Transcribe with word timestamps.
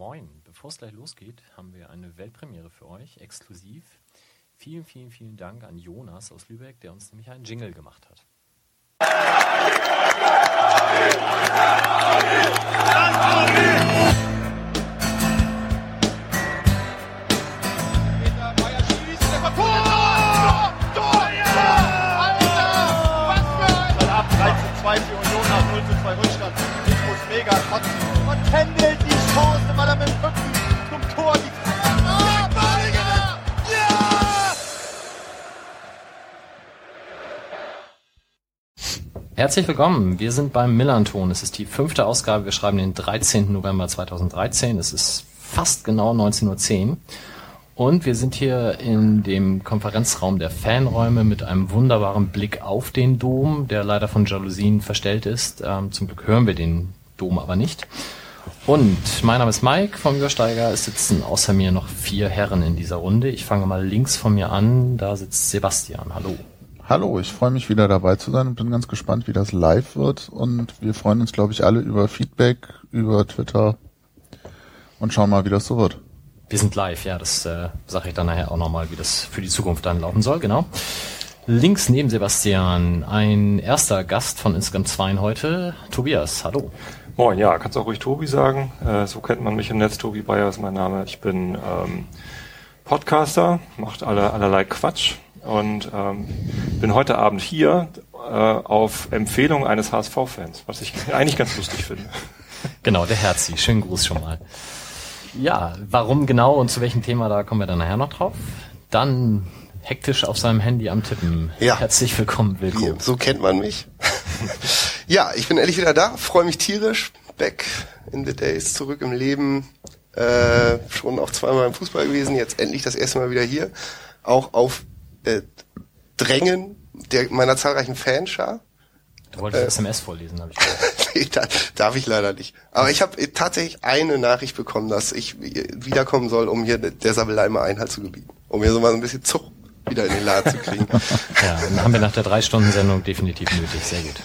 Moin, 0.00 0.30
bevor 0.44 0.68
es 0.68 0.78
gleich 0.78 0.92
losgeht, 0.92 1.42
haben 1.58 1.74
wir 1.74 1.90
eine 1.90 2.16
Weltpremiere 2.16 2.70
für 2.70 2.88
euch, 2.88 3.18
exklusiv. 3.18 3.84
Vielen, 4.56 4.82
vielen, 4.82 5.10
vielen 5.10 5.36
Dank 5.36 5.62
an 5.62 5.76
Jonas 5.76 6.32
aus 6.32 6.48
Lübeck, 6.48 6.80
der 6.80 6.92
uns 6.94 7.12
nämlich 7.12 7.30
einen 7.30 7.44
Jingle 7.44 7.74
gemacht 7.74 8.08
hat. 8.08 8.24
Herzlich 39.40 39.66
willkommen. 39.66 40.20
Wir 40.20 40.32
sind 40.32 40.52
beim 40.52 40.76
Millanton. 40.76 41.30
Es 41.30 41.42
ist 41.42 41.56
die 41.56 41.64
fünfte 41.64 42.04
Ausgabe. 42.04 42.44
Wir 42.44 42.52
schreiben 42.52 42.76
den 42.76 42.92
13. 42.92 43.50
November 43.50 43.88
2013. 43.88 44.76
Es 44.76 44.92
ist 44.92 45.24
fast 45.40 45.82
genau 45.82 46.12
19.10 46.12 46.88
Uhr. 46.88 46.96
Und 47.74 48.04
wir 48.04 48.14
sind 48.14 48.34
hier 48.34 48.78
in 48.80 49.22
dem 49.22 49.64
Konferenzraum 49.64 50.38
der 50.38 50.50
Fanräume 50.50 51.24
mit 51.24 51.42
einem 51.42 51.70
wunderbaren 51.70 52.26
Blick 52.26 52.60
auf 52.60 52.90
den 52.90 53.18
Dom, 53.18 53.66
der 53.66 53.82
leider 53.82 54.08
von 54.08 54.26
Jalousien 54.26 54.82
verstellt 54.82 55.24
ist. 55.24 55.62
Ähm, 55.64 55.90
zum 55.90 56.06
Glück 56.06 56.26
hören 56.26 56.46
wir 56.46 56.54
den 56.54 56.92
Dom 57.16 57.38
aber 57.38 57.56
nicht. 57.56 57.88
Und 58.66 58.98
mein 59.22 59.38
Name 59.38 59.48
ist 59.48 59.62
Mike 59.62 59.96
vom 59.96 60.16
Übersteiger. 60.16 60.70
Es 60.70 60.84
sitzen 60.84 61.22
außer 61.22 61.54
mir 61.54 61.72
noch 61.72 61.88
vier 61.88 62.28
Herren 62.28 62.62
in 62.62 62.76
dieser 62.76 62.96
Runde. 62.96 63.30
Ich 63.30 63.46
fange 63.46 63.64
mal 63.64 63.86
links 63.86 64.18
von 64.18 64.34
mir 64.34 64.52
an. 64.52 64.98
Da 64.98 65.16
sitzt 65.16 65.50
Sebastian. 65.50 66.14
Hallo. 66.14 66.36
Hallo, 66.90 67.20
ich 67.20 67.32
freue 67.32 67.52
mich 67.52 67.68
wieder 67.68 67.86
dabei 67.86 68.16
zu 68.16 68.32
sein 68.32 68.48
und 68.48 68.56
bin 68.56 68.68
ganz 68.68 68.88
gespannt, 68.88 69.28
wie 69.28 69.32
das 69.32 69.52
live 69.52 69.94
wird. 69.94 70.28
Und 70.28 70.82
wir 70.82 70.92
freuen 70.92 71.20
uns, 71.20 71.30
glaube 71.30 71.52
ich, 71.52 71.62
alle 71.62 71.78
über 71.78 72.08
Feedback, 72.08 72.66
über 72.90 73.24
Twitter 73.28 73.78
und 74.98 75.14
schauen 75.14 75.30
mal, 75.30 75.44
wie 75.44 75.50
das 75.50 75.66
so 75.66 75.78
wird. 75.78 76.00
Wir 76.48 76.58
sind 76.58 76.74
live, 76.74 77.04
ja, 77.04 77.16
das 77.16 77.46
äh, 77.46 77.68
sage 77.86 78.08
ich 78.08 78.14
dann 78.14 78.26
nachher 78.26 78.50
auch 78.50 78.56
nochmal, 78.56 78.90
wie 78.90 78.96
das 78.96 79.20
für 79.20 79.40
die 79.40 79.48
Zukunft 79.48 79.86
dann 79.86 80.00
laufen 80.00 80.20
soll, 80.20 80.40
genau. 80.40 80.64
Links 81.46 81.90
neben 81.90 82.10
Sebastian 82.10 83.04
ein 83.04 83.60
erster 83.60 84.02
Gast 84.02 84.40
von 84.40 84.56
insgesamt 84.56 84.88
zweien 84.88 85.20
heute, 85.20 85.76
Tobias, 85.92 86.44
hallo. 86.44 86.72
Moin, 87.16 87.38
ja, 87.38 87.56
kannst 87.60 87.78
auch 87.78 87.86
ruhig 87.86 88.00
Tobi 88.00 88.26
sagen. 88.26 88.72
Äh, 88.84 89.06
so 89.06 89.20
kennt 89.20 89.42
man 89.42 89.54
mich 89.54 89.70
im 89.70 89.78
Netz. 89.78 89.96
Tobi 89.96 90.22
Bayer 90.22 90.48
ist 90.48 90.60
mein 90.60 90.74
Name. 90.74 91.04
Ich 91.04 91.20
bin 91.20 91.54
ähm, 91.54 92.06
Podcaster, 92.84 93.60
macht 93.76 94.02
alle, 94.02 94.32
allerlei 94.32 94.64
Quatsch 94.64 95.14
und 95.42 95.90
ähm, 95.92 96.28
bin 96.80 96.94
heute 96.94 97.18
Abend 97.18 97.40
hier 97.40 97.88
äh, 98.14 98.18
auf 98.18 99.08
Empfehlung 99.10 99.66
eines 99.66 99.92
HSV-Fans, 99.92 100.64
was 100.66 100.82
ich 100.82 100.92
eigentlich 101.12 101.36
ganz 101.36 101.56
lustig 101.56 101.84
finde. 101.84 102.04
Genau, 102.82 103.06
der 103.06 103.16
Herzi. 103.16 103.56
Schönen 103.56 103.80
Gruß 103.80 104.04
schon 104.04 104.20
mal. 104.20 104.38
Ja, 105.38 105.76
warum 105.88 106.26
genau 106.26 106.52
und 106.52 106.70
zu 106.70 106.82
welchem 106.82 107.02
Thema, 107.02 107.30
da 107.30 107.42
kommen 107.42 107.60
wir 107.60 107.66
dann 107.66 107.78
nachher 107.78 107.96
noch 107.96 108.10
drauf. 108.10 108.34
Dann 108.90 109.46
hektisch 109.82 110.24
auf 110.24 110.36
seinem 110.36 110.60
Handy 110.60 110.88
am 110.88 111.02
Tippen. 111.02 111.52
Ja. 111.58 111.78
Herzlich 111.78 112.18
willkommen, 112.18 112.60
Wilko. 112.60 112.96
So 112.98 113.16
kennt 113.16 113.40
man 113.40 113.58
mich. 113.58 113.86
ja, 115.06 115.32
ich 115.34 115.48
bin 115.48 115.56
endlich 115.56 115.78
wieder 115.78 115.94
da, 115.94 116.16
freue 116.16 116.44
mich 116.44 116.58
tierisch. 116.58 117.12
Back 117.38 117.64
in 118.12 118.26
the 118.26 118.34
days, 118.34 118.74
zurück 118.74 119.00
im 119.00 119.12
Leben. 119.12 119.68
Äh, 120.12 120.78
schon 120.90 121.18
auch 121.18 121.30
zweimal 121.30 121.66
im 121.66 121.74
Fußball 121.74 122.06
gewesen, 122.06 122.36
jetzt 122.36 122.60
endlich 122.60 122.82
das 122.82 122.94
erste 122.94 123.18
Mal 123.18 123.30
wieder 123.30 123.42
hier. 123.42 123.70
Auch 124.22 124.52
auf 124.52 124.82
äh, 125.24 125.42
Drängen 126.16 126.76
der, 126.92 127.30
meiner 127.30 127.56
zahlreichen 127.56 127.96
Fanschar. 127.96 128.60
Du 129.32 129.40
wolltest 129.40 129.62
äh, 129.62 129.66
SMS 129.66 130.00
vorlesen, 130.00 130.40
habe 130.40 130.52
ich 130.52 130.58
gehört. 130.58 131.10
nee, 131.14 131.28
da, 131.30 131.46
darf 131.76 131.96
ich 131.96 132.06
leider 132.06 132.32
nicht. 132.32 132.54
Aber 132.72 132.90
ich 132.90 133.00
habe 133.00 133.32
tatsächlich 133.32 133.84
eine 133.84 134.18
Nachricht 134.18 134.56
bekommen, 134.56 134.88
dass 134.88 135.12
ich 135.12 135.40
wiederkommen 135.40 136.28
soll, 136.28 136.48
um 136.48 136.64
hier 136.64 136.78
der 136.78 137.14
Sabelei 137.14 137.48
mal 137.48 137.62
Einhalt 137.62 137.92
zu 137.92 138.02
gebieten. 138.02 138.28
Um 138.48 138.62
hier 138.62 138.72
so 138.72 138.80
mal 138.80 138.90
so 138.90 138.96
ein 138.96 139.00
bisschen 139.00 139.22
Zug 139.22 139.50
wieder 139.88 140.06
in 140.06 140.12
den 140.12 140.24
Laden 140.24 140.52
zu 140.52 140.58
kriegen. 140.58 140.86
ja, 141.42 141.60
dann 141.60 141.82
haben 141.82 141.92
wir 141.92 142.00
nach 142.00 142.12
der 142.12 142.22
Drei-Stunden-Sendung 142.22 143.02
definitiv 143.02 143.50
nötig. 143.52 143.82
Sehr 143.82 144.02
gut. 144.02 144.16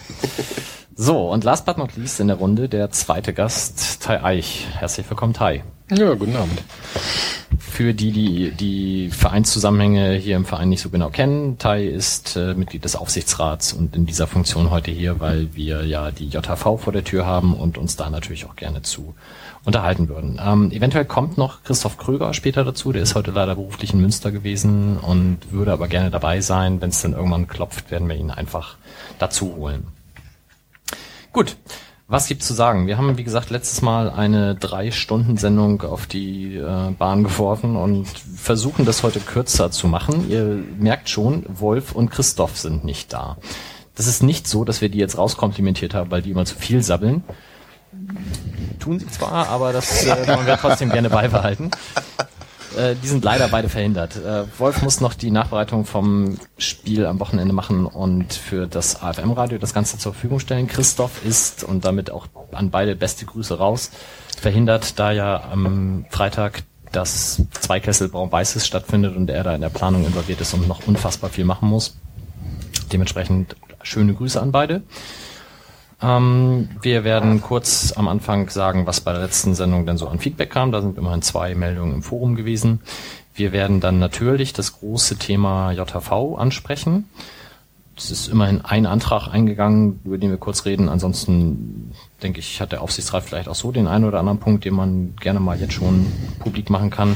So, 0.95 1.29
und 1.29 1.43
last 1.43 1.65
but 1.65 1.77
not 1.77 1.95
least 1.97 2.19
in 2.19 2.27
der 2.27 2.37
Runde 2.37 2.69
der 2.69 2.89
zweite 2.91 3.33
Gast, 3.33 4.01
Tai 4.01 4.23
Eich. 4.23 4.67
Herzlich 4.71 5.09
willkommen, 5.09 5.33
Tai. 5.33 5.63
Ja, 5.91 6.15
guten 6.15 6.35
Abend. 6.35 6.63
Für 7.59 7.93
die, 7.93 8.11
die 8.11 8.51
die 8.51 9.09
Vereinszusammenhänge 9.11 10.13
hier 10.13 10.35
im 10.35 10.45
Verein 10.45 10.69
nicht 10.69 10.81
so 10.81 10.89
genau 10.89 11.11
kennen, 11.11 11.59
Tai 11.59 11.85
ist 11.85 12.35
äh, 12.35 12.55
Mitglied 12.55 12.85
des 12.85 12.95
Aufsichtsrats 12.95 13.71
und 13.71 13.95
in 13.95 14.07
dieser 14.07 14.25
Funktion 14.25 14.71
heute 14.71 14.89
hier, 14.89 15.19
weil 15.19 15.53
wir 15.53 15.85
ja 15.85 16.09
die 16.09 16.27
JHV 16.27 16.79
vor 16.79 16.91
der 16.91 17.03
Tür 17.03 17.27
haben 17.27 17.53
und 17.53 17.77
uns 17.77 17.97
da 17.97 18.09
natürlich 18.09 18.45
auch 18.45 18.55
gerne 18.55 18.81
zu 18.81 19.13
unterhalten 19.63 20.09
würden. 20.09 20.41
Ähm, 20.43 20.71
eventuell 20.71 21.05
kommt 21.05 21.37
noch 21.37 21.63
Christoph 21.63 21.97
Kröger 21.97 22.33
später 22.33 22.63
dazu, 22.63 22.91
der 22.91 23.03
ist 23.03 23.13
heute 23.13 23.29
leider 23.29 23.53
beruflich 23.53 23.93
in 23.93 24.01
Münster 24.01 24.31
gewesen 24.31 24.97
und 24.97 25.51
würde 25.51 25.71
aber 25.71 25.87
gerne 25.87 26.09
dabei 26.09 26.41
sein. 26.41 26.81
Wenn 26.81 26.89
es 26.89 27.03
dann 27.03 27.13
irgendwann 27.13 27.47
klopft, 27.47 27.91
werden 27.91 28.09
wir 28.09 28.15
ihn 28.15 28.31
einfach 28.31 28.77
dazu 29.19 29.55
holen. 29.55 29.85
Gut, 31.31 31.57
was 32.07 32.27
gibt's 32.27 32.47
zu 32.47 32.53
sagen? 32.53 32.87
Wir 32.87 32.97
haben, 32.97 33.17
wie 33.17 33.23
gesagt, 33.23 33.49
letztes 33.49 33.81
Mal 33.81 34.09
eine 34.09 34.55
Drei-Stunden-Sendung 34.55 35.81
auf 35.81 36.05
die 36.05 36.55
äh, 36.55 36.91
Bahn 36.91 37.23
geworfen 37.23 37.75
und 37.75 38.07
versuchen 38.07 38.85
das 38.85 39.01
heute 39.03 39.19
kürzer 39.19 39.71
zu 39.71 39.87
machen. 39.87 40.29
Ihr 40.29 40.63
merkt 40.77 41.09
schon, 41.09 41.45
Wolf 41.47 41.93
und 41.93 42.11
Christoph 42.11 42.57
sind 42.57 42.85
nicht 42.85 43.11
da. 43.11 43.37
Das 43.95 44.07
ist 44.07 44.21
nicht 44.21 44.47
so, 44.47 44.65
dass 44.65 44.81
wir 44.81 44.89
die 44.89 44.99
jetzt 44.99 45.17
rauskomplimentiert 45.17 45.93
haben, 45.93 46.11
weil 46.11 46.21
die 46.21 46.31
immer 46.31 46.45
zu 46.45 46.55
viel 46.55 46.83
sabbeln 46.83 47.23
tun 48.79 48.99
sie 48.99 49.07
zwar, 49.07 49.49
aber 49.49 49.73
das 49.73 50.05
äh, 50.05 50.27
wollen 50.27 50.45
wir 50.45 50.57
trotzdem 50.57 50.91
gerne 50.91 51.09
beibehalten. 51.09 51.71
Äh, 52.77 52.95
die 53.01 53.07
sind 53.07 53.23
leider 53.23 53.47
beide 53.47 53.69
verhindert. 53.69 54.15
Äh, 54.17 54.45
Wolf 54.57 54.81
muss 54.81 55.01
noch 55.01 55.13
die 55.13 55.31
Nachbereitung 55.31 55.85
vom 55.85 56.37
Spiel 56.57 57.05
am 57.05 57.19
Wochenende 57.19 57.53
machen 57.53 57.85
und 57.85 58.33
für 58.33 58.67
das 58.67 59.01
AFM-Radio 59.01 59.57
das 59.57 59.73
Ganze 59.73 59.97
zur 59.97 60.13
Verfügung 60.13 60.39
stellen. 60.39 60.67
Christoph 60.67 61.25
ist, 61.25 61.63
und 61.63 61.85
damit 61.85 62.11
auch 62.11 62.27
an 62.51 62.71
beide 62.71 62.95
beste 62.95 63.25
Grüße 63.25 63.57
raus, 63.57 63.91
verhindert, 64.39 64.99
da 64.99 65.11
ja 65.11 65.49
am 65.51 66.05
Freitag 66.09 66.63
das 66.91 67.41
Zweikessel 67.59 68.09
Braun-Weißes 68.09 68.65
stattfindet 68.65 69.15
und 69.15 69.29
er 69.29 69.43
da 69.43 69.55
in 69.55 69.61
der 69.61 69.69
Planung 69.69 70.05
involviert 70.05 70.41
ist 70.41 70.53
und 70.53 70.67
noch 70.67 70.87
unfassbar 70.87 71.29
viel 71.29 71.45
machen 71.45 71.69
muss. 71.69 71.97
Dementsprechend 72.91 73.55
schöne 73.81 74.13
Grüße 74.13 74.41
an 74.41 74.51
beide. 74.51 74.83
Ähm, 76.01 76.69
wir 76.81 77.03
werden 77.03 77.41
kurz 77.41 77.93
am 77.95 78.07
Anfang 78.07 78.49
sagen, 78.49 78.85
was 78.85 79.01
bei 79.01 79.13
der 79.13 79.21
letzten 79.21 79.55
Sendung 79.55 79.85
denn 79.85 79.97
so 79.97 80.07
an 80.07 80.19
Feedback 80.19 80.49
kam. 80.49 80.71
Da 80.71 80.81
sind 80.81 80.97
immerhin 80.97 81.21
zwei 81.21 81.55
Meldungen 81.55 81.93
im 81.95 82.03
Forum 82.03 82.35
gewesen. 82.35 82.81
Wir 83.33 83.51
werden 83.51 83.79
dann 83.79 83.99
natürlich 83.99 84.53
das 84.53 84.79
große 84.79 85.17
Thema 85.17 85.71
JHV 85.71 86.37
ansprechen. 86.37 87.09
Es 87.97 88.11
ist 88.11 88.27
immerhin 88.27 88.63
ein 88.63 88.85
Antrag 88.85 89.29
eingegangen, 89.29 90.01
über 90.03 90.17
den 90.17 90.29
wir 90.29 90.37
kurz 90.37 90.65
reden. 90.65 90.89
Ansonsten 90.89 91.93
denke 92.21 92.39
ich, 92.39 92.59
hat 92.59 92.73
der 92.73 92.81
Aufsichtsrat 92.81 93.23
vielleicht 93.23 93.47
auch 93.47 93.55
so 93.55 93.71
den 93.71 93.87
einen 93.87 94.03
oder 94.03 94.19
anderen 94.19 94.39
Punkt, 94.39 94.65
den 94.65 94.73
man 94.73 95.15
gerne 95.19 95.39
mal 95.39 95.57
jetzt 95.59 95.73
schon 95.73 96.05
publik 96.39 96.69
machen 96.69 96.89
kann. 96.89 97.15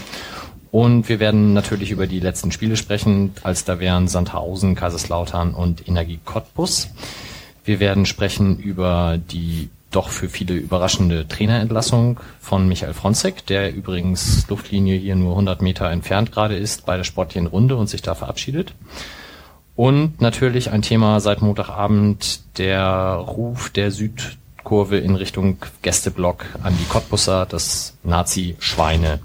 Und 0.72 1.10
wir 1.10 1.20
werden 1.20 1.54
natürlich 1.54 1.92
über 1.92 2.08
die 2.08 2.20
letzten 2.20 2.52
Spiele 2.52 2.78
sprechen, 2.78 3.34
als 3.44 3.66
da 3.66 3.80
wären 3.80 4.08
Sandhausen, 4.08 4.76
Kaiserslautern 4.76 5.54
und 5.54 5.88
Energie 5.88 6.20
Cottbus. 6.24 6.90
Wir 7.70 7.80
werden 7.80 8.08
sprechen 8.08 8.58
über 8.58 9.20
die 9.20 9.70
doch 9.92 10.10
für 10.10 10.28
viele 10.28 10.56
überraschende 10.56 11.28
Trainerentlassung 11.28 12.20
von 12.42 12.68
Michael 12.68 12.96
Fronzek, 12.96 13.46
der 13.46 13.76
übrigens 13.76 14.48
Luftlinie 14.50 14.98
hier 14.98 15.16
nur 15.16 15.34
100 15.34 15.62
Meter 15.62 15.88
entfernt 15.92 16.32
gerade 16.32 16.56
ist 16.56 16.88
bei 16.88 16.98
der 16.98 17.04
sportlichen 17.04 17.46
Runde 17.46 17.76
und 17.76 17.88
sich 17.88 18.02
da 18.02 18.16
verabschiedet. 18.16 18.74
Und 19.76 20.20
natürlich 20.20 20.72
ein 20.72 20.82
Thema 20.82 21.20
seit 21.20 21.44
Montagabend, 21.44 22.40
der 22.58 23.14
Ruf 23.14 23.70
der 23.70 23.92
Südkurve 23.92 24.98
in 24.98 25.14
Richtung 25.14 25.58
Gästeblock 25.84 26.46
an 26.64 26.76
die 26.76 26.86
Cottbusser, 26.86 27.46
das 27.46 27.96
Nazi-Schweine. 28.02 29.20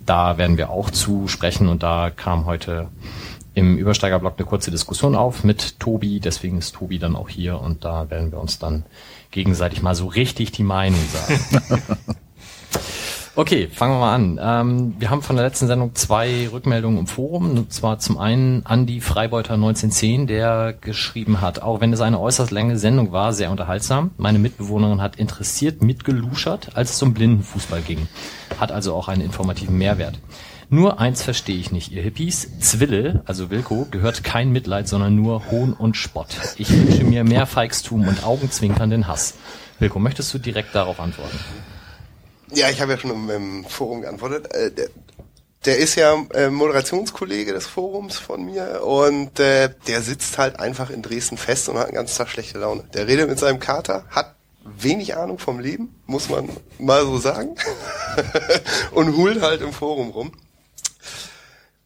Da 0.00 0.36
werden 0.36 0.58
wir 0.58 0.68
auch 0.68 0.90
zu 0.90 1.26
sprechen 1.26 1.68
und 1.68 1.82
da 1.82 2.10
kam 2.10 2.44
heute 2.44 2.88
im 3.56 3.78
Übersteigerblock 3.78 4.34
eine 4.36 4.46
kurze 4.46 4.70
Diskussion 4.70 5.16
auf 5.16 5.42
mit 5.42 5.80
Tobi, 5.80 6.20
deswegen 6.20 6.58
ist 6.58 6.74
Tobi 6.74 6.98
dann 6.98 7.16
auch 7.16 7.30
hier 7.30 7.58
und 7.58 7.86
da 7.86 8.10
werden 8.10 8.30
wir 8.30 8.38
uns 8.38 8.58
dann 8.58 8.84
gegenseitig 9.30 9.80
mal 9.80 9.94
so 9.94 10.06
richtig 10.06 10.52
die 10.52 10.62
Meinung 10.62 11.00
sagen. 11.10 11.82
Okay, 13.38 13.68
fangen 13.68 13.92
wir 13.92 14.00
mal 14.00 14.14
an. 14.14 14.40
Ähm, 14.42 14.94
wir 14.98 15.10
haben 15.10 15.20
von 15.20 15.36
der 15.36 15.44
letzten 15.44 15.66
Sendung 15.66 15.94
zwei 15.94 16.48
Rückmeldungen 16.50 17.00
im 17.00 17.06
Forum. 17.06 17.50
Und 17.50 17.70
zwar 17.70 17.98
zum 17.98 18.16
einen 18.16 18.64
Andi 18.64 19.02
Freibeuter 19.02 19.52
1910, 19.52 20.26
der 20.26 20.72
geschrieben 20.72 21.42
hat, 21.42 21.60
auch 21.60 21.82
wenn 21.82 21.92
es 21.92 22.00
eine 22.00 22.18
äußerst 22.18 22.50
lange 22.50 22.78
Sendung 22.78 23.12
war, 23.12 23.34
sehr 23.34 23.50
unterhaltsam. 23.50 24.12
Meine 24.16 24.38
Mitbewohnerin 24.38 25.02
hat 25.02 25.16
interessiert 25.16 25.82
mitgeluschert, 25.82 26.76
als 26.76 26.92
es 26.92 27.02
um 27.02 27.12
Blindenfußball 27.12 27.82
ging. 27.82 28.08
Hat 28.58 28.72
also 28.72 28.94
auch 28.94 29.08
einen 29.08 29.20
informativen 29.20 29.76
Mehrwert. 29.76 30.18
Nur 30.68 30.98
eins 30.98 31.22
verstehe 31.22 31.58
ich 31.58 31.70
nicht, 31.70 31.92
ihr 31.92 32.02
Hippies. 32.02 32.58
Zwille, 32.58 33.22
also 33.24 33.50
Wilko, 33.50 33.86
gehört 33.90 34.24
kein 34.24 34.50
Mitleid, 34.50 34.88
sondern 34.88 35.14
nur 35.14 35.50
Hohn 35.50 35.72
und 35.72 35.96
Spott. 35.96 36.36
Ich 36.56 36.70
wünsche 36.70 37.04
mir 37.04 37.22
mehr 37.22 37.46
Feigstum 37.46 38.06
und 38.06 38.24
augenzwinkernden 38.24 39.06
Hass. 39.06 39.34
Wilko, 39.78 40.00
möchtest 40.00 40.34
du 40.34 40.38
direkt 40.38 40.74
darauf 40.74 40.98
antworten? 40.98 41.38
Ja, 42.52 42.68
ich 42.68 42.80
habe 42.80 42.92
ja 42.92 42.98
schon 42.98 43.28
im, 43.30 43.64
Forum 43.64 44.02
geantwortet. 44.02 44.52
Äh, 44.54 44.72
der, 44.72 44.88
der 45.66 45.78
ist 45.78 45.94
ja 45.94 46.14
äh, 46.34 46.48
Moderationskollege 46.48 47.52
des 47.52 47.66
Forums 47.66 48.18
von 48.18 48.44
mir 48.44 48.82
und 48.84 49.38
äh, 49.38 49.70
der 49.86 50.02
sitzt 50.02 50.38
halt 50.38 50.58
einfach 50.58 50.90
in 50.90 51.02
Dresden 51.02 51.36
fest 51.36 51.68
und 51.68 51.78
hat 51.78 51.88
den 51.88 51.94
ganzen 51.94 52.18
Tag 52.18 52.28
schlechte 52.28 52.58
Laune. 52.58 52.84
Der 52.94 53.06
redet 53.06 53.28
mit 53.28 53.38
seinem 53.38 53.60
Kater, 53.60 54.04
hat 54.10 54.34
wenig 54.64 55.16
Ahnung 55.16 55.38
vom 55.38 55.60
Leben, 55.60 55.94
muss 56.06 56.28
man 56.28 56.48
mal 56.78 57.04
so 57.04 57.18
sagen, 57.18 57.54
und 58.92 59.16
holt 59.16 59.42
halt 59.42 59.60
im 59.60 59.72
Forum 59.72 60.10
rum. 60.10 60.32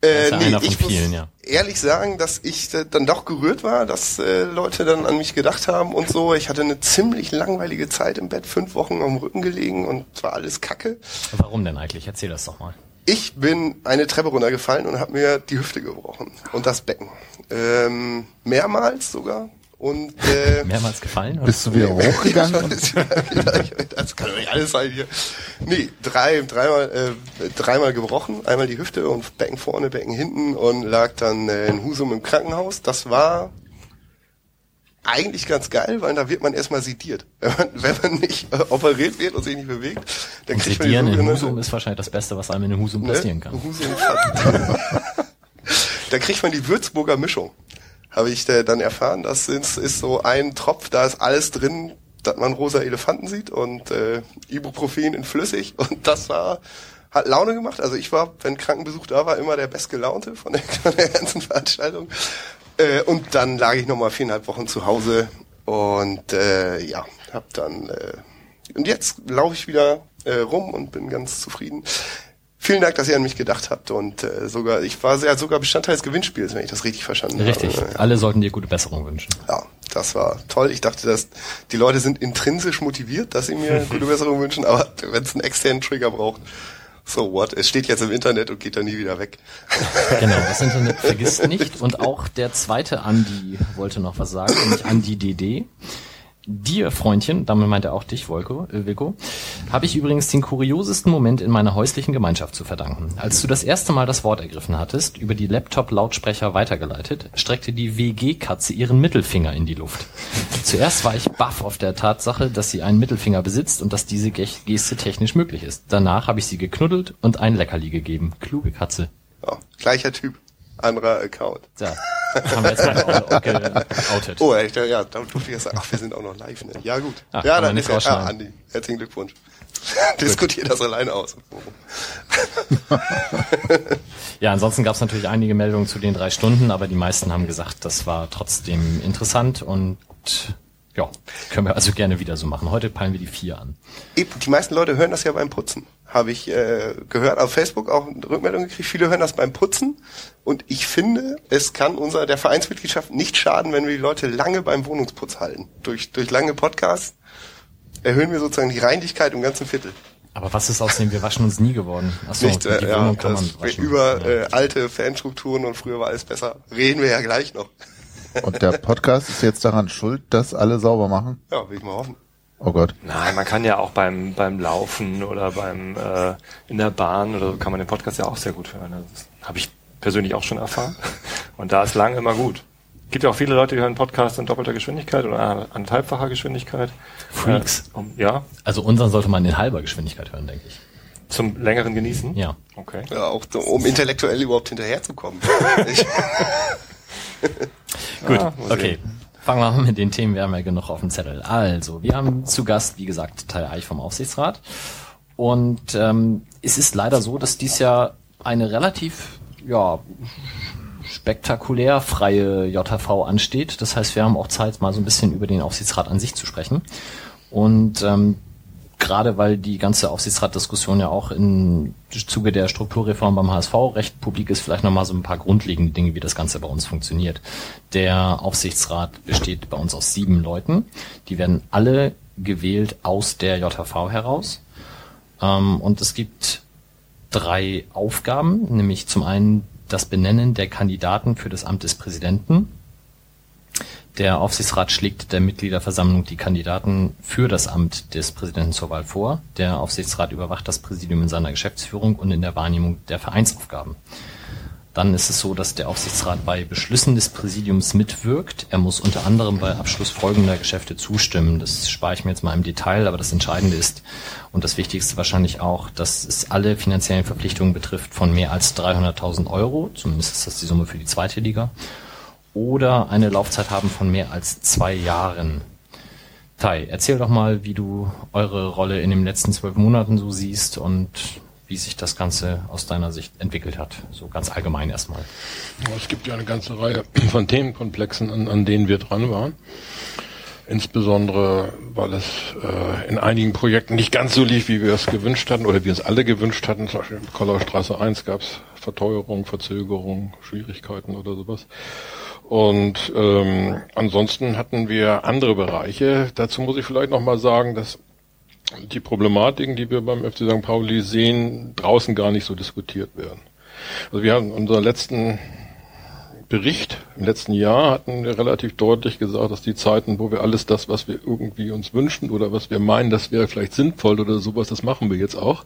Äh, 0.02 0.31
ja 0.31 0.38
einer 0.38 0.61
von 0.61 0.70
vielen, 0.70 1.12
ja. 1.12 1.29
ehrlich 1.43 1.79
sagen, 1.79 2.17
dass 2.17 2.41
ich 2.43 2.73
äh, 2.73 2.87
dann 2.91 3.05
doch 3.05 3.26
gerührt 3.26 3.62
war, 3.62 3.85
dass 3.85 4.19
äh, 4.19 4.44
Leute 4.44 4.87
dann 4.87 5.05
an 5.05 5.19
mich 5.19 5.35
gedacht 5.35 5.69
haben 5.69 5.94
und 5.94 6.08
so. 6.08 6.35
Ich 6.35 6.49
hatte 6.49 6.62
eine 6.62 6.81
ziemlich 6.81 7.32
langweilige 7.32 7.88
Zeit 7.88 8.17
im 8.17 8.31
Bett, 8.31 8.47
fünf 8.47 8.75
Wochen 8.75 9.02
am 9.02 9.19
Rücken 9.19 9.43
gelegen 9.43 9.87
und 9.87 10.06
war 10.23 10.32
alles 10.32 10.62
Kacke. 10.62 10.97
Warum 11.37 11.64
denn 11.64 11.76
eigentlich? 11.76 12.06
Erzähl 12.06 12.31
das 12.31 12.47
doch 12.47 12.58
mal. 12.61 12.75
Ich 13.05 13.35
bin 13.35 13.76
eine 13.85 14.06
Treppe 14.06 14.29
runtergefallen 14.29 14.87
und 14.87 14.99
habe 15.00 15.12
mir 15.12 15.38
die 15.38 15.58
Hüfte 15.58 15.82
gebrochen 15.82 16.31
und 16.52 16.64
das 16.64 16.81
Becken. 16.81 17.08
Ähm, 17.50 18.26
mehrmals 18.44 19.12
sogar. 19.12 19.50
Und, 19.80 20.12
äh, 20.28 20.62
Mehrmals 20.66 21.00
gefallen? 21.00 21.38
Oder? 21.38 21.46
Bist 21.46 21.64
du 21.64 21.74
wieder 21.74 21.88
hochgegangen? 21.94 22.68
das 22.68 24.14
kann 24.14 24.28
doch 24.28 24.36
nicht 24.36 24.50
alles 24.50 24.72
sein 24.72 24.90
hier. 24.90 25.06
Nee, 25.64 25.88
drei, 26.02 26.42
dreimal, 26.42 27.16
äh, 27.40 27.48
dreimal 27.56 27.94
gebrochen. 27.94 28.46
Einmal 28.46 28.66
die 28.66 28.76
Hüfte 28.76 29.08
und 29.08 29.38
Becken 29.38 29.56
vorne, 29.56 29.88
Becken 29.88 30.12
hinten 30.12 30.54
und 30.54 30.82
lag 30.82 31.12
dann 31.16 31.48
äh, 31.48 31.68
in 31.68 31.82
Husum 31.82 32.12
im 32.12 32.22
Krankenhaus. 32.22 32.82
Das 32.82 33.08
war 33.08 33.52
eigentlich 35.02 35.46
ganz 35.46 35.70
geil, 35.70 36.02
weil 36.02 36.14
da 36.14 36.28
wird 36.28 36.42
man 36.42 36.52
erstmal 36.52 36.82
sediert. 36.82 37.24
Wenn 37.40 37.54
man, 37.56 37.68
wenn 37.72 37.96
man 38.02 38.20
nicht 38.20 38.52
äh, 38.52 38.58
operiert 38.68 39.18
wird 39.18 39.34
und 39.34 39.42
sich 39.44 39.56
nicht 39.56 39.68
bewegt, 39.68 40.00
dann 40.44 40.56
und 40.56 40.62
kriegt 40.62 40.82
Sedieren 40.82 41.06
man 41.06 41.14
die 41.14 41.20
in 41.20 41.26
Husum 41.26 41.56
ist 41.56 41.72
wahrscheinlich 41.72 41.96
das 41.96 42.10
Beste, 42.10 42.36
was 42.36 42.50
einem 42.50 42.70
in 42.70 42.78
Husum 42.78 43.00
ne? 43.00 43.14
passieren 43.14 43.40
kann. 43.40 43.54
Husum 43.54 43.86
da 46.10 46.18
kriegt 46.18 46.42
man 46.42 46.52
die 46.52 46.68
Würzburger 46.68 47.16
Mischung 47.16 47.50
habe 48.10 48.30
ich 48.30 48.44
dann 48.44 48.80
erfahren, 48.80 49.22
das 49.22 49.48
ist, 49.48 49.76
ist 49.76 49.98
so 49.98 50.22
ein 50.22 50.54
Tropf, 50.54 50.90
da 50.90 51.04
ist 51.04 51.20
alles 51.20 51.50
drin, 51.50 51.92
dass 52.22 52.36
man 52.36 52.52
rosa 52.52 52.80
Elefanten 52.80 53.28
sieht 53.28 53.50
und 53.50 53.90
äh, 53.90 54.22
Ibuprofen 54.48 55.14
in 55.14 55.24
flüssig 55.24 55.74
und 55.76 56.06
das 56.06 56.28
war 56.28 56.60
hat 57.10 57.26
Laune 57.26 57.54
gemacht. 57.54 57.80
Also 57.80 57.96
ich 57.96 58.12
war, 58.12 58.34
wenn 58.42 58.56
Krankenbesuch 58.56 59.06
da 59.06 59.26
war, 59.26 59.36
immer 59.36 59.56
der 59.56 59.66
bestgelaunte 59.66 60.36
von 60.36 60.52
der, 60.52 60.62
von 60.82 60.94
der 60.94 61.08
ganzen 61.08 61.40
Veranstaltung. 61.40 62.08
Äh, 62.76 63.02
und 63.02 63.34
dann 63.34 63.58
lag 63.58 63.74
ich 63.74 63.86
nochmal 63.86 64.10
viereinhalb 64.10 64.46
Wochen 64.46 64.68
zu 64.68 64.86
Hause 64.86 65.28
und 65.64 66.32
äh, 66.32 66.78
ja, 66.78 67.04
hab 67.32 67.52
dann 67.52 67.88
äh, 67.88 68.12
und 68.74 68.86
jetzt 68.86 69.28
laufe 69.28 69.54
ich 69.54 69.66
wieder 69.66 70.06
äh, 70.24 70.36
rum 70.36 70.72
und 70.72 70.92
bin 70.92 71.08
ganz 71.08 71.40
zufrieden. 71.40 71.84
Vielen 72.62 72.82
Dank, 72.82 72.94
dass 72.96 73.08
ihr 73.08 73.16
an 73.16 73.22
mich 73.22 73.36
gedacht 73.36 73.70
habt 73.70 73.90
und 73.90 74.22
äh, 74.22 74.46
sogar 74.46 74.82
ich 74.82 75.02
war 75.02 75.16
ja 75.24 75.34
sogar 75.34 75.60
Bestandteil 75.60 75.94
des 75.94 76.02
Gewinnspiels, 76.02 76.54
wenn 76.54 76.62
ich 76.62 76.70
das 76.70 76.84
richtig 76.84 77.04
verstanden 77.04 77.40
richtig. 77.40 77.74
habe. 77.74 77.86
Richtig. 77.86 77.98
Alle 77.98 78.18
sollten 78.18 78.42
dir 78.42 78.50
gute 78.50 78.66
Besserung 78.66 79.06
wünschen. 79.06 79.30
Ja, 79.48 79.62
das 79.94 80.14
war 80.14 80.38
toll. 80.46 80.70
Ich 80.70 80.82
dachte, 80.82 81.06
dass 81.06 81.28
die 81.72 81.78
Leute 81.78 82.00
sind 82.00 82.18
intrinsisch 82.18 82.82
motiviert, 82.82 83.34
dass 83.34 83.46
sie 83.46 83.54
mir 83.54 83.86
gute 83.88 84.04
Besserung 84.04 84.40
wünschen, 84.42 84.66
aber 84.66 84.92
wenn 85.10 85.22
es 85.22 85.34
einen 85.34 85.42
externen 85.42 85.80
Trigger 85.80 86.10
braucht, 86.10 86.42
so 87.06 87.32
what? 87.32 87.54
Es 87.54 87.66
steht 87.66 87.88
jetzt 87.88 88.02
im 88.02 88.12
Internet 88.12 88.50
und 88.50 88.60
geht 88.60 88.76
dann 88.76 88.84
nie 88.84 88.98
wieder 88.98 89.18
weg. 89.18 89.38
Genau, 90.20 90.36
das 90.36 90.60
Internet 90.60 90.96
vergisst 91.00 91.48
nicht. 91.48 91.80
Und 91.80 92.00
auch 92.00 92.28
der 92.28 92.52
zweite 92.52 93.00
Andi 93.00 93.58
wollte 93.76 94.00
noch 94.00 94.18
was 94.18 94.32
sagen, 94.32 94.52
nämlich 94.64 94.84
Andi 94.84 95.16
DD. 95.16 95.64
Dir, 96.52 96.91
Freundchen, 96.91 97.47
damit 97.47 97.69
meint 97.69 97.85
er 97.85 97.93
auch 97.93 98.02
dich, 98.02 98.29
Volko, 98.29 98.67
äh, 98.73 98.85
Wilko, 98.85 99.14
habe 99.70 99.87
ich 99.87 99.94
übrigens 99.94 100.26
den 100.26 100.41
kuriosesten 100.41 101.12
Moment 101.12 101.41
in 101.41 101.50
meiner 101.50 101.76
häuslichen 101.76 102.12
Gemeinschaft 102.12 102.56
zu 102.56 102.64
verdanken. 102.64 103.14
Als 103.19 103.41
du 103.41 103.47
das 103.47 103.62
erste 103.62 103.93
Mal 103.93 104.05
das 104.05 104.25
Wort 104.25 104.41
ergriffen 104.41 104.76
hattest, 104.76 105.17
über 105.17 105.37
die 105.37 105.47
Laptop-Lautsprecher 105.47 106.52
weitergeleitet, 106.52 107.31
streckte 107.35 107.73
die 107.73 107.97
WG-Katze 107.97 108.73
ihren 108.73 109.00
Mittelfinger 109.00 109.52
in 109.52 109.64
die 109.64 109.75
Luft. 109.75 110.06
Zuerst 110.64 111.05
war 111.05 111.14
ich 111.14 111.31
baff 111.31 111.62
auf 111.62 111.79
der 111.79 111.94
Tatsache, 111.94 112.50
dass 112.50 112.73
sie 112.73 112.82
einen 112.82 112.99
Mittelfinger 112.99 113.43
besitzt 113.43 113.81
und 113.81 113.93
dass 113.93 114.06
diese 114.06 114.32
Geste 114.32 114.97
technisch 114.97 115.37
möglich 115.37 115.62
ist. 115.62 115.85
Danach 115.88 116.26
habe 116.26 116.41
ich 116.41 116.47
sie 116.47 116.58
geknuddelt 116.58 117.14
und 117.20 117.38
ein 117.38 117.55
Leckerli 117.55 117.91
gegeben. 117.91 118.32
Kluge 118.41 118.73
Katze. 118.73 119.08
Ja, 119.47 119.56
gleicher 119.79 120.11
Typ 120.11 120.35
anderer 120.84 121.20
Account. 121.20 121.60
Ja, 121.78 121.94
haben 122.34 122.64
wir 122.64 122.70
jetzt 122.70 122.84
mal 122.84 123.40
geoutet. 123.40 124.40
Oh, 124.40 124.54
echt, 124.54 124.76
ja, 124.76 125.04
da 125.04 125.20
durfte 125.20 125.38
ich 125.38 125.48
jetzt 125.48 125.64
sagen, 125.64 125.78
ach, 125.80 125.90
wir 125.90 125.98
sind 125.98 126.14
auch 126.14 126.22
noch 126.22 126.36
live, 126.36 126.64
ne? 126.64 126.72
Ja, 126.82 126.98
gut. 126.98 127.14
Ach, 127.32 127.44
ja, 127.44 127.60
dann 127.60 127.76
ist 127.76 127.88
ja, 127.88 127.98
ah, 128.04 128.26
Andi, 128.26 128.52
herzlichen 128.70 128.98
Glückwunsch. 128.98 129.34
Diskutiert 130.20 130.70
das 130.70 130.80
alleine 130.80 131.12
aus. 131.12 131.36
ja, 134.40 134.52
ansonsten 134.52 134.84
gab 134.84 134.94
es 134.94 135.00
natürlich 135.00 135.28
einige 135.28 135.54
Meldungen 135.54 135.86
zu 135.86 135.98
den 135.98 136.14
drei 136.14 136.30
Stunden, 136.30 136.70
aber 136.70 136.86
die 136.88 136.94
meisten 136.94 137.32
haben 137.32 137.46
gesagt, 137.46 137.84
das 137.84 138.06
war 138.06 138.28
trotzdem 138.30 139.00
interessant 139.04 139.62
und 139.62 139.98
ja, 140.96 141.08
können 141.50 141.66
wir 141.66 141.76
also 141.76 141.92
gerne 141.92 142.18
wieder 142.18 142.36
so 142.36 142.46
machen. 142.46 142.70
Heute 142.70 142.90
peilen 142.90 143.12
wir 143.12 143.20
die 143.20 143.26
vier 143.26 143.58
an. 143.58 143.76
Die 144.16 144.50
meisten 144.50 144.74
Leute 144.74 144.96
hören 144.96 145.10
das 145.10 145.24
ja 145.24 145.32
beim 145.32 145.48
Putzen. 145.48 145.86
Habe 146.10 146.32
ich 146.32 146.48
äh, 146.48 146.94
gehört, 147.08 147.38
auf 147.38 147.52
Facebook 147.52 147.88
auch 147.88 148.06
eine 148.06 148.28
Rückmeldung 148.28 148.64
gekriegt. 148.64 148.88
Viele 148.88 149.08
hören 149.08 149.20
das 149.20 149.34
beim 149.34 149.52
Putzen. 149.52 149.96
Und 150.42 150.64
ich 150.66 150.86
finde, 150.86 151.36
es 151.48 151.72
kann 151.72 151.94
unser 151.94 152.26
der 152.26 152.36
Vereinsmitgliedschaft 152.36 153.12
nicht 153.12 153.36
schaden, 153.36 153.72
wenn 153.72 153.84
wir 153.86 153.92
die 153.92 154.02
Leute 154.02 154.26
lange 154.26 154.62
beim 154.62 154.86
Wohnungsputz 154.86 155.38
halten. 155.38 155.68
Durch, 155.82 156.10
durch 156.10 156.30
lange 156.30 156.52
Podcasts 156.54 157.14
erhöhen 158.02 158.32
wir 158.32 158.40
sozusagen 158.40 158.70
die 158.70 158.78
Reinlichkeit 158.80 159.34
im 159.34 159.42
ganzen 159.42 159.66
Viertel. 159.66 159.92
Aber 160.34 160.52
was 160.52 160.68
ist 160.68 160.80
aus 160.80 160.96
dem 160.96 161.10
Wir 161.12 161.22
waschen 161.22 161.44
uns 161.44 161.60
nie 161.60 161.72
geworden? 161.72 162.12
Achso, 162.28 162.46
Nicht, 162.46 162.64
äh, 162.66 162.88
ja, 162.88 163.14
kann 163.14 163.34
man 163.34 163.50
waschen. 163.60 163.84
Über 163.84 164.24
äh, 164.24 164.46
alte 164.50 164.88
Fanstrukturen 164.88 165.64
und 165.64 165.76
früher 165.76 165.98
war 165.98 166.08
alles 166.08 166.24
besser. 166.24 166.56
Reden 166.74 167.02
wir 167.02 167.08
ja 167.08 167.20
gleich 167.20 167.54
noch. 167.54 167.70
Und 168.42 168.62
der 168.62 168.72
Podcast 168.78 169.28
ist 169.28 169.42
jetzt 169.42 169.64
daran 169.64 169.88
schuld, 169.88 170.22
dass 170.30 170.54
alle 170.54 170.78
sauber 170.78 171.08
machen? 171.08 171.42
Ja, 171.50 171.68
will 171.68 171.78
ich 171.78 171.82
mal 171.82 171.94
hoffen. 171.94 172.16
Oh 172.62 172.72
Gott. 172.72 172.94
Nein, 173.02 173.34
man 173.34 173.46
kann 173.46 173.64
ja 173.64 173.78
auch 173.78 173.90
beim, 173.90 174.34
beim 174.34 174.60
Laufen 174.60 175.22
oder 175.22 175.50
beim 175.52 175.96
äh, 175.96 176.34
in 176.68 176.76
der 176.76 176.90
Bahn 176.90 177.34
oder 177.34 177.52
so 177.52 177.56
kann 177.56 177.72
man 177.72 177.78
den 177.78 177.86
Podcast 177.86 178.18
ja 178.18 178.26
auch 178.26 178.37
sehr 178.37 178.52
gut 178.52 178.75
hören. 178.75 178.92
Das 179.12 179.26
habe 179.49 179.56
ich 179.56 179.70
persönlich 180.02 180.35
auch 180.35 180.42
schon 180.42 180.58
erfahren. 180.58 180.94
Und 181.56 181.73
da 181.73 181.82
ist 181.82 181.94
lang 181.94 182.18
immer 182.18 182.35
gut. 182.35 182.62
Gibt 183.11 183.25
ja 183.25 183.30
auch 183.30 183.35
viele 183.35 183.54
Leute, 183.54 183.76
die 183.76 183.80
hören 183.80 183.94
Podcasts 183.94 184.38
in 184.38 184.44
doppelter 184.44 184.75
Geschwindigkeit 184.75 185.25
oder 185.25 185.68
anderthalbfacher 185.73 186.28
Geschwindigkeit. 186.28 186.90
Freaks. 187.30 187.88
Äh, 187.94 187.99
um, 187.99 188.12
ja. 188.18 188.44
Also 188.62 188.82
unseren 188.82 189.11
sollte 189.11 189.30
man 189.30 189.42
in 189.44 189.56
halber 189.56 189.80
Geschwindigkeit 189.80 190.30
hören, 190.32 190.46
denke 190.46 190.66
ich. 190.68 190.78
Zum 191.30 191.61
längeren 191.62 191.94
Genießen? 191.94 192.37
Ja. 192.37 192.56
Okay. 192.76 193.04
Ja, 193.11 193.28
auch 193.28 193.46
um 193.54 193.87
intellektuell 193.87 194.40
überhaupt 194.42 194.68
hinterherzukommen. 194.68 195.40
Gut, 198.26 198.38
ah, 198.38 198.52
okay. 198.68 198.99
Fangen 199.40 199.61
wir 199.61 199.70
mal 199.70 199.82
mit 199.82 199.97
den 199.97 200.11
Themen, 200.11 200.35
wir 200.35 200.42
haben 200.42 200.54
ja 200.54 200.61
genug 200.61 200.90
auf 200.90 201.00
dem 201.00 201.11
Zettel. 201.11 201.40
Also, 201.42 202.02
wir 202.02 202.14
haben 202.14 202.44
zu 202.44 202.64
Gast, 202.64 202.99
wie 202.99 203.06
gesagt, 203.06 203.49
Teil 203.49 203.66
Eich 203.66 203.87
vom 203.87 204.00
Aufsichtsrat. 204.00 204.61
Und 205.37 205.94
ähm, 205.94 206.42
es 206.61 206.76
ist 206.76 206.94
leider 206.94 207.23
so, 207.23 207.38
dass 207.38 207.56
dies 207.56 207.78
ja 207.78 208.12
eine 208.44 208.70
relativ 208.70 209.40
ja, 209.66 210.00
spektakulär 211.02 212.02
freie 212.02 212.66
JV 212.66 213.25
ansteht. 213.25 213.80
Das 213.80 213.97
heißt, 213.97 214.14
wir 214.14 214.25
haben 214.25 214.37
auch 214.37 214.49
Zeit, 214.49 214.82
mal 214.82 214.92
so 214.92 215.00
ein 215.00 215.04
bisschen 215.04 215.32
über 215.32 215.47
den 215.47 215.62
Aufsichtsrat 215.62 216.09
an 216.09 216.20
sich 216.20 216.35
zu 216.35 216.44
sprechen. 216.44 216.82
Und 217.50 218.02
ähm, 218.02 218.37
gerade 219.00 219.37
weil 219.37 219.57
die 219.57 219.78
ganze 219.78 220.11
Aufsichtsratdiskussion 220.11 221.00
ja 221.00 221.09
auch 221.09 221.33
im 221.33 221.95
Zuge 222.11 222.52
der 222.52 222.69
Strukturreform 222.69 223.35
beim 223.35 223.50
HSV 223.50 223.75
recht 223.95 224.21
publik 224.21 224.50
ist, 224.50 224.61
vielleicht 224.61 224.85
nochmal 224.85 225.04
so 225.04 225.14
ein 225.14 225.23
paar 225.23 225.38
grundlegende 225.38 225.92
Dinge, 225.92 226.14
wie 226.14 226.21
das 226.21 226.37
Ganze 226.37 226.61
bei 226.61 226.69
uns 226.69 226.87
funktioniert. 226.87 227.40
Der 227.92 228.40
Aufsichtsrat 228.42 229.25
besteht 229.25 229.69
bei 229.69 229.76
uns 229.76 229.95
aus 229.95 230.14
sieben 230.14 230.42
Leuten. 230.42 230.85
Die 231.28 231.38
werden 231.38 231.62
alle 231.71 232.12
gewählt 232.38 232.97
aus 233.02 233.37
der 233.37 233.59
JHV 233.59 234.11
heraus. 234.11 234.61
Ähm, 235.42 235.80
und 235.80 236.00
es 236.00 236.14
gibt 236.14 236.62
drei 237.30 237.85
Aufgaben, 237.92 238.76
nämlich 238.76 239.07
zum 239.07 239.23
einen 239.23 239.64
das 239.88 240.04
Benennen 240.04 240.54
der 240.54 240.69
Kandidaten 240.69 241.37
für 241.37 241.49
das 241.49 241.64
Amt 241.64 241.83
des 241.83 241.95
Präsidenten, 241.95 242.69
Der 244.19 244.40
Aufsichtsrat 244.40 244.90
schlägt 244.90 245.33
der 245.33 245.40
Mitgliederversammlung 245.40 246.25
die 246.25 246.37
Kandidaten 246.37 247.14
für 247.23 247.49
das 247.49 247.69
Amt 247.69 248.14
des 248.14 248.33
Präsidenten 248.33 248.73
zur 248.73 248.90
Wahl 248.90 249.05
vor. 249.05 249.40
Der 249.57 249.79
Aufsichtsrat 249.79 250.33
überwacht 250.33 250.67
das 250.69 250.81
Präsidium 250.81 251.23
in 251.23 251.29
seiner 251.29 251.50
Geschäftsführung 251.50 252.17
und 252.17 252.31
in 252.31 252.43
der 252.43 252.57
Wahrnehmung 252.57 252.99
der 253.09 253.19
Vereinsaufgaben. 253.19 253.97
Dann 254.93 255.14
ist 255.14 255.31
es 255.31 255.38
so, 255.38 255.55
dass 255.55 255.76
der 255.76 255.88
Aufsichtsrat 255.88 256.45
bei 256.45 256.64
Beschlüssen 256.64 257.14
des 257.14 257.29
Präsidiums 257.29 257.95
mitwirkt. 257.95 258.67
Er 258.71 258.79
muss 258.79 258.99
unter 258.99 259.25
anderem 259.25 259.59
bei 259.61 259.76
Abschluss 259.76 260.11
folgender 260.11 260.57
Geschäfte 260.57 260.97
zustimmen. 260.97 261.61
Das 261.61 261.88
spare 261.88 262.14
ich 262.14 262.25
mir 262.25 262.33
jetzt 262.33 262.43
mal 262.43 262.55
im 262.55 262.64
Detail, 262.64 263.07
aber 263.07 263.17
das 263.17 263.33
Entscheidende 263.33 263.76
ist 263.76 264.02
und 264.50 264.64
das 264.64 264.76
Wichtigste 264.76 265.17
wahrscheinlich 265.17 265.61
auch, 265.61 265.90
dass 265.90 266.25
es 266.25 266.50
alle 266.50 266.76
finanziellen 266.76 267.25
Verpflichtungen 267.25 267.73
betrifft 267.73 268.12
von 268.12 268.35
mehr 268.35 268.50
als 268.50 268.76
300.000 268.76 269.47
Euro. 269.47 269.90
Zumindest 269.95 270.35
ist 270.35 270.47
das 270.49 270.59
die 270.59 270.67
Summe 270.67 270.87
für 270.87 270.99
die 270.99 271.05
zweite 271.05 271.38
Liga. 271.38 271.71
Oder 272.54 273.11
eine 273.11 273.28
Laufzeit 273.28 273.71
haben 273.71 273.88
von 273.88 274.11
mehr 274.11 274.33
als 274.33 274.61
zwei 274.61 274.92
Jahren. 274.92 275.61
Tai, 276.59 276.87
erzähl 276.90 277.16
doch 277.16 277.28
mal, 277.28 277.64
wie 277.64 277.75
du 277.75 278.11
eure 278.33 278.69
Rolle 278.69 279.00
in 279.00 279.11
den 279.11 279.25
letzten 279.25 279.52
zwölf 279.52 279.76
Monaten 279.76 280.19
so 280.19 280.30
siehst 280.30 280.76
und 280.78 281.09
wie 281.69 281.76
sich 281.76 281.97
das 281.97 282.16
Ganze 282.16 282.62
aus 282.69 282.87
deiner 282.87 283.12
Sicht 283.12 283.33
entwickelt 283.38 283.78
hat. 283.78 283.95
So 284.11 284.26
ganz 284.26 284.50
allgemein 284.50 284.90
erstmal. 284.90 285.25
Es 285.97 286.09
gibt 286.09 286.26
ja 286.26 286.35
eine 286.35 286.45
ganze 286.45 286.78
Reihe 286.78 287.04
von 287.30 287.47
Themenkomplexen, 287.47 288.30
an, 288.30 288.49
an 288.49 288.64
denen 288.64 288.88
wir 288.88 288.99
dran 288.99 289.30
waren. 289.30 289.54
Insbesondere, 290.66 291.73
weil 291.95 292.12
es 292.12 292.26
äh, 292.62 293.09
in 293.09 293.19
einigen 293.19 293.52
Projekten 293.52 293.95
nicht 293.95 294.12
ganz 294.12 294.35
so 294.35 294.45
lief, 294.45 294.69
wie 294.69 294.83
wir 294.83 294.92
es 294.92 295.07
gewünscht 295.07 295.50
hatten 295.50 295.64
oder 295.64 295.85
wie 295.85 295.88
es 295.90 296.00
alle 296.00 296.25
gewünscht 296.25 296.66
hatten. 296.69 296.88
Zum 296.88 297.00
Beispiel 297.00 297.19
in 297.19 297.33
Kollerstraße 297.33 297.99
1 297.99 298.25
gab 298.25 298.40
es 298.40 298.61
Verteuerung, 298.75 299.47
Verzögerung, 299.47 300.35
Schwierigkeiten 300.42 301.14
oder 301.14 301.37
sowas. 301.37 301.66
Und 302.50 303.12
ähm, 303.14 303.80
ansonsten 303.95 304.57
hatten 304.57 304.88
wir 304.88 305.25
andere 305.25 305.54
Bereiche. 305.54 306.33
Dazu 306.35 306.62
muss 306.62 306.76
ich 306.76 306.85
vielleicht 306.85 307.12
noch 307.12 307.21
mal 307.21 307.38
sagen, 307.38 307.76
dass 307.76 308.00
die 308.92 308.99
Problematiken, 308.99 309.76
die 309.76 309.88
wir 309.88 310.00
beim 310.00 310.25
FC 310.28 310.38
St. 310.38 310.61
Pauli 310.61 311.00
sehen, 311.00 311.75
draußen 311.76 312.16
gar 312.16 312.33
nicht 312.33 312.45
so 312.45 312.57
diskutiert 312.57 313.11
werden. 313.16 313.40
Also 314.11 314.25
wir 314.25 314.35
haben 314.35 314.50
unseren 314.50 314.83
letzten 314.83 315.38
Bericht 316.49 316.99
im 317.16 317.25
letzten 317.25 317.52
Jahr 317.52 317.92
hatten 317.92 318.25
wir 318.25 318.37
relativ 318.37 318.75
deutlich 318.75 319.21
gesagt, 319.21 319.52
dass 319.52 319.62
die 319.62 319.76
Zeiten, 319.76 320.19
wo 320.19 320.33
wir 320.33 320.40
alles 320.40 320.66
das, 320.66 320.88
was 320.88 321.07
wir 321.07 321.21
irgendwie 321.25 321.71
uns 321.71 321.95
wünschen 321.95 322.30
oder 322.30 322.50
was 322.50 322.69
wir 322.69 322.80
meinen, 322.80 323.11
das 323.11 323.30
wäre 323.30 323.47
vielleicht 323.47 323.75
sinnvoll 323.75 324.19
oder 324.19 324.40
sowas, 324.40 324.66
das 324.66 324.83
machen 324.83 325.09
wir 325.09 325.16
jetzt 325.16 325.37
auch, 325.37 325.64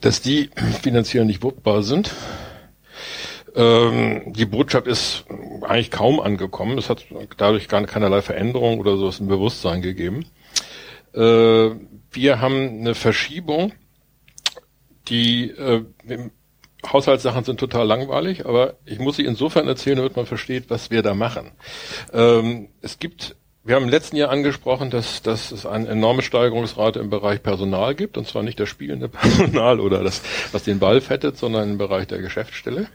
dass 0.00 0.22
die 0.22 0.48
finanziell 0.80 1.26
nicht 1.26 1.42
wuppbar 1.42 1.82
sind. 1.82 2.14
Ähm, 3.58 4.32
die 4.32 4.46
Botschaft 4.46 4.86
ist 4.86 5.24
eigentlich 5.62 5.90
kaum 5.90 6.20
angekommen. 6.20 6.78
Es 6.78 6.88
hat 6.88 7.04
dadurch 7.36 7.66
gar 7.66 7.84
keinerlei 7.84 8.22
Veränderung 8.22 8.78
oder 8.78 8.96
sowas 8.96 9.18
im 9.18 9.26
Bewusstsein 9.26 9.82
gegeben. 9.82 10.26
Äh, 11.12 11.70
wir 12.12 12.40
haben 12.40 12.78
eine 12.80 12.94
Verschiebung, 12.94 13.72
die 15.08 15.50
äh, 15.50 15.82
Haushaltssachen 16.86 17.42
sind 17.42 17.58
total 17.58 17.86
langweilig, 17.86 18.46
aber 18.46 18.74
ich 18.84 19.00
muss 19.00 19.16
sie 19.16 19.24
insofern 19.24 19.66
erzählen, 19.66 19.96
damit 19.96 20.14
man 20.14 20.26
versteht, 20.26 20.70
was 20.70 20.92
wir 20.92 21.02
da 21.02 21.14
machen. 21.14 21.50
Ähm, 22.12 22.68
es 22.80 23.00
gibt, 23.00 23.34
wir 23.64 23.74
haben 23.74 23.84
im 23.84 23.90
letzten 23.90 24.14
Jahr 24.14 24.30
angesprochen, 24.30 24.90
dass, 24.90 25.20
dass 25.22 25.50
es 25.50 25.66
eine 25.66 25.88
enorme 25.88 26.22
Steigerungsrate 26.22 27.00
im 27.00 27.10
Bereich 27.10 27.42
Personal 27.42 27.96
gibt, 27.96 28.16
und 28.16 28.28
zwar 28.28 28.44
nicht 28.44 28.60
das 28.60 28.68
spielende 28.68 29.08
Personal 29.08 29.80
oder 29.80 30.04
das, 30.04 30.22
was 30.52 30.62
den 30.62 30.78
Ball 30.78 31.00
fettet, 31.00 31.36
sondern 31.36 31.70
im 31.70 31.78
Bereich 31.78 32.06
der 32.06 32.18
Geschäftsstelle. 32.18 32.86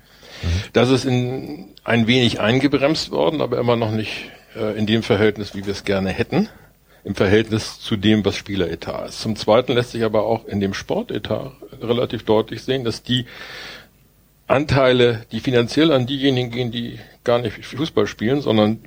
Mhm. 0.43 0.47
Das 0.73 0.89
ist 0.89 1.05
in 1.05 1.69
ein 1.83 2.07
wenig 2.07 2.39
eingebremst 2.39 3.11
worden, 3.11 3.41
aber 3.41 3.57
immer 3.57 3.75
noch 3.75 3.91
nicht 3.91 4.29
äh, 4.55 4.77
in 4.77 4.85
dem 4.85 5.03
Verhältnis, 5.03 5.55
wie 5.55 5.65
wir 5.65 5.71
es 5.71 5.83
gerne 5.83 6.09
hätten 6.09 6.49
im 7.03 7.15
Verhältnis 7.15 7.79
zu 7.79 7.97
dem, 7.97 8.23
was 8.23 8.35
Spieleretat 8.35 9.09
ist. 9.09 9.21
Zum 9.21 9.35
Zweiten 9.35 9.73
lässt 9.73 9.91
sich 9.91 10.03
aber 10.03 10.23
auch 10.23 10.45
in 10.45 10.59
dem 10.59 10.73
Sportetat 10.73 11.51
relativ 11.81 12.23
deutlich 12.23 12.63
sehen, 12.63 12.83
dass 12.83 13.03
die 13.03 13.25
Anteile, 14.47 15.25
die 15.31 15.39
finanziell 15.39 15.91
an 15.91 16.05
diejenigen 16.05 16.51
gehen, 16.51 16.71
die 16.71 16.99
gar 17.23 17.39
nicht 17.39 17.65
Fußball 17.65 18.07
spielen, 18.07 18.41
sondern 18.41 18.79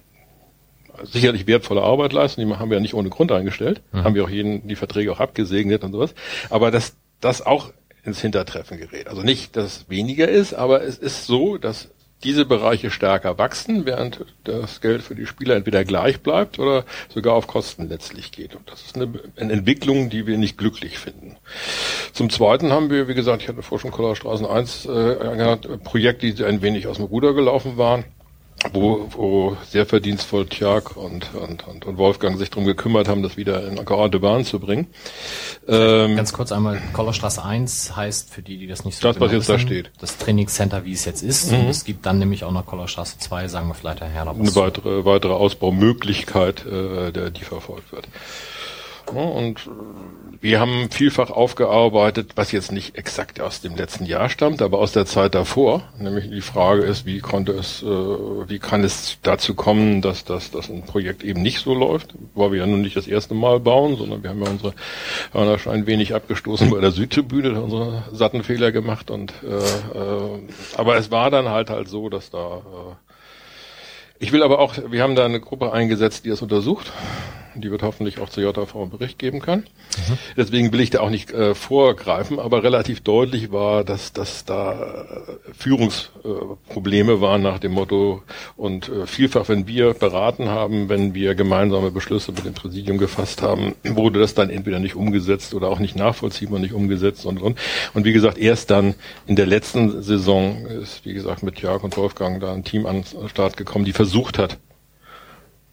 sicherlich 1.03 1.47
wertvolle 1.47 1.83
Arbeit 1.83 2.13
leisten, 2.15 2.41
die 2.41 2.55
haben 2.55 2.71
wir 2.71 2.77
ja 2.77 2.81
nicht 2.81 2.95
ohne 2.95 3.11
Grund 3.11 3.33
eingestellt, 3.33 3.83
mhm. 3.93 4.05
haben 4.05 4.15
wir 4.15 4.25
auch 4.25 4.31
jeden, 4.31 4.67
die 4.67 4.77
Verträge 4.77 5.13
auch 5.13 5.21
abgesegnet 5.21 5.85
und 5.85 5.93
sowas, 5.93 6.15
aber 6.49 6.71
dass 6.71 6.97
das 7.21 7.45
auch 7.45 7.73
ins 8.07 8.21
Hintertreffen 8.21 8.79
gerät. 8.79 9.09
Also 9.09 9.23
nicht, 9.23 9.57
dass 9.57 9.65
es 9.65 9.91
weniger 9.91 10.29
ist, 10.29 10.55
aber 10.55 10.83
es 10.83 10.99
ist 10.99 11.27
so, 11.27 11.59
dass 11.59 11.89
diese 12.25 12.47
Bereiche 12.47 12.91
stärker 12.91 13.39
wachsen, 13.39 13.85
während 13.85 14.25
das 14.45 14.81
Geld 14.81 15.03
für 15.03 15.15
die 15.15 15.27
Spieler 15.27 15.55
entweder 15.55 15.85
gleich 15.85 16.21
bleibt 16.21 16.59
oder 16.59 16.85
sogar 17.13 17.35
auf 17.35 17.47
Kosten 17.47 17.89
letztlich 17.89 18.33
geht. 18.33 18.55
Und 18.55 18.71
das 18.71 18.83
ist 18.83 18.97
eine, 18.97 19.09
eine 19.37 19.53
Entwicklung, 19.53 20.09
die 20.09 20.27
wir 20.27 20.39
nicht 20.39 20.57
glücklich 20.57 20.99
finden. 20.99 21.37
Zum 22.13 22.31
Zweiten 22.31 22.73
haben 22.73 22.91
wir, 22.91 23.07
wie 23.07 23.15
gesagt, 23.15 23.43
ich 23.43 23.49
hatte 23.49 23.63
vorher 23.63 23.83
schon 23.83 23.91
Kollerstraßen 23.91 24.47
1 24.47 24.87
äh, 24.87 25.57
Projekte, 25.85 26.33
die 26.33 26.45
ein 26.45 26.63
wenig 26.63 26.87
aus 26.87 26.97
dem 26.97 27.05
Ruder 27.05 27.35
gelaufen 27.35 27.77
waren 27.77 28.05
wo, 28.73 29.09
wo 29.11 29.57
sehr 29.69 29.87
verdienstvoll 29.87 30.47
Tjag 30.47 30.97
und, 30.97 31.35
und, 31.35 31.67
und, 31.67 31.85
und 31.85 31.99
Wolfgang 31.99 32.39
sich 32.39 32.51
drum 32.51 32.65
gekümmert 32.65 33.09
haben, 33.09 33.23
das 33.23 33.37
wieder 33.37 33.67
in 33.67 33.77
geordnete 33.85 34.21
Bahn 34.21 34.45
zu 34.45 34.61
bringen. 34.61 34.87
Ähm, 35.69 36.17
Ganz 36.17 36.33
kurz 36.33 36.53
einmal, 36.53 36.81
Kollerstraße 36.93 37.45
1 37.45 37.97
heißt, 37.97 38.33
für 38.33 38.43
die, 38.43 38.59
die 38.59 38.67
das 38.67 38.85
nicht 38.85 38.99
so 38.99 39.09
Das, 39.09 39.17
genau 39.17 39.27
was 39.27 39.33
jetzt 39.33 39.49
wissen, 39.49 39.53
da 39.53 39.59
steht. 39.59 39.91
Das 40.01 40.19
Trainingscenter, 40.19 40.85
wie 40.85 40.93
es 40.93 41.05
jetzt 41.05 41.23
ist. 41.23 41.51
Mhm. 41.51 41.61
Und 41.61 41.69
es 41.69 41.85
gibt 41.85 42.07
dann 42.07 42.19
nämlich 42.19 42.45
auch 42.45 42.53
noch 42.53 42.67
Kollerstraße 42.67 43.19
2, 43.19 43.49
sagen 43.49 43.69
wir 43.69 43.75
vielleicht 43.75 44.01
daher 44.01 44.25
noch 44.25 44.39
was. 44.39 44.57
Eine 44.57 44.67
weitere, 44.67 45.05
weitere 45.05 45.33
Ausbaumöglichkeit, 45.33 46.65
äh, 46.67 47.13
der, 47.13 47.31
die 47.31 47.45
verfolgt 47.45 47.93
wird. 47.93 48.09
Ja, 49.15 49.21
und 49.21 49.69
wir 50.41 50.61
haben 50.61 50.91
vielfach 50.91 51.31
aufgearbeitet, 51.31 52.33
was 52.37 52.53
jetzt 52.53 52.71
nicht 52.71 52.97
exakt 52.97 53.41
aus 53.41 53.61
dem 53.63 53.75
letzten 53.75 54.05
Jahr 54.05 54.29
stammt, 54.29 54.63
aber 54.63 54.79
aus 54.79 54.93
der 54.93 55.07
Zeit 55.07 55.35
davor. 55.35 55.83
Nämlich 55.99 56.31
die 56.31 56.41
Frage 56.41 56.83
ist, 56.83 57.07
wie 57.07 57.21
konnte 57.21 57.53
es, 57.53 57.83
äh, 57.83 57.87
wie 57.87 58.59
kann 58.59 58.85
es 58.85 59.19
dazu 59.23 59.55
kommen, 59.55 60.03
dass, 60.03 60.25
dass, 60.25 60.51
dass 60.51 60.69
ein 60.69 60.83
Projekt 60.83 61.25
eben 61.25 61.43
nicht 61.43 61.61
so 61.61 61.75
läuft, 61.75 62.15
weil 62.35 62.53
wir 62.53 62.59
ja 62.61 62.67
nun 62.67 62.83
nicht 62.83 62.97
das 62.97 63.07
erste 63.07 63.35
Mal 63.35 63.61
bauen, 63.61 63.97
sondern 63.97 64.23
wir 64.23 64.31
haben 64.31 64.43
ja 64.43 64.51
unsere 64.51 64.75
Hörner 65.33 65.59
schon 65.59 65.73
ein 65.73 65.87
wenig 65.87 66.15
abgestoßen 66.15 66.71
bei 66.71 66.81
der 66.81 66.93
Südtribüne, 66.93 67.55
da 67.55 67.61
unsere 67.61 68.05
satten 68.13 68.43
Fehler 68.43 68.73
gemacht 68.73 69.11
und 69.11 69.33
äh, 69.43 69.99
äh, 69.99 70.39
aber 70.77 70.97
es 70.97 71.11
war 71.11 71.31
dann 71.31 71.49
halt 71.49 71.71
halt 71.71 71.89
so, 71.89 72.09
dass 72.09 72.31
da 72.31 72.59
äh, 72.59 72.95
ich 74.19 74.33
will 74.33 74.43
aber 74.43 74.61
auch, 74.61 74.75
wir 74.91 75.03
haben 75.03 75.15
da 75.15 75.27
eine 75.27 75.41
Gruppe 75.41 75.73
eingesetzt, 75.73 76.25
die 76.25 76.31
das 76.31 76.41
untersucht 76.41 76.93
die 77.61 77.71
wird 77.71 77.83
hoffentlich 77.83 78.19
auch 78.19 78.29
zur 78.29 78.43
JV 78.43 78.77
einen 78.77 78.91
Bericht 78.91 79.19
geben 79.19 79.41
kann. 79.41 79.61
Mhm. 79.61 80.19
Deswegen 80.37 80.73
will 80.73 80.81
ich 80.81 80.91
da 80.91 81.01
auch 81.01 81.11
nicht 81.11 81.31
äh, 81.33 81.55
vorgreifen, 81.55 82.39
aber 82.39 82.63
relativ 82.63 83.01
deutlich 83.01 83.53
war, 83.53 83.85
dass, 83.85 84.13
dass 84.13 84.45
da 84.45 84.73
äh, 84.73 85.53
Führungsprobleme 85.57 87.13
äh, 87.13 87.21
waren 87.21 87.43
nach 87.43 87.59
dem 87.59 87.73
Motto 87.73 88.23
und 88.57 88.89
äh, 88.89 89.07
vielfach, 89.07 89.49
wenn 89.49 89.67
wir 89.67 89.95
beraten 89.95 90.49
haben, 90.49 90.89
wenn 90.89 91.15
wir 91.15 91.35
gemeinsame 91.35 91.91
Beschlüsse 91.91 92.33
mit 92.33 92.45
dem 92.45 92.55
Präsidium 92.55 92.99
gefasst 92.99 93.43
haben, 93.43 93.75
wurde 93.85 94.21
das 94.21 94.35
dann 94.35 94.51
entweder 94.51 94.79
nicht 94.79 94.97
umgesetzt 94.97 95.55
oder 95.55 95.69
auch 95.69 95.79
nicht 95.79 95.97
nachvollziehbar 95.97 96.59
nicht 96.59 96.75
umgesetzt 96.75 97.27
und 97.27 97.41
und. 97.41 97.59
Und 97.95 98.05
wie 98.05 98.13
gesagt, 98.13 98.39
erst 98.39 98.71
dann 98.71 98.95
in 99.27 99.37
der 99.37 99.47
letzten 99.47 100.03
Saison 100.03 100.67
ist, 100.67 101.05
wie 101.05 101.15
gesagt, 101.15 101.43
mit 101.43 101.61
Jörg 101.61 101.83
und 101.83 101.97
Wolfgang 101.97 102.41
da 102.41 102.53
ein 102.53 102.65
Team 102.65 102.87
an 102.87 103.03
den 103.03 103.29
Start 103.29 103.57
gekommen, 103.57 103.85
die 103.85 103.93
versucht 103.93 104.39
hat, 104.39 104.59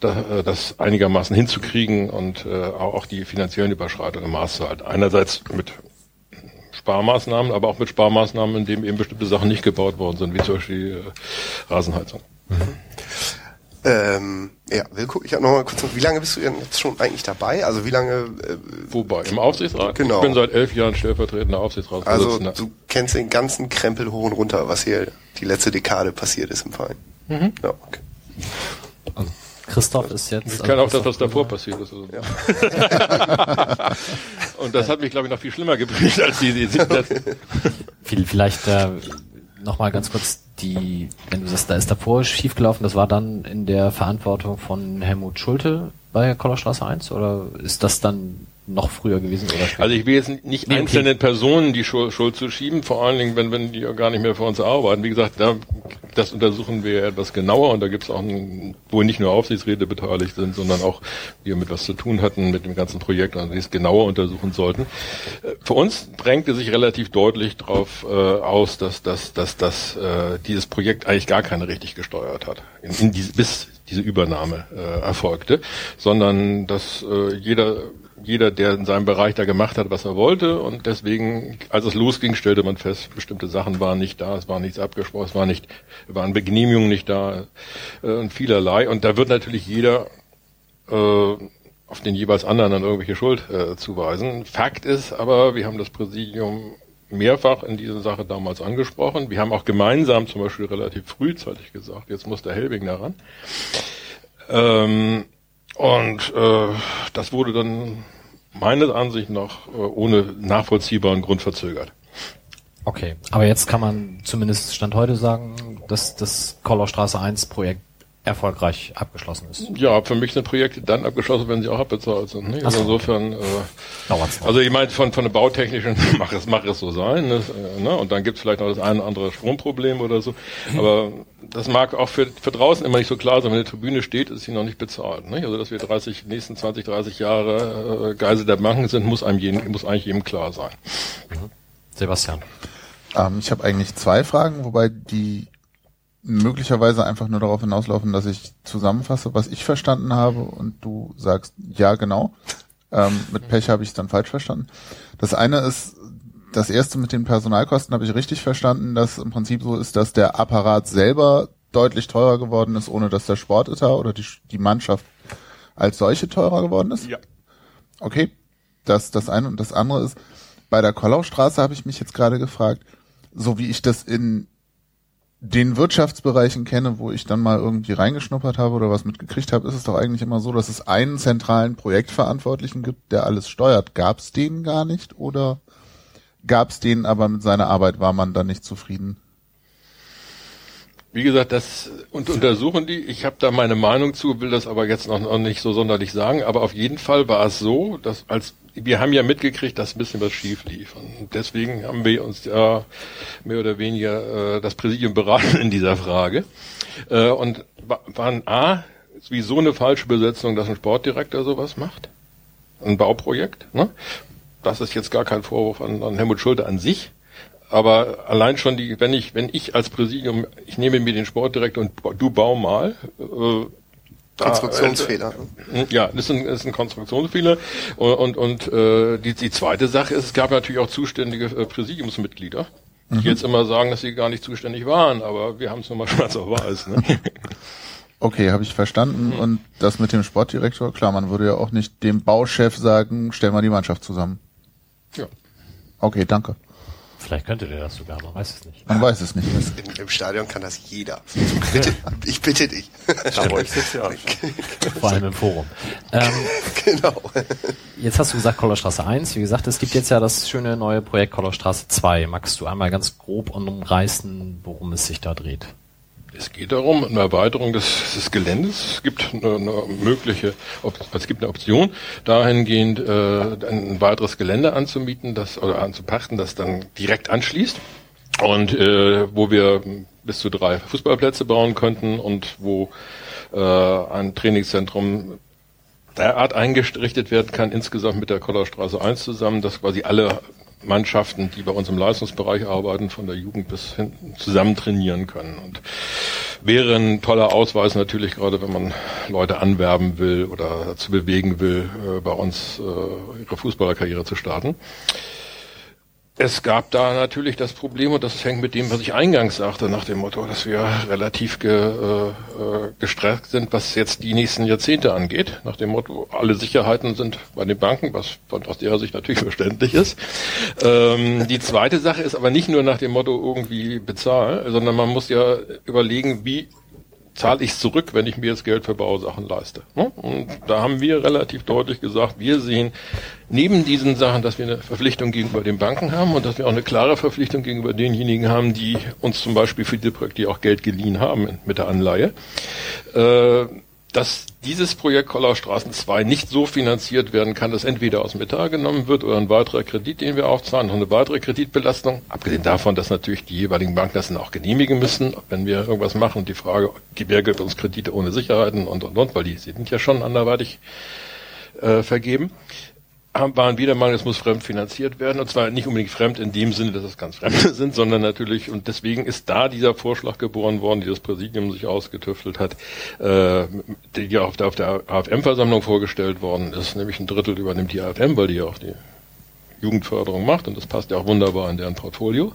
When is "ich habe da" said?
193.00-193.52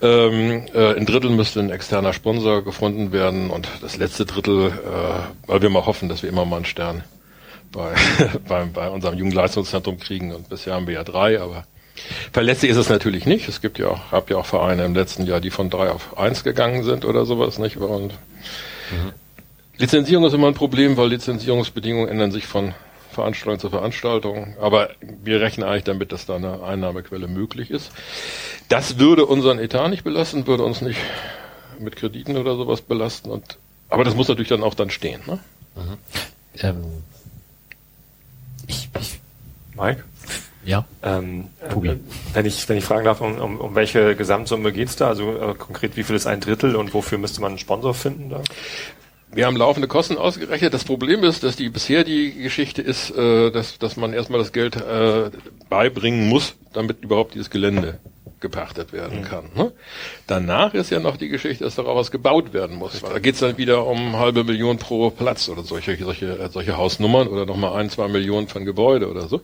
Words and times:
Ähm, 0.00 0.66
äh, 0.72 0.94
ein 0.94 1.04
Drittel 1.04 1.30
müsste 1.30 1.60
ein 1.60 1.70
externer 1.70 2.12
Sponsor 2.12 2.62
gefunden 2.62 3.10
werden 3.10 3.50
und 3.50 3.68
das 3.82 3.96
letzte 3.96 4.24
Drittel, 4.24 4.68
äh, 4.68 5.48
weil 5.48 5.62
wir 5.62 5.70
mal 5.70 5.84
hoffen, 5.84 6.08
dass 6.08 6.22
wir 6.22 6.30
immer 6.30 6.44
mal 6.44 6.56
einen 6.56 6.64
Stern 6.64 7.02
bei, 7.74 7.94
bei, 8.48 8.64
bei 8.64 8.88
unserem 8.88 9.18
Jugendleistungszentrum 9.18 9.98
kriegen. 9.98 10.32
Und 10.32 10.48
bisher 10.48 10.74
haben 10.74 10.86
wir 10.86 10.94
ja 10.94 11.04
drei, 11.04 11.40
aber 11.40 11.66
verlässlich 12.32 12.70
ist 12.70 12.78
es 12.78 12.88
natürlich 12.88 13.26
nicht. 13.26 13.48
Es 13.48 13.60
gibt 13.60 13.78
ja 13.78 13.88
auch, 13.88 14.12
hab 14.12 14.30
ja 14.30 14.36
auch 14.36 14.46
Vereine 14.46 14.84
im 14.84 14.94
letzten 14.94 15.26
Jahr, 15.26 15.40
die 15.40 15.50
von 15.50 15.70
drei 15.70 15.90
auf 15.90 16.16
eins 16.16 16.44
gegangen 16.44 16.84
sind 16.84 17.04
oder 17.04 17.26
sowas, 17.26 17.58
nicht? 17.58 17.76
Und 17.76 18.12
mhm. 18.12 19.12
Lizenzierung 19.76 20.24
ist 20.24 20.32
immer 20.32 20.48
ein 20.48 20.54
Problem, 20.54 20.96
weil 20.96 21.08
Lizenzierungsbedingungen 21.08 22.08
ändern 22.08 22.32
sich 22.32 22.46
von 22.46 22.74
Veranstaltung 23.10 23.60
zu 23.60 23.70
Veranstaltung. 23.70 24.56
Aber 24.60 24.90
wir 25.00 25.40
rechnen 25.40 25.66
eigentlich 25.66 25.84
damit, 25.84 26.12
dass 26.12 26.26
da 26.26 26.36
eine 26.36 26.62
Einnahmequelle 26.62 27.28
möglich 27.28 27.70
ist. 27.70 27.92
Das 28.68 28.98
würde 28.98 29.26
unseren 29.26 29.58
Etat 29.58 29.88
nicht 29.88 30.04
belasten, 30.04 30.46
würde 30.46 30.64
uns 30.64 30.80
nicht 30.80 30.98
mit 31.78 31.96
Krediten 31.96 32.36
oder 32.36 32.56
sowas 32.56 32.82
belasten. 32.82 33.30
Und, 33.30 33.58
aber 33.88 34.04
das 34.04 34.14
muss 34.14 34.28
natürlich 34.28 34.48
dann 34.48 34.62
auch 34.62 34.74
dann 34.74 34.90
stehen. 34.90 35.20
Ne? 35.26 35.38
Mhm. 35.76 35.98
Ähm, 36.60 36.84
ich, 38.66 38.88
ich 38.98 39.20
Mike? 39.76 40.04
Ja. 40.64 40.86
Ähm. 41.02 41.48
Äh, 41.60 41.96
wenn 42.32 42.46
ich, 42.46 42.68
wenn 42.68 42.78
ich 42.78 42.84
fragen 42.84 43.04
darf, 43.04 43.20
um, 43.20 43.36
um, 43.36 43.60
um 43.60 43.74
welche 43.74 44.16
Gesamtsumme 44.16 44.72
geht's 44.72 44.96
da? 44.96 45.08
Also 45.08 45.36
äh, 45.36 45.54
konkret, 45.54 45.96
wie 45.96 46.02
viel 46.02 46.16
ist 46.16 46.26
ein 46.26 46.40
Drittel 46.40 46.76
und 46.76 46.94
wofür 46.94 47.18
müsste 47.18 47.40
man 47.40 47.52
einen 47.52 47.58
Sponsor 47.58 47.94
finden 47.94 48.30
da? 48.30 48.42
Wir 49.32 49.46
haben 49.46 49.56
laufende 49.56 49.88
Kosten 49.88 50.16
ausgerechnet. 50.16 50.72
Das 50.72 50.84
Problem 50.84 51.24
ist, 51.24 51.42
dass 51.42 51.56
die 51.56 51.68
bisher 51.68 52.04
die 52.04 52.34
Geschichte 52.34 52.82
ist, 52.82 53.10
äh, 53.10 53.50
dass, 53.50 53.78
dass 53.78 53.96
man 53.96 54.12
erstmal 54.12 54.38
das 54.38 54.52
Geld 54.52 54.76
äh, 54.76 55.30
beibringen 55.68 56.28
muss, 56.28 56.54
damit 56.72 57.02
überhaupt 57.02 57.34
dieses 57.34 57.50
Gelände 57.50 57.98
gepachtet 58.44 58.92
werden 58.92 59.20
mhm. 59.20 59.24
kann. 59.24 59.44
Ne? 59.54 59.72
Danach 60.26 60.74
ist 60.74 60.90
ja 60.90 61.00
noch 61.00 61.16
die 61.16 61.28
Geschichte, 61.28 61.64
dass 61.64 61.76
darauf 61.76 61.96
was 61.96 62.10
gebaut 62.10 62.52
werden 62.52 62.76
muss. 62.76 63.00
Da 63.00 63.18
geht 63.18 63.34
es 63.34 63.40
dann 63.40 63.56
wieder 63.56 63.86
um 63.86 64.18
halbe 64.18 64.44
Million 64.44 64.76
pro 64.76 65.08
Platz 65.08 65.48
oder 65.48 65.62
solche, 65.62 65.96
solche, 65.96 66.50
solche 66.52 66.76
Hausnummern 66.76 67.28
oder 67.28 67.46
nochmal 67.46 67.80
ein, 67.80 67.88
zwei 67.88 68.06
Millionen 68.08 68.46
von 68.46 68.66
Gebäude 68.66 69.08
oder 69.10 69.28
so. 69.28 69.40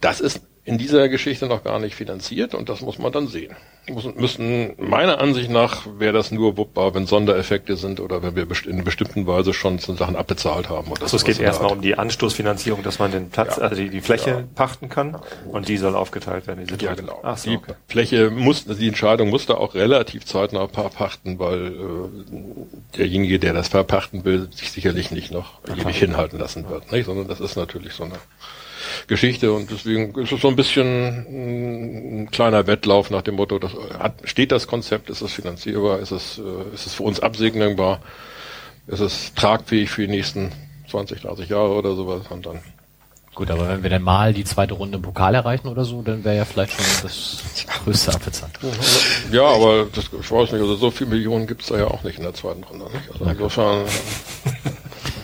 Das 0.00 0.22
ist 0.22 0.40
in 0.64 0.76
dieser 0.76 1.08
Geschichte 1.08 1.46
noch 1.46 1.64
gar 1.64 1.78
nicht 1.78 1.94
finanziert 1.94 2.54
und 2.54 2.68
das 2.68 2.82
muss 2.82 2.98
man 2.98 3.12
dann 3.12 3.28
sehen. 3.28 3.54
Muss, 3.88 4.04
müssen 4.14 4.74
meiner 4.76 5.18
Ansicht 5.18 5.50
nach 5.50 5.86
wäre 5.98 6.12
das 6.12 6.30
nur 6.30 6.58
wuppbar, 6.58 6.94
wenn 6.94 7.06
Sondereffekte 7.06 7.76
sind 7.76 7.98
oder 7.98 8.22
wenn 8.22 8.36
wir 8.36 8.46
in 8.66 8.84
bestimmten 8.84 9.26
Weise 9.26 9.54
schon 9.54 9.78
Sachen 9.78 10.16
abbezahlt 10.16 10.68
haben. 10.68 10.92
Oder 10.92 11.02
also 11.02 11.16
es 11.16 11.24
geht 11.24 11.40
erstmal 11.40 11.72
um 11.72 11.80
die 11.80 11.96
Anstoßfinanzierung, 11.96 12.82
dass 12.82 12.98
man 12.98 13.10
den 13.10 13.30
Platz, 13.30 13.56
ja. 13.56 13.62
also 13.62 13.76
die, 13.76 13.88
die 13.88 14.02
Fläche 14.02 14.30
ja. 14.30 14.44
pachten 14.54 14.90
kann 14.90 15.18
und 15.50 15.68
die 15.68 15.78
soll 15.78 15.96
aufgeteilt 15.96 16.46
werden. 16.46 16.66
Diese 16.66 16.84
ja, 16.84 16.94
genau. 16.94 17.20
Ach 17.22 17.38
so, 17.38 17.50
die 17.50 17.56
okay. 17.56 17.72
Fläche 17.88 18.30
muss, 18.30 18.66
die 18.66 18.88
Entscheidung 18.88 19.30
muss 19.30 19.46
da 19.46 19.54
auch 19.54 19.74
relativ 19.74 20.26
zeitnah 20.26 20.66
pachten, 20.66 21.38
weil 21.38 21.68
äh, 21.68 22.98
derjenige, 22.98 23.38
der 23.38 23.54
das 23.54 23.68
verpachten 23.68 24.26
will, 24.26 24.48
sich 24.52 24.70
sicherlich 24.70 25.10
nicht 25.10 25.32
noch 25.32 25.54
ewig 25.66 25.96
hinhalten 25.96 26.38
lassen 26.38 26.68
wird, 26.68 26.92
nicht? 26.92 27.06
sondern 27.06 27.28
das 27.28 27.40
ist 27.40 27.56
natürlich 27.56 27.94
so 27.94 28.04
eine 28.04 28.14
Geschichte 29.10 29.52
und 29.52 29.72
deswegen 29.72 30.14
ist 30.14 30.30
es 30.30 30.40
so 30.40 30.46
ein 30.46 30.54
bisschen 30.54 32.22
ein 32.22 32.30
kleiner 32.30 32.68
Wettlauf 32.68 33.10
nach 33.10 33.22
dem 33.22 33.34
Motto, 33.34 33.58
das 33.58 33.72
hat, 33.98 34.14
steht 34.22 34.52
das 34.52 34.68
Konzept, 34.68 35.10
ist 35.10 35.20
es 35.20 35.32
finanzierbar, 35.32 35.98
ist 35.98 36.12
es, 36.12 36.38
äh, 36.38 36.74
ist 36.74 36.86
es 36.86 36.94
für 36.94 37.02
uns 37.02 37.18
absegnbar, 37.18 38.00
ist 38.86 39.00
es 39.00 39.34
tragfähig 39.34 39.90
für 39.90 40.06
die 40.06 40.12
nächsten 40.12 40.52
20, 40.88 41.22
30 41.22 41.48
Jahre 41.48 41.74
oder 41.74 41.96
sowas 41.96 42.22
und 42.30 42.46
dann 42.46 42.60
Gut, 43.34 43.48
aber 43.50 43.68
wenn 43.68 43.82
wir 43.82 43.90
dann 43.90 44.02
mal 44.02 44.34
die 44.34 44.44
zweite 44.44 44.74
Runde 44.74 44.96
im 44.96 45.02
Pokal 45.02 45.34
erreichen 45.34 45.68
oder 45.68 45.84
so, 45.84 46.02
dann 46.02 46.24
wäre 46.24 46.36
ja 46.36 46.44
vielleicht 46.44 46.72
schon 46.72 46.84
das 47.02 47.42
größte 47.84 48.12
Apfelzeit. 48.12 48.50
Ja, 49.32 49.44
aber 49.44 49.86
das, 49.92 50.06
ich 50.06 50.30
weiß 50.30 50.52
nicht, 50.52 50.60
also 50.60 50.74
so 50.74 50.90
viele 50.90 51.10
Millionen 51.10 51.46
gibt's 51.46 51.68
da 51.68 51.78
ja 51.78 51.86
auch 51.86 52.02
nicht 52.02 52.18
in 52.18 52.24
der 52.24 52.34
zweiten 52.34 52.64
Runde. 52.64 52.86
Nicht? 52.86 53.10
Also 53.12 53.24
insofern 53.24 53.84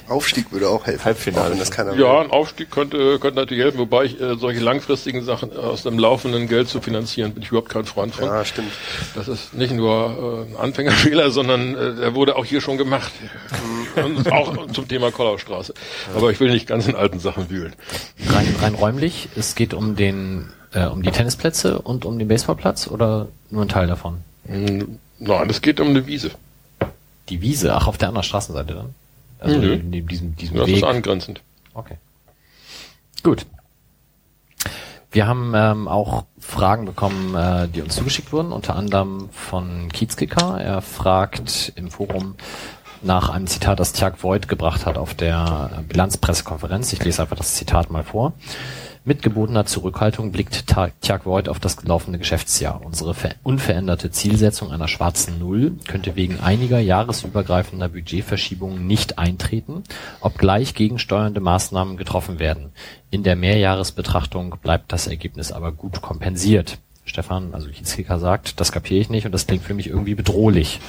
Aufstieg 0.09 0.53
würde 0.53 0.69
auch 0.69 0.87
helfen. 0.87 1.05
Halbfinale. 1.05 1.53
Wenn 1.53 1.59
das 1.59 1.71
keiner 1.71 1.95
ja, 1.95 2.21
ein 2.21 2.31
Aufstieg 2.31 2.71
könnte, 2.71 3.19
könnte 3.19 3.41
natürlich 3.41 3.63
helfen, 3.63 3.79
wobei 3.79 4.05
ich 4.05 4.21
äh, 4.21 4.37
solche 4.37 4.61
langfristigen 4.61 5.25
Sachen 5.25 5.57
aus 5.57 5.83
dem 5.83 5.99
laufenden 5.99 6.49
Geld 6.49 6.69
zu 6.69 6.81
finanzieren, 6.81 7.33
bin 7.33 7.43
ich 7.43 7.49
überhaupt 7.49 7.69
kein 7.69 7.85
Freund 7.85 8.15
von. 8.15 8.25
Ja, 8.25 8.45
stimmt. 8.45 8.73
Das 9.15 9.29
ist 9.29 9.55
nicht 9.55 9.73
nur 9.73 10.47
äh, 10.49 10.53
ein 10.53 10.57
Anfängerfehler, 10.57 11.31
sondern 11.31 11.75
äh, 11.75 11.95
der 11.97 12.15
wurde 12.15 12.37
auch 12.37 12.45
hier 12.45 12.61
schon 12.61 12.79
gemacht. 12.79 13.13
Und 13.97 14.31
auch 14.31 14.67
zum 14.73 14.89
Thema 14.89 15.11
Kollaustraße. 15.11 15.75
Aber 16.15 16.31
ich 16.31 16.39
will 16.41 16.51
nicht 16.51 16.67
ganz 16.67 16.87
in 16.87 16.95
alten 16.95 17.19
Sachen 17.19 17.49
wühlen. 17.49 17.75
Rein, 18.29 18.55
rein 18.61 18.75
räumlich, 18.75 19.29
es 19.37 19.55
geht 19.55 19.73
um 19.73 19.97
den 19.97 20.51
äh, 20.77 20.87
um 20.87 21.03
die 21.03 21.11
Tennisplätze 21.11 21.79
und 21.79 22.05
um 22.05 22.19
den 22.19 22.29
Baseballplatz 22.29 22.89
oder 22.89 23.29
nur 23.51 23.63
ein 23.63 23.69
Teil 23.69 23.87
davon? 23.87 24.19
Hm, 24.47 24.99
nein, 25.19 25.51
es 25.51 25.63
geht 25.63 25.81
um 25.81 25.89
eine 25.89 26.07
Wiese. 26.07 26.31
Die 27.29 27.41
Wiese, 27.41 27.75
ach, 27.75 27.87
auf 27.87 27.99
der 27.99 28.09
anderen 28.09 28.25
Straßenseite 28.25 28.75
dann? 28.75 28.95
Also 29.39 29.59
mhm. 29.59 29.91
neben 29.91 30.09
diesem, 30.09 30.37
diesem 30.37 30.57
das 30.57 30.67
Weg. 30.67 30.77
ist 30.77 30.85
angrenzend. 30.85 31.43
Okay. 31.75 31.97
Gut. 33.23 33.47
Wir 35.11 35.27
haben 35.27 35.53
ähm, 35.55 35.89
auch 35.89 36.25
Fragen 36.39 36.85
bekommen, 36.85 37.35
äh, 37.35 37.69
die 37.69 37.81
uns 37.81 37.97
zugeschickt 37.97 38.33
wurden, 38.33 38.53
unter 38.53 38.77
anderem 38.77 39.29
von 39.31 39.91
Kiezkicker. 39.93 40.61
Er 40.61 40.83
fragt 40.83 41.73
im 41.77 41.91
Forum 41.91 42.35
nach 43.03 43.31
einem 43.31 43.47
Zitat, 43.47 43.81
das 43.81 43.93
Tjag 43.93 44.23
Voigt 44.23 44.49
gebracht 44.49 44.85
hat 44.85 44.99
auf 44.99 45.15
der 45.15 45.85
Bilanzpressekonferenz. 45.89 46.93
Ich 46.93 47.05
lese 47.05 47.23
einfach 47.23 47.37
das 47.37 47.55
Zitat 47.55 47.91
mal 47.91 48.05
vor. 48.05 48.35
Mit 49.09 49.23
gebotener 49.23 49.67
Zurückhaltung 49.67 50.33
blickt 50.33 50.67
Tjag 50.67 51.27
Voigt 51.27 51.49
auf 51.49 51.61
das 51.61 51.85
laufende 51.85 52.19
Geschäftsjahr. 52.19 52.85
Unsere 52.85 53.15
unveränderte 53.45 54.11
Zielsetzung 54.11 54.73
einer 54.73 54.89
schwarzen 54.89 55.39
Null 55.39 55.77
könnte 55.87 56.17
wegen 56.17 56.41
einiger 56.41 56.81
jahresübergreifender 56.81 57.89
Budgetverschiebungen 57.89 58.85
nicht 58.85 59.17
eintreten, 59.17 59.85
obgleich 60.21 60.75
gegensteuernde 60.75 61.39
Maßnahmen 61.39 61.97
getroffen 61.97 62.41
werden. 62.41 62.73
In 63.13 63.23
der 63.23 63.37
Mehrjahresbetrachtung 63.37 64.57
bleibt 64.61 64.91
das 64.91 65.07
Ergebnis 65.07 65.53
aber 65.53 65.71
gut 65.71 66.03
kompensiert. 66.03 66.79
Stefan, 67.05 67.55
also 67.55 67.69
Hitzkicker 67.69 68.19
sagt, 68.19 68.59
das 68.59 68.73
kapiere 68.73 68.99
ich 68.99 69.09
nicht 69.09 69.25
und 69.25 69.31
das 69.31 69.47
klingt 69.47 69.63
für 69.63 69.75
mich 69.75 69.89
irgendwie 69.89 70.17
bedrohlich. 70.17 70.81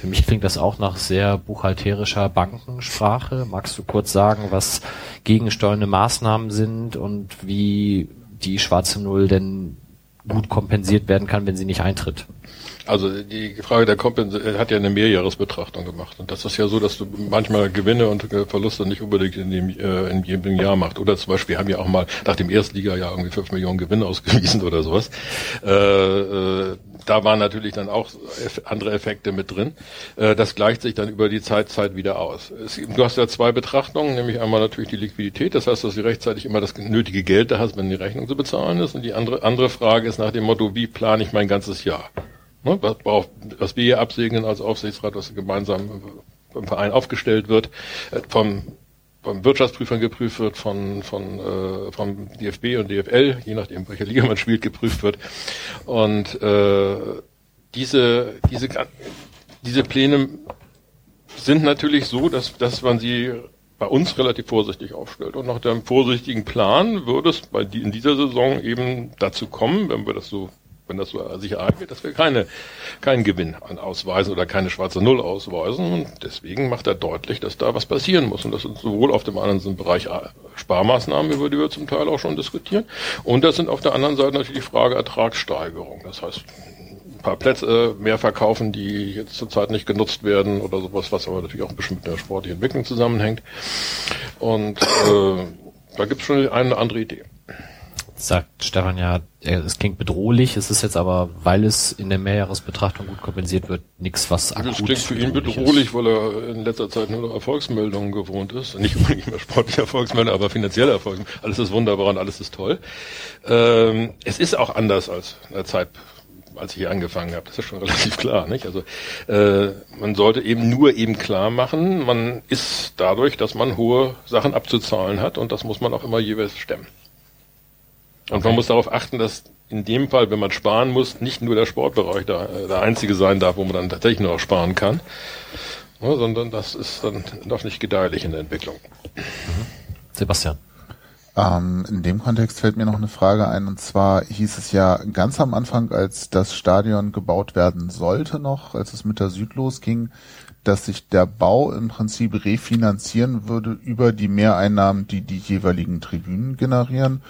Für 0.00 0.06
mich 0.06 0.24
klingt 0.24 0.44
das 0.44 0.58
auch 0.58 0.78
nach 0.78 0.96
sehr 0.96 1.38
buchhalterischer 1.38 2.28
Bankensprache. 2.28 3.46
Magst 3.50 3.76
du 3.76 3.82
kurz 3.82 4.12
sagen, 4.12 4.44
was 4.50 4.80
gegensteuernde 5.24 5.88
Maßnahmen 5.88 6.52
sind 6.52 6.94
und 6.94 7.44
wie 7.44 8.08
die 8.40 8.60
schwarze 8.60 9.02
Null 9.02 9.26
denn 9.26 9.76
gut 10.28 10.48
kompensiert 10.48 11.08
werden 11.08 11.26
kann, 11.26 11.46
wenn 11.46 11.56
sie 11.56 11.64
nicht 11.64 11.80
eintritt? 11.80 12.26
Also 12.88 13.22
die 13.22 13.54
Frage 13.56 13.84
der 13.84 13.96
Kompensation 13.96 14.58
hat 14.58 14.70
ja 14.70 14.78
eine 14.78 14.90
Mehrjahresbetrachtung 14.90 15.84
gemacht. 15.84 16.18
Und 16.18 16.30
das 16.30 16.44
ist 16.44 16.56
ja 16.56 16.68
so, 16.68 16.80
dass 16.80 16.96
du 16.96 17.06
manchmal 17.30 17.70
Gewinne 17.70 18.08
und 18.08 18.26
Verluste 18.48 18.86
nicht 18.86 19.02
unbedingt 19.02 19.36
in, 19.36 19.50
dem, 19.50 19.68
äh, 19.68 20.08
in 20.10 20.24
jedem 20.24 20.56
Jahr 20.56 20.76
macht. 20.76 20.98
Oder 20.98 21.16
zum 21.16 21.32
Beispiel 21.32 21.58
haben 21.58 21.68
ja 21.68 21.78
auch 21.78 21.86
mal 21.86 22.06
nach 22.26 22.36
dem 22.36 22.48
Erstliga-Jahr 22.48 23.10
irgendwie 23.10 23.30
fünf 23.30 23.52
Millionen 23.52 23.76
Gewinn 23.76 24.02
ausgewiesen 24.02 24.62
oder 24.62 24.82
sowas. 24.82 25.10
Äh, 25.64 25.70
äh, 25.70 26.76
da 27.04 27.24
waren 27.24 27.38
natürlich 27.38 27.74
dann 27.74 27.88
auch 27.88 28.10
andere 28.64 28.92
Effekte 28.92 29.32
mit 29.32 29.54
drin. 29.54 29.72
Äh, 30.16 30.34
das 30.34 30.54
gleicht 30.54 30.82
sich 30.82 30.94
dann 30.94 31.08
über 31.08 31.28
die 31.28 31.42
Zeit, 31.42 31.68
Zeit 31.68 31.94
wieder 31.94 32.18
aus. 32.18 32.50
Es, 32.50 32.76
du 32.76 33.04
hast 33.04 33.16
ja 33.18 33.28
zwei 33.28 33.52
Betrachtungen, 33.52 34.14
nämlich 34.14 34.40
einmal 34.40 34.60
natürlich 34.60 34.90
die 34.90 34.96
Liquidität, 34.96 35.54
das 35.54 35.66
heißt, 35.66 35.84
dass 35.84 35.94
du 35.94 36.04
rechtzeitig 36.04 36.46
immer 36.46 36.60
das 36.60 36.76
nötige 36.76 37.22
Geld 37.22 37.50
da 37.50 37.58
hast, 37.58 37.76
wenn 37.76 37.90
die 37.90 37.96
Rechnung 37.96 38.28
zu 38.28 38.36
bezahlen 38.36 38.78
ist. 38.80 38.94
Und 38.94 39.02
die 39.02 39.12
andere, 39.12 39.42
andere 39.42 39.68
Frage 39.68 40.08
ist 40.08 40.18
nach 40.18 40.32
dem 40.32 40.44
Motto, 40.44 40.74
wie 40.74 40.86
plane 40.86 41.22
ich 41.22 41.32
mein 41.32 41.48
ganzes 41.48 41.84
Jahr? 41.84 42.10
Ne, 42.64 42.78
was, 42.80 43.28
was 43.58 43.76
wir 43.76 43.84
hier 43.84 44.00
absegnen 44.00 44.44
als 44.44 44.60
Aufsichtsrat, 44.60 45.14
was 45.14 45.34
gemeinsam 45.34 46.02
im 46.54 46.66
Verein 46.66 46.90
aufgestellt 46.90 47.48
wird, 47.48 47.70
äh, 48.10 48.20
vom 48.28 48.62
vom 49.22 49.44
Wirtschaftsprüfern 49.44 50.00
geprüft 50.00 50.38
wird, 50.38 50.56
von, 50.56 51.02
von 51.02 51.38
äh, 51.38 51.92
vom 51.92 52.28
DFB 52.40 52.78
und 52.78 52.90
DFL, 52.90 53.42
je 53.44 53.54
nachdem 53.54 53.88
welcher 53.88 54.04
Liga 54.04 54.24
man 54.24 54.36
spielt, 54.36 54.62
geprüft 54.62 55.02
wird. 55.02 55.18
Und 55.84 56.40
äh, 56.40 56.96
diese, 57.74 58.34
diese, 58.50 58.68
diese 59.62 59.82
Pläne 59.82 60.28
sind 61.36 61.62
natürlich 61.62 62.06
so, 62.06 62.28
dass, 62.28 62.56
dass 62.56 62.82
man 62.82 62.98
sie 62.98 63.34
bei 63.78 63.86
uns 63.86 64.16
relativ 64.18 64.46
vorsichtig 64.46 64.92
aufstellt. 64.92 65.36
Und 65.36 65.46
nach 65.46 65.60
dem 65.60 65.82
vorsichtigen 65.82 66.44
Plan 66.44 67.06
würde 67.06 67.30
es 67.30 67.42
bei 67.42 67.64
die, 67.64 67.82
in 67.82 67.92
dieser 67.92 68.16
Saison 68.16 68.62
eben 68.62 69.12
dazu 69.18 69.46
kommen, 69.46 69.88
wenn 69.88 70.06
wir 70.06 70.14
das 70.14 70.28
so 70.28 70.50
wenn 70.88 70.96
das 70.96 71.10
so 71.10 71.38
sich 71.38 71.52
ereignet, 71.52 71.90
dass 71.90 72.02
wir 72.02 72.12
keine, 72.12 72.46
keinen 73.00 73.24
Gewinn 73.24 73.54
ausweisen 73.54 74.32
oder 74.32 74.46
keine 74.46 74.70
schwarze 74.70 75.02
Null 75.02 75.20
ausweisen. 75.20 75.92
Und 75.92 76.06
deswegen 76.22 76.68
macht 76.68 76.86
er 76.86 76.94
deutlich, 76.94 77.40
dass 77.40 77.58
da 77.58 77.74
was 77.74 77.86
passieren 77.86 78.26
muss. 78.26 78.44
Und 78.44 78.52
das 78.52 78.62
sind 78.62 78.78
sowohl 78.78 79.12
auf 79.12 79.24
dem 79.24 79.38
anderen 79.38 79.76
Bereich 79.76 80.08
Sparmaßnahmen, 80.56 81.32
über 81.32 81.50
die 81.50 81.58
wir 81.58 81.70
zum 81.70 81.86
Teil 81.86 82.08
auch 82.08 82.18
schon 82.18 82.36
diskutieren. 82.36 82.84
Und 83.24 83.44
das 83.44 83.56
sind 83.56 83.68
auf 83.68 83.80
der 83.80 83.94
anderen 83.94 84.16
Seite 84.16 84.32
natürlich 84.32 84.64
die 84.64 84.70
Frage 84.70 84.94
Ertragssteigerung. 84.94 86.00
Das 86.04 86.22
heißt, 86.22 86.44
ein 87.18 87.22
paar 87.22 87.36
Plätze 87.36 87.94
mehr 87.98 88.18
verkaufen, 88.18 88.72
die 88.72 89.12
jetzt 89.12 89.34
zurzeit 89.34 89.70
nicht 89.70 89.86
genutzt 89.86 90.22
werden 90.22 90.60
oder 90.60 90.80
sowas, 90.80 91.12
was 91.12 91.28
aber 91.28 91.42
natürlich 91.42 91.62
auch 91.62 91.70
ein 91.70 91.76
bisschen 91.76 91.96
mit 91.96 92.06
der 92.06 92.16
sportlichen 92.16 92.56
Entwicklung 92.56 92.84
zusammenhängt. 92.84 93.42
Und 94.38 94.80
äh, 94.80 95.46
da 95.96 96.04
gibt 96.04 96.20
es 96.20 96.26
schon 96.26 96.48
eine 96.48 96.76
andere 96.76 97.00
Idee 97.00 97.24
sagt 98.20 98.64
Stefan 98.64 98.98
ja, 98.98 99.20
es 99.40 99.78
klingt 99.78 99.98
bedrohlich, 99.98 100.56
es 100.56 100.70
ist 100.70 100.82
jetzt 100.82 100.96
aber, 100.96 101.30
weil 101.42 101.64
es 101.64 101.92
in 101.92 102.08
der 102.08 102.18
Mehrjahresbetrachtung 102.18 103.06
gut 103.06 103.22
kompensiert 103.22 103.68
wird, 103.68 103.82
nichts, 103.98 104.30
was 104.30 104.52
akut 104.52 104.72
Das 104.72 104.76
klingt 104.78 104.98
für 104.98 105.14
ihn 105.14 105.32
bedrohlich, 105.32 105.86
ist. 105.86 105.94
weil 105.94 106.06
er 106.06 106.48
in 106.48 106.64
letzter 106.64 106.90
Zeit 106.90 107.10
nur 107.10 107.22
noch 107.22 107.34
Erfolgsmeldungen 107.34 108.12
gewohnt 108.12 108.52
ist. 108.52 108.78
Nicht 108.78 108.96
unbedingt 108.96 109.28
mehr 109.28 109.38
sportliche 109.38 109.82
Erfolgsmeldungen, 109.82 110.34
aber 110.34 110.50
finanzielle 110.50 110.92
Erfolgsmeldungen. 110.92 111.42
Alles 111.44 111.58
ist 111.58 111.70
wunderbar 111.70 112.06
und 112.06 112.18
alles 112.18 112.40
ist 112.40 112.54
toll. 112.54 112.78
Ähm, 113.46 114.14
es 114.24 114.38
ist 114.38 114.58
auch 114.58 114.74
anders 114.74 115.08
als 115.08 115.36
in 115.48 115.54
der 115.54 115.64
Zeit, 115.64 115.88
als 116.56 116.72
ich 116.72 116.78
hier 116.78 116.90
angefangen 116.90 117.34
habe. 117.34 117.46
Das 117.46 117.58
ist 117.58 117.66
schon 117.66 117.78
relativ 117.82 118.16
klar. 118.16 118.48
Nicht? 118.48 118.66
Also 118.66 118.82
äh, 119.28 119.72
man 119.98 120.14
sollte 120.16 120.40
eben 120.40 120.68
nur 120.68 120.94
eben 120.94 121.16
klar 121.16 121.50
machen, 121.50 122.04
man 122.04 122.42
ist 122.48 122.94
dadurch, 122.96 123.36
dass 123.36 123.54
man 123.54 123.76
hohe 123.76 124.14
Sachen 124.26 124.54
abzuzahlen 124.54 125.20
hat 125.20 125.38
und 125.38 125.52
das 125.52 125.62
muss 125.62 125.80
man 125.80 125.94
auch 125.94 126.02
immer 126.02 126.18
jeweils 126.18 126.56
stemmen. 126.58 126.86
Und 128.30 128.38
okay. 128.38 128.48
man 128.48 128.54
muss 128.56 128.66
darauf 128.66 128.92
achten, 128.92 129.18
dass 129.18 129.44
in 129.68 129.84
dem 129.84 130.08
Fall, 130.08 130.30
wenn 130.30 130.38
man 130.38 130.50
sparen 130.50 130.90
muss, 130.90 131.20
nicht 131.20 131.42
nur 131.42 131.54
der 131.54 131.66
Sportbereich 131.66 132.26
der, 132.26 132.46
der 132.68 132.80
einzige 132.82 133.14
sein 133.14 133.40
darf, 133.40 133.56
wo 133.56 133.64
man 133.64 133.74
dann 133.74 133.88
tatsächlich 133.88 134.20
nur 134.20 134.32
noch 134.32 134.40
sparen 134.40 134.74
kann, 134.74 135.00
ja, 136.00 136.14
sondern 136.16 136.50
das 136.50 136.74
ist 136.74 137.04
dann 137.04 137.24
doch 137.44 137.64
nicht 137.64 137.80
gedeihlich 137.80 138.24
in 138.24 138.30
der 138.30 138.40
Entwicklung. 138.40 138.76
Sebastian. 140.12 140.58
Ähm, 141.36 141.84
in 141.88 142.02
dem 142.02 142.18
Kontext 142.18 142.60
fällt 142.60 142.76
mir 142.76 142.86
noch 142.86 142.96
eine 142.96 143.08
Frage 143.08 143.46
ein, 143.48 143.68
und 143.68 143.78
zwar 143.78 144.24
hieß 144.24 144.58
es 144.58 144.72
ja 144.72 144.96
ganz 145.12 145.40
am 145.40 145.54
Anfang, 145.54 145.92
als 145.92 146.30
das 146.30 146.54
Stadion 146.54 147.12
gebaut 147.12 147.54
werden 147.54 147.90
sollte 147.90 148.40
noch, 148.40 148.74
als 148.74 148.92
es 148.92 149.04
mit 149.04 149.20
der 149.20 149.30
Süd 149.30 149.54
losging, 149.54 150.10
dass 150.64 150.86
sich 150.86 151.08
der 151.08 151.26
Bau 151.26 151.72
im 151.72 151.88
Prinzip 151.88 152.44
refinanzieren 152.44 153.48
würde 153.48 153.78
über 153.84 154.12
die 154.12 154.28
Mehreinnahmen, 154.28 155.06
die 155.06 155.20
die 155.20 155.38
jeweiligen 155.38 156.00
Tribünen 156.00 156.56
generieren. 156.56 157.22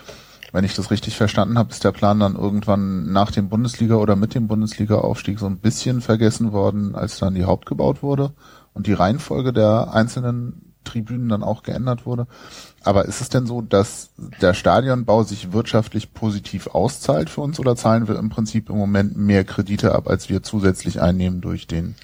Wenn 0.53 0.65
ich 0.65 0.75
das 0.75 0.91
richtig 0.91 1.17
verstanden 1.17 1.59
habe, 1.59 1.71
ist 1.71 1.85
der 1.85 1.93
Plan 1.93 2.21
dann 2.21 2.35
irgendwann 2.35 3.13
nach 3.13 3.31
dem 3.31 3.49
Bundesliga 3.49 3.97
oder 3.97 4.17
mit 4.17 4.35
dem 4.35 4.49
Bundesliga-Aufstieg 4.49 5.39
so 5.39 5.47
ein 5.47 5.59
bisschen 5.59 6.01
vergessen 6.01 6.53
worden, 6.53 6.95
als 6.95 7.19
dann 7.19 7.35
die 7.35 7.45
Haupt 7.45 7.67
gebaut 7.67 8.03
wurde 8.03 8.33
und 8.73 8.87
die 8.87 8.95
Reihenfolge 8.95 9.53
der 9.53 9.93
einzelnen 9.93 10.69
Tribünen 10.85 11.29
dann 11.29 11.43
auch 11.43 11.63
geändert 11.63 12.07
wurde. 12.07 12.27
Aber 12.83 13.05
ist 13.05 13.21
es 13.21 13.29
denn 13.29 13.47
so, 13.47 13.61
dass 13.61 14.11
der 14.41 14.55
Stadionbau 14.55 15.23
sich 15.23 15.53
wirtschaftlich 15.53 16.15
positiv 16.15 16.69
auszahlt 16.69 17.29
für 17.29 17.43
uns 17.43 17.61
oder 17.61 17.77
zahlen 17.77 18.09
wir 18.09 18.19
im 18.19 18.31
Prinzip 18.31 18.71
im 18.71 18.79
Moment 18.79 19.17
mehr 19.17 19.45
Kredite 19.45 19.95
ab, 19.95 20.09
als 20.09 20.31
wir 20.31 20.43
zusätzlich 20.43 21.03
einnehmen 21.03 21.43
durch 21.43 21.67
den 21.67 21.95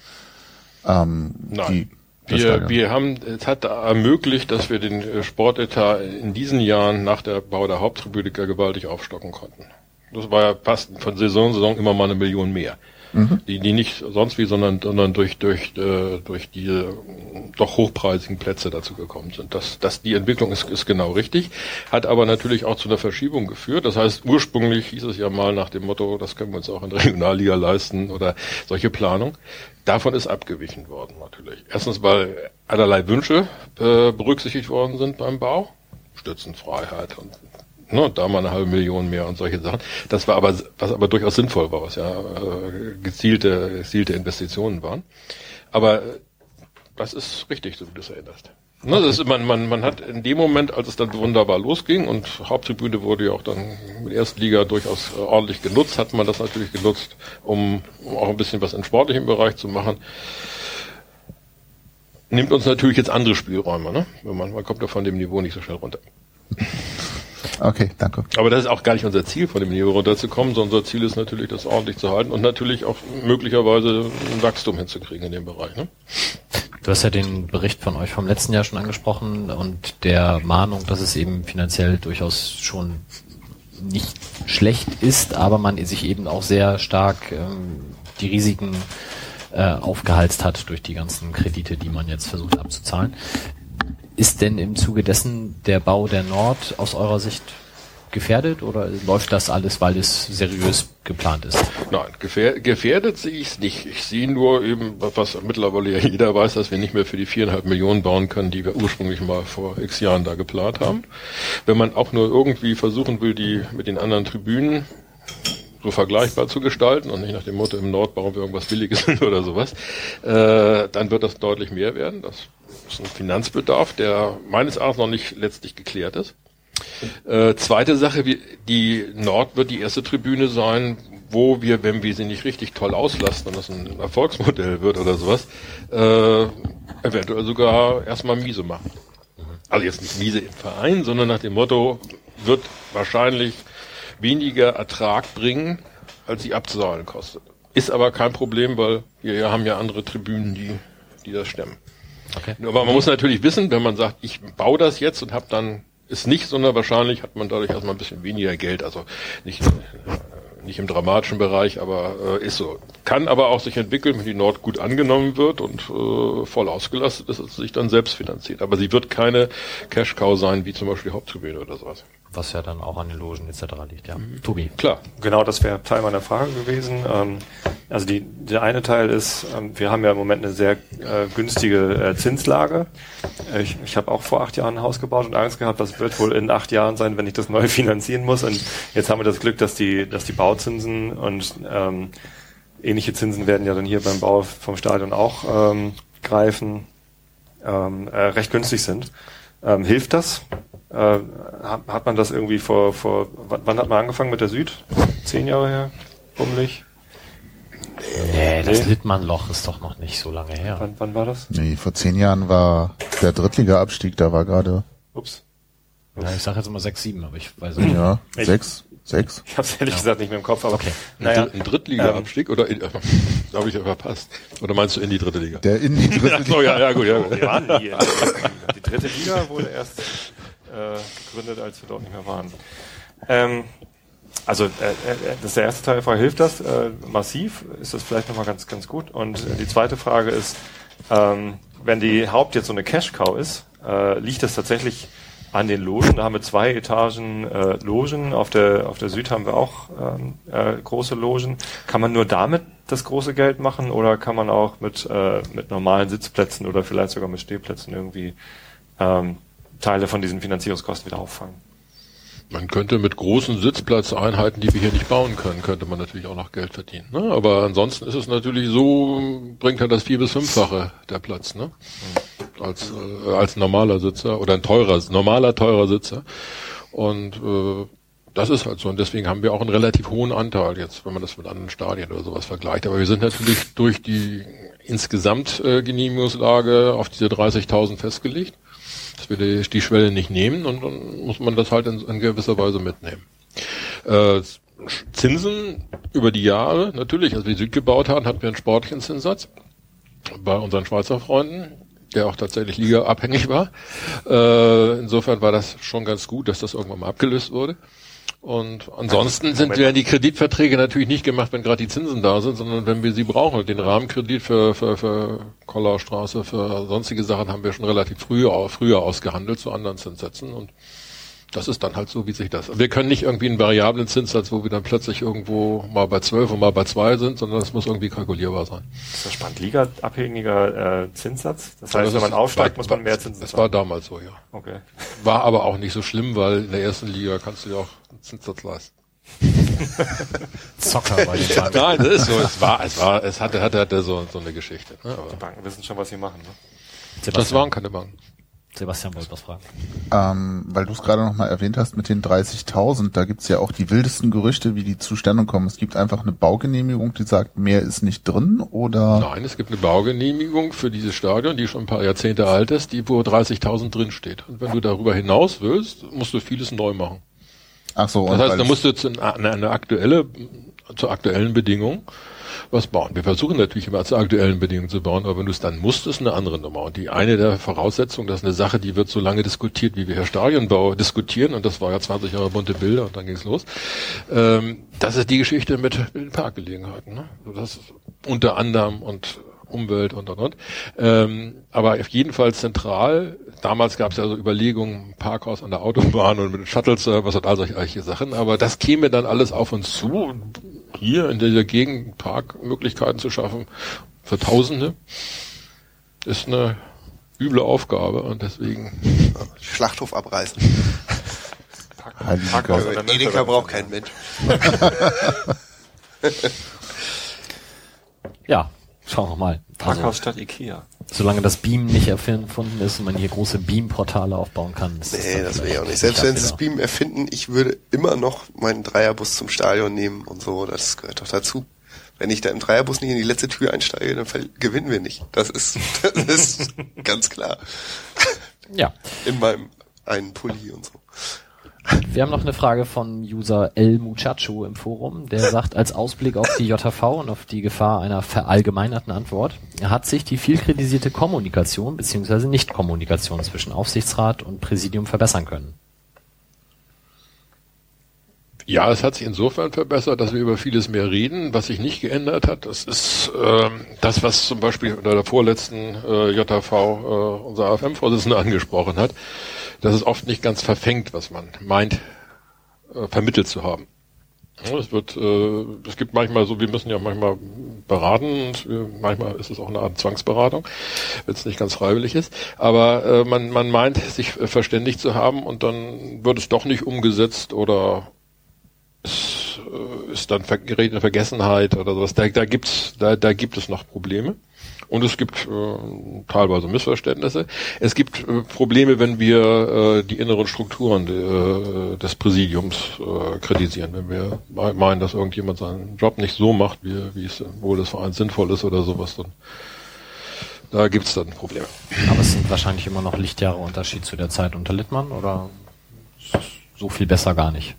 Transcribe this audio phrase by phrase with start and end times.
[0.85, 1.65] ähm, Nein.
[1.71, 1.89] die
[2.27, 7.21] wir, wir haben, es hat ermöglicht, dass wir den äh, Sportetat in diesen Jahren nach
[7.21, 9.65] der Bau der Haupttribüne gewaltig aufstocken konnten.
[10.13, 12.77] Das war ja fast von Saison zu Saison immer mal eine Million mehr.
[13.15, 13.39] Mhm.
[13.47, 16.93] Die, die nicht sonst wie, sondern, sondern durch, durch, äh, durch die äh,
[17.55, 19.55] doch hochpreisigen Plätze dazu gekommen sind.
[19.55, 21.49] Das, das, die Entwicklung ist, ist genau richtig,
[21.91, 23.85] hat aber natürlich auch zu einer Verschiebung geführt.
[23.85, 26.83] Das heißt, ursprünglich hieß es ja mal nach dem Motto, das können wir uns auch
[26.83, 28.35] in der Regionalliga leisten oder
[28.67, 29.37] solche Planung.
[29.85, 31.63] Davon ist abgewichen worden natürlich.
[31.69, 33.47] Erstens, weil allerlei Wünsche
[33.79, 35.69] äh, berücksichtigt worden sind beim Bau.
[36.15, 37.31] Stützenfreiheit und
[37.91, 39.79] ne, da mal eine halbe Million mehr und solche Sachen.
[40.09, 45.03] Das war aber, was aber durchaus sinnvoll war, was ja äh, gezielte, gezielte Investitionen waren.
[45.71, 46.01] Aber
[46.95, 48.51] das ist richtig, so wie du es erinnerst.
[48.83, 52.07] Ne, das ist, man, man, man hat in dem Moment, als es dann wunderbar losging
[52.07, 53.57] und Haupttribüne wurde ja auch dann
[54.03, 58.61] mit Erstliga durchaus äh, ordentlich genutzt, hat man das natürlich genutzt, um, auch ein bisschen
[58.61, 59.97] was im sportlichen Bereich zu machen.
[62.29, 64.05] Nimmt uns natürlich jetzt andere Spielräume, ne?
[64.23, 65.99] Wenn man, man kommt ja von dem Niveau nicht so schnell runter.
[67.59, 68.25] Okay, danke.
[68.37, 71.03] Aber das ist auch gar nicht unser Ziel, von dem Niveau runterzukommen, sondern unser Ziel
[71.03, 75.45] ist natürlich, das ordentlich zu halten und natürlich auch möglicherweise ein Wachstum hinzukriegen in dem
[75.45, 75.75] Bereich.
[75.75, 75.87] Ne?
[76.83, 80.85] Du hast ja den Bericht von euch vom letzten Jahr schon angesprochen und der Mahnung,
[80.85, 82.99] dass es eben finanziell durchaus schon
[83.81, 87.81] nicht schlecht ist, aber man sich eben auch sehr stark ähm,
[88.21, 88.75] die Risiken
[89.51, 93.13] äh, aufgehalst hat durch die ganzen Kredite, die man jetzt versucht abzuzahlen.
[94.17, 97.43] Ist denn im Zuge dessen der Bau der Nord aus eurer Sicht
[98.11, 101.57] gefährdet oder läuft das alles, weil es seriös geplant ist?
[101.91, 103.85] Nein, gefährdet, gefährdet sehe ich es nicht.
[103.85, 107.25] Ich sehe nur eben, was mittlerweile ja jeder weiß, dass wir nicht mehr für die
[107.25, 111.03] viereinhalb Millionen bauen können, die wir ursprünglich mal vor x Jahren da geplant haben.
[111.65, 114.85] Wenn man auch nur irgendwie versuchen will, die mit den anderen Tribünen
[115.83, 119.07] so vergleichbar zu gestalten und nicht nach dem Motto, im Nord bauen wir irgendwas Billiges
[119.21, 119.73] oder sowas,
[120.23, 122.21] äh, dann wird das deutlich mehr werden.
[122.21, 122.47] Das
[122.87, 126.35] ist ein Finanzbedarf, der meines Erachtens noch nicht letztlich geklärt ist.
[127.25, 128.23] Äh, zweite Sache,
[128.67, 130.97] die Nord wird die erste Tribüne sein,
[131.29, 135.15] wo wir, wenn wir sie nicht richtig toll auslasten und das ein Erfolgsmodell wird oder
[135.15, 135.47] sowas,
[135.91, 136.43] äh,
[137.07, 138.91] eventuell sogar erstmal miese machen.
[139.69, 141.99] Also jetzt nicht miese im Verein, sondern nach dem Motto,
[142.43, 143.53] wird wahrscheinlich
[144.19, 145.79] weniger Ertrag bringen,
[146.27, 147.41] als sie abzahlen kostet.
[147.73, 150.71] Ist aber kein Problem, weil wir haben ja andere Tribünen, die,
[151.25, 151.77] die das stemmen.
[152.37, 152.55] Okay.
[152.61, 155.83] Aber man muss natürlich wissen, wenn man sagt, ich baue das jetzt und habe dann
[156.07, 158.83] ist nicht, sondern wahrscheinlich hat man dadurch erstmal ein bisschen weniger Geld.
[158.83, 159.05] Also
[159.43, 159.69] nicht, äh,
[160.63, 162.79] nicht im dramatischen Bereich, aber äh, ist so.
[163.05, 167.29] Kann aber auch sich entwickeln, wenn die Nord gut angenommen wird und äh, voll ausgelastet
[167.29, 168.61] ist, dass es sich dann selbst finanziert.
[168.61, 169.49] Aber sie wird keine
[169.89, 172.03] Cash-Cow sein, wie zum Beispiel die Haupttribüne oder sowas.
[172.35, 173.63] Was ja dann auch an den Logen etc.
[173.89, 174.17] liegt, ja.
[174.17, 174.41] Mhm.
[174.43, 174.69] Tobi.
[174.77, 174.99] Klar.
[175.21, 177.05] Genau, das wäre Teil meiner Frage gewesen.
[177.11, 177.37] Ähm,
[177.87, 181.27] Also die, der eine Teil ist, ähm, wir haben ja im Moment eine sehr äh,
[181.35, 182.87] günstige äh, Zinslage.
[183.53, 185.99] Äh, ich ich habe auch vor acht Jahren ein Haus gebaut und Angst gehabt, das
[185.99, 188.43] wird wohl in acht Jahren sein, wenn ich das neu finanzieren muss.
[188.43, 188.59] Und
[188.95, 192.09] jetzt haben wir das Glück, dass die, dass die Bauzinsen und ähm,
[192.81, 195.93] ähnliche Zinsen werden ja dann hier beim Bau vom Stadion auch ähm,
[196.23, 196.87] greifen,
[197.63, 199.11] ähm, äh, recht günstig sind.
[199.63, 200.41] Ähm, hilft das?
[200.95, 201.19] Äh,
[201.63, 204.71] hat, hat man das irgendwie vor, vor wann, hat man angefangen mit der Süd?
[205.25, 205.91] Zehn Jahre her?
[206.37, 206.83] Bummelig?
[208.33, 208.85] Nee, das Nee.
[208.89, 210.77] Littmannloch ist doch noch nicht so lange her.
[210.79, 211.49] Wann, wann war das?
[211.49, 215.43] Nee, vor zehn Jahren war der Drittliga-Abstieg, da war gerade, Ups.
[216.21, 217.93] Ja, ich sage jetzt immer sechs, sieben, aber ich weiß nicht.
[217.93, 219.43] ja, Ich- sechs, sechs.
[219.45, 220.91] Ich habe es ehrlich gesagt nicht mehr im Kopf, aber Okay.
[221.19, 222.89] naja, Ein Drittliga-Abstieg oder in, da
[223.53, 224.29] habe ich ja verpasst.
[224.61, 225.59] Oder meinst du in die dritte Liga?
[225.59, 227.19] Der in die dritte Ach so, ja, ja, gut, ja.
[227.19, 227.31] gut.
[227.31, 227.59] Liga.
[228.75, 230.01] Die dritte Liga wurde erst
[230.75, 232.51] äh, gegründet, als wir dort nicht mehr waren.
[233.29, 233.63] Ähm,
[234.45, 237.65] also äh, äh, das ist der erste Teil der Frage, hilft das äh, massiv?
[237.81, 239.11] Ist das vielleicht nochmal ganz, ganz gut?
[239.11, 240.57] Und äh, die zweite Frage ist,
[241.09, 245.07] ähm, wenn die Haupt jetzt so eine Cash-Cow ist, äh, liegt das tatsächlich
[245.51, 246.17] an den Logen?
[246.17, 248.33] Da haben wir zwei Etagen äh, Logen.
[248.33, 251.57] Auf der, auf der Süd haben wir auch ähm, äh, große Logen.
[251.87, 255.71] Kann man nur damit das große Geld machen oder kann man auch mit, äh, mit
[255.71, 258.33] normalen Sitzplätzen oder vielleicht sogar mit Stehplätzen irgendwie
[258.99, 259.37] ähm,
[259.79, 261.55] Teile von diesen Finanzierungskosten wieder auffangen?
[262.51, 266.35] Man könnte mit großen Sitzplatzeinheiten, die wir hier nicht bauen können, könnte man natürlich auch
[266.35, 267.07] noch Geld verdienen.
[267.11, 267.31] Ne?
[267.31, 271.71] Aber ansonsten ist es natürlich so, bringt er das vier bis fünffache der Platz, ne?
[272.59, 272.91] Als,
[273.25, 276.23] äh, als normaler Sitzer oder ein teurer, normaler teurer Sitzer.
[276.91, 277.87] Und äh,
[278.35, 278.89] das ist halt so.
[278.89, 281.69] Und deswegen haben wir auch einen relativ hohen Anteil jetzt, wenn man das mit anderen
[281.69, 282.85] Stadien oder sowas vergleicht.
[282.85, 284.43] Aber wir sind natürlich durch die
[284.83, 288.53] insgesamt äh, Genehmigungslage auf diese 30.000 festgelegt
[289.17, 292.19] dass wir die, die Schwelle nicht nehmen und dann muss man das halt in, in
[292.19, 293.23] gewisser Weise mitnehmen.
[294.05, 294.41] Äh,
[295.13, 299.47] Zinsen über die Jahre, natürlich, als wir Süd gebaut haben, hatten wir einen sportlichen Zinssatz
[300.43, 301.71] bei unseren Schweizer Freunden,
[302.13, 303.71] der auch tatsächlich ligaabhängig war.
[304.25, 307.77] Äh, insofern war das schon ganz gut, dass das irgendwann mal abgelöst wurde.
[308.45, 312.57] Und ansonsten sind wir die Kreditverträge natürlich nicht gemacht, wenn gerade die Zinsen da sind,
[312.57, 313.65] sondern wenn wir sie brauchen.
[313.65, 319.01] Den Rahmenkredit für, für, für Kollerstraße, für sonstige Sachen haben wir schon relativ früh, früher
[319.01, 320.69] ausgehandelt zu anderen Zinssätzen und
[321.51, 322.77] das ist dann halt so, wie sich das.
[322.77, 326.51] Wir können nicht irgendwie einen variablen Zinssatz, wo wir dann plötzlich irgendwo mal bei 12
[326.51, 328.83] und mal bei 2 sind, sondern das muss irgendwie kalkulierbar sein.
[329.13, 329.59] Ist das spannend?
[329.59, 331.77] Liga-abhängiger äh, Zinssatz?
[331.79, 334.19] Das heißt, Das wenn man aufsteigt, war- muss man mehr Zinsen Das war damals so,
[334.19, 334.31] ja.
[334.51, 334.79] Okay.
[335.23, 337.87] War aber auch nicht so schlimm, weil in der ersten Liga kannst du ja auch
[338.11, 338.95] einen Zinssatz leisten.
[340.77, 341.77] Zocker bei den Banken.
[341.77, 342.39] Nein, das ist so.
[342.39, 344.95] Es war, es war, es hatte, hatte, hatte so, so eine Geschichte.
[345.03, 345.11] Ne?
[345.17, 346.41] Aber Banken wissen schon, was sie machen.
[346.41, 347.31] Ne?
[347.33, 348.17] das waren keine Banken.
[348.77, 349.61] Sebastian wollte was fragen.
[350.11, 353.59] Ähm, weil du es gerade noch mal erwähnt hast mit den 30.000, da gibt's ja
[353.59, 355.67] auch die wildesten Gerüchte, wie die zustande kommen.
[355.67, 359.69] Es gibt einfach eine Baugenehmigung, die sagt, mehr ist nicht drin oder Nein, es gibt
[359.69, 363.89] eine Baugenehmigung für dieses Stadion, die schon ein paar Jahrzehnte alt ist, die wo 30.000
[363.89, 364.47] drin steht.
[364.47, 367.21] Und wenn du darüber hinaus willst, musst du vieles neu machen.
[367.95, 370.25] ach so, Das und heißt, da musst du jetzt in eine, eine aktuelle,
[370.95, 372.03] zur aktuellen Bedingung
[372.71, 373.11] was bauen.
[373.13, 376.07] Wir versuchen natürlich immer zur aktuellen Bedingung zu bauen, aber wenn du es dann musst,
[376.07, 376.83] ist eine andere Nummer.
[376.83, 380.07] Und die eine der Voraussetzungen, das ist eine Sache, die wird so lange diskutiert, wie
[380.07, 383.43] wir hier Stadionbau diskutieren, und das war ja 20 Jahre bunte Bilder und dann ging's
[383.43, 383.65] los.
[384.31, 387.13] Ähm, das ist die Geschichte mit, den Parkgelegenheiten.
[387.13, 387.29] Ne?
[387.55, 387.93] Das ist
[388.25, 390.57] unter anderem und Umwelt und und und.
[390.97, 393.37] Ähm, aber auf jeden Fall zentral.
[393.61, 397.57] Damals gab es ja so Überlegungen, Parkhaus an der Autobahn und mit Shuttle-Service und all
[397.57, 398.33] solche Sachen.
[398.33, 400.33] Aber das käme dann alles auf uns zu,
[400.99, 403.67] hier in dieser Gegend Parkmöglichkeiten zu schaffen
[404.23, 404.95] für Tausende.
[406.25, 406.77] Ist eine
[407.39, 408.91] üble Aufgabe und deswegen
[409.61, 410.61] Schlachthof abreißen.
[412.51, 414.11] Parkhaus Edeka braucht kein Mensch.
[418.47, 418.69] Ja,
[419.07, 419.61] schauen wir mal.
[419.77, 420.85] Parkhaus statt Ikea.
[421.11, 424.99] Solange das Beam nicht erfunden ist und man hier große Beam-Portale aufbauen kann.
[424.99, 425.99] ist Nee, das will ich auch nicht.
[425.99, 426.57] Selbst wenn sie das.
[426.57, 430.65] Beam erfinden, ich würde immer noch meinen Dreierbus zum Stadion nehmen und so.
[430.65, 431.65] Das gehört doch dazu.
[432.17, 434.25] Wenn ich da im Dreierbus nicht in die letzte Tür einsteige, dann
[434.59, 435.25] gewinnen wir nicht.
[435.31, 437.57] Das ist, das ist ganz klar.
[438.73, 438.93] Ja.
[439.25, 439.69] In meinem
[440.05, 441.01] einen Pulli und so.
[442.11, 446.37] Wir haben noch eine Frage von User El Muchacho im Forum, der sagt, als Ausblick
[446.37, 451.11] auf die JV und auf die Gefahr einer verallgemeinerten Antwort, hat sich die viel kritisierte
[451.11, 452.47] Kommunikation bzw.
[452.47, 455.73] Nichtkommunikation zwischen Aufsichtsrat und Präsidium verbessern können.
[458.67, 461.53] Ja, es hat sich insofern verbessert, dass wir über vieles mehr reden.
[461.53, 465.95] Was sich nicht geändert hat, das ist ähm, das, was zum Beispiel unter der vorletzten
[466.03, 469.11] äh, JV äh, unser AFM-Vorsitzender angesprochen hat,
[469.81, 471.99] dass es oft nicht ganz verfängt, was man meint,
[472.93, 473.87] äh, vermittelt zu haben.
[474.63, 477.37] Es wird, äh, es gibt manchmal so, wir müssen ja manchmal
[477.87, 480.65] beraten und äh, manchmal ist es auch eine Art Zwangsberatung,
[481.25, 482.33] wenn es nicht ganz freiwillig ist.
[482.57, 486.83] Aber äh, man, man meint, sich verständigt zu haben und dann wird es doch nicht
[486.83, 488.11] umgesetzt oder
[489.03, 489.59] es
[490.09, 492.13] äh, ist dann gerät in Vergessenheit oder sowas.
[492.13, 494.35] Da, da gibt's, da, da gibt es noch Probleme.
[494.95, 497.47] Und es gibt äh, teilweise Missverständnisse.
[497.81, 503.39] Es gibt äh, Probleme, wenn wir äh, die inneren Strukturen de, äh, des Präsidiums äh,
[503.39, 503.91] kritisieren.
[503.91, 504.39] Wenn wir
[504.73, 508.49] meinen, dass irgendjemand seinen Job nicht so macht, wie, wie es wohl des Vereins sinnvoll
[508.51, 509.25] ist oder sowas, dann
[510.71, 511.65] da gibt's dann Probleme.
[512.09, 515.49] Aber es sind wahrscheinlich immer noch Lichtjahre Unterschied zu der Zeit unter Littmann oder
[516.77, 517.75] so viel besser gar nicht?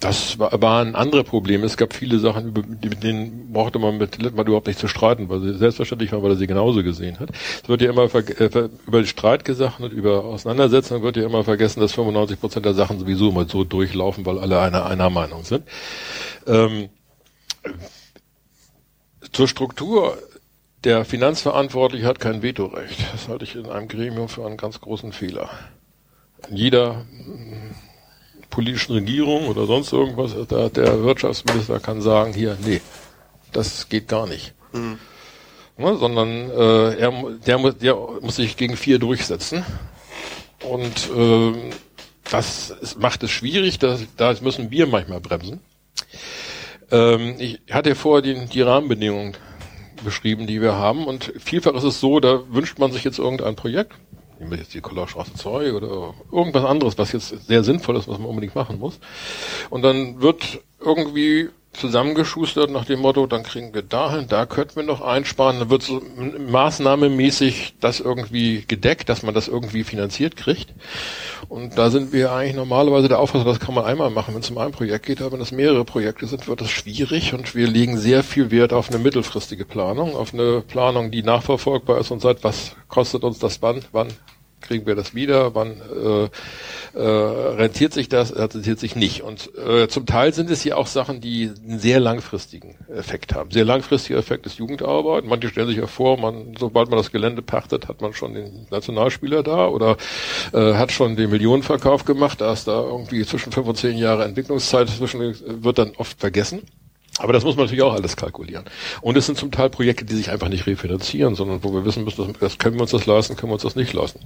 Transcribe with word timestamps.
Das 0.00 0.38
war, 0.38 0.62
waren 0.62 0.94
andere 0.94 1.24
Probleme. 1.24 1.66
Es 1.66 1.76
gab 1.76 1.92
viele 1.92 2.20
Sachen, 2.20 2.52
mit 2.52 3.02
denen 3.02 3.52
brauchte 3.52 3.80
man 3.80 3.98
mit 3.98 4.22
Littmann 4.22 4.46
überhaupt 4.46 4.68
nicht 4.68 4.78
zu 4.78 4.86
streiten, 4.86 5.28
weil 5.28 5.40
sie 5.40 5.54
selbstverständlich 5.54 6.12
waren, 6.12 6.22
weil 6.22 6.30
er 6.30 6.36
sie 6.36 6.46
genauso 6.46 6.84
gesehen 6.84 7.18
hat. 7.18 7.30
Es 7.62 7.68
wird 7.68 7.82
ja 7.82 7.90
immer 7.90 8.14
äh, 8.14 8.68
über 8.86 9.04
Streit 9.04 9.44
gesagt 9.44 9.80
und 9.80 9.92
über 9.92 10.24
Auseinandersetzung 10.24 11.02
wird 11.02 11.16
ja 11.16 11.24
immer 11.24 11.42
vergessen, 11.42 11.80
dass 11.80 11.92
95 11.94 12.38
Prozent 12.38 12.64
der 12.64 12.74
Sachen 12.74 13.00
sowieso 13.00 13.32
mal 13.32 13.48
so 13.48 13.64
durchlaufen, 13.64 14.24
weil 14.24 14.38
alle 14.38 14.60
einer, 14.60 14.86
einer 14.86 15.10
Meinung 15.10 15.42
sind. 15.42 15.64
Ähm, 16.46 16.90
zur 19.32 19.48
Struktur 19.48 20.16
der 20.84 21.04
Finanzverantwortliche 21.04 22.06
hat 22.06 22.20
kein 22.20 22.42
Vetorecht. 22.42 23.00
Das 23.12 23.26
halte 23.26 23.44
ich 23.44 23.56
in 23.56 23.66
einem 23.66 23.88
Gremium 23.88 24.28
für 24.28 24.46
einen 24.46 24.56
ganz 24.56 24.80
großen 24.80 25.10
Fehler. 25.12 25.50
Jeder 26.50 27.04
politischen 28.50 28.94
Regierung 28.94 29.48
oder 29.48 29.66
sonst 29.66 29.92
irgendwas, 29.92 30.34
da 30.48 30.68
der 30.68 31.02
Wirtschaftsminister 31.02 31.80
kann 31.80 32.00
sagen, 32.00 32.32
hier, 32.32 32.56
nee, 32.64 32.80
das 33.52 33.88
geht 33.88 34.08
gar 34.08 34.26
nicht. 34.26 34.54
Mhm. 34.72 34.98
Ja, 35.78 35.94
sondern 35.94 36.50
äh, 36.50 36.94
er, 36.94 37.12
der, 37.46 37.72
der 37.72 37.96
muss 38.20 38.36
sich 38.36 38.56
gegen 38.56 38.76
vier 38.76 38.98
durchsetzen. 38.98 39.64
Und 40.64 41.08
äh, 41.16 41.70
das 42.30 42.70
ist, 42.70 42.98
macht 42.98 43.22
es 43.22 43.30
schwierig, 43.30 43.78
da, 43.78 43.96
da 44.16 44.34
müssen 44.40 44.70
wir 44.70 44.86
manchmal 44.86 45.20
bremsen. 45.20 45.60
Ähm, 46.90 47.36
ich 47.38 47.60
hatte 47.70 47.94
vorher 47.94 48.22
die, 48.22 48.46
die 48.46 48.60
Rahmenbedingungen 48.60 49.36
beschrieben, 50.04 50.46
die 50.46 50.60
wir 50.60 50.74
haben. 50.74 51.06
Und 51.06 51.32
vielfach 51.38 51.74
ist 51.74 51.84
es 51.84 52.00
so, 52.00 52.20
da 52.20 52.42
wünscht 52.50 52.78
man 52.78 52.92
sich 52.92 53.04
jetzt 53.04 53.18
irgendein 53.18 53.56
Projekt, 53.56 53.92
nehmen 54.38 54.50
wir 54.50 54.58
jetzt 54.58 54.74
die 54.74 54.80
Kollerstraße 54.80 55.34
2 55.34 55.72
oder 55.72 56.14
irgendwas 56.32 56.64
anderes, 56.64 56.98
was 56.98 57.12
jetzt 57.12 57.28
sehr 57.46 57.64
sinnvoll 57.64 57.96
ist, 57.96 58.08
was 58.08 58.18
man 58.18 58.28
unbedingt 58.28 58.54
machen 58.54 58.78
muss. 58.78 58.98
Und 59.70 59.82
dann 59.82 60.20
wird 60.20 60.60
irgendwie 60.80 61.50
zusammengeschustert 61.72 62.70
nach 62.70 62.84
dem 62.84 63.00
Motto, 63.00 63.26
dann 63.26 63.42
kriegen 63.42 63.74
wir 63.74 63.82
dahin, 63.82 64.26
da 64.26 64.46
könnten 64.46 64.76
wir 64.76 64.82
noch 64.82 65.00
einsparen, 65.00 65.60
dann 65.60 65.70
wird 65.70 65.82
so 65.82 66.02
maßnahmemäßig 66.38 67.74
das 67.80 68.00
irgendwie 68.00 68.64
gedeckt, 68.66 69.08
dass 69.08 69.22
man 69.22 69.34
das 69.34 69.48
irgendwie 69.48 69.84
finanziert 69.84 70.36
kriegt. 70.36 70.74
Und 71.48 71.78
da 71.78 71.90
sind 71.90 72.12
wir 72.12 72.32
eigentlich 72.32 72.56
normalerweise 72.56 73.08
der 73.08 73.20
Auffassung, 73.20 73.46
das 73.46 73.60
kann 73.60 73.74
man 73.74 73.84
einmal 73.84 74.10
machen, 74.10 74.34
wenn 74.34 74.40
es 74.40 74.50
um 74.50 74.58
ein 74.58 74.72
Projekt 74.72 75.06
geht, 75.06 75.20
aber 75.20 75.32
wenn 75.32 75.40
es 75.40 75.52
mehrere 75.52 75.84
Projekte 75.84 76.26
sind, 76.26 76.48
wird 76.48 76.60
das 76.60 76.70
schwierig. 76.70 77.34
Und 77.34 77.54
wir 77.54 77.68
legen 77.68 77.96
sehr 77.96 78.22
viel 78.24 78.50
Wert 78.50 78.72
auf 78.72 78.90
eine 78.90 78.98
mittelfristige 78.98 79.64
Planung, 79.64 80.16
auf 80.16 80.34
eine 80.34 80.62
Planung, 80.62 81.10
die 81.10 81.22
nachverfolgbar 81.22 81.98
ist 81.98 82.10
und 82.10 82.20
sagt, 82.20 82.44
was 82.44 82.76
kostet 82.88 83.22
uns 83.24 83.38
das 83.38 83.62
wann, 83.62 83.82
wann 83.92 84.08
kriegen 84.60 84.86
wir 84.86 84.94
das 84.94 85.14
wieder, 85.14 85.54
wann 85.54 85.80
äh, 85.80 86.28
äh, 86.98 87.00
rentiert 87.00 87.92
sich 87.92 88.08
das, 88.08 88.34
rentiert 88.34 88.78
sich 88.78 88.96
nicht. 88.96 89.22
Und 89.22 89.50
äh, 89.56 89.88
zum 89.88 90.06
Teil 90.06 90.32
sind 90.32 90.50
es 90.50 90.64
ja 90.64 90.76
auch 90.76 90.86
Sachen, 90.86 91.20
die 91.20 91.50
einen 91.64 91.78
sehr 91.78 92.00
langfristigen 92.00 92.76
Effekt 92.88 93.34
haben. 93.34 93.50
Sehr 93.50 93.64
langfristiger 93.64 94.18
Effekt 94.18 94.46
ist 94.46 94.58
Jugendarbeit. 94.58 95.24
Manche 95.24 95.48
stellen 95.48 95.68
sich 95.68 95.76
ja 95.76 95.86
vor, 95.86 96.18
man, 96.18 96.54
sobald 96.58 96.90
man 96.90 96.98
das 96.98 97.12
Gelände 97.12 97.42
pachtet, 97.42 97.88
hat 97.88 98.00
man 98.00 98.12
schon 98.12 98.34
den 98.34 98.66
Nationalspieler 98.70 99.42
da 99.42 99.68
oder 99.68 99.96
äh, 100.52 100.74
hat 100.74 100.92
schon 100.92 101.16
den 101.16 101.30
Millionenverkauf 101.30 102.04
gemacht. 102.04 102.40
Da 102.40 102.52
ist 102.52 102.68
da 102.68 102.82
irgendwie 102.82 103.24
zwischen 103.24 103.52
fünf 103.52 103.66
und 103.66 103.76
zehn 103.76 103.96
Jahre 103.96 104.24
Entwicklungszeit 104.24 104.88
zwischen, 104.88 105.20
wird 105.62 105.78
dann 105.78 105.92
oft 105.96 106.18
vergessen. 106.18 106.62
Aber 107.18 107.32
das 107.32 107.44
muss 107.44 107.56
man 107.56 107.66
natürlich 107.66 107.82
auch 107.82 107.94
alles 107.94 108.16
kalkulieren. 108.16 108.64
Und 109.00 109.16
es 109.16 109.26
sind 109.26 109.38
zum 109.38 109.50
Teil 109.50 109.70
Projekte, 109.70 110.04
die 110.04 110.14
sich 110.14 110.30
einfach 110.30 110.48
nicht 110.48 110.66
refinanzieren, 110.66 111.34
sondern 111.34 111.62
wo 111.64 111.72
wir 111.72 111.84
wissen 111.84 112.04
müssen, 112.04 112.34
das 112.40 112.58
können 112.58 112.76
wir 112.76 112.82
uns 112.82 112.92
das 112.92 113.06
leisten, 113.06 113.36
können 113.36 113.50
wir 113.50 113.54
uns 113.54 113.62
das 113.62 113.76
nicht 113.76 113.92
leisten. 113.92 114.20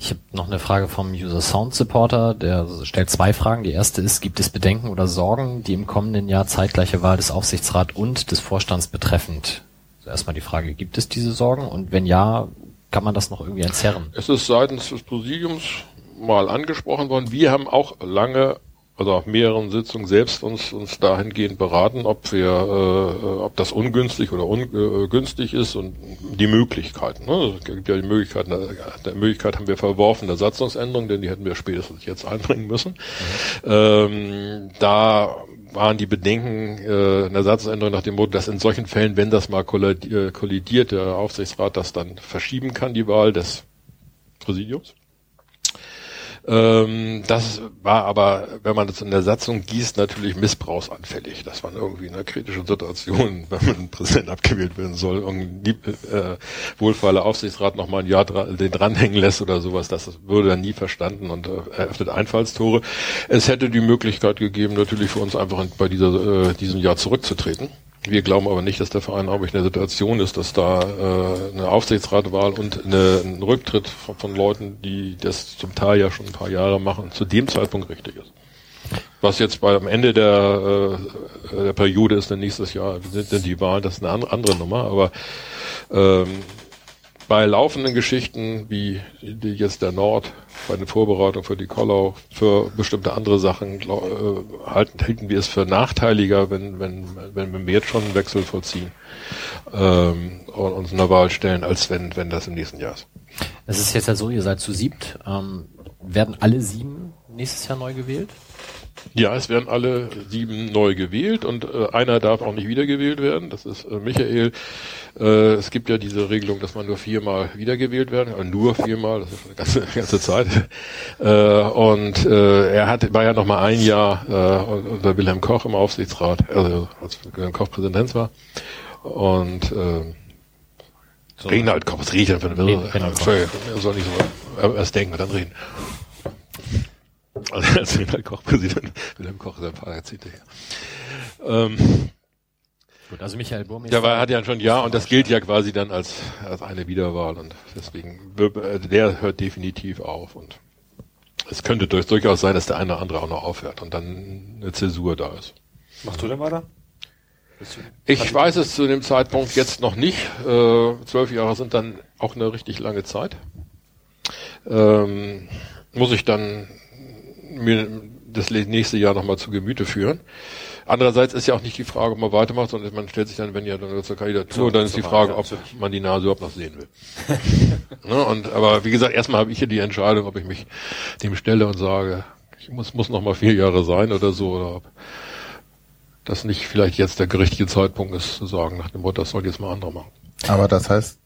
Ich 0.00 0.10
habe 0.10 0.20
noch 0.32 0.46
eine 0.46 0.60
Frage 0.60 0.86
vom 0.86 1.10
User 1.12 1.40
Sound 1.40 1.74
Supporter, 1.74 2.32
der 2.34 2.66
stellt 2.84 3.10
zwei 3.10 3.32
Fragen. 3.32 3.64
Die 3.64 3.72
erste 3.72 4.00
ist, 4.00 4.20
gibt 4.20 4.38
es 4.38 4.48
Bedenken 4.48 4.88
oder 4.88 5.08
Sorgen, 5.08 5.64
die 5.64 5.72
im 5.72 5.86
kommenden 5.86 6.28
Jahr 6.28 6.46
zeitgleiche 6.46 7.02
Wahl 7.02 7.16
des 7.16 7.32
Aufsichtsrats 7.32 7.96
und 7.96 8.30
des 8.30 8.38
Vorstands 8.38 8.86
betreffend? 8.86 9.62
Also 9.98 10.10
erstmal 10.10 10.34
die 10.34 10.40
Frage, 10.40 10.74
gibt 10.74 10.98
es 10.98 11.08
diese 11.08 11.32
Sorgen? 11.32 11.66
Und 11.66 11.90
wenn 11.90 12.06
ja, 12.06 12.46
kann 12.92 13.02
man 13.02 13.14
das 13.14 13.30
noch 13.30 13.40
irgendwie 13.40 13.62
entzerren? 13.62 14.06
Es 14.12 14.28
ist 14.28 14.46
seitens 14.46 14.88
des 14.88 15.02
Präsidiums 15.02 15.64
mal 16.16 16.48
angesprochen 16.48 17.08
worden. 17.08 17.32
Wir 17.32 17.50
haben 17.50 17.66
auch 17.66 17.96
lange 18.00 18.60
also 18.98 19.12
auf 19.12 19.26
mehreren 19.26 19.70
Sitzungen 19.70 20.08
selbst 20.08 20.42
uns, 20.42 20.72
uns 20.72 20.98
dahingehend 20.98 21.56
beraten, 21.56 22.04
ob 22.04 22.32
wir, 22.32 22.46
äh, 22.46 23.26
ob 23.42 23.54
das 23.54 23.70
ungünstig 23.70 24.32
oder 24.32 24.44
ungünstig 24.44 25.54
äh, 25.54 25.60
ist 25.60 25.76
und 25.76 25.94
die 26.36 26.48
Möglichkeiten. 26.48 27.26
Ne? 27.26 27.54
Es 27.58 27.64
gibt 27.64 27.88
ja 27.88 27.96
die 27.96 28.06
Möglichkeiten, 28.06 28.50
der 28.50 29.14
Möglichkeit 29.14 29.56
haben 29.56 29.68
wir 29.68 29.76
verworfen, 29.76 30.26
der 30.26 30.36
Satzungsänderung, 30.36 31.06
denn 31.06 31.22
die 31.22 31.30
hätten 31.30 31.44
wir 31.44 31.54
spätestens 31.54 32.04
jetzt 32.06 32.26
einbringen 32.26 32.66
müssen. 32.66 32.94
Mhm. 33.64 33.70
Ähm, 33.70 34.70
da 34.80 35.44
waren 35.72 35.96
die 35.96 36.06
Bedenken 36.06 36.78
äh, 36.78 37.26
in 37.26 37.34
der 37.34 37.44
Satzungsänderung 37.44 37.92
nach 37.92 38.02
dem 38.02 38.16
Motto, 38.16 38.32
dass 38.32 38.48
in 38.48 38.58
solchen 38.58 38.86
Fällen, 38.86 39.16
wenn 39.16 39.30
das 39.30 39.48
mal 39.48 39.62
kollidiert, 39.62 40.34
kollidiert 40.34 40.90
der 40.90 41.14
Aufsichtsrat 41.14 41.76
das 41.76 41.92
dann 41.92 42.16
verschieben 42.16 42.74
kann, 42.74 42.94
die 42.94 43.06
Wahl 43.06 43.32
des 43.32 43.62
Präsidiums. 44.40 44.94
Ähm, 46.48 47.24
das 47.26 47.60
war 47.82 48.06
aber, 48.06 48.48
wenn 48.62 48.74
man 48.74 48.86
das 48.86 49.02
in 49.02 49.10
der 49.10 49.22
Satzung 49.22 49.66
gießt, 49.66 49.98
natürlich 49.98 50.34
missbrauchsanfällig. 50.34 51.44
Das 51.44 51.62
war 51.62 51.74
irgendwie 51.74 52.06
in 52.06 52.14
einer 52.14 52.24
kritischen 52.24 52.66
Situation, 52.66 53.46
wenn 53.50 53.66
man 53.66 53.88
Präsident 53.90 54.30
abgewählt 54.30 54.78
werden 54.78 54.94
soll, 54.94 55.18
irgendwie 55.18 55.72
äh, 56.10 56.38
wohlfeiler 56.78 57.26
Aufsichtsrat 57.26 57.76
noch 57.76 57.88
mal 57.88 57.98
ein 57.98 58.06
Jahr 58.06 58.24
dran, 58.24 58.56
den 58.56 58.70
dranhängen 58.70 59.20
lässt 59.20 59.42
oder 59.42 59.60
sowas. 59.60 59.88
Das 59.88 60.10
würde 60.26 60.48
dann 60.48 60.62
nie 60.62 60.72
verstanden 60.72 61.30
und 61.30 61.46
äh, 61.46 61.50
eröffnet 61.76 62.08
Einfallstore. 62.08 62.80
Es 63.28 63.48
hätte 63.48 63.68
die 63.68 63.80
Möglichkeit 63.80 64.36
gegeben, 64.36 64.74
natürlich 64.74 65.10
für 65.10 65.18
uns 65.20 65.36
einfach 65.36 65.62
bei 65.76 65.88
dieser, 65.88 66.50
äh, 66.50 66.54
diesem 66.54 66.80
Jahr 66.80 66.96
zurückzutreten. 66.96 67.68
Wir 68.04 68.22
glauben 68.22 68.46
aber 68.46 68.62
nicht, 68.62 68.80
dass 68.80 68.90
der 68.90 69.00
Verein 69.00 69.28
Hamburg 69.28 69.48
in 69.48 69.54
der 69.54 69.64
Situation 69.64 70.20
ist, 70.20 70.36
dass 70.36 70.52
da 70.52 70.80
äh, 70.80 71.52
eine 71.52 71.68
Aufsichtsratwahl 71.68 72.52
und 72.52 72.84
eine, 72.84 73.22
ein 73.24 73.42
Rücktritt 73.42 73.88
von, 73.88 74.16
von, 74.16 74.36
Leuten, 74.36 74.80
die 74.82 75.16
das 75.20 75.58
zum 75.58 75.74
Teil 75.74 76.00
ja 76.00 76.10
schon 76.10 76.26
ein 76.26 76.32
paar 76.32 76.48
Jahre 76.48 76.80
machen, 76.80 77.10
zu 77.10 77.24
dem 77.24 77.48
Zeitpunkt 77.48 77.88
richtig 77.90 78.16
ist. 78.16 78.32
Was 79.20 79.38
jetzt 79.40 79.60
bei, 79.60 79.74
am 79.74 79.88
Ende 79.88 80.14
der, 80.14 80.98
äh, 81.52 81.64
der 81.64 81.72
Periode 81.72 82.14
ist, 82.14 82.30
dann 82.30 82.38
nächstes 82.38 82.72
Jahr 82.72 83.00
sind, 83.02 83.28
sind 83.28 83.44
die 83.44 83.60
Wahlen, 83.60 83.82
das 83.82 83.98
ist 83.98 84.04
eine 84.04 84.30
andere 84.30 84.56
Nummer, 84.56 84.84
aber 84.84 85.10
ähm, 85.90 86.28
bei 87.28 87.44
laufenden 87.44 87.94
Geschichten 87.94 88.70
wie 88.70 89.00
die 89.20 89.52
jetzt 89.52 89.82
der 89.82 89.92
Nord, 89.92 90.32
bei 90.66 90.76
den 90.76 90.86
Vorbereitungen 90.86 91.44
für 91.44 91.56
die 91.56 91.66
Kollau, 91.66 92.14
für 92.32 92.70
bestimmte 92.70 93.12
andere 93.12 93.38
Sachen, 93.38 93.80
äh, 93.80 93.86
halten, 94.66 94.98
halten 95.06 95.28
wir 95.28 95.38
es 95.38 95.46
für 95.46 95.66
nachteiliger, 95.66 96.50
wenn, 96.50 96.80
wenn, 96.80 97.06
wenn 97.34 97.66
wir 97.66 97.74
jetzt 97.74 97.88
schon 97.88 98.02
einen 98.02 98.14
Wechsel 98.14 98.42
vollziehen 98.42 98.90
ähm, 99.72 100.40
und 100.46 100.72
uns 100.72 100.92
einer 100.92 101.10
Wahl 101.10 101.28
stellen, 101.28 101.64
als 101.64 101.90
wenn, 101.90 102.16
wenn 102.16 102.30
das 102.30 102.48
im 102.48 102.54
nächsten 102.54 102.80
Jahr 102.80 102.94
ist. 102.94 103.06
Es 103.66 103.78
ist 103.78 103.92
jetzt 103.92 104.08
ja 104.08 104.14
so, 104.14 104.30
ihr 104.30 104.42
seid 104.42 104.60
zu 104.60 104.72
siebt. 104.72 105.18
Ähm, 105.26 105.66
werden 106.00 106.36
alle 106.40 106.60
sieben 106.62 107.12
nächstes 107.28 107.68
Jahr 107.68 107.78
neu 107.78 107.92
gewählt? 107.92 108.30
Ja, 109.14 109.34
es 109.34 109.48
werden 109.48 109.68
alle 109.68 110.08
sieben 110.28 110.66
neu 110.66 110.94
gewählt 110.94 111.44
und 111.44 111.64
äh, 111.64 111.88
einer 111.92 112.20
darf 112.20 112.40
auch 112.40 112.54
nicht 112.54 112.68
wiedergewählt 112.68 113.20
werden. 113.20 113.50
Das 113.50 113.66
ist 113.66 113.84
äh, 113.84 113.98
Michael. 113.98 114.52
Äh, 115.18 115.24
es 115.54 115.70
gibt 115.70 115.88
ja 115.88 115.98
diese 115.98 116.30
Regelung, 116.30 116.60
dass 116.60 116.74
man 116.74 116.86
nur 116.86 116.96
viermal 116.96 117.50
wiedergewählt 117.54 118.10
werden 118.10 118.34
kann. 118.36 118.50
Nur 118.50 118.74
viermal, 118.74 119.20
das 119.20 119.32
ist 119.32 119.46
eine 119.46 119.54
ganze, 119.54 119.80
ganze 119.94 120.20
Zeit. 120.20 120.46
Äh, 121.18 121.24
und 121.24 122.26
äh, 122.26 122.74
er 122.74 122.86
hat, 122.86 123.12
war 123.12 123.24
ja 123.24 123.32
noch 123.32 123.46
mal 123.46 123.64
ein 123.64 123.80
Jahr 123.80 124.24
äh, 124.28 124.88
unter 124.90 125.16
Wilhelm 125.16 125.40
Koch 125.40 125.64
im 125.64 125.74
Aufsichtsrat, 125.74 126.50
also 126.50 126.88
als 127.00 127.18
Wilhelm 127.34 127.52
Koch 127.52 127.70
Präsident 127.70 128.14
war. 128.14 128.30
Und 129.02 129.72
so. 131.40 131.50
Reinhard 131.50 131.86
Koch, 131.86 132.00
was 132.00 132.12
rede 132.12 132.22
ich 132.22 132.28
denn 132.28 132.40
für 132.40 132.50
eine? 132.50 132.90
Entschuldigung, 132.92 133.48
soll 133.76 133.94
nicht 133.94 134.06
so 134.60 134.74
erst 134.74 134.94
denken 134.96 135.12
und 135.12 135.20
dann 135.20 135.30
reden. 135.30 135.52
Also 137.50 137.78
als 137.78 137.98
Wilhelm 137.98 138.24
Koch 138.24 138.42
Präsident, 138.42 138.92
Wilhelm 139.16 139.38
Koch 139.38 139.58
ist 139.58 139.64
ein 139.64 139.72
paar 139.72 139.94
Jahrzehnte 139.94 140.28
her. 140.30 140.42
Ähm, 141.44 142.10
Gut, 143.10 143.22
also 143.22 143.36
Michael 143.38 143.64
Burmeister. 143.64 143.96
der 143.96 144.02
war, 144.02 144.20
hat 144.20 144.28
ja 144.28 144.44
schon 144.44 144.60
ja 144.60 144.80
und 144.80 144.92
das 144.94 145.06
gilt 145.06 145.28
ja 145.28 145.40
quasi 145.40 145.72
dann 145.72 145.90
als, 145.90 146.16
als 146.44 146.60
eine 146.60 146.86
Wiederwahl 146.86 147.38
und 147.38 147.54
deswegen 147.74 148.34
äh, 148.38 148.78
der 148.80 149.22
hört 149.22 149.40
definitiv 149.40 150.00
auf 150.00 150.36
und 150.36 150.60
es 151.50 151.62
könnte 151.62 151.86
durch, 151.86 152.06
durchaus 152.06 152.42
sein, 152.42 152.54
dass 152.54 152.66
der 152.66 152.76
eine 152.76 152.92
oder 152.92 153.02
andere 153.02 153.22
auch 153.22 153.28
noch 153.28 153.42
aufhört 153.42 153.80
und 153.80 153.94
dann 153.94 154.58
eine 154.60 154.72
Zäsur 154.72 155.16
da 155.16 155.28
ist. 155.38 155.54
Machst 156.04 156.20
du 156.22 156.28
denn 156.28 156.38
weiter? 156.38 156.64
Ich 158.04 158.32
weiß 158.32 158.56
es 158.56 158.74
zu 158.74 158.86
dem 158.86 159.02
Zeitpunkt 159.02 159.56
jetzt 159.56 159.80
noch 159.80 159.96
nicht. 159.96 160.18
Äh, 160.46 160.94
Zwölf 161.06 161.32
Jahre 161.32 161.56
sind 161.56 161.74
dann 161.74 161.98
auch 162.18 162.36
eine 162.36 162.52
richtig 162.52 162.78
lange 162.78 163.02
Zeit. 163.02 163.36
Ähm, 164.66 165.48
muss 165.92 166.12
ich 166.12 166.24
dann 166.24 166.68
mir 167.58 168.02
das 168.26 168.50
nächste 168.50 168.96
Jahr 168.98 169.14
nochmal 169.14 169.38
zu 169.38 169.50
Gemüte 169.50 169.84
führen. 169.84 170.20
Andererseits 170.86 171.34
ist 171.34 171.46
ja 171.46 171.54
auch 171.54 171.62
nicht 171.62 171.76
die 171.76 171.84
Frage, 171.84 172.12
ob 172.12 172.18
man 172.18 172.32
weitermacht, 172.32 172.70
sondern 172.70 172.94
man 172.94 173.08
stellt 173.08 173.28
sich 173.28 173.36
dann, 173.36 173.52
wenn 173.52 173.66
ja 173.66 173.76
dann 173.76 174.02
zur 174.02 174.16
Kandidatur, 174.16 174.54
So, 174.54 174.70
dann 174.70 174.86
ist 174.86 174.96
die 174.96 175.02
Frage, 175.02 175.36
ob 175.36 175.46
ja, 175.50 175.58
man 175.78 175.92
die 175.92 176.00
Nase 176.00 176.24
überhaupt 176.24 176.40
noch 176.40 176.50
sehen 176.50 176.76
will. 176.76 176.88
ne, 178.04 178.24
und, 178.24 178.50
aber 178.52 178.84
wie 178.84 178.90
gesagt, 178.90 179.14
erstmal 179.14 179.40
habe 179.40 179.52
ich 179.52 179.58
hier 179.58 179.66
die 179.66 179.80
Entscheidung, 179.80 180.26
ob 180.26 180.36
ich 180.36 180.44
mich 180.44 180.66
dem 181.22 181.36
stelle 181.36 181.66
und 181.66 181.76
sage, 181.76 182.24
ich 182.58 182.70
muss, 182.70 182.94
muss 182.94 183.08
noch 183.08 183.20
mal 183.20 183.34
vier 183.34 183.54
Jahre 183.54 183.84
sein 183.84 184.12
oder 184.12 184.32
so, 184.32 184.52
oder 184.52 184.76
ob 184.76 184.84
das 186.24 186.44
nicht 186.44 186.66
vielleicht 186.66 186.98
jetzt 186.98 187.20
der 187.20 187.32
richtige 187.32 187.66
Zeitpunkt 187.66 188.14
ist, 188.14 188.36
zu 188.36 188.46
sagen, 188.46 188.78
nach 188.78 188.90
dem 188.90 189.02
Motto, 189.02 189.22
das 189.22 189.30
soll 189.30 189.44
jetzt 189.46 189.60
mal 189.60 189.72
andere 189.72 189.92
machen. 189.92 190.10
Aber 190.46 190.68
das 190.68 190.88
heißt, 190.88 191.18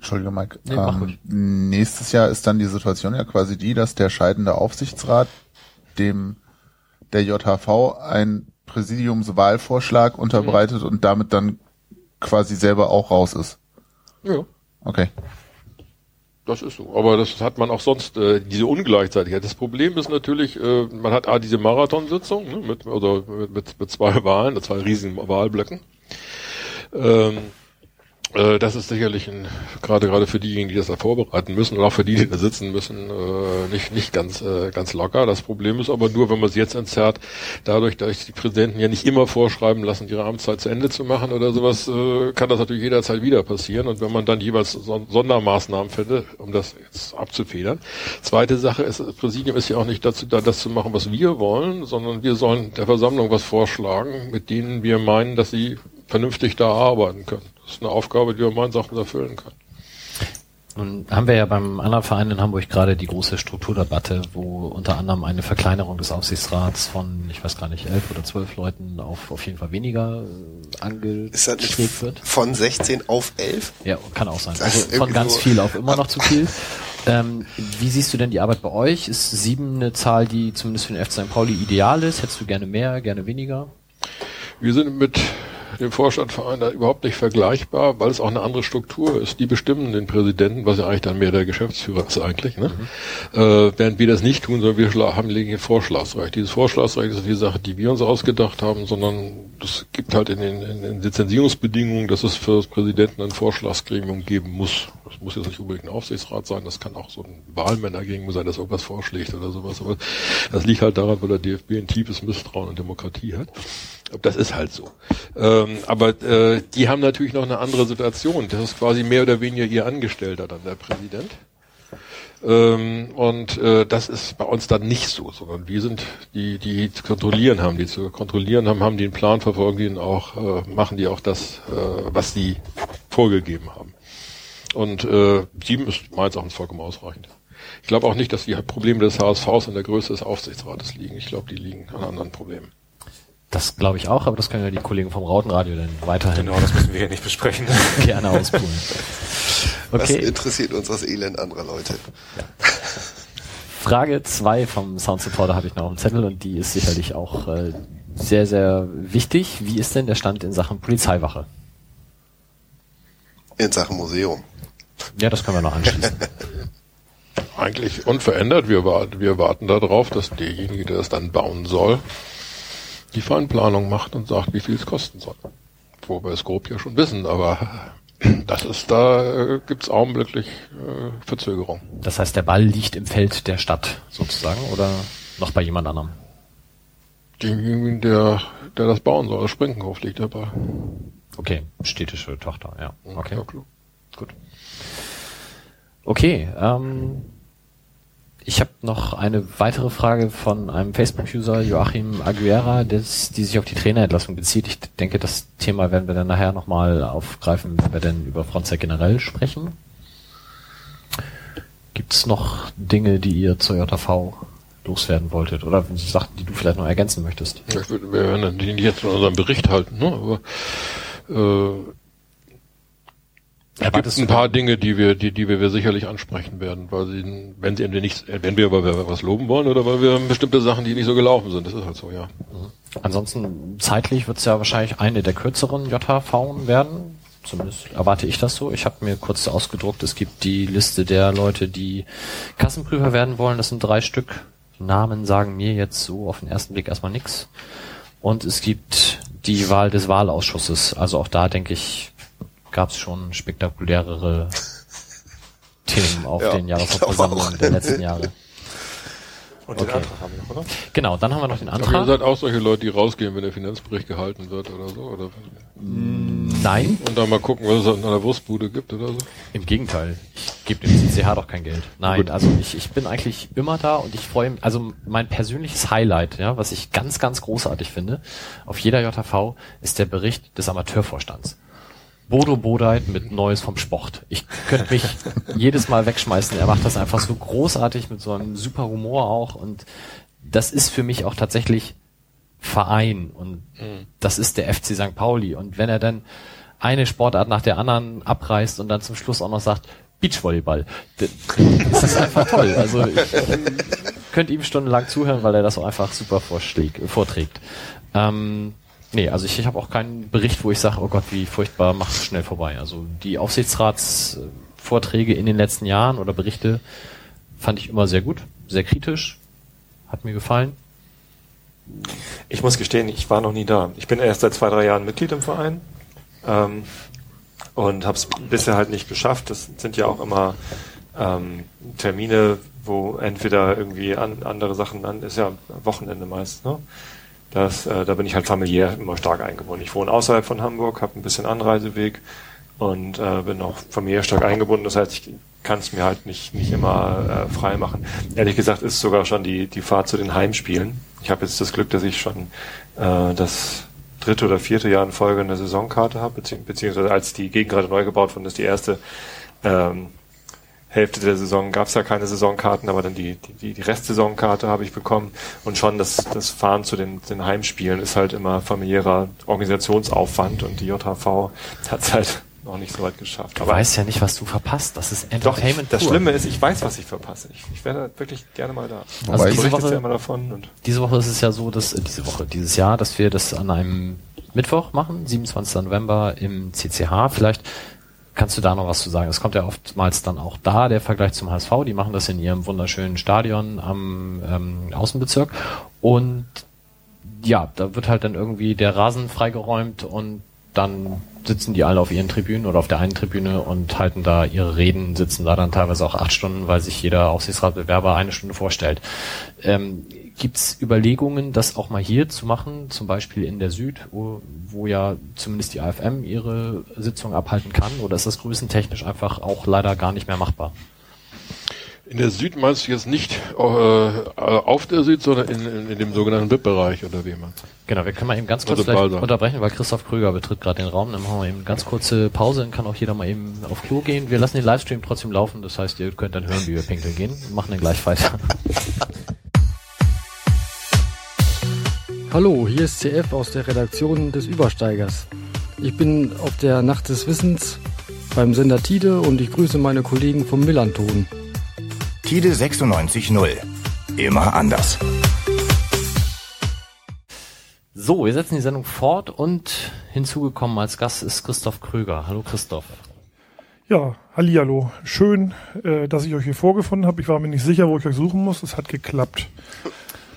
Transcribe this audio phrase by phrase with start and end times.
[0.00, 4.08] Entschuldige Mike, Nee, ähm, nächstes Jahr ist dann die Situation ja quasi die, dass der
[4.08, 5.28] scheidende Aufsichtsrat
[5.98, 6.36] dem
[7.12, 11.58] der JHV ein Präsidiumswahlvorschlag unterbreitet und damit dann
[12.20, 13.58] quasi selber auch raus ist.
[14.22, 14.44] Ja.
[14.84, 15.08] Okay.
[16.46, 16.96] Das ist so.
[16.96, 19.44] Aber das hat man auch sonst, äh, diese Ungleichzeitigkeit.
[19.44, 23.80] Das Problem ist natürlich, äh, man hat A, diese Marathonsitzung, ne, mit, oder mit, mit,
[23.80, 25.80] mit zwei Wahlen, zwei riesigen Wahlblöcken.
[26.92, 27.38] Ähm,
[28.34, 29.48] äh, das ist sicherlich ein,
[29.82, 32.38] gerade gerade für diejenigen, die das da vorbereiten müssen und auch für die, die da
[32.38, 35.26] sitzen müssen, äh, nicht nicht ganz äh, ganz locker.
[35.26, 37.18] Das Problem ist aber nur, wenn man es jetzt entzerrt,
[37.64, 41.32] dadurch, dass die Präsidenten ja nicht immer vorschreiben lassen, ihre Amtszeit zu Ende zu machen
[41.32, 43.88] oder sowas, äh, kann das natürlich jederzeit wieder passieren.
[43.88, 47.80] Und wenn man dann jeweils Son Sondermaßnahmen fände, um das jetzt abzufedern.
[48.22, 51.10] Zweite Sache ist, das Präsidium ist ja auch nicht dazu da, das zu machen, was
[51.10, 55.78] wir wollen, sondern wir sollen der Versammlung was vorschlagen, mit denen wir meinen, dass sie
[56.06, 57.59] vernünftig da arbeiten können.
[57.64, 59.56] Das ist eine Aufgabe, die wir meinen Sachen erfüllen können.
[60.76, 64.96] Nun haben wir ja beim anderen Verein in Hamburg gerade die große Strukturdebatte, wo unter
[64.98, 69.32] anderem eine Verkleinerung des Aufsichtsrats von, ich weiß gar nicht, elf oder zwölf Leuten auf
[69.32, 72.20] auf jeden Fall weniger äh, angestrebt wird.
[72.20, 73.72] von 16 auf 11?
[73.84, 74.54] Ja, kann auch sein.
[74.60, 76.46] Also von ganz so- viel auf immer noch zu viel.
[77.06, 77.46] Ähm,
[77.80, 79.08] wie siehst du denn die Arbeit bei euch?
[79.08, 81.30] Ist sieben eine Zahl, die zumindest für den FC St.
[81.30, 82.22] Pauli ideal ist?
[82.22, 83.66] Hättest du gerne mehr, gerne weniger?
[84.60, 85.18] Wir sind mit
[85.80, 89.40] dem Vorstandverein da überhaupt nicht vergleichbar, weil es auch eine andere Struktur ist.
[89.40, 92.56] Die bestimmen den Präsidenten, was ja eigentlich dann mehr der Geschäftsführer ist eigentlich.
[92.56, 92.70] Ne?
[93.32, 96.34] Äh, während wir das nicht tun, sondern wir haben legen hier Vorschlagsrecht.
[96.34, 100.28] Dieses Vorschlagsrecht ist nicht die Sache, die wir uns ausgedacht haben, sondern es gibt halt
[100.28, 104.88] in den, in den Lizenzierungsbedingungen, dass es für das Präsidenten ein Vorschlagsgremium geben muss.
[105.04, 108.46] Das muss jetzt nicht unbedingt ein Aufsichtsrat sein, das kann auch so ein Wahlmännergremium sein,
[108.46, 109.80] das irgendwas vorschlägt oder sowas.
[109.80, 109.96] Aber
[110.52, 113.48] das liegt halt daran, weil der DFB ein tiefes Misstrauen und Demokratie hat.
[114.22, 114.90] Das ist halt so.
[115.36, 118.48] Ähm, aber äh, die haben natürlich noch eine andere Situation.
[118.48, 121.30] Das ist quasi mehr oder weniger ihr Angestellter dann, der Präsident.
[122.42, 126.02] Ähm, und äh, das ist bei uns dann nicht so, sondern wir sind
[126.32, 129.98] die, die zu kontrollieren haben, die zu kontrollieren haben, haben die einen Plan, verfolgen die
[129.98, 132.56] auch, äh, machen die auch das, äh, was die
[133.10, 133.94] vorgegeben haben.
[134.74, 137.28] Und äh, sieben ist meines Erachtens vollkommen ausreichend.
[137.82, 141.16] Ich glaube auch nicht, dass die Probleme des HSVs in der Größe des Aufsichtsrates liegen.
[141.16, 142.72] Ich glaube, die liegen an anderen Problemen.
[143.50, 146.60] Das glaube ich auch, aber das können ja die Kollegen vom Rautenradio dann weiterhin Genau,
[146.60, 147.66] das müssen wir hier nicht besprechen.
[148.04, 148.68] gerne auspulen.
[149.90, 151.94] Was Okay, interessiert uns das Elend anderer Leute?
[153.80, 157.48] Frage zwei vom Sound Supporter habe ich noch dem Zettel und die ist sicherlich auch
[157.48, 157.72] äh,
[158.14, 159.58] sehr, sehr wichtig.
[159.60, 161.46] Wie ist denn der Stand in Sachen Polizeiwache?
[163.58, 164.44] In Sachen Museum.
[165.18, 166.14] Ja, das können wir noch anschließen.
[167.56, 168.68] Eigentlich unverändert.
[168.68, 171.98] Wir warten, wir warten darauf, dass derjenige, der das dann bauen soll,
[173.14, 175.34] die Feinplanung macht und sagt, wie viel es kosten soll.
[176.06, 177.92] Wo wir es grob ja schon wissen, aber
[178.46, 181.80] das ist, da äh, gibt es augenblicklich äh, Verzögerung.
[182.00, 184.90] Das heißt, der Ball liegt im Feld der Stadt sozusagen oder
[185.38, 186.10] noch bei jemand anderem?
[187.42, 188.42] Denjenigen, der,
[188.76, 190.48] der das bauen soll, das Sprinkenhof liegt dabei.
[191.36, 192.92] Okay, städtische Tochter, ja.
[193.16, 193.42] Okay, Ja,
[194.16, 194.34] gut.
[196.04, 197.22] Okay, ähm,
[198.50, 203.64] ich habe noch eine weitere Frage von einem Facebook-User, Joachim Aguera, des, die sich auf
[203.64, 204.66] die Trainerentlassung bezieht.
[204.66, 208.80] Ich denke, das Thema werden wir dann nachher nochmal aufgreifen, wenn wir denn über Fronzeit
[208.80, 209.70] generell sprechen.
[211.94, 214.34] Gibt es noch Dinge, die ihr zur JV
[214.84, 215.62] loswerden wolltet?
[215.62, 217.62] Oder Sachen, die du vielleicht noch ergänzen möchtest?
[217.68, 220.06] Ich würde, wir werden nicht jetzt in unserem Bericht halten, ne?
[220.12, 220.40] aber
[221.28, 221.92] äh,
[223.80, 227.54] es gibt ein paar Dinge, die wir, die, die wir sicherlich ansprechen werden, weil sie,
[227.58, 230.60] wenn sie entweder nicht, wenn wir, weil wir was loben wollen oder weil wir bestimmte
[230.60, 232.28] Sachen, die nicht so gelaufen sind, das ist halt so, ja.
[233.02, 237.18] Ansonsten zeitlich wird es ja wahrscheinlich eine der kürzeren JHV werden.
[237.42, 238.70] Zumindest erwarte ich das so.
[238.70, 242.04] Ich habe mir kurz ausgedruckt, es gibt die Liste der Leute, die
[242.58, 243.56] Kassenprüfer werden wollen.
[243.56, 244.44] Das sind drei Stück.
[244.78, 247.48] Namen sagen mir jetzt so auf den ersten Blick erstmal nix.
[248.20, 250.94] Und es gibt die Wahl des Wahlausschusses.
[250.94, 252.09] Also auch da denke ich,
[252.72, 254.48] gab es schon spektakulärere
[255.86, 258.30] Themen auf Ja, den Jahreshauptversammlungen der letzten Jahre.
[259.66, 259.98] Und den Okay.
[259.98, 260.64] Antrag haben wir noch, oder?
[260.92, 262.06] Genau, dann haben wir noch den Aber ihr Antrag.
[262.08, 265.30] seid auch solche Leute, die rausgehen, wenn der Finanzbericht gehalten wird oder so, oder?
[265.76, 269.18] Nein, Und dann mal gucken, was es an einer Wurstbude gibt oder so.
[269.52, 270.18] im Gegenteil.
[270.34, 271.82] Ich gebe dem CCH doch kein Geld.
[272.00, 272.30] Nein, Gut.
[272.30, 276.38] also ich, ich bin eigentlich immer da und ich freue mich, also mein persönliches Highlight,
[276.38, 278.20] ja, was ich ganz, ganz großartig finde,
[278.66, 281.58] auf jeder JV ist der Bericht des Amateurvorstands.
[282.30, 284.24] Bodo Bodeit mit Neues vom Sport.
[284.30, 285.04] Ich könnte mich
[285.56, 286.58] jedes Mal wegschmeißen.
[286.58, 289.84] Er macht das einfach so großartig mit so einem super Humor auch und
[290.42, 291.94] das ist für mich auch tatsächlich
[292.58, 293.62] Verein und
[294.20, 295.14] das ist der FC St.
[295.14, 296.22] Pauli und wenn er dann
[296.78, 299.86] eine Sportart nach der anderen abreißt und dann zum Schluss auch noch sagt
[300.20, 300.86] Beachvolleyball,
[301.18, 301.28] dann
[301.92, 302.74] ist das einfach toll.
[302.74, 303.14] Also ich
[304.32, 307.60] könnte ihm stundenlang zuhören, weil er das auch einfach super vorschlägt, vorträgt.
[308.14, 308.74] Ähm,
[309.12, 311.92] nee, also ich, ich habe auch keinen Bericht, wo ich sage, oh Gott, wie furchtbar,
[311.94, 312.78] mach schnell vorbei.
[312.78, 316.80] Also die Aufsichtsratsvorträge in den letzten Jahren oder Berichte
[317.58, 319.38] fand ich immer sehr gut, sehr kritisch,
[320.08, 320.72] hat mir gefallen.
[322.48, 323.90] Ich muss gestehen, ich war noch nie da.
[323.96, 325.80] Ich bin erst seit zwei, drei Jahren Mitglied im Verein
[326.46, 326.84] ähm,
[327.74, 329.50] und habe es bisher halt nicht geschafft.
[329.50, 330.54] Das sind ja auch immer
[331.18, 331.64] ähm,
[331.98, 335.52] Termine, wo entweder irgendwie an, andere Sachen an, ist ja
[335.84, 336.78] Wochenende meist, ne?
[337.50, 339.82] Das, äh, da bin ich halt familiär immer stark eingebunden.
[339.84, 342.20] Ich wohne außerhalb von Hamburg, habe ein bisschen Anreiseweg
[342.78, 344.84] und äh, bin auch familiär stark eingebunden.
[344.84, 348.06] Das heißt, ich kann es mir halt nicht, nicht immer äh, frei machen.
[348.36, 351.00] Ehrlich gesagt ist sogar schon die, die Fahrt zu den Heimspielen.
[351.22, 352.48] Ich habe jetzt das Glück, dass ich schon
[352.96, 353.84] äh, das
[354.20, 357.88] dritte oder vierte Jahr in Folge eine Saisonkarte habe, bezieh beziehungsweise als die Gegend gerade
[357.88, 358.98] neu gebaut wurde, ist die erste
[359.64, 360.08] ähm,
[360.92, 364.82] Hälfte der Saison gab es ja keine Saisonkarten, aber dann die, die, die Restsaisonkarte habe
[364.82, 365.30] ich bekommen.
[365.64, 370.80] Und schon das, das Fahren zu den, den Heimspielen ist halt immer familiärer Organisationsaufwand und
[370.80, 371.50] die JHV
[371.88, 373.60] hat es halt noch nicht so weit geschafft.
[373.60, 374.96] Du weißt ja nicht, was du verpasst.
[374.96, 376.02] Das ist doch, Entertainment das.
[376.02, 377.48] Schlimme ist, ich weiß, was ich verpasse.
[377.54, 379.04] Ich, ich wäre wirklich gerne mal da.
[379.30, 382.00] Also Wobei diese Woche- ja immer davon Diese Woche ist es ja so, dass äh,
[382.00, 384.18] diese Woche, dieses Jahr, dass wir das an einem
[384.54, 385.82] Mittwoch machen, 27.
[385.82, 387.30] November im CCH.
[387.30, 387.62] Vielleicht
[388.34, 389.28] kannst du da noch was zu sagen.
[389.28, 391.70] Es kommt ja oftmals dann auch da der Vergleich zum HSV.
[391.86, 395.52] Die machen das in ihrem wunderschönen Stadion am ähm, Außenbezirk
[396.00, 396.46] und
[397.42, 400.42] ja, da wird halt dann irgendwie der Rasen freigeräumt und
[400.74, 404.44] dann sitzen die alle auf ihren Tribünen oder auf der einen Tribüne und halten da
[404.44, 408.54] ihre Reden, sitzen da dann teilweise auch acht Stunden, weil sich jeder Aufsichtsratbewerber eine Stunde
[408.54, 409.00] vorstellt.
[409.62, 410.06] Ähm,
[410.38, 414.40] Gibt es Überlegungen, das auch mal hier zu machen, zum Beispiel in der Süd, wo,
[414.68, 419.66] wo ja zumindest die AFM ihre Sitzung abhalten kann, oder ist das größentechnisch einfach auch
[419.66, 420.72] leider gar nicht mehr machbar?
[422.10, 425.96] In der Süd meinst du jetzt nicht äh, auf der Süd, sondern in, in, in
[425.96, 427.52] dem sogenannten VIP-Bereich oder wie man?
[427.86, 430.88] Genau, wir können mal eben ganz kurz Also unterbrechen, weil Christoph Kröger betritt gerade den
[430.88, 431.12] Raum.
[431.12, 433.82] Dann machen wir eben eine ganz kurze Pause, dann kann auch jeder mal eben auf
[433.82, 434.28] Klo gehen.
[434.28, 437.14] Wir lassen den Livestream trotzdem laufen, das heißt, ihr könnt dann hören, wie wir pinkeln
[437.14, 437.30] gehen.
[437.30, 438.32] Wir machen dann gleich weiter.
[442.32, 445.28] Hallo, hier ist CF aus der Redaktion des Übersteigers.
[445.80, 447.78] Ich bin auf der Nacht des Wissens
[448.34, 451.28] beim Sender Tide und ich grüße meine Kollegen vom Millanton.
[452.30, 453.56] Tide 96.0.
[454.16, 455.00] Immer anders.
[457.92, 462.28] So, wir setzen die Sendung fort und hinzugekommen als Gast ist Christoph Kröger.
[462.28, 462.84] Hallo Christoph.
[463.88, 464.92] Ja, hallihallo.
[465.02, 467.20] Schön, äh, dass ich euch hier vorgefunden habe.
[467.20, 468.62] Ich war mir nicht sicher, wo ich euch suchen muss.
[468.62, 469.48] Es hat geklappt.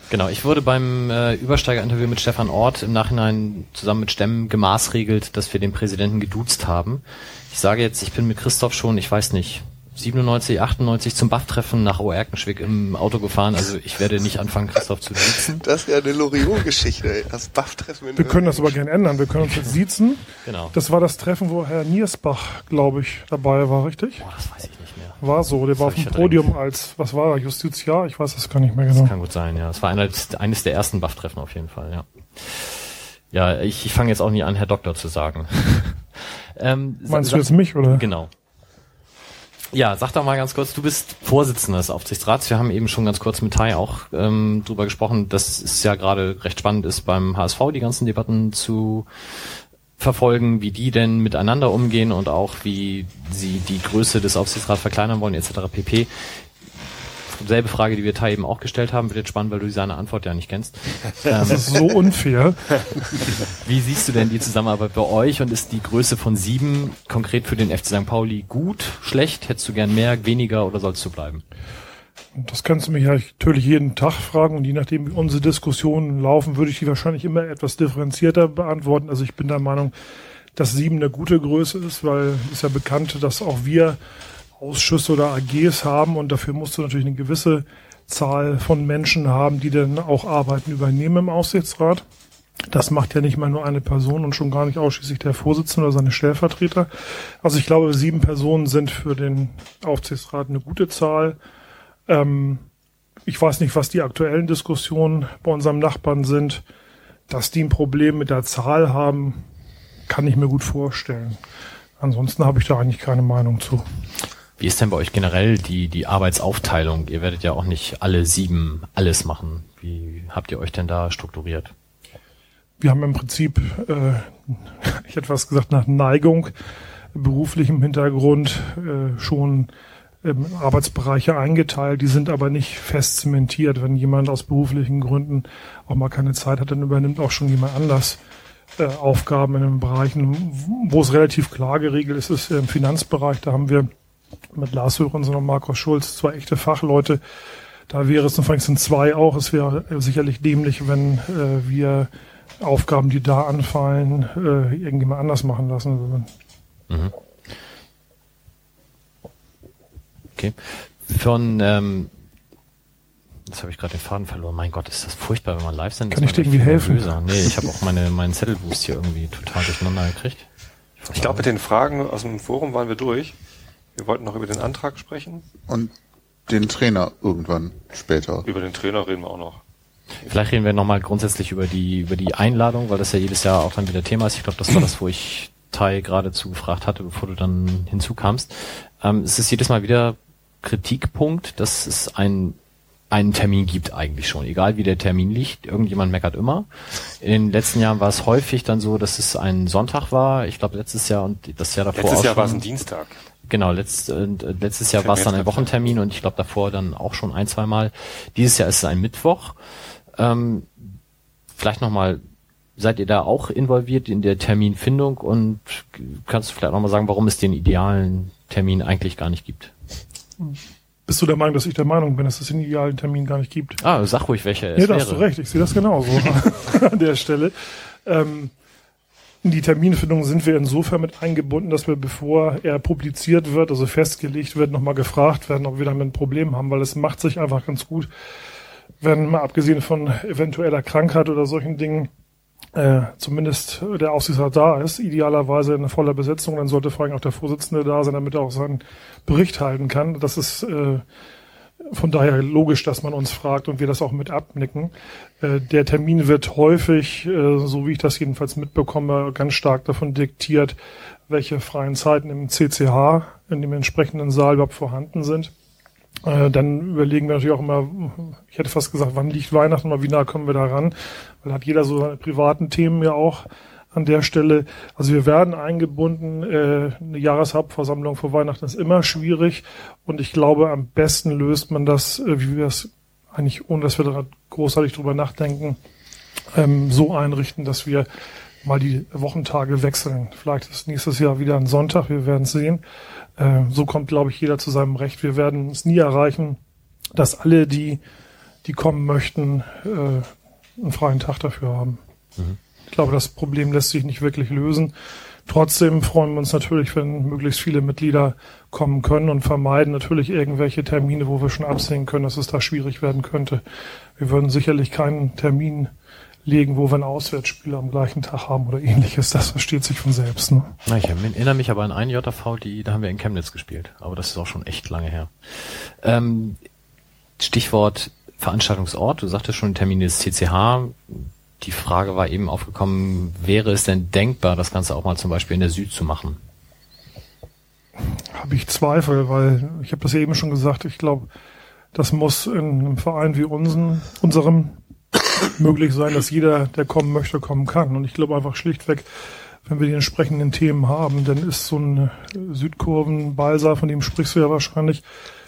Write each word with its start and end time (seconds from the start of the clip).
Genau, 0.09 0.29
ich 0.29 0.43
wurde 0.45 0.63
beim 0.63 1.11
äh, 1.11 1.35
Übersteiger-Interview 1.35 2.07
mit 2.07 2.19
Stefan 2.19 2.49
Ort 2.49 2.81
im 2.81 2.91
Nachhinein 2.91 3.67
zusammen 3.73 3.99
mit 3.99 4.11
Stemmen 4.11 4.49
gemaßregelt, 4.49 5.37
dass 5.37 5.53
wir 5.53 5.59
den 5.59 5.73
Präsidenten 5.73 6.19
geduzt 6.19 6.65
haben. 6.65 7.03
Ich 7.51 7.59
sage 7.59 7.83
jetzt, 7.83 8.01
ich 8.01 8.13
bin 8.13 8.25
mit 8.25 8.37
Christoph 8.37 8.73
schon, 8.73 8.97
ich 8.97 9.11
weiß 9.11 9.33
nicht, 9.33 9.61
97, 9.95 10.59
98 10.59 11.13
zum 11.15 11.29
BAF-Treffen 11.29 11.83
nach 11.83 11.99
Oerkenschwick 11.99 12.59
im 12.59 12.95
Auto 12.95 13.19
gefahren. 13.19 13.55
Also 13.55 13.77
ich 13.77 13.99
werde 13.99 14.19
nicht 14.19 14.39
anfangen, 14.39 14.67
Christoph 14.67 15.01
zu 15.01 15.13
duzen. 15.13 15.59
Das 15.63 15.81
ist 15.83 15.89
ja 15.89 15.97
eine 15.97 16.11
Loriot-Geschichte, 16.13 17.13
ey. 17.13 17.25
Das 17.29 17.49
Buff-Treffen 17.49 18.09
in 18.09 18.17
Wir 18.17 18.25
können 18.25 18.45
das 18.47 18.59
aber 18.59 18.71
gerne 18.71 18.89
ändern. 18.89 19.19
Wir 19.19 19.27
können 19.27 19.43
uns 19.43 19.55
jetzt 19.55 19.71
siezen. 19.71 20.15
Genau. 20.45 20.71
Das 20.73 20.89
war 20.89 20.99
das 20.99 21.17
Treffen, 21.17 21.49
wo 21.51 21.65
Herr 21.65 21.83
Niersbach, 21.83 22.65
glaube 22.65 23.01
ich, 23.01 23.19
dabei 23.29 23.69
war, 23.69 23.85
richtig? 23.85 24.19
Boah, 24.19 24.33
das 24.35 24.51
weiß 24.51 24.63
ich 24.65 24.79
nicht 24.79 24.97
mehr. 24.97 25.13
War 25.21 25.43
so. 25.43 25.65
Der 25.67 25.77
war 25.77 25.87
auf 25.87 25.95
dem. 25.95 26.05
Podium 26.05 26.57
als, 26.57 26.95
was 26.97 27.13
war 27.13 27.31
er, 27.31 27.37
Justiziar? 27.37 28.07
Ich 28.07 28.19
weiß 28.19 28.33
das 28.33 28.49
gar 28.49 28.59
nicht 28.59 28.75
mehr 28.75 28.87
Das 28.87 28.95
genau. 28.97 29.07
kann 29.07 29.19
gut 29.19 29.31
sein, 29.31 29.55
ja. 29.57 29.69
Es 29.69 29.81
war 29.83 29.91
eines, 29.91 30.33
eines 30.35 30.63
der 30.63 30.73
ersten 30.73 31.01
BAF-Treffen 31.01 31.39
auf 31.39 31.53
jeden 31.53 31.69
Fall, 31.69 31.91
ja. 31.91 32.03
Ja, 33.31 33.61
ich, 33.61 33.85
ich 33.85 33.93
fange 33.93 34.09
jetzt 34.09 34.21
auch 34.21 34.29
nie 34.31 34.43
an, 34.43 34.55
Herr 34.55 34.65
Doktor 34.67 34.95
zu 34.95 35.07
sagen. 35.07 35.47
ähm, 36.57 36.97
Meinst 37.07 37.29
sa- 37.29 37.37
du 37.37 37.41
jetzt 37.41 37.51
mich, 37.51 37.75
oder? 37.75 37.97
Genau. 37.97 38.29
Ja, 39.73 39.95
sag 39.95 40.11
doch 40.11 40.23
mal 40.23 40.37
ganz 40.37 40.53
kurz, 40.53 40.73
du 40.73 40.83
bist 40.83 41.15
Vorsitzender 41.23 41.79
des 41.79 41.89
Aufsichtsrats. 41.89 42.49
Wir 42.49 42.59
haben 42.59 42.69
eben 42.69 42.87
schon 42.87 43.05
ganz 43.05 43.19
kurz 43.19 43.41
mit 43.41 43.53
Tai 43.53 43.75
auch 43.75 44.01
ähm, 44.13 44.63
drüber 44.65 44.83
gesprochen, 44.83 45.29
dass 45.29 45.61
es 45.61 45.81
ja 45.81 45.95
gerade 45.95 46.43
recht 46.43 46.59
spannend 46.59 46.85
ist, 46.85 47.01
beim 47.01 47.37
HSV 47.37 47.59
die 47.73 47.79
ganzen 47.79 48.05
Debatten 48.05 48.53
zu 48.53 49.05
verfolgen, 49.97 50.61
wie 50.61 50.71
die 50.71 50.91
denn 50.91 51.19
miteinander 51.19 51.71
umgehen 51.71 52.11
und 52.11 52.29
auch 52.29 52.53
wie 52.63 53.07
sie 53.31 53.61
die 53.67 53.81
Größe 53.81 54.21
des 54.21 54.37
Aufsichtsrats 54.37 54.81
verkleinern 54.81 55.21
wollen, 55.21 55.33
etc. 55.33 55.61
pp. 55.71 56.07
Selbe 57.47 57.67
Frage, 57.67 57.95
die 57.95 58.03
wir 58.03 58.13
Tai 58.13 58.33
eben 58.33 58.45
auch 58.45 58.59
gestellt 58.59 58.93
haben, 58.93 59.09
wird 59.09 59.17
jetzt 59.17 59.29
spannend, 59.29 59.51
weil 59.51 59.59
du 59.59 59.69
seine 59.69 59.95
Antwort 59.95 60.25
ja 60.25 60.33
nicht 60.33 60.49
kennst. 60.49 60.77
Das 61.23 61.49
ist 61.49 61.67
so 61.67 61.85
unfair. 61.85 62.53
Wie 63.67 63.79
siehst 63.79 64.07
du 64.07 64.11
denn 64.11 64.29
die 64.29 64.39
Zusammenarbeit 64.39 64.93
bei 64.93 65.01
euch 65.01 65.41
und 65.41 65.51
ist 65.51 65.71
die 65.71 65.81
Größe 65.81 66.17
von 66.17 66.35
sieben 66.35 66.91
konkret 67.07 67.47
für 67.47 67.55
den 67.55 67.69
FC 67.69 67.85
St. 67.85 68.05
Pauli 68.05 68.45
gut, 68.47 68.83
schlecht? 69.01 69.49
Hättest 69.49 69.67
du 69.69 69.73
gern 69.73 69.93
mehr, 69.93 70.25
weniger 70.25 70.65
oder 70.65 70.79
sollst 70.79 71.03
du 71.05 71.09
bleiben? 71.09 71.43
Das 72.35 72.63
kannst 72.63 72.87
du 72.87 72.91
mich 72.91 73.03
ja 73.03 73.13
natürlich 73.13 73.65
jeden 73.65 73.95
Tag 73.95 74.13
fragen 74.13 74.57
und 74.57 74.65
je 74.65 74.73
nachdem, 74.73 75.07
wie 75.07 75.11
unsere 75.11 75.41
Diskussionen 75.41 76.21
laufen, 76.21 76.57
würde 76.57 76.71
ich 76.71 76.79
die 76.79 76.87
wahrscheinlich 76.87 77.25
immer 77.25 77.43
etwas 77.43 77.77
differenzierter 77.77 78.47
beantworten. 78.47 79.09
Also 79.09 79.23
ich 79.23 79.35
bin 79.35 79.47
der 79.47 79.59
Meinung, 79.59 79.93
dass 80.55 80.73
sieben 80.73 80.97
eine 80.97 81.09
gute 81.09 81.39
Größe 81.39 81.77
ist, 81.79 82.03
weil 82.03 82.33
es 82.47 82.53
ist 82.53 82.63
ja 82.63 82.69
bekannt, 82.69 83.21
dass 83.21 83.41
auch 83.41 83.65
wir 83.65 83.97
Ausschüsse 84.63 85.13
oder 85.13 85.33
AGs 85.33 85.83
haben 85.83 86.15
und 86.15 86.31
dafür 86.31 86.53
musst 86.53 86.77
du 86.77 86.81
natürlich 86.81 87.05
eine 87.05 87.15
gewisse 87.15 87.65
Zahl 88.05 88.59
von 88.59 88.85
Menschen 88.87 89.27
haben, 89.27 89.59
die 89.59 89.69
dann 89.69 89.99
auch 89.99 90.25
Arbeiten 90.25 90.71
übernehmen 90.71 91.17
im 91.17 91.29
Aufsichtsrat. 91.29 92.05
Das 92.71 92.89
macht 92.91 93.13
ja 93.13 93.19
nicht 93.19 93.35
mal 93.35 93.49
nur 93.49 93.65
eine 93.65 93.81
Person 93.81 94.23
und 94.23 94.35
schon 94.35 94.51
gar 94.51 94.65
nicht 94.65 94.77
ausschließlich 94.77 95.19
der 95.19 95.33
Vorsitzende 95.33 95.87
oder 95.87 95.97
seine 95.97 96.11
Stellvertreter. 96.11 96.87
Also 97.41 97.57
ich 97.57 97.65
glaube, 97.65 97.93
sieben 97.93 98.21
Personen 98.21 98.67
sind 98.67 98.89
für 98.89 99.15
den 99.15 99.49
Aufsichtsrat 99.83 100.49
eine 100.49 100.61
gute 100.61 100.87
Zahl. 100.87 101.35
Ähm, 102.07 102.59
ich 103.25 103.41
weiß 103.41 103.59
nicht, 103.59 103.75
was 103.75 103.89
die 103.89 104.01
aktuellen 104.01 104.47
Diskussionen 104.47 105.27
bei 105.43 105.51
unserem 105.51 105.79
Nachbarn 105.79 106.23
sind. 106.23 106.63
Dass 107.27 107.51
die 107.51 107.63
ein 107.63 107.69
Problem 107.69 108.17
mit 108.17 108.29
der 108.29 108.43
Zahl 108.43 108.93
haben, 108.93 109.43
kann 110.07 110.27
ich 110.27 110.35
mir 110.35 110.47
gut 110.47 110.63
vorstellen. 110.63 111.37
Ansonsten 111.99 112.45
habe 112.45 112.59
ich 112.59 112.67
da 112.67 112.77
eigentlich 112.77 112.99
keine 112.99 113.21
Meinung 113.21 113.59
zu. 113.59 113.81
Wie 114.57 114.67
ist 114.67 114.79
denn 114.79 114.89
bei 114.89 114.97
euch 114.97 115.11
generell 115.11 115.57
die, 115.57 115.87
die 115.87 116.07
Arbeitsaufteilung? 116.07 117.07
Ihr 117.07 117.21
werdet 117.21 117.43
ja 117.43 117.53
auch 117.53 117.65
nicht 117.65 118.01
alle 118.01 118.25
sieben 118.25 118.83
alles 118.93 119.25
machen. 119.25 119.63
Wie 119.81 120.23
habt 120.29 120.51
ihr 120.51 120.59
euch 120.59 120.71
denn 120.71 120.87
da 120.87 121.11
strukturiert? 121.11 121.73
Wir 122.79 122.91
haben 122.91 123.03
im 123.03 123.13
Prinzip, 123.13 123.59
äh, 123.87 124.13
ich 125.07 125.15
hätte 125.15 125.29
was 125.29 125.47
gesagt, 125.47 125.71
nach 125.71 125.87
Neigung 125.87 126.49
beruflichem 127.13 127.81
Hintergrund 127.81 128.59
äh, 128.77 129.19
schon 129.19 129.67
ähm, 130.23 130.45
Arbeitsbereiche 130.59 131.37
eingeteilt. 131.37 132.01
Die 132.01 132.07
sind 132.07 132.29
aber 132.29 132.49
nicht 132.49 132.77
fest 132.77 133.17
zementiert. 133.17 133.81
Wenn 133.81 133.95
jemand 133.95 134.29
aus 134.29 134.43
beruflichen 134.43 135.01
Gründen 135.01 135.43
auch 135.87 135.95
mal 135.95 136.09
keine 136.09 136.33
Zeit 136.33 136.59
hat, 136.59 136.71
dann 136.71 136.81
übernimmt 136.81 137.19
auch 137.19 137.31
schon 137.31 137.49
jemand 137.49 137.75
anders 137.75 138.19
äh, 138.77 138.85
Aufgaben 138.85 139.55
in 139.55 139.61
den 139.61 139.79
Bereichen, 139.79 140.35
wo 140.89 141.01
es 141.01 141.13
relativ 141.13 141.51
klar 141.51 141.79
geregelt 141.79 142.17
ist, 142.17 142.29
ist 142.29 142.51
im 142.51 142.67
Finanzbereich. 142.67 143.41
Da 143.41 143.51
haben 143.51 143.69
wir 143.69 143.87
mit 144.55 144.73
Lars 144.73 144.99
Hörensen 144.99 145.35
und 145.35 145.45
Markus 145.45 145.77
Schulz 145.77 146.17
zwei 146.17 146.33
echte 146.33 146.57
Fachleute. 146.57 147.19
Da 147.87 148.07
wäre 148.07 148.25
es, 148.25 148.37
übrigens 148.37 148.65
sind 148.65 148.79
zwei 148.79 149.15
auch, 149.15 149.35
es 149.35 149.53
wäre 149.53 149.83
sicherlich 150.01 150.41
dämlich, 150.41 150.87
wenn 150.87 151.17
äh, 151.17 151.67
wir 151.67 152.07
Aufgaben, 152.59 153.09
die 153.09 153.21
da 153.21 153.43
anfallen, 153.43 154.29
äh, 154.35 154.75
irgendjemand 154.75 155.21
anders 155.21 155.43
machen 155.43 155.69
lassen 155.69 155.99
würden. 155.99 156.25
Mhm. 156.89 157.13
Okay. 160.35 160.53
Von, 161.19 161.59
ähm, 161.59 162.09
jetzt 163.47 163.61
habe 163.61 163.71
ich 163.71 163.77
gerade 163.77 163.93
den 163.93 163.99
Faden 163.99 164.25
verloren. 164.25 164.55
Mein 164.55 164.71
Gott, 164.71 164.89
ist 164.89 165.05
das 165.05 165.13
furchtbar, 165.13 165.57
wenn 165.57 165.65
man 165.65 165.75
live 165.75 165.93
sind. 165.93 166.13
Kann 166.13 166.23
ich 166.23 166.33
dir 166.33 166.41
irgendwie 166.41 166.59
helfen? 166.59 166.95
Nervöser. 166.95 167.21
Nee, 167.21 167.45
ich 167.45 167.57
habe 167.57 167.67
auch 167.67 167.81
meine, 167.81 168.09
meinen 168.09 168.33
Zettelboost 168.33 168.83
hier 168.83 168.95
irgendwie 168.95 169.27
total 169.27 169.63
durcheinander 169.63 170.07
gekriegt. 170.07 170.37
Ich, 171.03 171.09
ich 171.15 171.21
glaube, 171.21 171.37
mit 171.37 171.45
den 171.45 171.59
Fragen 171.59 172.09
aus 172.09 172.21
dem 172.21 172.39
Forum 172.39 172.73
waren 172.73 172.87
wir 172.87 172.95
durch. 172.95 173.33
Wir 173.95 174.07
wollten 174.07 174.23
noch 174.23 174.35
über 174.35 174.47
den 174.47 174.59
Antrag 174.59 174.97
sprechen. 174.97 175.43
Und 175.67 175.91
den 176.51 176.67
Trainer 176.67 177.11
irgendwann 177.21 177.71
später. 177.91 178.43
Über 178.45 178.59
den 178.59 178.73
Trainer 178.73 179.07
reden 179.07 179.21
wir 179.21 179.29
auch 179.29 179.37
noch. 179.37 179.61
Vielleicht 180.27 180.51
reden 180.51 180.65
wir 180.65 180.73
nochmal 180.73 180.99
grundsätzlich 180.99 181.51
über 181.51 181.67
die, 181.67 182.01
über 182.01 182.15
die 182.15 182.33
Einladung, 182.33 182.89
weil 182.89 182.97
das 182.97 183.13
ja 183.13 183.19
jedes 183.19 183.43
Jahr 183.43 183.63
auch 183.63 183.73
dann 183.73 183.87
wieder 183.87 184.03
Thema 184.03 184.27
ist. 184.27 184.35
Ich 184.35 184.43
glaube, 184.43 184.57
das 184.57 184.73
war 184.73 184.81
das, 184.81 184.99
wo 184.99 185.07
ich 185.07 185.51
Tai 185.71 186.01
geradezu 186.01 186.49
gefragt 186.49 186.85
hatte, 186.87 187.03
bevor 187.03 187.27
du 187.29 187.35
dann 187.35 187.87
hinzukamst. 187.89 188.53
Ähm, 189.01 189.21
es 189.21 189.39
ist 189.39 189.49
jedes 189.49 189.69
Mal 189.69 189.83
wieder 189.83 190.15
Kritikpunkt, 190.61 191.59
dass 191.59 191.87
es 191.87 192.15
ein 192.15 192.53
einen 193.13 193.31
Termin 193.31 193.67
gibt 193.67 193.93
eigentlich 193.93 194.27
schon, 194.27 194.43
egal 194.45 194.75
wie 194.75 194.81
der 194.81 194.97
Termin 194.97 195.29
liegt. 195.29 195.67
Irgendjemand 195.67 196.11
meckert 196.11 196.33
immer. 196.33 196.65
In 197.21 197.31
den 197.31 197.51
letzten 197.51 197.79
Jahren 197.79 197.99
war 197.99 198.09
es 198.09 198.25
häufig 198.25 198.63
dann 198.63 198.81
so, 198.81 198.97
dass 198.97 199.19
es 199.19 199.35
ein 199.35 199.67
Sonntag 199.67 200.11
war. 200.11 200.47
Ich 200.47 200.57
glaube 200.57 200.77
letztes 200.77 201.09
Jahr 201.09 201.23
und 201.23 201.53
das 201.59 201.75
Jahr 201.75 201.85
davor 201.85 202.01
letztes 202.01 202.19
auch 202.19 202.23
Jahr 202.23 202.37
war 202.37 202.45
es 202.45 202.53
ein 202.53 202.59
Dienstag. 202.59 203.05
Genau, 203.49 203.71
letzt, 203.71 204.09
äh, 204.09 204.25
letztes 204.59 204.91
Jahr 204.91 205.05
war 205.05 205.13
es 205.13 205.23
dann 205.23 205.35
ein 205.35 205.45
Wochentermin 205.45 205.99
und 205.99 206.11
ich 206.11 206.21
glaube 206.21 206.37
davor 206.37 206.71
dann 206.71 206.95
auch 206.95 207.13
schon 207.13 207.31
ein, 207.31 207.45
zwei 207.45 207.67
Mal. 207.67 207.91
Dieses 208.35 208.57
Jahr 208.57 208.67
ist 208.67 208.77
es 208.77 208.85
ein 208.85 208.99
Mittwoch. 208.99 209.53
Ähm, 210.17 210.63
vielleicht 211.55 211.81
nochmal, 211.81 212.19
seid 212.77 212.97
ihr 212.97 213.05
da 213.05 213.21
auch 213.21 213.51
involviert 213.51 214.09
in 214.09 214.23
der 214.23 214.39
Terminfindung 214.39 215.17
und 215.17 215.59
kannst 216.25 216.49
du 216.49 216.55
vielleicht 216.55 216.73
nochmal 216.73 216.89
sagen, 216.89 217.07
warum 217.07 217.27
es 217.27 217.37
den 217.37 217.53
idealen 217.53 218.31
Termin 218.49 218.81
eigentlich 218.81 219.17
gar 219.17 219.29
nicht 219.29 219.45
gibt? 219.45 219.71
Bist 221.05 221.21
du 221.21 221.25
der 221.25 221.35
Meinung, 221.35 221.53
dass 221.53 221.65
ich 221.65 221.73
der 221.73 221.85
Meinung 221.85 222.15
bin, 222.15 222.25
dass 222.25 222.39
es 222.39 222.47
den 222.47 222.61
idealen 222.61 222.95
Termin 222.95 223.25
gar 223.25 223.37
nicht 223.37 223.51
gibt? 223.51 223.85
Ah, 223.85 224.05
sag 224.05 224.27
ruhig, 224.29 224.45
welcher 224.45 224.71
es 224.71 224.79
Nee, 224.79 224.87
da 224.87 224.95
hast 224.95 225.11
du 225.11 225.15
recht, 225.15 225.37
ich 225.37 225.49
sehe 225.49 225.59
das 225.59 225.73
genauso 225.73 226.11
an 226.81 226.99
der 226.99 227.15
Stelle. 227.15 227.51
Ähm, 228.05 228.49
in 229.43 229.51
die 229.51 229.61
Terminfindung 229.61 230.23
sind 230.23 230.45
wir 230.45 230.55
insofern 230.55 231.01
mit 231.01 231.21
eingebunden, 231.21 231.69
dass 231.69 231.87
wir, 231.87 231.97
bevor 231.97 232.59
er 232.63 232.79
publiziert 232.79 233.53
wird, 233.53 233.71
also 233.71 233.85
festgelegt 233.85 234.55
wird, 234.55 234.71
nochmal 234.71 234.93
gefragt 234.93 235.49
werden, 235.49 235.65
ob 235.65 235.79
wir 235.79 235.85
damit 235.85 236.07
ein 236.07 236.13
Problem 236.13 236.55
haben, 236.55 236.69
weil 236.69 236.81
es 236.81 236.95
macht 236.95 237.19
sich 237.19 237.41
einfach 237.41 237.65
ganz 237.65 237.85
gut, 237.85 238.07
wenn 239.01 239.25
mal 239.25 239.41
abgesehen 239.41 239.81
von 239.81 240.07
eventueller 240.23 240.81
Krankheit 240.81 241.27
oder 241.27 241.45
solchen 241.45 241.75
Dingen, 241.75 242.07
äh, 242.73 243.01
zumindest 243.17 243.83
der 243.99 244.11
Aufsichtsrat 244.11 244.55
da 244.55 244.81
ist, 244.81 244.99
idealerweise 244.99 245.75
in 245.75 245.87
voller 245.89 246.13
Besetzung, 246.13 246.55
dann 246.55 246.67
sollte 246.67 246.89
vor 246.89 247.05
allem 247.05 247.15
auch 247.15 247.19
der 247.19 247.31
Vorsitzende 247.31 247.83
da 247.83 248.03
sein, 248.03 248.13
damit 248.13 248.33
er 248.33 248.41
auch 248.41 248.51
seinen 248.51 248.79
Bericht 249.25 249.61
halten 249.61 249.87
kann. 249.87 250.19
Das 250.19 250.37
ist 250.37 250.63
äh, 250.63 250.99
von 251.91 252.11
daher 252.11 252.41
logisch, 252.41 252.83
dass 252.83 253.03
man 253.03 253.13
uns 253.13 253.31
fragt 253.31 253.67
und 253.67 253.79
wir 253.79 253.87
das 253.87 254.01
auch 254.01 254.11
mit 254.11 254.31
abnicken. 254.31 254.91
Äh, 255.41 255.59
der 255.59 255.85
Termin 255.85 256.27
wird 256.27 256.55
häufig, 256.55 257.25
äh, 257.25 257.59
so 257.59 257.85
wie 257.87 257.93
ich 257.93 257.97
das 257.97 258.17
jedenfalls 258.19 258.55
mitbekomme, 258.55 259.31
ganz 259.33 259.53
stark 259.53 259.85
davon 259.85 260.13
diktiert, 260.13 260.75
welche 261.27 261.59
freien 261.59 261.95
Zeiten 261.95 262.29
im 262.29 262.49
CCH, 262.49 263.23
in 263.49 263.61
dem 263.61 263.73
entsprechenden 263.73 264.31
Saal 264.31 264.55
überhaupt 264.55 264.73
vorhanden 264.73 265.23
sind. 265.23 265.51
Äh, 266.25 266.49
dann 266.49 266.91
überlegen 266.91 267.27
wir 267.27 267.35
natürlich 267.35 267.55
auch 267.55 267.59
immer, 267.59 267.89
ich 268.49 268.57
hätte 268.57 268.69
fast 268.69 268.91
gesagt, 268.91 269.11
wann 269.15 269.29
liegt 269.29 269.53
Weihnachten 269.53 269.91
oder 269.91 270.01
wie 270.01 270.07
nah 270.07 270.23
kommen 270.23 270.47
wir 270.47 270.53
da 270.53 270.65
ran? 270.65 270.95
Weil 271.43 271.53
hat 271.53 271.65
jeder 271.65 271.83
so 271.83 271.99
seine 271.99 272.17
privaten 272.17 272.69
Themen 272.69 273.03
ja 273.03 273.13
auch 273.13 273.45
an 273.91 274.05
der 274.05 274.21
Stelle. 274.21 274.65
Also 274.95 275.13
wir 275.13 275.25
werden 275.25 275.53
eingebunden. 275.53 276.43
Äh, 276.43 276.91
eine 276.99 277.17
Jahreshauptversammlung 277.17 278.15
vor 278.15 278.33
Weihnachten 278.33 278.65
ist 278.65 278.75
immer 278.75 279.03
schwierig 279.03 279.63
und 280.05 280.21
ich 280.21 280.31
glaube, 280.31 280.69
am 280.69 280.87
besten 280.87 281.31
löst 281.31 281.71
man 281.71 281.85
das, 281.85 282.19
äh, 282.19 282.39
wie 282.39 282.57
wir 282.57 282.65
es 282.65 282.89
eigentlich, 283.31 283.69
ohne 283.69 283.83
dass 283.83 283.97
wir 283.97 284.05
da 284.05 284.25
großartig 284.49 284.93
drüber 284.93 285.13
nachdenken, 285.13 285.75
ähm, 286.55 286.91
so 286.91 287.15
einrichten, 287.15 287.65
dass 287.65 287.87
wir 287.87 288.05
mal 288.63 288.79
die 288.79 289.05
Wochentage 289.11 289.83
wechseln. 289.83 290.29
Vielleicht 290.35 290.69
ist 290.69 290.87
nächstes 290.87 291.19
Jahr 291.19 291.39
wieder 291.39 291.57
ein 291.57 291.67
Sonntag, 291.67 292.09
wir 292.09 292.25
werden 292.25 292.45
sehen. 292.45 292.79
Äh, 293.37 293.63
so 293.69 293.85
kommt, 293.85 294.07
glaube 294.07 294.29
ich, 294.29 294.39
jeder 294.39 294.57
zu 294.57 294.71
seinem 294.71 294.95
Recht. 294.95 295.23
Wir 295.23 295.35
werden 295.35 295.69
es 295.69 295.85
nie 295.85 295.97
erreichen, 295.97 296.57
dass 297.13 297.39
alle, 297.39 297.67
die, 297.67 297.99
die 298.65 298.73
kommen 298.73 299.05
möchten, 299.05 299.63
äh, 299.85 300.81
einen 300.81 300.91
freien 300.91 301.19
Tag 301.19 301.39
dafür 301.39 301.75
haben. 301.75 301.99
Mhm. 302.37 302.57
Ich 302.85 302.91
glaube, 302.91 303.11
das 303.11 303.27
Problem 303.27 303.73
lässt 303.73 303.89
sich 303.89 304.03
nicht 304.03 304.21
wirklich 304.21 304.49
lösen. 304.49 304.93
Trotzdem 305.47 306.01
freuen 306.01 306.33
wir 306.33 306.39
uns 306.39 306.53
natürlich, 306.53 306.95
wenn 306.95 307.25
möglichst 307.25 307.59
viele 307.59 307.81
Mitglieder 307.81 308.35
kommen 308.69 309.01
können 309.01 309.29
und 309.29 309.41
vermeiden 309.41 309.91
natürlich 309.91 310.29
irgendwelche 310.29 310.83
Termine, 310.83 311.27
wo 311.27 311.41
wir 311.41 311.49
schon 311.49 311.65
absehen 311.65 312.05
können, 312.05 312.23
dass 312.23 312.37
es 312.37 312.47
da 312.47 312.61
schwierig 312.61 313.01
werden 313.01 313.23
könnte. 313.23 313.61
Wir 314.17 314.29
würden 314.29 314.49
sicherlich 314.49 314.91
keinen 314.91 315.35
Termin 315.35 315.89
legen, 316.45 316.75
wo 316.75 316.91
wir 316.91 316.95
ein 316.95 317.03
Auswärtsspiel 317.03 317.75
am 317.75 317.91
gleichen 317.91 318.21
Tag 318.21 318.49
haben 318.49 318.67
oder 318.67 318.81
ähnliches. 318.81 319.29
Das 319.29 319.51
versteht 319.51 319.83
sich 319.83 319.99
von 319.99 320.11
selbst. 320.11 320.51
Ne? 320.51 320.63
Na, 320.87 320.97
ich 320.97 321.05
erinnere 321.05 321.53
mich 321.53 321.71
aber 321.71 321.83
an 321.83 321.91
einen 321.91 322.11
JV, 322.11 322.57
die, 322.57 322.83
da 322.83 322.93
haben 322.93 323.01
wir 323.01 323.09
in 323.09 323.17
Chemnitz 323.17 323.51
gespielt. 323.51 323.91
Aber 323.99 324.15
das 324.15 324.31
ist 324.31 324.37
auch 324.37 324.47
schon 324.47 324.65
echt 324.65 324.89
lange 324.89 325.09
her. 325.09 325.29
Ähm, 326.01 326.57
Stichwort 327.39 328.11
Veranstaltungsort. 328.37 329.21
Du 329.21 329.27
sagtest 329.27 329.57
schon, 329.57 329.73
Termin 329.73 330.01
ist 330.01 330.19
CCH 330.19 330.91
die 331.65 331.71
Frage 331.71 332.15
war 332.15 332.27
eben 332.27 332.49
aufgekommen, 332.49 333.33
wäre 333.43 333.71
es 333.71 333.83
denn 333.83 334.11
denkbar, 334.11 334.55
das 334.55 334.71
Ganze 334.71 334.95
auch 334.95 335.03
mal 335.03 335.17
zum 335.17 335.29
Beispiel 335.29 335.55
in 335.55 335.61
der 335.61 335.69
Süd 335.69 335.91
zu 335.91 336.03
machen? 336.03 336.37
Habe 338.33 338.55
ich 338.55 338.67
Zweifel, 338.67 339.29
weil 339.29 339.69
ich 339.81 339.91
habe 339.91 340.01
das 340.01 340.13
ja 340.13 340.19
eben 340.19 340.35
schon 340.35 340.49
gesagt, 340.49 340.85
ich 340.85 340.97
glaube, 340.97 341.27
das 341.93 342.11
muss 342.11 342.47
in 342.47 342.57
einem 342.57 342.97
Verein 342.97 343.37
wie 343.37 343.43
unseren, 343.43 344.01
unserem 344.21 344.71
möglich 345.59 345.93
sein, 345.93 346.13
dass 346.13 346.29
jeder, 346.29 346.67
der 346.67 346.85
kommen 346.85 347.13
möchte, 347.13 347.39
kommen 347.39 347.65
kann. 347.65 347.95
Und 347.95 348.05
ich 348.05 348.13
glaube 348.13 348.35
einfach 348.35 348.55
schlichtweg, 348.55 349.03
wenn 349.65 349.79
wir 349.79 349.87
die 349.87 349.93
entsprechenden 349.93 350.51
Themen 350.51 350.87
haben, 350.87 351.23
dann 351.25 351.37
ist 351.37 351.67
so 351.67 351.77
ein 351.77 352.11
Südkurven-Balsa, 352.51 353.75
von 353.75 353.87
dem 353.87 354.01
sprichst 354.01 354.35
du 354.35 354.41
ja 354.41 354.49
wahrscheinlich, 354.49 355.03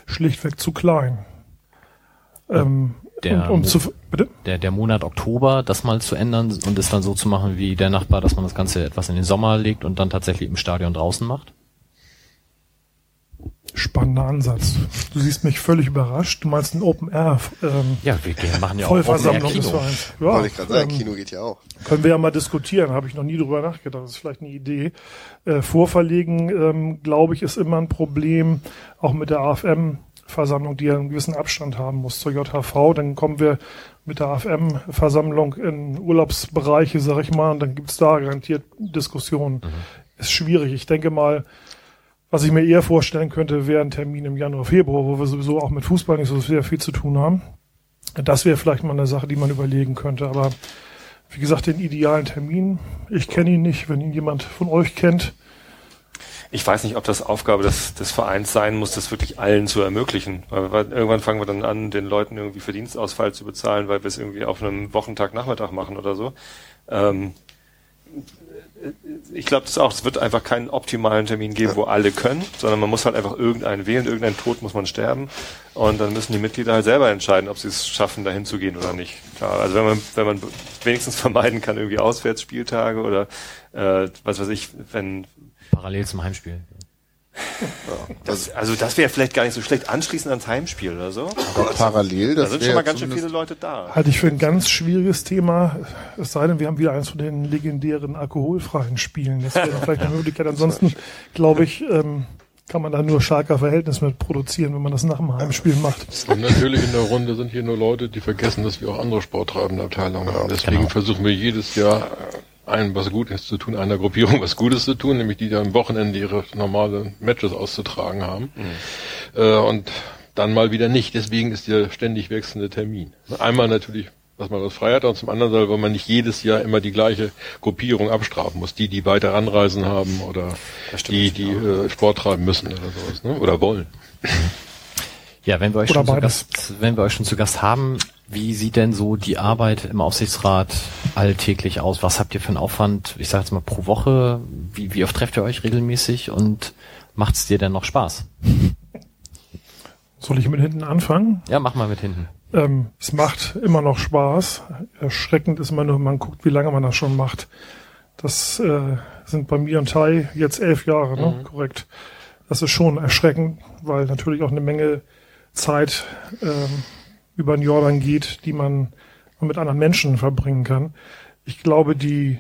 schlichtweg 0.06 0.60
zu 0.60 0.72
klein. 0.72 1.26
Ähm, 2.50 2.96
der, 3.24 3.50
um, 3.50 3.58
um 3.58 3.64
zu, 3.64 3.80
bitte? 4.12 4.28
Der, 4.46 4.58
der 4.58 4.72
Monat 4.72 5.04
Oktober, 5.04 5.64
das 5.64 5.84
mal 5.84 6.00
zu 6.02 6.16
ändern 6.16 6.58
und 6.66 6.80
es 6.80 6.89
dann 6.89 7.02
so 7.02 7.14
zu 7.14 7.28
machen 7.28 7.58
wie 7.58 7.76
der 7.76 7.89
Nachbar, 7.89 8.22
dass 8.22 8.36
man 8.36 8.46
das 8.46 8.56
Ganze 8.56 8.84
etwas 8.86 9.10
in 9.10 9.16
den 9.16 9.24
Sommer 9.24 9.58
legt 9.58 9.84
und 9.84 10.00
dann 10.00 10.10
tatsächlich 10.10 10.50
im 10.50 10.58
Stadion 10.58 10.93
draußen 10.93 11.26
macht? 11.26 11.54
Spannender 13.76 14.24
Ansatz. 14.24 14.76
Du 15.14 15.20
siehst 15.20 15.44
mich 15.44 15.60
völlig 15.60 15.88
überrascht. 15.88 16.44
Du 16.44 16.48
meinst 16.48 16.76
ein 16.76 16.82
Open 16.82 17.12
Air 17.12 17.40
ähm, 17.62 17.98
Ja, 18.04 18.18
wir, 18.24 18.34
machen 18.60 18.80
ja 18.80 18.86
auch 18.86 18.90
Vollversammlung 18.90 19.52
Open 19.52 19.56
Air 19.56 19.62
Kino. 19.62 19.82
Ja, 20.20 20.26
Wollte 20.34 20.48
ich 20.48 20.56
gerade 20.56 20.74
sagen, 20.74 20.90
ähm, 20.90 20.98
Kino 20.98 21.14
geht 21.14 21.32
ja 21.32 21.42
auch. 21.42 21.58
Können 21.84 22.04
wir 22.04 22.12
ja 22.12 22.18
mal 22.18 22.32
diskutieren, 22.32 22.92
habe 22.92 23.08
ich 23.08 23.16
noch 23.16 23.24
nie 23.24 23.38
drüber 23.38 23.62
nachgedacht. 23.62 24.04
Das 24.04 24.12
ist 24.12 24.18
vielleicht 24.18 24.42
eine 24.42 24.50
Idee. 24.50 24.92
Äh, 25.46 25.62
Vorverlegen, 25.62 26.50
ähm, 26.50 27.04
glaube 27.04 27.34
ich, 27.34 27.44
ist 27.44 27.58
immer 27.58 27.78
ein 27.78 27.90
Problem, 27.90 28.62
auch 29.00 29.14
mit 29.14 29.30
der 29.30 29.40
AFM-Versammlung, 29.40 30.78
die 30.78 30.86
ja 30.86 30.96
einen 30.96 31.10
gewissen 31.10 31.36
Abstand 31.36 31.78
haben 31.78 31.98
muss 31.98 32.20
zur 32.20 32.32
JHV. 32.32 32.94
Dann 32.96 33.16
kommen 33.16 33.40
wir 33.40 33.60
mit 34.06 34.20
der 34.20 34.28
AFM-Versammlung 34.28 35.56
in 35.56 36.00
Urlaubsbereiche, 36.00 37.00
sag 37.00 37.20
ich 37.20 37.32
mal, 37.32 37.52
und 37.52 37.60
dann 37.60 37.76
gibt's 37.76 37.98
da 37.98 38.20
garantiert 38.20 38.64
Diskussionen. 38.80 39.62
Ist 40.18 40.32
schwierig. 40.32 40.72
Ich 40.72 40.86
denke 40.86 41.10
mal, 41.10 41.44
was 42.32 42.44
ich 42.44 42.52
mir 42.52 42.66
eher 42.66 42.82
vorstellen 42.82 43.30
könnte, 43.30 43.68
wäre 43.68 43.82
ein 43.82 43.92
Termin 43.92 44.26
im 44.26 44.38
Januar, 44.38 44.66
Februar, 44.66 45.06
wo 45.06 45.20
wir 45.20 45.28
sowieso 45.28 45.60
auch 45.60 45.70
mit 45.70 45.86
Fußball 45.86 46.18
nicht 46.18 46.30
so 46.30 46.40
sehr 46.40 46.64
viel 46.64 46.80
zu 46.80 46.92
tun 46.92 47.18
haben. 47.18 47.42
Das 48.16 48.46
wäre 48.46 48.58
vielleicht 48.58 48.84
mal 48.84 48.92
eine 48.92 49.08
Sache, 49.08 49.28
die 49.28 49.36
man 49.36 49.50
überlegen 49.50 49.96
könnte. 49.96 50.28
Aber 50.28 50.50
wie 51.30 51.40
gesagt, 51.40 51.68
den 51.68 51.80
idealen 51.80 52.26
Termin, 52.26 52.80
ich 53.10 53.28
kenne 53.28 53.52
ihn 53.52 53.62
nicht. 53.62 53.90
Wenn 53.90 54.02
ihn 54.02 54.14
jemand 54.14 54.44
von 54.44 54.70
euch 54.70 54.96
kennt, 54.96 55.34
Ich 56.52 56.66
weiß 56.66 56.84
nicht, 56.84 56.96
ob 56.96 57.04
das 57.04 57.22
Aufgabe 57.22 57.64
des, 57.64 57.96
des 57.96 58.12
Vereins 58.12 58.54
sein 58.54 58.78
muss, 58.78 58.92
das 58.92 59.12
wirklich 59.12 59.40
allen 59.40 59.68
zu 59.68 59.82
ermöglichen. 59.82 60.44
Weil 60.50 60.72
wir, 60.72 60.92
irgendwann 60.92 61.20
fangen 61.20 61.42
wir 61.42 61.46
dann 61.46 61.66
an, 61.66 61.92
den 61.92 62.06
Leuten 62.06 62.38
irgendwie 62.38 62.60
Verdienstausfall 62.60 63.34
zu 63.34 63.44
bezahlen, 63.44 63.88
weil 63.88 64.04
wir 64.04 64.08
es 64.08 64.18
irgendwie 64.18 64.46
auf 64.46 64.62
einem 64.64 64.94
Wochentag 64.94 65.34
Nachmittag 65.34 65.72
machen 65.72 65.98
oder 65.98 66.16
so. 66.16 66.34
Ähm, 66.88 67.34
ich 69.34 69.46
glaube 69.46 69.66
das 69.66 69.78
auch, 69.78 69.92
es 69.92 70.04
wird 70.04 70.18
einfach 70.18 70.44
keinen 70.44 70.70
optimalen 70.70 71.26
Termin 71.26 71.54
geben, 71.54 71.76
wo 71.76 71.84
alle 71.84 72.12
können, 72.12 72.44
sondern 72.58 72.80
man 72.80 72.90
muss 72.90 73.06
halt 73.06 73.16
einfach 73.16 73.38
irgendeinen 73.38 73.86
wählen, 73.86 74.06
irgendeinen 74.06 74.38
Tod 74.38 74.62
muss 74.62 74.74
man 74.74 74.86
sterben 74.86 75.30
und 75.74 76.00
dann 76.00 76.14
müssen 76.14 76.34
die 76.34 76.40
Mitglieder 76.40 76.74
halt 76.74 76.84
selber 76.84 77.10
entscheiden, 77.10 77.50
ob 77.50 77.58
sie 77.58 77.68
es 77.68 77.88
schaffen, 77.88 78.24
dahin 78.24 78.46
zu 78.46 78.60
gehen 78.60 78.78
oder 78.78 78.94
nicht. 78.94 79.16
Klar, 79.38 79.60
also 79.60 79.76
wenn 79.76 79.86
man, 79.86 80.02
wenn 80.16 80.26
man 80.26 80.42
wenigstens 80.84 81.16
vermeiden 81.16 81.62
kann, 81.62 81.78
irgendwie 81.78 82.00
Auswärtsspieltage 82.00 83.02
oder 83.02 83.28
äh, 83.74 84.10
was 84.24 84.40
weiß 84.40 84.50
ich, 84.50 84.70
wenn 84.92 85.28
Parallel 85.72 86.06
zum 86.06 86.24
Heimspiel. 86.24 86.62
Das, 88.24 88.50
also 88.52 88.76
das 88.76 88.98
wäre 88.98 89.10
vielleicht 89.10 89.34
gar 89.34 89.44
nicht 89.44 89.54
so 89.54 89.62
schlecht, 89.62 89.90
anschließend 89.90 90.30
ans 90.30 90.48
Heimspiel 90.48 90.94
oder 90.94 91.12
so. 91.12 91.30
Aber 91.56 91.72
parallel, 91.74 92.36
Da 92.36 92.42
das 92.44 92.52
sind 92.52 92.62
wäre 92.62 92.70
schon 92.72 92.76
mal 92.76 92.84
ganz 92.84 93.00
schön 93.00 93.12
viele 93.12 93.28
Leute 93.28 93.56
da. 93.60 93.90
halte 93.94 94.10
ich 94.10 94.20
für 94.20 94.28
ein 94.28 94.38
ganz 94.38 94.70
schwieriges 94.70 95.24
Thema. 95.24 95.78
Es 96.18 96.32
sei 96.32 96.48
denn, 96.48 96.60
wir 96.60 96.68
haben 96.68 96.78
wieder 96.78 96.92
eins 96.94 97.10
von 97.10 97.18
den 97.20 97.46
legendären 97.46 98.16
alkoholfreien 98.16 98.98
Spielen. 98.98 99.44
Das 99.44 99.56
wäre 99.56 99.70
vielleicht 99.84 100.02
eine 100.02 100.16
Möglichkeit. 100.16 100.48
Ansonsten, 100.48 100.94
glaube 101.34 101.64
ich, 101.64 101.82
ähm, 101.90 102.26
kann 102.68 102.82
man 102.82 102.92
da 102.92 103.04
nur 103.04 103.22
Schalker 103.22 103.60
Verhältnis 103.60 104.02
mit 104.02 104.18
produzieren, 104.18 104.74
wenn 104.74 104.82
man 104.82 104.92
das 104.92 105.04
nach 105.04 105.18
dem 105.18 105.32
Heimspiel 105.34 105.76
macht. 105.76 106.08
Und 106.28 106.42
natürlich 106.42 106.84
in 106.84 106.92
der 106.94 107.02
Runde 107.02 107.36
sind 107.36 107.52
hier 107.52 107.62
nur 107.64 107.78
Leute, 107.78 108.10
die 108.10 108.22
vergessen, 108.22 108.64
dass 108.64 108.82
wir 108.82 108.90
auch 108.90 109.00
andere 109.00 109.22
sporttreibende 109.22 109.84
Abteilungen 109.84 110.34
haben. 110.34 110.50
Deswegen 110.50 110.78
genau. 110.78 110.90
versuchen 110.90 111.24
wir 111.24 111.34
jedes 111.34 111.76
Jahr 111.76 112.08
einen 112.66 112.95
was 112.95 113.09
Gutes 113.11 113.45
zu 113.45 113.57
tun, 113.57 113.76
einer 113.76 113.97
Gruppierung 113.97 114.41
was 114.41 114.55
Gutes 114.55 114.86
zu 114.86 114.95
tun, 114.95 115.18
nämlich 115.18 115.38
die, 115.38 115.49
die 115.49 115.55
am 115.55 115.74
Wochenende 115.74 116.20
ihre 116.20 116.43
normale 116.55 117.13
Matches 117.20 117.53
auszutragen 117.53 118.24
haben. 118.24 118.51
Äh, 119.36 119.55
und 119.57 119.91
dann 120.36 120.53
mal 120.53 120.72
wieder 120.72 120.89
nicht. 120.89 121.13
Deswegen 121.13 121.51
ist 121.51 121.68
der 121.68 121.89
ständig 121.89 122.30
wechselnde 122.30 122.70
Termin. 122.70 123.13
Einmal 123.39 123.68
natürlich, 123.68 124.07
dass 124.38 124.49
man 124.49 124.61
was 124.61 124.74
frei 124.74 124.93
hat, 124.93 125.05
und 125.05 125.16
zum 125.16 125.30
anderen, 125.30 125.70
weil 125.70 125.78
man 125.78 125.93
nicht 125.93 126.07
jedes 126.07 126.43
Jahr 126.43 126.61
immer 126.61 126.82
die 126.82 126.91
gleiche 126.91 127.32
Gruppierung 127.61 128.11
abstrafen 128.11 128.59
muss. 128.59 128.76
Die, 128.76 128.89
die 128.89 129.05
weiter 129.05 129.34
anreisen 129.34 129.86
haben 129.86 130.22
oder 130.22 130.55
die, 131.07 131.32
die 131.32 131.49
äh, 131.49 131.89
Sport 131.89 132.18
treiben 132.20 132.43
müssen 132.43 132.68
oder 132.68 132.78
sowas, 132.78 133.24
ne? 133.24 133.39
oder 133.39 133.61
wollen. 133.61 133.88
Ja, 135.46 135.60
wenn 135.60 135.74
wir 135.74 135.82
euch 135.82 135.91
Oder 135.91 136.06
schon 136.06 136.16
zu. 136.16 136.22
Gast, 136.22 136.74
wenn 136.80 136.98
wir 136.98 137.04
euch 137.04 137.14
schon 137.14 137.26
zu 137.26 137.36
Gast 137.36 137.62
haben, 137.62 137.98
wie 138.28 138.54
sieht 138.56 138.76
denn 138.76 138.93
so 138.93 139.16
die 139.16 139.38
Arbeit 139.38 139.86
im 139.86 140.02
Aufsichtsrat 140.02 140.76
alltäglich 141.14 141.80
aus? 141.80 142.02
Was 142.02 142.20
habt 142.20 142.34
ihr 142.34 142.41
für 142.41 142.50
einen 142.50 142.58
Aufwand? 142.58 143.16
Ich 143.20 143.30
sage 143.30 143.43
jetzt 143.43 143.52
mal 143.52 143.62
pro 143.62 143.86
Woche. 143.86 144.41
Wie, 144.74 144.93
wie 144.96 145.04
oft 145.04 145.16
trefft 145.16 145.38
ihr 145.38 145.43
euch 145.43 145.64
regelmäßig 145.64 146.32
und 146.32 146.74
macht's 147.14 147.46
dir 147.46 147.60
denn 147.60 147.72
noch 147.72 147.84
Spaß? 147.84 148.26
Soll 150.18 150.39
ich 150.39 150.50
mit 150.50 150.60
hinten 150.60 150.84
anfangen? 150.84 151.43
Ja, 151.48 151.60
mach 151.60 151.76
mal 151.76 151.88
mit 151.88 152.00
hinten. 152.00 152.28
Ähm, 152.52 152.88
es 153.00 153.14
macht 153.14 153.56
immer 153.58 153.84
noch 153.84 154.00
Spaß. 154.00 154.64
Erschreckend 155.00 155.60
ist 155.60 155.70
immer 155.70 155.84
nur, 155.84 156.00
man 156.00 156.18
guckt, 156.18 156.43
wie 156.43 156.50
lange 156.50 156.72
man 156.72 156.82
das 156.82 156.96
schon 156.96 157.16
macht. 157.16 157.48
Das 158.18 158.60
äh, 158.60 158.98
sind 159.26 159.48
bei 159.48 159.60
mir 159.60 159.78
und 159.78 159.89
Tai 159.89 160.30
jetzt 160.34 160.60
elf 160.60 160.88
Jahre, 160.88 161.16
ne? 161.16 161.43
Korrekt. 161.43 161.86
Das 162.50 162.64
ist 162.64 162.72
schon 162.72 162.98
erschreckend, 162.98 163.60
weil 163.84 164.06
natürlich 164.06 164.41
auch 164.41 164.52
eine 164.52 164.62
Menge 164.62 165.02
Zeit 165.56 166.06
ähm, 166.41 166.84
über 167.36 167.58
den 167.58 167.64
Jordan 167.64 167.99
geht, 167.99 168.45
die 168.45 168.53
man 168.53 168.93
mit 169.39 169.58
anderen 169.58 169.80
Menschen 169.80 170.18
verbringen 170.18 170.64
kann. 170.64 170.93
Ich 171.45 171.62
glaube, 171.62 171.95
die 171.95 172.39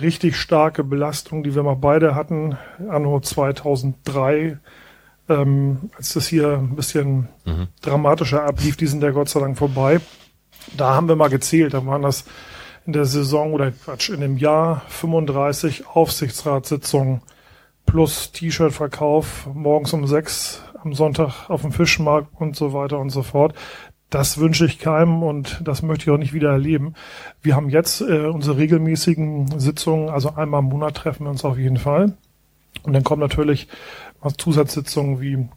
richtig 0.00 0.36
starke 0.36 0.84
Belastung, 0.84 1.42
die 1.42 1.54
wir 1.54 1.62
mal 1.62 1.76
beide 1.76 2.14
hatten, 2.14 2.56
anno 2.88 3.20
2003, 3.20 4.58
ähm, 5.28 5.90
als 5.96 6.14
das 6.14 6.26
hier 6.26 6.58
ein 6.58 6.76
bisschen 6.76 7.28
dramatischer 7.80 8.44
ablief, 8.44 8.76
die 8.76 8.86
sind 8.86 9.02
ja 9.02 9.10
Gott 9.10 9.28
sei 9.28 9.40
Dank 9.40 9.58
vorbei. 9.58 10.00
Da 10.76 10.94
haben 10.94 11.08
wir 11.08 11.16
mal 11.16 11.30
gezählt, 11.30 11.74
da 11.74 11.84
waren 11.86 12.02
das 12.02 12.24
in 12.86 12.92
der 12.92 13.04
Saison 13.04 13.52
oder 13.52 13.70
Quatsch, 13.72 14.10
in 14.10 14.20
dem 14.20 14.36
Jahr 14.36 14.82
35 14.88 15.86
Aufsichtsratssitzungen 15.86 17.22
plus 17.84 18.32
T-Shirt-Verkauf 18.32 19.48
morgens 19.52 19.92
um 19.92 20.06
sechs 20.06 20.62
am 20.86 20.94
Sonntag 20.94 21.50
auf 21.50 21.62
dem 21.62 21.72
Fischmarkt 21.72 22.28
und 22.40 22.54
so 22.54 22.72
weiter 22.72 22.98
und 22.98 23.10
so 23.10 23.22
fort. 23.22 23.54
Das 24.08 24.38
wünsche 24.38 24.64
ich 24.64 24.78
keinem 24.78 25.24
und 25.24 25.60
das 25.64 25.82
möchte 25.82 26.04
ich 26.04 26.10
auch 26.10 26.18
nicht 26.18 26.32
wieder 26.32 26.52
erleben. 26.52 26.94
Wir 27.42 27.56
haben 27.56 27.68
jetzt 27.68 28.00
äh, 28.00 28.26
unsere 28.26 28.56
regelmäßigen 28.56 29.58
Sitzungen, 29.58 30.08
also 30.08 30.34
einmal 30.36 30.60
im 30.60 30.68
Monat 30.68 30.94
treffen 30.94 31.24
wir 31.24 31.30
uns 31.30 31.44
auf 31.44 31.58
jeden 31.58 31.76
Fall. 31.76 32.16
Und 32.84 32.92
dann 32.92 33.02
kommen 33.02 33.20
natürlich 33.20 33.66
Zusatzsitzungen 34.38 35.20
wie 35.20 35.48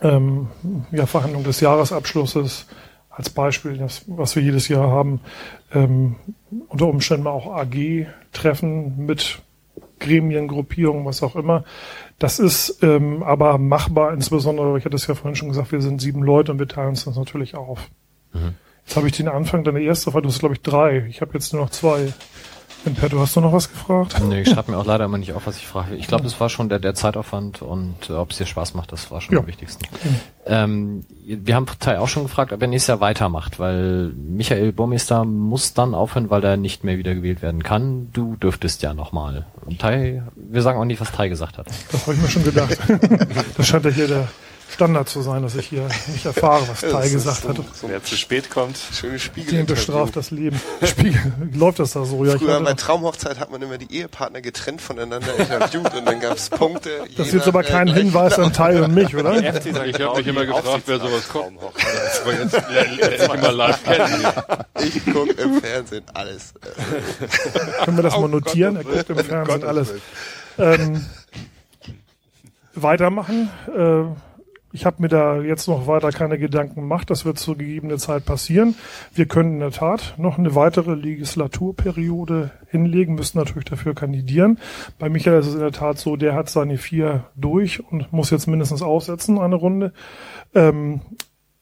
ähm, 0.00 0.48
ja, 0.92 1.06
Verhandlung 1.06 1.42
des 1.42 1.60
Jahresabschlusses 1.60 2.66
als 3.10 3.30
Beispiel, 3.30 3.78
das, 3.78 4.04
was 4.06 4.36
wir 4.36 4.42
jedes 4.44 4.68
Jahr 4.68 4.90
haben, 4.90 5.20
ähm, 5.74 6.14
unter 6.68 6.86
Umständen 6.86 7.26
auch 7.26 7.52
AG-Treffen 7.52 9.06
mit 9.06 9.40
Gremiengruppierungen, 9.98 11.04
was 11.04 11.24
auch 11.24 11.34
immer. 11.34 11.64
Das 12.18 12.38
ist 12.38 12.82
ähm, 12.82 13.22
aber 13.22 13.58
machbar, 13.58 14.12
insbesondere, 14.12 14.76
ich 14.76 14.84
hatte 14.84 14.96
es 14.96 15.06
ja 15.06 15.14
vorhin 15.14 15.36
schon 15.36 15.48
gesagt, 15.48 15.70
wir 15.70 15.80
sind 15.80 16.00
sieben 16.00 16.22
Leute 16.22 16.52
und 16.52 16.58
wir 16.58 16.66
teilen 16.66 16.90
uns 16.90 17.04
das 17.04 17.16
natürlich 17.16 17.54
auf. 17.54 17.88
Jetzt 18.84 18.96
habe 18.96 19.06
ich 19.06 19.16
den 19.16 19.28
Anfang, 19.28 19.64
deine 19.64 19.80
erste 19.80 20.10
Frage, 20.10 20.22
du 20.22 20.28
hast 20.30 20.40
glaube 20.40 20.54
ich 20.54 20.62
drei. 20.62 21.06
Ich 21.08 21.20
habe 21.20 21.34
jetzt 21.34 21.52
nur 21.52 21.62
noch 21.62 21.70
zwei. 21.70 22.12
In 22.84 22.94
Petto, 22.94 23.18
hast 23.18 23.34
du 23.36 23.40
noch 23.40 23.52
was 23.52 23.70
gefragt? 23.70 24.14
Nee, 24.22 24.42
ich 24.42 24.48
schreibe 24.50 24.70
mir 24.70 24.78
auch 24.78 24.86
leider 24.86 25.04
immer 25.04 25.18
nicht 25.18 25.32
auf, 25.32 25.46
was 25.46 25.56
ich 25.58 25.66
frage. 25.66 25.96
Ich 25.96 26.06
glaube, 26.06 26.22
das 26.24 26.40
war 26.40 26.48
schon 26.48 26.68
der, 26.68 26.78
der 26.78 26.94
Zeitaufwand 26.94 27.60
und 27.60 27.94
äh, 28.08 28.12
ob 28.14 28.30
es 28.30 28.38
dir 28.38 28.46
Spaß 28.46 28.74
macht, 28.74 28.92
das 28.92 29.10
war 29.10 29.20
schon 29.20 29.34
Ja. 29.34 29.40
am 29.40 29.46
wichtigsten. 29.46 29.84
Ähm, 30.46 31.04
wir 31.26 31.54
haben 31.54 31.66
Teil 31.80 31.96
auch 31.98 32.08
schon 32.08 32.22
gefragt, 32.22 32.52
ob 32.52 32.62
er 32.62 32.68
nächstes 32.68 32.86
Jahr 32.88 33.00
weitermacht, 33.00 33.58
weil 33.58 34.12
Michael 34.16 34.72
Burmeister 34.72 35.24
muss 35.24 35.74
dann 35.74 35.94
aufhören, 35.94 36.30
weil 36.30 36.42
er 36.44 36.56
nicht 36.56 36.84
mehr 36.84 36.98
wieder 36.98 37.14
gewählt 37.14 37.42
werden 37.42 37.62
kann. 37.62 38.08
Du 38.12 38.36
dürftest 38.36 38.80
ja 38.82 38.94
nochmal. 38.94 39.44
Und 39.66 39.80
Tai, 39.80 40.22
wir 40.36 40.62
sagen 40.62 40.78
auch 40.78 40.84
nicht, 40.84 41.00
was 41.00 41.12
Tai 41.12 41.28
gesagt 41.28 41.58
hat. 41.58 41.66
Das 41.92 42.02
habe 42.06 42.14
ich 42.14 42.22
mir 42.22 42.28
schon 42.28 42.44
gedacht. 42.44 42.78
das 43.56 43.66
scheint 43.66 43.84
ja 43.84 43.90
hier 43.90 44.06
der 44.08 44.28
Standard 44.70 45.08
zu 45.08 45.22
sein, 45.22 45.42
dass 45.42 45.54
ich 45.54 45.66
hier 45.66 45.88
nicht 46.12 46.24
erfahre, 46.26 46.62
was 46.68 46.80
Tai 46.90 47.08
gesagt 47.08 47.42
so- 47.42 47.48
hat. 47.48 47.56
so 47.74 47.88
Wer 47.88 48.02
zu 48.02 48.16
spät 48.16 48.50
kommt, 48.50 48.76
Schönes 48.92 49.22
Spiegel. 49.22 49.52
Den 49.52 49.66
bestraft 49.66 50.14
das 50.16 50.30
Leben. 50.30 50.60
Spiegel, 50.84 51.32
läuft 51.54 51.78
das 51.78 51.92
da 51.92 52.04
so? 52.04 52.24
Ja, 52.24 52.34
ich 52.34 52.42
Früher 52.42 52.60
bei 52.60 52.74
Traumhochzeit 52.74 53.38
hat 53.40 53.50
man 53.50 53.62
immer 53.62 53.78
die 53.78 53.92
Ehepartner 53.94 54.40
getrennt 54.40 54.80
voneinander 54.80 55.34
interviewt 55.36 55.94
und 55.94 56.04
dann 56.06 56.20
gab 56.20 56.36
es 56.36 56.50
Punkte. 56.50 56.90
das 57.16 57.26
ist 57.26 57.32
je 57.32 57.38
jetzt 57.38 57.48
aber 57.48 57.62
kein 57.62 57.88
Hinweis 57.88 58.38
an 58.38 58.52
Tai 58.52 58.82
und 58.82 58.94
mich, 58.94 59.14
oder? 59.16 59.34
Ich 59.38 60.00
habe 60.00 60.16
mich 60.18 60.26
immer 60.26 60.46
gefragt, 60.46 60.82
wer 60.86 60.98
sowas 61.00 61.28
lerne 62.70 64.34
ich 64.84 65.04
gucke 65.06 65.32
im 65.32 65.60
Fernsehen 65.60 66.04
alles. 66.14 66.52
Können 67.84 67.96
wir 67.96 68.02
das 68.02 68.14
Oh 68.14 68.20
mal 68.22 68.28
notieren? 68.28 68.76
Er 68.76 68.84
guckt 68.84 69.10
im 69.10 69.18
Fernsehen 69.18 69.64
alles. 69.64 69.94
Ähm, 70.58 71.04
weitermachen. 72.74 73.50
Äh, 73.76 74.27
ich 74.72 74.84
habe 74.84 75.00
mir 75.00 75.08
da 75.08 75.40
jetzt 75.40 75.66
noch 75.66 75.86
weiter 75.86 76.10
keine 76.12 76.38
Gedanken 76.38 76.76
gemacht. 76.76 77.08
Das 77.10 77.24
wird 77.24 77.38
zur 77.38 77.56
gegebenen 77.56 77.98
Zeit 77.98 78.26
passieren. 78.26 78.74
Wir 79.14 79.26
können 79.26 79.54
in 79.54 79.60
der 79.60 79.70
Tat 79.70 80.14
noch 80.18 80.38
eine 80.38 80.54
weitere 80.54 80.94
Legislaturperiode 80.94 82.50
hinlegen, 82.70 83.14
müssen 83.14 83.38
natürlich 83.38 83.64
dafür 83.64 83.94
kandidieren. 83.94 84.58
Bei 84.98 85.08
Michael 85.08 85.40
ist 85.40 85.46
es 85.46 85.54
in 85.54 85.60
der 85.60 85.72
Tat 85.72 85.98
so, 85.98 86.16
der 86.16 86.34
hat 86.34 86.50
seine 86.50 86.76
vier 86.76 87.24
durch 87.34 87.82
und 87.90 88.12
muss 88.12 88.30
jetzt 88.30 88.46
mindestens 88.46 88.82
aufsetzen, 88.82 89.38
eine 89.38 89.56
Runde. 89.56 89.92
Ähm, 90.54 91.00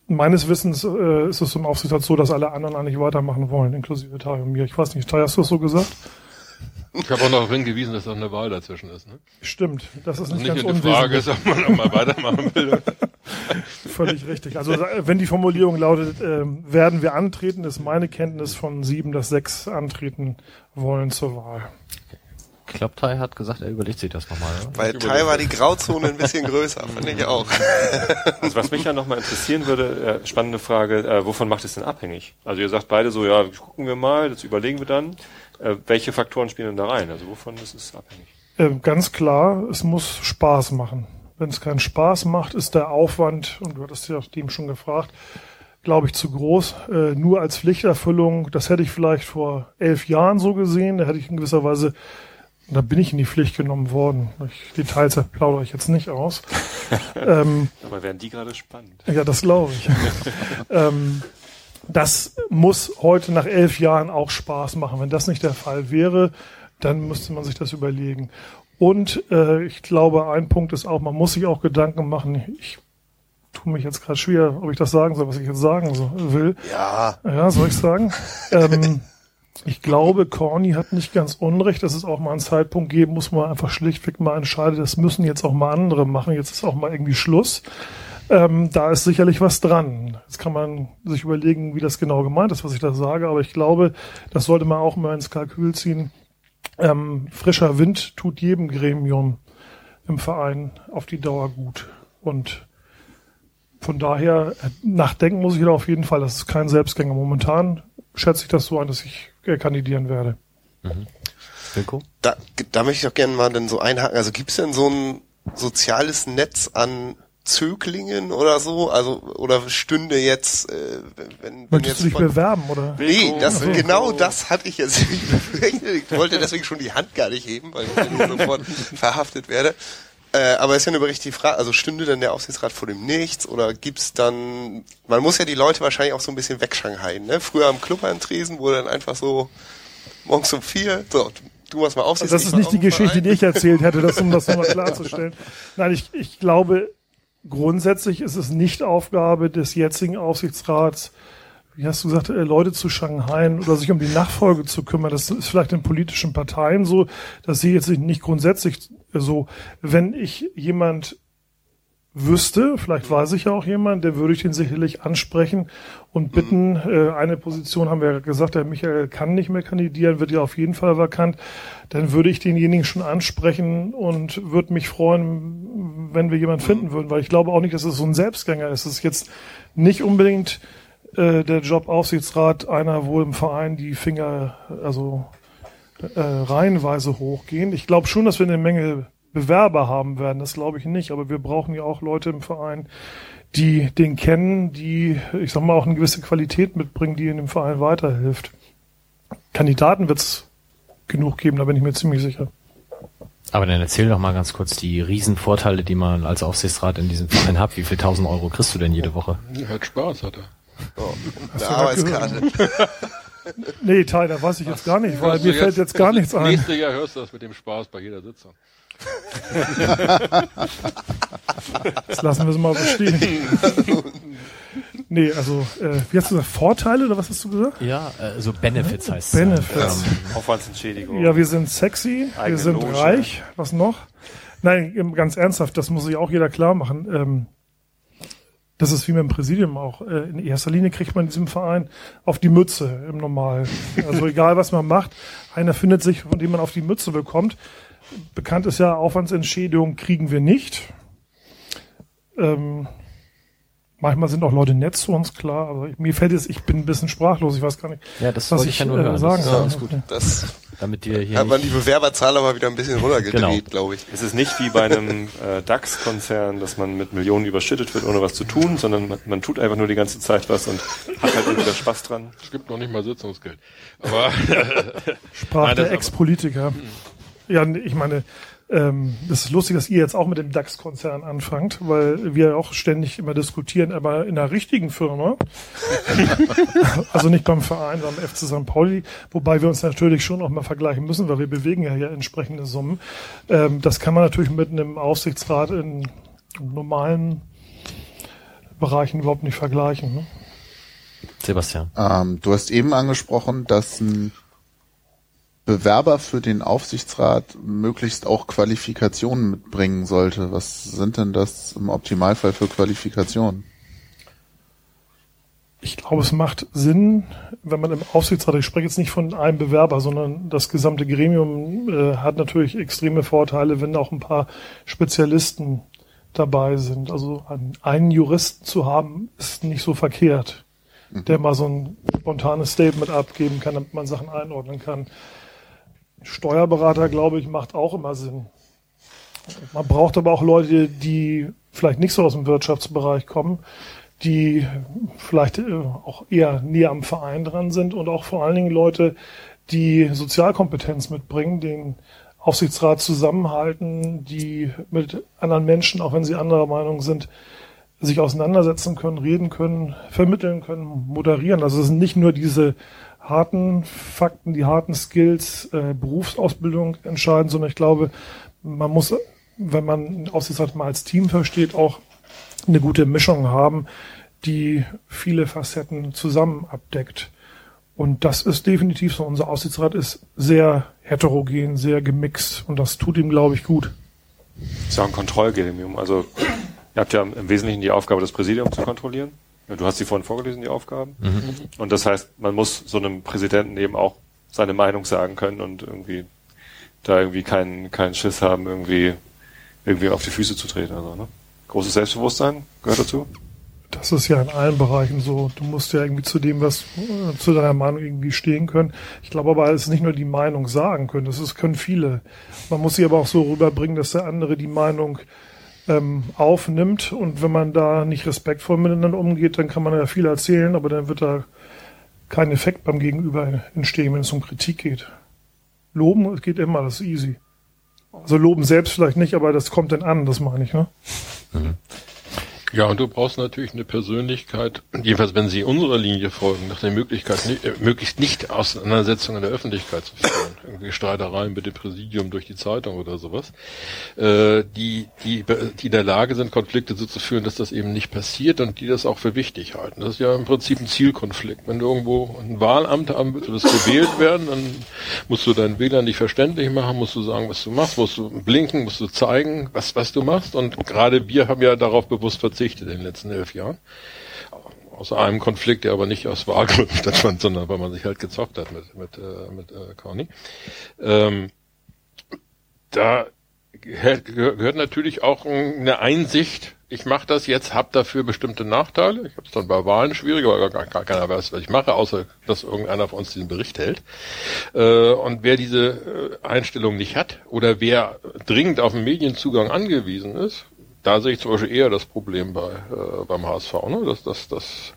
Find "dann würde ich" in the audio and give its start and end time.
171.91-172.39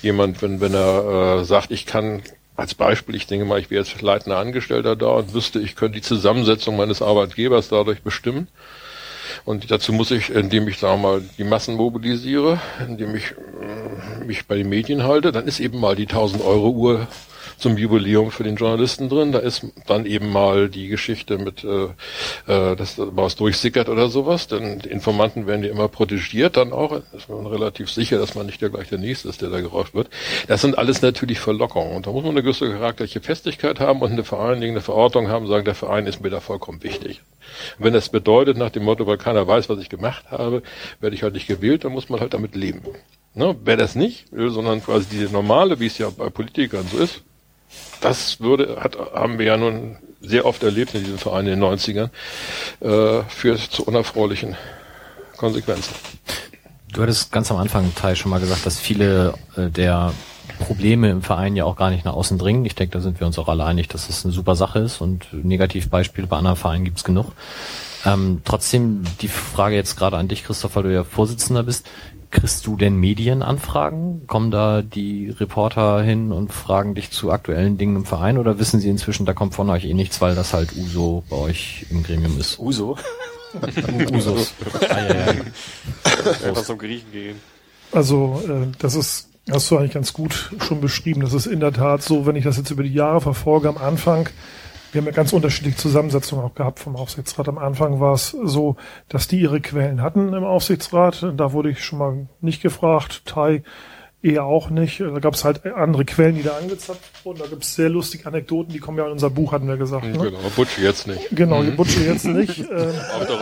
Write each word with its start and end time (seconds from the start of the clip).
jemand, 0.00 0.40
wenn, 0.42 0.60
wenn 0.60 0.74
er 0.74 1.40
äh, 1.40 1.44
sagt, 1.44 1.72
ich 1.72 1.86
kann 1.86 2.22
als 2.54 2.74
Beispiel, 2.74 3.16
ich 3.16 3.26
denke 3.26 3.46
mal, 3.46 3.58
ich 3.58 3.70
wäre 3.70 3.82
jetzt 3.82 4.00
leitender 4.00 4.38
Angestellter 4.38 4.94
da 4.94 5.08
und 5.08 5.34
wüsste, 5.34 5.58
ich 5.58 5.74
könnte 5.74 5.98
die 5.98 6.02
Zusammensetzung 6.02 6.76
meines 6.76 7.02
Arbeitgebers 7.02 7.68
dadurch 7.68 8.02
bestimmen. 8.02 8.48
Und 9.44 9.70
dazu 9.70 9.92
muss 9.92 10.10
ich, 10.10 10.30
indem 10.30 10.68
ich, 10.68 10.78
sagen 10.78 11.02
mal, 11.02 11.22
die 11.38 11.44
Massen 11.44 11.76
mobilisiere, 11.76 12.60
indem 12.86 13.14
ich 13.14 13.32
äh, 13.32 14.24
mich 14.24 14.46
bei 14.46 14.56
den 14.56 14.68
Medien 14.68 15.04
halte, 15.04 15.32
dann 15.32 15.46
ist 15.46 15.58
eben 15.58 15.80
mal 15.80 15.96
die 15.96 16.06
1000 16.06 16.44
Euro 16.44 16.70
Uhr 16.70 17.08
zum 17.56 17.76
Jubiläum 17.76 18.30
für 18.30 18.44
den 18.44 18.56
Journalisten 18.56 19.08
drin. 19.08 19.32
Da 19.32 19.38
ist 19.38 19.66
dann 19.86 20.06
eben 20.06 20.30
mal 20.30 20.68
die 20.68 20.88
Geschichte 20.88 21.38
mit, 21.38 21.64
äh, 21.64 21.84
äh, 22.46 22.76
dass 22.76 22.96
da 22.96 23.08
was 23.10 23.36
durchsickert 23.36 23.88
oder 23.88 24.08
sowas. 24.08 24.46
Denn 24.46 24.80
die 24.80 24.88
Informanten 24.88 25.46
werden 25.46 25.64
ja 25.64 25.70
immer 25.70 25.88
protegiert 25.88 26.56
dann 26.56 26.72
auch. 26.72 27.00
Ist 27.12 27.28
man 27.28 27.46
relativ 27.46 27.90
sicher, 27.90 28.18
dass 28.18 28.34
man 28.34 28.46
nicht 28.46 28.60
der 28.62 28.70
gleich 28.70 28.88
der 28.88 28.98
Nächste 28.98 29.28
ist, 29.28 29.42
der 29.42 29.50
da 29.50 29.60
gerauscht 29.60 29.94
wird. 29.94 30.08
Das 30.48 30.60
sind 30.60 30.78
alles 30.78 31.02
natürlich 31.02 31.40
Verlockungen. 31.40 31.96
Und 31.96 32.06
da 32.06 32.12
muss 32.12 32.22
man 32.22 32.32
eine 32.32 32.42
gewisse 32.42 32.70
charakterliche 32.70 33.20
Festigkeit 33.20 33.80
haben 33.80 34.00
und 34.00 34.12
eine, 34.12 34.66
eine 34.66 34.80
Verortung 34.80 35.28
haben, 35.28 35.46
sagen, 35.46 35.64
der 35.64 35.74
Verein 35.74 36.06
ist 36.06 36.20
mir 36.20 36.30
da 36.30 36.40
vollkommen 36.40 36.82
wichtig. 36.82 37.22
Und 37.78 37.86
wenn 37.86 37.92
das 37.92 38.08
bedeutet, 38.08 38.56
nach 38.56 38.70
dem 38.70 38.84
Motto, 38.84 39.06
weil 39.06 39.18
keiner 39.18 39.46
weiß, 39.46 39.68
was 39.68 39.78
ich 39.78 39.88
gemacht 39.88 40.30
habe, 40.30 40.62
werde 41.00 41.16
ich 41.16 41.22
halt 41.22 41.34
nicht 41.34 41.46
gewählt, 41.46 41.84
dann 41.84 41.92
muss 41.92 42.08
man 42.08 42.20
halt 42.20 42.34
damit 42.34 42.54
leben. 42.54 42.82
Ne? 43.34 43.56
Wer 43.64 43.76
das 43.76 43.94
nicht 43.94 44.32
will, 44.32 44.50
sondern 44.50 44.82
quasi 44.82 45.06
diese 45.10 45.32
normale, 45.32 45.78
wie 45.80 45.86
es 45.86 45.98
ja 45.98 46.10
bei 46.10 46.30
Politikern 46.30 46.86
so 46.90 46.98
ist, 46.98 47.22
das 48.00 48.40
würde, 48.40 48.78
hat, 48.80 48.96
haben 49.14 49.38
wir 49.38 49.46
ja 49.46 49.56
nun 49.56 49.96
sehr 50.20 50.44
oft 50.44 50.62
erlebt 50.62 50.94
in 50.94 51.04
diesem 51.04 51.18
Verein 51.18 51.46
in 51.46 51.60
den 51.60 51.64
90ern, 51.64 52.10
äh, 52.80 53.22
führt 53.28 53.60
zu 53.60 53.84
unerfreulichen 53.84 54.56
Konsequenzen. 55.36 55.94
Du 56.92 57.02
hattest 57.02 57.32
ganz 57.32 57.50
am 57.50 57.56
Anfang, 57.56 57.94
Teil, 57.94 58.16
schon 58.16 58.30
mal 58.30 58.40
gesagt, 58.40 58.66
dass 58.66 58.78
viele 58.78 59.34
äh, 59.56 59.68
der 59.70 60.12
Probleme 60.58 61.10
im 61.10 61.22
Verein 61.22 61.56
ja 61.56 61.64
auch 61.64 61.76
gar 61.76 61.90
nicht 61.90 62.04
nach 62.04 62.12
außen 62.12 62.36
dringen. 62.36 62.64
Ich 62.66 62.74
denke, 62.74 62.92
da 62.92 63.00
sind 63.00 63.20
wir 63.20 63.26
uns 63.26 63.38
auch 63.38 63.48
alle 63.48 63.64
einig, 63.64 63.88
dass 63.88 64.08
das 64.08 64.24
eine 64.24 64.32
super 64.34 64.56
Sache 64.56 64.80
ist 64.80 65.00
und 65.00 65.32
Negativbeispiele 65.32 66.26
bei 66.26 66.36
anderen 66.36 66.56
Vereinen 66.56 66.84
gibt's 66.84 67.04
genug. 67.04 67.32
Ähm, 68.04 68.42
trotzdem 68.44 69.04
die 69.20 69.28
Frage 69.28 69.76
jetzt 69.76 69.96
gerade 69.96 70.16
an 70.16 70.28
dich, 70.28 70.44
Christoph, 70.44 70.76
weil 70.76 70.84
du 70.84 70.92
ja 70.92 71.04
Vorsitzender 71.04 71.62
bist. 71.62 71.86
Kriegst 72.30 72.64
du 72.66 72.76
denn 72.76 72.96
Medienanfragen? 72.96 74.26
Kommen 74.28 74.52
da 74.52 74.82
die 74.82 75.30
Reporter 75.30 76.00
hin 76.02 76.30
und 76.30 76.52
fragen 76.52 76.94
dich 76.94 77.10
zu 77.10 77.32
aktuellen 77.32 77.76
Dingen 77.76 77.96
im 77.96 78.04
Verein 78.04 78.38
oder 78.38 78.60
wissen 78.60 78.78
sie 78.78 78.88
inzwischen, 78.88 79.26
da 79.26 79.32
kommt 79.32 79.54
von 79.54 79.68
euch 79.68 79.84
eh 79.84 79.94
nichts, 79.94 80.20
weil 80.20 80.36
das 80.36 80.54
halt 80.54 80.76
Uso 80.76 81.24
bei 81.28 81.36
euch 81.36 81.86
im 81.90 82.04
Gremium 82.04 82.38
ist? 82.38 82.58
Uso? 82.60 82.96
Usos. 84.12 84.54
ah, 84.88 84.96
ja, 84.96 85.14
ja. 85.14 85.32
Einfach 86.46 86.62
zum 86.62 86.78
Griechen 86.78 87.10
gehen. 87.10 87.36
Also, 87.90 88.40
äh, 88.46 88.68
das 88.78 88.94
ist, 88.94 89.28
hast 89.50 89.68
du 89.70 89.78
eigentlich 89.78 89.94
ganz 89.94 90.12
gut 90.12 90.52
schon 90.64 90.80
beschrieben. 90.80 91.22
Das 91.22 91.32
ist 91.32 91.46
in 91.46 91.58
der 91.58 91.72
Tat 91.72 92.02
so, 92.02 92.26
wenn 92.26 92.36
ich 92.36 92.44
das 92.44 92.56
jetzt 92.56 92.70
über 92.70 92.84
die 92.84 92.94
Jahre 92.94 93.20
verfolge, 93.20 93.68
am 93.68 93.76
Anfang 93.76 94.28
wir 94.92 95.00
haben 95.00 95.06
ja 95.06 95.12
ganz 95.12 95.32
unterschiedliche 95.32 95.76
Zusammensetzungen 95.76 96.44
auch 96.44 96.54
gehabt 96.54 96.80
vom 96.80 96.96
Aufsichtsrat. 96.96 97.48
Am 97.48 97.58
Anfang 97.58 98.00
war 98.00 98.14
es 98.14 98.30
so, 98.30 98.76
dass 99.08 99.28
die 99.28 99.40
ihre 99.40 99.60
Quellen 99.60 100.02
hatten 100.02 100.32
im 100.32 100.44
Aufsichtsrat. 100.44 101.32
Da 101.36 101.52
wurde 101.52 101.70
ich 101.70 101.84
schon 101.84 101.98
mal 101.98 102.28
nicht 102.40 102.62
gefragt. 102.62 103.22
Tai 103.24 103.62
eher 104.22 104.44
auch 104.44 104.68
nicht. 104.70 105.00
Da 105.00 105.18
gab 105.18 105.34
es 105.34 105.44
halt 105.44 105.64
andere 105.64 106.04
Quellen, 106.04 106.34
die 106.34 106.42
da 106.42 106.56
angezapft 106.56 107.24
wurden. 107.24 107.38
Da 107.38 107.46
gibt 107.46 107.62
es 107.64 107.74
sehr 107.74 107.88
lustige 107.88 108.26
Anekdoten, 108.26 108.72
die 108.72 108.78
kommen 108.78 108.98
ja 108.98 109.06
in 109.06 109.12
unser 109.12 109.30
Buch, 109.30 109.52
hatten 109.52 109.66
wir 109.66 109.76
gesagt. 109.76 110.04
Ne? 110.04 110.12
Genau, 110.12 110.38
Butsche 110.54 110.82
jetzt 110.82 111.06
nicht. 111.06 111.28
Genau, 111.30 111.62
die 111.62 111.70
Butsche 111.70 112.04
jetzt 112.04 112.24
nicht. 112.24 112.64
Ähm, 112.70 112.94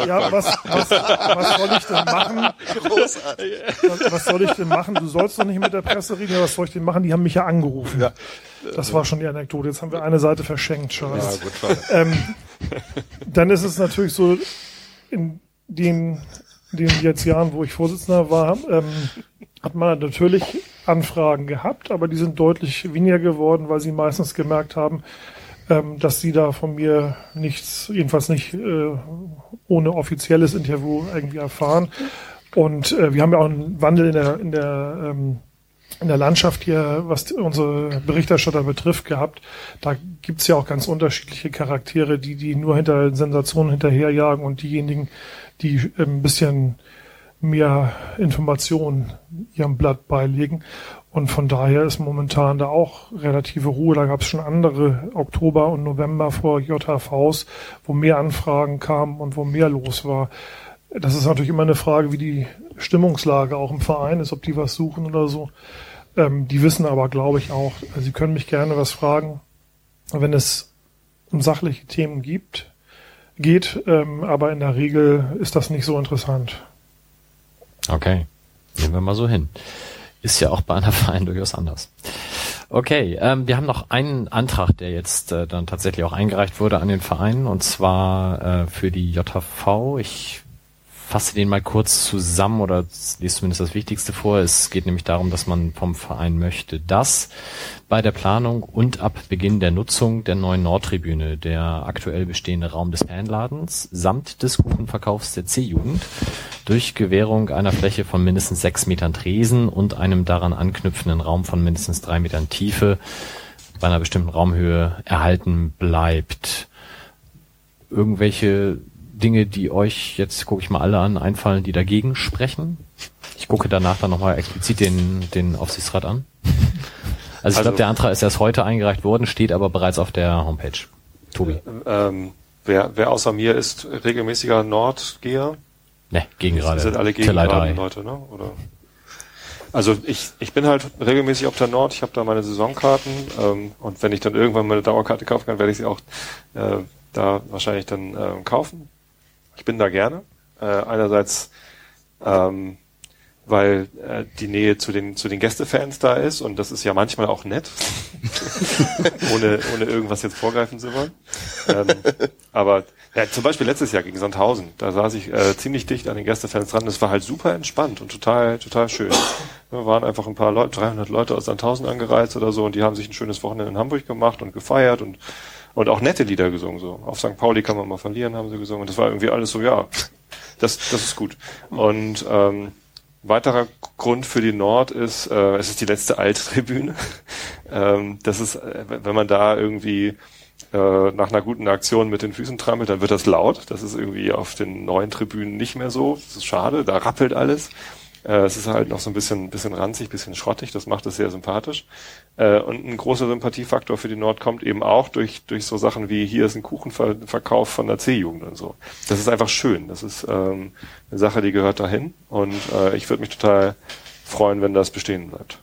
ja, 0.06 0.32
was, 0.32 0.46
was, 0.64 0.90
was 0.90 1.56
soll 1.56 1.68
ich 1.78 1.84
denn 1.84 2.04
machen? 2.04 2.54
Großartig. 2.82 3.52
Was, 3.88 4.12
was 4.12 4.24
soll 4.24 4.42
ich 4.42 4.50
denn 4.52 4.68
machen? 4.68 4.94
Du 4.94 5.06
sollst 5.06 5.38
doch 5.38 5.44
nicht 5.44 5.60
mit 5.60 5.72
der 5.72 5.82
Presse 5.82 6.18
reden. 6.18 6.32
Ja, 6.32 6.40
was 6.40 6.54
soll 6.54 6.66
ich 6.66 6.72
denn 6.72 6.82
machen? 6.84 7.02
Die 7.02 7.12
haben 7.12 7.22
mich 7.22 7.34
ja 7.34 7.44
angerufen. 7.44 8.00
Ja. 8.00 8.12
Das 8.74 8.92
war 8.92 9.04
schon 9.04 9.20
die 9.20 9.26
Anekdote. 9.26 9.68
Jetzt 9.68 9.82
haben 9.82 9.92
wir 9.92 10.02
eine 10.02 10.18
Seite 10.18 10.44
verschenkt, 10.44 10.92
Ja, 10.94 11.08
Scheiße. 11.08 11.40
gut, 11.40 11.52
schade. 11.60 11.78
Ähm, 11.90 12.12
dann 13.26 13.50
ist 13.50 13.64
es 13.64 13.78
natürlich 13.78 14.12
so, 14.14 14.38
in 15.10 15.40
den, 15.68 16.22
den 16.72 16.90
jetzt 17.02 17.24
Jahren, 17.24 17.52
wo 17.52 17.64
ich 17.64 17.72
Vorsitzender 17.72 18.30
war, 18.30 18.56
ähm, 18.70 18.84
hat 19.62 19.74
man 19.74 19.98
natürlich 19.98 20.62
Anfragen 20.86 21.46
gehabt, 21.46 21.90
aber 21.90 22.08
die 22.08 22.16
sind 22.16 22.38
deutlich 22.38 22.92
weniger 22.94 23.18
geworden, 23.18 23.68
weil 23.68 23.80
sie 23.80 23.92
meistens 23.92 24.34
gemerkt 24.34 24.76
haben, 24.76 25.02
ähm, 25.68 25.98
dass 25.98 26.20
sie 26.20 26.32
da 26.32 26.52
von 26.52 26.74
mir 26.74 27.16
nichts, 27.34 27.90
jedenfalls 27.92 28.28
nicht 28.28 28.54
äh, 28.54 28.90
ohne 29.66 29.92
offizielles 29.92 30.54
Interview 30.54 31.04
irgendwie 31.14 31.38
erfahren. 31.38 31.88
Und 32.54 32.92
äh, 32.92 33.12
wir 33.12 33.22
haben 33.22 33.32
ja 33.32 33.38
auch 33.38 33.44
einen 33.46 33.80
Wandel 33.82 34.06
in 34.06 34.12
der, 34.12 34.40
in 34.40 34.52
der 34.52 34.98
ähm, 35.10 35.38
in 36.00 36.08
der 36.08 36.16
Landschaft 36.16 36.64
hier, 36.64 37.04
was 37.06 37.32
unsere 37.32 38.00
Berichterstatter 38.06 38.62
betrifft, 38.62 39.04
gehabt. 39.04 39.40
Da 39.80 39.96
gibt's 40.22 40.46
ja 40.46 40.54
auch 40.54 40.66
ganz 40.66 40.86
unterschiedliche 40.86 41.50
Charaktere, 41.50 42.18
die 42.18 42.36
die 42.36 42.54
nur 42.54 42.76
hinter 42.76 43.14
Sensationen 43.14 43.70
hinterherjagen 43.70 44.44
und 44.44 44.62
diejenigen, 44.62 45.08
die 45.60 45.90
ein 45.98 46.22
bisschen 46.22 46.76
mehr 47.40 47.92
Informationen 48.18 49.12
ihrem 49.54 49.76
Blatt 49.76 50.08
beilegen. 50.08 50.64
Und 51.10 51.28
von 51.28 51.48
daher 51.48 51.84
ist 51.84 51.98
momentan 51.98 52.58
da 52.58 52.66
auch 52.66 53.12
relative 53.12 53.68
Ruhe. 53.68 53.94
Da 53.94 54.06
gab's 54.06 54.26
schon 54.26 54.40
andere 54.40 55.10
Oktober 55.14 55.68
und 55.68 55.82
November 55.82 56.30
vor 56.30 56.60
JHVs, 56.60 57.46
wo 57.84 57.92
mehr 57.92 58.18
Anfragen 58.18 58.78
kamen 58.78 59.20
und 59.20 59.36
wo 59.36 59.44
mehr 59.44 59.68
los 59.68 60.04
war. 60.04 60.30
Das 60.90 61.14
ist 61.14 61.26
natürlich 61.26 61.50
immer 61.50 61.62
eine 61.62 61.74
Frage, 61.74 62.12
wie 62.12 62.18
die 62.18 62.46
Stimmungslage 62.76 63.56
auch 63.56 63.70
im 63.70 63.80
Verein 63.80 64.20
ist, 64.20 64.32
ob 64.32 64.42
die 64.42 64.56
was 64.56 64.74
suchen 64.74 65.06
oder 65.06 65.28
so. 65.28 65.50
Ähm, 66.16 66.48
die 66.48 66.62
wissen 66.62 66.86
aber, 66.86 67.08
glaube 67.08 67.38
ich, 67.38 67.50
auch, 67.50 67.72
also 67.90 68.00
sie 68.00 68.12
können 68.12 68.32
mich 68.32 68.46
gerne 68.46 68.76
was 68.76 68.90
fragen, 68.90 69.40
wenn 70.12 70.32
es 70.32 70.72
um 71.30 71.42
sachliche 71.42 71.86
Themen 71.86 72.22
gibt, 72.22 72.72
geht, 73.36 73.82
ähm, 73.86 74.24
aber 74.24 74.50
in 74.50 74.60
der 74.60 74.76
Regel 74.76 75.36
ist 75.40 75.56
das 75.56 75.70
nicht 75.70 75.84
so 75.84 75.98
interessant. 75.98 76.67
Okay, 77.88 78.26
nehmen 78.78 78.94
wir 78.94 79.00
mal 79.00 79.14
so 79.14 79.28
hin. 79.28 79.48
Ist 80.22 80.40
ja 80.40 80.50
auch 80.50 80.60
bei 80.60 80.74
einer 80.74 80.92
Verein 80.92 81.26
durchaus 81.26 81.54
anders. 81.54 81.90
Okay, 82.70 83.18
ähm, 83.20 83.48
wir 83.48 83.56
haben 83.56 83.66
noch 83.66 83.88
einen 83.88 84.28
Antrag, 84.28 84.76
der 84.76 84.90
jetzt 84.90 85.32
äh, 85.32 85.46
dann 85.46 85.66
tatsächlich 85.66 86.04
auch 86.04 86.12
eingereicht 86.12 86.60
wurde 86.60 86.80
an 86.80 86.88
den 86.88 87.00
Verein, 87.00 87.46
und 87.46 87.62
zwar 87.62 88.42
äh, 88.42 88.66
für 88.66 88.90
die 88.90 89.10
JV. 89.12 89.98
Ich 89.98 90.42
fasse 91.08 91.34
den 91.34 91.48
mal 91.48 91.62
kurz 91.62 92.04
zusammen 92.04 92.60
oder 92.60 92.84
lese 93.18 93.36
zumindest 93.36 93.62
das 93.62 93.74
Wichtigste 93.74 94.12
vor. 94.12 94.40
Es 94.40 94.68
geht 94.68 94.84
nämlich 94.84 95.04
darum, 95.04 95.30
dass 95.30 95.46
man 95.46 95.72
vom 95.72 95.94
Verein 95.94 96.38
möchte, 96.38 96.80
dass 96.80 97.30
bei 97.88 98.02
der 98.02 98.12
Planung 98.12 98.62
und 98.62 99.00
ab 99.00 99.18
Beginn 99.30 99.58
der 99.58 99.70
Nutzung 99.70 100.24
der 100.24 100.34
neuen 100.34 100.62
Nordtribüne 100.62 101.38
der 101.38 101.62
aktuell 101.86 102.26
bestehende 102.26 102.72
Raum 102.72 102.90
des 102.90 103.04
Fanladens 103.04 103.88
samt 103.90 104.42
des 104.42 104.58
Kuchenverkaufs 104.58 105.32
der 105.32 105.46
C-Jugend 105.46 106.02
durch 106.66 106.94
Gewährung 106.94 107.48
einer 107.48 107.72
Fläche 107.72 108.04
von 108.04 108.22
mindestens 108.22 108.60
sechs 108.60 108.86
Metern 108.86 109.14
Tresen 109.14 109.70
und 109.70 109.94
einem 109.94 110.26
daran 110.26 110.52
anknüpfenden 110.52 111.22
Raum 111.22 111.46
von 111.46 111.64
mindestens 111.64 112.02
drei 112.02 112.20
Metern 112.20 112.50
Tiefe 112.50 112.98
bei 113.80 113.86
einer 113.86 113.98
bestimmten 113.98 114.28
Raumhöhe 114.28 114.96
erhalten 115.06 115.70
bleibt. 115.78 116.68
Irgendwelche 117.88 118.76
Dinge, 119.18 119.46
die 119.46 119.70
euch, 119.70 120.16
jetzt 120.18 120.46
gucke 120.46 120.62
ich 120.62 120.70
mal 120.70 120.80
alle 120.80 120.98
an, 120.98 121.18
einfallen, 121.18 121.62
die 121.64 121.72
dagegen 121.72 122.14
sprechen? 122.14 122.78
Ich 123.36 123.48
gucke 123.48 123.68
danach 123.68 123.98
dann 123.98 124.10
nochmal 124.10 124.38
explizit 124.38 124.80
den, 124.80 125.28
den 125.34 125.56
Aufsichtsrat 125.56 126.04
an. 126.04 126.24
Also 126.44 126.52
ich 126.52 127.44
Also- 127.44 127.62
glaube, 127.62 127.76
der 127.76 127.88
Antrag 127.88 128.12
ist 128.12 128.22
erst 128.22 128.38
heute 128.40 128.64
eingereicht 128.64 129.04
worden, 129.04 129.26
steht 129.26 129.52
aber 129.52 129.70
bereits 129.70 129.98
auf 129.98 130.10
der 130.12 130.44
Homepage. 130.44 130.78
Tobi. 131.34 131.58
Ähm, 131.86 132.32
wer, 132.64 132.92
wer 132.94 133.10
außer 133.10 133.32
mir 133.32 133.54
ist 133.54 133.86
regelmäßiger 134.04 134.62
Nordgeher? 134.64 135.56
Ne, 136.10 136.26
gegen 136.38 136.56
gerade. 136.56 136.80
sind 136.80 136.96
alle 136.96 137.12
gegen 137.12 137.28
Tillei 137.28 137.72
Leute, 137.72 138.02
ne? 138.02 138.12
Oder? 138.30 138.52
Also 139.72 139.96
ich, 140.04 140.30
ich 140.38 140.54
bin 140.54 140.66
halt 140.66 140.86
regelmäßig 140.98 141.46
auf 141.46 141.56
der 141.56 141.66
Nord, 141.68 141.92
ich 141.92 142.00
habe 142.00 142.12
da 142.14 142.24
meine 142.24 142.42
Saisonkarten 142.42 143.12
ähm, 143.38 143.72
und 143.80 144.02
wenn 144.02 144.12
ich 144.12 144.20
dann 144.20 144.34
irgendwann 144.34 144.66
meine 144.66 144.80
Dauerkarte 144.80 145.26
kaufen 145.26 145.44
kann, 145.44 145.58
werde 145.58 145.70
ich 145.70 145.78
sie 145.78 145.84
auch 145.84 146.00
äh, 146.54 146.78
da 147.12 147.42
wahrscheinlich 147.50 147.84
dann 147.84 148.14
ähm, 148.16 148.44
kaufen. 148.44 148.88
Ich 149.58 149.64
bin 149.64 149.78
da 149.78 149.88
gerne. 149.88 150.22
Äh, 150.60 150.64
einerseits 150.64 151.50
ähm, 152.24 152.78
weil 153.50 153.88
äh, 154.06 154.24
die 154.38 154.48
Nähe 154.48 154.76
zu 154.78 154.92
den 154.92 155.16
zu 155.16 155.28
den 155.28 155.40
Gästefans 155.40 155.98
da 155.98 156.14
ist 156.14 156.40
und 156.40 156.58
das 156.58 156.70
ist 156.70 156.84
ja 156.84 156.94
manchmal 156.94 157.26
auch 157.26 157.44
nett, 157.44 157.70
ohne 159.34 159.60
ohne 159.74 159.84
irgendwas 159.84 160.22
jetzt 160.22 160.36
vorgreifen 160.36 160.78
zu 160.78 160.92
wollen. 160.92 161.12
Ähm, 161.68 161.86
aber 162.52 162.84
ja, 163.14 163.28
zum 163.30 163.42
Beispiel 163.42 163.66
letztes 163.66 163.92
Jahr 163.92 164.02
gegen 164.02 164.18
Sandhausen, 164.18 164.68
da 164.76 164.92
saß 164.92 165.14
ich 165.14 165.32
äh, 165.32 165.56
ziemlich 165.56 165.86
dicht 165.86 166.08
an 166.08 166.16
den 166.16 166.26
Gästefans 166.26 166.70
dran. 166.70 166.84
Das 166.84 167.00
war 167.00 167.10
halt 167.10 167.22
super 167.22 167.54
entspannt 167.54 168.00
und 168.00 168.12
total 168.12 168.58
total 168.58 168.88
schön. 168.88 169.12
Da 169.70 169.86
waren 169.86 170.04
einfach 170.04 170.26
ein 170.26 170.34
paar 170.34 170.52
Leute, 170.52 170.80
300 170.80 171.08
Leute 171.08 171.34
aus 171.34 171.46
Sandhausen 171.46 171.86
angereist 171.86 172.36
oder 172.36 172.52
so 172.52 172.64
und 172.64 172.74
die 172.74 172.82
haben 172.82 172.96
sich 172.96 173.08
ein 173.08 173.14
schönes 173.14 173.42
Wochenende 173.42 173.70
in 173.70 173.78
Hamburg 173.78 174.06
gemacht 174.06 174.42
und 174.42 174.52
gefeiert 174.52 175.02
und 175.02 175.18
und 175.78 175.88
auch 175.88 176.00
nette 176.00 176.24
Lieder 176.24 176.50
gesungen 176.50 176.80
so. 176.80 176.98
Auf 177.06 177.20
St. 177.20 177.36
Pauli 177.36 177.62
kann 177.62 177.76
man 177.76 177.86
mal 177.86 177.98
verlieren, 177.98 178.34
haben 178.34 178.50
sie 178.50 178.58
gesungen. 178.58 178.80
Und 178.80 178.90
das 178.90 178.98
war 178.98 179.06
irgendwie 179.06 179.30
alles 179.30 179.52
so, 179.52 179.60
ja, 179.60 179.86
das 180.58 180.76
das 180.90 181.04
ist 181.04 181.16
gut. 181.16 181.36
Und 181.70 182.24
ähm, 182.28 182.72
Weiterer 183.22 183.66
Grund 183.96 184.26
für 184.26 184.40
die 184.40 184.52
Nord 184.52 184.90
ist, 184.92 185.26
äh, 185.26 185.56
es 185.56 185.70
ist 185.70 185.80
die 185.80 185.86
letzte 185.86 186.18
alte 186.18 186.40
Tribüne. 186.40 186.94
ähm, 187.70 188.18
das 188.22 188.40
ist, 188.40 188.56
äh, 188.56 188.84
wenn 188.88 189.14
man 189.14 189.28
da 189.28 189.56
irgendwie 189.56 190.14
äh, 190.72 191.10
nach 191.12 191.30
einer 191.30 191.42
guten 191.42 191.68
Aktion 191.68 192.08
mit 192.08 192.22
den 192.22 192.32
Füßen 192.32 192.58
trampelt, 192.58 192.90
dann 192.90 193.00
wird 193.00 193.10
das 193.10 193.26
laut. 193.26 193.70
Das 193.70 193.82
ist 193.82 193.94
irgendwie 193.94 194.32
auf 194.32 194.54
den 194.54 194.84
neuen 194.84 195.10
Tribünen 195.10 195.56
nicht 195.56 195.76
mehr 195.76 195.90
so. 195.90 196.14
Das 196.14 196.36
ist 196.36 196.44
schade, 196.44 196.84
da 196.84 196.96
rappelt 196.96 197.34
alles. 197.34 197.70
Äh, 198.24 198.44
es 198.44 198.56
ist 198.56 198.66
halt 198.66 198.88
noch 198.88 199.00
so 199.00 199.10
ein 199.10 199.14
bisschen, 199.14 199.50
bisschen 199.50 199.74
ranzig, 199.74 200.08
bisschen 200.08 200.34
schrottig. 200.34 200.72
Das 200.72 200.86
macht 200.86 201.06
es 201.06 201.16
sehr 201.16 201.30
sympathisch. 201.30 201.86
Äh, 202.36 202.60
und 202.60 202.84
ein 202.84 202.96
großer 202.96 203.26
Sympathiefaktor 203.26 203.96
für 203.98 204.08
die 204.08 204.16
Nord 204.16 204.40
kommt 204.40 204.62
eben 204.62 204.82
auch 204.82 205.08
durch, 205.08 205.42
durch 205.46 205.66
so 205.66 205.76
Sachen 205.76 206.08
wie 206.08 206.26
hier 206.26 206.46
ist 206.46 206.56
ein 206.56 206.62
Kuchenverkauf 206.62 207.68
von 207.68 207.86
der 207.86 207.98
C-Jugend 207.98 208.42
und 208.42 208.56
so. 208.56 208.74
Das 209.08 209.18
ist 209.18 209.28
einfach 209.28 209.48
schön. 209.48 209.88
Das 209.88 210.02
ist 210.02 210.26
ähm, 210.28 210.72
eine 211.10 211.18
Sache, 211.18 211.42
die 211.42 211.52
gehört 211.52 211.80
dahin. 211.80 212.14
Und 212.28 212.54
äh, 212.72 212.96
ich 212.96 213.08
würde 213.08 213.20
mich 213.20 213.30
total 213.36 213.74
freuen, 214.24 214.60
wenn 214.60 214.74
das 214.74 214.90
bestehen 214.90 215.30
bleibt. 215.30 215.58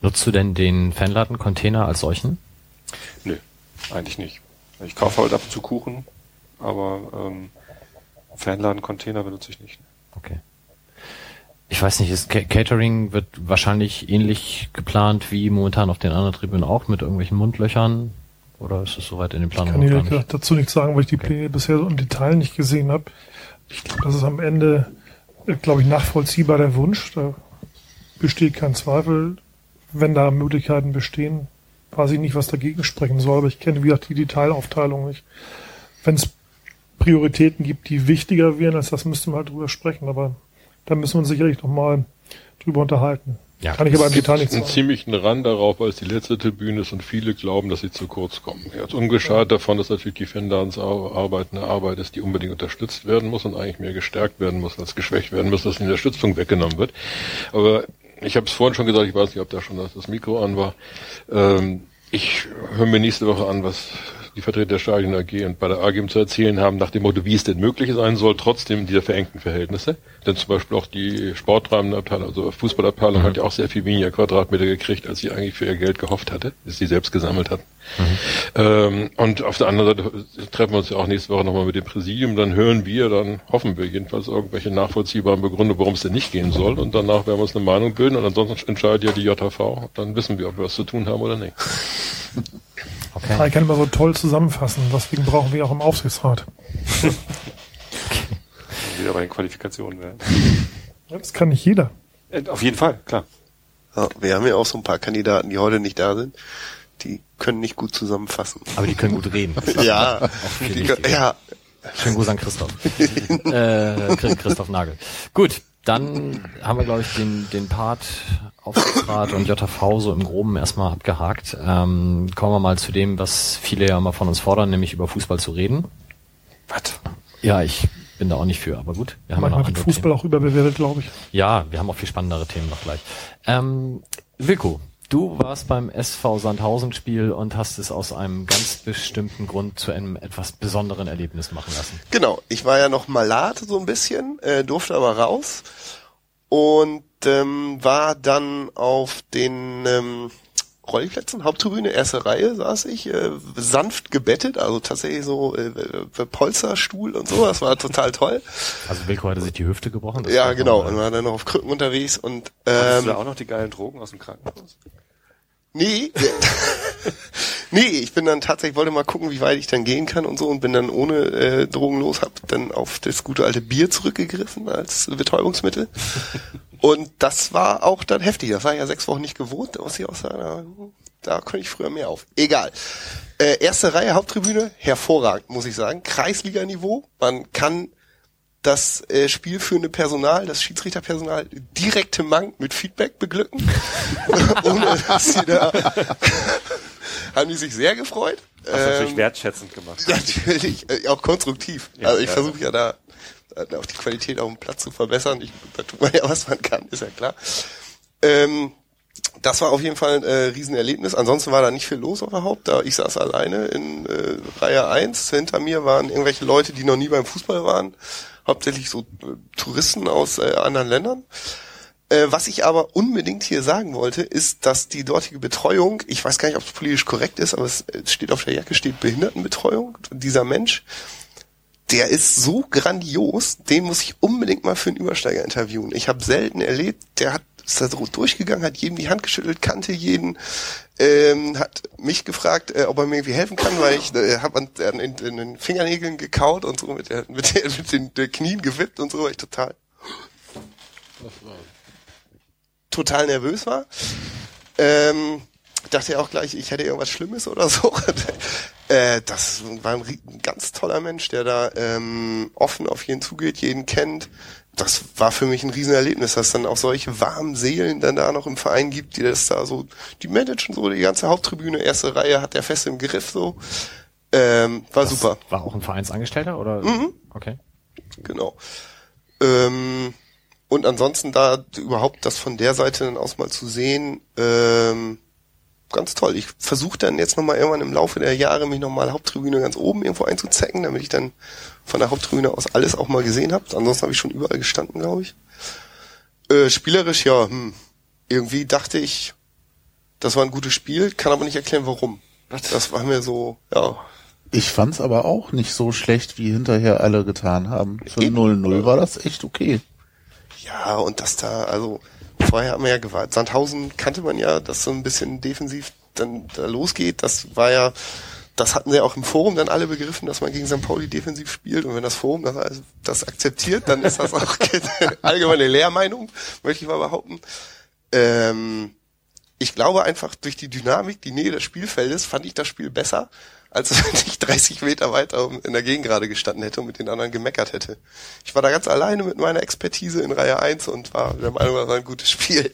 Nutzt 0.00 0.26
du 0.26 0.30
denn 0.30 0.54
den 0.54 0.92
Fanladen-Container 0.92 1.86
als 1.86 2.00
solchen? 2.00 2.38
Nö, 3.24 3.36
eigentlich 3.90 4.18
nicht. 4.18 4.40
Ich 4.84 4.94
kaufe 4.94 5.22
halt 5.22 5.32
ab 5.32 5.40
und 5.42 5.50
zu 5.50 5.60
Kuchen, 5.60 6.04
aber 6.58 7.00
ähm, 7.14 7.50
Fanladen-Container 8.36 9.22
benutze 9.22 9.50
ich 9.50 9.60
nicht. 9.60 9.78
Okay. 10.16 10.38
Ich 11.68 11.82
weiß 11.82 12.00
nicht, 12.00 12.10
ist 12.10 12.28
Ca- 12.28 12.42
Catering 12.44 13.12
wird 13.12 13.26
wahrscheinlich 13.36 14.08
ähnlich 14.08 14.68
geplant 14.72 15.32
wie 15.32 15.50
momentan 15.50 15.90
auf 15.90 15.98
den 15.98 16.12
anderen 16.12 16.32
Tribünen 16.34 16.62
auch 16.64 16.88
mit 16.88 17.00
irgendwelchen 17.02 17.36
Mundlöchern? 17.36 18.12
Oder 18.60 18.82
ist 18.82 18.96
es 18.98 19.06
soweit 19.08 19.34
in 19.34 19.40
den 19.40 19.48
Ich 19.48 19.54
Planungen 19.54 19.88
kann 19.88 19.98
noch 19.98 20.08
dir 20.08 20.16
nicht? 20.18 20.32
dazu 20.34 20.54
nichts 20.54 20.72
sagen, 20.72 20.94
weil 20.94 21.02
ich 21.02 21.08
die 21.08 21.16
Okay. 21.16 21.26
Pläne 21.26 21.50
bisher 21.50 21.78
so 21.78 21.86
im 21.86 21.96
Detail 21.96 22.36
nicht 22.36 22.56
gesehen 22.56 22.90
habe. 22.92 23.04
Ich 23.68 23.82
glaube, 23.82 24.02
das 24.04 24.14
ist 24.14 24.22
am 24.24 24.40
Ende, 24.40 24.92
glaube 25.62 25.80
ich, 25.82 25.86
nachvollziehbar 25.88 26.58
der 26.58 26.74
Wunsch. 26.74 27.12
Da 27.14 27.34
besteht 28.20 28.54
kein 28.54 28.74
Zweifel. 28.74 29.36
Wenn 29.92 30.14
da 30.14 30.30
Möglichkeiten 30.30 30.92
bestehen, 30.92 31.46
weiß 31.92 32.10
ich 32.12 32.18
nicht, 32.18 32.34
was 32.34 32.46
dagegen 32.48 32.84
sprechen 32.84 33.20
soll, 33.20 33.38
aber 33.38 33.46
ich 33.48 33.60
kenne, 33.60 33.82
wie 33.82 33.88
gesagt, 33.88 34.08
die 34.08 34.14
Detailaufteilung 34.14 35.08
nicht. 35.08 35.24
Wenn 36.04 36.16
es 36.16 36.30
Prioritäten 36.98 37.64
gibt, 37.64 37.88
die 37.88 38.06
wichtiger 38.08 38.58
wären 38.58 38.76
als 38.76 38.90
das, 38.90 39.04
müsste 39.04 39.30
man 39.30 39.38
halt 39.38 39.50
drüber 39.50 39.68
sprechen, 39.68 40.08
aber 40.08 40.34
da 40.86 40.94
müssen 40.94 41.14
wir 41.14 41.18
uns 41.20 41.28
sicherlich 41.28 41.62
noch 41.62 41.70
mal 41.70 42.04
drüber 42.62 42.82
unterhalten. 42.82 43.38
Ja, 43.60 43.72
Kann 43.74 43.86
ich 43.86 43.94
aber 43.94 44.04
im 44.04 44.08
Es 44.08 44.14
gibt 44.14 44.26
Detail 44.26 44.40
einen 44.40 44.48
sagen. 44.48 44.66
ziemlichen 44.66 45.14
Rand 45.14 45.46
darauf, 45.46 45.80
weil 45.80 45.88
es 45.88 45.96
die 45.96 46.04
letzte 46.04 46.36
Tribüne 46.36 46.82
ist 46.82 46.92
und 46.92 47.02
viele 47.02 47.34
glauben, 47.34 47.70
dass 47.70 47.80
sie 47.80 47.90
zu 47.90 48.06
kurz 48.08 48.42
kommen. 48.42 48.60
Jetzt 48.78 48.92
ungeschadet 48.92 49.52
davon, 49.52 49.78
dass 49.78 49.88
natürlich 49.88 50.16
die 50.16 50.26
Fanladensarbeit 50.26 51.46
eine 51.52 51.62
Arbeit 51.62 51.98
ist, 51.98 52.14
die 52.14 52.20
unbedingt 52.20 52.52
unterstützt 52.52 53.06
werden 53.06 53.30
muss 53.30 53.46
und 53.46 53.54
eigentlich 53.56 53.78
mehr 53.78 53.94
gestärkt 53.94 54.38
werden 54.38 54.60
muss, 54.60 54.78
als 54.78 54.94
geschwächt 54.94 55.32
werden 55.32 55.50
muss, 55.50 55.62
dass 55.62 55.76
die 55.78 55.84
Unterstützung 55.84 56.36
weggenommen 56.36 56.76
wird. 56.76 56.92
Aber 57.52 57.84
ich 58.20 58.36
habe 58.36 58.46
es 58.46 58.52
vorhin 58.52 58.74
schon 58.74 58.86
gesagt, 58.86 59.06
ich 59.08 59.14
weiß 59.14 59.30
nicht, 59.30 59.40
ob 59.40 59.48
da 59.48 59.62
schon 59.62 59.78
das, 59.78 59.94
das 59.94 60.08
Mikro 60.08 60.44
an 60.44 60.56
war. 60.58 60.74
Ähm, 61.32 61.84
ich 62.10 62.46
höre 62.76 62.86
mir 62.86 63.00
nächste 63.00 63.26
Woche 63.26 63.46
an, 63.46 63.62
was 63.64 63.88
die 64.36 64.40
Vertreter 64.40 64.66
der 64.66 64.78
Stadion 64.78 65.14
AG 65.14 65.44
und 65.44 65.58
bei 65.58 65.68
der 65.68 65.78
AG 65.78 66.08
zu 66.08 66.18
erzählen 66.18 66.58
haben, 66.60 66.76
nach 66.76 66.90
dem 66.90 67.02
Motto, 67.02 67.24
wie 67.24 67.34
es 67.34 67.44
denn 67.44 67.58
möglich 67.58 67.92
sein 67.92 68.16
soll, 68.16 68.36
trotzdem 68.36 68.86
dieser 68.86 69.02
verengten 69.02 69.40
Verhältnisse. 69.40 69.96
Denn 70.26 70.36
zum 70.36 70.48
Beispiel 70.48 70.76
auch 70.76 70.86
die 70.86 71.34
sporttreibende 71.34 71.96
Abteilung, 71.96 72.28
also 72.28 72.50
Fußballabteilung, 72.50 73.22
mhm. 73.22 73.26
hat 73.26 73.36
ja 73.36 73.42
auch 73.42 73.52
sehr 73.52 73.68
viel 73.68 73.84
weniger 73.84 74.10
Quadratmeter 74.10 74.64
gekriegt, 74.64 75.06
als 75.06 75.20
sie 75.20 75.30
eigentlich 75.30 75.54
für 75.54 75.66
ihr 75.66 75.76
Geld 75.76 75.98
gehofft 75.98 76.32
hatte, 76.32 76.52
dass 76.64 76.78
sie 76.78 76.86
selbst 76.86 77.12
gesammelt 77.12 77.50
hatten. 77.50 77.62
Mhm. 77.98 78.04
Ähm, 78.56 79.10
und 79.16 79.42
auf 79.42 79.58
der 79.58 79.68
anderen 79.68 79.96
Seite 79.96 80.24
treffen 80.50 80.72
wir 80.72 80.78
uns 80.78 80.88
ja 80.88 80.96
auch 80.96 81.06
nächste 81.06 81.32
Woche 81.32 81.44
nochmal 81.44 81.66
mit 81.66 81.76
dem 81.76 81.84
Präsidium, 81.84 82.34
dann 82.36 82.54
hören 82.54 82.86
wir, 82.86 83.08
dann 83.08 83.40
hoffen 83.52 83.76
wir 83.76 83.84
jedenfalls 83.84 84.28
irgendwelche 84.28 84.70
nachvollziehbaren 84.70 85.42
Begründe, 85.42 85.78
warum 85.78 85.94
es 85.94 86.00
denn 86.00 86.12
nicht 86.12 86.32
gehen 86.32 86.50
soll. 86.50 86.78
Und 86.78 86.94
danach 86.94 87.26
werden 87.26 87.38
wir 87.38 87.42
uns 87.42 87.54
eine 87.54 87.64
Meinung 87.64 87.94
bilden 87.94 88.16
und 88.16 88.24
ansonsten 88.24 88.70
entscheidet 88.70 89.04
ja 89.04 89.12
die 89.12 89.22
JHV. 89.22 89.90
Dann 89.94 90.16
wissen 90.16 90.38
wir, 90.38 90.48
ob 90.48 90.56
wir 90.56 90.64
was 90.64 90.74
zu 90.74 90.84
tun 90.84 91.06
haben 91.06 91.20
oder 91.20 91.36
nicht. 91.36 91.52
Okay. 93.14 93.46
Ich 93.46 93.52
kann 93.52 93.62
immer 93.62 93.76
so 93.76 93.86
toll 93.86 94.14
zusammenfassen. 94.14 94.82
Deswegen 94.92 95.24
brauchen 95.24 95.52
wir 95.52 95.64
auch 95.64 95.70
im 95.70 95.80
Aufsichtsrat. 95.80 96.44
Wieder 98.98 99.12
bei 99.12 99.20
den 99.20 99.30
Qualifikationen 99.30 100.00
werden. 100.00 100.18
Das 101.08 101.32
kann 101.32 101.50
nicht 101.50 101.64
jeder. 101.64 101.90
Äh, 102.30 102.48
auf 102.48 102.62
jeden 102.62 102.76
Fall, 102.76 102.98
klar. 103.04 103.24
Ja, 103.94 104.08
wir 104.20 104.34
haben 104.34 104.46
ja 104.46 104.56
auch 104.56 104.66
so 104.66 104.78
ein 104.78 104.82
paar 104.82 104.98
Kandidaten, 104.98 105.50
die 105.50 105.58
heute 105.58 105.78
nicht 105.78 105.98
da 105.98 106.16
sind. 106.16 106.34
Die 107.02 107.20
können 107.38 107.60
nicht 107.60 107.76
gut 107.76 107.94
zusammenfassen. 107.94 108.60
Aber 108.76 108.86
die 108.86 108.94
können 108.94 109.14
gut 109.14 109.32
reden. 109.32 109.54
ja, 109.82 110.28
können, 110.58 110.88
ja. 111.08 111.34
Schönen 111.94 112.14
Gruß 112.16 112.28
an 112.28 112.36
Christoph. 112.38 112.70
äh, 113.44 114.16
Christoph 114.16 114.68
Nagel. 114.68 114.96
Gut, 115.34 115.60
dann 115.84 116.48
haben 116.62 116.78
wir, 116.78 116.84
glaube 116.84 117.02
ich, 117.02 117.14
den, 117.14 117.46
den 117.52 117.68
Part 117.68 118.00
Aufsichtsrat 118.64 119.32
und 119.32 119.46
JV 119.46 120.00
so 120.00 120.12
im 120.12 120.24
Groben 120.24 120.56
erstmal 120.56 120.92
abgehakt. 120.92 121.56
Ähm, 121.60 122.30
kommen 122.34 122.52
wir 122.52 122.60
mal 122.60 122.78
zu 122.78 122.92
dem, 122.92 123.18
was 123.18 123.56
viele 123.56 123.86
ja 123.88 123.98
immer 123.98 124.12
von 124.12 124.28
uns 124.28 124.40
fordern, 124.40 124.70
nämlich 124.70 124.92
über 124.94 125.06
Fußball 125.06 125.38
zu 125.38 125.50
reden. 125.50 125.84
Was? 126.68 126.98
Ja, 127.42 127.62
ich 127.62 127.86
bin 128.18 128.30
da 128.30 128.36
auch 128.36 128.46
nicht 128.46 128.60
für, 128.60 128.78
aber 128.78 128.94
gut. 128.94 129.18
Wir 129.26 129.36
haben 129.36 129.42
Manchmal 129.42 129.62
ja 129.62 129.66
wird 129.68 129.78
Fußball 129.78 130.02
Themen. 130.10 130.14
auch 130.14 130.24
überbewertet, 130.24 130.76
glaube 130.76 131.00
ich. 131.00 131.10
Ja, 131.32 131.66
wir 131.70 131.78
haben 131.78 131.90
auch 131.90 131.96
viel 131.96 132.08
spannendere 132.08 132.46
Themen 132.46 132.70
noch 132.70 132.80
gleich. 132.80 133.00
Ähm, 133.46 134.02
Wilko, 134.38 134.80
du 135.10 135.38
warst 135.38 135.68
beim 135.68 135.90
SV 135.90 136.38
Sandhausen-Spiel 136.38 137.32
und 137.32 137.56
hast 137.56 137.76
es 137.78 137.92
aus 137.92 138.14
einem 138.14 138.46
ganz 138.46 138.76
bestimmten 138.76 139.46
Grund 139.46 139.78
zu 139.78 139.92
einem 139.92 140.16
etwas 140.16 140.52
besonderen 140.52 141.06
Erlebnis 141.06 141.52
machen 141.52 141.74
lassen. 141.76 142.00
Genau, 142.10 142.40
ich 142.48 142.64
war 142.64 142.78
ja 142.78 142.88
noch 142.88 143.08
malat 143.08 143.58
so 143.58 143.78
ein 143.78 143.84
bisschen, 143.84 144.38
äh, 144.40 144.64
durfte 144.64 144.94
aber 144.94 145.18
raus 145.18 145.64
und 146.48 147.04
ähm, 147.24 147.78
war 147.82 148.14
dann 148.14 148.70
auf 148.74 149.22
den 149.32 149.84
ähm, 149.86 150.30
Rollplätzen, 150.86 151.44
Haupttribüne, 151.44 151.90
erste 151.90 152.26
Reihe 152.26 152.54
saß 152.54 152.84
ich, 152.86 153.06
äh, 153.06 153.30
sanft 153.56 154.10
gebettet, 154.10 154.58
also 154.58 154.80
tatsächlich 154.80 155.24
so 155.24 155.56
äh, 155.56 155.68
äh, 155.68 156.26
Polsterstuhl 156.26 157.16
und 157.16 157.26
so, 157.26 157.46
das 157.46 157.62
war 157.62 157.76
total 157.78 158.12
toll. 158.12 158.42
Also 158.88 159.06
Wilko 159.06 159.30
hatte 159.30 159.40
sich 159.40 159.54
die 159.54 159.64
Hüfte 159.64 159.90
gebrochen? 159.90 160.26
Ja, 160.28 160.52
genau, 160.52 160.86
und 160.86 160.96
war 160.96 161.10
dann 161.10 161.24
noch 161.24 161.32
auf 161.32 161.46
Krücken 161.46 161.70
unterwegs 161.70 162.18
und 162.18 162.52
ähm, 162.66 162.74
Hattest 162.74 163.06
du 163.06 163.10
da 163.10 163.16
auch 163.16 163.24
noch 163.24 163.34
die 163.34 163.46
geilen 163.46 163.70
Drogen 163.70 164.00
aus 164.00 164.10
dem 164.10 164.18
Krankenhaus? 164.18 164.76
Nee, 165.76 166.12
nee, 167.72 167.80
ich 167.80 168.14
bin 168.14 168.24
dann 168.26 168.40
tatsächlich, 168.40 168.76
wollte 168.76 168.92
mal 168.92 169.04
gucken, 169.04 169.32
wie 169.32 169.40
weit 169.40 169.58
ich 169.58 169.66
dann 169.66 169.82
gehen 169.82 170.06
kann 170.06 170.24
und 170.24 170.38
so 170.38 170.46
und 170.46 170.60
bin 170.60 170.72
dann 170.72 170.88
ohne 170.88 171.16
äh, 171.16 171.66
Drogen 171.66 171.98
los, 171.98 172.22
hab 172.22 172.46
dann 172.46 172.70
auf 172.70 173.00
das 173.00 173.24
gute 173.24 173.44
alte 173.44 173.60
Bier 173.60 173.90
zurückgegriffen 173.90 174.68
als 174.68 175.06
Betäubungsmittel. 175.06 175.88
und 176.80 177.10
das 177.18 177.52
war 177.52 177.82
auch 177.82 178.04
dann 178.04 178.20
heftig. 178.20 178.50
Das 178.50 178.62
war 178.62 178.72
ja 178.72 178.86
sechs 178.86 179.08
Wochen 179.08 179.20
nicht 179.20 179.36
gewohnt, 179.36 179.76
muss 179.80 179.98
ich 179.98 180.08
auch 180.08 180.14
sagen. 180.14 180.38
Da, 180.38 180.64
da 181.22 181.40
könnte 181.40 181.62
ich 181.62 181.70
früher 181.70 181.90
mehr 181.90 182.08
auf. 182.08 182.24
Egal. 182.36 182.70
Äh, 183.38 183.58
erste 183.58 183.94
Reihe 183.94 184.14
Haupttribüne, 184.14 184.70
hervorragend, 184.76 185.50
muss 185.50 185.66
ich 185.66 185.74
sagen. 185.74 186.04
Kreisliga-Niveau. 186.04 187.08
Man 187.18 187.50
kann 187.50 187.88
das 188.64 189.02
äh, 189.10 189.28
spielführende 189.28 189.88
Personal, 189.88 190.46
das 190.46 190.62
Schiedsrichterpersonal 190.62 191.46
direkte 191.76 192.22
Mang 192.22 192.54
mit 192.58 192.74
Feedback 192.74 193.18
beglücken. 193.18 193.60
Ohne 194.64 195.02
dass 195.06 195.34
sie 195.34 195.44
da 195.44 195.72
haben 197.34 197.48
die 197.48 197.56
sich 197.56 197.74
sehr 197.74 197.94
gefreut. 197.94 198.38
Hast 198.66 198.72
ähm, 198.74 198.88
natürlich 198.88 199.16
wertschätzend 199.16 199.74
gemacht. 199.74 200.04
Natürlich, 200.08 200.88
äh, 200.90 201.08
auch 201.08 201.20
konstruktiv. 201.20 201.90
Ja, 201.98 202.08
also 202.08 202.20
ich 202.20 202.28
ja. 202.28 202.32
versuche 202.32 202.58
ja 202.58 202.70
da 202.70 202.94
äh, 203.54 203.76
auch 203.76 203.86
die 203.86 203.96
Qualität 203.96 204.40
auf 204.40 204.48
dem 204.48 204.56
Platz 204.56 204.82
zu 204.82 204.90
verbessern. 204.90 205.40
Ich, 205.42 205.52
da 205.76 205.82
tut 205.82 206.00
man 206.00 206.12
ja, 206.12 206.28
was 206.28 206.48
man 206.48 206.60
kann, 206.62 206.88
ist 206.90 207.02
ja 207.02 207.08
klar. 207.08 207.34
Ähm, 208.22 208.72
das 209.42 209.60
war 209.60 209.72
auf 209.72 209.82
jeden 209.82 209.96
Fall 209.96 210.16
ein 210.16 210.22
äh, 210.22 210.44
Riesenerlebnis. 210.46 211.14
Ansonsten 211.14 211.52
war 211.52 211.60
da 211.60 211.70
nicht 211.70 211.86
viel 211.86 211.98
los 211.98 212.22
überhaupt. 212.22 212.68
Da 212.68 212.80
ich 212.80 212.96
saß 212.96 213.18
alleine 213.18 213.66
in 213.66 214.06
äh, 214.06 214.38
Reihe 214.60 214.88
1. 214.88 215.30
Hinter 215.30 215.60
mir 215.60 215.84
waren 215.84 216.08
irgendwelche 216.08 216.46
Leute, 216.46 216.72
die 216.72 216.84
noch 216.84 216.96
nie 216.96 217.08
beim 217.08 217.26
Fußball 217.26 217.62
waren 217.64 217.94
hauptsächlich 218.46 218.90
so 218.90 219.00
äh, 219.22 219.36
Touristen 219.56 220.08
aus 220.08 220.38
äh, 220.38 220.54
anderen 220.56 220.88
Ländern. 220.88 221.24
Äh, 222.10 222.26
was 222.28 222.48
ich 222.48 222.64
aber 222.64 222.94
unbedingt 222.94 223.42
hier 223.42 223.62
sagen 223.62 223.94
wollte, 223.94 224.22
ist, 224.22 224.66
dass 224.66 224.88
die 224.88 225.04
dortige 225.04 225.38
Betreuung, 225.38 226.02
ich 226.06 226.24
weiß 226.24 226.38
gar 226.38 226.48
nicht, 226.48 226.58
ob 226.58 226.64
es 226.64 226.72
politisch 226.72 227.04
korrekt 227.04 227.38
ist, 227.38 227.54
aber 227.54 227.64
es 227.64 227.84
steht 228.06 228.30
auf 228.30 228.44
der 228.44 228.54
Jacke, 228.54 228.74
steht 228.74 229.00
Behindertenbetreuung. 229.00 229.96
Dieser 230.10 230.44
Mensch, 230.44 230.84
der 231.90 232.08
ist 232.08 232.36
so 232.36 232.64
grandios, 232.68 233.58
den 233.58 233.84
muss 233.84 234.02
ich 234.02 234.16
unbedingt 234.20 234.64
mal 234.64 234.76
für 234.76 234.90
einen 234.90 234.98
Übersteiger 234.98 235.44
interviewen. 235.44 235.92
Ich 235.94 236.08
habe 236.08 236.22
selten 236.22 236.60
erlebt, 236.60 237.02
der 237.18 237.32
hat 237.32 237.42
ist 237.64 237.80
da 237.80 237.88
so 237.88 238.06
durchgegangen, 238.06 238.64
hat 238.64 238.76
jedem 238.76 238.96
die 238.96 239.08
Hand 239.08 239.22
geschüttelt, 239.22 239.62
kannte 239.62 239.92
jeden, 239.92 240.38
ähm, 240.98 241.58
hat 241.58 241.82
mich 241.98 242.24
gefragt, 242.24 242.70
äh, 242.74 242.84
ob 242.84 242.98
er 242.98 243.06
mir 243.06 243.16
irgendwie 243.16 243.34
helfen 243.34 243.56
kann, 243.56 243.78
weil 243.80 243.98
ich 243.98 244.14
äh, 244.14 244.38
habe 244.38 244.58
an, 244.58 244.68
an, 244.80 245.00
in, 245.00 245.16
den 245.16 245.58
Fingernägeln 245.58 246.16
gekaut 246.16 246.64
und 246.64 246.80
so 246.80 246.88
mit, 246.88 247.10
der, 247.10 247.24
mit, 247.28 247.54
der, 247.54 247.64
mit 247.78 247.92
den 247.92 248.12
der 248.14 248.28
Knien 248.28 248.62
gewippt 248.62 249.00
und 249.00 249.10
so, 249.10 249.24
weil 249.24 249.32
ich 249.32 249.36
total 249.36 249.74
total 252.90 253.26
nervös 253.26 253.66
war. 253.66 253.86
Ähm, 254.78 255.42
dachte 255.90 256.12
ja 256.12 256.18
auch 256.18 256.30
gleich, 256.30 256.54
ich 256.54 256.70
hätte 256.70 256.82
irgendwas 256.82 257.08
Schlimmes 257.08 257.48
oder 257.48 257.68
so. 257.68 257.92
äh, 258.88 259.20
das 259.24 259.62
war 259.82 259.94
ein, 259.94 260.02
ein, 260.02 260.38
ganz 260.42 260.72
toller 260.72 261.00
Mensch, 261.00 261.28
der 261.28 261.44
da 261.44 261.70
ähm, 261.76 262.50
offen 262.54 262.86
auf 262.86 263.06
jeden 263.06 263.22
zugeht, 263.22 263.58
jeden 263.58 263.86
kennt, 263.86 264.28
das 264.76 265.04
war 265.16 265.30
für 265.30 265.46
mich 265.46 265.62
ein 265.62 265.70
Riesenerlebnis, 265.70 266.34
dass 266.34 266.46
es 266.46 266.52
dann 266.52 266.66
auch 266.66 266.76
solche 266.76 267.20
warmen 267.20 267.54
Seelen 267.54 268.00
dann 268.00 268.16
da 268.16 268.32
noch 268.32 268.46
im 268.46 268.56
Verein 268.56 268.90
gibt, 268.90 269.16
die 269.16 269.22
das 269.22 269.46
da 269.46 269.66
so, 269.66 269.86
die 270.22 270.28
managen 270.28 270.74
so 270.74 270.88
die 270.88 271.00
ganze 271.00 271.28
Haupttribüne, 271.28 271.78
erste 271.78 272.14
Reihe 272.16 272.40
hat 272.40 272.54
der 272.54 272.62
fest 272.62 272.86
im 272.86 272.98
Griff 272.98 273.30
so. 273.30 273.56
Ähm, 274.32 274.84
war 274.92 275.04
das 275.04 275.10
super. 275.10 275.38
War 275.48 275.62
auch 275.62 275.74
ein 275.74 275.80
Vereinsangestellter 275.80 276.58
oder? 276.58 276.82
Mhm. 276.82 277.12
Okay. 277.30 277.58
Genau. 278.22 278.56
Ähm, 279.40 280.14
und 280.68 280.86
ansonsten 280.86 281.30
da 281.30 281.64
überhaupt 281.76 282.26
das 282.26 282.38
von 282.38 282.56
der 282.56 282.74
Seite 282.74 283.04
dann 283.04 283.16
aus 283.16 283.38
mal 283.38 283.48
zu 283.48 283.68
sehen, 283.68 284.22
ähm, 284.36 285.18
ganz 285.94 286.14
toll. 286.14 286.36
Ich 286.36 286.46
versuche 286.58 286.98
dann 286.98 287.18
jetzt 287.18 287.36
nochmal 287.36 287.56
irgendwann 287.56 287.80
im 287.80 287.92
Laufe 287.92 288.20
der 288.20 288.36
Jahre 288.36 288.66
mich 288.66 288.80
nochmal 288.80 289.12
Haupttribüne 289.12 289.60
ganz 289.60 289.76
oben 289.76 290.02
irgendwo 290.02 290.24
einzuzecken, 290.24 290.82
damit 290.82 291.02
ich 291.02 291.08
dann 291.08 291.32
von 291.84 292.00
der 292.00 292.10
Haupttribüne 292.10 292.50
aus 292.50 292.74
alles 292.74 292.94
auch 292.94 293.08
mal 293.08 293.22
gesehen 293.22 293.52
habe. 293.52 293.64
Ansonsten 293.76 294.02
habe 294.02 294.12
ich 294.12 294.18
schon 294.18 294.30
überall 294.30 294.58
gestanden, 294.58 295.00
glaube 295.00 295.22
ich. 295.22 295.34
Äh, 296.50 296.68
spielerisch, 296.68 297.24
ja, 297.24 297.48
hm. 297.48 297.72
irgendwie 298.28 298.66
dachte 298.66 298.98
ich, 298.98 299.32
das 300.20 300.36
war 300.36 300.44
ein 300.44 300.50
gutes 300.50 300.74
Spiel, 300.74 301.10
kann 301.10 301.32
aber 301.32 301.44
nicht 301.44 301.56
erklären, 301.56 301.86
warum. 301.86 302.20
Das 302.48 302.92
war 302.92 303.02
mir 303.02 303.22
so, 303.22 303.56
ja. 303.74 303.96
Ich 304.50 304.70
fand's 304.70 305.00
aber 305.00 305.24
auch 305.24 305.52
nicht 305.52 305.72
so 305.72 305.90
schlecht, 305.90 306.38
wie 306.38 306.52
hinterher 306.52 307.00
alle 307.00 307.24
getan 307.24 307.70
haben. 307.70 307.98
Für 308.06 308.20
0-0 308.20 308.84
war 308.84 308.96
das 308.96 309.24
echt 309.24 309.42
okay. 309.42 309.80
Ja, 310.62 310.96
und 310.96 311.20
das 311.20 311.36
da, 311.36 311.64
also 311.64 312.00
vorher 312.40 312.72
haben 312.72 312.84
wir 312.84 312.90
ja 312.90 312.98
gewartet. 312.98 313.34
Sandhausen 313.34 313.96
kannte 313.96 314.22
man 314.22 314.38
ja, 314.38 314.60
dass 314.60 314.84
so 314.84 314.90
ein 314.90 315.02
bisschen 315.02 315.40
defensiv 315.40 315.92
dann 316.14 316.46
da 316.54 316.66
losgeht. 316.66 317.22
Das 317.22 317.56
war 317.56 317.70
ja, 317.70 317.92
das 318.56 318.74
hatten 318.74 318.90
sie 318.92 319.00
auch 319.00 319.16
im 319.16 319.24
Forum 319.24 319.56
dann 319.56 319.68
alle 319.68 319.86
begriffen, 319.86 320.26
dass 320.26 320.40
man 320.40 320.52
gegen 320.52 320.66
St. 320.66 320.82
Pauli 320.82 321.08
defensiv 321.08 321.50
spielt. 321.50 321.84
Und 321.84 321.94
wenn 321.94 322.02
das 322.02 322.14
Forum 322.14 322.42
das, 322.42 322.56
also 322.56 322.82
das 323.02 323.26
akzeptiert, 323.26 323.88
dann 323.88 324.02
ist 324.02 324.18
das 324.18 324.32
auch 324.32 324.56
allgemeine 325.22 325.66
Lehrmeinung, 325.66 326.30
möchte 326.62 326.84
ich 326.84 326.88
mal 326.88 326.98
behaupten. 326.98 327.40
Ähm, 328.12 328.94
ich 329.58 329.74
glaube 329.74 330.04
einfach 330.04 330.34
durch 330.34 330.56
die 330.56 330.68
Dynamik, 330.68 331.22
die 331.22 331.32
Nähe 331.32 331.50
des 331.50 331.62
Spielfeldes, 331.62 332.24
fand 332.24 332.46
ich 332.46 332.54
das 332.54 332.68
Spiel 332.68 332.90
besser, 332.90 333.30
als 333.74 333.90
wenn 333.90 334.14
ich 334.26 334.38
30 334.38 334.82
Meter 334.82 335.12
weiter 335.12 335.50
in 335.64 335.72
der 335.72 335.82
Gegend 335.82 336.06
gerade 336.06 336.28
gestanden 336.28 336.62
hätte 336.62 336.80
und 336.80 336.86
mit 336.86 336.98
den 336.98 337.08
anderen 337.08 337.30
gemeckert 337.30 337.72
hätte. 337.72 337.98
Ich 338.44 338.54
war 338.54 338.62
da 338.62 338.70
ganz 338.70 338.88
alleine 338.88 339.24
mit 339.24 339.36
meiner 339.36 339.62
Expertise 339.62 340.22
in 340.22 340.32
Reihe 340.32 340.60
1 340.60 340.88
und 340.88 341.12
war 341.12 341.34
der 341.34 341.50
Meinung, 341.50 341.74
das 341.76 341.88
war 341.88 341.96
ein 341.96 342.04
gutes 342.04 342.30
Spiel. 342.30 342.72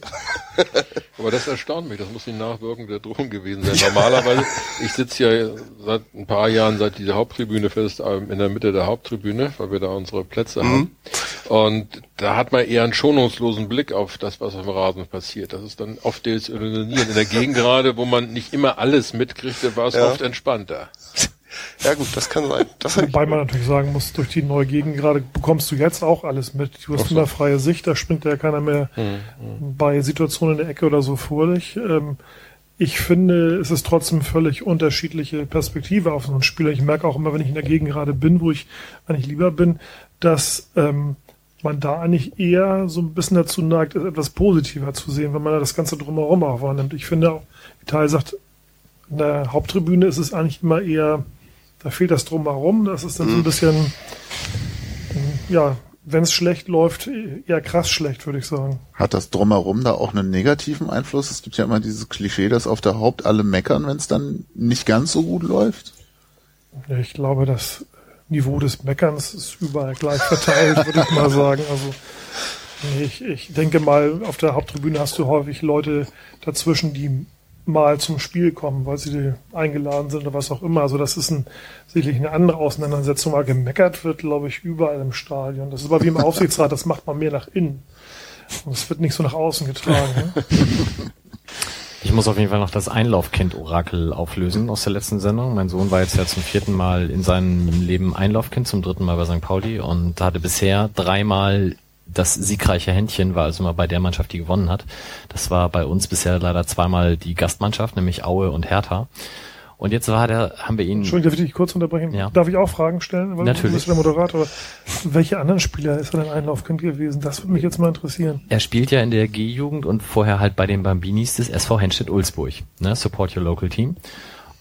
Aber 1.17 1.31
das 1.31 1.47
erstaunt 1.47 1.89
mich, 1.89 1.97
das 1.97 2.09
muss 2.11 2.25
die 2.25 2.33
nachwirkende 2.33 2.99
Drohung 2.99 3.29
gewesen 3.29 3.63
sein. 3.63 3.93
Normalerweise, 3.93 4.45
ich 4.83 4.93
sitze 4.93 5.23
ja 5.23 5.49
seit 5.83 6.01
ein 6.13 6.27
paar 6.27 6.49
Jahren, 6.49 6.77
seit 6.77 6.99
diese 6.99 7.15
Haupttribüne 7.15 7.69
fest, 7.69 7.99
ähm, 7.99 8.31
in 8.31 8.37
der 8.37 8.49
Mitte 8.49 8.71
der 8.71 8.85
Haupttribüne, 8.85 9.53
weil 9.57 9.71
wir 9.71 9.79
da 9.79 9.87
unsere 9.87 10.23
Plätze 10.23 10.63
mhm. 10.63 10.69
haben. 10.69 10.97
Und 11.49 11.87
da 12.21 12.35
hat 12.35 12.51
man 12.51 12.65
eher 12.65 12.83
einen 12.83 12.93
schonungslosen 12.93 13.67
Blick 13.67 13.91
auf 13.91 14.17
das, 14.17 14.39
was 14.39 14.55
auf 14.55 14.61
dem 14.61 14.69
Rasen 14.69 15.07
passiert. 15.07 15.53
Das 15.53 15.63
ist 15.63 15.79
dann 15.79 15.97
oft 16.03 16.25
desillusionierend. 16.25 17.09
In 17.09 17.15
der 17.15 17.25
Gegend 17.25 17.55
gerade, 17.55 17.97
wo 17.97 18.05
man 18.05 18.31
nicht 18.31 18.53
immer 18.53 18.77
alles 18.77 19.13
mitkriegt, 19.13 19.75
war 19.75 19.87
es 19.87 19.95
ja. 19.95 20.07
oft 20.07 20.21
entspannter. 20.21 20.89
Ja 21.83 21.95
gut, 21.95 22.07
das 22.15 22.29
kann 22.29 22.47
sein. 22.47 22.65
Das 22.79 22.95
Wobei 22.95 23.25
man 23.25 23.39
natürlich 23.39 23.67
sagen 23.67 23.91
muss, 23.91 24.13
durch 24.13 24.29
die 24.29 24.41
neue 24.41 24.65
Gegend 24.65 24.95
gerade 24.95 25.21
bekommst 25.33 25.69
du 25.69 25.75
jetzt 25.75 26.01
auch 26.01 26.23
alles 26.23 26.53
mit. 26.53 26.87
Du 26.87 26.93
hast 26.93 27.11
immer 27.11 27.27
freie 27.27 27.59
Sicht, 27.59 27.87
da 27.87 27.95
springt 27.95 28.23
ja 28.23 28.37
keiner 28.37 28.61
mehr 28.61 28.89
bei 29.59 29.99
Situationen 29.99 30.55
in 30.55 30.63
der 30.63 30.69
Ecke 30.69 30.85
oder 30.85 31.01
so 31.01 31.17
vor 31.17 31.53
dich. 31.53 31.75
Ähm, 31.75 32.15
ich 32.77 32.99
finde, 32.99 33.57
es 33.57 33.69
ist 33.69 33.85
trotzdem 33.85 34.21
völlig 34.21 34.65
unterschiedliche 34.65 35.45
Perspektive 35.45 36.13
auf 36.13 36.25
so 36.25 36.31
einen 36.31 36.41
Spieler. 36.41 36.71
Ich 36.71 36.81
merke 36.81 37.05
auch 37.07 37.15
immer, 37.15 37.33
wenn 37.33 37.41
ich 37.41 37.49
in 37.49 37.53
der 37.53 37.63
Gegend 37.63 37.89
gerade 37.89 38.13
bin, 38.13 38.41
wo 38.41 38.49
ich 38.49 38.65
eigentlich 39.05 39.27
lieber 39.27 39.51
bin, 39.51 39.79
dass 40.19 40.71
ähm, 40.75 41.15
man 41.63 41.79
da 41.79 41.99
eigentlich 41.99 42.39
eher 42.39 42.87
so 42.89 43.01
ein 43.01 43.13
bisschen 43.13 43.37
dazu 43.37 43.61
neigt, 43.61 43.95
es 43.95 44.03
etwas 44.03 44.29
positiver 44.29 44.93
zu 44.93 45.11
sehen, 45.11 45.33
wenn 45.33 45.43
man 45.43 45.53
da 45.53 45.59
das 45.59 45.75
Ganze 45.75 45.97
drumherum 45.97 46.43
auch 46.43 46.61
wahrnimmt. 46.61 46.93
Ich 46.93 47.05
finde 47.05 47.31
auch, 47.31 47.43
wie 47.79 47.85
Teil 47.85 48.09
sagt, 48.09 48.35
in 49.09 49.17
der 49.17 49.51
Haupttribüne 49.51 50.05
ist 50.05 50.17
es 50.17 50.33
eigentlich 50.33 50.63
immer 50.63 50.81
eher, 50.81 51.25
da 51.83 51.89
fehlt 51.89 52.11
das 52.11 52.25
drumherum. 52.25 52.85
Das 52.85 53.03
ist 53.03 53.19
dann 53.19 53.29
so 53.29 53.35
ein 53.35 53.43
bisschen, 53.43 53.75
ähm, 53.75 55.39
ja, 55.49 55.75
wenn 56.03 56.23
es 56.23 56.31
schlecht 56.31 56.67
läuft, 56.67 57.09
eher 57.47 57.61
krass 57.61 57.89
schlecht, 57.89 58.25
würde 58.25 58.39
ich 58.39 58.45
sagen. 58.45 58.79
Hat 58.93 59.13
das 59.13 59.29
drumherum 59.29 59.83
da 59.83 59.91
auch 59.91 60.13
einen 60.13 60.29
negativen 60.29 60.89
Einfluss? 60.89 61.29
Es 61.29 61.41
gibt 61.41 61.57
ja 61.57 61.65
immer 61.65 61.79
dieses 61.79 62.09
Klischee, 62.09 62.49
dass 62.49 62.67
auf 62.67 62.81
der 62.81 62.99
Haupt 62.99 63.25
alle 63.25 63.43
meckern, 63.43 63.85
wenn 63.85 63.97
es 63.97 64.07
dann 64.07 64.45
nicht 64.55 64.85
ganz 64.85 65.11
so 65.11 65.23
gut 65.23 65.43
läuft. 65.43 65.93
Ja, 66.87 66.97
ich 66.97 67.13
glaube, 67.13 67.45
das 67.45 67.85
Niveau 68.31 68.59
des 68.59 68.83
Meckerns 68.83 69.33
ist 69.33 69.57
überall 69.59 69.93
gleich 69.93 70.21
verteilt, 70.21 70.77
würde 70.85 71.05
ich 71.07 71.15
mal 71.15 71.29
sagen. 71.29 71.61
Also 71.69 71.93
ich, 73.03 73.21
ich 73.23 73.53
denke 73.53 73.81
mal, 73.81 74.21
auf 74.23 74.37
der 74.37 74.55
Haupttribüne 74.55 74.99
hast 74.99 75.19
du 75.19 75.27
häufig 75.27 75.61
Leute 75.61 76.07
dazwischen, 76.39 76.93
die 76.93 77.25
mal 77.65 77.99
zum 77.99 78.19
Spiel 78.19 78.53
kommen, 78.53 78.85
weil 78.85 78.97
sie 78.97 79.33
eingeladen 79.51 80.09
sind 80.09 80.21
oder 80.21 80.33
was 80.33 80.49
auch 80.49 80.63
immer. 80.63 80.81
Also 80.81 80.97
das 80.97 81.17
ist 81.17 81.29
ein, 81.29 81.45
sicherlich 81.87 82.17
eine 82.17 82.31
andere 82.31 82.57
Auseinandersetzung, 82.57 83.33
aber 83.33 83.43
gemeckert 83.43 84.03
wird, 84.05 84.19
glaube 84.19 84.47
ich, 84.47 84.63
überall 84.63 85.01
im 85.01 85.11
Stadion. 85.11 85.69
Das 85.69 85.81
ist 85.81 85.87
aber 85.87 86.01
wie 86.01 86.07
im 86.07 86.17
Aufsichtsrat, 86.17 86.71
das 86.71 86.85
macht 86.85 87.05
man 87.05 87.19
mehr 87.19 87.31
nach 87.31 87.49
innen. 87.49 87.83
Und 88.65 88.73
es 88.73 88.89
wird 88.89 89.01
nicht 89.01 89.13
so 89.13 89.23
nach 89.23 89.33
außen 89.33 89.67
getragen. 89.67 90.33
Ne? 90.35 90.45
Ich 92.03 92.11
muss 92.11 92.27
auf 92.27 92.37
jeden 92.37 92.49
Fall 92.49 92.59
noch 92.59 92.71
das 92.71 92.87
Einlaufkind-Orakel 92.87 94.11
auflösen 94.11 94.71
aus 94.71 94.83
der 94.83 94.93
letzten 94.93 95.19
Sendung. 95.19 95.53
Mein 95.53 95.69
Sohn 95.69 95.91
war 95.91 96.01
jetzt 96.01 96.17
ja 96.17 96.25
zum 96.25 96.41
vierten 96.41 96.73
Mal 96.73 97.11
in 97.11 97.21
seinem 97.21 97.81
Leben 97.81 98.15
Einlaufkind, 98.15 98.67
zum 98.67 98.81
dritten 98.81 99.05
Mal 99.05 99.17
bei 99.17 99.25
St. 99.25 99.39
Pauli 99.39 99.79
und 99.79 100.19
hatte 100.19 100.39
bisher 100.39 100.89
dreimal 100.95 101.75
das 102.07 102.33
siegreiche 102.33 102.91
Händchen, 102.91 103.35
war 103.35 103.45
also 103.45 103.63
immer 103.63 103.75
bei 103.75 103.85
der 103.85 103.99
Mannschaft, 103.99 104.33
die 104.33 104.39
gewonnen 104.39 104.69
hat. 104.69 104.83
Das 105.29 105.51
war 105.51 105.69
bei 105.69 105.85
uns 105.85 106.07
bisher 106.07 106.39
leider 106.39 106.65
zweimal 106.65 107.17
die 107.17 107.35
Gastmannschaft, 107.35 107.95
nämlich 107.95 108.25
Aue 108.25 108.49
und 108.49 108.69
Hertha. 108.69 109.07
Und 109.81 109.91
jetzt 109.91 110.07
war 110.09 110.27
der, 110.27 110.53
haben 110.57 110.77
wir 110.77 110.85
ihn. 110.85 110.99
Entschuldigung, 110.99 111.31
darf 111.31 111.39
ich 111.39 111.43
dich 111.43 111.55
kurz 111.55 111.73
unterbrechen? 111.73 112.13
Ja. 112.13 112.29
Darf 112.29 112.47
ich 112.47 112.55
auch 112.55 112.69
Fragen 112.69 113.01
stellen? 113.01 113.35
Weil 113.35 113.45
Natürlich. 113.45 113.71
Du 113.71 113.73
bist 113.77 113.87
der 113.87 113.95
Moderator. 113.95 114.45
Welche 115.05 115.39
anderen 115.39 115.59
Spieler 115.59 115.97
ist 115.97 116.13
er 116.13 116.21
denn 116.21 116.31
Einlaufkind 116.31 116.81
gewesen? 116.81 117.19
Das 117.19 117.41
würde 117.41 117.53
mich 117.53 117.63
jetzt 117.63 117.79
mal 117.79 117.87
interessieren. 117.87 118.41
Er 118.47 118.59
spielt 118.59 118.91
ja 118.91 119.01
in 119.01 119.09
der 119.09 119.27
G-Jugend 119.27 119.87
und 119.87 120.03
vorher 120.03 120.39
halt 120.39 120.55
bei 120.55 120.67
den 120.67 120.83
Bambinis 120.83 121.37
des 121.37 121.49
SV 121.49 121.79
Henstedt-Ulzburg, 121.79 122.53
ne? 122.79 122.95
Support 122.95 123.35
Your 123.35 123.41
Local 123.41 123.69
Team. 123.69 123.95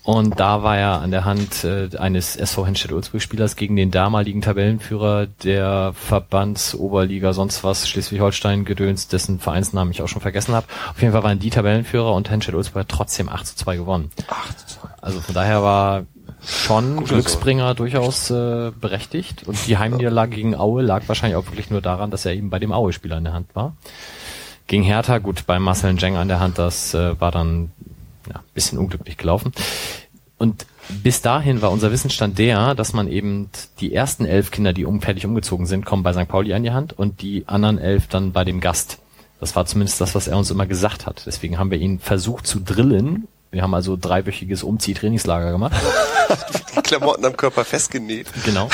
Und 0.03 0.41
da 0.41 0.63
war 0.63 0.79
er 0.79 1.03
an 1.03 1.11
der 1.11 1.27
Hand 1.27 1.63
äh, 1.63 1.91
eines 1.99 2.35
SV 2.35 2.67
Henstedt-Ulzburg-Spielers 2.67 3.57
gegen 3.57 3.77
den 3.77 3.91
damaligen 3.91 4.41
Tabellenführer 4.41 5.27
der 5.45 5.93
Verbandsoberliga, 5.95 7.35
sonst 7.35 7.63
was, 7.65 7.87
Schleswig-Holstein-Gedöns, 7.89 9.09
dessen 9.09 9.39
Vereinsnamen 9.41 9.93
ich 9.93 10.01
auch 10.01 10.09
schon 10.09 10.23
vergessen 10.23 10.55
habe. 10.55 10.67
Auf 10.91 11.01
jeden 11.03 11.13
Fall 11.13 11.23
waren 11.23 11.39
die 11.39 11.51
Tabellenführer 11.51 12.15
und 12.15 12.31
Henstedt-Ulzburg 12.31 12.81
hat 12.81 12.89
trotzdem 12.89 13.29
8 13.29 13.47
zu 13.47 13.57
2 13.57 13.77
gewonnen. 13.77 14.11
8 14.27 14.59
zu 14.59 14.79
2. 14.81 14.89
Also 15.03 15.21
von 15.21 15.35
daher 15.35 15.63
war 15.63 16.07
schon 16.47 17.05
Glücksbringer 17.05 17.75
durchaus 17.75 18.31
äh, 18.31 18.73
berechtigt. 18.81 19.47
Und 19.47 19.67
die 19.67 19.77
Heimniederlage 19.77 20.35
gegen 20.35 20.55
Aue 20.55 20.83
lag 20.83 21.03
wahrscheinlich 21.09 21.37
auch 21.37 21.47
wirklich 21.47 21.71
nur 21.71 21.83
daran, 21.83 22.11
dass 22.11 22.25
er 22.25 22.33
eben 22.33 22.49
bei 22.49 22.59
dem 22.59 22.73
Aue-Spieler 22.73 23.19
in 23.19 23.25
der 23.25 23.35
Hand 23.35 23.55
war. 23.55 23.77
Gegen 24.67 24.83
Hertha, 24.83 25.19
gut, 25.19 25.47
bei 25.47 25.59
Marcel 25.59 25.97
Jeng 25.99 26.17
an 26.17 26.29
der 26.29 26.41
Hand, 26.41 26.59
das 26.59 26.95
äh, 26.95 27.21
war 27.21 27.33
dann 27.33 27.73
ja, 28.33 28.43
bisschen 28.55 28.79
unglücklich 28.79 29.17
gelaufen. 29.17 29.53
Und 30.39 30.67
bis 31.03 31.21
dahin 31.21 31.63
war 31.63 31.71
unser 31.71 31.93
Wissensstand 31.93 32.39
der, 32.39 32.75
dass 32.75 32.93
man 32.93 33.09
eben 33.09 33.51
die 33.79 33.95
ersten 33.95 34.25
elf 34.25 34.51
Kinder, 34.51 34.73
die 34.73 34.87
fertig 35.01 35.27
umgezogen 35.27 35.67
sind, 35.67 35.85
kommen 35.85 36.03
bei 36.03 36.13
St. 36.13 36.29
Pauli 36.29 36.55
an 36.55 36.63
die 36.63 36.71
Hand 36.71 36.99
und 36.99 37.21
die 37.23 37.47
anderen 37.47 37.79
elf 37.79 38.07
dann 38.07 38.33
bei 38.33 38.45
dem 38.45 38.61
Gast. 38.61 38.99
Das 39.39 39.57
war 39.57 39.67
zumindest 39.67 40.01
das, 40.01 40.15
was 40.15 40.29
er 40.29 40.37
uns 40.37 40.51
immer 40.51 40.67
gesagt 40.67 41.07
hat. 41.07 41.25
Deswegen 41.27 41.59
haben 41.59 41.71
wir 41.71 41.79
ihn 41.79 41.99
versucht 41.99 42.47
zu 42.47 42.61
drillen. 42.61 43.29
Wir 43.51 43.63
haben 43.63 43.75
also 43.75 43.97
dreiwöchiges 44.01 44.63
Umzieh-Trainingslager 44.63 45.51
gemacht. 45.51 45.75
Die 46.77 46.83
Klamotten 46.83 47.25
am 47.25 47.37
Körper 47.37 47.65
festgenäht. 47.65 48.29
Genau. 48.45 48.69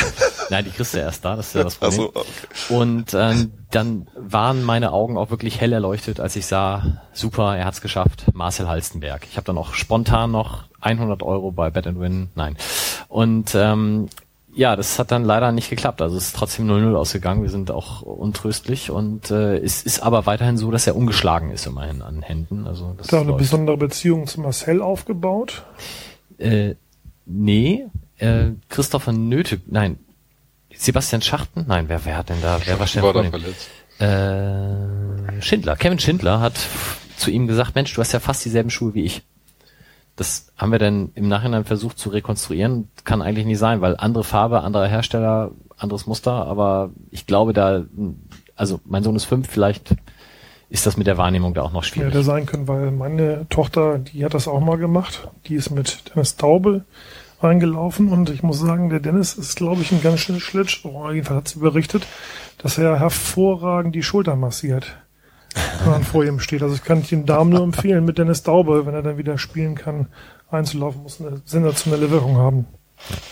Nein, 0.51 0.65
die 0.65 0.71
kriegst 0.71 0.95
du 0.95 0.99
erst 0.99 1.25
da, 1.25 1.35
das 1.37 1.49
ist 1.49 1.55
ja 1.55 1.65
das 1.65 1.77
Ach 1.81 1.89
Problem. 1.89 2.01
so, 2.03 2.09
okay. 2.09 2.75
Und 2.75 3.15
ähm, 3.15 3.53
dann 3.71 4.07
waren 4.15 4.63
meine 4.63 4.93
Augen 4.93 5.17
auch 5.17 5.31
wirklich 5.31 5.61
hell 5.61 5.73
erleuchtet, 5.73 6.21
als 6.21 6.37
ich 6.37 6.47
sah, 6.47 7.01
super, 7.13 7.57
er 7.57 7.65
hat's 7.65 7.81
geschafft, 7.81 8.27
Marcel 8.35 8.69
Halstenberg. 8.69 9.27
Ich 9.31 9.37
habe 9.37 9.47
dann 9.47 9.59
auch 9.59 9.75
spontan 9.75 10.31
noch 10.31 10.65
100 10.81 11.23
Euro 11.23 11.51
bei 11.51 11.71
Bet 11.71 11.87
and 11.87 11.99
Win, 11.99 12.29
nein. 12.35 12.57
Und 13.09 13.55
ähm, 13.55 14.09
ja, 14.57 14.75
das 14.75 14.99
hat 14.99 15.11
dann 15.13 15.25
leider 15.25 15.53
nicht 15.53 15.71
geklappt. 15.71 16.01
Also 16.03 16.17
es 16.17 16.29
ist 16.29 16.37
trotzdem 16.37 16.67
0-0 16.69 16.95
ausgegangen. 16.97 17.43
Wir 17.43 17.51
sind 17.51 17.71
auch 17.71 18.03
untröstlich 18.03 18.91
und 18.91 19.31
äh, 19.31 19.59
es 19.59 19.83
ist 19.83 20.01
aber 20.01 20.27
weiterhin 20.27 20.57
so, 20.57 20.71
dass 20.71 20.87
er 20.87 20.97
ungeschlagen 20.97 21.51
ist 21.51 21.67
immerhin 21.67 22.03
an 22.03 22.23
Händen. 22.23 22.67
Also 22.67 22.95
das 22.97 23.07
Da 23.09 23.19
eine 23.21 23.29
läuft. 23.31 23.39
besondere 23.39 23.77
Beziehung 23.77 24.27
zu 24.27 24.41
Marcel 24.41 24.83
aufgebaut. 24.83 25.63
Äh, 26.39 26.75
nee, 27.27 27.87
äh, 28.19 28.47
Christopher 28.69 29.13
Nöte, 29.13 29.61
nein, 29.67 29.99
Sebastian 30.75 31.23
Schachten? 31.23 31.65
Nein, 31.69 31.85
wer, 31.89 32.05
wer 32.05 32.17
hat 32.19 32.29
denn 32.31 32.41
da, 32.43 32.59
wer 32.65 32.79
war 32.81 32.87
war 33.03 33.13
da 33.23 33.31
verletzt. 33.31 33.69
Äh, 33.99 35.43
Schindler, 35.43 35.77
Kevin 35.77 35.99
Schindler 35.99 36.41
hat 36.41 36.55
zu 37.17 37.31
ihm 37.31 37.47
gesagt, 37.47 37.75
Mensch, 37.75 37.95
du 37.95 38.01
hast 38.01 38.13
ja 38.13 38.21
fast 38.21 38.45
dieselben 38.45 38.71
Schuhe 38.71 38.95
wie 38.95 39.05
ich. 39.05 39.23
Das 40.17 40.49
haben 40.57 40.73
wir 40.73 40.79
dann 40.79 41.11
im 41.15 41.29
Nachhinein 41.29 41.65
versucht 41.65 41.99
zu 41.99 42.09
rekonstruieren. 42.09 42.89
Kann 43.05 43.21
eigentlich 43.23 43.47
nicht 43.47 43.59
sein, 43.59 43.81
weil 43.83 43.97
andere 43.99 44.25
Farbe, 44.25 44.63
anderer 44.63 44.87
Hersteller, 44.87 45.51
anderes 45.77 46.07
Muster, 46.07 46.33
aber 46.33 46.91
ich 47.11 47.27
glaube 47.27 47.53
da, 47.53 47.85
also 48.55 48.81
mein 48.87 49.03
Sohn 49.03 49.15
ist 49.17 49.25
fünf, 49.27 49.49
vielleicht 49.49 49.95
ist 50.71 50.87
das 50.87 50.97
mit 50.97 51.07
der 51.07 51.19
Wahrnehmung 51.19 51.53
da 51.55 51.63
auch 51.63 51.73
noch 51.73 51.85
Ja, 51.85 51.89
schwierig. 51.91 52.09
hätte 52.15 52.25
sein 52.25 52.47
können, 52.47 52.67
weil 52.67 52.91
meine 52.91 53.47
Tochter, 53.51 53.99
die 53.99 54.25
hat 54.25 54.33
das 54.35 54.49
auch 54.49 54.61
mal 54.61 54.79
gemacht. 54.79 55.29
Die 55.47 55.55
ist 55.55 55.71
mit 55.71 56.03
Dennis 56.15 56.37
Taube 56.37 56.85
reingelaufen 57.43 58.09
und 58.09 58.31
ich 58.31 58.43
muss 58.43 58.59
sagen, 58.59 58.89
der 58.89 59.01
Dennis 59.01 59.35
ist, 59.35 59.57
glaube 59.57 59.83
ich, 59.83 59.93
ein 59.93 60.03
ganz 60.03 60.21
schön 60.21 60.41
Schlittschuh. 60.41 61.11
Jedenfalls 61.11 61.37
hat 61.39 61.49
sie 61.49 61.59
berichtet, 61.61 62.07
dass 62.59 62.79
er 62.79 62.99
hervorragend 62.99 63.95
die 63.95 64.03
Schulter 64.03 64.35
massiert, 64.35 64.97
man 65.85 66.05
vor 66.05 66.25
ihm 66.25 66.41
steht. 66.41 66.63
Also 66.63 66.75
ich 66.75 66.85
kann 66.85 67.03
den 67.03 67.27
Damen 67.27 67.51
nur 67.51 67.63
empfehlen, 67.63 68.05
mit 68.05 68.19
Dennis 68.19 68.43
Taube, 68.43 68.87
wenn 68.87 68.95
er 68.95 69.03
dann 69.03 69.19
wieder 69.19 69.39
spielen 69.39 69.75
kann, 69.75 70.09
einzulaufen, 70.51 71.03
muss 71.03 71.21
eine 71.21 71.41
sensationelle 71.45 72.11
Wirkung 72.11 72.37
haben. 72.37 72.67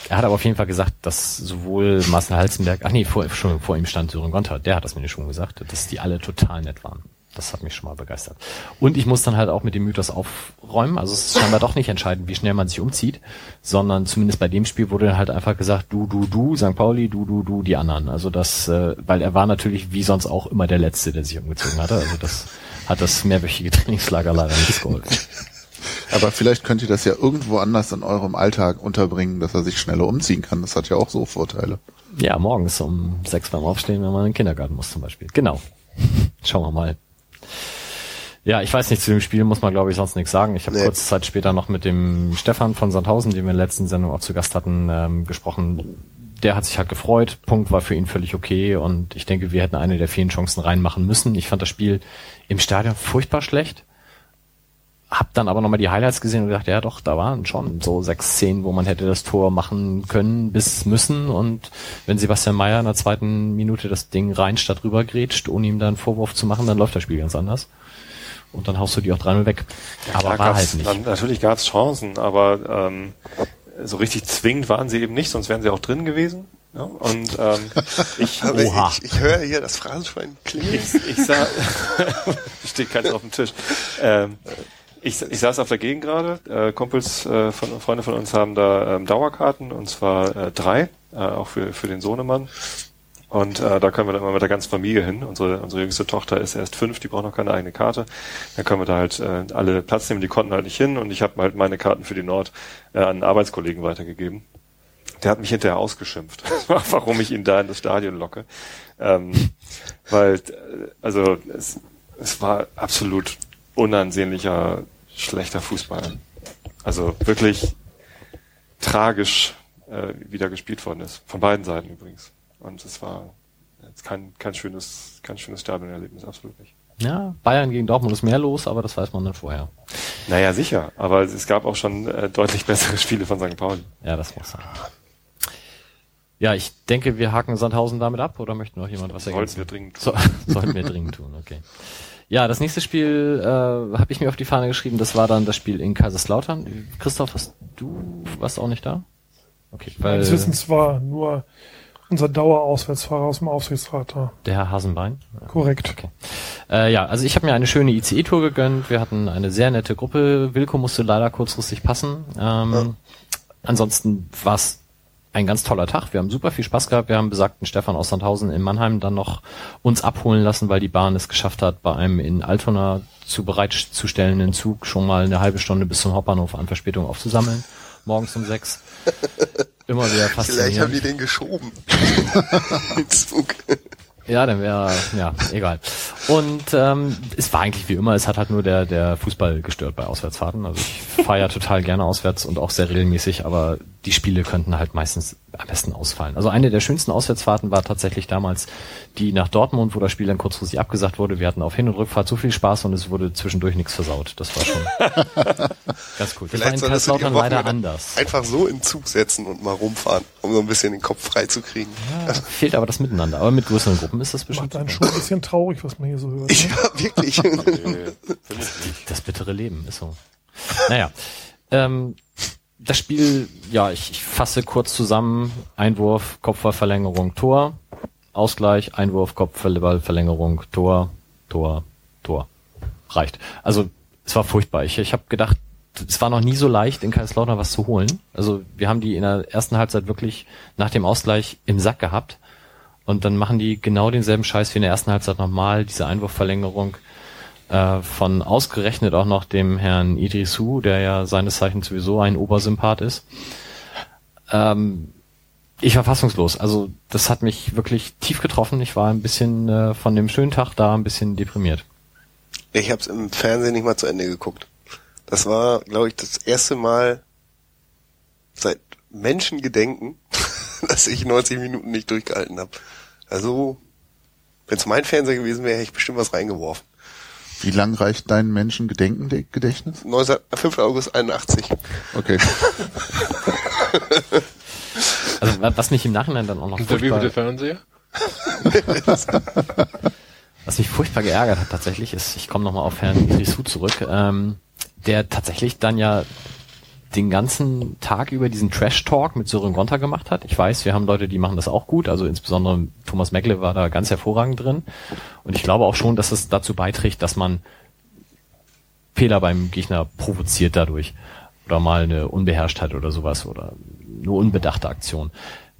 Er 0.08 0.18
hat 0.18 0.24
aber 0.24 0.34
auf 0.34 0.44
jeden 0.44 0.56
Fall 0.56 0.66
gesagt, 0.66 0.94
dass 1.02 1.36
sowohl 1.38 2.02
Marcel 2.08 2.36
Halzenberg, 2.36 2.80
ach 2.84 2.92
nee, 2.92 3.04
vor, 3.04 3.28
schon 3.30 3.60
vor 3.60 3.76
ihm 3.76 3.86
stand 3.86 4.10
Sören 4.10 4.30
Gonter, 4.30 4.58
der 4.58 4.76
hat 4.76 4.84
das 4.84 4.94
mir 4.94 5.08
schon 5.08 5.26
gesagt, 5.26 5.64
dass 5.66 5.86
die 5.88 6.00
alle 6.00 6.18
total 6.18 6.62
nett 6.62 6.84
waren. 6.84 7.02
Das 7.34 7.52
hat 7.52 7.62
mich 7.62 7.74
schon 7.74 7.88
mal 7.88 7.94
begeistert. 7.94 8.36
Und 8.80 8.96
ich 8.96 9.06
muss 9.06 9.22
dann 9.22 9.36
halt 9.36 9.48
auch 9.48 9.62
mit 9.62 9.74
dem 9.74 9.84
Mythos 9.84 10.10
aufräumen. 10.10 10.98
Also 10.98 11.12
es 11.12 11.26
ist 11.26 11.38
scheinbar 11.38 11.60
doch 11.60 11.74
nicht 11.74 11.88
entscheidend, 11.88 12.28
wie 12.28 12.34
schnell 12.34 12.54
man 12.54 12.68
sich 12.68 12.80
umzieht, 12.80 13.20
sondern 13.62 14.06
zumindest 14.06 14.38
bei 14.38 14.48
dem 14.48 14.64
Spiel 14.64 14.90
wurde 14.90 15.06
dann 15.06 15.18
halt 15.18 15.30
einfach 15.30 15.56
gesagt, 15.56 15.86
du, 15.90 16.06
du, 16.06 16.26
du, 16.26 16.56
St. 16.56 16.74
Pauli, 16.74 17.08
du, 17.08 17.24
du, 17.24 17.42
du, 17.42 17.62
die 17.62 17.76
anderen. 17.76 18.08
Also 18.08 18.30
das, 18.30 18.68
äh, 18.68 18.94
weil 19.04 19.22
er 19.22 19.34
war 19.34 19.46
natürlich 19.46 19.92
wie 19.92 20.02
sonst 20.02 20.26
auch 20.26 20.46
immer 20.46 20.66
der 20.66 20.78
Letzte, 20.78 21.12
der 21.12 21.24
sich 21.24 21.38
umgezogen 21.38 21.80
hatte. 21.80 21.94
Also 21.94 22.16
das 22.20 22.46
hat 22.86 23.00
das 23.00 23.24
mehrwöchige 23.24 23.70
Trainingslager 23.72 24.32
leider 24.32 24.54
nicht 24.54 24.82
geholfen. 24.82 25.18
Aber 26.12 26.30
vielleicht 26.30 26.64
könnt 26.64 26.82
ihr 26.82 26.88
das 26.88 27.04
ja 27.04 27.14
irgendwo 27.14 27.58
anders 27.58 27.92
in 27.92 28.02
eurem 28.02 28.34
Alltag 28.34 28.82
unterbringen, 28.82 29.40
dass 29.40 29.54
er 29.54 29.62
sich 29.62 29.78
schneller 29.78 30.06
umziehen 30.06 30.42
kann. 30.42 30.62
Das 30.62 30.76
hat 30.76 30.88
ja 30.88 30.96
auch 30.96 31.08
so 31.08 31.24
Vorteile. 31.24 31.78
Ja, 32.18 32.38
morgens 32.38 32.80
um 32.80 33.20
sechs 33.26 33.50
beim 33.50 33.64
Aufstehen, 33.64 34.02
wenn 34.02 34.12
man 34.12 34.20
in 34.20 34.30
den 34.30 34.34
Kindergarten 34.34 34.74
muss 34.74 34.90
zum 34.90 35.02
Beispiel. 35.02 35.28
Genau. 35.32 35.60
Schauen 36.42 36.62
wir 36.62 36.70
mal. 36.70 36.96
Ja, 38.44 38.60
ich 38.60 38.72
weiß 38.72 38.90
nicht, 38.90 39.00
zu 39.00 39.10
dem 39.10 39.22
Spiel 39.22 39.42
muss 39.44 39.62
man, 39.62 39.72
glaube 39.72 39.90
ich, 39.90 39.96
sonst 39.96 40.16
nichts 40.16 40.30
sagen. 40.30 40.54
Ich 40.54 40.66
habe 40.66 40.76
Nee. 40.76 40.84
kurze 40.84 41.04
Zeit 41.04 41.24
später 41.24 41.52
noch 41.54 41.68
mit 41.70 41.84
dem 41.86 42.34
Stefan 42.36 42.74
von 42.74 42.90
Sandhausen, 42.90 43.32
den 43.32 43.44
wir 43.44 43.52
in 43.52 43.56
der 43.56 43.66
letzten 43.66 43.86
Sendung 43.86 44.10
auch 44.10 44.20
zu 44.20 44.34
Gast 44.34 44.54
hatten, 44.54 44.88
ähm, 44.90 45.24
gesprochen. 45.24 45.96
Der 46.42 46.54
hat 46.54 46.66
sich 46.66 46.76
halt 46.76 46.90
gefreut. 46.90 47.38
Punkt 47.46 47.70
war 47.70 47.80
für 47.80 47.94
ihn 47.94 48.04
völlig 48.04 48.34
okay 48.34 48.76
und 48.76 49.16
ich 49.16 49.24
denke, 49.24 49.50
wir 49.52 49.62
hätten 49.62 49.76
eine 49.76 49.96
der 49.96 50.08
vielen 50.08 50.28
Chancen 50.28 50.60
reinmachen 50.60 51.06
müssen. 51.06 51.34
Ich 51.36 51.48
fand 51.48 51.62
das 51.62 51.70
Spiel 51.70 52.00
im 52.48 52.58
Stadion 52.58 52.94
furchtbar 52.94 53.40
schlecht. 53.40 53.83
Hab 55.14 55.32
dann 55.34 55.48
aber 55.48 55.60
nochmal 55.60 55.78
die 55.78 55.88
Highlights 55.88 56.20
gesehen 56.20 56.42
und 56.42 56.48
gedacht, 56.48 56.66
ja 56.66 56.80
doch, 56.80 57.00
da 57.00 57.16
waren 57.16 57.46
schon 57.46 57.80
so 57.80 58.02
sechs 58.02 58.32
Szenen, 58.32 58.64
wo 58.64 58.72
man 58.72 58.84
hätte 58.84 59.06
das 59.06 59.22
Tor 59.22 59.50
machen 59.50 60.06
können 60.08 60.50
bis 60.50 60.86
müssen. 60.86 61.28
Und 61.28 61.70
wenn 62.06 62.18
Sebastian 62.18 62.56
Mayer 62.56 62.80
in 62.80 62.84
der 62.86 62.94
zweiten 62.94 63.54
Minute 63.54 63.88
das 63.88 64.08
Ding 64.08 64.32
rein 64.32 64.56
statt 64.56 64.82
rüber 64.82 65.04
grätscht, 65.04 65.48
ohne 65.48 65.68
ihm 65.68 65.78
da 65.78 65.86
einen 65.86 65.96
Vorwurf 65.96 66.34
zu 66.34 66.46
machen, 66.46 66.66
dann 66.66 66.78
läuft 66.78 66.96
das 66.96 67.04
Spiel 67.04 67.18
ganz 67.18 67.36
anders. 67.36 67.68
Und 68.52 68.66
dann 68.66 68.78
haust 68.78 68.96
du 68.96 69.00
die 69.00 69.12
auch 69.12 69.18
3-0 69.18 69.46
weg. 69.46 69.64
aber 70.12 70.20
Klar 70.20 70.38
war 70.38 70.54
halt 70.56 70.74
nicht. 70.74 70.86
Dann, 70.86 71.02
natürlich 71.02 71.40
gab 71.40 71.58
es 71.58 71.66
Chancen, 71.66 72.18
aber 72.18 72.88
ähm, 72.88 73.12
so 73.84 73.96
richtig 73.98 74.24
zwingend 74.24 74.68
waren 74.68 74.88
sie 74.88 75.00
eben 75.00 75.14
nicht, 75.14 75.30
sonst 75.30 75.48
wären 75.48 75.62
sie 75.62 75.70
auch 75.70 75.78
drin 75.80 76.04
gewesen. 76.04 76.46
Ja? 76.74 76.82
Und 76.82 77.38
ähm, 77.38 77.70
ich, 78.18 78.42
Aber 78.42 78.62
Oha. 78.64 78.92
ich, 78.92 79.04
ich 79.04 79.20
höre 79.20 79.38
hier 79.38 79.60
das 79.60 79.76
Phrasenschwein 79.76 80.36
klingeln. 80.44 80.74
ich, 80.74 80.94
ich 80.94 81.24
sah, 81.24 81.46
steht 82.66 82.90
keins 82.90 83.10
auf 83.10 83.20
dem 83.20 83.30
Tisch. 83.30 83.52
Ähm, 84.00 84.38
ich, 85.04 85.22
ich 85.22 85.38
saß 85.38 85.58
auf 85.58 85.68
der 85.68 85.78
Gegend 85.78 86.02
gerade. 86.02 86.40
Äh, 86.48 86.72
Kumpels, 86.72 87.26
äh, 87.26 87.52
von, 87.52 87.80
Freunde 87.80 88.02
von 88.02 88.14
uns 88.14 88.32
haben 88.32 88.54
da 88.54 88.96
ähm, 88.96 89.06
Dauerkarten 89.06 89.70
und 89.70 89.88
zwar 89.88 90.34
äh, 90.34 90.50
drei, 90.50 90.88
äh, 91.12 91.16
auch 91.16 91.48
für, 91.48 91.72
für 91.72 91.86
den 91.86 92.00
Sohnemann. 92.00 92.48
Und 93.28 93.60
äh, 93.60 93.80
da 93.80 93.90
können 93.90 94.08
wir 94.08 94.12
dann 94.12 94.22
immer 94.22 94.32
mit 94.32 94.42
der 94.42 94.48
ganzen 94.48 94.70
Familie 94.70 95.04
hin. 95.04 95.22
Unsere, 95.24 95.58
unsere 95.58 95.82
jüngste 95.82 96.06
Tochter 96.06 96.40
ist 96.40 96.54
erst 96.54 96.76
fünf, 96.76 97.00
die 97.00 97.08
braucht 97.08 97.24
noch 97.24 97.34
keine 97.34 97.52
eigene 97.52 97.72
Karte. 97.72 98.06
Dann 98.56 98.64
können 98.64 98.80
wir 98.80 98.86
da 98.86 98.96
halt 98.96 99.20
äh, 99.20 99.44
alle 99.52 99.82
Platz 99.82 100.08
nehmen, 100.08 100.20
die 100.20 100.28
konnten 100.28 100.52
halt 100.52 100.64
nicht 100.64 100.76
hin 100.76 100.96
und 100.96 101.10
ich 101.10 101.20
habe 101.20 101.42
halt 101.42 101.54
meine 101.54 101.76
Karten 101.76 102.04
für 102.04 102.14
die 102.14 102.22
Nord 102.22 102.52
äh, 102.92 102.98
an 102.98 103.08
einen 103.08 103.24
Arbeitskollegen 103.24 103.82
weitergegeben. 103.82 104.44
Der 105.22 105.32
hat 105.32 105.40
mich 105.40 105.50
hinterher 105.50 105.76
ausgeschimpft, 105.76 106.44
warum 106.68 107.20
ich 107.20 107.30
ihn 107.30 107.44
da 107.44 107.60
in 107.60 107.68
das 107.68 107.78
Stadion 107.78 108.18
locke. 108.18 108.44
Ähm, 108.98 109.32
weil, 110.08 110.34
äh, 110.36 110.40
also 111.02 111.36
es, 111.52 111.80
es 112.18 112.40
war 112.40 112.68
absolut 112.76 113.36
unansehnlicher, 113.74 114.84
schlechter 115.16 115.60
Fußball. 115.60 116.18
Also 116.82 117.16
wirklich 117.24 117.74
tragisch, 118.80 119.54
äh, 119.90 120.14
wie 120.28 120.38
da 120.38 120.48
gespielt 120.48 120.84
worden 120.84 121.00
ist. 121.00 121.22
Von 121.26 121.40
beiden 121.40 121.64
Seiten 121.64 121.88
übrigens. 121.88 122.32
Und 122.60 122.84
es 122.84 123.00
war 123.02 123.34
jetzt 123.82 124.04
kein, 124.04 124.34
kein 124.38 124.54
schönes, 124.54 125.20
kein 125.22 125.38
schönes 125.38 125.60
Stadionerlebnis, 125.60 126.24
absolut 126.24 126.58
nicht. 126.60 126.74
Ja, 126.98 127.34
Bayern 127.42 127.70
gegen 127.70 127.86
Dortmund 127.86 128.12
ist 128.12 128.22
mehr 128.22 128.38
los, 128.38 128.68
aber 128.68 128.80
das 128.82 128.96
weiß 128.96 129.12
man 129.12 129.24
dann 129.24 129.34
vorher. 129.34 129.68
Naja, 130.28 130.52
sicher. 130.52 130.92
Aber 130.96 131.22
es 131.22 131.46
gab 131.46 131.64
auch 131.64 131.74
schon 131.74 132.06
äh, 132.06 132.30
deutlich 132.30 132.64
bessere 132.66 132.96
Spiele 132.96 133.26
von 133.26 133.38
St. 133.40 133.56
Pauli. 133.56 133.82
Ja, 134.02 134.16
das 134.16 134.36
muss 134.36 134.50
sein. 134.52 134.62
Ja, 136.38 136.54
ich 136.54 136.72
denke, 136.86 137.18
wir 137.18 137.32
haken 137.32 137.56
Sandhausen 137.56 138.00
damit 138.00 138.20
ab, 138.20 138.38
oder 138.38 138.54
möchte 138.54 138.78
noch 138.78 138.88
jemand 138.88 139.12
was 139.14 139.24
Sollten 139.24 139.38
ergänzen? 139.38 139.56
wir 139.58 139.64
dringend 139.64 139.98
So, 139.98 140.14
sollten 140.46 140.74
wir 140.74 140.82
dringend 140.82 141.14
tun, 141.14 141.34
okay. 141.38 141.60
Ja, 142.28 142.48
das 142.48 142.60
nächste 142.60 142.80
Spiel 142.80 143.40
äh, 143.42 143.46
habe 143.46 144.06
ich 144.08 144.20
mir 144.20 144.28
auf 144.28 144.36
die 144.36 144.44
Fahne 144.44 144.66
geschrieben, 144.68 144.98
das 144.98 145.14
war 145.14 145.28
dann 145.28 145.44
das 145.44 145.56
Spiel 145.56 145.80
in 145.80 145.94
Kaiserslautern. 145.94 146.88
Christoph, 146.98 147.34
hast 147.34 147.54
du 147.76 148.24
warst 148.38 148.58
auch 148.58 148.68
nicht 148.68 148.84
da? 148.86 149.02
Okay, 149.70 149.92
weil 149.98 150.12
Meines 150.12 150.30
Wissens 150.32 150.68
war 150.68 151.00
nur 151.00 151.44
unser 152.10 152.28
Dauerauswärtsfahrer 152.28 153.24
aus 153.24 153.38
dem 153.40 153.48
Aufsichtsrat 153.48 154.14
da. 154.14 154.32
der 154.46 154.54
Herr 154.54 154.70
Hasenbein. 154.70 155.18
Korrekt. 155.48 155.90
Okay. 155.90 156.08
Äh, 156.70 156.92
ja, 156.92 157.06
also 157.06 157.24
ich 157.24 157.34
habe 157.34 157.46
mir 157.46 157.54
eine 157.54 157.66
schöne 157.66 157.90
ICE-Tour 157.92 158.40
gegönnt. 158.40 158.88
Wir 158.90 159.00
hatten 159.00 159.28
eine 159.28 159.50
sehr 159.50 159.70
nette 159.70 159.96
Gruppe. 159.96 160.54
Wilko 160.54 160.78
musste 160.78 161.02
leider 161.02 161.30
kurzfristig 161.30 161.82
passen. 161.82 162.24
Ähm, 162.38 162.96
Ansonsten 163.66 164.28
war 164.44 164.54
es 164.56 164.83
ein 165.34 165.46
ganz 165.46 165.64
toller 165.64 165.86
Tag. 165.86 166.12
Wir 166.12 166.20
haben 166.20 166.30
super 166.30 166.52
viel 166.52 166.64
Spaß 166.64 166.88
gehabt. 166.88 167.08
Wir 167.08 167.16
haben 167.16 167.28
besagten 167.28 167.66
Stefan 167.66 167.96
aus 167.96 168.08
Sandhausen 168.08 168.50
in 168.50 168.62
Mannheim 168.62 169.00
dann 169.00 169.14
noch 169.14 169.42
uns 169.82 170.04
abholen 170.04 170.42
lassen, 170.44 170.68
weil 170.68 170.78
die 170.78 170.88
Bahn 170.88 171.16
es 171.16 171.28
geschafft 171.28 171.60
hat, 171.60 171.82
bei 171.82 171.94
einem 171.94 172.20
in 172.20 172.42
Altona 172.42 173.00
zu 173.26 173.44
bereitzustellenden 173.44 174.52
Zug 174.52 174.86
schon 174.86 175.06
mal 175.06 175.24
eine 175.24 175.40
halbe 175.40 175.58
Stunde 175.58 175.86
bis 175.86 176.00
zum 176.02 176.12
Hauptbahnhof 176.12 176.54
an 176.54 176.68
Verspätung 176.68 177.06
aufzusammeln. 177.06 177.64
Morgens 178.04 178.36
um 178.36 178.44
sechs. 178.44 178.80
Immer 179.86 180.06
wieder 180.06 180.28
Vielleicht 180.28 180.36
haben 180.80 180.92
die 180.92 180.98
faszinierend. 181.00 181.04
den 181.04 181.18
geschoben. 181.18 181.72
Den 182.96 183.10
Zug. 183.10 183.54
Ja, 184.26 184.46
dann 184.46 184.62
wäre, 184.62 184.90
ja, 185.18 185.34
egal. 185.52 185.80
Und 186.28 186.72
ähm, 186.72 187.14
es 187.36 187.52
war 187.52 187.60
eigentlich 187.60 187.86
wie 187.90 187.94
immer, 187.94 188.14
es 188.14 188.26
hat 188.26 188.38
halt 188.38 188.48
nur 188.48 188.62
der, 188.62 188.86
der 188.86 189.18
Fußball 189.18 189.60
gestört 189.60 189.96
bei 189.96 190.06
Auswärtsfahrten. 190.06 190.64
Also 190.64 190.80
ich 190.80 191.24
fahre 191.24 191.40
ja 191.40 191.48
total 191.48 191.82
gerne 191.82 192.04
auswärts 192.04 192.46
und 192.46 192.58
auch 192.58 192.70
sehr 192.70 192.88
regelmäßig, 192.88 193.44
aber 193.44 193.76
die 194.04 194.12
Spiele 194.12 194.42
könnten 194.42 194.78
halt 194.78 194.94
meistens 194.94 195.36
am 195.56 195.66
besten 195.66 195.92
ausfallen. 195.92 196.36
Also 196.36 196.48
eine 196.48 196.70
der 196.70 196.80
schönsten 196.80 197.10
Auswärtsfahrten 197.10 197.70
war 197.70 197.82
tatsächlich 197.82 198.26
damals 198.26 198.66
die 199.18 199.32
nach 199.32 199.48
Dortmund, 199.48 199.94
wo 199.94 200.00
das 200.00 200.12
Spiel 200.12 200.26
dann 200.26 200.36
kurzfristig 200.36 200.78
abgesagt 200.80 201.18
wurde. 201.18 201.38
Wir 201.38 201.46
hatten 201.46 201.62
auf 201.62 201.74
Hin- 201.74 201.88
und 201.88 201.94
Rückfahrt 201.94 202.28
so 202.28 202.36
viel 202.36 202.52
Spaß 202.52 202.84
und 202.84 202.92
es 202.92 203.08
wurde 203.10 203.32
zwischendurch 203.32 203.76
nichts 203.76 203.94
versaut. 203.94 204.34
Das 204.36 204.54
war 204.56 204.64
schon 204.64 204.82
ganz 206.18 206.34
cool. 206.40 206.48
Das 206.50 206.60
war 206.60 206.72
in 206.72 206.80
Kaiserslautern 206.80 207.32
leider 207.32 207.64
anders. 207.64 208.16
Einfach 208.16 208.44
so 208.44 208.66
in 208.66 208.76
den 208.76 208.82
Zug 208.82 209.08
setzen 209.08 209.46
und 209.46 209.62
mal 209.62 209.72
rumfahren, 209.72 210.24
um 210.42 210.52
so 210.52 210.60
ein 210.60 210.66
bisschen 210.66 210.92
den 210.92 211.00
Kopf 211.00 211.22
frei 211.30 211.46
zu 211.46 211.62
kriegen. 211.62 211.90
Fehlt 212.48 212.74
aber 212.74 212.86
das 212.86 213.00
Miteinander. 213.00 213.38
Aber 213.40 213.50
mit 213.50 213.66
größeren 213.66 213.96
Gruppen 213.98 214.20
ist 214.20 214.34
das 214.34 214.44
bestimmt 214.44 214.74
Macht 214.74 214.80
einen 214.80 214.88
schon 214.90 215.06
ein 215.08 215.14
bisschen 215.14 215.40
traurig, 215.40 215.82
was 215.82 215.98
man 215.98 216.08
hier 216.08 216.18
so 216.18 216.30
hört. 216.30 216.50
Ja, 216.64 216.98
wirklich. 216.98 217.40
Das 219.08 219.20
bittere 219.20 219.52
Leben 219.52 219.84
ist 219.88 219.98
so. 219.98 220.16
Naja, 220.88 221.10
ähm, 221.70 222.14
das 222.78 222.98
Spiel, 222.98 223.48
ja, 223.70 223.90
ich, 223.90 224.10
ich 224.10 224.22
fasse 224.22 224.62
kurz 224.62 224.94
zusammen. 224.94 225.52
Einwurf, 225.76 226.38
Kopfballverlängerung, 226.42 227.34
Tor. 227.34 227.74
Ausgleich, 228.32 228.94
Einwurf, 228.94 229.34
Kopfballverlängerung, 229.34 230.62
Tor, 230.72 231.10
Tor, 231.48 231.84
Tor. 232.22 232.48
Reicht. 233.10 233.38
Also 233.62 233.88
es 234.24 234.34
war 234.34 234.44
furchtbar. 234.44 234.84
Ich, 234.84 234.98
ich 234.98 235.12
habe 235.12 235.22
gedacht, 235.28 235.56
es 236.08 236.20
war 236.20 236.30
noch 236.30 236.40
nie 236.40 236.56
so 236.56 236.66
leicht, 236.66 237.04
in 237.04 237.12
Kaiserslautern 237.12 237.58
was 237.58 237.70
zu 237.70 237.86
holen. 237.86 238.20
Also 238.32 238.62
wir 238.76 238.88
haben 238.88 239.00
die 239.00 239.14
in 239.14 239.22
der 239.22 239.46
ersten 239.52 239.76
Halbzeit 239.76 240.08
wirklich 240.08 240.46
nach 240.76 240.90
dem 240.90 241.04
Ausgleich 241.04 241.58
im 241.66 241.78
Sack 241.78 242.00
gehabt. 242.00 242.38
Und 243.04 243.24
dann 243.24 243.36
machen 243.36 243.58
die 243.58 243.80
genau 243.80 244.10
denselben 244.10 244.44
Scheiß 244.44 244.74
wie 244.74 244.78
in 244.78 244.82
der 244.82 244.90
ersten 244.90 245.12
Halbzeit 245.12 245.38
nochmal, 245.38 245.84
diese 245.84 246.06
Einwurfverlängerung 246.06 246.96
äh, 247.68 248.02
von 248.02 248.42
ausgerechnet 248.42 249.14
auch 249.14 249.24
noch 249.24 249.44
dem 249.44 249.78
Herrn 249.78 250.18
Idrisu, 250.18 250.80
der 250.80 251.00
ja 251.00 251.26
seines 251.26 251.56
Zeichens 251.56 251.86
sowieso 251.86 252.20
ein 252.20 252.36
Obersympath 252.36 253.00
ist. 253.00 253.24
Ähm, 254.52 255.12
ich 255.80 255.96
war 255.96 256.04
fassungslos. 256.04 256.56
Also 256.56 256.90
das 257.10 257.30
hat 257.30 257.42
mich 257.42 257.76
wirklich 257.76 258.14
tief 258.20 258.40
getroffen. 258.40 258.80
Ich 258.80 258.96
war 258.96 259.10
ein 259.10 259.22
bisschen 259.22 259.68
äh, 259.68 259.94
von 259.94 260.14
dem 260.16 260.28
schönen 260.28 260.50
Tag 260.50 260.74
da 260.74 260.94
ein 260.94 261.04
bisschen 261.04 261.36
deprimiert. 261.36 261.84
Ich 262.72 262.90
habe 262.90 263.00
es 263.00 263.06
im 263.06 263.30
Fernsehen 263.30 263.72
nicht 263.72 263.84
mal 263.84 263.96
zu 263.96 264.06
Ende 264.06 264.26
geguckt. 264.26 264.66
Das 265.26 265.46
war, 265.46 265.80
glaube 265.80 266.08
ich, 266.08 266.16
das 266.16 266.36
erste 266.38 266.76
Mal 266.76 267.22
seit 268.54 268.80
Menschengedenken, 269.10 270.18
dass 270.88 271.06
ich 271.06 271.24
90 271.24 271.58
Minuten 271.58 271.90
nicht 271.90 272.10
durchgehalten 272.10 272.58
habe. 272.58 272.70
Also, 273.28 273.78
wenn 274.66 274.78
es 274.78 274.86
mein 274.86 275.04
Fernseher 275.04 275.36
gewesen 275.36 275.64
wäre, 275.64 275.74
hätte 275.74 275.84
ich 275.84 275.92
bestimmt 275.92 276.18
was 276.18 276.32
reingeworfen. 276.32 276.84
Wie 277.60 277.70
lang 277.70 277.94
reicht 277.94 278.30
dein 278.30 278.48
Menschengedenken-Gedächtnis? 278.52 280.04
19, 280.04 280.36
5. 280.52 280.78
August 280.78 281.14
81. 281.14 281.66
Okay. 282.14 282.38
Also 285.40 285.60
wa- 285.60 285.72
was 285.74 285.90
mich 285.90 286.06
im 286.06 286.12
Nachhinein 286.12 286.46
dann 286.46 286.58
auch 286.60 286.68
noch 286.68 286.78
furchtbar, 286.80 287.20
Fernseher? 287.30 287.78
was 290.64 290.78
mich 290.78 290.88
furchtbar 290.88 291.22
geärgert 291.22 291.58
hat 291.58 291.70
tatsächlich, 291.70 292.14
ist, 292.14 292.36
ich 292.36 292.48
komme 292.48 292.64
nochmal 292.64 292.84
auf 292.84 293.02
Herrn 293.02 293.28
Idrisu 293.28 293.62
zurück, 293.62 294.06
ähm, 294.08 294.56
der 295.06 295.28
tatsächlich 295.28 295.78
dann 295.78 295.98
ja 295.98 296.22
den 297.14 297.30
ganzen 297.30 297.98
Tag 298.00 298.32
über 298.32 298.48
diesen 298.48 298.70
Trash-Talk 298.70 299.36
mit 299.36 299.48
Sören 299.48 299.72
Gonta 299.72 299.98
gemacht 299.98 300.30
hat. 300.30 300.44
Ich 300.44 300.58
weiß, 300.58 300.84
wir 300.84 300.94
haben 300.94 301.06
Leute, 301.06 301.28
die 301.28 301.38
machen 301.38 301.56
das 301.56 301.68
auch 301.68 301.86
gut, 301.86 302.08
also 302.08 302.26
insbesondere 302.26 302.88
Thomas 303.06 303.32
Meckle 303.32 303.60
war 303.60 303.74
da 303.74 303.88
ganz 303.88 304.10
hervorragend 304.10 304.60
drin. 304.60 304.82
Und 305.44 305.56
ich 305.56 305.62
glaube 305.62 305.84
auch 305.84 305.94
schon, 305.94 306.16
dass 306.16 306.32
es 306.32 306.48
dazu 306.48 306.74
beiträgt, 306.74 307.22
dass 307.22 307.36
man 307.36 307.60
Fehler 309.14 309.40
beim 309.40 309.70
Gegner 309.70 310.06
provoziert 310.16 310.76
dadurch. 310.76 311.14
Oder 311.66 311.80
mal 311.80 312.02
eine 312.02 312.28
Unbeherrschtheit 312.28 312.94
oder 312.94 313.10
sowas 313.10 313.46
oder 313.46 313.72
eine 314.20 314.30
unbedachte 314.30 314.88
Aktion. 314.88 315.30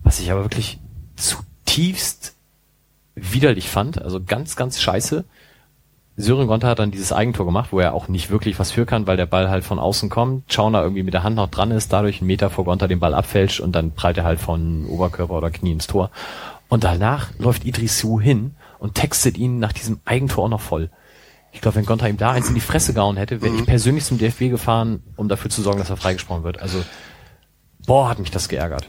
Was 0.03 0.21
ich 0.21 0.31
aber 0.31 0.43
wirklich 0.43 0.79
zutiefst 1.17 2.35
widerlich 3.15 3.69
fand, 3.69 4.01
also 4.01 4.23
ganz, 4.23 4.57
ganz 4.57 4.81
scheiße. 4.81 5.25
Sören 6.17 6.47
Gonta 6.47 6.69
hat 6.69 6.79
dann 6.79 6.93
dieses 6.93 7.13
Eigentor 7.13 7.45
gemacht, 7.45 7.71
wo 7.73 7.81
er 7.81 7.93
auch 7.93 8.07
nicht 8.07 8.31
wirklich 8.31 8.59
was 8.61 8.71
für 8.71 8.87
kann, 8.87 9.07
weil 9.09 9.17
der 9.17 9.27
Ball 9.27 9.51
halt 9.51 9.65
von 9.65 9.81
außen 9.81 10.11
kommt, 10.11 10.53
Schauner 10.53 10.83
irgendwie 10.83 11.03
mit 11.03 11.13
der 11.13 11.25
Hand 11.25 11.35
noch 11.35 11.49
dran 11.49 11.73
ist, 11.73 11.93
dadurch 11.93 12.21
einen 12.21 12.29
Meter 12.29 12.51
vor 12.51 12.65
Gonta 12.65 12.87
den 12.87 13.01
Ball 13.01 13.15
abfälscht 13.15 13.61
und 13.61 13.73
dann 13.73 13.93
prallt 13.93 14.19
er 14.19 14.25
halt 14.25 14.39
von 14.39 14.87
Oberkörper 14.87 15.35
oder 15.35 15.51
Knie 15.51 15.73
ins 15.73 15.89
Tor. 15.89 16.11
Und 16.69 16.85
danach 16.85 17.31
läuft 17.39 17.65
Idrisu 17.65 18.21
hin 18.21 18.55
und 18.79 18.95
textet 18.95 19.39
ihn 19.39 19.59
nach 19.59 19.73
diesem 19.73 20.01
Eigentor 20.05 20.45
auch 20.45 20.49
noch 20.49 20.61
voll. 20.61 20.91
Ich 21.53 21.61
glaube, 21.61 21.77
wenn 21.77 21.87
Gonta 21.87 22.07
ihm 22.07 22.17
da 22.17 22.31
eins 22.31 22.49
in 22.49 22.55
die 22.55 22.61
Fresse 22.61 22.95
gehauen 22.95 23.17
hätte, 23.17 23.43
wäre 23.43 23.55
ich 23.55 23.67
persönlich 23.67 24.05
zum 24.05 24.19
DFB 24.19 24.51
gefahren, 24.51 25.03
um 25.17 25.29
dafür 25.29 25.51
zu 25.51 25.63
sorgen, 25.63 25.79
dass 25.79 25.91
er 25.91 25.97
freigesprochen 25.97 26.45
wird. 26.45 26.61
Also, 26.61 26.85
boah, 27.87 28.09
hat 28.09 28.19
mich 28.19 28.31
das 28.31 28.49
geärgert. 28.49 28.89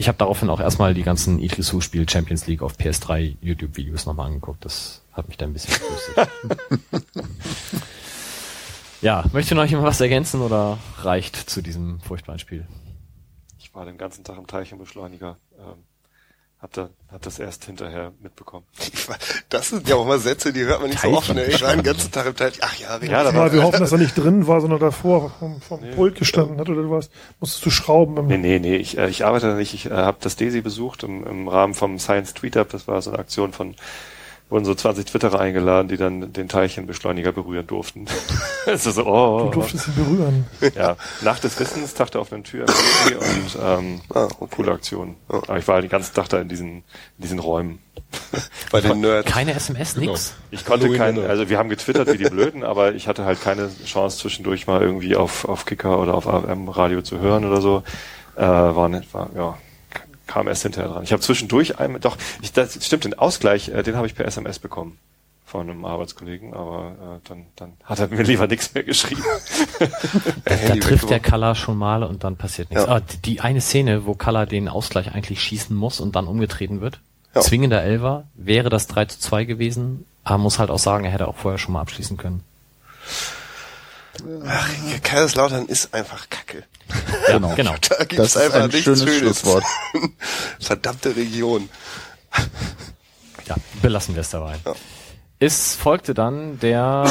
Ich 0.00 0.08
habe 0.08 0.16
daraufhin 0.16 0.48
auch 0.48 0.60
erstmal 0.60 0.94
die 0.94 1.02
ganzen 1.02 1.38
Idrisu 1.38 1.82
Spiel 1.82 2.08
Champions 2.08 2.46
League 2.46 2.62
auf 2.62 2.78
PS3 2.78 3.36
YouTube-Videos 3.42 4.06
nochmal 4.06 4.28
angeguckt. 4.28 4.64
Das 4.64 5.02
hat 5.12 5.28
mich 5.28 5.36
da 5.36 5.44
ein 5.44 5.52
bisschen 5.52 5.74
gefrustet. 5.74 6.30
ja, 9.02 9.26
möchte 9.34 9.54
noch 9.54 9.66
jemand 9.66 9.86
was 9.86 10.00
ergänzen 10.00 10.40
oder 10.40 10.78
reicht 11.02 11.36
zu 11.36 11.60
diesem 11.60 12.00
furchtbaren 12.00 12.38
Spiel? 12.38 12.66
Ich 13.58 13.74
war 13.74 13.84
den 13.84 13.98
ganzen 13.98 14.24
Tag 14.24 14.38
im 14.38 14.46
Teilchenbeschleuniger. 14.46 15.36
Ähm, 15.58 15.84
Hab, 16.60 16.74
da, 16.74 16.90
hab 17.10 17.22
das 17.22 17.38
erst 17.38 17.64
hinterher 17.64 18.12
mitbekommen. 18.20 18.66
Das 19.48 19.70
sind 19.70 19.88
ja 19.88 19.96
auch 19.96 20.06
mal 20.06 20.18
Sätze, 20.18 20.52
die 20.52 20.60
hört 20.64 20.80
man 20.80 20.90
nicht 20.90 21.00
so 21.00 21.08
oft. 21.08 21.34
Ne? 21.34 21.46
Ich 21.46 21.62
war 21.62 21.74
den 21.74 21.82
ganzen 21.82 22.12
Tag 22.12 22.26
im 22.26 22.36
Teil. 22.36 22.52
Ach 22.60 22.76
ja, 22.78 22.98
Ja, 23.02 23.24
da 23.24 23.34
war, 23.34 23.50
wir 23.52 23.62
hoffen, 23.62 23.80
dass 23.80 23.92
er 23.92 23.98
nicht 23.98 24.14
drin 24.14 24.46
war, 24.46 24.60
sondern 24.60 24.78
davor 24.78 25.32
vom, 25.38 25.60
vom 25.62 25.80
Pult 25.96 26.16
gestanden 26.16 26.60
hat 26.60 26.68
oder 26.68 26.90
was. 26.90 27.08
Musstest 27.40 27.64
du 27.64 27.70
schrauben. 27.70 28.16
Im 28.18 28.26
Nee, 28.26 28.36
nee, 28.36 28.58
nee, 28.58 28.76
ich, 28.76 28.98
äh, 28.98 29.08
ich 29.08 29.24
arbeite 29.24 29.48
da 29.48 29.54
nicht. 29.54 29.72
Ich 29.72 29.86
äh, 29.86 29.94
habe 29.94 30.18
das 30.20 30.36
DESI 30.36 30.60
besucht 30.60 31.02
im, 31.02 31.26
im 31.26 31.48
Rahmen 31.48 31.72
vom 31.72 31.98
Science 31.98 32.34
Tweet 32.34 32.58
Up. 32.58 32.68
Das 32.68 32.86
war 32.86 33.00
so 33.00 33.10
eine 33.10 33.20
Aktion 33.20 33.52
von, 33.52 33.74
wurden 34.50 34.64
so 34.64 34.74
20 34.74 35.06
Twitterer 35.06 35.40
eingeladen, 35.40 35.88
die 35.88 35.96
dann 35.96 36.32
den 36.32 36.48
Teilchenbeschleuniger 36.48 37.32
berühren 37.32 37.66
durften. 37.66 38.06
Es 38.66 38.84
ist 38.86 38.96
so, 38.96 39.06
oh, 39.06 39.44
Du 39.44 39.50
durftest 39.60 39.88
ihn 39.88 39.94
berühren. 39.94 40.46
ja, 40.76 40.96
Nacht 41.22 41.42
des 41.44 41.58
Wissens, 41.58 41.94
Tag 41.94 42.10
der 42.10 42.20
offenen 42.20 42.44
Tür 42.44 42.66
und 42.66 43.58
ähm, 43.64 44.00
Ah, 44.12 44.28
okay. 44.38 44.54
coole 44.56 44.72
Aktion. 44.72 45.16
Aber 45.28 45.56
ich 45.56 45.66
war 45.66 45.76
halt 45.76 45.84
den 45.84 45.90
ganzen 45.90 46.14
Tag 46.14 46.28
da 46.28 46.38
in 46.40 46.48
diesen, 46.48 46.68
in 46.68 46.82
diesen 47.22 47.38
Räumen. 47.38 47.78
Bei 48.70 48.80
den 48.82 49.00
Nerds. 49.00 49.30
Keine 49.30 49.54
SMS, 49.54 49.96
nix. 49.96 50.34
Ich 50.50 50.64
konnte 50.66 50.84
Halloween 50.84 50.98
kein, 51.00 51.14
Dinner. 51.14 51.30
also 51.30 51.48
wir 51.48 51.56
haben 51.58 51.70
getwittert 51.70 52.12
wie 52.12 52.18
die 52.18 52.28
Blöden, 52.28 52.64
aber 52.64 52.92
ich 52.94 53.08
hatte 53.08 53.24
halt 53.24 53.40
keine 53.40 53.70
Chance 53.86 54.18
zwischendurch 54.18 54.66
mal 54.66 54.82
irgendwie 54.82 55.16
auf, 55.16 55.46
auf 55.48 55.64
Kicker 55.64 55.98
oder 55.98 56.14
auf 56.14 56.26
AM 56.28 56.68
Radio 56.68 57.00
zu 57.00 57.18
hören 57.18 57.44
oder 57.46 57.60
so. 57.62 57.82
Äh, 58.36 58.42
war 58.42 58.88
nicht, 58.90 59.12
war, 59.14 59.30
ja, 59.34 59.56
kam 60.30 60.46
erst 60.46 60.62
hinterher 60.62 60.90
dran. 60.90 61.02
Ich 61.02 61.12
habe 61.12 61.20
zwischendurch 61.20 61.80
einmal, 61.80 62.00
doch, 62.00 62.16
ich, 62.40 62.52
das 62.52 62.84
stimmt, 62.84 63.04
den 63.04 63.14
Ausgleich, 63.14 63.68
äh, 63.68 63.82
den 63.82 63.96
habe 63.96 64.06
ich 64.06 64.14
per 64.14 64.26
SMS 64.26 64.60
bekommen 64.60 64.96
von 65.44 65.68
einem 65.68 65.84
Arbeitskollegen, 65.84 66.54
aber 66.54 67.18
äh, 67.24 67.28
dann, 67.28 67.46
dann 67.56 67.72
hat 67.82 67.98
er 67.98 68.06
mir 68.06 68.22
lieber 68.22 68.46
nichts 68.46 68.72
mehr 68.72 68.84
geschrieben. 68.84 69.24
Da, 70.44 70.76
trifft 70.76 71.10
der. 71.10 71.20
Kalla 71.20 71.54
schon 71.54 71.76
mal 71.76 72.02
und 72.02 72.22
dann 72.22 72.36
passiert 72.36 72.70
nichts. 72.70 72.84
Ja. 72.84 72.96
Ah, 72.96 73.00
die, 73.00 73.16
die 73.16 73.40
eine 73.40 73.60
Szene, 73.60 74.06
wo 74.06 74.14
Kalla 74.14 74.46
den 74.46 74.68
Ausgleich 74.68 75.12
eigentlich 75.14 75.42
schießen 75.42 75.74
muss 75.74 76.00
und 76.00 76.14
dann 76.14 76.26
umgetreten 76.26 76.80
wird. 76.80 77.00
Ja. 77.34 77.40
Zwingender 77.40 77.82
Elver 77.82 78.24
wäre 78.34 78.68
das 78.68 78.86
3 78.86 79.06
zu 79.06 79.18
2 79.18 79.44
gewesen, 79.44 80.04
aber 80.22 80.38
muss 80.38 80.58
halt 80.58 80.70
auch 80.70 80.78
sagen, 80.78 81.04
er 81.04 81.12
hätte 81.12 81.28
auch 81.28 81.36
vorher 81.36 81.58
schon 81.58 81.72
mal 81.72 81.80
abschließen 81.80 82.16
können. 82.16 82.44
Ach, 84.46 84.68
Kaiserslautern 85.02 85.66
ist 85.66 85.92
einfach 85.94 86.28
Kacke. 86.30 86.64
Ja, 87.28 87.34
Genau. 87.38 87.54
genau. 87.56 87.74
Da 87.88 87.96
gibt's 88.04 88.16
Das 88.16 88.26
ist 88.28 88.36
einfach 88.36 88.60
ein 88.62 88.66
nichts 88.66 88.82
schönes 88.84 89.02
Schönes. 89.02 89.18
Schlusswort. 89.18 89.64
Verdammte 90.60 91.14
Region. 91.16 91.68
Ja, 93.46 93.56
belassen 93.82 94.14
wir 94.14 94.20
es 94.22 94.30
dabei. 94.30 94.56
Ja. 94.64 94.74
Es 95.42 95.74
folgte 95.74 96.12
dann 96.12 96.58
der, 96.60 97.04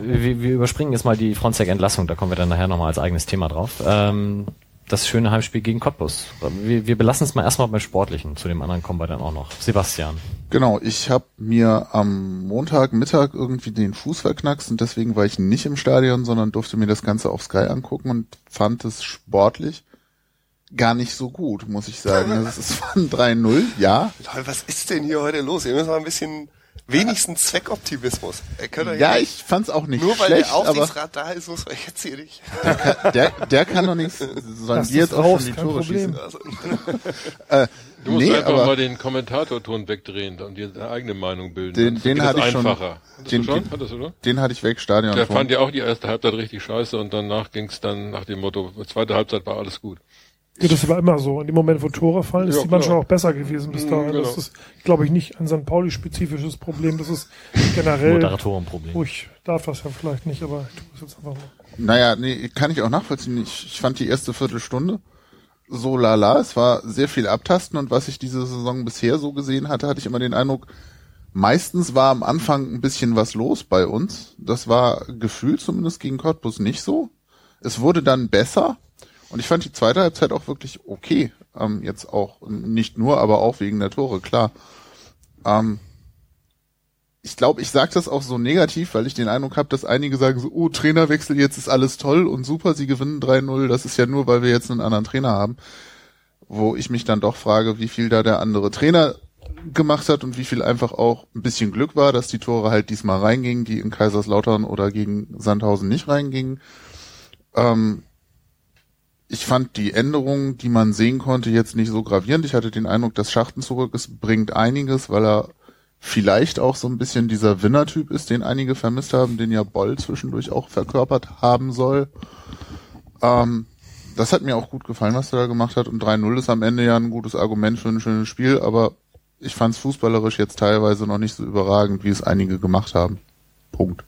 wir, 0.00 0.40
wir 0.40 0.52
überspringen 0.52 0.92
jetzt 0.92 1.04
mal 1.04 1.16
die 1.16 1.34
Fronzek-Entlassung, 1.34 2.06
da 2.06 2.14
kommen 2.14 2.30
wir 2.30 2.36
dann 2.36 2.48
nachher 2.48 2.68
nochmal 2.68 2.86
als 2.86 2.98
eigenes 3.00 3.26
Thema 3.26 3.48
drauf. 3.48 3.82
Ähm, 3.84 4.46
das 4.88 5.06
schöne 5.08 5.30
Heimspiel 5.30 5.60
gegen 5.60 5.80
Cottbus. 5.80 6.26
Wir, 6.62 6.86
wir 6.86 6.98
belassen 6.98 7.24
es 7.24 7.34
mal 7.34 7.42
erstmal 7.42 7.68
beim 7.68 7.80
Sportlichen, 7.80 8.36
zu 8.36 8.48
dem 8.48 8.60
anderen 8.62 8.82
kommen 8.82 9.00
wir 9.00 9.06
dann 9.06 9.20
auch 9.20 9.32
noch. 9.32 9.50
Sebastian. 9.52 10.16
Genau, 10.50 10.78
ich 10.80 11.10
habe 11.10 11.24
mir 11.36 11.88
am 11.92 12.46
Montagmittag 12.46 13.30
irgendwie 13.32 13.70
den 13.70 13.94
Fuß 13.94 14.20
verknackst 14.20 14.70
und 14.70 14.80
deswegen 14.80 15.16
war 15.16 15.24
ich 15.24 15.38
nicht 15.38 15.66
im 15.66 15.76
Stadion, 15.76 16.24
sondern 16.24 16.52
durfte 16.52 16.76
mir 16.76 16.86
das 16.86 17.02
Ganze 17.02 17.30
auf 17.30 17.42
Sky 17.42 17.66
angucken 17.68 18.10
und 18.10 18.38
fand 18.48 18.84
es 18.84 19.02
sportlich 19.02 19.84
gar 20.76 20.94
nicht 20.94 21.14
so 21.14 21.30
gut, 21.30 21.68
muss 21.68 21.88
ich 21.88 22.00
sagen. 22.00 22.44
Das 22.44 22.58
ist 22.58 22.74
von 22.74 23.08
3-0, 23.08 23.62
ja. 23.78 24.12
Leute, 24.24 24.46
was 24.46 24.62
ist 24.64 24.90
denn 24.90 25.04
hier 25.04 25.20
heute 25.20 25.40
los? 25.40 25.66
Ihr 25.66 25.74
müsst 25.74 25.86
mal 25.86 25.98
ein 25.98 26.04
bisschen 26.04 26.48
wenigstens 26.86 27.44
Zweckoptimismus. 27.44 28.42
Er 28.58 28.68
kann 28.68 28.98
Ja, 28.98 29.16
ich 29.16 29.42
fand's 29.46 29.70
auch 29.70 29.86
nicht 29.86 30.02
nur 30.02 30.18
weil 30.18 30.26
schlecht, 30.26 30.50
der 30.50 30.54
aber 30.54 30.68
Aufsichtsrat 30.70 31.16
da 31.16 31.30
ist, 31.30 31.48
muss 31.48 31.64
man 31.66 31.76
jetzt 31.86 32.02
hier 32.02 32.16
nicht. 32.16 32.42
der, 33.14 33.30
der 33.50 33.64
kann 33.64 33.86
doch 33.86 33.94
nichts, 33.94 34.18
sollen 34.18 34.34
Lass 34.66 34.88
die 34.88 34.94
jetzt 34.98 35.14
auch 35.14 35.24
raus, 35.24 35.42
schon 35.42 35.46
die 35.46 35.52
kein 35.52 35.64
Tore 35.64 35.80
Problem. 35.80 36.14
schießen. 36.14 36.18
Also, 36.20 36.38
Äh, 37.48 37.66
Du 38.04 38.10
musst 38.10 38.26
nee, 38.26 38.34
einfach 38.36 38.50
aber 38.50 38.66
mal 38.66 38.76
den 38.76 38.98
Kommentatorton 38.98 39.88
wegdrehen 39.88 40.38
und 40.42 40.56
dir 40.56 40.68
deine 40.68 40.90
eigene 40.90 41.14
Meinung 41.14 41.54
bilden. 41.54 41.72
Den- 41.94 42.02
den 42.02 42.22
hatte 42.22 42.40
ich 42.40 42.50
schon- 42.50 42.66
einfacher. 42.66 43.00
Hattest 43.16 43.32
den- 43.32 43.42
du 43.46 43.52
schon? 43.52 43.62
den- 43.64 43.70
Hattest 43.72 43.92
du, 43.92 43.96
oder? 43.96 44.12
den 44.26 44.40
hatte 44.40 44.52
ich 44.52 44.62
weg, 44.62 44.78
Stadion. 44.78 45.16
Der 45.16 45.26
fand 45.26 45.50
ja 45.50 45.60
auch 45.60 45.70
die 45.70 45.78
erste 45.78 46.08
Halbzeit 46.08 46.34
richtig 46.34 46.62
scheiße 46.62 46.98
und 46.98 47.14
danach 47.14 47.50
ging 47.50 47.64
es 47.70 47.80
dann 47.80 48.10
nach 48.10 48.26
dem 48.26 48.40
Motto, 48.40 48.72
zweite 48.86 49.14
Halbzeit 49.14 49.46
war 49.46 49.56
alles 49.56 49.80
gut. 49.80 50.00
Ja, 50.60 50.68
das 50.68 50.86
war 50.88 50.98
immer 50.98 51.18
so. 51.18 51.40
In 51.40 51.46
dem 51.48 51.54
Moment, 51.56 51.82
wo 51.82 51.88
Tore 51.88 52.22
fallen, 52.22 52.48
ist 52.48 52.56
Ja, 52.56 52.62
die 52.62 52.68
Mannschaft 52.68 52.90
klar. 52.90 53.00
auch 53.00 53.04
besser 53.06 53.32
gewesen 53.32 53.72
bis 53.72 53.84
Mhm, 53.86 53.90
dahin. 53.90 54.12
genau. 54.12 54.22
Das 54.24 54.38
ist, 54.38 54.52
glaube 54.84 55.04
ich, 55.04 55.10
nicht 55.10 55.40
ein 55.40 55.48
St. 55.48 55.66
Pauli-spezifisches 55.66 56.56
Problem. 56.58 56.96
Das 56.96 57.08
ist 57.08 57.28
generell. 57.74 58.14
Moderatorenproblem. 58.14 58.94
Oh, 58.94 59.02
ich 59.02 59.28
darf 59.42 59.64
das 59.66 59.82
ja 59.82 59.90
vielleicht 59.90 60.26
nicht, 60.26 60.42
aber 60.44 60.66
ich 60.72 60.76
tue 60.80 60.86
es 60.94 61.00
jetzt 61.00 61.16
einfach 61.18 61.34
mal. 61.34 61.50
Naja, 61.76 62.14
nee, 62.14 62.48
kann 62.54 62.70
ich 62.70 62.82
auch 62.82 62.88
nachvollziehen. 62.88 63.42
Ich, 63.42 63.66
ich 63.66 63.80
fand 63.80 63.98
die 63.98 64.06
erste 64.06 64.32
Viertelstunde 64.32 65.00
so 65.68 65.96
lala. 65.96 66.38
Es 66.38 66.54
war 66.56 66.86
sehr 66.88 67.08
viel 67.08 67.26
Abtasten 67.26 67.76
und 67.78 67.90
was 67.90 68.06
ich 68.06 68.20
diese 68.20 68.46
Saison 68.46 68.84
bisher 68.84 69.18
so 69.18 69.32
gesehen 69.32 69.68
hatte, 69.68 69.88
hatte 69.88 69.98
ich 69.98 70.06
immer 70.06 70.20
den 70.20 70.34
Eindruck, 70.34 70.68
meistens 71.32 71.96
war 71.96 72.10
am 72.12 72.22
Anfang 72.22 72.72
ein 72.74 72.80
bisschen 72.80 73.16
was 73.16 73.34
los 73.34 73.64
bei 73.64 73.86
uns. 73.86 74.34
Das 74.38 74.68
war 74.68 75.04
gefühlt 75.18 75.60
zumindest 75.60 75.98
gegen 75.98 76.16
Cottbus 76.18 76.60
nicht 76.60 76.82
so. 76.82 77.08
Es 77.60 77.80
wurde 77.80 78.02
dann 78.04 78.28
besser 78.28 78.76
und 79.34 79.40
ich 79.40 79.48
fand 79.48 79.64
die 79.64 79.72
zweite 79.72 80.00
Halbzeit 80.00 80.30
auch 80.30 80.46
wirklich 80.46 80.78
okay. 80.86 81.32
Ähm, 81.58 81.82
jetzt 81.82 82.08
auch 82.08 82.40
nicht 82.48 82.98
nur, 82.98 83.18
aber 83.18 83.40
auch 83.40 83.58
wegen 83.58 83.80
der 83.80 83.90
Tore, 83.90 84.20
klar. 84.20 84.52
Ähm, 85.44 85.80
ich 87.20 87.36
glaube, 87.36 87.60
ich 87.60 87.70
sage 87.70 87.90
das 87.94 88.06
auch 88.06 88.22
so 88.22 88.38
negativ, 88.38 88.94
weil 88.94 89.08
ich 89.08 89.14
den 89.14 89.26
Eindruck 89.26 89.56
habe, 89.56 89.68
dass 89.68 89.84
einige 89.84 90.18
sagen 90.18 90.38
so, 90.38 90.52
oh, 90.52 90.68
Trainerwechsel, 90.68 91.36
jetzt 91.36 91.58
ist 91.58 91.68
alles 91.68 91.96
toll 91.96 92.28
und 92.28 92.44
super, 92.44 92.74
sie 92.74 92.86
gewinnen 92.86 93.18
3-0, 93.18 93.66
das 93.66 93.84
ist 93.84 93.96
ja 93.96 94.06
nur, 94.06 94.28
weil 94.28 94.42
wir 94.42 94.50
jetzt 94.50 94.70
einen 94.70 94.80
anderen 94.80 95.02
Trainer 95.02 95.30
haben. 95.30 95.56
Wo 96.46 96.76
ich 96.76 96.88
mich 96.88 97.04
dann 97.04 97.18
doch 97.18 97.34
frage, 97.34 97.80
wie 97.80 97.88
viel 97.88 98.10
da 98.10 98.22
der 98.22 98.38
andere 98.38 98.70
Trainer 98.70 99.16
gemacht 99.72 100.08
hat 100.10 100.22
und 100.22 100.38
wie 100.38 100.44
viel 100.44 100.62
einfach 100.62 100.92
auch 100.92 101.26
ein 101.34 101.42
bisschen 101.42 101.72
Glück 101.72 101.96
war, 101.96 102.12
dass 102.12 102.28
die 102.28 102.38
Tore 102.38 102.70
halt 102.70 102.88
diesmal 102.88 103.18
reingingen, 103.18 103.64
die 103.64 103.80
in 103.80 103.90
Kaiserslautern 103.90 104.62
oder 104.62 104.92
gegen 104.92 105.34
Sandhausen 105.36 105.88
nicht 105.88 106.06
reingingen. 106.06 106.60
Ähm, 107.56 108.04
ich 109.34 109.46
fand 109.46 109.76
die 109.76 109.92
Änderungen, 109.92 110.58
die 110.58 110.68
man 110.68 110.92
sehen 110.92 111.18
konnte, 111.18 111.50
jetzt 111.50 111.74
nicht 111.74 111.90
so 111.90 112.04
gravierend. 112.04 112.44
Ich 112.44 112.54
hatte 112.54 112.70
den 112.70 112.86
Eindruck, 112.86 113.16
dass 113.16 113.32
Schachten 113.32 113.62
zurück 113.62 113.92
ist, 113.92 114.20
bringt 114.20 114.54
einiges, 114.54 115.10
weil 115.10 115.26
er 115.26 115.48
vielleicht 115.98 116.60
auch 116.60 116.76
so 116.76 116.86
ein 116.86 116.98
bisschen 116.98 117.26
dieser 117.26 117.60
Winnertyp 117.60 118.12
ist, 118.12 118.30
den 118.30 118.44
einige 118.44 118.76
vermisst 118.76 119.12
haben, 119.12 119.36
den 119.36 119.50
ja 119.50 119.64
Boll 119.64 119.98
zwischendurch 119.98 120.52
auch 120.52 120.68
verkörpert 120.68 121.42
haben 121.42 121.72
soll. 121.72 122.06
Ähm, 123.22 123.66
das 124.14 124.32
hat 124.32 124.42
mir 124.42 124.56
auch 124.56 124.70
gut 124.70 124.84
gefallen, 124.84 125.16
was 125.16 125.32
er 125.32 125.40
da 125.40 125.46
gemacht 125.46 125.76
hat. 125.76 125.88
Und 125.88 126.00
3-0 126.00 126.38
ist 126.38 126.48
am 126.48 126.62
Ende 126.62 126.84
ja 126.84 126.96
ein 126.96 127.10
gutes 127.10 127.34
Argument 127.34 127.76
für 127.76 127.88
ein 127.88 128.00
schönes 128.00 128.28
Spiel, 128.28 128.60
aber 128.60 128.92
ich 129.40 129.56
fand 129.56 129.74
es 129.74 129.80
fußballerisch 129.80 130.38
jetzt 130.38 130.60
teilweise 130.60 131.08
noch 131.08 131.18
nicht 131.18 131.34
so 131.34 131.44
überragend, 131.44 132.04
wie 132.04 132.10
es 132.10 132.22
einige 132.22 132.60
gemacht 132.60 132.94
haben. 132.94 133.18
Punkt. 133.72 134.04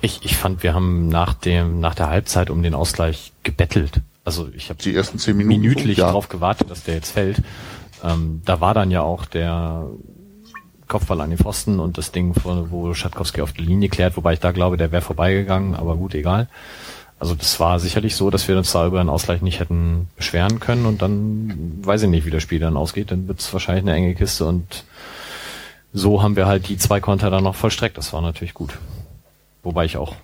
Ich, 0.00 0.24
ich 0.24 0.38
fand, 0.38 0.62
wir 0.62 0.72
haben 0.72 1.08
nach 1.08 1.34
dem, 1.34 1.80
nach 1.80 1.94
der 1.94 2.08
Halbzeit 2.08 2.48
um 2.48 2.62
den 2.62 2.72
Ausgleich 2.72 3.34
gebettelt. 3.42 4.00
Also 4.24 4.48
ich 4.54 4.68
habe 4.70 4.82
Die 4.82 4.94
ersten 4.94 5.18
zehn 5.18 5.36
Minuten. 5.36 5.60
minütlich 5.60 5.98
ja. 5.98 6.06
darauf 6.06 6.28
gewartet, 6.28 6.70
dass 6.70 6.84
der 6.84 6.94
jetzt 6.94 7.10
fällt. 7.10 7.42
Ähm, 8.04 8.42
da 8.44 8.60
war 8.60 8.74
dann 8.74 8.90
ja 8.90 9.02
auch 9.02 9.24
der 9.24 9.86
Kopfball 10.88 11.20
an 11.20 11.30
den 11.30 11.38
Pfosten 11.38 11.80
und 11.80 11.98
das 11.98 12.12
Ding, 12.12 12.34
von, 12.34 12.70
wo 12.70 12.92
Schatkowski 12.92 13.40
auf 13.40 13.52
die 13.52 13.62
Linie 13.62 13.88
klärt, 13.88 14.16
wobei 14.16 14.34
ich 14.34 14.40
da 14.40 14.52
glaube, 14.52 14.76
der 14.76 14.92
wäre 14.92 15.02
vorbeigegangen, 15.02 15.74
aber 15.74 15.96
gut, 15.96 16.14
egal. 16.14 16.48
Also 17.18 17.34
das 17.34 17.60
war 17.60 17.78
sicherlich 17.78 18.16
so, 18.16 18.30
dass 18.30 18.48
wir 18.48 18.58
uns 18.58 18.72
da 18.72 18.86
über 18.86 19.00
einen 19.00 19.08
Ausgleich 19.08 19.42
nicht 19.42 19.60
hätten 19.60 20.08
beschweren 20.16 20.58
können 20.58 20.86
und 20.86 21.02
dann 21.02 21.78
weiß 21.82 22.02
ich 22.02 22.08
nicht, 22.08 22.26
wie 22.26 22.30
das 22.30 22.42
Spiel 22.42 22.58
dann 22.58 22.76
ausgeht, 22.76 23.10
dann 23.10 23.28
wird 23.28 23.40
es 23.40 23.52
wahrscheinlich 23.52 23.84
eine 23.84 23.94
enge 23.94 24.14
Kiste 24.14 24.44
und 24.44 24.84
so 25.92 26.22
haben 26.22 26.36
wir 26.36 26.46
halt 26.46 26.68
die 26.68 26.78
zwei 26.78 27.00
Konter 27.00 27.30
dann 27.30 27.44
noch 27.44 27.54
vollstreckt. 27.54 27.96
Das 27.96 28.12
war 28.12 28.22
natürlich 28.22 28.54
gut. 28.54 28.78
Wobei 29.62 29.84
ich 29.84 29.96
auch 29.96 30.16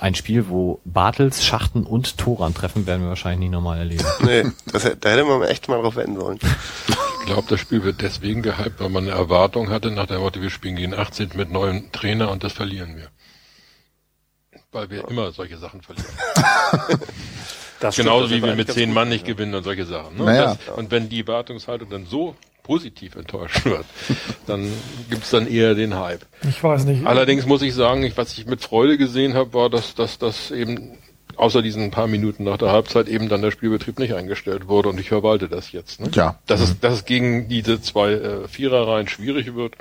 ein 0.00 0.14
Spiel, 0.14 0.48
wo 0.48 0.80
Bartels, 0.84 1.44
Schachten 1.44 1.84
und 1.84 2.16
Toran 2.18 2.54
treffen, 2.54 2.86
werden 2.86 3.02
wir 3.02 3.10
wahrscheinlich 3.10 3.40
nie 3.40 3.48
nochmal 3.54 3.78
erleben. 3.78 4.04
nee, 4.24 4.44
das, 4.72 4.84
hätte- 4.84 4.96
da 4.96 5.10
hätte 5.10 5.24
man 5.24 5.42
echt 5.42 5.68
mal 5.68 5.80
drauf 5.80 5.96
wetten 5.96 6.18
sollen. 6.18 6.38
Ich 7.20 7.26
glaube, 7.26 7.46
das 7.48 7.60
Spiel 7.60 7.84
wird 7.84 8.00
deswegen 8.00 8.42
gehypt, 8.42 8.80
weil 8.80 8.88
man 8.88 9.04
eine 9.04 9.12
Erwartung 9.16 9.68
hatte 9.70 9.90
nach 9.90 10.06
der 10.06 10.20
Worte, 10.20 10.40
wir 10.40 10.50
spielen 10.50 10.76
gegen 10.76 10.94
18 10.94 11.30
mit 11.34 11.50
neuem 11.52 11.92
Trainer 11.92 12.30
und 12.30 12.42
das 12.42 12.52
verlieren 12.52 12.96
wir. 12.96 13.08
Weil 14.72 14.88
wir 14.90 15.06
immer 15.08 15.32
solche 15.32 15.58
Sachen 15.58 15.82
verlieren. 15.82 16.08
Das 17.80 17.94
stimmt, 17.94 18.06
Genauso 18.08 18.26
das 18.28 18.36
wie 18.36 18.42
wir 18.42 18.54
mit 18.54 18.72
zehn 18.72 18.92
Mann 18.92 19.08
nicht 19.08 19.26
ja. 19.26 19.34
gewinnen 19.34 19.54
und 19.54 19.64
solche 19.64 19.84
Sachen. 19.86 20.16
Ne? 20.16 20.24
Naja. 20.24 20.56
Das, 20.66 20.76
und 20.76 20.90
wenn 20.90 21.08
die 21.08 21.20
Erwartungshaltung 21.20 21.88
dann 21.90 22.06
so 22.06 22.36
positiv 22.70 23.16
enttäuscht 23.16 23.64
wird, 23.64 23.84
dann 24.46 24.70
gibt's 25.10 25.30
dann 25.30 25.48
eher 25.48 25.74
den 25.74 25.96
Hype. 25.96 26.24
Ich 26.48 26.62
weiß 26.62 26.84
nicht. 26.84 27.04
Allerdings 27.04 27.44
muss 27.44 27.62
ich 27.62 27.74
sagen, 27.74 28.04
ich, 28.04 28.16
was 28.16 28.38
ich 28.38 28.46
mit 28.46 28.62
Freude 28.62 28.96
gesehen 28.96 29.34
habe, 29.34 29.52
war, 29.54 29.70
dass, 29.70 29.96
dass 29.96 30.18
das 30.18 30.52
eben 30.52 30.92
außer 31.34 31.62
diesen 31.62 31.90
paar 31.90 32.06
Minuten 32.06 32.44
nach 32.44 32.58
der 32.58 32.70
Halbzeit 32.70 33.08
eben 33.08 33.28
dann 33.28 33.42
der 33.42 33.50
Spielbetrieb 33.50 33.98
nicht 33.98 34.14
eingestellt 34.14 34.68
wurde 34.68 34.88
und 34.90 35.00
ich 35.00 35.08
verwalte 35.08 35.48
das 35.48 35.72
jetzt. 35.72 36.00
Ne? 36.00 36.10
Ja. 36.14 36.38
Dass 36.46 36.60
es, 36.60 36.78
dass 36.78 36.94
es 36.94 37.04
gegen 37.04 37.48
diese 37.48 37.82
zwei 37.82 38.12
äh, 38.12 38.46
Viererreihen 38.46 39.08
schwierig 39.08 39.56
wird. 39.56 39.74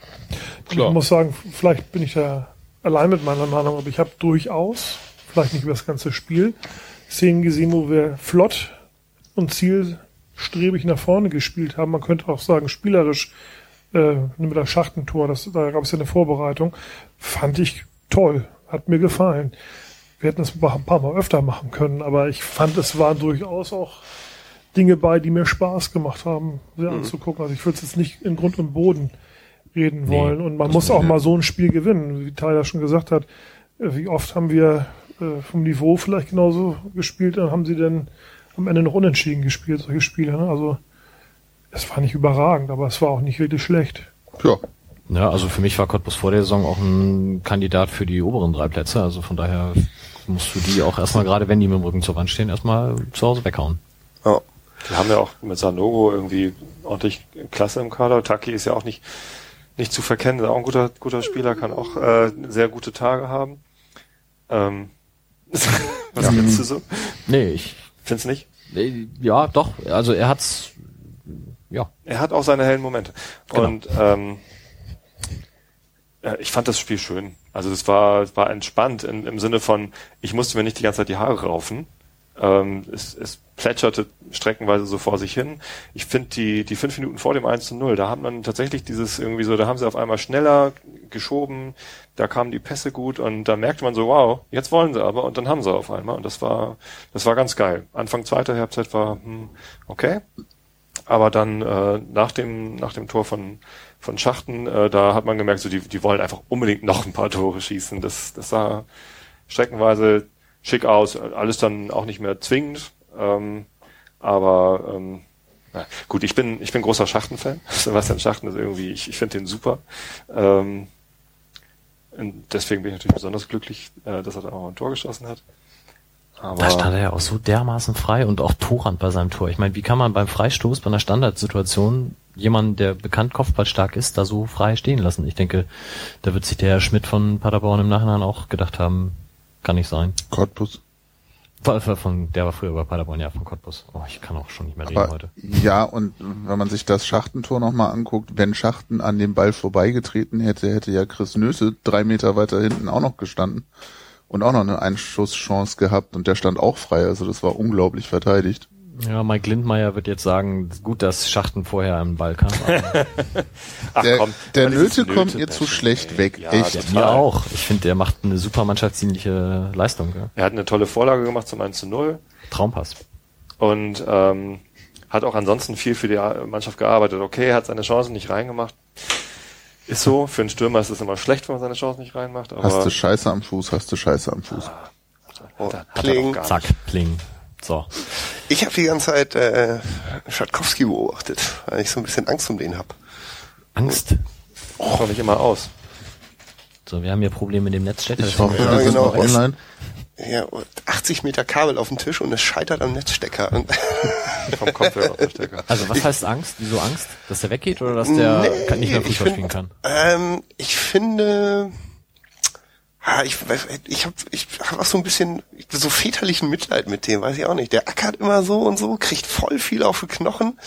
Ich 0.71 0.75
Klar. 0.75 0.91
muss 0.91 1.09
sagen, 1.09 1.35
vielleicht 1.51 1.91
bin 1.91 2.01
ich 2.01 2.13
da 2.13 2.47
allein 2.81 3.11
mit 3.11 3.23
meiner 3.23 3.45
Meinung, 3.45 3.77
aber 3.77 3.87
ich 3.87 3.99
habe 3.99 4.09
durchaus, 4.17 4.97
vielleicht 5.31 5.53
nicht 5.53 5.61
über 5.61 5.73
das 5.73 5.85
ganze 5.85 6.11
Spiel, 6.11 6.55
Szenen 7.07 7.43
gesehen, 7.43 7.71
wo 7.71 7.87
wir 7.87 8.17
flott 8.17 8.71
und 9.35 9.53
zielsicher 9.53 10.08
zielstrebig 10.39 10.85
nach 10.85 10.99
vorne 10.99 11.29
gespielt 11.29 11.77
haben. 11.77 11.91
Man 11.91 12.01
könnte 12.01 12.27
auch 12.29 12.39
sagen, 12.39 12.69
spielerisch 12.69 13.31
äh, 13.93 14.15
mit 14.37 14.55
der 14.55 14.65
Schachtentor, 14.65 15.27
das, 15.27 15.49
da 15.51 15.71
gab 15.71 15.83
es 15.83 15.91
ja 15.91 15.97
eine 15.97 16.05
Vorbereitung, 16.05 16.75
fand 17.17 17.59
ich 17.59 17.85
toll, 18.09 18.45
hat 18.67 18.87
mir 18.87 18.99
gefallen. 18.99 19.51
Wir 20.19 20.29
hätten 20.31 20.41
es 20.41 20.53
ein 20.61 20.85
paar 20.85 20.99
Mal 21.01 21.15
öfter 21.15 21.41
machen 21.41 21.71
können, 21.71 22.01
aber 22.01 22.27
ich 22.29 22.43
fand, 22.43 22.77
es 22.77 22.97
waren 22.99 23.19
durchaus 23.19 23.71
auch 23.73 24.01
Dinge 24.75 24.97
bei, 24.97 25.19
die 25.19 25.29
mir 25.31 25.45
Spaß 25.45 25.91
gemacht 25.91 26.25
haben, 26.25 26.59
sie 26.77 26.83
Mhm. 26.83 26.89
anzugucken. 26.89 27.41
Also 27.43 27.53
ich 27.53 27.65
würde 27.65 27.75
es 27.77 27.81
jetzt 27.81 27.97
nicht 27.97 28.21
in 28.21 28.35
Grund 28.35 28.59
und 28.59 28.73
Boden 28.73 29.11
reden 29.75 30.03
Nee, 30.05 30.17
wollen. 30.17 30.41
Und 30.41 30.57
man 30.57 30.67
das 30.67 30.73
muss 30.73 30.91
auch 30.91 31.03
mal 31.03 31.19
so 31.19 31.35
ein 31.35 31.41
Spiel 31.41 31.69
gewinnen, 31.71 32.25
wie 32.25 32.31
Tyler 32.33 32.63
schon 32.63 32.81
gesagt 32.81 33.11
hat. 33.11 33.23
Äh, 33.79 33.95
Wie 33.95 34.07
oft 34.07 34.35
haben 34.35 34.49
wir 34.51 34.87
äh, 35.21 35.41
vom 35.41 35.63
Niveau 35.63 35.95
vielleicht 35.97 36.29
genauso 36.31 36.75
gespielt, 36.93 37.37
dann 37.37 37.51
haben 37.51 37.65
sie 37.65 37.75
denn 37.75 38.07
am 38.59 38.67
Ende 38.67 38.83
noch 38.83 38.93
unentschieden 38.93 39.41
gespielt, 39.41 39.81
solche 39.81 40.01
Spiele. 40.01 40.33
Ne? 40.33 40.49
Also 40.49 40.77
es 41.71 41.89
war 41.89 41.99
nicht 42.01 42.13
überragend, 42.13 42.69
aber 42.71 42.87
es 42.87 43.01
war 43.01 43.09
auch 43.09 43.21
nicht 43.21 43.39
wirklich 43.39 43.63
schlecht. 43.63 44.03
Ja, 44.43 44.57
Ja, 45.09 45.29
also 45.29 45.47
für 45.49 45.61
mich 45.61 45.77
war 45.79 45.87
Cottbus 45.87 46.15
vor 46.15 46.31
der 46.31 46.41
Saison 46.41 46.65
auch 46.65 46.77
ein 46.77 47.41
Kandidat 47.43 47.89
für 47.89 48.05
die 48.05 48.21
oberen 48.21 48.53
drei 48.53 48.67
Plätze. 48.67 49.01
Also 49.01 49.21
von 49.21 49.37
daher 49.37 49.73
musst 50.27 50.53
du 50.55 50.59
die 50.59 50.81
auch 50.81 50.99
erstmal, 50.99 51.23
gerade 51.23 51.47
wenn 51.47 51.59
die 51.59 51.67
mit 51.67 51.79
dem 51.79 51.83
Rücken 51.83 52.01
zur 52.01 52.15
Wand 52.15 52.29
stehen, 52.29 52.49
erstmal 52.49 52.95
zu 53.13 53.25
Hause 53.27 53.43
weghauen. 53.45 53.79
Ja. 54.25 54.39
Die 54.89 54.95
haben 54.95 55.09
ja 55.09 55.17
auch 55.17 55.31
mit 55.41 55.57
Sanogo 55.57 56.11
irgendwie 56.11 56.53
ordentlich 56.83 57.25
Klasse 57.51 57.81
im 57.81 57.89
Kader. 57.89 58.23
Taki 58.23 58.51
ist 58.51 58.65
ja 58.65 58.73
auch 58.73 58.85
nicht, 58.85 59.01
nicht 59.77 59.91
zu 59.91 60.01
verkennen, 60.01 60.39
ist 60.41 60.47
auch 60.49 60.55
ein 60.55 60.63
guter, 60.63 60.89
guter 60.99 61.21
Spieler, 61.21 61.53
kann 61.55 61.73
auch 61.73 61.97
äh, 61.97 62.31
sehr 62.47 62.69
gute 62.69 62.93
Tage 62.93 63.27
haben. 63.27 63.59
Ähm, 64.49 64.89
was 66.13 66.25
Ja. 66.25 66.31
du 66.31 66.47
so? 66.47 66.81
Nee, 67.27 67.49
ich, 67.49 67.75
Findest 68.03 68.25
du 68.25 68.29
nicht? 68.29 68.47
ja, 69.21 69.47
doch. 69.47 69.73
Also 69.85 70.13
er 70.13 70.27
hat's, 70.27 70.71
ja. 71.69 71.91
Er 72.05 72.19
hat 72.19 72.33
auch 72.33 72.43
seine 72.43 72.65
hellen 72.65 72.81
Momente. 72.81 73.13
Genau. 73.49 73.67
Und 73.67 73.87
ähm, 73.99 74.37
äh, 76.21 76.35
ich 76.39 76.51
fand 76.51 76.67
das 76.67 76.79
Spiel 76.79 76.97
schön. 76.97 77.35
Also 77.53 77.71
es 77.71 77.87
war, 77.87 78.35
war 78.35 78.49
entspannt 78.49 79.03
in, 79.03 79.25
im 79.25 79.39
Sinne 79.39 79.59
von, 79.59 79.93
ich 80.21 80.33
musste 80.33 80.57
mir 80.57 80.63
nicht 80.63 80.79
die 80.79 80.83
ganze 80.83 80.97
Zeit 80.97 81.09
die 81.09 81.17
Haare 81.17 81.41
raufen. 81.41 81.87
Ähm, 82.39 82.83
es, 82.91 83.15
es 83.15 83.41
plätscherte 83.55 84.05
streckenweise 84.31 84.85
so 84.85 84.97
vor 84.97 85.17
sich 85.17 85.33
hin. 85.33 85.59
Ich 85.93 86.05
finde 86.05 86.29
die, 86.29 86.63
die 86.63 86.75
fünf 86.75 86.97
Minuten 86.97 87.17
vor 87.17 87.33
dem 87.33 87.45
1 87.45 87.65
zu 87.65 87.75
0, 87.75 87.95
da 87.95 88.09
hat 88.09 88.21
man 88.21 88.41
tatsächlich 88.43 88.83
dieses 88.83 89.19
irgendwie 89.19 89.43
so, 89.43 89.57
da 89.57 89.67
haben 89.67 89.77
sie 89.77 89.87
auf 89.87 89.95
einmal 89.97 90.17
schneller 90.17 90.71
geschoben, 91.09 91.75
da 92.15 92.27
kamen 92.27 92.51
die 92.51 92.59
Pässe 92.59 92.91
gut 92.91 93.19
und 93.19 93.43
da 93.43 93.57
merkte 93.57 93.83
man 93.83 93.93
so, 93.93 94.07
wow, 94.07 94.41
jetzt 94.51 94.71
wollen 94.71 94.93
sie 94.93 95.03
aber 95.03 95.25
und 95.25 95.37
dann 95.37 95.49
haben 95.49 95.61
sie 95.61 95.73
auf 95.73 95.91
einmal 95.91 96.15
und 96.15 96.23
das 96.23 96.41
war, 96.41 96.77
das 97.11 97.25
war 97.25 97.35
ganz 97.35 97.55
geil. 97.55 97.87
Anfang 97.91 98.23
zweiter 98.23 98.55
Halbzeit 98.55 98.93
war, 98.93 99.15
hm, 99.15 99.49
okay, 99.87 100.21
aber 101.05 101.31
dann 101.31 101.61
äh, 101.61 101.99
nach 102.13 102.31
dem 102.31 102.75
nach 102.75 102.93
dem 102.93 103.07
Tor 103.07 103.25
von 103.25 103.59
von 103.99 104.17
Schachten, 104.17 104.67
äh, 104.67 104.89
da 104.89 105.15
hat 105.15 105.25
man 105.25 105.37
gemerkt, 105.37 105.59
so 105.61 105.69
die 105.69 105.79
die 105.79 106.03
wollen 106.03 106.21
einfach 106.21 106.41
unbedingt 106.49 106.83
noch 106.83 107.05
ein 107.05 107.13
paar 107.13 107.29
Tore 107.29 107.61
schießen. 107.61 107.99
Das 108.01 108.33
das 108.33 108.49
sah 108.49 108.85
streckenweise 109.47 110.27
schick 110.61 110.85
aus, 110.85 111.15
alles 111.15 111.57
dann 111.57 111.91
auch 111.91 112.05
nicht 112.05 112.19
mehr 112.19 112.39
zwingend, 112.41 112.91
ähm, 113.17 113.65
aber 114.19 114.93
ähm, 114.95 115.21
na, 115.73 115.85
gut, 116.07 116.23
ich 116.23 116.35
bin 116.35 116.61
ich 116.61 116.71
bin 116.71 116.81
großer 116.81 117.07
Schachten-Fan. 117.07 117.61
Sebastian 117.69 118.19
Schachten 118.19 118.47
ist 118.47 118.55
irgendwie, 118.55 118.91
ich, 118.91 119.07
ich 119.07 119.17
finde 119.17 119.37
den 119.37 119.47
super. 119.47 119.79
Ähm, 120.33 120.87
deswegen 122.51 122.83
bin 122.83 122.91
ich 122.91 122.99
natürlich 122.99 123.15
besonders 123.15 123.47
glücklich, 123.47 123.91
äh, 124.05 124.23
dass 124.23 124.35
er 124.35 124.41
da 124.43 124.49
auch 124.49 124.67
ein 124.67 124.75
Tor 124.75 124.89
geschossen 124.89 125.27
hat. 125.27 125.41
Aber 126.41 126.61
Da 126.61 126.69
stand 126.69 126.93
er 126.93 127.01
ja 127.01 127.13
auch 127.13 127.19
so 127.19 127.37
dermaßen 127.37 127.95
frei 127.95 128.25
und 128.25 128.39
auch 128.39 128.53
Torrand 128.53 128.99
bei 128.99 129.09
seinem 129.09 129.29
Tor. 129.29 129.49
Ich 129.49 129.57
meine, 129.57 129.75
wie 129.75 129.81
kann 129.81 129.97
man 129.97 130.13
beim 130.13 130.27
Freistoß, 130.27 130.79
bei 130.79 130.87
einer 130.87 130.99
Standardsituation, 130.99 132.15
jemanden, 132.35 132.77
der 132.77 132.93
bekannt 132.93 133.33
kopfballstark 133.33 133.97
ist, 133.97 134.17
da 134.17 134.23
so 134.23 134.45
frei 134.45 134.75
stehen 134.77 134.99
lassen? 134.99 135.27
Ich 135.27 135.35
denke, 135.35 135.65
da 136.21 136.33
wird 136.33 136.45
sich 136.45 136.57
der 136.57 136.69
Herr 136.69 136.81
Schmidt 136.81 137.07
von 137.07 137.39
Paderborn 137.39 137.81
im 137.81 137.89
Nachhinein 137.89 138.21
auch 138.21 138.47
gedacht 138.47 138.79
haben, 138.79 139.11
kann 139.63 139.75
nicht 139.75 139.87
sein. 139.87 140.13
Cottbus. 140.29 140.81
Von, 141.61 142.31
der 142.31 142.45
war 142.45 142.53
früher 142.53 142.71
bei 142.71 142.85
Paderborn, 142.85 143.19
ja, 143.19 143.29
von 143.29 143.43
Cottbus. 143.43 143.85
Oh, 143.93 144.01
ich 144.07 144.21
kann 144.21 144.37
auch 144.37 144.49
schon 144.49 144.67
nicht 144.67 144.77
mehr 144.77 144.87
reden 144.89 144.97
Aber 144.97 145.11
heute. 145.11 145.29
ja, 145.35 145.83
und 145.83 146.13
wenn 146.19 146.57
man 146.57 146.69
sich 146.69 146.85
das 146.85 147.05
Schachtentor 147.05 147.59
nochmal 147.59 147.91
anguckt, 147.91 148.31
wenn 148.35 148.53
Schachten 148.53 149.01
an 149.01 149.19
dem 149.19 149.33
Ball 149.33 149.51
vorbeigetreten 149.51 150.39
hätte, 150.39 150.73
hätte 150.73 150.91
ja 150.91 151.05
Chris 151.05 151.35
Nöse 151.35 151.75
drei 151.83 152.05
Meter 152.05 152.37
weiter 152.37 152.61
hinten 152.61 152.87
auch 152.87 153.01
noch 153.01 153.17
gestanden 153.17 153.65
und 154.29 154.41
auch 154.41 154.53
noch 154.53 154.61
eine 154.61 154.81
Einschusschance 154.81 155.75
gehabt 155.75 156.15
und 156.15 156.27
der 156.27 156.35
stand 156.35 156.57
auch 156.59 156.77
frei. 156.77 157.03
Also 157.03 157.25
das 157.25 157.43
war 157.43 157.59
unglaublich 157.59 158.07
verteidigt. 158.07 158.69
Ja, 159.07 159.23
Mike 159.23 159.49
Lindmeier 159.49 159.95
wird 159.95 160.07
jetzt 160.07 160.23
sagen, 160.23 160.69
gut, 160.83 161.01
dass 161.01 161.29
Schachten 161.29 161.63
vorher 161.65 161.95
am 161.97 162.15
Ball 162.17 162.35
kam. 162.35 162.49
ach, 163.93 164.01
der 164.03 164.17
komm, 164.17 164.33
der 164.55 164.69
dieses 164.69 164.97
Nöte 164.97 165.13
kommt 165.13 165.35
mir 165.35 165.45
Nöte- 165.45 165.51
zu 165.53 165.67
schlecht 165.67 166.17
weg. 166.17 166.37
Ja, 166.37 166.51
Echt. 166.51 166.73
der- 166.75 166.83
Mir 166.91 167.07
auch. 167.09 167.45
Ich 167.53 167.61
finde, 167.65 167.83
der 167.83 167.95
macht 167.95 168.15
eine 168.23 168.37
super 168.37 168.65
mannschaftsdienliche 168.65 169.71
Leistung. 169.73 170.13
Ja. 170.15 170.29
Er 170.35 170.45
hat 170.45 170.51
eine 170.53 170.65
tolle 170.65 170.85
Vorlage 170.85 171.23
gemacht 171.23 171.47
zum 171.47 171.61
1 171.61 171.77
zu 171.79 171.87
0 171.87 172.19
Traumpass. 172.49 172.95
und 173.57 174.03
ähm, 174.07 174.59
hat 175.09 175.23
auch 175.23 175.33
ansonsten 175.35 175.75
viel 175.75 175.95
für 175.95 176.07
die 176.07 176.19
Mannschaft 176.47 176.77
gearbeitet. 176.77 177.21
Okay, 177.21 177.47
er 177.49 177.55
hat 177.55 177.65
seine 177.67 177.81
Chancen 177.81 178.13
nicht 178.13 178.29
reingemacht. 178.29 178.75
Ist 179.87 180.03
so, 180.03 180.27
für 180.27 180.41
einen 180.41 180.49
Stürmer 180.49 180.79
ist 180.81 180.89
es 180.91 181.01
immer 181.01 181.17
schlecht, 181.17 181.47
wenn 181.47 181.55
man 181.55 181.61
seine 181.61 181.73
Chancen 181.73 182.01
nicht 182.01 182.13
reinmacht. 182.13 182.53
Aber 182.53 182.61
Hast 182.63 182.85
du 182.85 182.89
Scheiße 182.91 183.27
am 183.31 183.41
Fuß, 183.41 183.71
hast 183.71 183.91
du 183.91 183.95
Scheiße 183.95 184.31
am 184.31 184.43
Fuß. 184.43 184.69
Oh, 185.57 185.65
hat 185.73 185.87
er 185.95 186.01
Kling. 186.01 186.37
Zack, 186.43 186.63
pling. 186.85 187.17
So. 187.61 187.85
Ich 188.49 188.65
habe 188.65 188.73
die 188.73 188.83
ganze 188.83 189.07
Zeit 189.11 189.35
äh, 189.35 189.79
Schatkowski 190.27 190.85
beobachtet, 190.85 191.39
weil 191.67 191.81
ich 191.81 191.89
so 191.89 191.99
ein 191.99 192.03
bisschen 192.03 192.27
Angst 192.27 192.49
um 192.49 192.57
den 192.57 192.77
hab. 192.77 192.95
Angst. 193.75 194.15
Schau 194.77 195.05
nicht 195.07 195.19
immer 195.19 195.39
aus. 195.39 195.69
So, 196.87 197.03
wir 197.03 197.11
haben 197.11 197.21
hier 197.21 197.29
Probleme 197.29 197.65
mit 197.65 197.73
dem 197.75 197.83
Netz. 197.83 198.03
Steht 198.05 198.19
Ich 198.19 198.39
hoffe, 198.39 198.57
Ja, 198.61 198.77
genau. 198.79 199.05
noch 199.07 199.15
online. 199.15 199.53
Ja, 200.17 200.43
und 200.45 200.65
80 200.85 201.23
Meter 201.23 201.45
Kabel 201.45 201.77
auf 201.77 201.87
dem 201.89 201.97
Tisch 201.97 202.19
und 202.19 202.33
es 202.33 202.41
scheitert 202.41 202.81
am 202.81 202.91
Netzstecker. 202.93 203.63
Vom 204.57 204.73
Kopfhörerverstecker. 204.73 205.63
Also 205.67 205.87
was 205.87 206.03
heißt 206.03 206.25
Angst? 206.25 206.55
Wieso 206.57 206.79
Angst? 206.79 207.07
Dass 207.29 207.39
der 207.41 207.51
weggeht 207.51 207.81
oder 207.81 207.93
dass 207.93 208.07
der 208.13 208.39
Nee, 208.41 208.75
nicht 208.77 208.91
mehr 208.91 209.01
ich 209.01 209.07
Fußball 209.19 209.27
find- 209.27 209.31
spielen 209.31 209.47
kann? 209.47 209.71
Ähm, 209.83 210.43
ich 210.57 210.75
finde, 210.75 211.71
ah, 213.01 213.23
ich, 213.23 213.37
ich 213.85 214.05
habe 214.05 214.15
ich 214.31 214.47
hab 214.59 214.79
auch 214.79 214.85
so 214.85 214.97
ein 214.97 215.03
bisschen 215.03 215.41
so 215.71 215.89
väterlichen 215.89 216.49
Mitleid 216.49 216.87
mit 216.87 217.07
dem, 217.07 217.21
weiß 217.21 217.37
ich 217.37 217.45
auch 217.45 217.53
nicht. 217.53 217.73
Der 217.73 217.87
ackert 217.87 218.17
immer 218.17 218.43
so 218.43 218.61
und 218.61 218.77
so, 218.77 218.97
kriegt 218.97 219.25
voll 219.25 219.59
viel 219.59 219.83
auf 219.83 220.01
die 220.01 220.07
Knochen, 220.07 220.59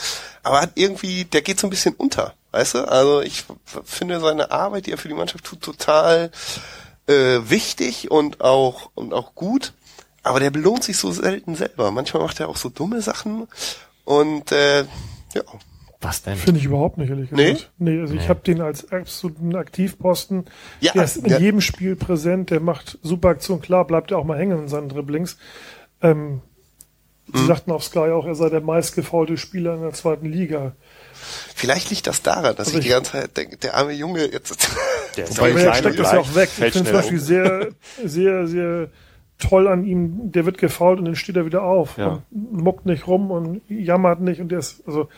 aber 0.43 0.61
hat 0.61 0.73
irgendwie, 0.75 1.25
der 1.25 1.43
geht 1.43 1.61
so 1.61 1.67
ein 1.67 1.71
bisschen 1.71 1.95
unter, 1.95 2.35
weißt 2.53 2.75
du? 2.75 2.89
Also 2.89 3.21
ich 3.21 3.45
finde 3.85 4.21
seine 4.21 4.51
Arbeit, 4.51 4.87
die 4.87 4.93
er 4.93 4.99
für 4.99 5.09
die 5.09 5.15
Mannschaft 5.15 5.45
tut, 5.45 5.63
total 5.63 6.31
äh, 7.07 7.41
wichtig 7.45 8.11
und 8.11 8.41
auch 8.41 8.91
und 8.95 9.13
auch 9.13 9.35
gut. 9.35 9.73
Aber 10.25 10.39
der 10.39 10.51
belohnt 10.51 10.85
sich 10.85 10.99
so 10.99 11.11
selten 11.11 11.57
selber. 11.57 11.91
Manchmal 11.91 12.23
macht 12.23 12.39
er 12.39 12.49
auch 12.49 12.57
so 12.57 12.69
dumme 12.69 13.03
Sachen 13.03 13.49
und 14.05 14.53
äh, 14.53 14.85
ja, 15.35 15.43
Was 16.03 16.23
denn? 16.23 16.37
Finde 16.37 16.59
ich 16.61 16.67
überhaupt 16.67 16.99
nicht, 16.99 17.11
ehrlich 17.11 17.31
Nee? 17.31 17.53
gesagt. 17.53 17.71
Nee, 17.79 18.01
also 18.01 18.15
ich 18.15 18.23
Nee. 18.23 18.29
habe 18.29 18.41
den 18.41 18.61
als 18.61 18.91
absoluten 18.93 19.55
Aktivposten. 19.57 20.45
Ja, 20.81 20.93
der 20.93 21.05
ist 21.05 21.17
in 21.17 21.27
ja. 21.27 21.39
jedem 21.39 21.61
Spiel 21.61 21.97
präsent, 21.97 22.51
der 22.51 22.61
macht 22.61 22.99
super 23.03 23.29
Aktion. 23.31 23.61
Klar, 23.61 23.87
bleibt 23.87 24.11
er 24.11 24.19
auch 24.19 24.25
mal 24.25 24.37
hängen 24.39 24.59
in 24.63 24.69
seinen 24.69 24.89
Dribblings. 24.89 25.39
Ähm, 26.03 26.41
Mhm. 27.29 27.39
Sie 27.39 27.47
sagten 27.47 27.71
auf 27.71 27.85
Sky 27.85 28.11
auch, 28.11 28.27
er 28.27 28.35
sei 28.35 28.49
der 28.49 28.61
meistgefaulte 28.61 29.37
Spieler 29.37 29.75
in 29.77 29.83
der 29.83 29.93
zweiten 29.93 30.27
Liga. 30.27 30.73
Vielleicht 31.55 31.89
liegt 31.91 32.09
das 32.09 32.21
daran, 32.23 32.57
dass 32.57 32.67
Also 32.67 32.79
ich 32.79 32.85
die 32.85 32.89
ich- 32.89 32.95
ganze 32.95 33.13
Zeit 33.13 33.37
denke, 33.37 33.57
der 33.59 33.77
arme 33.77 33.93
Junge 33.93 34.25
jetzt. 34.31 34.69
Der 35.17 35.25
ist 35.29 35.39
auch 35.39 35.47
er 35.47 35.75
steckt 35.75 35.99
das 36.01 36.13
ja 36.13 36.19
auch 36.19 36.35
weg. 36.35 36.49
Ich 36.51 36.73
finde 36.73 36.85
zum 36.85 36.93
Beispiel 36.93 37.19
um. 37.19 37.25
sehr, 37.25 37.69
sehr, 38.05 38.47
sehr 38.49 38.89
toll 39.39 39.69
an 39.69 39.85
ihm. 39.85 40.33
Der 40.33 40.47
wird 40.47 40.57
gefault 40.59 40.99
und 40.99 41.05
dann 41.05 41.15
steht 41.17 41.37
er 41.37 41.45
wieder 41.47 41.63
auf 41.63 41.97
Ja. 41.99 42.23
und 42.33 42.53
muckt 42.65 42.87
nicht 42.87 43.07
rum 43.07 43.31
und 43.31 43.61
jammert 43.69 44.21
nicht 44.21 44.41
und 44.41 44.49
der 44.51 44.59
ist, 44.61 44.83
also, 44.87 45.09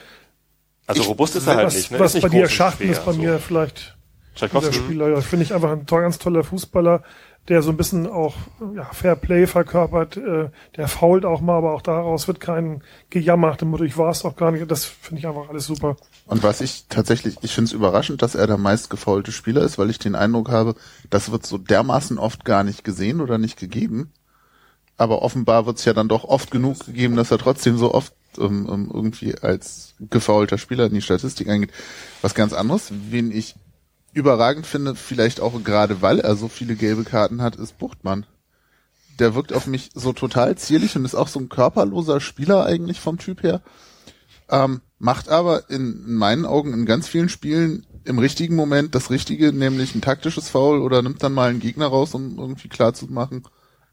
Also 0.87 1.03
robust 1.03 1.37
ist 1.37 1.47
er 1.47 1.57
halt 1.57 1.67
was, 1.67 1.75
nicht. 1.75 1.91
Ne? 1.91 1.99
was 1.99 2.15
ist 2.15 2.15
nicht 2.15 2.23
bei 2.23 2.29
dir 2.29 2.49
Schachten 2.49 2.89
ist 2.89 3.05
bei 3.05 3.13
so. 3.13 3.19
mir 3.19 3.39
vielleicht 3.39 3.97
dieser. 4.37 4.73
Spieler, 4.73 5.09
ja, 5.11 5.21
finde 5.21 5.45
ich 5.45 5.55
einfach 5.55 5.71
ein 5.71 5.87
ganz 5.87 6.19
toller 6.19 6.43
Fußballer, 6.43 7.03
der 7.49 7.63
so 7.63 7.71
ein 7.71 7.77
bisschen 7.77 8.07
auch 8.07 8.35
ja, 8.75 8.85
Fair 8.93 9.17
Play 9.17 9.47
verkörpert, 9.47 10.17
äh, 10.17 10.49
der 10.77 10.89
fault 10.89 11.25
auch 11.25 11.41
mal, 11.41 11.59
aber 11.59 11.73
auch 11.73 11.83
daraus 11.83 12.27
wird 12.27 12.41
kein 12.41 12.83
gejammert, 13.11 13.63
im 13.63 13.69
Motto, 13.69 13.85
ich 13.85 13.99
war 13.99 14.11
es 14.11 14.23
doch 14.23 14.35
gar 14.35 14.51
nicht. 14.51 14.69
Das 14.71 14.85
finde 14.85 15.21
ich 15.21 15.27
einfach 15.27 15.49
alles 15.49 15.67
super. 15.67 15.97
Und 16.27 16.43
was 16.43 16.61
ich 16.61 16.87
tatsächlich, 16.89 17.37
ich 17.43 17.55
finde 17.55 17.69
es 17.69 17.73
überraschend, 17.73 18.23
dass 18.23 18.35
er 18.35 18.47
der 18.47 18.57
meistgefaulte 18.57 19.31
Spieler 19.31 19.63
ist, 19.63 19.79
weil 19.79 19.91
ich 19.91 19.99
den 19.99 20.15
Eindruck 20.15 20.51
habe, 20.51 20.75
das 21.11 21.31
wird 21.31 21.47
so 21.47 21.59
dermaßen 21.59 22.19
oft 22.19 22.45
gar 22.45 22.65
nicht 22.65 22.83
gesehen 22.83 23.21
oder 23.21 23.39
nicht 23.39 23.59
gegeben. 23.59 24.13
Aber 24.97 25.23
offenbar 25.23 25.67
wird 25.67 25.79
es 25.79 25.85
ja 25.85 25.93
dann 25.93 26.09
doch 26.09 26.25
oft 26.25 26.51
genug 26.51 26.87
gegeben, 26.87 27.17
dass 27.17 27.31
er 27.31 27.39
trotzdem 27.39 27.77
so 27.77 27.93
oft 27.93 28.15
ähm, 28.39 28.69
ähm, 28.71 28.91
irgendwie 28.93 29.37
als 29.39 29.95
gefaulter 30.01 30.59
Spieler 30.59 30.87
in 30.87 30.95
die 30.95 31.03
Statistik 31.03 31.49
eingeht. 31.49 31.73
Was 32.23 32.35
ganz 32.35 32.53
anderes, 32.53 32.93
wen 33.11 33.31
ich 33.31 33.55
überragend 34.13 34.67
finde, 34.67 34.95
vielleicht 34.95 35.41
auch 35.41 35.63
gerade 35.63 36.03
weil 36.03 36.21
er 36.21 36.37
so 36.37 36.49
viele 36.49 36.77
gelbe 36.77 37.05
Karten 37.05 37.43
hat, 37.43 37.57
ist 37.57 37.79
Buchtmann. 37.79 38.27
Der 39.19 39.35
wirkt 39.35 39.53
auf 39.53 39.67
mich 39.67 39.91
so 39.95 40.13
total 40.13 40.57
zierlich 40.57 40.97
und 40.97 41.05
ist 41.05 41.15
auch 41.15 41.29
so 41.29 41.41
ein 41.41 41.49
körperloser 41.49 42.21
Spieler 42.21 42.65
eigentlich 42.65 43.01
vom 43.01 43.19
Typ 43.19 43.43
her. 43.43 43.61
ähm, 44.51 44.81
macht 44.99 45.29
aber 45.29 45.69
in 45.71 46.15
meinen 46.15 46.47
Augen 46.47 46.73
in 46.73 46.87
ganz 46.87 47.09
vielen 47.09 47.29
Spielen 47.29 47.87
im 48.05 48.19
richtigen 48.19 48.57
Moment 48.57 48.95
das 48.95 49.11
Richtige, 49.11 49.53
nämlich 49.53 49.95
ein 49.95 50.01
taktisches 50.01 50.49
Foul 50.49 50.81
oder 50.81 51.03
nimmt 51.03 51.23
dann 51.23 51.33
mal 51.33 51.51
einen 51.51 51.61
Gegner 51.61 51.87
raus, 51.87 52.15
um 52.15 52.39
irgendwie 52.39 52.69
klar 52.69 52.95
zu 52.95 53.07
machen, 53.07 53.43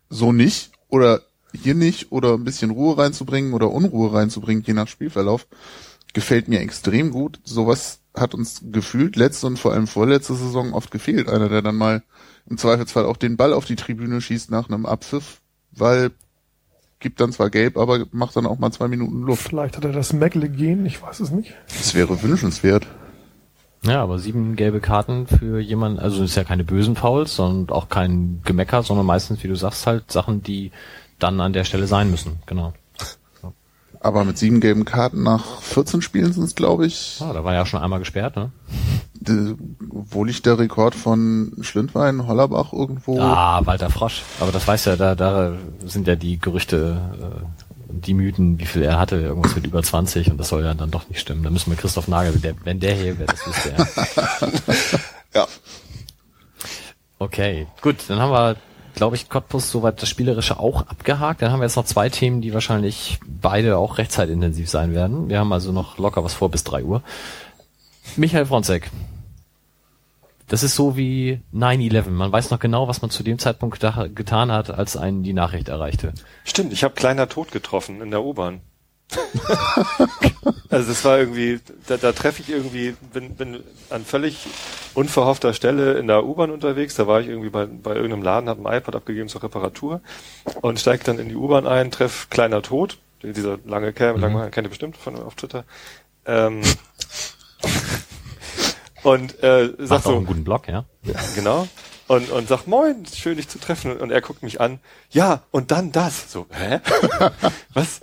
so 0.10 0.32
nicht 0.32 0.72
oder 0.88 1.22
hier 1.54 1.76
nicht 1.76 2.12
oder 2.12 2.34
ein 2.34 2.44
bisschen 2.44 2.72
Ruhe 2.72 2.98
reinzubringen 2.98 3.54
oder 3.54 3.72
Unruhe 3.72 4.14
reinzubringen, 4.14 4.64
je 4.66 4.74
nach 4.74 4.88
Spielverlauf, 4.88 5.48
gefällt 6.14 6.48
mir 6.48 6.60
extrem 6.60 7.12
gut. 7.12 7.40
Sowas 7.44 8.00
hat 8.16 8.34
uns 8.34 8.62
gefühlt 8.72 9.16
letzte 9.16 9.48
und 9.48 9.58
vor 9.58 9.74
allem 9.74 9.88
vorletzte 9.88 10.36
Saison 10.36 10.74
oft 10.74 10.92
gefehlt. 10.92 11.30
Einer, 11.30 11.50
der 11.50 11.62
dann 11.62 11.76
mal 11.76 12.04
im 12.50 12.58
Zweifelsfall 12.58 13.06
auch 13.06 13.18
den 13.18 13.38
Ball 13.38 13.54
auf 13.54 13.66
die 13.66 13.76
Tribüne 13.76 14.20
schießt 14.20 14.52
nach 14.52 14.68
einem 14.68 14.86
Abpfiff, 14.86 15.42
weil 15.72 16.12
gibt 17.00 17.20
dann 17.20 17.32
zwar 17.32 17.50
gelb, 17.50 17.78
aber 17.78 18.06
macht 18.12 18.36
dann 18.36 18.46
auch 18.46 18.60
mal 18.60 18.72
zwei 18.72 18.88
Minuten 18.88 19.24
Luft. 19.24 19.50
Vielleicht 19.50 19.76
hat 19.76 19.86
er 19.86 19.92
das 19.92 20.14
Meckle-Gen, 20.14 20.86
ich 20.86 21.02
weiß 21.02 21.20
es 21.20 21.32
nicht. 21.32 21.54
Das 21.68 21.96
wäre 21.96 22.22
wünschenswert. 22.22 22.88
Ja, 23.84 24.04
aber 24.04 24.20
sieben 24.20 24.56
gelbe 24.56 24.80
Karten 24.80 25.26
für 25.26 25.60
jemanden, 25.60 25.98
also 25.98 26.24
ist 26.24 26.36
ja 26.36 26.44
keine 26.44 26.64
bösen 26.64 26.96
Fouls 26.96 27.40
und 27.40 27.72
auch 27.72 27.90
kein 27.90 28.42
Gemecker, 28.46 28.84
sondern 28.84 29.08
meistens, 29.08 29.44
wie 29.44 29.48
du 29.48 29.56
sagst, 29.56 29.88
halt 29.88 30.12
Sachen, 30.12 30.44
die 30.44 30.72
dann 31.22 31.40
an 31.40 31.54
der 31.54 31.64
Stelle 31.64 31.88
sein 31.88 32.12
müssen. 32.12 32.40
Genau. 32.46 32.74
Aber 34.04 34.26
mit 34.26 34.38
sieben 34.38 34.62
gelben 34.62 34.84
Karten 34.84 35.22
nach 35.22 35.62
14 35.62 36.02
Spielen 36.02 36.34
sind 36.34 36.44
es, 36.44 36.56
glaube 36.56 36.88
ich. 36.88 37.20
Ah, 37.22 37.34
da 37.34 37.44
war 37.44 37.54
ja 37.54 37.68
schon 37.68 37.82
einmal 37.82 38.00
gesperrt, 38.00 38.36
ne? 38.36 38.52
De, 39.14 39.56
wo 39.80 40.24
liegt 40.24 40.48
der 40.48 40.58
Rekord 40.58 40.96
von 40.96 41.54
Schlindwein, 41.62 42.26
Hollerbach 42.26 42.74
irgendwo? 42.74 43.20
Ah, 43.22 43.62
Walter 43.64 43.92
Frosch. 43.92 44.24
Aber 44.40 44.52
das 44.52 44.68
weiß 44.68 44.86
ja, 44.86 44.96
da, 44.96 45.14
da 45.14 45.54
sind 45.86 46.08
ja 46.08 46.16
die 46.16 46.40
Gerüchte, 46.40 47.00
äh, 47.22 47.94
die 47.94 48.16
Mythen, 48.16 48.58
wie 48.58 48.66
viel 48.66 48.82
er 48.82 48.98
hatte, 48.98 49.18
irgendwas 49.18 49.56
mit 49.56 49.68
über 49.68 49.84
20 49.84 50.32
und 50.32 50.40
das 50.40 50.50
soll 50.50 50.64
ja 50.64 50.74
dann 50.74 50.90
doch 50.90 51.08
nicht 51.08 51.20
stimmen. 51.20 51.44
Da 51.44 51.52
müssen 51.52 51.70
wir 51.70 51.78
Christoph 51.78 52.08
Nagel, 52.08 52.34
der, 52.40 52.56
wenn 52.64 52.80
der 52.80 52.96
hier 52.96 53.20
wäre, 53.20 53.32
das 53.32 53.46
wüsste 53.46 53.74
er. 53.74 53.88
Ja. 55.34 55.48
Okay, 57.20 57.68
gut, 57.82 57.98
dann 58.10 58.20
haben 58.20 58.32
wir, 58.32 58.56
glaube 58.94 59.16
ich, 59.16 59.30
Cottbus 59.30 59.72
soweit 59.72 60.02
das 60.02 60.10
Spielerische 60.10 60.60
auch 60.60 60.88
abgehakt. 60.88 61.42
Dann 61.42 61.52
haben 61.52 61.60
wir 61.60 61.66
jetzt 61.66 61.76
noch 61.76 61.86
zwei 61.86 62.10
Themen, 62.10 62.42
die 62.42 62.54
wahrscheinlich 62.54 63.20
beide 63.26 63.78
auch 63.78 63.98
recht 63.98 64.12
zeitintensiv 64.12 64.70
sein 64.70 64.94
werden. 64.94 65.30
Wir 65.30 65.40
haben 65.40 65.54
also 65.54 65.72
noch 65.72 65.98
locker 65.98 66.24
was 66.24 66.34
vor 66.34 66.50
bis 66.50 66.64
drei 66.64 66.84
Uhr. 66.84 67.02
Michael 68.16 68.46
Fronzek. 68.46 68.90
Das 70.48 70.64
ist 70.64 70.76
so 70.76 70.98
wie 70.98 71.40
9-11. 71.54 72.10
Man 72.10 72.32
weiß 72.32 72.52
noch 72.52 72.60
genau, 72.60 72.90
was 72.90 73.02
man 73.02 73.10
zu 73.10 73.24
dem 73.24 73.40
Zeitpunkt 73.40 73.80
getan 73.80 74.52
hat, 74.52 74.70
als 74.70 74.98
einen 74.98 75.24
die 75.24 75.32
Nachricht 75.32 75.70
erreichte. 75.70 76.14
Stimmt, 76.44 76.74
ich 76.74 76.84
habe 76.84 76.94
kleiner 76.94 77.30
Tod 77.30 77.52
getroffen 77.52 78.02
in 78.02 78.12
der 78.12 78.22
U-Bahn. 78.22 78.60
also 80.70 80.90
das 80.90 81.06
war 81.06 81.20
irgendwie, 81.20 81.60
da, 81.88 81.98
da 81.98 82.12
treffe 82.12 82.42
ich 82.42 82.50
irgendwie, 82.50 82.96
bin, 83.14 83.36
bin 83.36 83.64
an 83.90 84.06
völlig 84.06 84.48
unverhoffter 84.94 85.54
Stelle 85.54 85.94
in 85.94 86.08
der 86.08 86.26
U-Bahn 86.26 86.52
unterwegs. 86.52 86.96
Da 86.96 87.08
war 87.08 87.22
ich 87.22 87.28
irgendwie 87.28 87.50
bei, 87.50 87.66
bei 87.66 87.96
irgendeinem 87.96 88.24
Laden, 88.24 88.50
habe 88.50 88.68
ein 88.68 88.78
iPad 88.78 88.96
abgegeben 88.96 89.30
zur 89.30 89.44
Reparatur 89.44 90.02
und 90.62 90.80
steige 90.80 91.04
dann 91.04 91.20
in 91.20 91.30
die 91.30 91.36
U-Bahn 91.36 91.68
ein, 91.68 91.92
treff 91.92 92.30
kleiner 92.30 92.62
Tod, 92.62 92.98
dieser 93.22 93.60
lange 93.66 93.94
Kerl, 93.94 94.16
mhm. 94.16 94.22
lange 94.22 94.52
kennt 94.52 94.68
ihr 94.68 94.70
bestimmt 94.70 94.98
von 94.98 95.16
auf 95.16 95.36
Twitter. 95.36 95.66
Ähm, 96.26 96.62
und 99.04 99.44
äh, 99.44 99.74
sagt 99.80 100.04
so, 100.06 100.16
einen 100.16 100.26
guten 100.26 100.44
Blog, 100.44 100.68
ja? 100.68 100.86
genau. 101.36 101.68
Und, 102.12 102.30
und 102.30 102.50
sagt, 102.50 102.68
moin, 102.68 103.06
schön 103.06 103.38
dich 103.38 103.48
zu 103.48 103.58
treffen. 103.58 103.96
Und 103.96 104.12
er 104.12 104.20
guckt 104.20 104.44
mich 104.44 104.60
an, 104.60 104.80
ja, 105.12 105.44
und 105.50 105.72
dann 105.72 105.94
das. 105.94 106.30
So, 106.30 106.46
hä? 106.50 106.82
Was? 107.74 108.02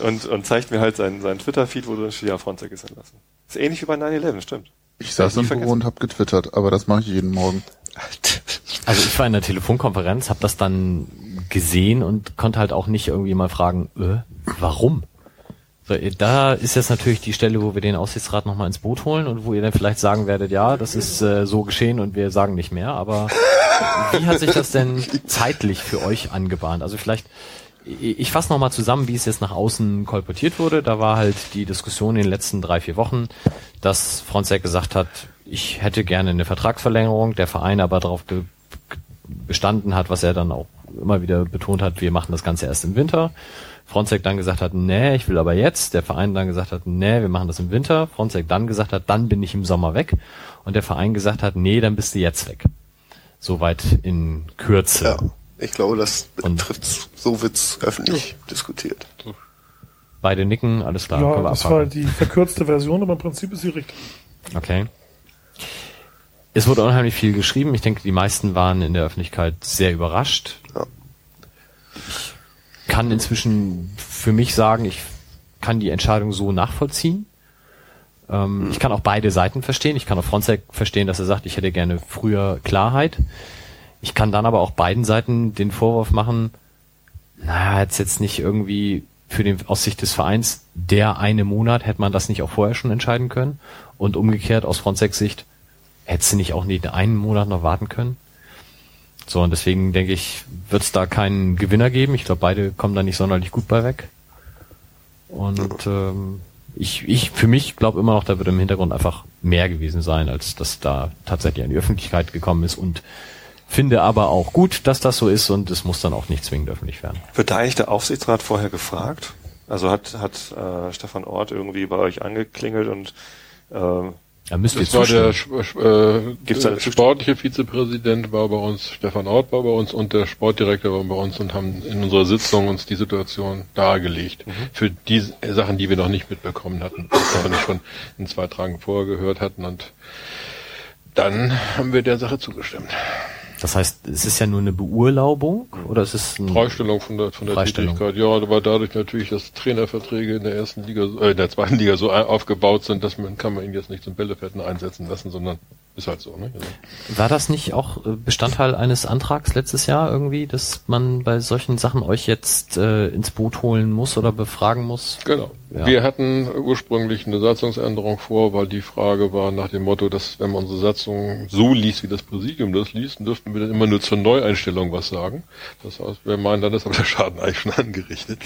Und, 0.00 0.24
und 0.26 0.46
zeigt 0.46 0.70
mir 0.70 0.78
halt 0.78 0.94
seinen, 0.94 1.20
seinen 1.20 1.40
Twitter-Feed, 1.40 1.88
wo 1.88 1.96
drin 1.96 2.12
steht, 2.12 2.28
ja, 2.28 2.38
Fronzek 2.38 2.70
ist 2.70 2.84
entlassen. 2.84 3.18
Ist 3.48 3.56
ähnlich 3.56 3.82
wie 3.82 3.86
bei 3.86 3.96
9-11, 3.96 4.40
stimmt. 4.42 4.70
Ich 5.00 5.14
saß 5.14 5.36
im 5.38 5.48
Büro 5.48 5.72
und 5.72 5.84
hab 5.84 5.98
getwittert, 5.98 6.54
aber 6.54 6.70
das 6.70 6.86
mache 6.86 7.00
ich 7.00 7.08
jeden 7.08 7.32
Morgen. 7.32 7.64
Also 8.86 9.02
ich 9.02 9.18
war 9.18 9.26
in 9.26 9.32
der 9.32 9.42
Telefonkonferenz, 9.42 10.30
habe 10.30 10.38
das 10.38 10.56
dann 10.56 11.08
gesehen 11.48 12.04
und 12.04 12.36
konnte 12.36 12.60
halt 12.60 12.72
auch 12.72 12.86
nicht 12.86 13.08
irgendwie 13.08 13.34
mal 13.34 13.48
fragen, 13.48 13.90
äh, 13.98 14.18
warum? 14.60 15.02
Äh, 15.90 16.10
da 16.16 16.52
ist 16.52 16.76
jetzt 16.76 16.90
natürlich 16.90 17.20
die 17.20 17.32
Stelle, 17.32 17.62
wo 17.62 17.74
wir 17.74 17.80
den 17.80 17.96
Aussichtsrat 17.96 18.46
nochmal 18.46 18.66
ins 18.66 18.78
Boot 18.78 19.04
holen 19.04 19.26
und 19.26 19.44
wo 19.44 19.54
ihr 19.54 19.62
dann 19.62 19.72
vielleicht 19.72 19.98
sagen 19.98 20.26
werdet, 20.26 20.50
ja, 20.50 20.76
das 20.76 20.94
ist 20.94 21.20
äh, 21.20 21.46
so 21.46 21.62
geschehen 21.62 22.00
und 22.00 22.14
wir 22.14 22.30
sagen 22.30 22.54
nicht 22.54 22.72
mehr. 22.72 22.90
Aber 22.90 23.28
wie 24.12 24.26
hat 24.26 24.38
sich 24.38 24.50
das 24.50 24.70
denn 24.70 25.04
zeitlich 25.26 25.82
für 25.82 26.02
euch 26.02 26.32
angebahnt? 26.32 26.82
Also 26.82 26.96
vielleicht, 26.96 27.26
ich 27.84 28.30
fasse 28.30 28.52
nochmal 28.52 28.72
zusammen, 28.72 29.08
wie 29.08 29.14
es 29.14 29.24
jetzt 29.24 29.40
nach 29.40 29.52
außen 29.52 30.04
kolportiert 30.06 30.58
wurde. 30.58 30.82
Da 30.82 30.98
war 30.98 31.16
halt 31.16 31.36
die 31.54 31.64
Diskussion 31.64 32.16
in 32.16 32.22
den 32.22 32.30
letzten 32.30 32.62
drei, 32.62 32.80
vier 32.80 32.96
Wochen, 32.96 33.28
dass 33.80 34.20
Fronzek 34.20 34.62
gesagt 34.62 34.94
hat, 34.94 35.08
ich 35.44 35.82
hätte 35.82 36.04
gerne 36.04 36.30
eine 36.30 36.44
Vertragsverlängerung, 36.44 37.34
der 37.34 37.46
Verein 37.46 37.80
aber 37.80 37.98
darauf 37.98 38.24
bestanden 39.26 39.94
hat, 39.94 40.10
was 40.10 40.22
er 40.22 40.34
dann 40.34 40.52
auch 40.52 40.66
immer 41.00 41.22
wieder 41.22 41.44
betont 41.44 41.82
hat, 41.82 42.00
wir 42.00 42.10
machen 42.10 42.32
das 42.32 42.42
Ganze 42.42 42.66
erst 42.66 42.84
im 42.84 42.94
Winter. 42.96 43.30
Fronzek 43.90 44.22
dann 44.22 44.36
gesagt 44.36 44.62
hat, 44.62 44.72
nee, 44.72 45.16
ich 45.16 45.28
will 45.28 45.36
aber 45.36 45.52
jetzt. 45.52 45.94
Der 45.94 46.02
Verein 46.04 46.32
dann 46.32 46.46
gesagt 46.46 46.70
hat, 46.70 46.86
nee, 46.86 47.20
wir 47.20 47.28
machen 47.28 47.48
das 47.48 47.58
im 47.58 47.72
Winter. 47.72 48.06
Fronzek 48.06 48.46
dann 48.46 48.68
gesagt 48.68 48.92
hat, 48.92 49.04
dann 49.08 49.28
bin 49.28 49.42
ich 49.42 49.52
im 49.52 49.64
Sommer 49.64 49.94
weg. 49.94 50.14
Und 50.64 50.76
der 50.76 50.84
Verein 50.84 51.12
gesagt 51.12 51.42
hat, 51.42 51.56
nee, 51.56 51.80
dann 51.80 51.96
bist 51.96 52.14
du 52.14 52.20
jetzt 52.20 52.48
weg. 52.48 52.62
Soweit 53.40 53.82
in 54.02 54.44
Kürze. 54.56 55.04
Ja, 55.04 55.18
ich 55.58 55.72
glaube, 55.72 55.96
das 55.96 56.28
betrifft, 56.36 57.10
so 57.18 57.42
wird's 57.42 57.78
öffentlich 57.82 58.36
diskutiert. 58.48 59.06
Beide 60.22 60.44
nicken, 60.44 60.82
alles 60.82 61.08
klar. 61.08 61.20
können 61.20 61.32
ja, 61.32 61.42
wir 61.42 61.50
das 61.50 61.64
abhaken. 61.64 61.76
war 61.76 61.86
die 61.86 62.04
verkürzte 62.04 62.66
Version, 62.66 63.02
aber 63.02 63.14
im 63.14 63.18
Prinzip 63.18 63.52
ist 63.52 63.62
sie 63.62 63.70
richtig. 63.70 63.96
Okay. 64.54 64.86
Es 66.54 66.68
wurde 66.68 66.84
unheimlich 66.84 67.14
viel 67.14 67.32
geschrieben. 67.32 67.74
Ich 67.74 67.80
denke, 67.80 68.02
die 68.02 68.12
meisten 68.12 68.54
waren 68.54 68.82
in 68.82 68.94
der 68.94 69.02
Öffentlichkeit 69.02 69.64
sehr 69.64 69.92
überrascht. 69.92 70.60
Ja. 70.76 70.86
Ich 71.96 72.34
kann 72.90 73.10
inzwischen 73.10 73.90
für 73.96 74.32
mich 74.32 74.54
sagen, 74.54 74.84
ich 74.84 75.00
kann 75.62 75.80
die 75.80 75.88
Entscheidung 75.90 76.32
so 76.32 76.52
nachvollziehen. 76.52 77.24
Ähm, 78.28 78.68
Ich 78.70 78.78
kann 78.78 78.92
auch 78.92 79.00
beide 79.00 79.30
Seiten 79.30 79.62
verstehen. 79.62 79.96
Ich 79.96 80.04
kann 80.06 80.18
auch 80.18 80.24
Fronzek 80.24 80.62
verstehen, 80.70 81.06
dass 81.06 81.18
er 81.18 81.24
sagt, 81.24 81.46
ich 81.46 81.56
hätte 81.56 81.72
gerne 81.72 81.98
früher 82.06 82.60
Klarheit. 82.62 83.16
Ich 84.02 84.14
kann 84.14 84.32
dann 84.32 84.46
aber 84.46 84.60
auch 84.60 84.72
beiden 84.72 85.04
Seiten 85.04 85.54
den 85.54 85.70
Vorwurf 85.70 86.10
machen, 86.10 86.50
naja, 87.42 87.80
jetzt 87.80 87.98
jetzt 87.98 88.20
nicht 88.20 88.38
irgendwie 88.38 89.04
für 89.28 89.44
den 89.44 89.58
aus 89.66 89.82
Sicht 89.84 90.02
des 90.02 90.12
Vereins 90.12 90.64
der 90.74 91.18
eine 91.18 91.44
Monat 91.44 91.86
hätte 91.86 92.00
man 92.00 92.12
das 92.12 92.28
nicht 92.28 92.42
auch 92.42 92.50
vorher 92.50 92.74
schon 92.74 92.90
entscheiden 92.90 93.28
können 93.28 93.60
und 93.96 94.16
umgekehrt 94.16 94.64
aus 94.64 94.78
Frontex 94.78 95.18
Sicht 95.18 95.44
hättest 96.04 96.32
du 96.32 96.36
nicht 96.36 96.52
auch 96.52 96.64
nicht 96.64 96.88
einen 96.88 97.16
Monat 97.16 97.48
noch 97.48 97.62
warten 97.62 97.88
können. 97.88 98.16
So 99.30 99.40
und 99.42 99.50
deswegen 99.50 99.92
denke 99.92 100.12
ich, 100.12 100.44
wird 100.70 100.82
es 100.82 100.90
da 100.90 101.06
keinen 101.06 101.54
Gewinner 101.54 101.88
geben. 101.88 102.16
Ich 102.16 102.24
glaube, 102.24 102.40
beide 102.40 102.72
kommen 102.72 102.96
da 102.96 103.04
nicht 103.04 103.16
sonderlich 103.16 103.52
gut 103.52 103.68
bei 103.68 103.84
weg. 103.84 104.08
Und 105.28 105.86
ähm, 105.86 106.40
ich, 106.74 107.08
ich 107.08 107.30
für 107.30 107.46
mich 107.46 107.76
glaube 107.76 108.00
immer 108.00 108.14
noch, 108.14 108.24
da 108.24 108.38
wird 108.38 108.48
im 108.48 108.58
Hintergrund 108.58 108.92
einfach 108.92 109.22
mehr 109.40 109.68
gewesen 109.68 110.02
sein, 110.02 110.28
als 110.28 110.56
dass 110.56 110.80
da 110.80 111.12
tatsächlich 111.26 111.62
an 111.62 111.70
die 111.70 111.76
Öffentlichkeit 111.76 112.32
gekommen 112.32 112.64
ist 112.64 112.74
und 112.74 113.04
finde 113.68 114.02
aber 114.02 114.30
auch 114.30 114.52
gut, 114.52 114.88
dass 114.88 114.98
das 114.98 115.18
so 115.18 115.28
ist 115.28 115.48
und 115.48 115.70
es 115.70 115.84
muss 115.84 116.00
dann 116.00 116.12
auch 116.12 116.28
nicht 116.28 116.44
zwingend 116.44 116.68
öffentlich 116.68 117.04
werden. 117.04 117.20
Wird 117.34 117.52
da 117.52 117.58
eigentlich 117.58 117.76
der 117.76 117.88
Aufsichtsrat 117.88 118.42
vorher 118.42 118.68
gefragt? 118.68 119.34
Also 119.68 119.90
hat, 119.90 120.14
hat 120.18 120.50
äh, 120.50 120.92
Stefan 120.92 121.22
Ort 121.22 121.52
irgendwie 121.52 121.86
bei 121.86 121.98
euch 121.98 122.22
angeklingelt 122.22 122.88
und 122.88 123.14
äh, 123.70 124.10
Da 124.50 124.58
müsst 124.58 124.74
ihr 124.74 124.80
Das 124.80 124.94
war 124.94 125.06
der 125.06 125.28
äh, 125.28 126.36
Gibt's 126.44 126.64
da 126.64 126.78
sportliche 126.80 127.36
Vizepräsident 127.36 128.32
war 128.32 128.48
bei 128.48 128.56
uns, 128.56 128.90
Stefan 128.90 129.28
Ort 129.28 129.52
war 129.52 129.62
bei 129.62 129.70
uns 129.70 129.94
und 129.94 130.12
der 130.12 130.26
Sportdirektor 130.26 130.92
war 130.92 131.04
bei 131.04 131.14
uns 131.14 131.38
und 131.38 131.54
haben 131.54 131.82
in 131.86 132.02
unserer 132.02 132.26
Sitzung 132.26 132.66
uns 132.66 132.84
die 132.84 132.96
Situation 132.96 133.62
dargelegt. 133.74 134.48
Mhm. 134.48 134.52
Für 134.72 134.90
die 134.90 135.20
Sachen, 135.20 135.78
die 135.78 135.88
wir 135.88 135.96
noch 135.96 136.08
nicht 136.08 136.30
mitbekommen 136.30 136.82
hatten, 136.82 137.08
die 137.12 137.44
wir 137.44 137.50
nicht 137.50 137.62
schon 137.62 137.78
in 138.18 138.26
zwei 138.26 138.48
Tagen 138.48 138.80
vorher 138.80 139.06
gehört 139.06 139.40
hatten 139.40 139.64
und 139.64 139.92
dann 141.14 141.52
haben 141.76 141.92
wir 141.92 142.02
der 142.02 142.18
Sache 142.18 142.40
zugestimmt. 142.40 142.90
Das 143.60 143.76
heißt, 143.76 144.08
es 144.08 144.24
ist 144.24 144.38
ja 144.38 144.46
nur 144.46 144.60
eine 144.60 144.72
Beurlaubung 144.72 145.68
oder 145.86 146.00
es 146.02 146.14
ist 146.14 146.38
ein 146.38 146.48
Freistellung 146.48 147.00
von 147.00 147.18
der, 147.18 147.30
von 147.30 147.46
der. 147.46 147.62
Tätigkeit. 147.64 148.16
Ja, 148.16 148.26
aber 148.26 148.60
dadurch 148.62 148.94
natürlich, 148.94 149.28
dass 149.28 149.52
Trainerverträge 149.52 150.36
in 150.36 150.44
der 150.44 150.54
ersten 150.54 150.82
Liga, 150.84 151.02
äh, 151.20 151.32
in 151.32 151.36
der 151.36 151.50
zweiten 151.50 151.76
Liga 151.76 151.96
so 151.98 152.10
ein- 152.10 152.24
aufgebaut 152.24 152.84
sind, 152.84 153.04
dass 153.04 153.18
man, 153.18 153.36
kann 153.36 153.54
man 153.54 153.64
ihn 153.64 153.74
jetzt 153.74 153.90
nicht 153.90 154.02
zum 154.02 154.14
Bällefetten 154.14 154.60
einsetzen 154.62 155.08
lassen, 155.08 155.30
sondern 155.30 155.58
ist 155.96 156.06
halt 156.06 156.20
so, 156.22 156.36
ne? 156.36 156.50
Also, 156.54 157.18
War 157.18 157.28
das 157.28 157.48
nicht 157.50 157.74
auch 157.74 158.06
äh, 158.06 158.10
Bestandteil 158.16 158.74
eines 158.74 159.04
Antrags 159.04 159.54
letztes 159.54 159.86
Jahr 159.86 160.10
irgendwie, 160.10 160.46
dass 160.46 160.84
man 160.86 161.22
bei 161.24 161.40
solchen 161.40 161.76
Sachen 161.76 162.02
euch 162.02 162.26
jetzt 162.26 162.78
äh, 162.78 163.08
ins 163.08 163.30
Boot 163.30 163.60
holen 163.62 163.90
muss 163.92 164.16
oder 164.16 164.32
befragen 164.32 164.84
muss? 164.84 165.18
genau. 165.24 165.50
Ja. 165.72 165.86
Wir 165.86 166.02
hatten 166.02 166.48
ursprünglich 166.48 167.26
eine 167.28 167.38
Satzungsänderung 167.38 168.18
vor, 168.18 168.52
weil 168.52 168.66
die 168.66 168.80
Frage 168.80 169.32
war 169.32 169.52
nach 169.52 169.68
dem 169.68 169.84
Motto, 169.84 170.08
dass 170.08 170.40
wenn 170.40 170.50
man 170.50 170.64
unsere 170.64 170.80
Satzung 170.80 171.46
so 171.48 171.72
liest, 171.72 172.02
wie 172.02 172.08
das 172.08 172.22
Präsidium 172.22 172.72
das 172.72 172.92
liest, 172.92 173.20
dürften 173.20 173.54
wir 173.54 173.60
dann 173.60 173.70
immer 173.70 173.86
nur 173.86 174.00
zur 174.00 174.18
Neueinstellung 174.18 174.90
was 174.90 175.10
sagen. 175.10 175.44
Das 175.84 176.00
heißt, 176.00 176.20
wir 176.24 176.38
meinen, 176.38 176.60
dann 176.60 176.72
ist 176.74 176.86
aber 176.86 176.96
der 176.96 177.04
Schaden 177.04 177.38
eigentlich 177.38 177.58
schon 177.58 177.72
angerichtet. 177.76 178.40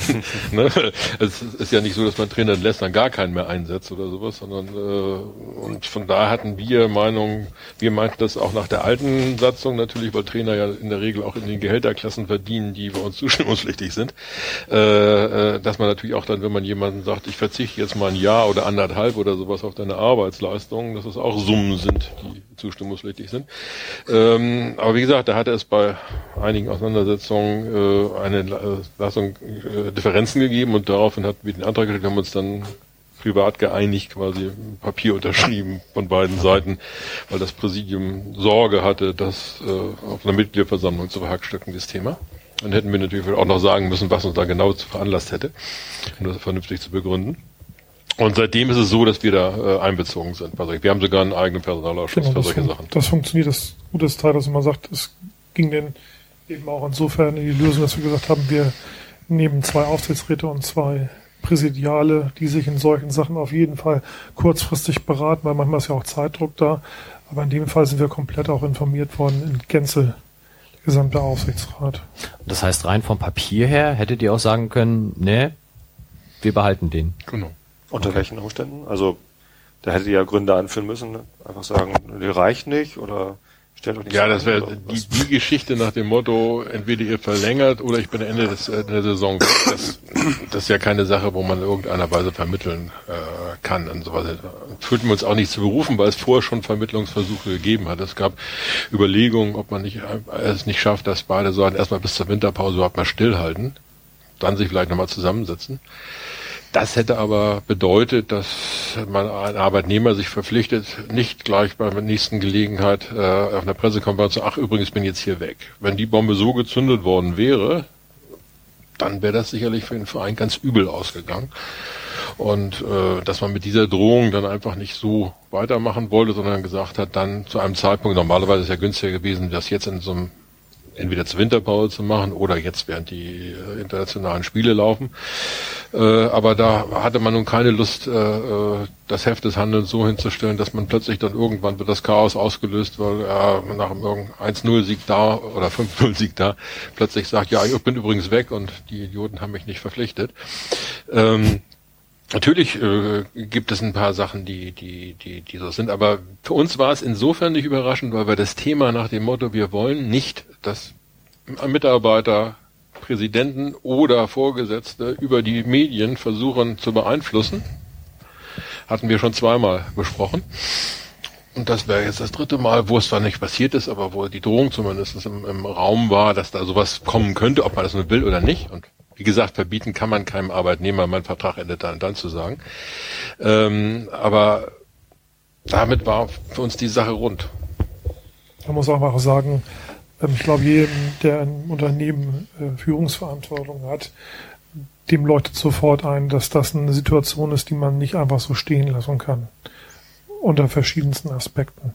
ne? 0.53 0.71
Es 1.19 1.41
ist 1.41 1.73
ja 1.73 1.81
nicht 1.81 1.95
so, 1.95 2.05
dass 2.05 2.19
man 2.19 2.29
Trainer 2.29 2.53
entlässt, 2.53 2.83
dann 2.83 2.93
gar 2.93 3.09
keinen 3.09 3.33
mehr 3.33 3.49
einsetzt 3.49 3.91
oder 3.91 4.09
sowas, 4.11 4.39
sondern 4.39 4.69
äh, 4.69 5.61
und 5.65 5.87
von 5.87 6.07
daher 6.07 6.29
hatten 6.29 6.59
wir 6.59 6.89
Meinung, 6.89 7.47
wir 7.79 7.91
meinten 7.91 8.17
das 8.19 8.37
auch 8.37 8.53
nach 8.53 8.69
der 8.69 8.85
alten 8.85 9.39
Satzung 9.39 9.77
natürlich, 9.77 10.13
weil 10.13 10.25
Trainer 10.25 10.55
ja 10.57 10.67
in 10.67 10.91
der 10.91 11.01
Regel 11.01 11.23
auch 11.23 11.37
in 11.37 11.47
den 11.47 11.61
Gehälterklassen 11.61 12.27
verdienen, 12.27 12.75
die 12.75 12.91
bei 12.91 13.01
uns 13.01 13.17
zustimmungspflichtig 13.25 13.95
sind, 13.95 14.13
äh, 14.71 15.55
äh, 15.55 15.61
dass 15.61 15.79
man 15.79 15.89
natürlich 15.89 16.15
auch 16.15 16.27
dann, 16.27 16.43
wenn 16.43 16.53
man 16.53 16.65
jemanden 16.65 17.03
sagt, 17.03 17.14
ich 17.27 17.37
verzichte 17.37 17.81
jetzt 17.81 17.97
mal 17.97 18.11
ein 18.11 18.17
Jahr 18.17 18.49
oder 18.49 18.67
anderthalb 18.67 19.17
oder 19.17 19.37
sowas 19.37 19.65
auf 19.65 19.75
deine 19.75 19.97
Arbeitsleistung, 19.97 20.95
dass 20.95 21.05
es 21.05 21.17
auch 21.17 21.39
Summen 21.39 21.79
sind, 21.79 22.11
die 22.23 22.43
zustimmungspflichtig 22.57 23.31
sind. 23.31 23.47
Ähm, 24.09 24.75
aber 24.77 24.95
wie 24.95 25.01
gesagt, 25.01 25.29
da 25.29 25.35
hatte 25.35 25.53
es 25.53 25.65
bei 25.65 25.97
einigen 26.41 26.69
Auseinandersetzungen 26.69 28.11
äh, 28.15 28.19
eine 28.21 28.39
äh, 28.39 28.77
Lassung 28.99 29.37
äh, 29.41 29.93
Differenzen 29.93 30.41
gegeben 30.41 30.75
und 30.75 30.89
daraufhin 30.89 31.25
hatten 31.27 31.47
wir 31.47 31.53
den 31.53 31.65
Antrag 31.65 31.87
gestellt, 31.87 32.05
haben 32.05 32.19
uns 32.19 32.31
dann 32.31 32.65
privat 33.25 33.59
geeinigt, 33.59 34.11
quasi 34.11 34.51
Papier 34.83 35.15
unterschrieben 35.15 35.81
von 35.95 36.09
beiden 36.09 36.39
Seiten, 36.39 36.79
weil 37.31 37.39
das 37.39 37.53
Präsidium 37.53 38.35
Sorge 38.35 38.83
hatte, 38.83 39.15
das 39.15 39.63
äh, 39.67 39.71
auf 40.07 40.25
einer 40.25 40.35
Mitgliederversammlung 40.35 41.09
zu 41.09 41.21
verhackstücken, 41.21 41.73
das 41.73 41.87
Thema. 41.87 42.19
Dann 42.65 42.73
hätten 42.73 42.91
wir 42.91 42.99
natürlich 42.99 43.29
auch 43.29 43.45
noch 43.45 43.59
sagen 43.61 43.89
müssen, 43.89 44.11
was 44.11 44.25
uns 44.25 44.35
da 44.35 44.45
genau 44.45 44.73
veranlasst 44.73 45.31
hätte, 45.33 45.53
um 46.19 46.27
das 46.27 46.39
vernünftig 46.39 46.81
zu 46.81 46.91
begründen. 46.91 47.37
Und 48.17 48.37
seitdem 48.37 48.71
ist 48.71 48.77
es 48.77 48.89
so, 48.91 49.05
dass 49.05 49.23
wir 49.23 49.33
da 49.33 49.57
äh, 49.57 49.81
einbezogen 49.81 50.35
sind. 50.35 50.59
Wir 50.59 50.91
haben 50.91 51.01
sogar 51.01 51.23
einen 51.23 51.33
eigenen 51.33 51.63
Personalausschuss 51.63 52.25
Genau, 52.25 52.43
für 52.43 52.53
solche 52.55 52.69
Sachen. 52.69 52.87
das 52.91 53.07
funktioniert. 53.09 53.47
Das 53.49 53.75
gute 53.93 54.07
Teil, 54.09 54.33
dass 54.33 54.49
man 54.49 54.63
sagt, 54.63 54.91
es 54.93 55.15
ging 55.53 55.71
denn 55.71 55.95
eben 56.49 56.69
auch 56.69 56.87
insofern 56.87 57.37
in 57.37 57.45
die 57.45 57.65
Lösung, 57.65 57.83
dass 57.83 57.97
wir 57.97 58.05
gesagt 58.05 58.29
haben, 58.29 58.45
wir 58.49 58.73
nehmen 59.29 59.63
zwei 59.63 59.85
Aufsichtsräte 59.85 60.47
und 60.47 60.65
zwei 60.65 61.09
Präsidiale, 61.43 62.33
die 62.39 62.47
sich 62.47 62.67
in 62.67 62.79
solchen 62.79 63.11
Sachen 63.11 63.37
auf 63.37 63.53
jeden 63.53 63.77
Fall 63.77 64.03
kurzfristig 64.35 65.05
beraten, 65.05 65.41
weil 65.45 65.55
manchmal 65.55 65.79
ist 65.79 65.89
ja 65.89 65.95
auch 65.95 66.05
Zeitdruck 66.05 66.57
da. 66.57 66.81
Aber 67.31 67.43
in 67.43 67.51
dem 67.51 67.67
Fall 67.67 67.85
sind 67.87 67.99
wir 68.01 68.09
komplett 68.09 68.49
auch 68.49 68.63
informiert 68.63 69.19
worden 69.19 69.43
in 69.45 69.59
Gänze, 69.69 70.15
gesamte 70.85 71.21
Aufsichtsrat. 71.21 72.03
Das 72.47 72.63
heißt, 72.63 72.85
rein 72.85 73.03
vom 73.03 73.19
Papier 73.19 73.67
her 73.67 73.95
hättet 73.95 74.23
ihr 74.23 74.33
auch 74.33 74.39
sagen 74.39 74.69
können, 74.69 75.13
nee, 75.17 75.51
wir 76.43 76.53
behalten 76.53 76.91
den. 76.91 77.15
Genau. 77.27 77.51
Unter 77.91 78.15
welchen 78.15 78.39
Umständen? 78.39 78.87
Also, 78.89 79.17
da 79.83 79.93
hättet 79.93 80.09
ihr 80.09 80.15
ja 80.15 80.25
Gründe 80.25 80.55
anführen 80.55 80.87
müssen. 80.87 81.13
Ne? 81.13 81.21
Einfach 81.45 81.65
sagen, 81.65 81.95
die 82.21 82.27
reicht 82.27 82.67
nicht 82.67 82.99
oder 82.99 83.39
Ja, 84.11 84.27
das 84.27 84.45
wäre 84.45 84.77
die, 84.91 85.01
die 85.01 85.29
Geschichte 85.29 85.77
nach 85.77 85.93
dem 85.93 86.07
Motto, 86.07 86.63
entweder 86.63 87.03
ihr 87.03 87.19
verlängert 87.19 87.81
oder 87.81 87.99
ich 87.99 88.09
bin 88.09 88.21
Ende 88.21 88.49
des, 88.49 88.69
äh, 88.69 88.85
der 88.85 89.03
Saison. 89.03 89.39
Das, 89.39 90.01
das 90.51 90.63
ist 90.63 90.69
ja 90.69 90.79
keine 90.79 91.07
Sache, 91.07 91.35
wo 91.35 91.43
man 91.43 91.59
in 91.59 91.65
irgendeiner 91.65 92.11
Weise 92.11 92.33
vermitteln 92.33 92.91
äh, 93.09 93.13
kann. 93.63 93.89
Und 93.89 94.05
sowas. 94.05 94.27
Fühlten 94.81 95.07
wir 95.07 95.13
uns 95.13 95.25
auch 95.25 95.35
nicht 95.35 95.51
zu 95.51 95.61
berufen, 95.61 95.99
weil 95.99 96.09
es 96.09 96.17
vorher 96.17 96.43
schon 96.43 96.63
Vermittlungsversuche 96.63 97.51
gegeben 97.51 97.89
hat. 97.89 98.01
Es 98.01 98.15
gab 98.15 98.35
Überlegungen, 98.93 99.55
ob 99.55 99.71
man 99.71 99.83
nicht 99.83 99.97
äh, 99.97 100.43
es 100.43 100.67
nicht 100.67 100.81
schafft, 100.81 101.07
dass 101.07 101.23
beide 101.23 101.53
Seiten 101.53 101.77
erstmal 101.77 102.01
bis 102.01 102.15
zur 102.15 102.29
Winterpause 102.29 102.77
überhaupt 102.77 102.97
mal 102.97 103.05
stillhalten, 103.05 103.77
dann 104.39 104.57
sich 104.57 104.69
vielleicht 104.69 104.91
nochmal 104.91 105.09
zusammensetzen. 105.09 105.81
Das 106.75 106.97
hätte 106.97 107.19
aber 107.19 107.63
bedeutet, 107.69 108.33
dass 108.33 108.99
man 109.09 109.31
ein 109.31 109.57
Arbeitnehmer 109.57 110.17
sich 110.17 110.29
verpflichtet, 110.29 111.09
nicht 111.09 111.45
gleich 111.45 111.77
bei 111.77 111.89
der 111.89 112.03
nächsten 112.03 112.41
Gelegenheit 112.41 113.13
äh, 113.15 113.21
auf 113.21 113.63
einer 113.63 113.75
Pressekonferenz 113.75 114.39
ach 114.39 114.57
übrigens 114.57 114.91
bin 114.91 115.05
jetzt 115.05 115.21
hier 115.21 115.39
weg. 115.39 115.57
Wenn 115.79 115.97
die 115.97 116.07
Bombe 116.07 116.35
so 116.35 116.53
gezündet 116.53 117.05
worden 117.05 117.37
wäre, 117.37 117.85
dann 118.99 119.23
wäre 119.23 119.33
das 119.33 119.51
sicherlich 119.51 119.85
für 119.85 119.95
den 119.95 120.07
Verein 120.07 120.35
ganz 120.35 120.57
übel 120.57 120.89
ausgegangen. 120.89 121.53
Und 122.39 122.83
äh, 122.83 123.23
dass 123.25 123.41
man 123.41 123.53
mit 123.53 123.65
dieser 123.65 123.87
Drohung 123.87 124.33
dann 124.33 124.45
einfach 124.45 124.75
nicht 124.75 124.95
so 124.95 125.33
weitermachen 125.53 126.11
wollte, 126.11 126.33
sondern 126.33 126.65
gesagt 126.65 126.99
hat, 126.99 127.15
dann 127.15 127.47
zu 127.47 127.61
einem 127.61 127.77
Zeitpunkt, 127.77 128.17
normalerweise 128.17 128.65
ist 128.65 128.69
ja 128.69 128.75
günstiger 128.75 129.13
gewesen, 129.13 129.53
das 129.53 129.71
jetzt 129.71 129.87
in 129.87 130.01
so 130.01 130.11
einem 130.11 130.31
entweder 130.97 131.25
zur 131.27 131.41
Winterpause 131.41 131.97
zu 131.97 132.03
machen 132.03 132.33
oder 132.33 132.57
jetzt 132.57 132.89
während 132.89 133.11
die 133.11 133.53
äh, 133.53 133.81
internationalen 133.81 134.45
Spiele 134.45 134.73
laufen. 134.73 135.11
Äh, 135.93 135.99
aber 135.99 136.55
da 136.55 136.87
hatte 137.03 137.21
man 137.21 137.35
nun 137.35 137.45
keine 137.45 137.71
Lust, 137.71 138.07
äh, 138.07 138.11
äh, 138.11 138.87
das 139.07 139.27
Heft 139.27 139.45
des 139.45 139.57
Handelns 139.57 139.91
so 139.91 140.07
hinzustellen, 140.07 140.57
dass 140.57 140.73
man 140.73 140.87
plötzlich 140.87 141.19
dann 141.19 141.35
irgendwann 141.35 141.79
wird 141.79 141.89
das 141.89 142.03
Chaos 142.03 142.37
ausgelöst, 142.37 142.99
weil 142.99 143.21
äh, 143.21 143.75
nach 143.77 143.91
einem 143.91 144.03
irgendeinem 144.03 144.55
1-0-Sieg 144.55 145.01
da 145.07 145.35
oder 145.35 145.69
5-0-Sieg 145.69 146.37
da 146.37 146.57
plötzlich 146.97 147.29
sagt, 147.29 147.51
ja, 147.51 147.65
ich 147.65 147.83
bin 147.83 147.97
übrigens 147.97 148.31
weg 148.31 148.51
und 148.51 148.73
die 148.91 149.05
Idioten 149.05 149.41
haben 149.41 149.53
mich 149.53 149.67
nicht 149.67 149.81
verpflichtet. 149.81 150.33
Ähm, 151.13 151.61
Natürlich 152.35 152.83
äh, 152.83 153.23
gibt 153.37 153.71
es 153.71 153.81
ein 153.81 153.93
paar 153.93 154.13
Sachen, 154.13 154.45
die, 154.45 154.73
die, 154.73 155.15
die, 155.15 155.43
die 155.43 155.59
so 155.59 155.71
sind, 155.71 155.89
aber 155.89 156.19
für 156.43 156.55
uns 156.55 156.79
war 156.79 156.91
es 156.91 157.01
insofern 157.01 157.53
nicht 157.53 157.65
überraschend, 157.65 158.13
weil 158.13 158.27
wir 158.27 158.35
das 158.35 158.57
Thema 158.57 158.91
nach 158.91 159.07
dem 159.07 159.23
Motto, 159.23 159.53
wir 159.53 159.71
wollen 159.71 160.09
nicht, 160.11 160.45
dass 160.61 160.95
Mitarbeiter, 161.65 162.57
Präsidenten 163.01 163.77
oder 163.85 164.27
Vorgesetzte 164.27 165.11
über 165.21 165.43
die 165.43 165.63
Medien 165.63 166.17
versuchen 166.17 166.77
zu 166.77 166.93
beeinflussen, 166.93 167.63
hatten 168.89 169.09
wir 169.09 169.21
schon 169.21 169.33
zweimal 169.33 169.87
besprochen. 169.95 170.43
Und 171.55 171.69
das 171.69 171.87
wäre 171.87 172.03
jetzt 172.03 172.19
das 172.19 172.33
dritte 172.33 172.59
Mal, 172.59 172.89
wo 172.89 172.99
es 172.99 173.07
zwar 173.07 173.21
nicht 173.21 173.39
passiert 173.39 173.75
ist, 173.75 173.89
aber 173.89 174.13
wo 174.13 174.27
die 174.27 174.41
Drohung 174.41 174.73
zumindest 174.73 175.25
im, 175.25 175.45
im 175.45 175.65
Raum 175.65 176.11
war, 176.11 176.35
dass 176.35 176.51
da 176.51 176.65
sowas 176.65 177.03
kommen 177.05 177.35
könnte, 177.35 177.65
ob 177.65 177.77
man 177.77 177.85
das 177.85 177.95
nur 177.95 178.11
will 178.11 178.25
oder 178.25 178.41
nicht. 178.41 178.73
Und 178.73 178.89
wie 179.17 179.25
gesagt, 179.25 179.55
verbieten 179.55 179.93
kann 179.93 180.11
man 180.11 180.25
keinem 180.25 180.51
Arbeitnehmer, 180.51 181.07
mein 181.07 181.25
Vertrag 181.25 181.59
endet 181.59 181.83
dann, 181.83 181.99
dann 181.99 182.15
zu 182.15 182.29
sagen. 182.29 182.59
Ähm, 183.41 184.09
aber 184.13 184.73
damit 185.65 186.05
war 186.07 186.29
für 186.29 186.63
uns 186.63 186.77
die 186.77 186.89
Sache 186.89 187.11
rund. 187.11 187.49
Man 188.67 188.75
muss 188.75 188.89
auch 188.89 188.99
mal 188.99 189.19
sagen, 189.19 189.63
ähm, 190.23 190.31
ich 190.35 190.41
glaube, 190.41 190.65
jedem, 190.65 190.91
der 191.23 191.41
ein 191.41 191.65
Unternehmen 191.69 192.49
äh, 192.59 192.77
Führungsverantwortung 192.79 193.87
hat, 193.89 194.11
dem 195.11 195.27
leuchtet 195.27 195.55
sofort 195.55 196.05
ein, 196.05 196.29
dass 196.29 196.49
das 196.49 196.75
eine 196.75 196.93
Situation 196.93 197.53
ist, 197.53 197.71
die 197.71 197.75
man 197.75 197.99
nicht 197.99 198.15
einfach 198.15 198.41
so 198.41 198.55
stehen 198.55 198.89
lassen 198.89 199.19
kann. 199.19 199.49
Unter 200.41 200.69
verschiedensten 200.69 201.31
Aspekten. 201.31 201.93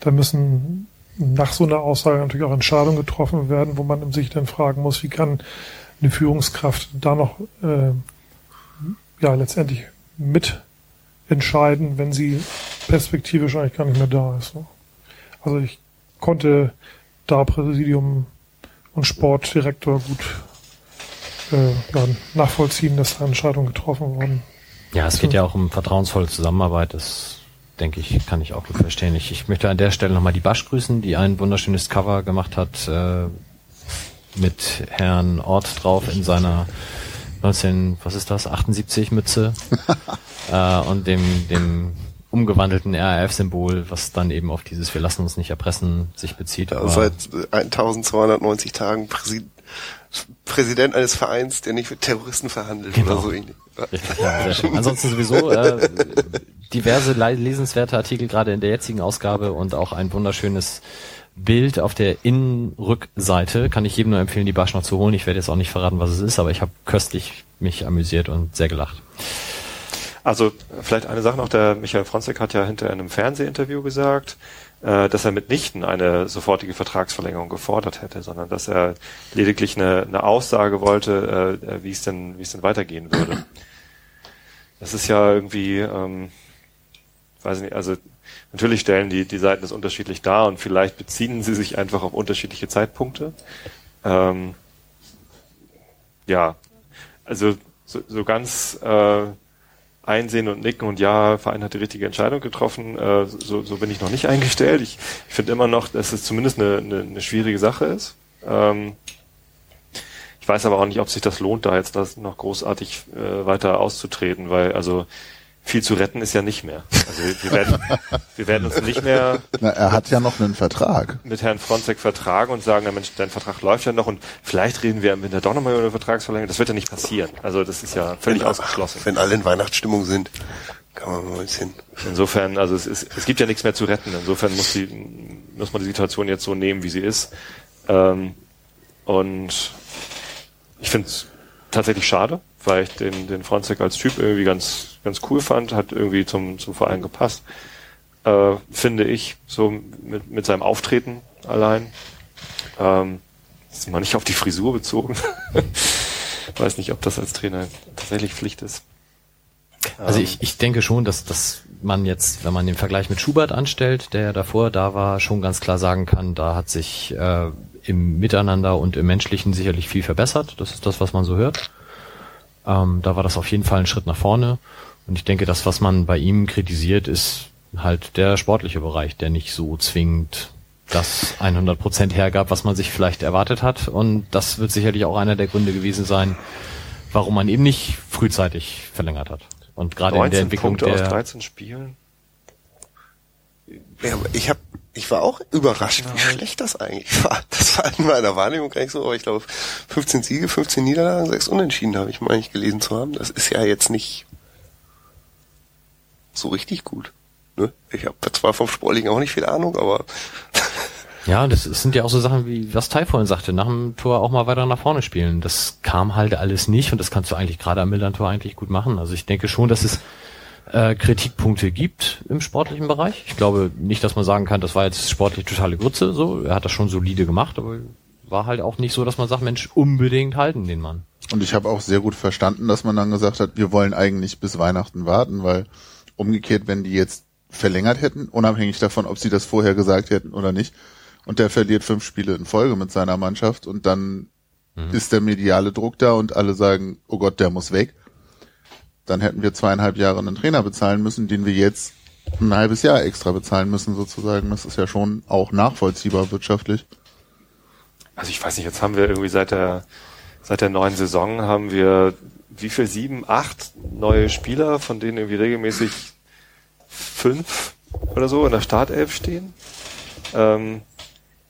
Da 0.00 0.10
müssen 0.10 0.88
nach 1.18 1.52
so 1.52 1.64
einer 1.64 1.80
Aussage 1.80 2.18
natürlich 2.18 2.46
auch 2.46 2.52
Entscheidungen 2.52 2.96
getroffen 2.96 3.48
werden, 3.48 3.76
wo 3.76 3.82
man 3.82 4.12
sich 4.12 4.30
dann 4.30 4.46
fragen 4.46 4.82
muss, 4.82 5.02
wie 5.02 5.08
kann 5.08 5.40
eine 6.00 6.10
Führungskraft 6.10 6.88
da 6.92 7.14
noch 7.14 7.40
äh, 7.62 7.92
ja 9.20 9.34
letztendlich 9.34 9.84
mitentscheiden, 10.18 11.98
wenn 11.98 12.12
sie 12.12 12.42
perspektivisch 12.88 13.56
eigentlich 13.56 13.74
gar 13.74 13.86
nicht 13.86 13.98
mehr 13.98 14.06
da 14.06 14.36
ist. 14.36 14.54
Ne? 14.54 14.66
Also 15.42 15.58
ich 15.58 15.78
konnte 16.20 16.72
da 17.26 17.44
Präsidium 17.44 18.26
und 18.94 19.04
Sportdirektor 19.04 20.00
gut 20.00 20.18
äh, 21.52 21.70
ja, 21.94 22.06
nachvollziehen, 22.34 22.96
dass 22.96 23.18
da 23.18 23.24
Entscheidungen 23.24 23.68
getroffen 23.68 24.16
wurden. 24.16 24.42
Ja, 24.92 25.06
es 25.06 25.18
geht 25.18 25.32
ja 25.32 25.42
auch 25.42 25.54
um 25.54 25.70
vertrauensvolle 25.70 26.26
Zusammenarbeit. 26.26 26.94
Das 26.94 27.40
denke 27.80 28.00
ich, 28.00 28.24
kann 28.26 28.40
ich 28.40 28.54
auch 28.54 28.64
gut 28.64 28.76
verstehen. 28.76 29.14
Ich, 29.14 29.30
ich 29.30 29.48
möchte 29.48 29.68
an 29.68 29.76
der 29.76 29.90
Stelle 29.90 30.14
nochmal 30.14 30.32
die 30.32 30.40
Basch 30.40 30.64
grüßen, 30.64 31.02
die 31.02 31.16
ein 31.16 31.38
wunderschönes 31.38 31.88
Cover 31.90 32.22
gemacht 32.22 32.56
hat 32.56 32.88
äh, 32.88 33.26
mit 34.36 34.84
Herrn 34.90 35.40
Ort 35.40 35.82
drauf 35.82 36.04
in 36.14 36.22
seiner 36.22 36.66
19, 37.42 37.98
was 38.02 38.14
ist 38.14 38.30
das, 38.30 38.46
78 38.46 39.12
Mütze 39.12 39.52
äh, 40.52 40.78
und 40.80 41.06
dem, 41.06 41.48
dem 41.48 41.92
umgewandelten 42.30 42.94
RAF-Symbol, 42.94 43.86
was 43.88 44.12
dann 44.12 44.30
eben 44.30 44.50
auf 44.50 44.62
dieses 44.62 44.92
Wir 44.94 45.00
lassen 45.00 45.22
uns 45.22 45.36
nicht 45.36 45.50
erpressen 45.50 46.08
sich 46.16 46.36
bezieht. 46.36 46.70
Ja, 46.70 46.86
seit 46.88 47.12
äh, 47.52 47.56
1290 47.56 48.72
Tagen 48.72 49.08
Präsi 49.08 49.46
Präsident 50.44 50.94
eines 50.94 51.14
Vereins, 51.14 51.60
der 51.60 51.72
nicht 51.72 51.90
mit 51.90 52.00
Terroristen 52.00 52.48
verhandelt 52.48 52.94
Genau. 52.94 53.12
oder 53.12 53.20
so 53.22 53.32
ähnlich. 53.32 53.56
Ja. 54.20 54.46
Ansonsten 54.74 55.10
sowieso 55.10 55.50
äh, 55.50 55.88
diverse 56.72 57.12
le- 57.12 57.34
lesenswerte 57.34 57.96
Artikel 57.96 58.26
gerade 58.28 58.52
in 58.52 58.60
der 58.60 58.70
jetzigen 58.70 59.00
Ausgabe 59.00 59.52
und 59.52 59.74
auch 59.74 59.92
ein 59.92 60.12
wunderschönes 60.12 60.80
Bild 61.36 61.78
auf 61.78 61.94
der 61.94 62.16
Innenrückseite. 62.24 63.68
Kann 63.68 63.84
ich 63.84 63.96
jedem 63.96 64.10
nur 64.10 64.20
empfehlen, 64.20 64.46
die 64.46 64.52
Basch 64.52 64.72
noch 64.74 64.82
zu 64.82 64.96
holen. 64.98 65.12
Ich 65.14 65.26
werde 65.26 65.38
jetzt 65.38 65.48
auch 65.48 65.56
nicht 65.56 65.70
verraten, 65.70 65.98
was 65.98 66.10
es 66.10 66.20
ist, 66.20 66.38
aber 66.38 66.50
ich 66.50 66.60
habe 66.62 66.70
köstlich 66.86 67.44
mich 67.60 67.86
amüsiert 67.86 68.28
und 68.28 68.56
sehr 68.56 68.68
gelacht. 68.68 69.02
Also 70.24 70.52
vielleicht 70.82 71.06
eine 71.06 71.22
Sache 71.22 71.36
noch, 71.36 71.48
der 71.48 71.74
Michael 71.76 72.04
Fronzek 72.04 72.40
hat 72.40 72.52
ja 72.52 72.64
hinter 72.64 72.90
einem 72.90 73.08
Fernsehinterview 73.08 73.82
gesagt, 73.82 74.36
dass 74.82 75.24
er 75.24 75.32
mitnichten 75.32 75.84
eine 75.84 76.28
sofortige 76.28 76.74
Vertragsverlängerung 76.74 77.48
gefordert 77.48 78.02
hätte, 78.02 78.22
sondern 78.22 78.48
dass 78.48 78.68
er 78.68 78.94
lediglich 79.34 79.76
eine, 79.76 80.02
eine 80.06 80.22
Aussage 80.22 80.80
wollte, 80.80 81.58
äh, 81.62 81.82
wie 81.82 81.90
es 81.90 82.02
denn, 82.02 82.38
wie 82.38 82.42
es 82.42 82.52
denn 82.52 82.62
weitergehen 82.62 83.10
würde. 83.10 83.44
das 84.80 84.94
ist 84.94 85.08
ja 85.08 85.32
irgendwie, 85.32 85.78
ähm, 85.78 86.30
weiß 87.42 87.58
ich 87.58 87.64
nicht, 87.64 87.72
also 87.74 87.96
natürlich 88.52 88.80
stellen 88.80 89.10
die, 89.10 89.24
die 89.24 89.38
Seiten 89.38 89.62
das 89.62 89.72
unterschiedlich 89.72 90.22
dar 90.22 90.46
und 90.46 90.60
vielleicht 90.60 90.98
beziehen 90.98 91.42
sie 91.42 91.54
sich 91.54 91.78
einfach 91.78 92.02
auf 92.02 92.12
unterschiedliche 92.12 92.68
Zeitpunkte. 92.68 93.32
Ähm, 94.04 94.54
ja, 96.26 96.56
also 97.24 97.56
so, 97.86 98.02
so 98.08 98.24
ganz 98.24 98.78
äh, 98.82 99.26
einsehen 100.06 100.48
und 100.48 100.62
nicken 100.62 100.88
und 100.88 101.00
ja, 101.00 101.36
Verein 101.36 101.62
hat 101.62 101.74
die 101.74 101.78
richtige 101.78 102.06
Entscheidung 102.06 102.40
getroffen, 102.40 102.96
äh, 102.98 103.26
so, 103.26 103.62
so 103.62 103.76
bin 103.76 103.90
ich 103.90 104.00
noch 104.00 104.10
nicht 104.10 104.26
eingestellt. 104.28 104.80
Ich, 104.80 104.98
ich 105.28 105.34
finde 105.34 105.52
immer 105.52 105.66
noch, 105.66 105.88
dass 105.88 106.12
es 106.12 106.22
zumindest 106.22 106.58
eine, 106.58 106.78
eine, 106.78 107.00
eine 107.00 107.20
schwierige 107.20 107.58
Sache 107.58 107.86
ist. 107.86 108.16
Ähm, 108.46 108.92
ich 110.40 110.48
weiß 110.48 110.64
aber 110.64 110.78
auch 110.78 110.86
nicht, 110.86 111.00
ob 111.00 111.08
sich 111.10 111.22
das 111.22 111.40
lohnt, 111.40 111.66
da 111.66 111.74
jetzt 111.74 111.96
das 111.96 112.16
noch 112.16 112.36
großartig 112.36 113.06
äh, 113.16 113.46
weiter 113.46 113.80
auszutreten, 113.80 114.48
weil 114.48 114.72
also 114.72 115.06
viel 115.66 115.82
zu 115.82 115.94
retten 115.94 116.22
ist 116.22 116.32
ja 116.32 116.42
nicht 116.42 116.62
mehr. 116.62 116.84
Also 117.08 117.24
wir, 117.24 117.42
wir, 117.42 117.50
werden, 117.50 117.78
wir 118.36 118.46
werden 118.46 118.64
uns 118.66 118.80
nicht 118.82 119.02
mehr. 119.02 119.42
Na, 119.60 119.70
er 119.70 119.90
hat 119.90 120.08
ja 120.10 120.20
noch 120.20 120.40
einen 120.40 120.54
Vertrag. 120.54 121.18
Mit 121.24 121.42
Herrn 121.42 121.58
Fronzek 121.58 121.98
vertragen 121.98 122.52
und 122.52 122.62
sagen, 122.62 122.86
na 122.86 122.92
Mensch, 122.92 123.10
dein 123.16 123.30
Vertrag 123.30 123.60
läuft 123.62 123.84
ja 123.84 123.92
noch 123.92 124.06
und 124.06 124.22
vielleicht 124.44 124.84
reden 124.84 125.02
wir 125.02 125.12
im 125.12 125.22
Winter 125.22 125.40
doch 125.40 125.54
nochmal 125.54 125.72
über 125.72 125.82
eine 125.82 125.90
Vertragsverlängerung. 125.90 126.46
Das 126.46 126.60
wird 126.60 126.68
ja 126.68 126.74
nicht 126.74 126.88
passieren. 126.88 127.30
Also 127.42 127.64
das 127.64 127.82
ist 127.82 127.96
ja 127.96 128.16
völlig 128.20 128.42
wenn, 128.42 128.48
ausgeschlossen. 128.48 129.00
Wenn 129.02 129.18
alle 129.18 129.34
in 129.34 129.44
Weihnachtsstimmung 129.44 130.04
sind, 130.04 130.30
kann 130.94 131.10
man 131.10 131.24
mal 131.24 131.32
ein 131.34 131.40
bisschen. 131.40 131.74
Insofern, 132.06 132.58
also 132.58 132.76
es, 132.76 132.86
ist, 132.86 133.08
es 133.16 133.26
gibt 133.26 133.40
ja 133.40 133.46
nichts 133.46 133.64
mehr 133.64 133.74
zu 133.74 133.86
retten. 133.86 134.14
Insofern 134.14 134.56
muss, 134.56 134.72
die, 134.72 134.86
muss 135.56 135.72
man 135.72 135.82
die 135.82 135.88
Situation 135.88 136.28
jetzt 136.28 136.44
so 136.44 136.54
nehmen, 136.54 136.84
wie 136.84 136.90
sie 136.90 137.00
ist. 137.00 137.32
Ähm, 137.88 138.34
und 139.04 139.72
ich 140.80 140.90
finde 140.90 141.08
es 141.08 141.26
tatsächlich 141.72 142.06
schade, 142.06 142.40
weil 142.66 142.84
ich 142.84 142.90
den, 142.90 143.26
den 143.26 143.44
Fronzek 143.44 143.80
als 143.80 143.96
Typ 143.96 144.18
irgendwie 144.18 144.44
ganz, 144.44 144.98
ganz 145.04 145.20
cool 145.30 145.40
fand, 145.40 145.72
hat 145.72 145.92
irgendwie 145.92 146.26
zum, 146.26 146.58
zum 146.58 146.74
Verein 146.74 147.02
gepasst, 147.02 147.42
äh, 148.24 148.52
finde 148.70 149.04
ich, 149.04 149.36
so 149.46 149.70
mit, 150.02 150.30
mit 150.30 150.46
seinem 150.46 150.62
Auftreten 150.62 151.20
allein. 151.46 151.92
Ähm, 152.78 153.20
ist 153.72 153.90
mal 153.90 154.00
nicht 154.00 154.16
auf 154.16 154.24
die 154.24 154.32
Frisur 154.32 154.72
bezogen. 154.72 155.16
Weiß 156.56 156.78
nicht, 156.78 156.92
ob 156.92 157.02
das 157.02 157.18
als 157.18 157.32
Trainer 157.32 157.66
tatsächlich 157.96 158.32
Pflicht 158.32 158.62
ist. 158.62 158.82
Also 159.98 160.20
ich, 160.20 160.38
ich 160.40 160.58
denke 160.58 160.82
schon, 160.82 161.04
dass, 161.04 161.24
dass 161.24 161.62
man 161.82 162.06
jetzt, 162.06 162.44
wenn 162.44 162.52
man 162.52 162.66
den 162.66 162.74
Vergleich 162.74 163.10
mit 163.10 163.20
Schubert 163.20 163.52
anstellt, 163.52 164.12
der 164.12 164.22
ja 164.22 164.32
davor 164.32 164.70
da 164.70 164.94
war, 164.94 165.20
schon 165.20 165.42
ganz 165.42 165.60
klar 165.60 165.78
sagen 165.78 166.06
kann, 166.06 166.34
da 166.34 166.54
hat 166.54 166.68
sich 166.68 167.14
äh, 167.16 167.50
im 167.84 168.18
Miteinander 168.18 168.78
und 168.78 168.96
im 168.96 169.06
Menschlichen 169.06 169.52
sicherlich 169.52 169.88
viel 169.88 170.02
verbessert. 170.02 170.54
Das 170.58 170.72
ist 170.72 170.86
das, 170.86 171.00
was 171.00 171.12
man 171.12 171.24
so 171.24 171.36
hört. 171.36 171.70
Ähm, 172.66 173.00
da 173.02 173.16
war 173.16 173.22
das 173.22 173.36
auf 173.36 173.50
jeden 173.50 173.64
Fall 173.64 173.80
ein 173.80 173.86
Schritt 173.86 174.06
nach 174.06 174.16
vorne. 174.16 174.58
Und 175.06 175.16
ich 175.16 175.24
denke, 175.24 175.46
das, 175.46 175.66
was 175.66 175.80
man 175.80 176.06
bei 176.06 176.18
ihm 176.18 176.46
kritisiert, 176.46 177.08
ist 177.08 177.46
halt 177.76 178.16
der 178.16 178.36
sportliche 178.36 178.80
Bereich, 178.80 179.16
der 179.16 179.30
nicht 179.30 179.52
so 179.52 179.76
zwingend 179.76 180.50
das 180.88 181.34
100 181.40 181.78
Prozent 181.78 182.14
hergab, 182.14 182.50
was 182.50 182.64
man 182.64 182.76
sich 182.76 182.90
vielleicht 182.90 183.22
erwartet 183.22 183.62
hat. 183.62 183.88
Und 183.88 184.26
das 184.30 184.58
wird 184.58 184.70
sicherlich 184.70 185.04
auch 185.04 185.16
einer 185.16 185.36
der 185.36 185.46
Gründe 185.46 185.72
gewesen 185.72 186.04
sein, 186.04 186.36
warum 187.12 187.34
man 187.34 187.48
eben 187.48 187.62
nicht 187.62 187.96
frühzeitig 188.08 188.82
verlängert 188.92 189.30
hat. 189.30 189.40
Und 189.74 189.96
gerade 189.96 190.16
in 190.16 190.30
der 190.30 190.40
Entwicklung 190.40 190.76
Punkte 190.76 190.86
der 190.86 190.94
aus 190.94 191.08
13 191.08 191.40
Spielen. 191.40 191.96
Ja, 194.02 194.16
ich 194.32 194.48
hab, 194.48 194.58
ich 194.96 195.10
war 195.10 195.22
auch 195.22 195.40
überrascht, 195.50 196.04
wie 196.14 196.18
schlecht 196.18 196.60
das 196.60 196.76
eigentlich 196.76 197.22
war. 197.22 197.40
Das 197.50 197.78
war 197.78 197.98
in 197.98 198.06
meiner 198.06 198.34
Wahrnehmung 198.34 198.70
gar 198.70 198.80
nicht 198.80 198.92
so, 198.92 199.02
aber 199.02 199.14
ich 199.14 199.22
glaube 199.22 199.44
15 199.88 200.22
Siege, 200.22 200.48
15 200.48 200.82
Niederlagen, 200.82 201.30
6 201.30 201.48
Unentschieden 201.48 201.96
habe 201.96 202.10
ich 202.10 202.20
mal 202.20 202.32
eigentlich 202.32 202.52
gelesen 202.52 202.80
zu 202.80 202.96
haben. 202.96 203.12
Das 203.12 203.30
ist 203.30 203.50
ja 203.50 203.62
jetzt 203.62 203.90
nicht 203.90 204.26
so 206.32 206.48
richtig 206.48 206.84
gut. 206.84 207.12
Ne? 207.56 207.72
Ich 207.90 208.06
habe 208.06 208.16
zwar 208.32 208.54
vom 208.54 208.68
Sportlichen 208.68 209.10
auch 209.10 209.18
nicht 209.18 209.32
viel 209.32 209.44
Ahnung, 209.44 209.76
aber 209.76 210.04
Ja, 211.26 211.48
das 211.48 211.64
sind 211.64 211.96
ja 211.96 212.04
auch 212.04 212.08
so 212.08 212.20
Sachen, 212.20 212.46
wie 212.46 212.72
was 212.72 212.88
Tai 212.88 213.04
vorhin 213.04 213.26
sagte, 213.26 213.52
nach 213.52 213.66
dem 213.66 213.96
Tor 213.96 214.20
auch 214.20 214.30
mal 214.30 214.46
weiter 214.46 214.64
nach 214.64 214.78
vorne 214.78 215.02
spielen. 215.02 215.40
Das 215.40 215.78
kam 215.82 216.14
halt 216.14 216.34
alles 216.36 216.68
nicht 216.68 216.92
und 216.92 216.98
das 216.98 217.10
kannst 217.10 217.32
du 217.32 217.34
eigentlich 217.34 217.58
gerade 217.58 217.80
am 217.80 217.90
Milan-Tor 217.90 218.28
eigentlich 218.28 218.54
gut 218.54 218.70
machen. 218.70 219.00
Also 219.00 219.12
ich 219.12 219.26
denke 219.26 219.48
schon, 219.48 219.68
dass 219.68 219.82
es 219.82 219.98
äh, 220.70 220.94
Kritikpunkte 220.94 221.70
gibt 221.70 222.24
im 222.28 222.40
sportlichen 222.40 222.88
Bereich. 222.88 223.24
Ich 223.26 223.36
glaube 223.36 223.70
nicht, 223.78 224.02
dass 224.02 224.16
man 224.16 224.24
sagen 224.24 224.44
kann, 224.44 224.60
das 224.60 224.74
war 224.74 224.84
jetzt 224.84 225.08
sportlich 225.08 225.46
totale 225.46 225.76
Grütze. 225.76 226.12
So, 226.12 226.42
er 226.42 226.54
hat 226.54 226.64
das 226.64 226.72
schon 226.72 226.88
solide 226.88 227.26
gemacht, 227.26 227.58
aber 227.58 227.78
war 228.28 228.46
halt 228.46 228.60
auch 228.60 228.78
nicht 228.78 228.92
so, 228.92 229.04
dass 229.04 229.18
man 229.18 229.28
sagt, 229.28 229.42
Mensch, 229.42 229.68
unbedingt 229.74 230.34
halten 230.34 230.66
den 230.66 230.80
Mann. 230.80 231.04
Und 231.32 231.42
ich 231.42 231.54
habe 231.54 231.68
auch 231.68 231.80
sehr 231.80 232.00
gut 232.00 232.14
verstanden, 232.14 232.66
dass 232.68 232.84
man 232.84 232.96
dann 232.96 233.10
gesagt 233.10 233.40
hat, 233.40 233.52
wir 233.56 233.72
wollen 233.72 233.94
eigentlich 233.94 234.40
bis 234.40 234.58
Weihnachten 234.58 235.06
warten, 235.06 235.44
weil 235.44 235.66
umgekehrt, 236.16 236.66
wenn 236.66 236.82
die 236.82 236.92
jetzt 236.92 237.24
verlängert 237.48 238.00
hätten, 238.00 238.28
unabhängig 238.28 238.78
davon, 238.78 239.06
ob 239.06 239.18
sie 239.18 239.30
das 239.30 239.44
vorher 239.44 239.74
gesagt 239.74 240.10
hätten 240.10 240.32
oder 240.32 240.52
nicht, 240.52 240.74
und 241.24 241.38
der 241.38 241.50
verliert 241.50 241.84
fünf 241.84 242.04
Spiele 242.04 242.34
in 242.34 242.44
Folge 242.44 242.76
mit 242.76 242.90
seiner 242.92 243.16
Mannschaft 243.16 243.66
und 243.66 243.86
dann 243.86 244.28
ist 244.92 245.12
der 245.12 245.22
mediale 245.22 245.72
Druck 245.72 245.98
da 245.98 246.12
und 246.12 246.36
alle 246.36 246.52
sagen, 246.52 246.98
oh 247.08 247.18
Gott, 247.18 247.40
der 247.40 247.48
muss 247.48 247.72
weg, 247.72 247.94
dann 249.06 249.20
hätten 249.20 249.42
wir 249.42 249.54
zweieinhalb 249.54 249.96
Jahre 249.96 250.18
einen 250.18 250.34
Trainer 250.34 250.62
bezahlen 250.62 251.02
müssen, 251.02 251.28
den 251.28 251.46
wir 251.46 251.52
jetzt 251.52 251.92
ein 252.40 252.54
halbes 252.54 252.82
Jahr 252.82 253.02
extra 253.02 253.32
bezahlen 253.32 253.70
müssen 253.70 253.94
sozusagen. 253.94 254.50
Das 254.50 254.64
ist 254.64 254.76
ja 254.76 254.86
schon 254.86 255.22
auch 255.28 255.52
nachvollziehbar 255.52 256.30
wirtschaftlich. 256.30 256.86
Also 258.16 258.30
ich 258.30 258.42
weiß 258.42 258.56
nicht, 258.56 258.66
jetzt 258.66 258.82
haben 258.82 258.96
wir 258.96 259.08
irgendwie 259.08 259.28
seit 259.28 259.50
der 259.50 259.84
seit 260.42 260.60
der 260.60 260.68
neuen 260.68 260.94
Saison 260.94 261.42
haben 261.42 261.72
wir 261.72 262.14
wie 262.48 262.70
viel 262.70 262.86
sieben, 262.86 263.24
acht 263.26 263.72
neue 263.92 264.28
Spieler, 264.28 264.78
von 264.78 265.00
denen 265.00 265.18
irgendwie 265.18 265.36
regelmäßig 265.36 266.12
fünf 266.88 267.74
oder 268.14 268.28
so 268.28 268.46
in 268.46 268.52
der 268.52 268.60
Startelf 268.60 269.12
stehen. 269.12 269.52
Ähm, 270.34 270.82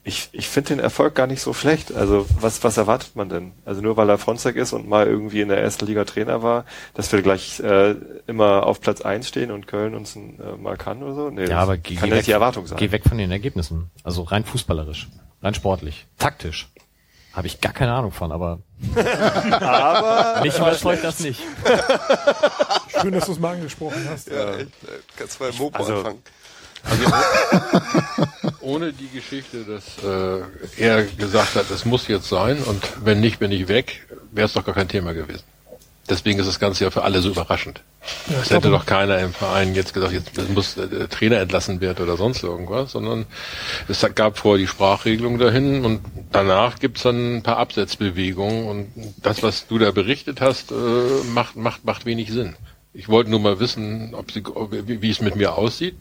ich 0.06 0.28
ich 0.32 0.48
finde 0.48 0.68
den 0.68 0.78
Erfolg 0.78 1.14
gar 1.14 1.26
nicht 1.26 1.42
so 1.42 1.52
schlecht. 1.52 1.92
Also 1.94 2.26
was 2.40 2.62
was 2.64 2.76
erwartet 2.76 3.16
man 3.16 3.28
denn? 3.28 3.52
Also 3.64 3.80
nur 3.82 3.96
weil 3.96 4.08
er 4.08 4.18
Fronzek 4.18 4.56
ist 4.56 4.72
und 4.72 4.88
mal 4.88 5.06
irgendwie 5.06 5.40
in 5.40 5.48
der 5.48 5.58
ersten 5.60 5.84
Liga 5.86 6.04
Trainer 6.04 6.42
war, 6.42 6.64
dass 6.94 7.10
wir 7.12 7.22
gleich 7.22 7.60
äh, 7.60 7.96
immer 8.26 8.64
auf 8.66 8.80
Platz 8.80 9.00
eins 9.00 9.28
stehen 9.28 9.50
und 9.50 9.66
Köln 9.66 9.94
uns 9.94 10.14
äh, 10.16 10.20
mal 10.58 10.76
kann 10.76 11.02
oder 11.02 11.14
so? 11.14 11.30
Nee, 11.30 11.42
Ja, 11.42 11.48
das 11.48 11.58
aber 11.58 11.76
geh, 11.76 11.94
kann 11.96 12.04
geh 12.04 12.10
ja 12.10 12.16
nicht 12.16 12.28
die 12.28 12.32
Erwartung 12.32 12.66
sein. 12.66 12.78
Geh 12.78 12.92
weg 12.92 13.02
von 13.08 13.18
den 13.18 13.30
Ergebnissen. 13.30 13.90
Also 14.04 14.22
rein 14.22 14.44
fußballerisch, 14.44 15.08
rein 15.42 15.54
sportlich, 15.54 16.06
taktisch. 16.18 16.68
Habe 17.32 17.48
ich 17.48 17.60
gar 17.60 17.74
keine 17.74 17.92
Ahnung 17.92 18.12
von, 18.12 18.32
aber 18.32 18.60
Aber 19.60 20.40
mich 20.42 20.56
überzeugt 20.58 21.04
das 21.04 21.20
nicht. 21.20 21.42
Schön, 23.00 23.12
dass 23.12 23.26
du 23.26 23.32
es 23.32 23.38
mal 23.38 23.54
angesprochen 23.56 24.06
hast. 24.08 24.28
ja, 24.30 24.54
äh, 24.54 24.66
kannst 25.16 25.38
mal 25.40 25.50
im 25.50 25.56
Mopo 25.56 25.78
also- 25.78 25.96
anfangen. 25.96 26.22
Ohne 28.60 28.92
die 28.92 29.08
Geschichte, 29.08 29.64
dass 29.64 29.84
äh, 30.04 30.42
er 30.82 31.04
gesagt 31.04 31.54
hat, 31.54 31.70
es 31.70 31.84
muss 31.84 32.08
jetzt 32.08 32.28
sein 32.28 32.58
und 32.58 32.82
wenn 33.04 33.20
nicht, 33.20 33.38
bin 33.38 33.52
ich 33.52 33.68
weg, 33.68 34.06
wäre 34.32 34.46
es 34.46 34.52
doch 34.52 34.64
gar 34.64 34.74
kein 34.74 34.88
Thema 34.88 35.12
gewesen. 35.14 35.44
Deswegen 36.08 36.38
ist 36.38 36.46
das 36.46 36.60
Ganze 36.60 36.84
ja 36.84 36.90
für 36.90 37.02
alle 37.02 37.20
so 37.20 37.30
überraschend. 37.30 37.82
Ja, 38.28 38.36
Es 38.40 38.50
hätte 38.50 38.70
doch 38.70 38.86
keiner 38.86 39.18
im 39.18 39.32
Verein 39.32 39.74
jetzt 39.74 39.92
gesagt, 39.92 40.12
jetzt 40.12 40.50
muss 40.50 40.76
äh, 40.76 40.86
der 40.86 41.08
Trainer 41.08 41.38
entlassen 41.38 41.80
werden 41.80 42.04
oder 42.04 42.16
sonst 42.16 42.44
irgendwas, 42.44 42.92
sondern 42.92 43.26
es 43.88 44.06
gab 44.14 44.38
vorher 44.38 44.58
die 44.58 44.68
Sprachregelung 44.68 45.38
dahin 45.38 45.84
und 45.84 46.00
danach 46.30 46.78
gibt's 46.78 47.02
dann 47.02 47.38
ein 47.38 47.42
paar 47.42 47.56
Absetzbewegungen 47.56 48.68
und 48.68 48.92
das, 49.22 49.42
was 49.42 49.66
du 49.66 49.78
da 49.78 49.90
berichtet 49.90 50.40
hast, 50.40 50.70
äh, 50.70 50.74
macht, 51.34 51.56
macht, 51.56 51.84
macht 51.84 52.06
wenig 52.06 52.30
Sinn. 52.30 52.54
Ich 52.92 53.08
wollte 53.08 53.30
nur 53.30 53.40
mal 53.40 53.58
wissen, 53.58 54.14
ob 54.14 54.30
sie, 54.30 54.42
wie 54.44 55.10
es 55.10 55.20
mit 55.20 55.34
mir 55.36 55.54
aussieht. 55.54 55.96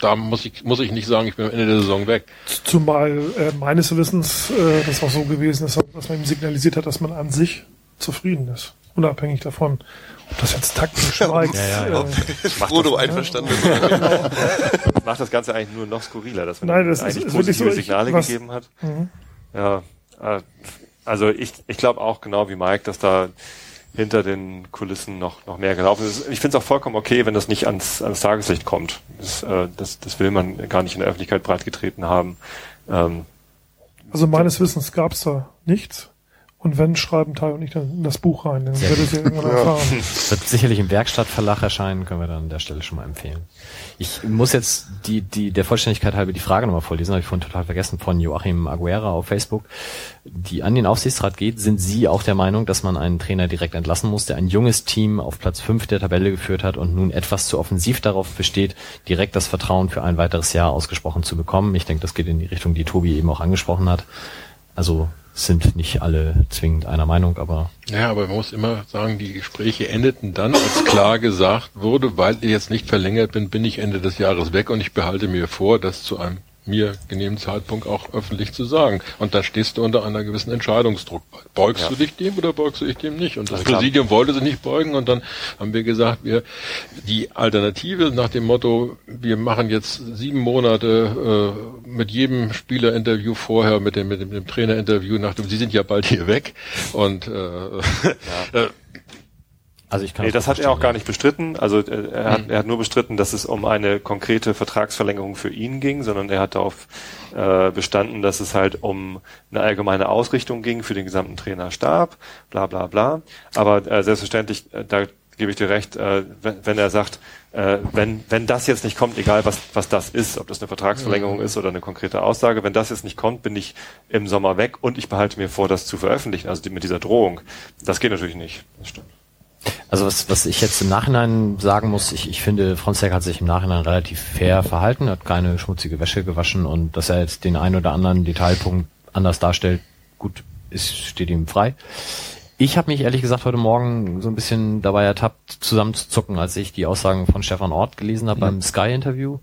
Da 0.00 0.16
muss 0.16 0.44
ich, 0.46 0.64
muss 0.64 0.80
ich 0.80 0.92
nicht 0.92 1.06
sagen, 1.06 1.28
ich 1.28 1.36
bin 1.36 1.46
am 1.46 1.50
Ende 1.52 1.66
der 1.66 1.80
Saison 1.80 2.06
weg. 2.06 2.24
Zumal 2.64 3.18
äh, 3.36 3.52
meines 3.58 3.94
Wissens 3.96 4.50
äh, 4.50 4.82
das 4.86 5.02
auch 5.02 5.10
so 5.10 5.24
gewesen 5.24 5.66
ist, 5.66 5.76
dass 5.94 6.08
man 6.08 6.18
ihm 6.18 6.24
signalisiert 6.24 6.76
hat, 6.76 6.86
dass 6.86 7.00
man 7.00 7.12
an 7.12 7.30
sich 7.30 7.64
zufrieden 7.98 8.48
ist. 8.48 8.74
Unabhängig 8.96 9.40
davon, 9.40 9.78
ob 10.30 10.38
das 10.40 10.52
jetzt 10.54 10.76
taktisch 10.76 11.20
war. 11.20 11.44
ja, 11.44 11.88
ja. 11.88 12.00
Äh, 12.02 12.48
Frodo 12.48 12.96
einverstanden 12.96 13.50
ist. 13.54 15.04
macht 15.04 15.20
das 15.20 15.30
Ganze 15.30 15.54
eigentlich 15.54 15.76
nur 15.76 15.86
noch 15.86 16.02
skurriler, 16.02 16.46
dass 16.46 16.60
man 16.60 16.68
Nein, 16.68 16.86
ihm 16.86 16.90
das 16.90 17.02
eigentlich 17.02 17.26
ist 17.26 17.34
positive 17.34 17.70
so, 17.70 17.76
Signale 17.76 18.12
was- 18.12 18.26
gegeben 18.26 18.50
hat. 18.50 18.68
Mhm. 18.82 19.08
Ja, 19.54 19.82
äh, 20.22 20.40
also 21.04 21.28
ich, 21.28 21.52
ich 21.66 21.76
glaube 21.76 22.00
auch 22.00 22.20
genau 22.20 22.48
wie 22.48 22.56
Mike, 22.56 22.84
dass 22.84 22.98
da 22.98 23.28
hinter 23.94 24.22
den 24.22 24.70
Kulissen 24.70 25.18
noch, 25.18 25.46
noch 25.46 25.58
mehr 25.58 25.74
gelaufen 25.74 26.06
ist. 26.06 26.28
Ich 26.28 26.40
finde 26.40 26.56
es 26.56 26.62
auch 26.62 26.66
vollkommen 26.66 26.96
okay, 26.96 27.26
wenn 27.26 27.34
das 27.34 27.48
nicht 27.48 27.66
ans, 27.66 28.02
ans 28.02 28.20
Tageslicht 28.20 28.64
kommt. 28.64 29.00
Das, 29.18 29.42
äh, 29.42 29.68
das, 29.76 29.98
das 30.00 30.20
will 30.20 30.30
man 30.30 30.68
gar 30.68 30.82
nicht 30.82 30.94
in 30.94 31.00
der 31.00 31.08
Öffentlichkeit 31.08 31.42
breitgetreten 31.42 32.04
haben. 32.04 32.36
Ähm, 32.88 33.24
Also 34.12 34.26
meines 34.26 34.60
Wissens 34.60 34.92
gab 34.92 35.12
es 35.12 35.22
da 35.22 35.48
nichts. 35.64 36.09
Und 36.62 36.76
wenn, 36.76 36.94
schreiben 36.94 37.34
Teil 37.34 37.52
und 37.52 37.62
ich 37.62 37.70
dann 37.70 37.90
in 37.90 38.02
das 38.02 38.18
Buch 38.18 38.44
rein, 38.44 38.66
dann 38.66 38.78
wird 38.78 38.98
es 38.98 39.12
ja 39.12 39.20
irgendwann 39.20 39.50
erfahren. 39.50 39.80
Wird 40.28 40.46
sicherlich 40.46 40.78
im 40.78 40.90
Werkstattverlag 40.90 41.62
erscheinen, 41.62 42.04
können 42.04 42.20
wir 42.20 42.26
dann 42.26 42.42
an 42.42 42.48
der 42.50 42.58
Stelle 42.58 42.82
schon 42.82 42.96
mal 42.96 43.04
empfehlen. 43.04 43.38
Ich 43.96 44.24
muss 44.24 44.52
jetzt 44.52 44.88
die, 45.06 45.22
die, 45.22 45.52
der 45.52 45.64
Vollständigkeit 45.64 46.14
halber 46.14 46.34
die 46.34 46.40
Frage 46.40 46.66
nochmal 46.66 46.82
vorlesen, 46.82 47.12
habe 47.12 47.20
ich 47.20 47.26
vorhin 47.26 47.46
total 47.46 47.64
vergessen, 47.64 47.98
von 47.98 48.20
Joachim 48.20 48.66
Aguera 48.66 49.10
auf 49.10 49.28
Facebook, 49.28 49.64
die 50.24 50.62
an 50.62 50.74
den 50.74 50.84
Aufsichtsrat 50.84 51.38
geht. 51.38 51.58
Sind 51.58 51.80
Sie 51.80 52.08
auch 52.08 52.22
der 52.22 52.34
Meinung, 52.34 52.66
dass 52.66 52.82
man 52.82 52.98
einen 52.98 53.18
Trainer 53.18 53.48
direkt 53.48 53.74
entlassen 53.74 54.10
muss, 54.10 54.26
der 54.26 54.36
ein 54.36 54.48
junges 54.48 54.84
Team 54.84 55.18
auf 55.18 55.38
Platz 55.38 55.62
5 55.62 55.86
der 55.86 56.00
Tabelle 56.00 56.30
geführt 56.30 56.62
hat 56.62 56.76
und 56.76 56.94
nun 56.94 57.10
etwas 57.10 57.46
zu 57.46 57.58
offensiv 57.58 58.02
darauf 58.02 58.28
besteht, 58.32 58.76
direkt 59.08 59.34
das 59.34 59.46
Vertrauen 59.46 59.88
für 59.88 60.02
ein 60.02 60.18
weiteres 60.18 60.52
Jahr 60.52 60.72
ausgesprochen 60.72 61.22
zu 61.22 61.38
bekommen? 61.38 61.74
Ich 61.74 61.86
denke, 61.86 62.02
das 62.02 62.12
geht 62.12 62.26
in 62.26 62.38
die 62.38 62.46
Richtung, 62.46 62.74
die 62.74 62.84
Tobi 62.84 63.16
eben 63.16 63.30
auch 63.30 63.40
angesprochen 63.40 63.88
hat. 63.88 64.04
Also 64.74 65.08
sind 65.32 65.76
nicht 65.76 66.02
alle 66.02 66.46
zwingend 66.50 66.86
einer 66.86 67.06
Meinung, 67.06 67.38
aber 67.38 67.70
Ja, 67.88 68.10
aber 68.10 68.26
man 68.26 68.36
muss 68.36 68.52
immer 68.52 68.84
sagen, 68.88 69.18
die 69.18 69.32
Gespräche 69.32 69.88
endeten 69.88 70.34
dann, 70.34 70.54
als 70.54 70.84
klar 70.84 71.18
gesagt 71.18 71.70
wurde, 71.74 72.16
weil 72.16 72.36
ich 72.40 72.50
jetzt 72.50 72.70
nicht 72.70 72.86
verlängert 72.88 73.32
bin, 73.32 73.48
bin 73.48 73.64
ich 73.64 73.78
Ende 73.78 74.00
des 74.00 74.18
Jahres 74.18 74.52
weg 74.52 74.70
und 74.70 74.80
ich 74.80 74.92
behalte 74.92 75.28
mir 75.28 75.48
vor, 75.48 75.78
das 75.78 76.02
zu 76.02 76.18
einem 76.18 76.38
mir 76.66 76.92
genehmen 77.08 77.38
Zeitpunkt 77.38 77.86
auch 77.86 78.12
öffentlich 78.12 78.52
zu 78.52 78.64
sagen. 78.64 79.00
Und 79.18 79.34
dann 79.34 79.42
stehst 79.42 79.78
du 79.78 79.84
unter 79.84 80.04
einer 80.04 80.24
gewissen 80.24 80.52
Entscheidungsdruck. 80.52 81.22
Beugst 81.54 81.84
Ja. 81.84 81.88
du 81.88 81.96
dich 81.96 82.14
dem 82.16 82.36
oder 82.38 82.52
beugst 82.52 82.80
du 82.80 82.86
dich 82.86 82.96
dem 82.96 83.16
nicht? 83.16 83.38
Und 83.38 83.48
das 83.50 83.60
Also 83.60 83.64
klar. 83.64 83.78
Präsidium 83.80 84.10
wollte 84.10 84.34
sich 84.34 84.42
nicht 84.42 84.62
beugen 84.62 84.94
und 84.94 85.08
dann 85.08 85.22
haben 85.58 85.72
wir 85.72 85.82
gesagt, 85.82 86.24
wir 86.24 86.42
die 87.08 87.30
Alternative 87.32 88.10
nach 88.12 88.28
dem 88.28 88.44
Motto, 88.44 88.96
wir 89.06 89.36
machen 89.36 89.70
jetzt 89.70 90.00
sieben 90.16 90.38
Monate 90.40 91.54
äh, 91.86 91.88
mit 91.88 92.10
jedem 92.10 92.52
Spielerinterview 92.52 93.34
vorher, 93.34 93.80
mit 93.80 93.96
dem, 93.96 94.08
mit 94.08 94.20
dem, 94.20 94.30
dem 94.30 94.46
Trainerinterview 94.46 95.18
nach 95.18 95.34
dem, 95.34 95.48
Sie 95.48 95.56
sind 95.56 95.72
ja 95.72 95.82
bald 95.82 96.06
hier 96.06 96.26
weg 96.26 96.54
und 96.92 97.26
äh, 97.26 97.30
äh, 98.58 98.68
also 99.90 100.04
ich 100.04 100.14
kann 100.14 100.24
Nee, 100.24 100.32
das 100.32 100.46
hat 100.46 100.60
er 100.60 100.70
auch 100.70 100.78
gar 100.80 100.92
nicht 100.92 101.04
bestritten. 101.04 101.56
Also 101.56 101.80
äh, 101.80 102.10
er 102.12 102.30
hat, 102.30 102.48
er 102.48 102.58
hat 102.60 102.66
nur 102.66 102.78
bestritten, 102.78 103.16
dass 103.16 103.32
es 103.32 103.44
um 103.44 103.64
eine 103.64 103.98
konkrete 103.98 104.54
Vertragsverlängerung 104.54 105.34
für 105.34 105.50
ihn 105.50 105.80
ging, 105.80 106.04
sondern 106.04 106.30
er 106.30 106.40
hat 106.40 106.54
darauf 106.54 106.86
äh, 107.34 107.70
bestanden, 107.72 108.22
dass 108.22 108.38
es 108.38 108.54
halt 108.54 108.82
um 108.82 109.20
eine 109.50 109.60
allgemeine 109.60 110.08
Ausrichtung 110.08 110.62
ging 110.62 110.84
für 110.84 110.94
den 110.94 111.04
gesamten 111.04 111.36
Trainerstab, 111.36 112.16
bla 112.50 112.66
bla 112.66 112.86
bla. 112.86 113.22
Aber 113.56 113.84
äh, 113.90 114.02
selbstverständlich, 114.04 114.72
äh, 114.72 114.84
da 114.84 115.06
gebe 115.36 115.50
ich 115.50 115.56
dir 115.56 115.68
recht, 115.68 115.96
äh, 115.96 116.22
wenn, 116.40 116.64
wenn 116.64 116.78
er 116.78 116.90
sagt, 116.90 117.18
äh, 117.52 117.78
wenn, 117.92 118.22
wenn 118.28 118.46
das 118.46 118.68
jetzt 118.68 118.84
nicht 118.84 118.96
kommt, 118.96 119.18
egal 119.18 119.44
was, 119.44 119.58
was 119.74 119.88
das 119.88 120.10
ist, 120.10 120.38
ob 120.38 120.46
das 120.46 120.60
eine 120.60 120.68
Vertragsverlängerung 120.68 121.40
ist 121.40 121.56
oder 121.56 121.70
eine 121.70 121.80
konkrete 121.80 122.22
Aussage, 122.22 122.62
wenn 122.62 122.74
das 122.74 122.90
jetzt 122.90 123.02
nicht 123.02 123.16
kommt, 123.16 123.42
bin 123.42 123.56
ich 123.56 123.74
im 124.08 124.28
Sommer 124.28 124.56
weg 124.56 124.84
und 124.84 124.98
ich 124.98 125.08
behalte 125.08 125.40
mir 125.40 125.48
vor, 125.48 125.66
das 125.66 125.86
zu 125.86 125.96
veröffentlichen, 125.96 126.48
also 126.48 126.62
die, 126.62 126.70
mit 126.70 126.84
dieser 126.84 127.00
Drohung. 127.00 127.40
Das 127.82 127.98
geht 127.98 128.12
natürlich 128.12 128.36
nicht. 128.36 128.64
Das 128.78 128.90
stimmt. 128.90 129.19
Also 129.88 130.06
was, 130.06 130.30
was 130.30 130.46
ich 130.46 130.60
jetzt 130.60 130.80
im 130.80 130.88
Nachhinein 130.88 131.58
sagen 131.58 131.90
muss, 131.90 132.12
ich, 132.12 132.28
ich 132.28 132.42
finde, 132.42 132.76
Fronzek 132.76 133.12
hat 133.12 133.22
sich 133.22 133.40
im 133.40 133.46
Nachhinein 133.46 133.82
relativ 133.82 134.20
fair 134.20 134.62
verhalten, 134.62 135.08
hat 135.08 135.24
keine 135.24 135.58
schmutzige 135.58 136.00
Wäsche 136.00 136.24
gewaschen 136.24 136.64
und 136.64 136.96
dass 136.96 137.10
er 137.10 137.20
jetzt 137.20 137.44
den 137.44 137.56
einen 137.56 137.76
oder 137.76 137.92
anderen 137.92 138.24
Detailpunkt 138.24 138.88
anders 139.12 139.38
darstellt, 139.38 139.80
gut, 140.18 140.44
ist, 140.70 140.96
steht 140.96 141.30
ihm 141.30 141.46
frei. 141.46 141.74
Ich 142.56 142.76
habe 142.76 142.90
mich 142.90 143.00
ehrlich 143.00 143.22
gesagt 143.22 143.44
heute 143.46 143.56
Morgen 143.56 144.20
so 144.22 144.28
ein 144.28 144.34
bisschen 144.34 144.82
dabei 144.82 145.04
ertappt, 145.04 145.50
zusammenzuzucken, 145.60 146.38
als 146.38 146.56
ich 146.56 146.72
die 146.72 146.86
Aussagen 146.86 147.26
von 147.26 147.42
Stefan 147.42 147.72
Ort 147.72 147.96
gelesen 147.96 148.28
habe 148.28 148.40
beim 148.40 148.62
Sky-Interview, 148.62 149.38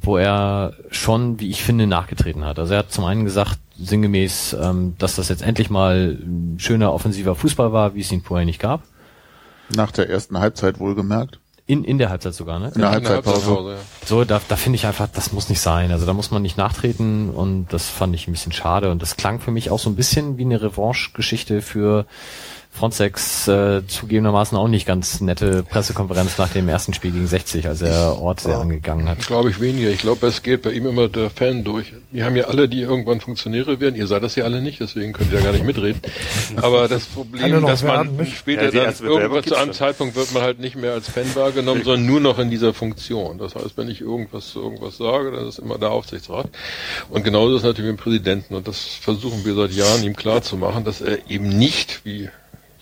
wo 0.00 0.16
er 0.16 0.72
schon, 0.90 1.38
wie 1.40 1.50
ich 1.50 1.62
finde, 1.62 1.86
nachgetreten 1.86 2.44
hat. 2.44 2.58
Also 2.58 2.72
er 2.72 2.80
hat 2.80 2.90
zum 2.92 3.04
einen 3.04 3.24
gesagt, 3.24 3.58
sinngemäß, 3.78 4.56
ähm, 4.60 4.94
dass 4.98 5.16
das 5.16 5.28
jetzt 5.28 5.42
endlich 5.42 5.68
mal 5.68 6.18
ein 6.20 6.56
schöner 6.58 6.92
offensiver 6.92 7.34
Fußball 7.34 7.72
war, 7.72 7.94
wie 7.94 8.00
es 8.00 8.12
ihn 8.12 8.22
vorher 8.22 8.46
nicht 8.46 8.60
gab. 8.60 8.82
Nach 9.68 9.90
der 9.90 10.08
ersten 10.10 10.38
Halbzeit 10.38 10.78
wohlgemerkt. 10.78 11.38
In, 11.66 11.82
in 11.82 11.96
der 11.96 12.10
Halbzeit 12.10 12.34
sogar, 12.34 12.58
ne? 12.58 12.72
In 12.74 12.82
der 12.82 12.90
Halbzeitpause. 12.90 13.76
So, 14.04 14.24
da, 14.24 14.38
da 14.46 14.56
finde 14.56 14.76
ich 14.76 14.86
einfach, 14.86 15.08
das 15.08 15.32
muss 15.32 15.48
nicht 15.48 15.60
sein. 15.60 15.92
Also 15.92 16.04
da 16.04 16.12
muss 16.12 16.30
man 16.30 16.42
nicht 16.42 16.58
nachtreten 16.58 17.30
und 17.30 17.72
das 17.72 17.88
fand 17.88 18.14
ich 18.14 18.28
ein 18.28 18.32
bisschen 18.32 18.52
schade. 18.52 18.90
Und 18.90 19.00
das 19.00 19.16
klang 19.16 19.40
für 19.40 19.50
mich 19.50 19.70
auch 19.70 19.78
so 19.78 19.88
ein 19.88 19.96
bisschen 19.96 20.36
wie 20.36 20.42
eine 20.42 20.60
Revanche-Geschichte 20.60 21.62
für 21.62 22.04
Frontex 22.74 23.46
äh, 23.46 23.86
zugegebenermaßen 23.86 24.58
auch 24.58 24.66
nicht 24.66 24.84
ganz 24.84 25.20
nette 25.20 25.62
Pressekonferenz 25.62 26.36
nach 26.38 26.48
dem 26.48 26.68
ersten 26.68 26.92
Spiel 26.92 27.12
gegen 27.12 27.28
60, 27.28 27.68
als 27.68 27.82
er 27.82 28.20
Ort 28.20 28.40
sehr 28.40 28.58
angegangen 28.58 29.08
hat. 29.08 29.20
Glaube 29.24 29.48
ich 29.50 29.60
weniger. 29.60 29.90
Ich 29.90 30.00
glaube, 30.00 30.26
es 30.26 30.42
geht 30.42 30.62
bei 30.62 30.72
ihm 30.72 30.86
immer 30.86 31.06
der 31.06 31.30
Fan 31.30 31.62
durch. 31.62 31.92
Die 32.10 32.24
haben 32.24 32.34
ja 32.34 32.46
alle, 32.46 32.68
die 32.68 32.80
irgendwann 32.80 33.20
Funktionäre 33.20 33.78
werden. 33.78 33.94
Ihr 33.94 34.08
seid 34.08 34.24
das 34.24 34.34
ja 34.34 34.42
alle 34.42 34.60
nicht, 34.60 34.80
deswegen 34.80 35.12
könnt 35.12 35.32
ihr 35.32 35.38
ja 35.38 35.44
gar 35.44 35.52
nicht 35.52 35.64
mitreden. 35.64 36.00
Aber 36.56 36.88
das 36.88 37.04
Problem, 37.06 37.64
dass 37.64 37.84
man 37.84 38.18
werden, 38.18 38.26
später 38.34 38.74
Ja, 38.74 38.90
dann 38.90 39.06
irgendwann 39.06 39.44
zu 39.44 39.54
einem 39.54 39.66
schon. 39.66 39.74
Zeitpunkt 39.74 40.16
wird 40.16 40.34
man 40.34 40.42
halt 40.42 40.58
nicht 40.58 40.74
mehr 40.74 40.94
als 40.94 41.08
Fan 41.08 41.32
wahrgenommen, 41.36 41.84
sondern 41.84 42.06
nur 42.06 42.18
noch 42.20 42.40
in 42.40 42.50
dieser 42.50 42.74
Funktion. 42.74 43.38
Das 43.38 43.54
heißt, 43.54 43.76
wenn 43.76 43.88
ich 43.88 44.00
irgendwas 44.00 44.48
zu 44.48 44.60
irgendwas 44.60 44.96
sage, 44.96 45.30
dann 45.30 45.46
ist 45.46 45.60
immer 45.60 45.78
der 45.78 45.90
Aufsichtsrat. 45.92 46.50
Und 47.08 47.22
genauso 47.22 47.54
ist 47.54 47.62
es 47.62 47.66
natürlich 47.68 47.92
mit 47.92 48.00
dem 48.00 48.02
Präsidenten. 48.02 48.54
Und 48.56 48.66
das 48.66 48.80
versuchen 48.80 49.44
wir 49.44 49.54
seit 49.54 49.70
Jahren 49.70 50.02
ihm 50.02 50.16
klarzumachen, 50.16 50.82
dass 50.82 51.00
er 51.00 51.30
eben 51.30 51.48
nicht 51.48 52.04
wie 52.04 52.30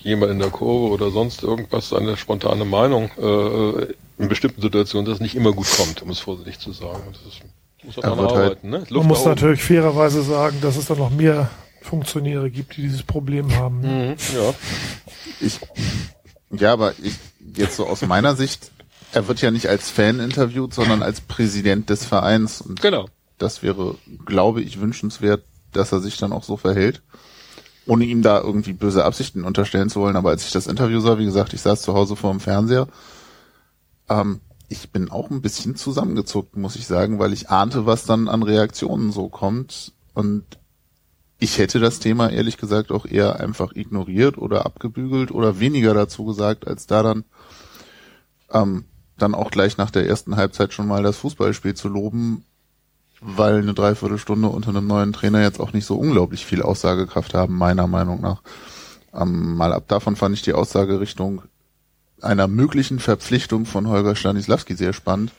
jemand 0.04 0.32
in 0.32 0.38
der 0.38 0.50
Kurve 0.50 0.92
oder 0.92 1.10
sonst 1.10 1.42
irgendwas 1.42 1.88
seine 1.90 2.16
spontane 2.16 2.64
Meinung 2.64 3.10
äh, 3.18 3.92
in 4.18 4.28
bestimmten 4.28 4.60
Situationen, 4.62 5.06
dass 5.06 5.14
es 5.16 5.20
nicht 5.20 5.34
immer 5.34 5.52
gut 5.52 5.66
kommt, 5.76 6.02
um 6.02 6.10
es 6.10 6.18
vorsichtig 6.18 6.58
zu 6.58 6.72
sagen. 6.72 7.02
Das 7.12 7.32
ist, 7.34 7.42
muss 7.84 7.96
man 7.96 8.18
halt- 8.18 8.30
arbeiten. 8.32 8.70
ne? 8.70 8.84
Man 8.90 9.06
muss 9.06 9.24
natürlich 9.24 9.62
fairerweise 9.62 10.22
sagen, 10.22 10.58
dass 10.60 10.76
es 10.76 10.86
dann 10.86 10.98
noch 10.98 11.10
mehr 11.10 11.50
Funktionäre 11.82 12.50
gibt, 12.50 12.76
die 12.76 12.82
dieses 12.82 13.02
Problem 13.02 13.54
haben. 13.56 13.80
Mhm, 13.80 14.16
ja. 14.34 14.54
Ich, 15.40 15.58
ja, 16.50 16.72
aber 16.72 16.92
ich, 17.02 17.14
jetzt 17.56 17.76
so 17.76 17.86
aus 17.86 18.02
meiner 18.02 18.36
Sicht, 18.36 18.70
er 19.12 19.26
wird 19.26 19.40
ja 19.40 19.50
nicht 19.50 19.68
als 19.68 19.90
Fan 19.90 20.20
interviewt, 20.20 20.72
sondern 20.74 21.02
als 21.02 21.20
Präsident 21.20 21.90
des 21.90 22.04
Vereins. 22.04 22.60
Und 22.60 22.80
Genau. 22.80 23.08
das 23.38 23.62
wäre, 23.62 23.96
glaube 24.24 24.62
ich, 24.62 24.80
wünschenswert, 24.80 25.42
dass 25.72 25.90
er 25.92 26.00
sich 26.00 26.16
dann 26.18 26.32
auch 26.32 26.44
so 26.44 26.56
verhält. 26.56 27.02
Ohne 27.86 28.04
ihm 28.04 28.22
da 28.22 28.40
irgendwie 28.40 28.72
böse 28.72 29.04
Absichten 29.04 29.44
unterstellen 29.44 29.90
zu 29.90 30.00
wollen. 30.00 30.16
Aber 30.16 30.30
als 30.30 30.44
ich 30.44 30.52
das 30.52 30.66
Interview 30.66 31.00
sah, 31.00 31.18
wie 31.18 31.24
gesagt, 31.24 31.52
ich 31.52 31.60
saß 31.60 31.82
zu 31.82 31.94
Hause 31.94 32.16
vor 32.16 32.30
dem 32.30 32.40
Fernseher, 32.40 32.86
ähm, 34.08 34.40
ich 34.68 34.90
bin 34.90 35.10
auch 35.10 35.30
ein 35.30 35.42
bisschen 35.42 35.76
zusammengezuckt, 35.76 36.56
muss 36.56 36.76
ich 36.76 36.86
sagen, 36.86 37.18
weil 37.18 37.32
ich 37.32 37.50
ahnte, 37.50 37.84
was 37.84 38.04
dann 38.04 38.28
an 38.28 38.42
Reaktionen 38.42 39.12
so 39.12 39.28
kommt. 39.28 39.92
Und 40.14 40.44
ich 41.38 41.58
hätte 41.58 41.80
das 41.80 41.98
Thema 41.98 42.30
ehrlich 42.30 42.56
gesagt 42.56 42.92
auch 42.92 43.04
eher 43.04 43.40
einfach 43.40 43.74
ignoriert 43.74 44.38
oder 44.38 44.64
abgebügelt 44.64 45.32
oder 45.32 45.58
weniger 45.58 45.92
dazu 45.92 46.24
gesagt, 46.24 46.66
als 46.66 46.86
da 46.86 47.02
dann 47.02 47.24
ähm, 48.50 48.84
dann 49.18 49.34
auch 49.34 49.50
gleich 49.50 49.76
nach 49.76 49.90
der 49.90 50.06
ersten 50.06 50.36
Halbzeit 50.36 50.72
schon 50.72 50.86
mal 50.86 51.02
das 51.02 51.16
Fußballspiel 51.18 51.74
zu 51.74 51.88
loben, 51.88 52.44
weil 53.22 53.58
eine 53.58 53.74
Dreiviertelstunde 53.74 54.48
unter 54.48 54.70
einem 54.70 54.86
neuen 54.86 55.12
Trainer 55.12 55.42
jetzt 55.42 55.60
auch 55.60 55.72
nicht 55.72 55.86
so 55.86 55.96
unglaublich 55.96 56.44
viel 56.44 56.62
Aussagekraft 56.62 57.34
haben, 57.34 57.56
meiner 57.56 57.86
Meinung 57.86 58.20
nach. 58.20 58.42
Ähm, 59.14 59.56
mal 59.56 59.72
ab 59.72 59.84
davon 59.88 60.16
fand 60.16 60.34
ich 60.34 60.42
die 60.42 60.54
Aussage 60.54 61.00
Richtung 61.00 61.42
einer 62.20 62.48
möglichen 62.48 62.98
Verpflichtung 62.98 63.66
von 63.66 63.88
Holger 63.88 64.16
Stanislawski 64.16 64.74
sehr 64.74 64.92
spannend 64.92 65.32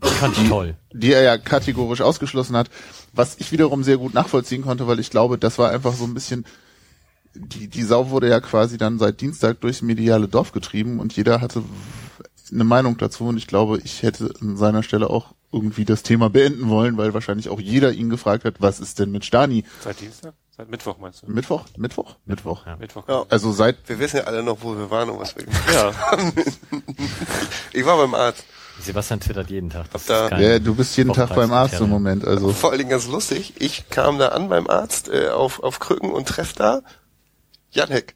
fand 0.00 0.38
ich 0.38 0.48
toll. 0.48 0.76
die 0.92 1.12
er 1.12 1.22
ja 1.22 1.38
kategorisch 1.38 2.00
ausgeschlossen 2.00 2.56
hat, 2.56 2.70
was 3.12 3.36
ich 3.38 3.50
wiederum 3.52 3.82
sehr 3.82 3.96
gut 3.96 4.14
nachvollziehen 4.14 4.62
konnte, 4.62 4.86
weil 4.86 5.00
ich 5.00 5.10
glaube, 5.10 5.38
das 5.38 5.58
war 5.58 5.70
einfach 5.70 5.94
so 5.94 6.04
ein 6.04 6.14
bisschen, 6.14 6.44
die, 7.34 7.68
die 7.68 7.82
Sau 7.82 8.10
wurde 8.10 8.28
ja 8.28 8.40
quasi 8.40 8.78
dann 8.78 8.98
seit 8.98 9.20
Dienstag 9.20 9.60
durchs 9.60 9.82
mediale 9.82 10.28
Dorf 10.28 10.52
getrieben 10.52 11.00
und 11.00 11.16
jeder 11.16 11.40
hatte 11.40 11.62
eine 12.52 12.64
Meinung 12.64 12.96
dazu 12.98 13.26
und 13.26 13.36
ich 13.36 13.46
glaube, 13.46 13.78
ich 13.84 14.02
hätte 14.02 14.32
an 14.40 14.56
seiner 14.56 14.82
Stelle 14.82 15.10
auch 15.10 15.34
irgendwie 15.52 15.84
das 15.84 16.02
Thema 16.02 16.28
beenden 16.30 16.68
wollen, 16.68 16.96
weil 16.98 17.14
wahrscheinlich 17.14 17.48
auch 17.48 17.60
jeder 17.60 17.92
ihn 17.92 18.10
gefragt 18.10 18.44
hat, 18.44 18.56
was 18.60 18.80
ist 18.80 18.98
denn 18.98 19.10
mit 19.10 19.24
Stani? 19.24 19.64
Seit 19.82 20.00
Dienstag? 20.00 20.34
Seit 20.56 20.70
Mittwoch 20.70 20.98
meinst 20.98 21.22
du? 21.22 21.30
Mittwoch? 21.30 21.64
Mittwoch? 21.76 22.16
Mittwoch. 22.26 22.66
Ja. 22.66 22.76
Mittwoch. 22.76 23.08
Ja. 23.08 23.24
Also 23.28 23.52
seit, 23.52 23.76
Wir 23.88 23.98
wissen 23.98 24.16
ja 24.18 24.24
alle 24.24 24.42
noch, 24.42 24.58
wo 24.60 24.76
wir 24.76 24.90
waren 24.90 25.08
und 25.08 25.20
was 25.20 25.34
wir 25.36 25.44
gemacht 25.44 25.72
Ja. 25.72 25.94
haben. 25.94 26.32
ich 27.72 27.84
war 27.86 27.96
beim 27.96 28.14
Arzt. 28.14 28.44
Sebastian 28.80 29.20
twittert 29.20 29.50
jeden 29.50 29.70
Tag. 29.70 29.90
Das 29.90 30.06
Da- 30.06 30.24
ist 30.24 30.30
kein 30.30 30.42
ja, 30.42 30.58
du 30.58 30.74
bist 30.74 30.96
jeden 30.96 31.12
Tag 31.12 31.34
beim 31.34 31.52
Arzt 31.52 31.80
im. 31.80 31.88
Moment, 31.88 32.24
also. 32.24 32.50
Vor 32.52 32.70
allen 32.70 32.78
Dingen 32.78 32.90
ganz 32.90 33.08
lustig. 33.08 33.54
Ich 33.58 33.88
kam 33.90 34.18
da 34.18 34.28
an 34.28 34.48
beim 34.48 34.68
Arzt 34.68 35.08
äh, 35.08 35.28
auf, 35.30 35.62
auf 35.62 35.78
Krücken 35.80 36.10
und 36.12 36.28
treff 36.28 36.52
da 36.52 36.82
Jan 37.70 37.88
Heck 37.88 38.14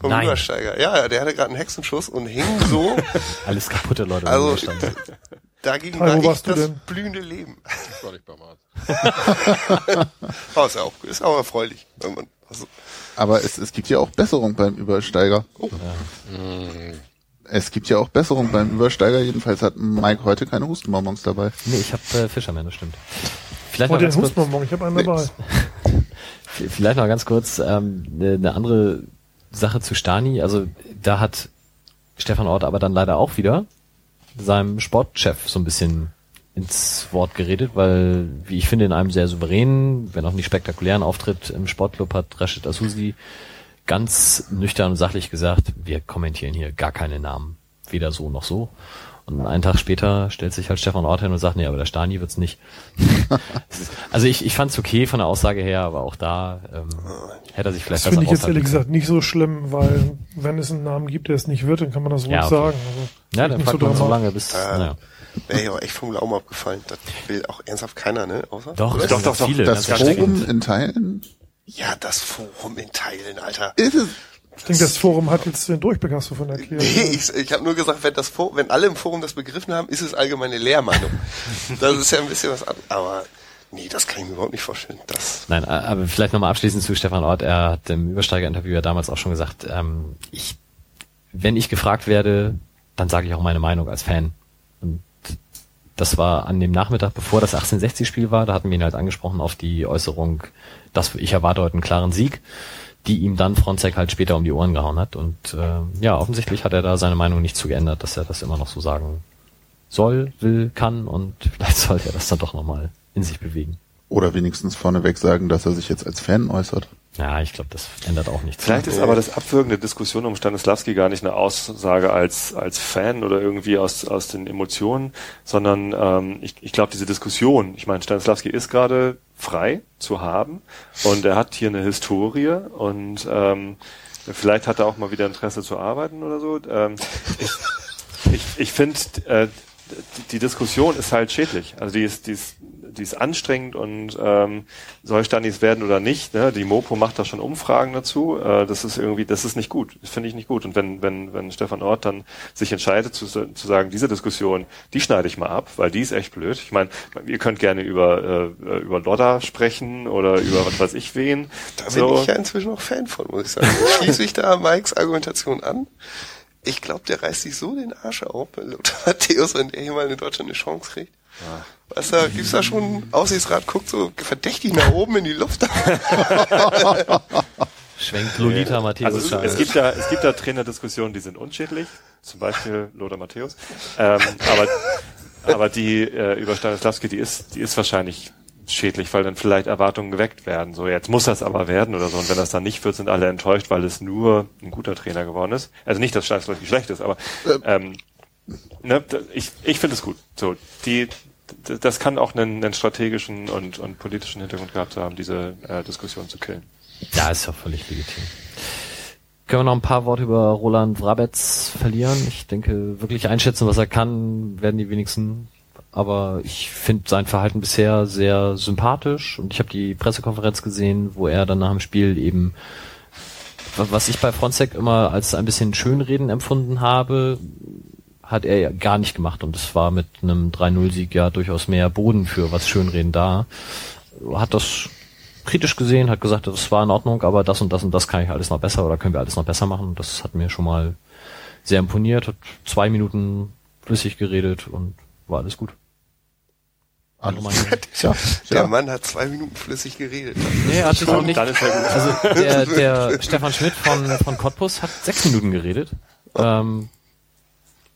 vom 0.00 0.10
Nein. 0.10 0.24
Übersteiger. 0.24 0.80
Ja, 0.80 0.96
ja, 0.96 1.08
der 1.08 1.20
hatte 1.20 1.34
gerade 1.34 1.50
einen 1.50 1.56
Hexenschuss 1.56 2.08
und 2.08 2.26
hing 2.26 2.44
so. 2.68 2.96
Alles 3.46 3.68
kaputte 3.68 4.04
Leute. 4.04 4.26
Also-. 4.26 4.72
Dagegen 5.62 6.00
wo 6.00 6.04
war 6.06 6.16
ich 6.16 6.42
das 6.42 6.54
denn? 6.54 6.80
blühende 6.86 7.20
Leben. 7.20 7.58
Ich 7.98 8.02
war 8.02 8.12
nicht 8.12 8.24
beim 8.24 8.38
Arzt. 8.40 8.64
Oh, 10.54 10.64
ist 10.64 10.74
ja 10.74 10.82
auch, 10.82 10.92
ist 11.02 11.22
auch 11.22 11.36
erfreulich. 11.36 11.86
Irgendwann. 12.02 12.28
Also, 12.48 12.66
Aber 13.14 13.44
es, 13.44 13.58
es 13.58 13.70
gibt 13.72 13.90
ja 13.90 13.98
auch 13.98 14.08
Besserung 14.08 14.54
beim 14.54 14.74
Übersteiger. 14.76 15.44
Es 17.44 17.70
gibt 17.70 17.90
ja 17.90 17.98
auch 17.98 18.08
Besserung 18.08 18.50
beim 18.50 18.70
Übersteiger. 18.70 19.20
Jedenfalls 19.20 19.60
hat 19.60 19.76
Mike 19.76 20.24
heute 20.24 20.46
keine 20.46 20.66
Hustenbonbons 20.66 21.20
dabei. 21.22 21.50
Nee, 21.66 21.80
ich 21.80 21.92
habe 21.92 22.02
äh, 22.24 22.28
Fischerman, 22.28 22.64
das 22.64 22.74
stimmt. 22.74 22.94
Vielleicht 23.70 23.92
noch 23.92 23.98
den 23.98 24.04
ganz 24.04 24.14
kurz, 24.14 24.26
Hustbonbon, 24.28 24.62
ich 24.62 24.72
habe 24.72 24.86
einen 24.86 24.96
dabei. 24.96 25.28
Vielleicht 26.44 26.96
noch 26.96 27.06
ganz 27.06 27.26
kurz 27.26 27.58
ähm, 27.58 28.04
eine 28.18 28.54
andere 28.54 29.04
Sache 29.50 29.80
zu 29.80 29.94
Stani. 29.94 30.40
Also 30.40 30.66
da 31.02 31.20
hat 31.20 31.48
Stefan 32.16 32.46
Ort 32.46 32.64
aber 32.64 32.78
dann 32.78 32.92
leider 32.92 33.16
auch 33.16 33.36
wieder 33.36 33.64
seinem 34.36 34.80
Sportchef 34.80 35.48
so 35.48 35.58
ein 35.58 35.64
bisschen 35.64 36.12
ins 36.54 37.08
Wort 37.12 37.34
geredet, 37.34 37.72
weil, 37.74 38.28
wie 38.44 38.58
ich 38.58 38.68
finde, 38.68 38.84
in 38.84 38.92
einem 38.92 39.10
sehr 39.10 39.28
souveränen, 39.28 40.14
wenn 40.14 40.26
auch 40.26 40.32
nicht 40.32 40.46
spektakulären 40.46 41.02
Auftritt 41.02 41.50
im 41.50 41.66
Sportclub 41.66 42.14
hat 42.14 42.40
Rashid 42.40 42.66
Asusi 42.66 43.14
ganz 43.86 44.50
nüchtern 44.50 44.92
und 44.92 44.96
sachlich 44.96 45.30
gesagt, 45.30 45.72
wir 45.76 46.00
kommentieren 46.00 46.54
hier 46.54 46.72
gar 46.72 46.92
keine 46.92 47.18
Namen. 47.18 47.56
Weder 47.88 48.12
so 48.12 48.30
noch 48.30 48.44
so. 48.44 48.68
Und 49.30 49.46
einen 49.46 49.62
Tag 49.62 49.78
später 49.78 50.30
stellt 50.30 50.52
sich 50.52 50.68
halt 50.68 50.80
Stefan 50.80 51.04
Ort 51.06 51.20
hin 51.20 51.30
und 51.32 51.38
sagt, 51.38 51.56
nee, 51.56 51.66
aber 51.66 51.76
der 51.76 51.84
Stani 51.86 52.20
wird's 52.20 52.36
nicht. 52.36 52.58
also 54.10 54.26
ich, 54.26 54.44
ich 54.44 54.54
fand's 54.56 54.78
okay 54.78 55.06
von 55.06 55.18
der 55.18 55.26
Aussage 55.26 55.62
her, 55.62 55.82
aber 55.82 56.00
auch 56.00 56.16
da 56.16 56.60
ähm, 56.72 56.88
hätte 57.52 57.68
er 57.68 57.72
sich 57.72 57.84
vielleicht 57.84 58.04
Das 58.06 58.10
finde 58.12 58.24
ich 58.26 58.30
jetzt 58.32 58.46
ehrlich 58.46 58.64
gesagt 58.64 58.88
nicht 58.90 59.06
so 59.06 59.20
schlimm, 59.20 59.72
weil 59.72 60.18
wenn 60.36 60.58
es 60.58 60.70
einen 60.70 60.84
Namen 60.84 61.06
gibt, 61.06 61.28
der 61.28 61.36
es 61.36 61.46
nicht 61.46 61.66
wird, 61.66 61.80
dann 61.80 61.92
kann 61.92 62.02
man 62.02 62.10
das 62.10 62.22
ruhig 62.24 62.32
Ja, 62.32 62.46
okay. 62.46 62.54
sagen. 62.54 62.76
Also, 62.88 63.08
Ja, 63.40 63.48
dann 63.48 63.58
nicht 63.58 63.68
fragt 63.70 63.82
man 63.82 63.96
so 63.96 64.08
lange 64.08 64.30
bis, 64.32 64.52
Äh, 64.52 64.78
naja. 64.78 64.96
Wäre 65.46 65.62
ja 65.64 65.70
auch 65.70 65.80
echt 65.80 65.92
vom 65.92 66.10
Glauben 66.10 66.34
abgefallen. 66.34 66.80
Das 66.88 66.98
will 67.28 67.44
auch 67.46 67.60
ernsthaft 67.64 67.94
keiner, 67.94 68.26
ne? 68.26 68.42
Außer? 68.50 68.74
Doch, 68.74 68.98
sind 68.98 69.12
doch, 69.12 69.36
doch. 69.36 69.46
viele. 69.46 69.64
Das 69.64 69.86
ganz 69.86 70.02
Forum 70.02 70.44
in 70.44 70.60
Teilen 70.60 71.22
Ja, 71.66 71.94
das 72.00 72.18
Forum 72.20 72.76
in 72.78 72.90
Teilen, 72.90 73.38
Alter. 73.38 73.72
ist 73.76 73.94
es. 73.94 74.08
Ich 74.60 74.66
denke, 74.66 74.82
das 74.84 74.98
Forum 74.98 75.30
hat 75.30 75.46
jetzt 75.46 75.68
den 75.70 75.80
Durchblick, 75.80 76.12
hast 76.12 76.30
du 76.30 76.34
von 76.34 76.50
erklärt. 76.50 76.82
Nee, 76.82 77.10
ich, 77.12 77.30
ich 77.34 77.52
habe 77.52 77.64
nur 77.64 77.74
gesagt, 77.74 78.04
wenn, 78.04 78.12
das 78.12 78.28
Forum, 78.28 78.56
wenn 78.56 78.70
alle 78.70 78.86
im 78.86 78.94
Forum 78.94 79.22
das 79.22 79.32
begriffen 79.32 79.72
haben, 79.72 79.88
ist 79.88 80.02
es 80.02 80.12
allgemeine 80.12 80.58
Lehrmeinung. 80.58 81.10
das 81.80 81.96
ist 81.96 82.10
ja 82.10 82.18
ein 82.18 82.28
bisschen 82.28 82.52
was 82.52 82.62
anderes. 82.62 82.84
Aber 82.90 83.24
nee, 83.70 83.88
das 83.88 84.06
kann 84.06 84.22
ich 84.22 84.28
mir 84.28 84.34
überhaupt 84.34 84.52
nicht 84.52 84.62
vorstellen. 84.62 85.00
Das, 85.06 85.46
Nein, 85.48 85.64
äh, 85.64 85.68
aber 85.68 86.06
vielleicht 86.06 86.34
nochmal 86.34 86.50
abschließend 86.50 86.82
zu 86.82 86.94
Stefan 86.94 87.24
Ort. 87.24 87.40
Er 87.40 87.70
hat 87.70 87.88
im 87.88 88.10
Übersteiger-Interview 88.10 88.74
ja 88.74 88.82
damals 88.82 89.08
auch 89.08 89.16
schon 89.16 89.32
gesagt, 89.32 89.66
ähm, 89.68 90.16
ich, 90.30 90.58
wenn 91.32 91.56
ich 91.56 91.70
gefragt 91.70 92.06
werde, 92.06 92.54
dann 92.96 93.08
sage 93.08 93.28
ich 93.28 93.34
auch 93.34 93.42
meine 93.42 93.60
Meinung 93.60 93.88
als 93.88 94.02
Fan. 94.02 94.32
Und 94.82 95.02
das 95.96 96.18
war 96.18 96.46
an 96.46 96.60
dem 96.60 96.70
Nachmittag, 96.70 97.14
bevor 97.14 97.40
das 97.40 97.54
1860-Spiel 97.54 98.30
war, 98.30 98.44
da 98.44 98.52
hatten 98.52 98.68
wir 98.68 98.76
ihn 98.76 98.84
halt 98.84 98.94
angesprochen 98.94 99.40
auf 99.40 99.54
die 99.54 99.86
Äußerung, 99.86 100.42
dass 100.92 101.14
ich 101.14 101.32
erwarte 101.32 101.62
heute 101.62 101.74
einen 101.74 101.82
klaren 101.82 102.12
Sieg, 102.12 102.40
die 103.06 103.18
ihm 103.18 103.36
dann 103.36 103.56
Fronzek 103.56 103.96
halt 103.96 104.12
später 104.12 104.36
um 104.36 104.44
die 104.44 104.52
Ohren 104.52 104.74
gehauen 104.74 104.98
hat. 104.98 105.16
Und 105.16 105.54
äh, 105.54 105.80
ja, 106.00 106.16
offensichtlich 106.16 106.64
hat 106.64 106.72
er 106.72 106.82
da 106.82 106.96
seine 106.96 107.16
Meinung 107.16 107.40
nicht 107.40 107.56
zu 107.56 107.68
geändert, 107.68 108.02
dass 108.02 108.16
er 108.16 108.24
das 108.24 108.42
immer 108.42 108.58
noch 108.58 108.68
so 108.68 108.80
sagen 108.80 109.22
soll, 109.88 110.32
will, 110.40 110.70
kann 110.74 111.06
und 111.06 111.34
vielleicht 111.52 111.78
sollte 111.78 112.08
er 112.08 112.12
das 112.12 112.28
dann 112.28 112.38
doch 112.38 112.54
nochmal 112.54 112.90
in 113.14 113.22
sich 113.22 113.40
bewegen. 113.40 113.78
Oder 114.08 114.34
wenigstens 114.34 114.74
vorneweg 114.74 115.18
sagen, 115.18 115.48
dass 115.48 115.66
er 115.66 115.72
sich 115.72 115.88
jetzt 115.88 116.04
als 116.06 116.20
Fan 116.20 116.50
äußert. 116.50 116.88
Ja, 117.16 117.40
ich 117.40 117.52
glaube, 117.52 117.70
das 117.70 117.88
ändert 118.06 118.28
auch 118.28 118.42
nichts. 118.42 118.64
Vielleicht 118.64 118.86
ist 118.86 118.98
aber 118.98 119.14
das 119.14 119.36
Abwürgen 119.36 119.68
der 119.68 119.78
Diskussion 119.78 120.26
um 120.26 120.36
Stanislavski 120.36 120.94
gar 120.94 121.08
nicht 121.08 121.24
eine 121.24 121.34
Aussage 121.34 122.12
als, 122.12 122.54
als 122.54 122.78
Fan 122.78 123.24
oder 123.24 123.40
irgendwie 123.40 123.78
aus, 123.78 124.04
aus 124.04 124.28
den 124.28 124.46
Emotionen, 124.46 125.12
sondern 125.44 125.94
ähm, 125.96 126.38
ich, 126.40 126.54
ich 126.60 126.72
glaube, 126.72 126.92
diese 126.92 127.06
Diskussion, 127.06 127.74
ich 127.76 127.86
meine, 127.86 128.02
Stanislavski 128.02 128.48
ist 128.48 128.68
gerade 128.68 129.18
frei 129.40 129.82
zu 129.98 130.20
haben 130.20 130.62
und 131.04 131.24
er 131.24 131.36
hat 131.36 131.54
hier 131.54 131.68
eine 131.68 131.82
Historie 131.82 132.48
und 132.48 133.26
ähm, 133.30 133.76
vielleicht 134.30 134.66
hat 134.66 134.78
er 134.78 134.86
auch 134.86 134.96
mal 134.96 135.10
wieder 135.10 135.26
Interesse 135.26 135.62
zu 135.62 135.78
arbeiten 135.78 136.22
oder 136.22 136.38
so. 136.40 136.60
Ähm, 136.68 136.96
ich 137.38 137.50
ich, 138.32 138.42
ich 138.58 138.72
finde, 138.72 138.98
äh, 139.26 139.48
die, 140.30 140.38
Diskussion 140.38 140.96
ist 140.96 141.12
halt 141.12 141.32
schädlich. 141.32 141.74
Also 141.80 141.94
die 141.94 142.04
ist, 142.04 142.26
die 142.26 142.32
ist, 142.32 142.56
die 142.92 143.02
ist 143.02 143.14
anstrengend 143.14 143.76
und 143.76 144.16
ähm, 144.20 144.64
soll 145.02 145.24
Standis 145.24 145.62
werden 145.62 145.82
oder 145.84 146.00
nicht. 146.00 146.34
Ne? 146.34 146.52
Die 146.52 146.64
Mopo 146.64 146.96
macht 146.96 147.18
da 147.18 147.24
schon 147.24 147.40
Umfragen 147.40 147.92
dazu. 147.92 148.38
Äh, 148.38 148.66
das 148.66 148.84
ist 148.84 148.98
irgendwie, 148.98 149.24
das 149.24 149.44
ist 149.44 149.56
nicht 149.56 149.68
gut. 149.68 149.96
Das 150.02 150.10
finde 150.10 150.28
ich 150.28 150.34
nicht 150.34 150.48
gut. 150.48 150.64
Und 150.64 150.74
wenn, 150.74 151.02
wenn, 151.02 151.32
wenn 151.32 151.50
Stefan 151.52 151.82
Ort 151.82 152.04
dann 152.04 152.24
sich 152.54 152.72
entscheidet 152.72 153.14
zu, 153.14 153.26
zu 153.26 153.66
sagen, 153.66 153.90
diese 153.90 154.08
Diskussion, 154.08 154.66
die 154.92 155.00
schneide 155.00 155.28
ich 155.28 155.38
mal 155.38 155.48
ab, 155.48 155.70
weil 155.76 155.90
die 155.90 156.00
ist 156.00 156.12
echt 156.12 156.34
blöd. 156.34 156.56
Ich 156.58 156.72
meine, 156.72 156.90
ihr 157.26 157.38
könnt 157.38 157.58
gerne 157.58 157.82
über 157.82 158.54
äh, 158.62 158.78
über 158.80 159.00
Lodda 159.00 159.40
sprechen 159.40 160.06
oder 160.06 160.40
über 160.40 160.66
was 160.66 160.78
weiß 160.80 160.94
ich 160.94 161.14
wen. 161.14 161.50
da 161.76 161.84
bin 161.84 161.92
So. 161.92 162.20
ich 162.20 162.26
ja 162.26 162.34
inzwischen 162.34 162.70
auch 162.72 162.80
Fan 162.80 163.06
von, 163.06 163.26
muss 163.30 163.42
ich 163.46 163.50
sagen. 163.52 163.66
Ich 164.00 164.04
schließe 164.04 164.22
mich 164.22 164.32
da 164.32 164.56
Mikes 164.56 164.92
Argumentation 164.94 165.62
an. 165.62 165.86
Ich 166.62 166.80
glaube, 166.82 167.02
der 167.08 167.22
reißt 167.22 167.42
sich 167.42 167.56
so 167.56 167.74
den 167.74 167.92
Arsch 167.92 168.22
auf 168.22 168.48
Lothar 168.56 168.98
Matthäus, 169.06 169.54
wenn 169.54 169.68
der 169.68 169.82
hier 169.82 169.92
mal 169.92 170.10
in 170.10 170.16
Deutschland 170.16 170.50
eine 170.50 170.56
Chance 170.58 170.90
kriegt. 170.90 171.12
Weißt 171.94 172.12
du, 172.12 172.28
gibt's 172.30 172.52
da 172.52 172.62
schon 172.62 173.02
Aussichtsrat, 173.10 173.66
guckt 173.66 173.88
so 173.88 174.12
verdächtig 174.16 174.74
nach 174.74 174.92
oben 174.92 175.16
in 175.16 175.24
die 175.24 175.32
Luft. 175.32 175.62
Schwenkt 177.98 178.38
Lolita 178.38 178.80
Matthäus. 178.80 179.14
Also 179.14 179.36
es, 179.38 179.52
es 179.52 179.58
gibt 179.58 179.76
da 179.76 179.90
es 179.90 180.08
gibt 180.08 180.24
da 180.24 180.32
Trainerdiskussionen, 180.32 181.12
die 181.12 181.20
sind 181.20 181.36
unschädlich, 181.36 181.86
zum 182.22 182.40
Beispiel 182.40 182.88
Lothar 182.94 183.18
Matthäus. 183.18 183.56
Ähm, 183.98 184.20
aber 184.52 184.68
aber 185.42 185.68
die 185.68 186.02
äh, 186.02 186.40
über 186.40 186.56
Stanislavski, 186.56 187.08
die 187.08 187.18
ist 187.18 187.56
die 187.56 187.60
ist 187.60 187.76
wahrscheinlich 187.76 188.32
schädlich, 188.66 189.12
weil 189.12 189.24
dann 189.24 189.36
vielleicht 189.36 189.66
Erwartungen 189.66 190.10
geweckt 190.12 190.46
werden. 190.46 190.74
So 190.74 190.88
jetzt 190.88 191.08
muss 191.08 191.24
das 191.24 191.42
aber 191.42 191.68
werden 191.68 191.94
oder 191.94 192.08
so. 192.08 192.18
Und 192.18 192.30
wenn 192.30 192.36
das 192.36 192.50
dann 192.50 192.62
nicht 192.62 192.84
wird, 192.84 192.94
sind 192.94 193.08
alle 193.08 193.28
enttäuscht, 193.28 193.68
weil 193.68 193.84
es 193.84 194.00
nur 194.00 194.46
ein 194.62 194.70
guter 194.70 194.94
Trainer 194.94 195.24
geworden 195.24 195.52
ist. 195.52 195.70
Also 195.84 196.00
nicht, 196.00 196.14
dass 196.14 196.24
Stanislavski 196.24 196.66
schlecht 196.66 196.88
ist, 196.88 197.00
aber 197.02 197.16
ähm, 197.64 197.96
ne, 198.82 199.04
ich 199.34 199.50
ich 199.64 199.78
finde 199.78 199.94
es 199.94 200.02
gut. 200.02 200.16
So 200.36 200.56
die 200.86 201.08
das 201.80 201.98
kann 202.00 202.18
auch 202.18 202.34
einen, 202.34 202.64
einen 202.64 202.74
strategischen 202.74 203.48
und, 203.48 203.78
und 203.78 203.98
politischen 203.98 204.40
Hintergrund 204.40 204.72
gehabt 204.72 204.96
haben, 204.96 205.16
diese 205.16 205.54
äh, 205.68 205.82
Diskussion 205.82 206.28
zu 206.28 206.38
killen. 206.38 206.62
Ja, 207.12 207.30
ist 207.30 207.46
ja 207.46 207.52
völlig 207.52 207.88
legitim. 207.88 208.22
Können 209.46 209.60
wir 209.60 209.64
noch 209.64 209.72
ein 209.74 209.80
paar 209.80 210.04
Worte 210.04 210.22
über 210.22 210.50
Roland 210.50 210.98
Vrabetz 210.98 211.72
verlieren? 211.76 212.16
Ich 212.28 212.46
denke, 212.46 213.00
wirklich 213.00 213.28
einschätzen, 213.28 213.66
was 213.66 213.78
er 213.78 213.86
kann, 213.86 214.60
werden 214.62 214.78
die 214.78 214.90
wenigsten. 214.90 215.48
Aber 215.92 216.40
ich 216.44 216.70
finde 216.70 217.08
sein 217.08 217.26
Verhalten 217.26 217.60
bisher 217.60 218.06
sehr 218.06 218.56
sympathisch 218.56 219.40
und 219.40 219.52
ich 219.52 219.58
habe 219.58 219.68
die 219.70 219.94
Pressekonferenz 219.96 220.62
gesehen, 220.62 221.16
wo 221.16 221.26
er 221.26 221.46
dann 221.46 221.58
nach 221.58 221.70
dem 221.70 221.80
Spiel 221.80 222.16
eben, 222.16 222.54
wa- 223.76 223.88
was 223.90 224.08
ich 224.08 224.20
bei 224.20 224.30
Fronzek 224.30 224.74
immer 224.74 225.10
als 225.12 225.34
ein 225.34 225.44
bisschen 225.44 225.74
Schönreden 225.74 226.30
empfunden 226.30 226.80
habe, 226.80 227.38
hat 228.30 228.44
er 228.44 228.58
ja 228.58 228.70
gar 228.70 228.98
nicht 228.98 229.14
gemacht 229.16 229.42
und 229.42 229.56
es 229.56 229.74
war 229.74 229.90
mit 229.90 230.06
einem 230.22 230.50
3-0-Sieg 230.50 231.14
ja 231.14 231.30
durchaus 231.30 231.66
mehr 231.66 231.90
Boden 231.90 232.26
für 232.26 232.52
was 232.52 232.68
Schönreden 232.68 233.10
da. 233.10 233.46
Hat 234.34 234.54
das 234.54 234.88
kritisch 235.44 235.74
gesehen, 235.74 236.10
hat 236.10 236.20
gesagt, 236.20 236.46
das 236.46 236.70
war 236.70 236.84
in 236.84 236.90
Ordnung, 236.90 237.22
aber 237.22 237.42
das 237.42 237.60
und 237.60 237.72
das 237.72 237.82
und 237.82 237.92
das 237.92 238.06
kann 238.06 238.22
ich 238.22 238.30
alles 238.30 238.50
noch 238.50 238.60
besser 238.60 238.86
oder 238.86 238.96
können 238.96 239.14
wir 239.14 239.20
alles 239.20 239.36
noch 239.36 239.44
besser 239.44 239.66
machen. 239.66 239.94
Das 239.96 240.22
hat 240.22 240.34
mir 240.34 240.48
schon 240.48 240.64
mal 240.64 240.94
sehr 241.64 241.80
imponiert, 241.80 242.28
hat 242.28 242.36
zwei 242.64 242.88
Minuten 242.88 243.52
flüssig 243.82 244.16
geredet 244.16 244.68
und 244.68 244.94
war 245.26 245.40
alles 245.40 245.56
gut. 245.56 245.70
Meinung? 247.20 247.52
Tja, 247.94 248.14
Der 248.50 248.56
ja. 248.62 248.66
Mann 248.66 248.88
hat 248.88 249.04
zwei 249.04 249.26
Minuten 249.26 249.54
flüssig 249.54 249.98
geredet. 249.98 250.36
Nee, 250.66 250.78
er 250.78 250.86
hat 250.86 250.96
sich 250.96 251.08
auch 251.08 251.22
nicht. 251.22 251.38
Also 251.38 251.54
der, 252.34 252.64
der 252.64 253.18
Stefan 253.22 253.52
Schmidt 253.52 253.74
von, 253.74 254.06
von 254.24 254.38
Cottbus 254.38 254.82
hat 254.82 254.90
sechs 255.02 255.24
Minuten 255.26 255.50
geredet. 255.50 255.90
Ähm, 256.36 256.88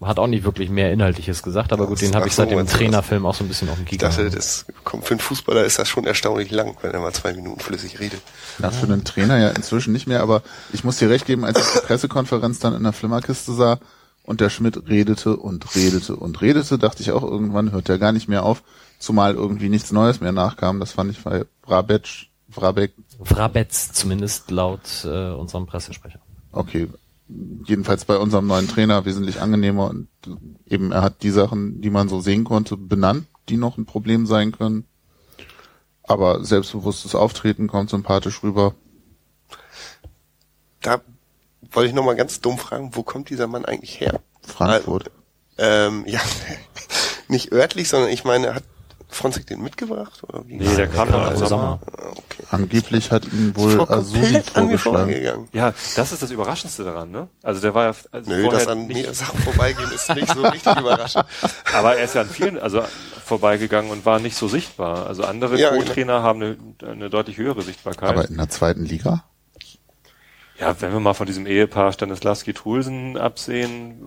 hat 0.07 0.19
auch 0.19 0.27
nicht 0.27 0.45
wirklich 0.45 0.71
mehr 0.71 0.93
Inhaltliches 0.93 1.43
gesagt, 1.43 1.73
aber 1.73 1.87
gut, 1.87 2.01
den 2.01 2.15
habe 2.15 2.27
ich 2.29 2.35
seit 2.35 2.51
dem 2.51 2.59
das? 2.59 2.73
Trainerfilm 2.73 3.27
auch 3.27 3.35
so 3.35 3.45
ein 3.45 3.49
bisschen 3.49 3.69
auf 3.69 3.77
dem 3.77 3.85
Ich 3.85 3.91
Kieker. 3.91 4.09
dachte, 4.09 4.31
das 4.31 4.67
kommt 4.85 5.05
für 5.05 5.13
einen 5.13 5.21
Fußballer 5.21 5.65
ist 5.65 5.79
das 5.79 5.89
schon 5.89 6.05
erstaunlich 6.07 6.51
lang, 6.51 6.77
wenn 6.83 6.93
er 6.93 7.01
mal 7.01 7.13
zwei 7.13 7.33
Minuten 7.35 7.61
flüssig 7.61 8.01
redet. 8.01 8.21
Na, 8.59 8.71
für 8.71 8.87
einen 8.87 9.05
Trainer 9.05 9.39
ja 9.39 9.49
inzwischen 9.51 9.93
nicht 9.93 10.07
mehr, 10.07 10.21
aber 10.23 10.43
ich 10.73 10.85
muss 10.85 10.99
dir 10.99 11.11
recht 11.11 11.27
geben, 11.27 11.45
als 11.45 11.59
ich 11.59 11.81
die 11.81 11.87
Pressekonferenz 11.87 12.59
dann 12.59 12.75
in 12.75 12.83
der 12.83 12.93
Flimmerkiste 12.93 13.53
sah 13.53 13.79
und 14.23 14.41
der 14.41 14.51
Schmidt 14.51 14.89
redete 14.89 15.37
und 15.37 15.75
redete 15.75 16.17
und 16.17 16.41
redete, 16.41 16.79
dachte 16.79 17.03
ich 17.03 17.13
auch, 17.13 17.23
irgendwann 17.23 17.73
hört 17.73 17.89
er 17.89 17.99
gar 17.99 18.13
nicht 18.13 18.29
mehr 18.29 18.45
auf, 18.45 18.63
zumal 18.99 19.35
irgendwie 19.35 19.69
nichts 19.69 19.93
Neues 19.93 20.21
mehr 20.21 20.33
nachkam. 20.33 20.81
Das 20.81 20.93
fand 20.93 21.11
ich 21.11 21.23
bei 21.23 21.45
Brabec, 21.63 22.29
Brabeck, 22.49 22.93
Vrabetz 23.23 23.93
zumindest 23.93 24.51
laut 24.51 24.81
äh, 25.05 25.31
unserem 25.33 25.67
Pressesprecher. 25.67 26.21
okay, 26.53 26.89
jedenfalls 27.29 28.05
bei 28.05 28.17
unserem 28.17 28.47
neuen 28.47 28.69
Trainer 28.69 29.05
wesentlich 29.05 29.41
angenehmer 29.41 29.89
und 29.89 30.09
eben 30.67 30.93
er 30.93 31.03
hat 31.03 31.23
die 31.23 31.31
Sachen, 31.31 31.81
die 31.81 31.91
man 31.91 32.09
so 32.09 32.21
sehen 32.21 32.45
konnte, 32.45 32.77
benannt, 32.77 33.27
die 33.49 33.57
noch 33.57 33.79
ein 33.79 33.87
Problem 33.87 34.27
sein 34.27 34.53
können. 34.53 34.87
Aber 36.03 36.45
selbstbewusstes 36.45 37.15
Auftreten 37.15 37.67
kommt 37.67 37.91
sympathisch 37.91 38.43
rüber. 38.43 38.75
Da 40.83 41.01
wollte 41.71 41.89
ich 41.89 41.95
nochmal 41.95 42.17
ganz 42.17 42.41
dumm 42.43 42.59
fragen, 42.59 42.91
wo 42.95 43.03
kommt 43.03 43.31
dieser 43.31 43.47
Mann 43.47 43.65
eigentlich 43.65 44.01
her? 44.01 44.21
Frankfurt. 44.43 45.11
Ähm, 45.57 46.05
ja, 46.07 46.21
nicht 47.29 47.53
örtlich, 47.53 47.89
sondern 47.89 48.11
ich 48.11 48.25
meine, 48.25 48.55
hat 48.55 48.65
Fronzek 49.15 49.47
den 49.47 49.63
mitgebracht? 49.63 50.23
Oder 50.29 50.47
wie? 50.47 50.57
Nee, 50.57 50.75
der 50.77 50.89
kam 50.89 51.11
dann 51.11 51.29
im 51.35 51.41
im 51.41 51.47
Sommer. 51.47 51.81
Okay. 52.11 52.43
Angeblich 52.51 53.11
hat 53.11 53.25
ihn 53.27 53.55
wohl 53.57 53.69
mir 53.69 53.87
vorgeschlagen. 53.87 54.79
vorbeigegangen. 54.79 55.49
Ja, 55.53 55.73
das 55.97 56.13
ist 56.13 56.23
das 56.23 56.31
Überraschendste 56.31 56.85
daran, 56.85 57.11
ne? 57.11 57.29
Also 57.43 57.61
der 57.61 57.75
war 57.75 57.85
ja 57.85 57.95
also 58.13 58.31
Nö, 58.31 58.43
vorher 58.43 58.61
das 58.61 58.69
an 58.69 58.87
nicht, 58.87 59.07
mir 59.07 59.15
Sachen 59.15 59.41
vorbeigehen 59.41 59.91
ist 59.93 60.15
nicht 60.15 60.33
so 60.33 60.43
richtig 60.43 60.77
überraschend. 60.79 61.25
aber 61.73 61.97
er 61.97 62.05
ist 62.05 62.15
ja 62.15 62.21
an 62.23 62.29
vielen, 62.29 62.59
also 62.59 62.83
vorbeigegangen 63.25 63.91
und 63.91 64.05
war 64.05 64.19
nicht 64.21 64.37
so 64.37 64.49
sichtbar. 64.49 65.07
Also 65.07 65.25
andere 65.25 65.59
Ja, 65.59 65.71
Co-Trainer 65.71 66.23
haben 66.23 66.43
eine, 66.43 66.57
eine 66.87 67.11
deutlich 67.11 67.39
höhere 67.39 67.63
Sichtbarkeit. 67.63 68.11
Aber 68.11 68.29
in 68.29 68.37
der 68.37 68.49
zweiten 68.51 68.85
Liga? 68.85 69.25
Ja, 70.59 70.81
wenn 70.81 70.93
wir 70.93 71.01
mal 71.01 71.15
von 71.15 71.27
diesem 71.27 71.47
Ehepaar 71.47 71.93
Stanislavski-Trulsen 71.93 73.17
absehen, 73.17 74.01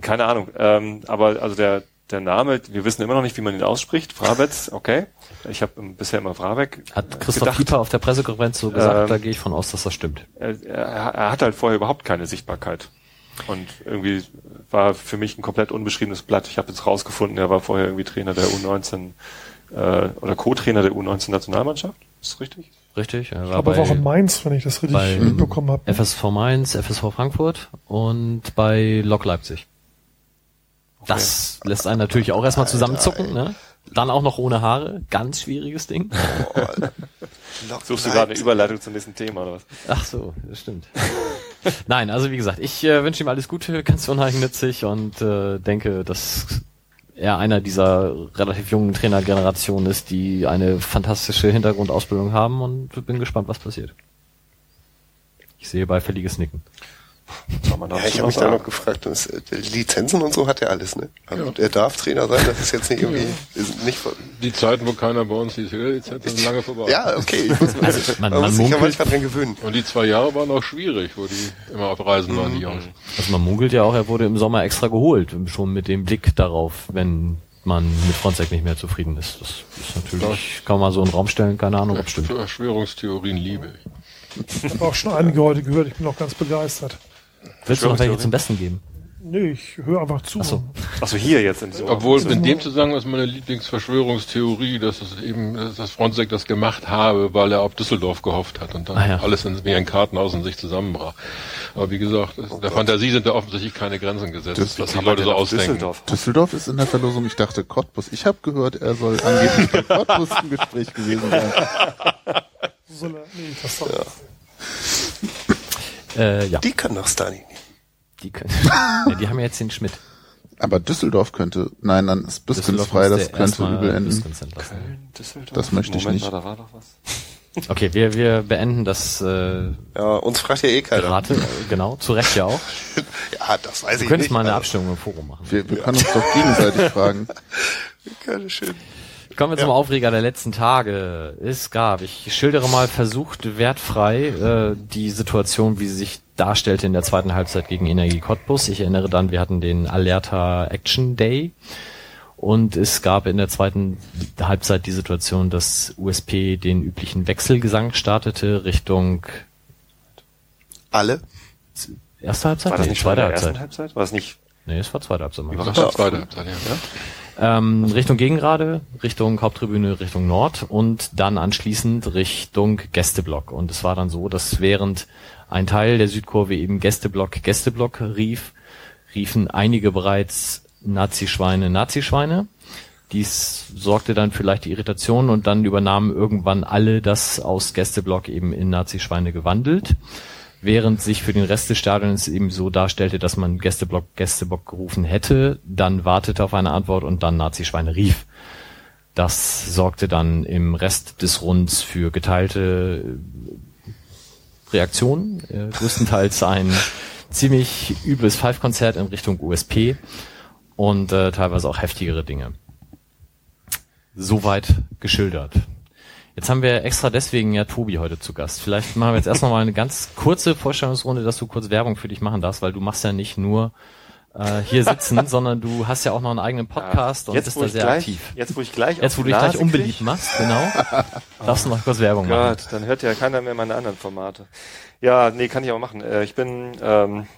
keine 0.00 0.24
Ahnung. 0.26 0.48
Ähm, 0.56 1.00
aber 1.06 1.40
also 1.42 1.54
der 1.54 1.82
der 2.10 2.20
Name, 2.20 2.60
wir 2.68 2.84
wissen 2.84 3.02
immer 3.02 3.14
noch 3.14 3.22
nicht, 3.22 3.36
wie 3.36 3.40
man 3.40 3.54
ihn 3.54 3.62
ausspricht. 3.62 4.12
Frabetz, 4.12 4.70
okay. 4.72 5.06
Ich 5.48 5.62
habe 5.62 5.72
bisher 5.96 6.18
immer 6.20 6.34
Frabeck. 6.34 6.82
Hat 6.92 7.18
Christoph 7.20 7.44
gedacht. 7.44 7.56
Pieper 7.58 7.80
auf 7.80 7.88
der 7.88 7.98
Pressekonferenz 7.98 8.60
so 8.60 8.70
gesagt, 8.70 9.02
Ähm, 9.04 9.08
da 9.08 9.18
gehe 9.18 9.30
ich 9.30 9.38
von 9.38 9.52
aus, 9.52 9.70
dass 9.70 9.84
das 9.84 9.94
stimmt. 9.94 10.26
Er, 10.38 10.50
er, 10.64 10.84
er 11.14 11.32
hat 11.32 11.42
halt 11.42 11.54
vorher 11.54 11.76
überhaupt 11.76 12.04
keine 12.04 12.26
Sichtbarkeit. 12.26 12.88
Und 13.46 13.66
irgendwie 13.84 14.22
war 14.70 14.94
für 14.94 15.16
mich 15.16 15.38
ein 15.38 15.42
komplett 15.42 15.72
unbeschriebenes 15.72 16.22
Blatt. 16.22 16.46
Ich 16.46 16.58
habe 16.58 16.68
jetzt 16.68 16.86
rausgefunden, 16.86 17.38
er 17.38 17.50
war 17.50 17.60
vorher 17.60 17.86
irgendwie 17.86 18.04
Trainer 18.04 18.34
der 18.34 18.44
U19 18.44 19.10
äh, 19.72 20.08
oder 20.20 20.36
Co-Trainer 20.36 20.82
der 20.82 20.92
U19 20.92 21.30
Nationalmannschaft. 21.30 21.96
Ist 22.20 22.34
das 22.34 22.40
richtig? 22.40 22.70
Richtig? 22.96 23.32
Er 23.32 23.48
war 23.48 23.56
Aber 23.56 23.72
bei, 23.72 23.80
auch 23.80 23.90
in 23.90 24.02
Mainz, 24.02 24.44
wenn 24.44 24.52
ich 24.52 24.62
das 24.62 24.82
richtig 24.82 25.20
mitbekommen 25.20 25.70
habe. 25.70 25.92
FSV 25.92 26.22
Mainz, 26.24 26.76
FSV 26.76 27.12
Frankfurt 27.12 27.70
und 27.86 28.54
bei 28.54 29.02
Lok 29.04 29.24
Leipzig. 29.24 29.66
Das 31.06 31.60
lässt 31.64 31.86
einen 31.86 31.98
natürlich 31.98 32.32
auch 32.32 32.44
erstmal 32.44 32.68
zusammenzucken, 32.68 33.32
ne? 33.32 33.54
Dann 33.92 34.10
auch 34.10 34.22
noch 34.22 34.38
ohne 34.38 34.62
Haare, 34.62 35.02
ganz 35.10 35.42
schwieriges 35.42 35.86
Ding. 35.86 36.10
Suchst 37.84 38.06
du 38.06 38.10
gerade 38.10 38.32
eine 38.32 38.40
Überleitung 38.40 38.80
zum 38.80 38.94
nächsten 38.94 39.14
Thema 39.14 39.42
oder 39.42 39.52
was? 39.52 39.66
Ach 39.88 40.04
so, 40.04 40.34
das 40.48 40.60
stimmt. 40.60 40.88
Nein, 41.86 42.10
also 42.10 42.30
wie 42.30 42.36
gesagt, 42.36 42.58
ich 42.58 42.82
äh, 42.84 43.04
wünsche 43.04 43.22
ihm 43.22 43.28
alles 43.28 43.46
Gute, 43.46 43.84
ganz 43.84 44.08
uneigennützig 44.08 44.84
und 44.84 45.20
äh, 45.20 45.58
denke, 45.58 46.02
dass 46.02 46.46
er 47.14 47.38
einer 47.38 47.60
dieser 47.60 48.14
relativ 48.36 48.70
jungen 48.70 48.92
Trainergenerationen 48.92 49.90
ist, 49.90 50.10
die 50.10 50.46
eine 50.46 50.80
fantastische 50.80 51.50
Hintergrundausbildung 51.50 52.32
haben 52.32 52.60
und 52.60 53.06
bin 53.06 53.18
gespannt, 53.18 53.48
was 53.48 53.58
passiert. 53.58 53.94
Ich 55.58 55.68
sehe 55.68 55.86
beifälliges 55.86 56.38
Nicken. 56.38 56.62
Soll 57.68 57.78
man 57.78 57.90
Ja, 57.90 57.98
ich 58.06 58.18
habe 58.18 58.26
mich 58.26 58.36
da 58.36 58.50
noch 58.50 58.62
gefragt, 58.62 59.06
das, 59.06 59.26
äh, 59.26 59.40
Lizenzen 59.50 60.20
und 60.22 60.34
so 60.34 60.46
hat 60.46 60.60
er 60.62 60.70
alles, 60.70 60.94
ne? 60.96 61.08
Also 61.26 61.52
er 61.56 61.68
darf 61.70 61.96
Trainer 61.96 62.28
sein, 62.28 62.44
das 62.46 62.60
ist 62.60 62.72
jetzt 62.72 62.90
nicht 62.90 63.02
irgendwie, 63.02 63.24
ist 63.54 63.82
nicht 63.84 63.98
Die 64.42 64.52
Zeiten, 64.52 64.86
wo 64.86 64.92
keiner 64.92 65.24
bei 65.24 65.34
uns 65.34 65.54
die 65.54 65.62
Lizenz 65.62 66.24
sind 66.24 66.44
lange 66.44 66.62
vorbei. 66.62 66.90
ja, 66.90 67.16
okay, 67.16 67.50
ich 67.50 67.60
muss, 67.60 67.70
Also, 67.82 68.12
man- 68.20 68.30
man, 68.32 68.40
man 68.42 68.50
muss 68.50 68.56
sich 68.58 68.68
ja 68.68 68.78
manchmal 68.78 69.08
dran 69.08 69.22
gewöhnen. 69.22 69.56
Und 69.62 69.74
die 69.74 69.84
zwei 69.84 70.04
Jahre 70.06 70.34
waren 70.34 70.50
auch 70.50 70.62
schwierig, 70.62 71.12
wo 71.16 71.26
die 71.26 71.72
immer 71.72 71.88
auf 71.88 72.04
Reisen 72.04 72.36
waren, 72.36 72.54
die 72.54 72.60
Jungs. 72.60 72.84
Also 73.16 73.32
man 73.32 73.40
munkelt 73.40 73.72
ja 73.72 73.82
auch, 73.84 73.94
er 73.94 74.06
wurde 74.08 74.26
im 74.26 74.36
Sommer 74.36 74.62
extra 74.64 74.88
geholt, 74.88 75.34
schon 75.46 75.72
mit 75.72 75.88
dem 75.88 76.04
Blick 76.04 76.36
darauf, 76.36 76.72
wenn 76.92 77.38
man 77.64 77.84
mit 78.06 78.14
Fronzek 78.14 78.50
nicht 78.52 78.62
mehr 78.64 78.76
zufrieden 78.76 79.16
ist. 79.16 79.38
Das 79.40 79.48
ist 79.50 79.96
natürlich, 79.96 80.60
kann 80.66 80.78
man 80.78 80.92
so 80.92 81.00
in 81.00 81.06
den 81.06 81.14
Raum 81.14 81.28
stellen, 81.28 81.56
keine 81.56 81.78
Ahnung, 81.80 81.98
ob 81.98 82.08
stimmt. 82.10 82.26
Verschwörungstheorien 82.26 83.38
liebe 83.38 83.72
ich. 84.36 84.64
Ich 84.64 84.70
habe 84.74 84.84
auch 84.84 84.94
schon 84.94 85.12
einige 85.14 85.40
heute 85.42 85.62
gehört, 85.62 85.86
ich 85.88 85.94
bin 85.94 86.06
auch 86.06 86.16
ganz 86.16 86.34
begeistert. 86.34 86.98
Willst 87.66 87.82
du 87.82 87.88
noch 87.88 87.98
welche 87.98 88.18
zum 88.18 88.30
Besten 88.30 88.58
geben? 88.58 88.80
Nee, 89.26 89.52
ich 89.52 89.78
höre 89.82 90.02
einfach 90.02 90.20
zu. 90.20 90.40
Ach 90.42 90.44
so. 90.44 90.62
Achso, 91.00 91.16
hier 91.16 91.40
jetzt 91.40 91.62
in 91.62 91.70
diesem 91.70 91.88
Obwohl 91.88 92.20
in 92.30 92.42
dem 92.42 92.60
Zusammenhang 92.60 92.98
ist 92.98 93.06
meine 93.06 93.24
Lieblingsverschwörungstheorie, 93.24 94.78
dass 94.78 95.00
es 95.00 95.18
eben, 95.22 95.54
dass 95.54 95.76
das 95.76 95.96
das 96.28 96.44
gemacht 96.44 96.88
habe, 96.88 97.32
weil 97.32 97.50
er 97.52 97.62
auf 97.62 97.74
Düsseldorf 97.74 98.20
gehofft 98.20 98.60
hat 98.60 98.74
und 98.74 98.86
dann 98.90 98.98
Ah, 98.98 99.08
ja. 99.08 99.20
alles 99.22 99.46
in, 99.46 99.64
wie 99.64 99.72
ein 99.74 99.86
Kartenhaus 99.86 100.34
in 100.34 100.44
sich 100.44 100.58
zusammenbrach. 100.58 101.14
Aber 101.74 101.90
wie 101.90 101.96
gesagt, 101.98 102.36
es- 102.36 102.60
der 102.60 102.70
Fantasie 102.70 103.10
sind 103.10 103.24
da 103.24 103.32
offensichtlich 103.32 103.72
keine 103.72 103.98
Grenzen 103.98 104.30
gesetzt, 104.30 104.58
Das 104.58 104.78
was 104.78 104.92
die 104.92 104.98
Leute 104.98 105.24
so 105.24 105.32
ausdenken. 105.32 105.66
Düsseldorf. 105.68 106.02
Düsseldorf 106.04 106.52
ist 106.52 106.68
in 106.68 106.76
der 106.76 106.86
Verlosung. 106.86 107.24
Ich 107.24 107.34
dachte 107.34 107.64
Cottbus. 107.64 108.08
Ich 108.12 108.26
habe 108.26 108.36
gehört, 108.42 108.76
er 108.82 108.94
soll 108.94 109.16
angeblich 109.22 109.70
bei 109.70 109.82
Cottbus 110.04 110.28
im 110.42 110.50
Gespräch 110.50 110.92
gewesen 110.92 111.30
sein. 111.30 111.50
Soll 112.90 113.14
er, 113.14 113.24
nee, 113.34 113.56
das 113.62 113.78
soll 113.78 113.88
Äh, 116.16 116.46
ja, 116.46 116.58
Die 116.60 116.72
kann 116.72 116.94
doch 116.94 117.08
Stani 117.08 117.44
die 118.24 118.30
können. 118.30 118.52
ja, 118.64 119.14
die 119.14 119.28
haben 119.28 119.38
ja 119.38 119.44
jetzt 119.44 119.60
den 119.60 119.70
Schmidt. 119.70 119.92
Aber 120.58 120.80
Düsseldorf 120.80 121.32
könnte, 121.32 121.70
nein, 121.80 122.06
dann 122.06 122.24
ist 122.24 122.46
Biskens 122.46 122.66
Düsseldorf 122.66 122.88
frei, 122.88 123.08
das 123.08 123.30
könnte 123.32 123.64
übel 123.64 123.90
enden. 123.90 124.10
Entlassen. 124.10 125.10
Düsseldorf. 125.16 125.52
Das 125.52 125.72
möchte 125.72 125.98
ich 125.98 126.04
Moment 126.04 126.22
nicht. 126.22 126.32
Da 126.32 126.44
war 126.44 126.56
doch 126.56 126.68
was. 126.72 126.86
Okay, 127.68 127.90
wir, 127.92 128.14
wir 128.14 128.42
beenden 128.42 128.84
das 128.84 129.20
äh, 129.20 129.70
Ja, 129.96 130.16
uns 130.16 130.40
fragt 130.40 130.62
ja 130.62 130.70
eh 130.70 130.82
keiner. 130.82 131.04
Rate, 131.04 131.36
genau, 131.68 131.94
zu 131.94 132.12
Recht 132.12 132.34
ja 132.34 132.46
auch. 132.46 132.58
Ja, 133.38 133.56
das 133.62 133.84
weiß 133.84 133.98
Du 133.98 134.02
ich 134.02 134.08
könntest 134.08 134.30
nicht. 134.30 134.32
mal 134.32 134.40
eine 134.40 134.48
also, 134.48 134.56
Abstimmung 134.56 134.88
im 134.88 134.96
Forum 134.96 135.28
machen. 135.28 135.46
Wir, 135.48 135.70
wir 135.70 135.76
können 135.76 135.96
uns 135.96 136.12
doch 136.12 136.34
gegenseitig 136.34 136.90
fragen. 136.90 137.28
Keine 138.26 138.50
schön. 138.50 138.74
Kommen 139.36 139.56
wir 139.56 139.58
zum 139.58 139.70
Aufreger 139.70 140.10
der 140.10 140.20
letzten 140.20 140.52
Tage. 140.52 141.36
Es 141.42 141.70
gab, 141.70 142.02
ich 142.02 142.32
schildere 142.34 142.68
mal 142.68 142.88
versucht 142.88 143.58
wertfrei 143.58 144.28
äh, 144.28 144.76
die 144.76 145.10
Situation, 145.10 145.80
wie 145.80 145.86
sie 145.88 145.96
sich 145.96 146.20
darstellte 146.36 146.86
in 146.86 146.92
der 146.92 147.02
zweiten 147.02 147.34
Halbzeit 147.34 147.68
gegen 147.68 147.86
Energie 147.86 148.20
Cottbus. 148.20 148.68
Ich 148.68 148.80
erinnere 148.80 149.08
dann, 149.08 149.30
wir 149.30 149.40
hatten 149.40 149.60
den 149.60 149.86
Alerta 149.86 150.66
Action 150.66 151.16
Day 151.16 151.52
und 152.36 152.76
es 152.76 153.02
gab 153.02 153.26
in 153.26 153.36
der 153.36 153.48
zweiten 153.48 153.98
Halbzeit 154.40 154.86
die 154.86 154.92
Situation, 154.92 155.50
dass 155.50 155.94
USP 155.96 156.56
den 156.56 156.82
üblichen 156.82 157.26
Wechselgesang 157.26 157.92
startete 157.92 158.64
Richtung 158.64 159.26
Alle? 160.90 161.20
erste 162.20 162.48
Halbzeit, 162.50 162.70
War 162.72 162.78
das 162.78 162.86
nee, 162.86 162.90
nicht 162.90 163.02
zweite 163.02 163.22
Halbzeit. 163.22 163.58
Halbzeit? 163.58 163.96
War 163.96 164.02
es 164.02 164.12
nicht? 164.12 164.36
Nee, 164.66 164.78
es 164.78 164.92
war 164.94 165.00
zweite 165.00 165.24
Halbzeit. 165.24 165.44
Max. 165.44 165.64
Das 165.64 165.76
war 165.76 165.90
zweite 165.90 166.18
Halbzeit, 166.18 166.46
ja. 166.46 166.52
Ähm, 167.38 167.84
Richtung 167.84 168.16
Gegengrade, 168.16 168.80
Richtung 169.02 169.40
Haupttribüne, 169.40 169.98
Richtung 169.98 170.28
Nord 170.28 170.64
und 170.68 171.10
dann 171.18 171.36
anschließend 171.36 172.14
Richtung 172.14 172.80
Gästeblock. 172.92 173.50
Und 173.50 173.70
es 173.70 173.82
war 173.82 173.96
dann 173.96 174.08
so, 174.08 174.28
dass 174.28 174.60
während 174.60 175.08
ein 175.50 175.66
Teil 175.66 175.98
der 175.98 176.08
Südkurve 176.08 176.54
eben 176.54 176.78
Gästeblock, 176.78 177.42
Gästeblock 177.42 178.00
rief, 178.00 178.52
riefen 179.14 179.50
einige 179.50 179.90
bereits 179.90 180.64
Nazi-Schweine, 180.82 181.70
Nazi-Schweine. 181.70 182.46
Dies 183.12 183.66
sorgte 183.74 184.14
dann 184.14 184.30
vielleicht 184.30 184.64
die 184.64 184.72
Irritation 184.72 185.28
und 185.28 185.46
dann 185.46 185.64
übernahmen 185.64 186.14
irgendwann 186.14 186.64
alle 186.64 187.02
das 187.02 187.40
aus 187.40 187.74
Gästeblock 187.74 188.28
eben 188.28 188.52
in 188.52 188.70
Nazi-Schweine 188.70 189.32
gewandelt 189.32 189.96
während 190.64 191.00
sich 191.00 191.22
für 191.22 191.32
den 191.32 191.44
Rest 191.44 191.70
des 191.70 191.78
Stadions 191.78 192.26
eben 192.26 192.50
so 192.50 192.70
darstellte, 192.70 193.18
dass 193.18 193.36
man 193.36 193.58
Gästeblock, 193.58 194.16
Gästeblock 194.16 194.66
gerufen 194.66 195.04
hätte, 195.04 195.60
dann 195.64 196.04
wartete 196.04 196.42
auf 196.42 196.54
eine 196.54 196.72
Antwort 196.72 197.04
und 197.04 197.22
dann 197.22 197.36
Nazi-Schweine 197.36 197.94
rief. 197.94 198.26
Das 199.14 199.74
sorgte 199.74 200.08
dann 200.08 200.44
im 200.44 200.74
Rest 200.74 201.22
des 201.22 201.42
Runds 201.42 201.82
für 201.82 202.10
geteilte 202.10 203.16
äh, 203.86 204.72
Reaktionen, 204.72 205.40
äh, 205.50 205.68
größtenteils 205.70 206.42
ein 206.42 206.72
ziemlich 207.30 207.94
übles 208.04 208.34
Five-Konzert 208.34 208.96
in 208.96 209.06
Richtung 209.06 209.38
USP 209.40 209.96
und 210.76 211.12
äh, 211.12 211.30
teilweise 211.30 211.68
auch 211.68 211.80
heftigere 211.80 212.24
Dinge. 212.24 212.54
Soweit 214.16 214.68
geschildert. 215.00 215.52
Jetzt 216.36 216.50
haben 216.50 216.62
wir 216.62 216.84
extra 216.84 217.10
deswegen 217.10 217.52
ja 217.54 217.64
Tobi 217.64 217.98
heute 217.98 218.18
zu 218.18 218.32
Gast. 218.32 218.60
Vielleicht 218.60 218.96
machen 218.96 219.12
wir 219.12 219.16
jetzt 219.18 219.26
erst 219.28 219.42
noch 219.42 219.50
mal 219.50 219.62
eine 219.62 219.72
ganz 219.72 220.10
kurze 220.16 220.56
Vorstellungsrunde, 220.56 221.22
dass 221.22 221.36
du 221.36 221.46
kurz 221.46 221.70
Werbung 221.70 221.94
für 221.94 222.08
dich 222.08 222.20
machen 222.20 222.40
darfst, 222.40 222.60
weil 222.60 222.72
du 222.72 222.80
machst 222.80 223.04
ja 223.04 223.12
nicht 223.12 223.38
nur 223.38 223.72
äh, 224.34 224.60
hier 224.62 224.82
sitzen, 224.82 225.24
sondern 225.26 225.60
du 225.60 225.86
hast 225.86 226.02
ja 226.02 226.10
auch 226.10 226.20
noch 226.20 226.30
einen 226.30 226.40
eigenen 226.40 226.66
Podcast 226.66 227.28
und 227.28 227.36
jetzt, 227.36 227.44
bist 227.44 227.60
da 227.60 227.68
sehr 227.68 227.82
gleich, 227.82 227.98
aktiv. 227.98 228.32
Jetzt, 228.34 228.56
wo 228.56 228.60
ich 228.60 228.72
gleich 228.72 228.98
Jetzt, 228.98 229.16
wo 229.16 229.22
du 229.22 229.28
dich 229.28 229.38
gleich 229.38 229.56
unbeliebt 229.58 229.98
krieg, 229.98 230.00
machst, 230.04 230.36
genau, 230.36 230.60
darfst 231.46 231.66
du 231.66 231.68
noch 231.68 231.84
kurz 231.84 232.00
Werbung 232.00 232.26
machen. 232.26 232.56
Gott, 232.56 232.66
dann 232.72 232.84
hört 232.84 233.02
ja 233.02 233.14
keiner 233.14 233.40
mehr 233.40 233.54
meine 233.54 233.76
anderen 233.76 233.96
Formate. 233.96 234.46
Ja, 235.00 235.30
nee, 235.30 235.46
kann 235.46 235.62
ich 235.62 235.70
auch 235.70 235.78
machen. 235.78 236.00
Äh, 236.00 236.24
Ich 236.24 236.34
bin 236.34 236.72
ähm, 236.82 237.28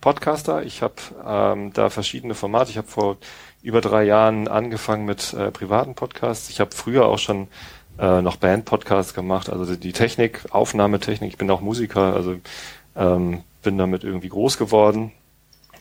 Podcaster. 0.00 0.62
Ich 0.62 0.80
habe 0.80 0.94
ähm, 1.26 1.72
da 1.74 1.90
verschiedene 1.90 2.34
Formate. 2.34 2.70
Ich 2.70 2.78
habe 2.78 2.88
vor 2.88 3.18
über 3.60 3.80
drei 3.80 4.04
Jahren 4.04 4.46
angefangen 4.48 5.04
mit 5.04 5.34
äh, 5.34 5.50
privaten 5.50 5.94
Podcasts. 5.94 6.48
Ich 6.48 6.60
habe 6.60 6.70
früher 6.74 7.06
auch 7.06 7.18
schon 7.18 7.48
äh, 7.98 8.22
noch 8.22 8.36
Band-Podcasts 8.36 9.14
gemacht, 9.14 9.50
also 9.50 9.76
die 9.76 9.92
Technik, 9.92 10.44
Aufnahmetechnik. 10.50 11.30
Ich 11.30 11.38
bin 11.38 11.50
auch 11.50 11.60
Musiker, 11.60 12.14
also 12.14 12.36
ähm, 12.94 13.42
bin 13.62 13.78
damit 13.78 14.04
irgendwie 14.04 14.28
groß 14.28 14.58
geworden. 14.58 15.12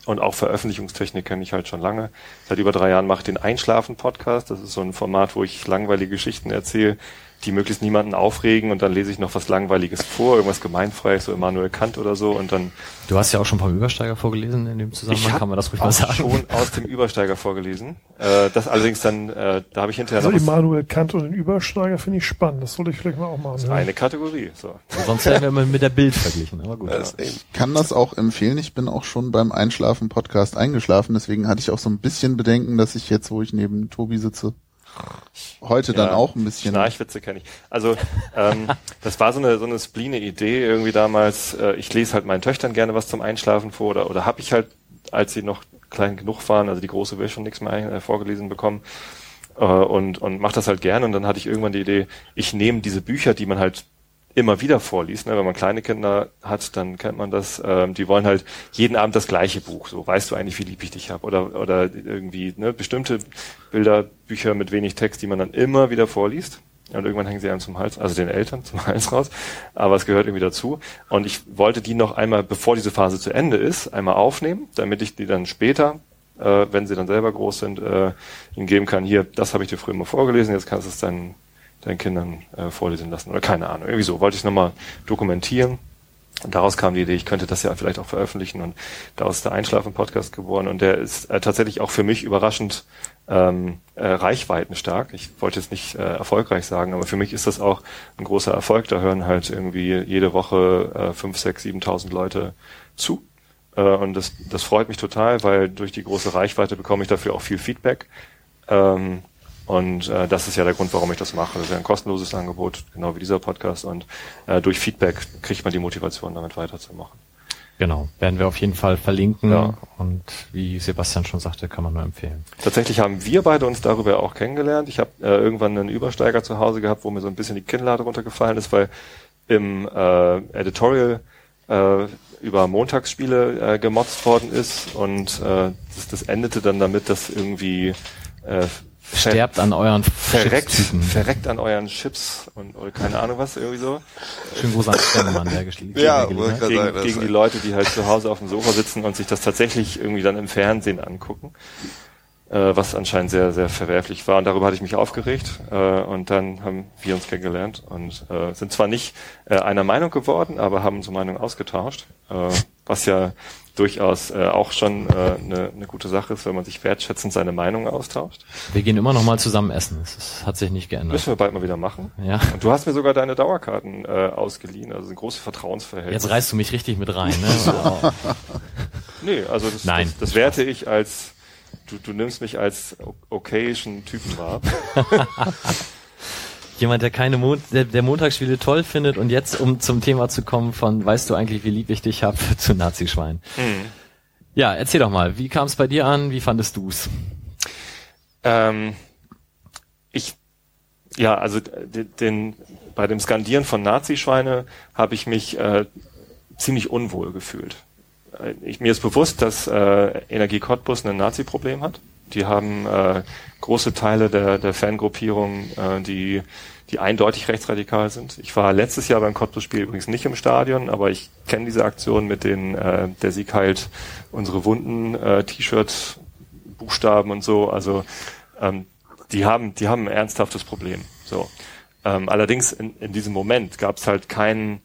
Und 0.06 0.20
auch 0.20 0.36
Veröffentlichungstechnik 0.36 1.26
kenne 1.26 1.42
ich 1.42 1.52
halt 1.52 1.68
schon 1.68 1.82
lange. 1.82 2.12
Seit 2.48 2.60
über 2.60 2.72
drei 2.72 2.90
Jahren 2.90 3.08
mache 3.08 3.20
ich 3.20 3.26
den 3.26 3.38
Einschlafen-Podcast. 3.38 4.52
Das 4.52 4.62
ist 4.62 4.74
so 4.74 4.82
ein 4.82 4.94
Format, 4.94 5.36
wo 5.36 5.44
ich 5.44 5.66
langweilige 5.66 6.12
Geschichten 6.12 6.52
erzähle, 6.52 6.98
die 7.46 7.52
möglichst 7.52 7.82
niemanden 7.82 8.14
aufregen 8.14 8.72
und 8.72 8.82
dann 8.82 8.92
lese 8.92 9.12
ich 9.12 9.20
noch 9.20 9.36
was 9.36 9.48
Langweiliges 9.48 10.04
vor, 10.04 10.36
irgendwas 10.36 10.62
gemeinfreies, 10.62 11.26
so 11.26 11.34
Immanuel 11.34 11.70
Kant 11.70 11.98
oder 11.98 12.16
so 12.16 12.32
und 12.32 12.52
dann. 12.52 12.72
Du 13.08 13.18
hast 13.18 13.32
ja 13.32 13.40
auch 13.40 13.46
schon 13.46 13.60
vom 13.60 13.76
Übersteiger 13.76 14.16
vorgelesen 14.16 14.68
in 14.68 14.80
dem 14.80 14.92
Zusammenhang, 14.92 15.32
ich 15.32 15.38
kann 15.38 15.48
man 15.48 15.56
das 15.56 15.72
ruhig 15.72 15.82
mal 15.82 15.92
sagen. 15.92 16.14
schon 16.14 16.50
aus 16.50 16.72
dem 16.72 16.86
Übersteiger 16.86 17.36
vorgelesen. 17.36 17.98
Äh, 18.18 18.50
das 18.54 18.68
allerdings 18.68 19.02
dann, 19.02 19.30
äh, 19.30 19.62
da 19.74 19.82
habe 19.82 19.92
ich 19.92 19.98
hinterher 19.98 20.26
Also 20.26 20.32
noch 20.32 20.38
Immanuel 20.38 20.84
Kant 20.84 21.14
und 21.14 21.24
den 21.24 21.34
Übersteiger 21.34 21.98
finde 21.98 22.18
ich 22.18 22.26
spannend. 22.26 22.64
Das 22.64 22.74
sollte 22.74 22.92
ich 22.92 22.98
vielleicht 22.98 23.20
mal 23.20 23.28
auch 23.28 23.38
mal 23.38 23.54
anhören. 23.54 23.72
eine 23.72 23.94
Kategorie. 23.94 24.52
So. 24.54 24.80
Sonst 25.06 25.26
werden 25.26 25.42
wir 25.42 25.50
immer 25.50 25.66
mit 25.66 25.82
der 25.82 25.90
Bild 25.90 26.16
verglichen, 26.16 26.62
aber 26.62 26.78
gut. 26.78 26.92
Das 26.92 27.18
eben. 27.20 27.32
kann 27.54 27.74
das 27.74 27.94
auch 27.94 28.18
empfehlen. 28.18 28.58
Ich 28.58 28.74
bin 28.74 28.88
auch 28.88 29.04
schon 29.04 29.32
beim 29.32 29.52
Einschlafen-Podcast 29.52 30.58
eingeschlafen, 30.58 31.14
deswegen 31.14 31.48
hatte 31.48 31.60
ich 31.60 31.72
auch 31.72 31.80
so 31.80 31.90
ein 31.90 32.00
bisschen 32.00 32.38
Bedenken, 32.38 32.78
dass 32.78 32.96
ich 32.96 33.10
jetzt, 33.10 33.30
wo 33.32 33.42
ich 33.42 33.54
neben 33.54 33.90
Tobi 33.90 34.18
sitze, 34.18 34.54
heute 35.62 35.94
dann 35.94 36.10
Ja, 36.10 36.16
auch 36.16 36.36
ein 36.36 36.44
bisschen. 36.46 36.72
Schnarchwitze 36.72 37.22
kenne 37.22 37.40
ich. 37.40 37.46
Also 37.70 37.96
ähm, 38.36 38.68
das 39.02 39.20
war 39.20 39.34
so 39.34 39.40
eine 39.40 39.58
so 39.58 39.66
eine 39.66 39.80
spline 39.80 40.20
Idee 40.20 40.64
irgendwie 40.66 40.92
damals. 40.92 41.54
Äh, 41.56 41.74
ich 41.76 41.94
lese 41.94 42.14
halt 42.14 42.26
meinen 42.26 42.42
Töchtern 42.42 42.74
gerne 42.74 42.94
was 42.94 43.08
zum 43.08 43.22
Einschlafen 43.22 43.72
vor 43.72 43.90
oder 43.92 44.10
oder 44.10 44.26
habe 44.26 44.42
ich 44.42 44.54
halt, 44.54 44.68
als 45.12 45.34
sie 45.34 45.44
noch 45.44 45.64
klein 45.90 46.18
genug 46.18 46.48
waren, 46.50 46.70
also 46.70 46.82
die 46.82 46.88
große 46.88 47.18
will 47.18 47.30
schon 47.30 47.44
nichts 47.44 47.62
mehr 47.62 47.72
ein- 47.74 47.92
äh, 47.92 48.02
vorgelesen 48.02 48.50
bekommen 48.50 48.82
äh, 49.58 49.64
und 49.66 50.18
und 50.20 50.40
mache 50.40 50.56
das 50.56 50.68
halt 50.68 50.82
gerne. 50.82 51.06
Und 51.06 51.12
dann 51.12 51.26
hatte 51.28 51.40
ich 51.40 51.48
irgendwann 51.48 51.72
die 51.74 51.82
Idee, 51.82 52.08
ich 52.36 52.54
nehme 52.54 52.82
diese 52.82 53.02
Bücher, 53.02 53.34
die 53.34 53.46
man 53.46 53.60
halt 53.60 53.86
immer 54.36 54.62
wieder 54.62 54.80
vorliest. 54.80 55.26
Ne? 55.26 55.38
Wenn 55.38 55.46
man 55.46 55.54
kleine 55.54 55.82
Kinder 55.82 56.30
hat, 56.44 56.76
dann 56.78 56.98
kennt 56.98 57.18
man 57.18 57.32
das. 57.32 57.62
Ähm, 57.66 57.94
die 57.94 58.08
wollen 58.08 58.26
halt 58.26 58.46
jeden 58.74 58.96
Abend 58.96 59.16
das 59.16 59.28
gleiche 59.28 59.62
Buch. 59.62 59.88
So 59.88 60.06
weißt 60.06 60.30
du 60.30 60.36
eigentlich, 60.36 60.60
wie 60.60 60.64
lieb 60.64 60.84
ich 60.84 60.92
dich 60.92 61.10
habe. 61.10 61.26
Oder 61.26 61.60
oder 61.60 61.84
irgendwie 61.84 62.54
ne, 62.58 62.74
bestimmte 62.74 63.20
Bilderbücher 63.72 64.54
mit 64.54 64.72
wenig 64.72 64.96
Text, 64.96 65.22
die 65.22 65.28
man 65.28 65.40
dann 65.40 65.52
immer 65.52 65.90
wieder 65.90 66.06
vorliest. 66.06 66.60
Und 66.92 67.04
irgendwann 67.06 67.26
hängen 67.26 67.40
sie 67.40 67.50
einem 67.50 67.60
zum 67.60 67.80
Hals, 67.80 67.98
also 67.98 68.14
den 68.16 68.30
Eltern 68.30 68.64
zum 68.64 68.86
Hals 68.86 69.12
raus. 69.12 69.32
Aber 69.74 69.96
es 69.96 70.06
gehört 70.06 70.28
irgendwie 70.28 70.44
dazu. 70.44 70.80
Und 71.10 71.26
ich 71.26 71.42
wollte 71.58 71.82
die 71.82 71.96
noch 71.96 72.16
einmal, 72.16 72.44
bevor 72.44 72.76
diese 72.76 72.92
Phase 72.92 73.20
zu 73.20 73.34
Ende 73.34 73.58
ist, 73.58 73.88
einmal 73.88 74.16
aufnehmen, 74.16 74.68
damit 74.76 75.02
ich 75.02 75.16
die 75.16 75.26
dann 75.26 75.46
später, 75.46 76.00
äh, 76.40 76.68
wenn 76.72 76.86
sie 76.86 76.96
dann 76.96 77.08
selber 77.08 77.32
groß 77.32 77.60
sind, 77.60 77.80
äh, 77.80 78.12
ihnen 78.56 78.68
geben 78.68 78.86
kann. 78.86 79.04
Hier, 79.04 79.24
das 79.24 79.54
habe 79.54 79.64
ich 79.64 79.70
dir 79.70 79.78
früher 79.78 79.96
mal 79.96 80.06
vorgelesen, 80.06 80.54
jetzt 80.54 80.68
kannst 80.68 80.86
du 80.86 80.90
es 80.90 81.00
deinen, 81.00 81.34
deinen 81.86 81.98
Kindern 81.98 82.44
äh, 82.58 82.70
vorlesen 82.70 83.10
lassen. 83.10 83.30
Oder 83.30 83.42
keine 83.42 83.70
Ahnung. 83.70 83.88
Irgendwie 83.88 84.04
so. 84.04 84.20
Wollte 84.20 84.36
ich 84.36 84.42
es 84.42 84.46
nochmal 84.46 84.72
dokumentieren. 85.06 85.80
Und 86.44 86.54
daraus 86.54 86.76
kam 86.76 86.94
die 86.94 87.02
Idee, 87.02 87.16
ich 87.16 87.26
könnte 87.26 87.48
das 87.48 87.64
ja 87.64 87.74
vielleicht 87.76 87.98
auch 87.98 88.06
veröffentlichen 88.06 88.62
und 88.62 88.76
daraus 89.16 89.38
ist 89.38 89.46
der 89.46 89.54
Einschlafen-Podcast 89.54 90.36
geworden 90.36 90.68
und 90.68 90.82
der 90.82 90.98
ist 90.98 91.30
äh, 91.30 91.40
tatsächlich 91.40 91.80
auch 91.80 91.92
für 91.92 92.04
mich 92.04 92.24
überraschend 92.24 92.84
ähm, 93.30 93.80
äh, 93.96 94.06
reichweitenstark. 94.06 95.14
Ich 95.14 95.30
wollte 95.40 95.60
jetzt 95.62 95.72
nicht 95.72 95.96
äh, 95.96 96.04
erfolgreich 96.04 96.66
sagen, 96.66 96.94
aber 96.94 97.06
für 97.06 97.16
mich 97.16 97.32
ist 97.32 97.48
das 97.48 97.62
auch 97.62 97.82
ein 98.18 98.26
großer 98.26 98.54
Erfolg. 98.54 98.90
Da 98.90 99.00
hören 99.00 99.26
halt 99.26 99.50
irgendwie 99.50 99.94
jede 99.94 100.34
Woche 100.34 100.92
äh, 100.94 101.14
fünf, 101.14 101.38
sechs, 101.38 101.64
siebentausend 101.64 102.12
Leute 102.12 102.54
zu. 102.98 103.24
Äh, 103.76 103.82
und 103.82 104.14
das, 104.14 104.34
das 104.50 104.64
freut 104.64 104.90
mich 104.90 104.98
total, 104.98 105.42
weil 105.44 105.70
durch 105.70 105.94
die 105.94 106.04
große 106.04 106.34
Reichweite 106.34 106.76
bekomme 106.76 107.04
ich 107.04 107.10
dafür 107.10 107.34
auch 107.34 107.42
viel 107.42 107.58
Feedback. 107.58 108.08
Ähm, 108.68 109.24
und 109.66 110.08
äh, 110.10 110.28
das 110.28 110.48
ist 110.48 110.56
ja 110.56 110.64
der 110.64 110.74
Grund, 110.74 110.94
warum 110.94 111.12
ich 111.12 111.18
das 111.18 111.34
mache. 111.34 111.54
Das 111.58 111.64
ist 111.68 111.72
ja 111.72 111.78
ein 111.78 111.84
kostenloses 111.84 112.34
Angebot, 112.34 112.84
genau 112.94 113.16
wie 113.16 113.20
dieser 113.20 113.40
Podcast. 113.40 113.86
Und 113.86 114.06
äh, 114.48 114.62
durch 114.62 114.80
Feedback 114.80 115.16
kriegt 115.42 115.64
man 115.64 115.72
die 115.74 115.80
Motivation, 115.80 116.36
damit 116.36 116.56
weiterzumachen. 116.58 117.18
Genau, 117.78 118.08
werden 118.20 118.40
wir 118.40 118.48
auf 118.48 118.56
jeden 118.58 118.74
Fall 118.74 118.96
verlinken 118.96 119.52
Ja. 119.52 119.74
und 119.98 120.24
wie 120.54 120.80
Sebastian 120.80 121.26
schon 121.26 121.42
sagte, 121.42 121.68
kann 121.68 121.84
man 121.84 121.92
nur 121.94 122.04
empfehlen. 122.04 122.46
Tatsächlich 122.64 123.00
haben 123.02 123.26
wir 123.26 123.42
beide 123.42 123.66
uns 123.66 123.82
darüber 123.82 124.24
auch 124.24 124.34
kennengelernt. 124.34 124.88
Ich 124.88 124.98
habe 125.00 125.10
äh, 125.22 125.26
irgendwann 125.28 125.78
einen 125.78 125.90
Übersteiger 125.90 126.42
zu 126.42 126.58
Hause 126.58 126.80
gehabt, 126.80 127.04
wo 127.04 127.12
mir 127.12 127.20
so 127.20 127.28
ein 127.28 127.36
bisschen 127.36 127.56
die 127.56 127.62
Kinnlade 127.62 128.04
runtergefallen 128.04 128.58
ist, 128.58 128.72
weil 128.72 128.88
im 129.50 129.90
äh, 129.94 130.38
Editorial 130.58 131.20
äh, 131.68 132.06
über 132.42 132.68
Montagsspiele 132.68 133.74
äh, 133.74 133.80
gemotzt 133.80 134.26
worden 134.26 134.54
ist 134.54 134.96
und 134.96 135.42
äh, 135.42 135.72
das, 135.96 136.08
das 136.10 136.22
endete 136.24 136.62
dann 136.62 136.80
damit, 136.80 137.10
dass 137.10 137.30
irgendwie 137.30 137.90
äh, 138.48 138.68
ver- 139.12 139.32
Sterbt 139.32 139.60
an 139.60 139.72
euren 139.74 140.04
verreckt, 140.04 140.72
verreckt 140.72 141.48
an 141.48 141.60
euren 141.60 141.88
Chips 141.88 142.50
und 142.56 142.76
oder 142.76 142.92
keine 142.92 143.20
Ahnung 143.20 143.38
was, 143.38 143.56
irgendwie 143.58 143.78
so. 143.78 144.02
Schönen 144.60 144.74
Gruß 144.74 144.88
an 144.90 145.00
Stennemann, 145.00 145.50
der 145.50 145.66
geschrieben 145.66 145.94
Ja, 146.00 146.26
gegen, 146.26 146.40
sagen, 146.44 146.94
das 146.94 147.04
gegen 147.04 147.22
die 147.22 147.28
Leute, 147.28 147.60
die 147.60 147.74
halt 147.76 147.88
zu 147.88 148.06
Hause 148.08 148.30
auf 148.32 148.40
dem 148.40 148.48
Sofa 148.48 148.72
sitzen 148.72 149.04
und 149.06 149.16
sich 149.16 149.28
das 149.28 149.42
tatsächlich 149.42 150.00
irgendwie 150.00 150.22
dann 150.24 150.38
im 150.38 150.48
Fernsehen 150.48 151.00
angucken, 151.00 151.54
äh, 152.50 152.76
was 152.76 152.94
anscheinend 152.96 153.32
sehr, 153.32 153.52
sehr 153.52 153.70
verwerflich 153.70 154.28
war. 154.28 154.38
Und 154.38 154.46
darüber 154.46 154.66
hatte 154.68 154.76
ich 154.76 154.82
mich 154.82 154.96
aufgeregt. 154.96 155.60
Äh, 155.72 155.76
und 155.76 156.30
dann 156.30 156.64
haben 156.64 156.86
wir 157.02 157.16
uns 157.16 157.28
kennengelernt 157.28 157.84
und 157.88 158.26
äh, 158.30 158.54
sind 158.54 158.72
zwar 158.72 158.88
nicht 158.88 159.16
äh, 159.46 159.58
einer 159.60 159.84
Meinung 159.84 160.12
geworden, 160.12 160.60
aber 160.60 160.84
haben 160.84 160.98
unsere 160.98 161.14
Meinung 161.14 161.38
ausgetauscht, 161.38 162.06
äh, 162.30 162.34
was 162.86 163.06
ja 163.06 163.34
durchaus 163.76 164.32
äh, 164.32 164.46
auch 164.48 164.72
schon 164.72 165.08
eine 165.12 165.70
äh, 165.74 165.78
ne 165.78 165.86
gute 165.88 166.08
Sache 166.08 166.34
ist, 166.34 166.46
wenn 166.46 166.56
man 166.56 166.64
sich 166.66 166.84
wertschätzend 166.84 167.34
seine 167.34 167.52
Meinung 167.52 167.88
austauscht. 167.88 168.46
Wir 168.74 168.82
gehen 168.82 168.98
immer 168.98 169.14
noch 169.14 169.24
mal 169.24 169.38
zusammen 169.40 169.72
essen. 169.72 170.00
Es 170.04 170.16
ist- 170.16 170.46
hat 170.46 170.58
sich 170.58 170.72
nicht 170.72 170.90
geändert. 170.90 171.12
Müssen 171.14 171.28
wir 171.28 171.36
bald 171.36 171.54
mal 171.54 171.62
wieder 171.62 171.78
machen. 171.78 172.12
Ja. 172.24 172.40
Und 172.54 172.64
du 172.64 172.72
hast 172.72 172.88
mir 172.88 172.94
sogar 172.94 173.14
deine 173.14 173.36
Dauerkarten 173.36 174.06
äh, 174.06 174.08
ausgeliehen, 174.36 174.94
also 174.94 175.10
ein 175.10 175.16
großes 175.16 175.40
Vertrauensverhältnis. 175.42 176.24
Jetzt 176.24 176.32
reißt 176.32 176.52
du 176.52 176.56
mich 176.56 176.72
richtig 176.72 176.98
mit 176.98 177.14
rein. 177.16 177.34
Ne? 177.42 177.48
Oh. 177.68 178.12
Nee, 179.22 179.44
also 179.52 179.70
das, 179.70 179.86
Nein. 179.86 180.08
das, 180.20 180.30
das 180.30 180.36
werte 180.36 180.64
ich 180.64 180.88
als, 180.88 181.32
du, 181.88 181.98
du 181.98 182.14
nimmst 182.14 182.42
mich 182.42 182.60
als 182.60 182.96
okayischen 183.30 184.06
Typen 184.06 184.38
wahr. 184.38 184.62
Jemand, 186.78 187.02
der 187.02 187.10
keine 187.10 187.38
Mon 187.38 187.62
der, 187.72 187.86
der 187.86 188.02
Montagsspiele 188.02 188.60
toll 188.60 188.84
findet 188.84 189.18
und 189.18 189.30
jetzt, 189.30 189.60
um 189.60 189.80
zum 189.80 190.02
Thema 190.02 190.28
zu 190.30 190.42
kommen 190.42 190.74
von, 190.74 191.06
weißt 191.06 191.30
du 191.30 191.36
eigentlich, 191.36 191.64
wie 191.64 191.70
lieb 191.70 191.90
ich 191.90 192.02
dich 192.02 192.24
hab, 192.24 192.36
zu 192.58 192.74
Nazischwein. 192.74 193.42
Ja, 194.56 194.74
erzähl 194.74 195.00
doch 195.00 195.10
mal, 195.10 195.38
wie 195.38 195.50
kam 195.50 195.68
es 195.68 195.76
bei 195.76 195.88
dir 195.88 196.06
an? 196.06 196.32
Wie 196.32 196.42
fandest 196.42 196.76
du's? 196.78 197.10
ähm, 198.44 198.96
ich, 200.12 200.36
ja, 201.18 201.36
also 201.38 201.60
den, 201.60 202.56
bei 202.94 203.08
dem 203.08 203.20
Skandieren 203.20 203.66
von 203.66 203.82
Nazischweine 203.82 204.66
habe 204.94 205.16
ich 205.16 205.28
mich 205.28 205.58
äh, 205.60 205.86
ziemlich 206.58 206.90
unwohl 206.90 207.34
gefühlt. 207.34 207.76
Äh, 208.40 208.54
Ich, 208.64 208.80
mir 208.80 208.92
ist 208.92 209.02
bewusst, 209.02 209.42
dass 209.42 209.68
äh, 209.68 210.22
Energie 210.30 210.60
Cottbus 210.60 211.06
ein 211.06 211.18
Nazi-Problem 211.18 211.82
hat. 211.82 212.00
Die 212.34 212.46
haben 212.46 212.86
äh, 212.86 213.24
große 213.66 213.96
Teile 213.96 214.30
der, 214.30 214.60
der 214.60 214.76
Fangruppierung, 214.76 215.64
äh, 215.76 216.00
die, 216.00 216.44
die 216.92 217.00
eindeutig 217.00 217.48
rechtsradikal 217.48 218.12
sind. 218.12 218.38
Ich 218.38 218.56
war 218.56 218.74
letztes 218.74 219.08
Jahr 219.08 219.22
beim 219.22 219.34
Cottbus-Spiel 219.34 219.82
übrigens 219.82 220.08
nicht 220.08 220.24
im 220.26 220.36
Stadion, 220.36 220.88
aber 220.88 221.10
ich 221.10 221.32
kenne 221.48 221.66
diese 221.66 221.84
Aktion 221.84 222.28
mit 222.28 222.44
den 222.44 222.76
äh, 222.76 223.10
der 223.24 223.32
Sieg 223.32 223.56
heilt 223.56 223.90
unsere 224.32 224.66
Wunden 224.66 225.16
äh, 225.16 225.44
T-Shirt 225.44 226.20
Buchstaben 226.78 227.32
und 227.32 227.44
so. 227.44 227.72
Also 227.72 228.06
ähm, 228.62 228.86
die 229.32 229.46
haben 229.46 229.74
die 229.74 229.88
haben 229.88 230.08
ein 230.08 230.14
ernsthaftes 230.14 230.64
Problem. 230.64 231.02
So. 231.24 231.50
Ähm, 232.04 232.30
allerdings 232.30 232.72
in, 232.72 232.96
in 233.00 233.14
diesem 233.14 233.34
Moment 233.34 233.80
gab 233.80 233.98
es 233.98 234.06
halt 234.06 234.30
keinen 234.30 234.80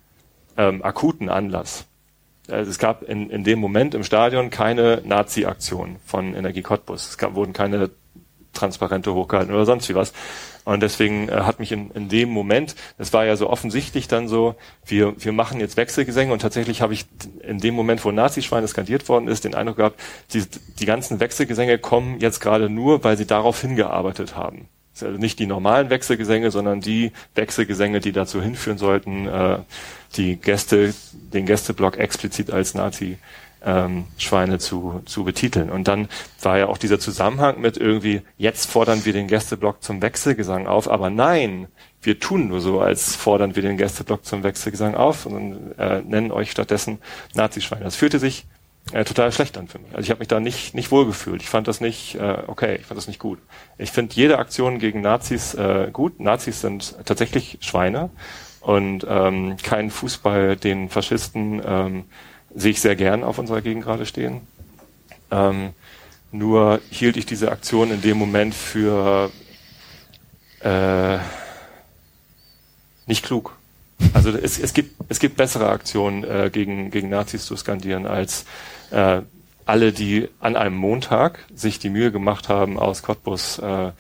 ähm, 0.57 0.83
akuten 0.83 1.29
Anlass. 1.29 1.85
Also 2.49 2.71
es 2.71 2.79
gab 2.79 3.03
in, 3.03 3.29
in 3.29 3.45
dem 3.45 3.59
Moment 3.59 3.95
im 3.95 4.05
Stadion 4.05 4.49
keine 4.49 5.03
Nazi-Aktion 5.05 5.97
von 6.07 6.35
Energie 6.35 6.63
Cottbus. 6.63 7.11
Es 7.11 7.19
gab, 7.19 7.35
wurden 7.35 7.53
keine 7.53 7.91
Transparente 8.53 9.15
hochgehalten 9.15 9.55
oder 9.55 9.67
sonst 9.67 9.89
wie 9.89 9.95
was. 9.95 10.13
Und 10.65 10.83
deswegen 10.83 11.29
äh, 11.29 11.33
hat 11.33 11.59
mich 11.59 11.73
in, 11.73 11.91
in 11.93 12.09
dem 12.09 12.29
Moment, 12.29 12.75
das 12.99 13.13
war 13.13 13.25
ja 13.25 13.37
so 13.37 13.49
offensichtlich 13.49 14.09
dann 14.09 14.29
so, 14.29 14.55
wir, 14.85 15.15
wir 15.19 15.33
machen 15.33 15.61
jetzt 15.61 15.77
Wechselgesänge 15.77 16.33
und 16.33 16.43
tatsächlich 16.43 16.83
habe 16.83 16.93
ich 16.93 17.07
in 17.43 17.59
dem 17.59 17.75
Moment, 17.75 18.05
wo 18.05 18.11
Nazischweine 18.11 18.69
skandiert 18.69 19.09
worden 19.09 19.29
ist, 19.29 19.45
den 19.45 19.55
Eindruck 19.55 19.77
gehabt, 19.77 20.01
die, 20.33 20.45
die 20.79 20.87
ganzen 20.87 21.21
Wechselgesänge 21.21 21.79
kommen 21.79 22.21
jetzt 22.21 22.41
gerade 22.41 22.69
nur, 22.69 23.05
weil 23.05 23.17
sie 23.17 23.27
darauf 23.27 23.61
hingearbeitet 23.61 24.37
haben. 24.37 24.69
Also 25.01 25.19
nicht 25.19 25.39
die 25.39 25.47
normalen 25.47 25.89
Wechselgesänge, 25.89 26.51
sondern 26.51 26.81
die 26.81 27.13
Wechselgesänge, 27.35 28.01
die 28.01 28.13
dazu 28.13 28.43
hinführen 28.43 28.77
sollten, 28.77 29.27
äh, 29.27 29.59
die 30.17 30.37
Gäste, 30.37 30.95
den 31.13 31.47
Gästeblock 31.47 31.97
explizit 31.97 32.51
als 32.51 32.75
Nazi 32.75 33.19
ähm, 33.65 34.05
Schweine 34.19 34.59
zu, 34.59 35.03
zu 35.05 35.25
betiteln. 35.25 35.71
Und 35.71 35.89
dann 35.89 36.09
war 36.43 36.59
ja 36.59 36.67
auch 36.67 36.79
dieser 36.79 36.99
Zusammenhang 36.99 37.61
mit 37.61 37.77
irgendwie, 37.77 38.23
jetzt 38.39 38.71
fordern 38.71 39.05
wir 39.05 39.13
den 39.13 39.27
Gästeblock 39.27 39.83
zum 39.83 40.03
Wechselgesang 40.03 40.67
auf, 40.67 40.91
aber 40.91 41.11
nein, 41.11 41.69
wir 42.03 42.19
tun 42.19 42.49
nur 42.49 42.61
so, 42.61 42.81
als 42.81 43.15
fordern 43.15 43.57
wir 43.57 43.63
den 43.63 43.77
Gästeblock 43.77 44.25
zum 44.25 44.43
Wechselgesang 44.43 44.95
auf 44.95 45.27
und 45.27 45.75
äh, 45.79 46.01
nennen 46.03 46.33
euch 46.33 46.51
stattdessen 46.51 46.99
Nazischweine. 47.35 47.85
Das 47.85 47.97
fühlte 47.97 48.19
sich 48.19 48.47
äh, 48.93 49.05
total 49.05 49.31
schlecht 49.33 49.59
an 49.59 49.69
für 49.69 49.79
mich. 49.79 49.91
Also 49.91 50.03
ich 50.03 50.11
habe 50.11 50.21
mich 50.21 50.29
da 50.29 50.41
nicht, 50.41 50.75
nicht 50.75 50.91
wohlgefühlt. 50.91 51.43
Ich 51.43 51.49
fand 51.49 51.69
das 51.69 51.81
nicht 51.81 52.15
äh, 52.15 52.39
okay, 52.47 52.77
ich 52.81 52.87
fand 52.87 52.97
das 52.97 53.07
nicht 53.07 53.21
gut. 53.21 53.39
Ich 53.77 53.91
finde 53.91 54.15
jede 54.15 54.39
Aktion 54.39 54.79
gegen 54.79 55.03
Nazis 55.03 55.55
äh, 55.55 55.91
gut. 55.93 56.19
Nazis 56.21 56.63
sind 56.63 56.97
tatsächlich 57.05 57.59
Schweine 57.61 58.11
und 58.61 59.07
ähm, 59.09 59.57
kein 59.63 59.91
Fußball 59.91 60.57
den 60.57 60.89
Faschisten 60.89 61.63
ähm, 61.65 62.05
sehe 62.55 62.73
ich 62.73 62.81
sehr 62.81 62.97
gern 62.97 63.23
auf 63.23 63.39
unserer 63.39 63.61
Gegend 63.61 63.85
gerade 63.85 64.07
stehen. 64.07 64.41
Ähm, 65.31 65.71
nur 66.33 66.81
hielt 66.91 67.17
ich 67.17 67.27
diese 67.27 67.51
Aktion 67.51 67.91
in 67.91 68.03
dem 68.03 68.17
Moment 68.17 68.55
für 68.55 69.31
äh, 70.61 71.19
nicht 73.07 73.25
klug. 73.25 73.57
Also 74.15 74.31
es, 74.31 74.59
es 74.59 74.73
gibt 74.73 74.95
es 75.09 75.19
gibt 75.19 75.37
bessere 75.37 75.69
Aktionen 75.69 76.25
äh, 76.25 76.51
gegen 76.53 76.91
gegen 76.91 77.09
Nazis 77.09 77.45
zu 77.45 77.57
skandieren 77.57 78.07
als 78.07 78.45
äh, 78.91 79.23
alle, 79.67 79.93
die 79.93 80.29
an 80.41 80.57
einem 80.57 80.77
Montag 80.77 81.45
sich 81.55 81.79
die 81.79 81.91
Mühe 81.91 82.11
gemacht 82.11 82.49
haben, 82.49 82.79
aus 82.79 83.03
Cottbus 83.03 83.59
äh, 83.59 83.93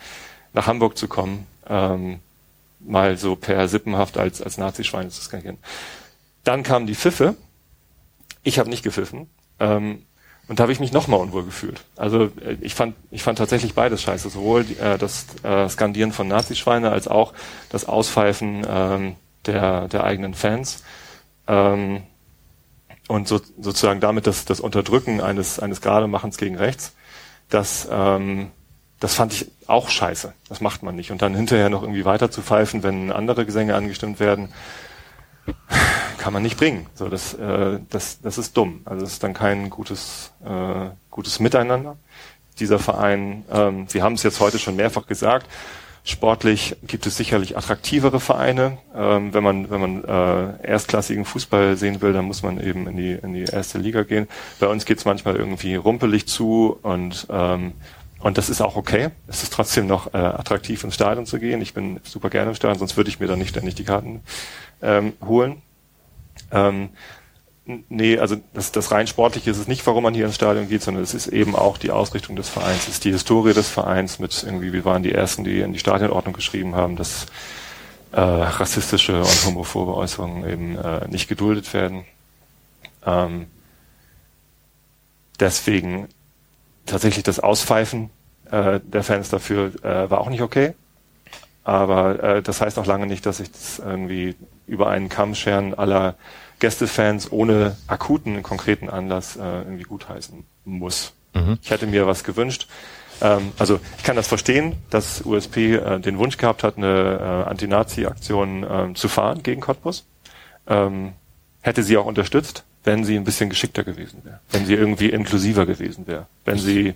nach 0.52 0.66
Hamburg 0.66 0.96
zu 0.96 1.06
kommen, 1.06 1.46
ähm, 1.68 2.18
mal 2.80 3.16
so 3.16 3.36
per 3.36 3.68
Sippenhaft 3.68 4.18
als 4.18 4.40
als 4.40 4.58
Nazischweine 4.58 5.10
zu 5.10 5.20
skandieren. 5.20 5.58
Dann 6.44 6.62
kamen 6.62 6.86
die 6.86 6.94
Pfiffe. 6.94 7.36
Ich 8.42 8.58
habe 8.58 8.70
nicht 8.70 8.82
gepfiffen. 8.82 9.28
Ähm, 9.58 10.02
und 10.48 10.58
da 10.58 10.64
habe 10.64 10.72
ich 10.72 10.80
mich 10.80 10.90
nochmal 10.90 11.20
unwohl 11.20 11.44
gefühlt. 11.44 11.84
Also 11.96 12.24
äh, 12.24 12.56
ich 12.60 12.74
fand, 12.74 12.96
ich 13.12 13.22
fand 13.22 13.38
tatsächlich 13.38 13.74
beides 13.74 14.02
scheiße. 14.02 14.30
Sowohl 14.30 14.66
äh, 14.80 14.98
das 14.98 15.26
äh, 15.44 15.68
Skandieren 15.68 16.12
von 16.12 16.26
Nazischweine 16.26 16.90
als 16.90 17.06
auch 17.06 17.34
das 17.68 17.84
Auspfeifen 17.84 18.66
ähm, 18.68 19.16
der, 19.46 19.88
der 19.88 20.04
eigenen 20.04 20.34
Fans. 20.34 20.82
Ähm, 21.46 22.02
und 23.06 23.28
so, 23.28 23.40
sozusagen 23.60 24.00
damit 24.00 24.26
das, 24.26 24.44
das 24.44 24.60
Unterdrücken 24.60 25.20
eines, 25.20 25.58
eines 25.60 25.80
Grademachens 25.80 26.36
gegen 26.36 26.56
rechts, 26.56 26.94
das, 27.48 27.88
ähm, 27.90 28.50
das 29.00 29.14
fand 29.14 29.32
ich 29.32 29.50
auch 29.66 29.88
scheiße. 29.88 30.32
Das 30.48 30.60
macht 30.60 30.82
man 30.82 30.96
nicht. 30.96 31.10
Und 31.10 31.22
dann 31.22 31.34
hinterher 31.34 31.70
noch 31.70 31.82
irgendwie 31.82 32.04
weiter 32.04 32.30
zu 32.30 32.42
pfeifen, 32.42 32.82
wenn 32.82 33.12
andere 33.12 33.46
Gesänge 33.46 33.74
angestimmt 33.74 34.20
werden, 34.20 34.52
kann 36.20 36.32
man 36.32 36.42
nicht 36.42 36.58
bringen. 36.58 36.86
So, 36.94 37.08
das, 37.08 37.34
äh, 37.34 37.80
das, 37.88 38.20
das 38.20 38.38
ist 38.38 38.56
dumm. 38.56 38.82
Also 38.84 39.04
es 39.04 39.12
ist 39.14 39.24
dann 39.24 39.34
kein 39.34 39.70
gutes, 39.70 40.32
äh, 40.44 40.90
gutes 41.10 41.40
Miteinander. 41.40 41.96
Dieser 42.60 42.78
Verein, 42.78 43.44
ähm, 43.50 43.86
wir 43.90 44.02
haben 44.02 44.14
es 44.14 44.22
jetzt 44.22 44.38
heute 44.38 44.58
schon 44.58 44.76
mehrfach 44.76 45.06
gesagt, 45.06 45.46
sportlich 46.04 46.76
gibt 46.86 47.06
es 47.06 47.16
sicherlich 47.16 47.56
attraktivere 47.56 48.20
Vereine. 48.20 48.76
Ähm, 48.94 49.32
wenn 49.32 49.42
man, 49.42 49.70
wenn 49.70 49.80
man 49.80 50.04
äh, 50.04 50.66
erstklassigen 50.66 51.24
Fußball 51.24 51.76
sehen 51.78 52.02
will, 52.02 52.12
dann 52.12 52.26
muss 52.26 52.42
man 52.42 52.60
eben 52.60 52.86
in 52.86 52.96
die, 52.96 53.12
in 53.12 53.32
die 53.32 53.44
erste 53.44 53.78
Liga 53.78 54.02
gehen. 54.02 54.28
Bei 54.58 54.66
uns 54.66 54.84
geht 54.84 54.98
es 54.98 55.06
manchmal 55.06 55.36
irgendwie 55.36 55.74
rumpelig 55.74 56.28
zu 56.28 56.78
und 56.82 57.26
ähm, 57.30 57.72
und 58.22 58.36
das 58.36 58.50
ist 58.50 58.60
auch 58.60 58.76
okay. 58.76 59.08
Es 59.28 59.42
ist 59.42 59.54
trotzdem 59.54 59.86
noch 59.86 60.12
äh, 60.12 60.18
attraktiv 60.18 60.84
ins 60.84 60.94
Stadion 60.94 61.24
zu 61.24 61.38
gehen. 61.38 61.62
Ich 61.62 61.72
bin 61.72 62.00
super 62.04 62.28
gerne 62.28 62.50
im 62.50 62.54
Stadion, 62.54 62.78
sonst 62.78 62.98
würde 62.98 63.08
ich 63.08 63.18
mir 63.18 63.26
da 63.26 63.34
nicht 63.34 63.48
ständig 63.48 63.76
die 63.76 63.84
Karten 63.84 64.20
ähm, 64.82 65.14
holen. 65.24 65.62
Ähm, 66.52 66.90
nee, 67.88 68.18
also 68.18 68.36
das, 68.54 68.72
das 68.72 68.90
rein 68.90 69.06
sportliche 69.06 69.50
ist 69.50 69.58
es 69.58 69.68
nicht, 69.68 69.86
warum 69.86 70.02
man 70.02 70.14
hier 70.14 70.26
ins 70.26 70.34
Stadion 70.34 70.68
geht, 70.68 70.82
sondern 70.82 71.02
es 71.02 71.14
ist 71.14 71.28
eben 71.28 71.54
auch 71.54 71.78
die 71.78 71.90
Ausrichtung 71.90 72.36
des 72.36 72.48
Vereins, 72.48 72.82
es 72.82 72.94
ist 72.94 73.04
die 73.04 73.12
Historie 73.12 73.52
des 73.52 73.68
Vereins 73.68 74.18
mit 74.18 74.42
irgendwie, 74.42 74.72
wir 74.72 74.84
waren 74.84 75.02
die 75.02 75.12
Ersten, 75.12 75.44
die 75.44 75.60
in 75.60 75.72
die 75.72 75.78
Stadionordnung 75.78 76.34
geschrieben 76.34 76.74
haben, 76.74 76.96
dass 76.96 77.26
äh, 78.12 78.20
rassistische 78.20 79.20
und 79.20 79.46
homophobe 79.46 79.94
Äußerungen 79.94 80.48
eben 80.48 80.78
äh, 80.78 81.06
nicht 81.08 81.28
geduldet 81.28 81.72
werden. 81.72 82.04
Ähm, 83.06 83.46
deswegen 85.38 86.08
tatsächlich 86.86 87.22
das 87.22 87.40
Auspfeifen 87.40 88.10
äh, 88.50 88.80
der 88.82 89.02
Fans 89.02 89.28
dafür 89.28 89.72
äh, 89.84 90.10
war 90.10 90.20
auch 90.20 90.30
nicht 90.30 90.42
okay. 90.42 90.74
Aber 91.62 92.22
äh, 92.22 92.42
das 92.42 92.60
heißt 92.60 92.78
auch 92.78 92.86
lange 92.86 93.06
nicht, 93.06 93.24
dass 93.26 93.40
ich 93.40 93.52
das 93.52 93.78
irgendwie 93.78 94.34
über 94.70 94.88
einen 94.88 95.08
Kamm 95.08 95.34
scheren 95.34 95.74
aller 95.74 96.14
Gästefans 96.60 97.32
ohne 97.32 97.76
akuten, 97.86 98.42
konkreten 98.42 98.88
Anlass 98.88 99.36
äh, 99.36 99.40
irgendwie 99.40 99.82
gutheißen 99.84 100.44
muss. 100.64 101.12
Mhm. 101.34 101.58
Ich 101.62 101.70
hätte 101.70 101.86
mir 101.86 102.06
was 102.06 102.22
gewünscht. 102.24 102.68
Ähm, 103.20 103.52
also 103.58 103.80
ich 103.98 104.04
kann 104.04 104.16
das 104.16 104.28
verstehen, 104.28 104.76
dass 104.90 105.24
USP 105.24 105.74
äh, 105.74 105.98
den 105.98 106.18
Wunsch 106.18 106.36
gehabt 106.36 106.62
hat, 106.62 106.76
eine 106.76 107.44
äh, 107.46 107.50
Anti-Nazi-Aktion 107.50 108.62
äh, 108.62 108.94
zu 108.94 109.08
fahren 109.08 109.42
gegen 109.42 109.60
Cottbus. 109.60 110.06
Ähm, 110.66 111.12
hätte 111.62 111.82
sie 111.82 111.96
auch 111.96 112.06
unterstützt, 112.06 112.64
wenn 112.84 113.04
sie 113.04 113.16
ein 113.16 113.24
bisschen 113.24 113.50
geschickter 113.50 113.82
gewesen 113.82 114.20
wäre, 114.24 114.40
wenn 114.50 114.66
sie 114.66 114.74
irgendwie 114.74 115.10
inklusiver 115.10 115.66
gewesen 115.66 116.06
wäre, 116.06 116.26
wenn 116.44 116.58
sie 116.58 116.94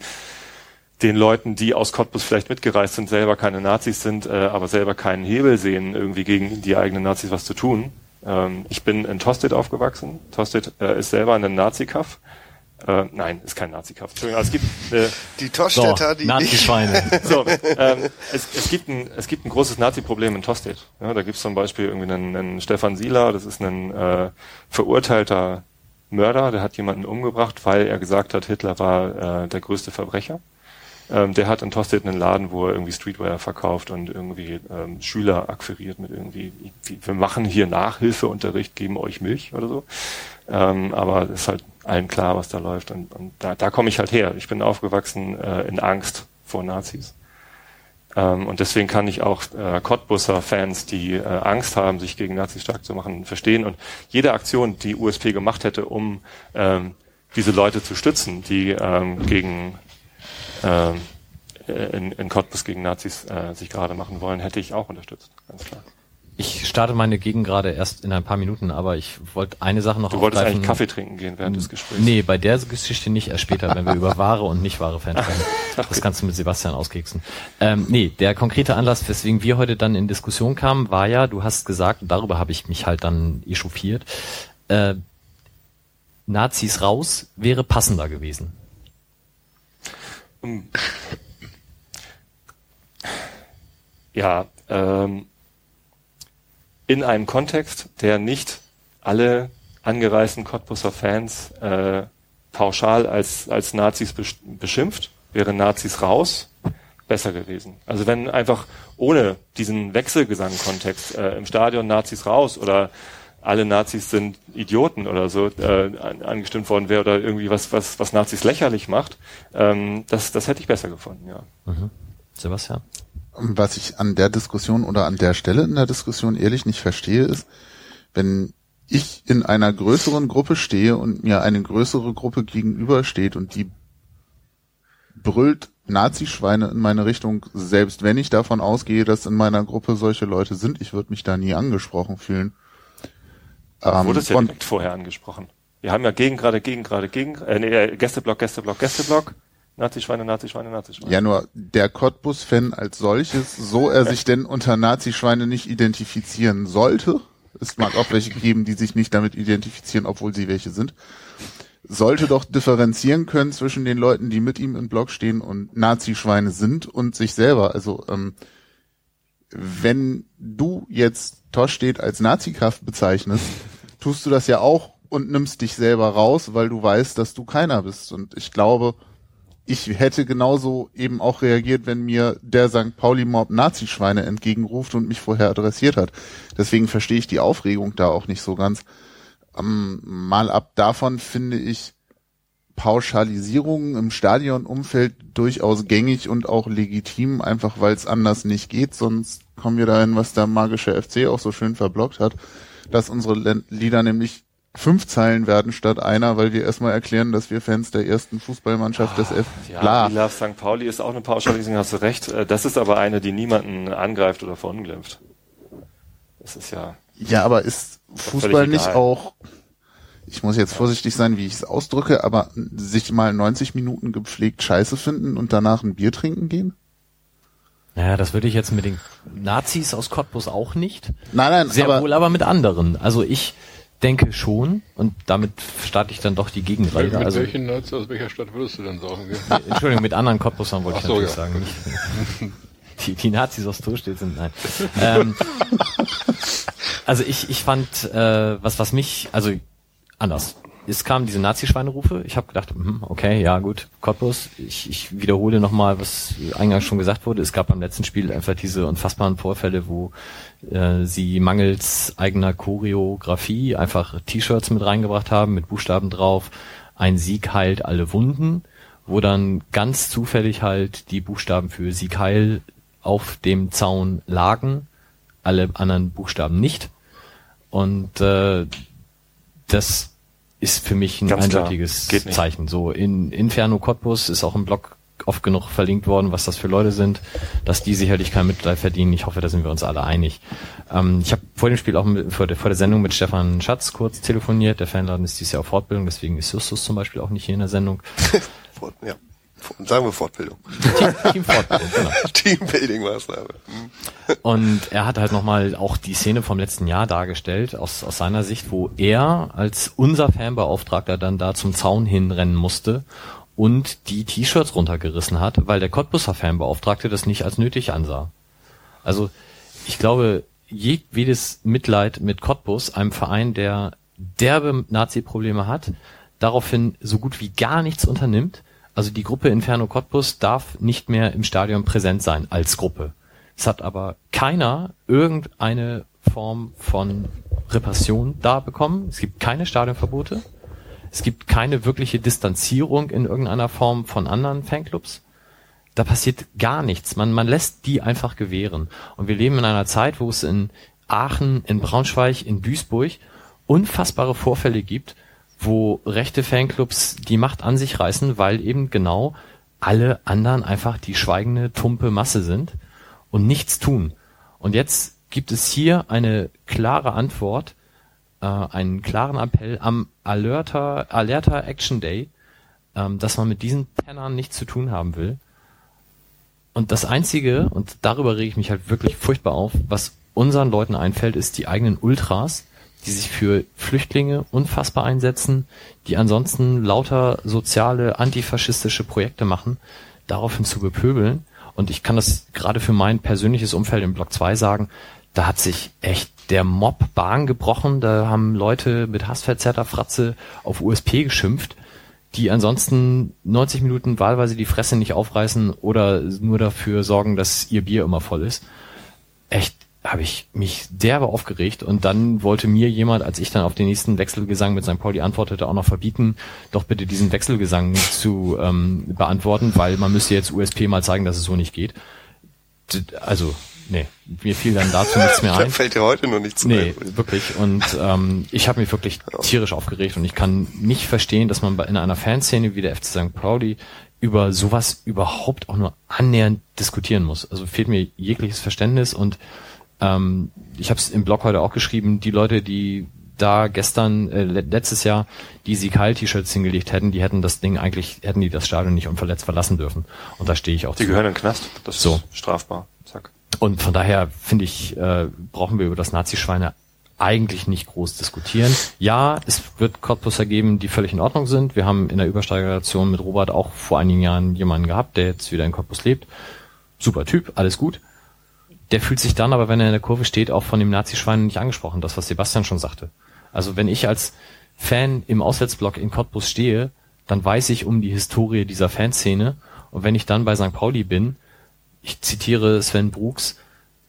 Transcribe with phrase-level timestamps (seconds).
[1.02, 4.94] den Leuten, die aus Cottbus vielleicht mitgereist sind, selber keine Nazis sind, äh, aber selber
[4.94, 7.92] keinen Hebel sehen, irgendwie gegen die eigenen Nazis was zu tun.
[8.24, 10.20] Ähm, ich bin in Tosted aufgewachsen.
[10.30, 12.18] Tosted äh, ist selber ein Nazi-Kaff.
[12.86, 14.10] Äh, nein, ist kein Nazi-Kaff.
[14.10, 15.08] Entschuldigung, also es gibt äh,
[15.40, 17.02] die Tostetter, so, die Nazi-Schweine.
[17.22, 20.78] so, ähm, es, es, gibt ein es gibt ein großes Nazi-Problem in Tosted.
[21.00, 24.30] Ja, da gibt es zum Beispiel irgendwie einen, einen Stefan Sieler, das ist ein äh,
[24.68, 25.62] verurteilter
[26.10, 30.40] Mörder, der hat jemanden umgebracht, weil er gesagt hat, Hitler war äh, der größte Verbrecher.
[31.10, 35.02] Ähm, der hat in Tosted einen Laden, wo er irgendwie Streetwear verkauft und irgendwie ähm,
[35.02, 36.52] Schüler akquiriert mit irgendwie,
[36.82, 39.85] wir machen hier Nachhilfeunterricht, geben euch Milch oder so.
[40.48, 42.90] Ähm, aber es ist halt allen klar, was da läuft.
[42.90, 44.35] Und, und da, da komme ich halt her.
[44.36, 47.14] Ich bin aufgewachsen äh, in Angst vor Nazis.
[48.16, 52.35] Ähm, und deswegen kann ich auch äh, Cottbusser Fans, die äh, Angst haben, sich gegen
[52.35, 53.64] Nazis stark zu machen, verstehen.
[53.64, 53.76] Und
[54.09, 56.20] jede Aktion, die USP gemacht hätte, um
[56.55, 56.94] ähm,
[57.36, 59.78] diese Leute zu stützen, die ähm, gegen
[61.66, 65.65] in, in Cottbus gegen Nazis äh, sich gerade machen wollen, hätte ich auch unterstützt, ganz
[65.65, 65.82] klar.
[66.36, 70.01] Ich starte meine Gegend gerade erst in ein paar Minuten, aber ich wollte eine Sache
[70.01, 72.01] noch Du wolltest eigentlich Kaffee trinken gehen während des Gesprächs.
[72.01, 75.20] Nee, bei der Geschichte nicht, erst später, wenn wir über wahre und nicht wahre Fans
[75.20, 75.43] sprechen.
[75.77, 77.20] Das kannst du mit Sebastian auskeksen.
[77.61, 81.43] Ähm, nee, der konkrete Anlass, weswegen wir heute dann in Diskussion kamen, war ja, du
[81.43, 84.05] hast gesagt, und darüber habe ich mich halt dann echauffiert,
[84.69, 84.95] äh,
[86.27, 88.53] Nazis raus wäre passender gewesen.
[94.12, 95.26] Ja, ähm,
[96.86, 98.60] in einem Kontext, der nicht
[99.00, 99.50] alle
[99.82, 102.04] angereisten Cottbusser Fans äh,
[102.52, 106.50] pauschal als, als Nazis beschimpft, wäre Nazis raus
[107.08, 107.76] besser gewesen.
[107.86, 108.66] Also wenn einfach
[108.96, 112.90] ohne diesen Wechselgesang-Kontext äh, im Stadion Nazis raus oder
[113.44, 118.12] alle Nazis sind Idioten oder so äh, angestimmt worden wäre oder irgendwie was, was, was
[118.14, 119.18] Nazis lächerlich macht,
[119.52, 121.42] ähm, das, das hätte ich besser gefunden, ja.
[121.66, 121.90] Mhm.
[122.32, 122.80] Sebastian?
[123.32, 127.24] Was ich an der Diskussion oder an der Stelle in der Diskussion ehrlich nicht verstehe,
[127.24, 127.46] ist,
[128.14, 128.55] wenn
[128.86, 133.70] ich in einer größeren Gruppe stehe und mir eine größere Gruppe gegenübersteht und die
[135.23, 140.24] brüllt Nazischweine in meine Richtung, selbst wenn ich davon ausgehe, dass in meiner Gruppe solche
[140.24, 142.55] Leute sind, ich würde mich da nie angesprochen fühlen
[143.84, 145.48] ähm, Wurde es ja direkt vorher angesprochen.
[145.80, 149.34] Wir haben ja gegen, gerade, gegen, gerade, gegen, äh, nee, äh, Gästeblock, Gästeblock, Gästeblock.
[149.76, 151.12] Nazi-Schweine, Nazi-Schweine, Nazi-Schweine.
[151.12, 157.20] Ja, nur der Cottbus-Fan als solches, so er sich denn unter Nazi-Schweine nicht identifizieren sollte,
[157.60, 160.94] es mag auch welche geben, die sich nicht damit identifizieren, obwohl sie welche sind,
[161.82, 166.50] sollte doch differenzieren können zwischen den Leuten, die mit ihm im Block stehen und Nazi-Schweine
[166.50, 167.74] sind und sich selber.
[167.74, 168.34] Also ähm,
[169.50, 173.44] wenn du jetzt Tostedt als Nazi-Kraft bezeichnest,
[174.05, 177.47] tust du das ja auch und nimmst dich selber raus, weil du weißt, dass du
[177.47, 178.12] keiner bist.
[178.12, 178.94] Und ich glaube,
[179.65, 182.99] ich hätte genauso eben auch reagiert, wenn mir der St.
[182.99, 186.12] Pauli-Mob Nazi-Schweine entgegenruft und mich vorher adressiert hat.
[186.58, 188.84] Deswegen verstehe ich die Aufregung da auch nicht so ganz.
[189.58, 191.94] Ähm, mal ab davon finde ich
[192.76, 198.94] Pauschalisierungen im Stadionumfeld durchaus gängig und auch legitim, einfach weil es anders nicht geht.
[198.94, 202.34] Sonst kommen wir dahin, was der magische FC auch so schön verblockt hat,
[202.94, 204.44] dass unsere Lieder nämlich
[204.76, 209.18] fünf Zeilen werden statt einer, weil wir erstmal erklären, dass wir Fans der ersten Fußballmannschaft
[209.18, 209.47] des F.
[209.68, 210.06] Ja, Bla.
[210.06, 210.56] Love St.
[210.56, 212.28] Pauli ist auch eine Pauschalisierung, hast du recht.
[212.28, 215.20] Äh, Das ist aber eine, die niemanden angreift oder verunglimpft.
[216.39, 219.34] Das ist ja, Ja, aber ist Fußball nicht auch,
[220.26, 224.62] ich muss jetzt vorsichtig sein, wie ich es ausdrücke, aber sich mal 90 Minuten gepflegt
[224.62, 226.74] Scheiße finden und danach ein Bier trinken gehen?
[227.94, 228.98] Naja, das würde ich jetzt mit den
[229.34, 231.12] Nazis aus Cottbus auch nicht.
[231.32, 232.97] Nein, nein, Sehr aber wohl aber mit anderen.
[232.97, 233.55] Also ich
[234.02, 235.52] denke schon, und damit
[235.84, 237.16] starte ich dann doch die Gegenrede.
[237.16, 239.39] mit Also, welchen Nerds aus welcher Stadt würdest du denn saufen gehen?
[239.70, 241.36] Entschuldigung, mit anderen Cottbusern wollte Ach ich so, natürlich ja.
[241.36, 241.60] sagen.
[242.40, 242.52] Nicht,
[243.06, 244.50] die, die Nazis aus Torstedt sind, nein.
[245.00, 245.36] ähm,
[247.06, 249.52] also ich, ich fand, äh, was, was mich, also
[250.18, 250.56] anders.
[250.86, 252.22] Es kamen diese Nazi-Schweinerufe.
[252.26, 254.50] Ich habe gedacht, hm, okay, ja gut, Cottbus.
[254.58, 257.40] Ich, ich wiederhole nochmal, was eingangs schon gesagt wurde.
[257.40, 260.12] Es gab beim letzten Spiel einfach diese unfassbaren Vorfälle, wo
[260.70, 266.50] äh, sie mangels eigener Choreografie einfach T-Shirts mit reingebracht haben, mit Buchstaben drauf.
[266.96, 268.62] Ein Sieg heilt alle Wunden,
[269.06, 272.60] wo dann ganz zufällig halt die Buchstaben für Sieg heil
[273.00, 274.86] auf dem Zaun lagen,
[275.42, 276.90] alle anderen Buchstaben nicht.
[277.70, 278.66] Und äh,
[279.66, 280.14] das
[280.65, 282.09] ist für mich ein Ganz eindeutiges.
[282.09, 282.68] Zeichen.
[282.68, 286.68] So in Inferno Cottbus ist auch im Blog oft genug verlinkt worden, was das für
[286.68, 287.20] Leute sind,
[287.67, 289.12] dass die sicherlich kein Mitleid verdienen.
[289.12, 290.41] Ich hoffe, da sind wir uns alle einig.
[290.91, 293.60] Ähm, ich habe vor dem Spiel auch mit, vor, der, vor der Sendung mit Stefan
[293.60, 294.81] Schatz kurz telefoniert.
[294.81, 297.55] Der Fanladen ist dieses Jahr auf Fortbildung, deswegen ist Justus zum Beispiel auch nicht hier
[297.55, 298.02] in der Sendung.
[299.02, 299.15] Ja.
[299.84, 300.59] Sagen wir Fortbildung.
[301.33, 302.10] Team Fortbildung, genau.
[302.33, 303.49] Teambuilding-Maßnahme.
[303.67, 304.36] Hm.
[304.43, 308.43] Und er hat halt nochmal auch die Szene vom letzten Jahr dargestellt, aus, aus seiner
[308.43, 313.05] Sicht, wo er als unser Fanbeauftragter dann da zum Zaun hinrennen musste
[313.57, 318.31] und die T-Shirts runtergerissen hat, weil der Cottbusser Fanbeauftragte das nicht als nötig ansah.
[319.02, 319.31] Also
[319.86, 325.93] ich glaube, jedes Mitleid mit Cottbus, einem Verein, der derbe Nazi-Probleme hat,
[326.39, 328.62] daraufhin so gut wie gar nichts unternimmt.
[328.94, 333.12] Also die Gruppe Inferno Cottbus darf nicht mehr im Stadion präsent sein als Gruppe.
[333.56, 337.26] Es hat aber keiner irgendeine Form von
[337.70, 339.08] Repression da bekommen.
[339.08, 340.42] Es gibt keine Stadionverbote.
[341.10, 345.23] Es gibt keine wirkliche Distanzierung in irgendeiner Form von anderen Fanclubs.
[345.94, 347.14] Da passiert gar nichts.
[347.14, 348.89] Man, man lässt die einfach gewähren.
[349.16, 350.70] Und wir leben in einer Zeit, wo es in
[351.06, 353.12] Aachen, in Braunschweig, in Duisburg
[353.66, 355.14] unfassbare Vorfälle gibt,
[355.65, 359.34] wo rechte Fanclubs die Macht an sich reißen, weil eben genau
[359.81, 362.73] alle anderen einfach die schweigende, tumpe Masse sind
[363.31, 364.15] und nichts tun.
[364.59, 367.75] Und jetzt gibt es hier eine klare Antwort,
[368.41, 372.28] äh, einen klaren Appell am Alerter, Alerter Action Day,
[372.94, 375.39] ähm, dass man mit diesen Pennern nichts zu tun haben will.
[376.73, 380.94] Und das Einzige, und darüber rege ich mich halt wirklich furchtbar auf, was unseren Leuten
[380.94, 382.67] einfällt, ist die eigenen Ultras,
[383.07, 385.66] die sich für Flüchtlinge unfassbar einsetzen,
[386.07, 389.76] die ansonsten lauter soziale, antifaschistische Projekte machen,
[390.26, 391.44] daraufhin zu bepöbeln.
[391.74, 394.89] Und ich kann das gerade für mein persönliches Umfeld im Block 2 sagen,
[395.34, 400.81] da hat sich echt der Mob Bahn gebrochen, da haben Leute mit hassverzerrter Fratze auf
[400.81, 401.76] USP geschimpft,
[402.34, 407.84] die ansonsten 90 Minuten wahlweise die Fresse nicht aufreißen oder nur dafür sorgen, dass ihr
[407.84, 408.65] Bier immer voll ist.
[409.50, 409.74] Echt
[410.05, 413.86] habe ich mich derbe aufgeregt und dann wollte mir jemand, als ich dann auf den
[413.86, 414.99] nächsten Wechselgesang mit St.
[414.99, 416.36] Pauli antwortete, auch noch verbieten,
[416.73, 421.39] doch bitte diesen Wechselgesang zu ähm, beantworten, weil man müsste jetzt USP mal zeigen, dass
[421.39, 421.94] es so nicht geht.
[423.23, 423.55] Also,
[423.89, 424.05] nee,
[424.42, 425.70] mir fiel dann dazu nichts mehr ein.
[425.70, 427.16] fällt dir heute noch nichts Nee, ein.
[427.16, 427.57] wirklich.
[427.57, 431.78] Und ähm, ich habe mich wirklich tierisch aufgeregt und ich kann nicht verstehen, dass man
[431.78, 433.33] in einer Fanszene wie der FC St.
[433.34, 433.78] Pauli
[434.20, 437.50] über sowas überhaupt auch nur annähernd diskutieren muss.
[437.50, 439.39] Also fehlt mir jegliches Verständnis und
[440.00, 443.06] ähm, ich habe es im Blog heute auch geschrieben, die Leute, die
[443.36, 445.26] da gestern, äh, le- letztes Jahr
[445.66, 449.44] die Sieg-Heil-T-Shirts hingelegt hätten, die hätten das Ding eigentlich, hätten die das Stadion nicht unverletzt
[449.44, 450.05] verlassen dürfen.
[450.39, 451.08] Und da stehe ich auch Die zu.
[451.08, 451.64] gehören in den Knast.
[451.84, 452.16] Das So.
[452.31, 452.86] ist strafbar.
[453.05, 453.31] Zack.
[453.58, 456.74] Und von daher finde ich, äh, brauchen wir über das Nazi-Schweine
[457.18, 458.74] eigentlich nicht groß diskutieren.
[458.98, 461.76] Ja, es wird Cottbusser geben, die völlig in Ordnung sind.
[461.76, 465.52] Wir haben in der Übersteigeration mit Robert auch vor einigen Jahren jemanden gehabt, der jetzt
[465.52, 466.26] wieder in Cottbus lebt.
[466.98, 468.00] Super Typ, alles gut.
[468.90, 471.46] Der fühlt sich dann aber, wenn er in der Kurve steht, auch von dem Nazischwein
[471.46, 472.00] nicht angesprochen.
[472.00, 473.10] Das, was Sebastian schon sagte.
[473.52, 474.34] Also wenn ich als
[474.76, 476.90] Fan im Auswärtsblock in Cottbus stehe,
[477.26, 479.56] dann weiß ich um die Historie dieser Fanszene.
[479.90, 480.72] Und wenn ich dann bei St.
[480.72, 481.36] Pauli bin,
[482.02, 483.58] ich zitiere Sven Brooks,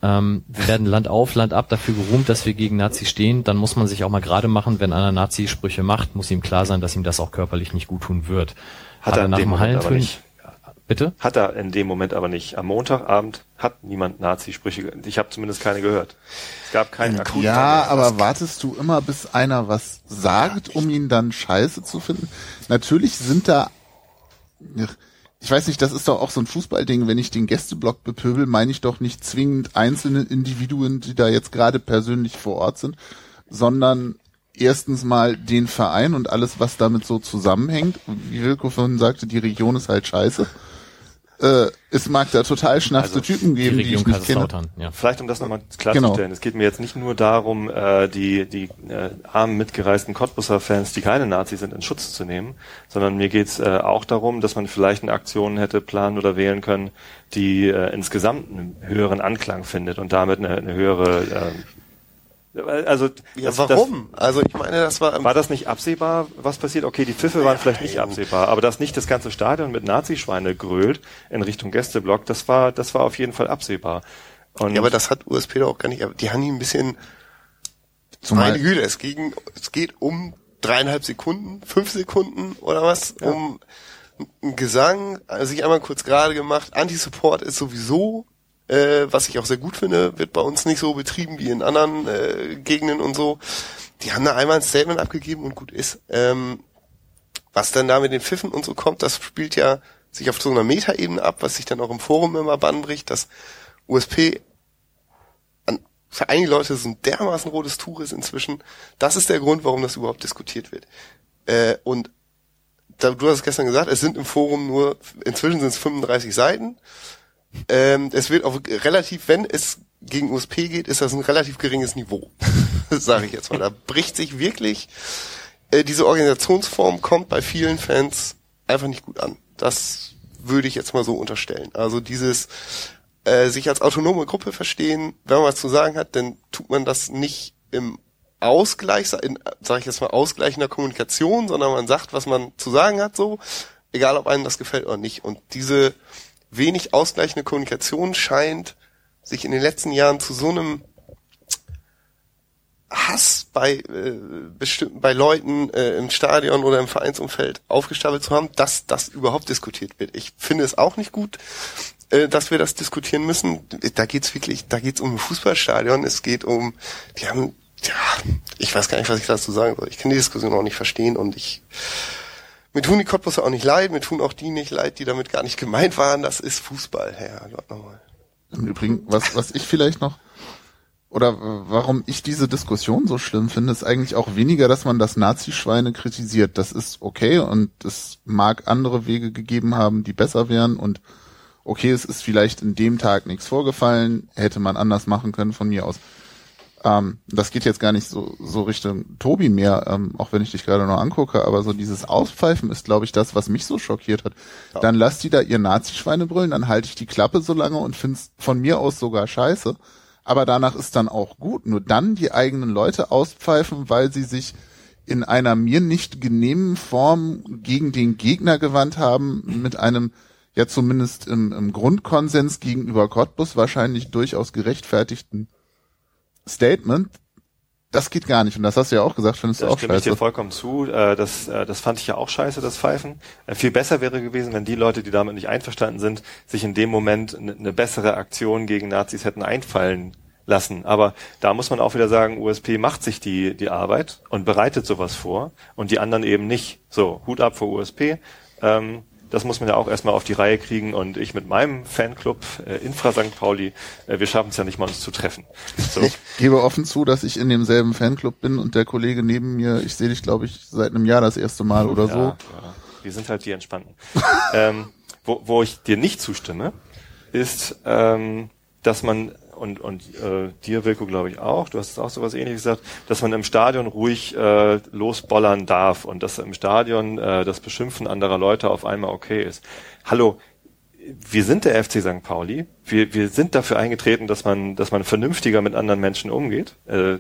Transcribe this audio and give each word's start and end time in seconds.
ähm, 0.02 0.44
wir 0.48 0.68
werden 0.68 0.86
Land 0.86 1.08
auf, 1.08 1.36
Land 1.36 1.54
ab 1.54 1.70
dafür 1.70 1.96
geruhmt, 1.96 2.28
dass 2.28 2.46
wir 2.46 2.54
gegen 2.54 2.76
Nazis 2.76 3.10
stehen, 3.10 3.44
dann 3.44 3.56
muss 3.56 3.76
man 3.76 3.88
sich 3.88 4.04
auch 4.04 4.10
mal 4.10 4.22
gerade 4.22 4.48
machen, 4.48 4.80
wenn 4.80 4.92
einer 4.92 5.12
Nazi-Sprüche 5.12 5.84
macht, 5.84 6.16
muss 6.16 6.32
ihm 6.32 6.42
klar 6.42 6.66
sein, 6.66 6.82
dass 6.82 6.96
ihm 6.96 7.04
das 7.04 7.20
auch 7.20 7.32
körperlich 7.32 7.74
nicht 7.74 7.88
gut 7.88 8.02
tun 8.02 8.28
wird. 8.28 8.56
Hat 9.02 9.16
er 9.16 9.26
in 9.26 9.32
nach 9.32 9.38
dem 9.38 9.58
Hallentönen-. 9.58 10.08
Bitte? 10.88 11.14
Hat 11.20 11.36
er 11.36 11.56
in 11.56 11.72
dem 11.72 11.88
Moment 11.88 12.14
aber 12.14 12.28
nicht. 12.28 12.58
Am 12.60 12.68
Montagabend 12.68 13.44
hat 13.58 13.84
niemand 13.84 14.20
Nazi-Sprüche. 14.20 14.84
ge- 14.84 14.94
Ich 15.06 15.18
habe 15.18 15.30
zumindest 15.32 15.62
keine 15.62 15.82
gehört. 15.82 16.16
Es 16.68 16.72
gab 16.74 16.92
keinen 16.92 17.20
akuten. 17.20 17.42
Ja, 17.42 17.86
aber 17.90 18.20
wartest 18.20 18.62
du 18.62 18.76
immer, 18.80 19.02
bis 19.02 19.34
einer 19.34 19.68
was 19.68 20.02
sagt, 20.08 20.76
um 20.76 20.90
ihn 20.92 21.10
dann 21.10 21.32
scheiße 21.32 21.82
zu 21.84 22.00
finden? 22.00 22.30
Natürlich 22.70 23.16
sind 23.16 23.48
da, 23.48 23.72
ich 25.40 25.50
weiß 25.52 25.68
nicht, 25.68 25.82
das 25.82 25.92
ist 25.92 26.08
doch 26.08 26.22
auch 26.22 26.30
so 26.30 26.40
ein 26.42 26.46
Fußballding, 26.48 27.08
wenn 27.08 27.18
ich 27.18 27.32
den 27.32 27.48
Gästeblock 27.48 28.04
bepöbel, 28.04 28.46
meine 28.46 28.70
ich 28.72 28.82
doch 28.82 29.00
nicht 29.00 29.24
zwingend 29.24 29.76
einzelne 29.76 30.22
Individuen, 30.22 31.02
die 31.02 31.16
da 31.16 31.28
jetzt 31.28 31.52
gerade 31.52 31.80
persönlich 31.80 32.38
vor 32.38 32.56
Ort 32.58 32.78
sind, 32.78 32.96
sondern 33.50 34.16
erstens 34.54 35.04
mal 35.04 35.36
den 35.36 35.68
Verein 35.68 36.14
und 36.14 36.30
alles, 36.30 36.60
was 36.60 36.78
damit 36.78 37.06
so 37.06 37.20
zusammenhängt. 37.20 38.00
Wie 38.30 38.42
Wilko 38.44 38.70
vorhin 38.70 38.98
sagte, 39.00 39.28
die 39.28 39.38
Region 39.40 39.76
ist 39.76 39.90
halt 39.90 40.08
scheiße. 40.08 40.46
Äh, 41.40 41.68
es 41.92 42.08
mag 42.08 42.32
da 42.32 42.44
total 42.44 42.80
schnaffte 42.82 43.20
Also, 43.20 43.22
Typen 43.22 43.56
Die 43.56 43.64
geben, 43.64 43.78
die, 43.78 43.84
Region 43.84 44.02
ich 44.02 44.08
nicht 44.08 44.26
kenne. 44.26 44.48
Ja. 44.78 44.92
Vielleicht 44.92 45.22
um 45.22 45.28
das 45.28 45.40
nochmal 45.40 45.60
klarzustellen. 45.78 46.16
Genau. 46.16 46.34
Es 46.34 46.40
geht 46.42 46.56
mir 46.56 46.64
jetzt 46.64 46.80
nicht 46.80 46.96
nur 46.96 47.14
darum, 47.16 47.70
äh, 47.70 48.08
die, 48.08 48.46
die 48.46 48.70
äh, 48.90 49.10
armen 49.32 49.58
mitgereisten 49.58 50.14
Cottbusser 50.14 50.60
Fans, 50.60 50.94
die 50.94 51.02
keine 51.02 51.26
Nazis 51.26 51.60
sind, 51.60 51.74
in 51.74 51.82
Schutz 51.82 52.14
zu 52.14 52.26
nehmen, 52.26 52.56
sondern 52.88 53.18
mir 53.18 53.30
geht's 53.30 53.60
äh, 53.60 53.80
auch 53.84 54.06
darum, 54.06 54.42
dass 54.42 54.56
man 54.56 54.68
vielleicht 54.68 55.04
eine 55.04 55.12
Aktion 55.12 55.58
hätte 55.58 55.82
planen 55.82 56.18
oder 56.18 56.36
wählen 56.36 56.62
können, 56.62 56.92
die 57.34 57.68
äh, 57.68 57.94
insgesamt 57.94 58.50
einen 58.50 58.78
höheren 58.82 59.20
Anklang 59.20 59.64
findet 59.64 60.00
und 60.00 60.14
damit 60.14 60.40
eine, 60.40 60.50
eine 60.50 60.74
höhere 60.74 61.24
äh, 61.24 61.52
also 62.56 63.06
Ja, 63.36 63.46
das- 63.50 63.58
warum? 63.58 64.10
also 64.14 64.42
ich 64.42 64.54
meine, 64.54 64.78
das 64.82 65.02
war, 65.02 65.12
Das, 65.12 65.24
war 65.24 65.34
das 65.34 65.50
nicht 65.50 65.68
absehbar, 65.68 66.28
was 66.38 66.58
passiert? 66.58 66.86
Okay, 66.86 67.06
die 67.06 67.14
Pfiffe 67.14 67.44
waren 67.44 67.58
vielleicht 67.58 67.82
nicht 67.82 68.00
absehbar, 68.00 68.48
aber 68.48 68.62
dass 68.62 68.80
nicht 68.80 68.96
das 68.98 69.08
ganze 69.08 69.32
Stadion 69.32 69.72
mit 69.72 69.84
Nazischweine 69.84 70.56
grölt 70.56 71.02
in 71.30 71.42
Richtung 71.42 71.72
Gästeblock, 71.72 72.26
das 72.26 72.48
war, 72.48 72.72
das 72.72 72.94
war 72.94 73.02
auf 73.02 73.18
jeden 73.18 73.34
Fall 73.34 73.48
absehbar. 73.48 74.02
Und 74.60 74.74
ja, 74.74 74.80
aber 74.82 74.90
das 74.90 75.10
hat 75.10 75.28
USP 75.28 75.60
doch 75.60 75.70
auch 75.72 75.78
gar 75.78 75.90
nicht, 75.90 76.02
aber 76.04 76.14
die 76.14 76.32
haben 76.32 76.42
ihn 76.44 76.56
ein 76.56 76.60
bisschen, 76.60 76.98
Zumal- 78.22 78.52
meine 78.52 78.64
Güte, 78.64 78.82
es, 78.82 78.98
ging, 78.98 79.34
es 79.56 79.72
geht 79.72 79.94
um 80.00 80.34
dreieinhalb 80.62 81.04
Sekunden, 81.04 81.62
fünf 81.66 81.90
Sekunden 81.92 82.56
oder 82.62 82.82
was, 82.82 83.12
um 83.22 83.60
einen 84.42 84.56
Gesang, 84.56 85.20
also 85.28 85.46
sich 85.48 85.64
einmal 85.64 85.82
kurz 85.82 86.04
gerade 86.06 86.34
gemacht. 86.34 86.74
Anti-Support 86.74 87.42
ist 87.42 87.58
sowieso, 87.58 88.26
äh, 88.68 89.08
was 89.12 89.30
ich 89.30 89.40
auch 89.40 89.46
sehr 89.46 89.58
gut 89.58 89.78
finde, 89.78 90.18
wird 90.18 90.34
bei 90.34 90.42
uns 90.42 90.66
nicht 90.66 90.80
so 90.80 90.94
betrieben 90.94 91.40
wie 91.40 91.50
in 91.50 91.62
anderen 91.62 92.08
äh, 92.08 92.56
Gegenden 92.56 93.02
und 93.02 93.16
so. 93.16 93.40
Die 94.02 94.14
haben 94.14 94.26
da 94.26 94.36
einmal 94.36 94.58
ein 94.58 94.62
Statement 94.62 95.00
abgegeben 95.00 95.44
und 95.44 95.56
gut 95.56 95.72
ist. 95.72 96.00
Ähm, 96.10 96.64
was 97.54 97.72
dann 97.72 97.88
da 97.88 98.00
mit 98.00 98.12
den 98.12 98.22
Pfiffen 98.22 98.52
und 98.52 98.66
so 98.66 98.74
kommt, 98.74 99.02
das 99.02 99.16
spielt 99.16 99.56
ja 99.56 99.80
sich 100.12 100.30
auf 100.30 100.42
so 100.42 100.52
einer 100.52 100.64
Metaebene 100.64 101.22
ab, 101.22 101.38
was 101.40 101.56
sich 101.56 101.66
dann 101.66 101.80
auch 101.80 101.90
im 101.90 102.00
Forum 102.00 102.36
immer 102.36 102.58
Bann 102.58 102.82
bricht, 102.82 103.10
dass 103.10 103.28
USP 103.88 104.42
an, 105.66 105.80
für 106.10 106.30
einige 106.30 106.50
Leute 106.50 106.76
so 106.76 106.90
ein 106.90 107.02
dermaßen 107.04 107.52
rotes 107.52 107.78
Tuch 107.78 108.00
ist 108.00 108.14
inzwischen. 108.14 108.64
Das 109.00 109.16
ist 109.16 109.30
der 109.30 109.40
Grund, 109.40 109.64
warum 109.64 109.82
das 109.82 109.96
überhaupt 109.96 110.24
diskutiert 110.24 110.72
wird. 110.72 110.86
Äh, 111.46 111.78
und 111.84 112.12
da, 112.98 113.12
du 113.12 113.28
hast 113.28 113.36
es 113.36 113.44
gestern 113.44 113.66
gesagt, 113.66 113.92
es 113.92 114.00
sind 114.00 114.18
im 114.18 114.26
Forum 114.26 114.68
nur, 114.68 114.98
inzwischen 115.26 115.60
sind 115.60 115.70
es 115.70 115.78
35 115.78 116.34
Seiten. 116.34 116.78
Ähm, 117.70 118.10
es 118.14 118.30
wird 118.30 118.44
auch 118.44 118.60
relativ, 118.68 119.28
wenn 119.28 119.46
es 119.46 119.80
gegen 120.02 120.32
USP 120.32 120.68
geht, 120.68 120.88
ist 120.88 121.02
das 121.02 121.14
ein 121.14 121.22
relativ 121.22 121.58
geringes 121.58 121.96
Niveau. 121.96 122.30
Sage 122.90 123.26
ich 123.26 123.32
jetzt 123.32 123.52
mal. 123.52 123.60
Da 123.60 123.70
bricht 123.70 124.16
sich 124.16 124.38
wirklich, 124.38 124.88
äh, 125.72 125.84
diese 125.84 126.06
Organisationsform 126.06 127.02
kommt 127.02 127.30
bei 127.30 127.42
vielen 127.42 127.78
Fans 127.78 128.36
einfach 128.68 128.88
nicht 128.88 129.06
gut 129.06 129.20
an. 129.20 129.38
Das 129.58 130.12
würde 130.40 130.68
ich 130.68 130.76
jetzt 130.76 130.94
mal 130.94 131.04
so 131.04 131.16
unterstellen. 131.16 131.70
Also 131.74 132.00
dieses 132.00 132.48
äh, 133.24 133.50
sich 133.50 133.68
als 133.70 133.82
autonome 133.82 134.26
Gruppe 134.26 134.52
verstehen, 134.52 135.16
wenn 135.24 135.38
man 135.38 135.48
was 135.48 135.56
zu 135.56 135.70
sagen 135.70 135.98
hat, 135.98 136.16
dann 136.16 136.38
tut 136.52 136.70
man 136.70 136.86
das 136.86 137.10
nicht 137.10 137.56
im 137.72 137.98
Ausgleich, 138.40 139.12
in, 139.24 139.40
sage 139.62 139.80
ich 139.80 139.86
jetzt 139.86 140.02
mal, 140.02 140.08
ausgleichender 140.08 140.68
Kommunikation, 140.68 141.48
sondern 141.48 141.72
man 141.72 141.88
sagt, 141.88 142.14
was 142.14 142.28
man 142.28 142.52
zu 142.58 142.70
sagen 142.70 143.02
hat, 143.02 143.16
so, 143.16 143.40
egal 143.92 144.18
ob 144.18 144.28
einem 144.28 144.44
das 144.44 144.58
gefällt 144.58 144.86
oder 144.86 144.98
nicht. 144.98 145.24
Und 145.24 145.40
diese 145.54 145.96
wenig 146.58 146.94
ausgleichende 146.94 147.44
Kommunikation 147.44 148.14
scheint 148.14 148.76
sich 149.24 149.46
in 149.46 149.52
den 149.52 149.62
letzten 149.62 149.92
Jahren 149.92 150.20
zu 150.20 150.34
so 150.34 150.50
einem 150.50 150.84
Hass 152.90 153.48
bei 153.52 153.74
äh, 153.74 154.14
bestimmten 154.58 155.02
bei 155.02 155.14
Leuten 155.14 155.70
äh, 155.72 155.98
im 155.98 156.10
Stadion 156.10 156.64
oder 156.64 156.80
im 156.80 156.88
Vereinsumfeld 156.88 157.62
aufgestapelt 157.68 158.24
zu 158.24 158.32
haben, 158.32 158.50
dass 158.56 158.86
das 158.86 159.08
überhaupt 159.08 159.50
diskutiert 159.50 160.00
wird. 160.00 160.16
Ich 160.16 160.34
finde 160.38 160.64
es 160.64 160.78
auch 160.78 160.96
nicht 160.96 161.12
gut, 161.12 161.38
äh, 162.12 162.28
dass 162.28 162.52
wir 162.52 162.58
das 162.58 162.76
diskutieren 162.76 163.26
müssen. 163.26 163.68
Da 163.96 164.06
geht's 164.06 164.34
wirklich, 164.36 164.68
da 164.68 164.80
geht's 164.80 165.02
um 165.02 165.16
ein 165.16 165.18
Fußballstadion. 165.18 166.04
Es 166.04 166.22
geht 166.22 166.44
um, 166.44 166.74
die 167.20 167.28
haben, 167.28 167.56
ja, 167.84 167.94
ich 168.60 168.74
weiß 168.74 168.88
gar 168.88 169.00
nicht, 169.00 169.10
was 169.10 169.20
ich 169.20 169.26
dazu 169.26 169.52
sagen 169.52 169.76
soll. 169.76 169.90
Ich 169.90 169.98
kann 169.98 170.12
die 170.12 170.18
Diskussion 170.18 170.54
auch 170.54 170.64
nicht 170.64 170.76
verstehen 170.76 171.18
und 171.18 171.36
ich 171.36 171.64
mir 172.76 172.82
tun 172.82 173.00
die 173.00 173.06
Cottbusser 173.06 173.44
auch 173.44 173.50
nicht 173.50 173.64
leid, 173.64 173.92
mir 173.92 174.02
tun 174.02 174.22
auch 174.22 174.34
die 174.34 174.52
nicht 174.52 174.70
leid, 174.70 175.00
die 175.00 175.06
damit 175.06 175.32
gar 175.32 175.42
nicht 175.42 175.58
gemeint 175.58 175.98
waren. 175.98 176.22
Das 176.22 176.42
ist 176.42 176.60
Fußball, 176.60 177.14
Herr 177.16 177.50
Gott 177.50 177.70
nochmal. 177.70 178.02
Im 178.52 178.68
Übrigen, 178.68 179.04
was, 179.08 179.36
was 179.36 179.52
ich 179.52 179.64
vielleicht 179.64 180.02
noch, 180.02 180.20
oder 181.10 181.38
warum 181.40 182.04
ich 182.06 182.22
diese 182.22 182.50
Diskussion 182.50 183.08
so 183.08 183.18
schlimm 183.18 183.48
finde, 183.48 183.72
ist 183.72 183.86
eigentlich 183.86 184.16
auch 184.16 184.36
weniger, 184.36 184.68
dass 184.68 184.84
man 184.84 185.00
das 185.00 185.16
Nazischweine 185.16 185.94
kritisiert. 185.94 186.58
Das 186.58 186.74
ist 186.74 187.02
okay 187.02 187.40
und 187.40 187.72
es 187.86 188.20
mag 188.26 188.64
andere 188.66 189.06
Wege 189.06 189.32
gegeben 189.32 189.76
haben, 189.76 190.04
die 190.04 190.14
besser 190.14 190.50
wären 190.50 190.76
und 190.76 191.00
okay, 191.64 191.92
es 191.92 192.04
ist 192.04 192.24
vielleicht 192.24 192.62
in 192.62 192.76
dem 192.76 192.98
Tag 192.98 193.26
nichts 193.26 193.48
vorgefallen, 193.48 194.30
hätte 194.36 194.60
man 194.60 194.76
anders 194.76 195.08
machen 195.08 195.32
können 195.32 195.54
von 195.54 195.70
mir 195.70 195.86
aus. 195.86 195.96
Ähm, 196.86 197.18
das 197.28 197.50
geht 197.50 197.66
jetzt 197.66 197.80
gar 197.80 197.92
nicht 197.92 198.08
so, 198.08 198.38
so 198.40 198.62
Richtung 198.62 199.18
Tobi 199.18 199.50
mehr, 199.50 199.86
ähm, 199.88 200.14
auch 200.20 200.32
wenn 200.32 200.44
ich 200.44 200.52
dich 200.52 200.64
gerade 200.64 200.86
noch 200.86 201.00
angucke, 201.00 201.44
aber 201.44 201.64
so 201.64 201.74
dieses 201.74 202.06
Auspfeifen 202.06 202.70
ist, 202.70 202.86
glaube 202.86 203.06
ich, 203.06 203.12
das, 203.12 203.34
was 203.34 203.50
mich 203.50 203.66
so 203.66 203.80
schockiert 203.80 204.24
hat. 204.24 204.34
Dann 204.82 204.94
lasst 204.94 205.24
die 205.24 205.32
da 205.32 205.42
ihr 205.42 205.58
Nazi-Schweine 205.58 206.28
brüllen, 206.28 206.52
dann 206.52 206.68
halte 206.68 206.88
ich 206.88 206.94
die 206.94 207.08
Klappe 207.08 207.42
so 207.42 207.54
lange 207.54 207.78
und 207.78 207.96
find's 207.96 208.32
von 208.38 208.60
mir 208.60 208.80
aus 208.80 209.00
sogar 209.00 209.26
scheiße. 209.26 209.76
Aber 210.24 210.46
danach 210.46 210.76
ist 210.76 210.96
dann 210.96 211.10
auch 211.10 211.38
gut. 211.38 211.66
Nur 211.66 211.82
dann 211.82 212.16
die 212.16 212.32
eigenen 212.32 212.70
Leute 212.70 213.12
auspfeifen, 213.12 213.90
weil 213.90 214.12
sie 214.12 214.24
sich 214.24 214.54
in 215.06 215.24
einer 215.24 215.56
mir 215.56 215.82
nicht 215.82 216.22
genehmen 216.22 216.78
Form 216.78 217.44
gegen 217.64 217.92
den 217.92 218.18
Gegner 218.18 218.60
gewandt 218.60 218.98
haben, 218.98 219.44
mit 219.62 219.76
einem 219.76 220.12
ja 220.56 220.68
zumindest 220.68 221.28
im, 221.28 221.52
im 221.52 221.74
Grundkonsens 221.74 222.60
gegenüber 222.60 223.08
Cottbus 223.08 223.56
wahrscheinlich 223.56 224.12
durchaus 224.12 224.54
gerechtfertigten 224.54 225.48
Statement, 226.48 227.10
das 227.92 228.10
geht 228.10 228.28
gar 228.28 228.44
nicht. 228.44 228.58
Und 228.58 228.64
das 228.64 228.76
hast 228.76 228.92
du 228.92 228.98
ja 228.98 229.04
auch 229.04 229.16
gesagt, 229.16 229.38
findest 229.38 229.62
du 229.62 229.68
Da 229.68 229.72
auch 229.72 229.78
stimme 229.78 229.96
ich 229.96 230.04
dir 230.04 230.10
scheiße. 230.10 230.18
vollkommen 230.18 230.52
zu. 230.52 230.86
Äh, 230.86 231.16
Das, 231.16 231.48
äh, 231.48 231.66
das 231.66 231.80
fand 231.80 232.00
ich 232.00 232.08
ja 232.08 232.16
auch 232.16 232.28
scheiße, 232.30 232.60
das 232.62 232.78
Pfeifen. 232.78 233.20
Äh, 233.48 233.56
Viel 233.56 233.72
besser 233.72 234.02
wäre 234.02 234.22
gewesen, 234.22 234.52
wenn 234.54 234.66
die 234.66 234.76
Leute, 234.76 235.02
die 235.02 235.12
damit 235.12 235.36
nicht 235.36 235.48
einverstanden 235.48 236.00
sind, 236.00 236.22
sich 236.46 236.64
in 236.64 236.74
dem 236.74 236.90
Moment 236.90 237.36
eine 237.36 237.54
eine 237.54 237.72
bessere 237.74 238.16
Aktion 238.18 238.66
gegen 238.68 238.90
Nazis 238.90 239.24
hätten 239.24 239.44
einfallen 239.44 240.16
lassen. 240.46 240.86
Aber 240.86 241.14
da 241.40 241.54
muss 241.54 241.70
man 241.70 241.80
auch 241.80 241.96
wieder 241.96 242.08
sagen, 242.10 242.38
USP 242.40 242.78
macht 242.78 243.02
sich 243.02 243.20
die, 243.20 243.56
die 243.56 243.70
Arbeit 243.70 244.22
und 244.30 244.44
bereitet 244.46 244.86
sowas 244.86 245.16
vor 245.16 245.52
und 245.76 245.90
die 245.90 246.00
anderen 246.00 246.24
eben 246.24 246.48
nicht. 246.48 246.80
So, 246.90 247.22
Hut 247.26 247.40
ab 247.42 247.56
vor 247.56 247.70
USP. 247.70 248.20
Ähm, 248.62 249.04
das 249.30 249.44
muss 249.44 249.60
man 249.60 249.70
ja 249.70 249.76
auch 249.76 249.88
erstmal 249.88 250.14
auf 250.14 250.24
die 250.24 250.34
Reihe 250.34 250.58
kriegen 250.58 250.94
und 250.94 251.18
ich 251.18 251.34
mit 251.34 251.48
meinem 251.48 251.86
Fanclub 251.86 252.38
äh, 252.66 252.78
Infra 252.78 253.12
St. 253.12 253.36
Pauli, 253.38 253.74
äh, 254.08 254.20
wir 254.20 254.28
schaffen 254.28 254.50
es 254.50 254.58
ja 254.58 254.64
nicht 254.64 254.78
mal 254.78 254.88
uns 254.88 255.00
zu 255.00 255.12
treffen. 255.12 255.46
So. 255.78 256.02
Ich 256.02 256.18
gebe 256.38 256.62
offen 256.62 256.86
zu, 256.86 257.06
dass 257.06 257.24
ich 257.24 257.38
in 257.38 257.50
demselben 257.50 257.94
Fanclub 257.94 258.42
bin 258.42 258.60
und 258.60 258.76
der 258.76 258.86
Kollege 258.86 259.24
neben 259.24 259.56
mir, 259.56 259.82
ich 259.82 259.96
sehe 259.96 260.10
dich, 260.10 260.22
glaube 260.22 260.46
ich, 260.46 260.68
seit 260.70 260.92
einem 260.92 261.06
Jahr 261.06 261.22
das 261.22 261.38
erste 261.38 261.64
Mal 261.64 261.88
oder 261.88 262.08
so. 262.08 262.18
Ja, 262.18 262.38
ja. 262.62 262.76
Die 263.04 263.12
sind 263.12 263.30
halt 263.30 263.46
die 263.46 263.52
Entspannten. 263.52 263.96
ähm, 264.54 264.88
wo, 265.24 265.42
wo 265.46 265.64
ich 265.64 265.82
dir 265.82 265.98
nicht 265.98 266.22
zustimme, 266.22 266.74
ist, 267.32 267.78
ähm, 267.86 268.50
dass 268.84 269.04
man 269.04 269.34
und 269.56 269.80
und 269.80 270.04
äh, 270.16 270.52
dir 270.66 270.86
Wilko 270.86 271.06
glaube 271.06 271.30
ich 271.30 271.40
auch, 271.40 271.70
du 271.70 271.80
hast 271.80 271.98
auch 272.00 272.10
sowas 272.10 272.34
ähnliches 272.34 272.64
gesagt, 272.64 272.82
dass 273.08 273.22
man 273.22 273.34
im 273.34 273.44
Stadion 273.44 273.88
ruhig 273.88 274.36
äh, 274.36 274.80
losbollern 274.92 275.66
darf 275.66 276.06
und 276.06 276.24
dass 276.24 276.40
im 276.40 276.54
Stadion 276.54 277.18
äh, 277.18 277.46
das 277.46 277.60
Beschimpfen 277.60 278.08
anderer 278.08 278.38
Leute 278.38 278.70
auf 278.70 278.86
einmal 278.86 279.12
okay 279.12 279.42
ist. 279.42 279.64
Hallo, 280.06 280.40
wir 281.08 281.44
sind 281.44 281.66
der 281.66 281.84
FC 281.84 282.02
St. 282.02 282.24
Pauli. 282.24 282.66
Wir, 282.84 283.14
wir 283.14 283.30
sind 283.30 283.54
dafür 283.56 283.78
eingetreten, 283.78 284.28
dass 284.28 284.44
man, 284.44 284.76
dass 284.76 284.92
man 284.92 285.04
vernünftiger 285.04 285.62
mit 285.62 285.76
anderen 285.76 286.00
Menschen 286.00 286.32
umgeht. 286.32 286.76
Äh, 286.88 287.18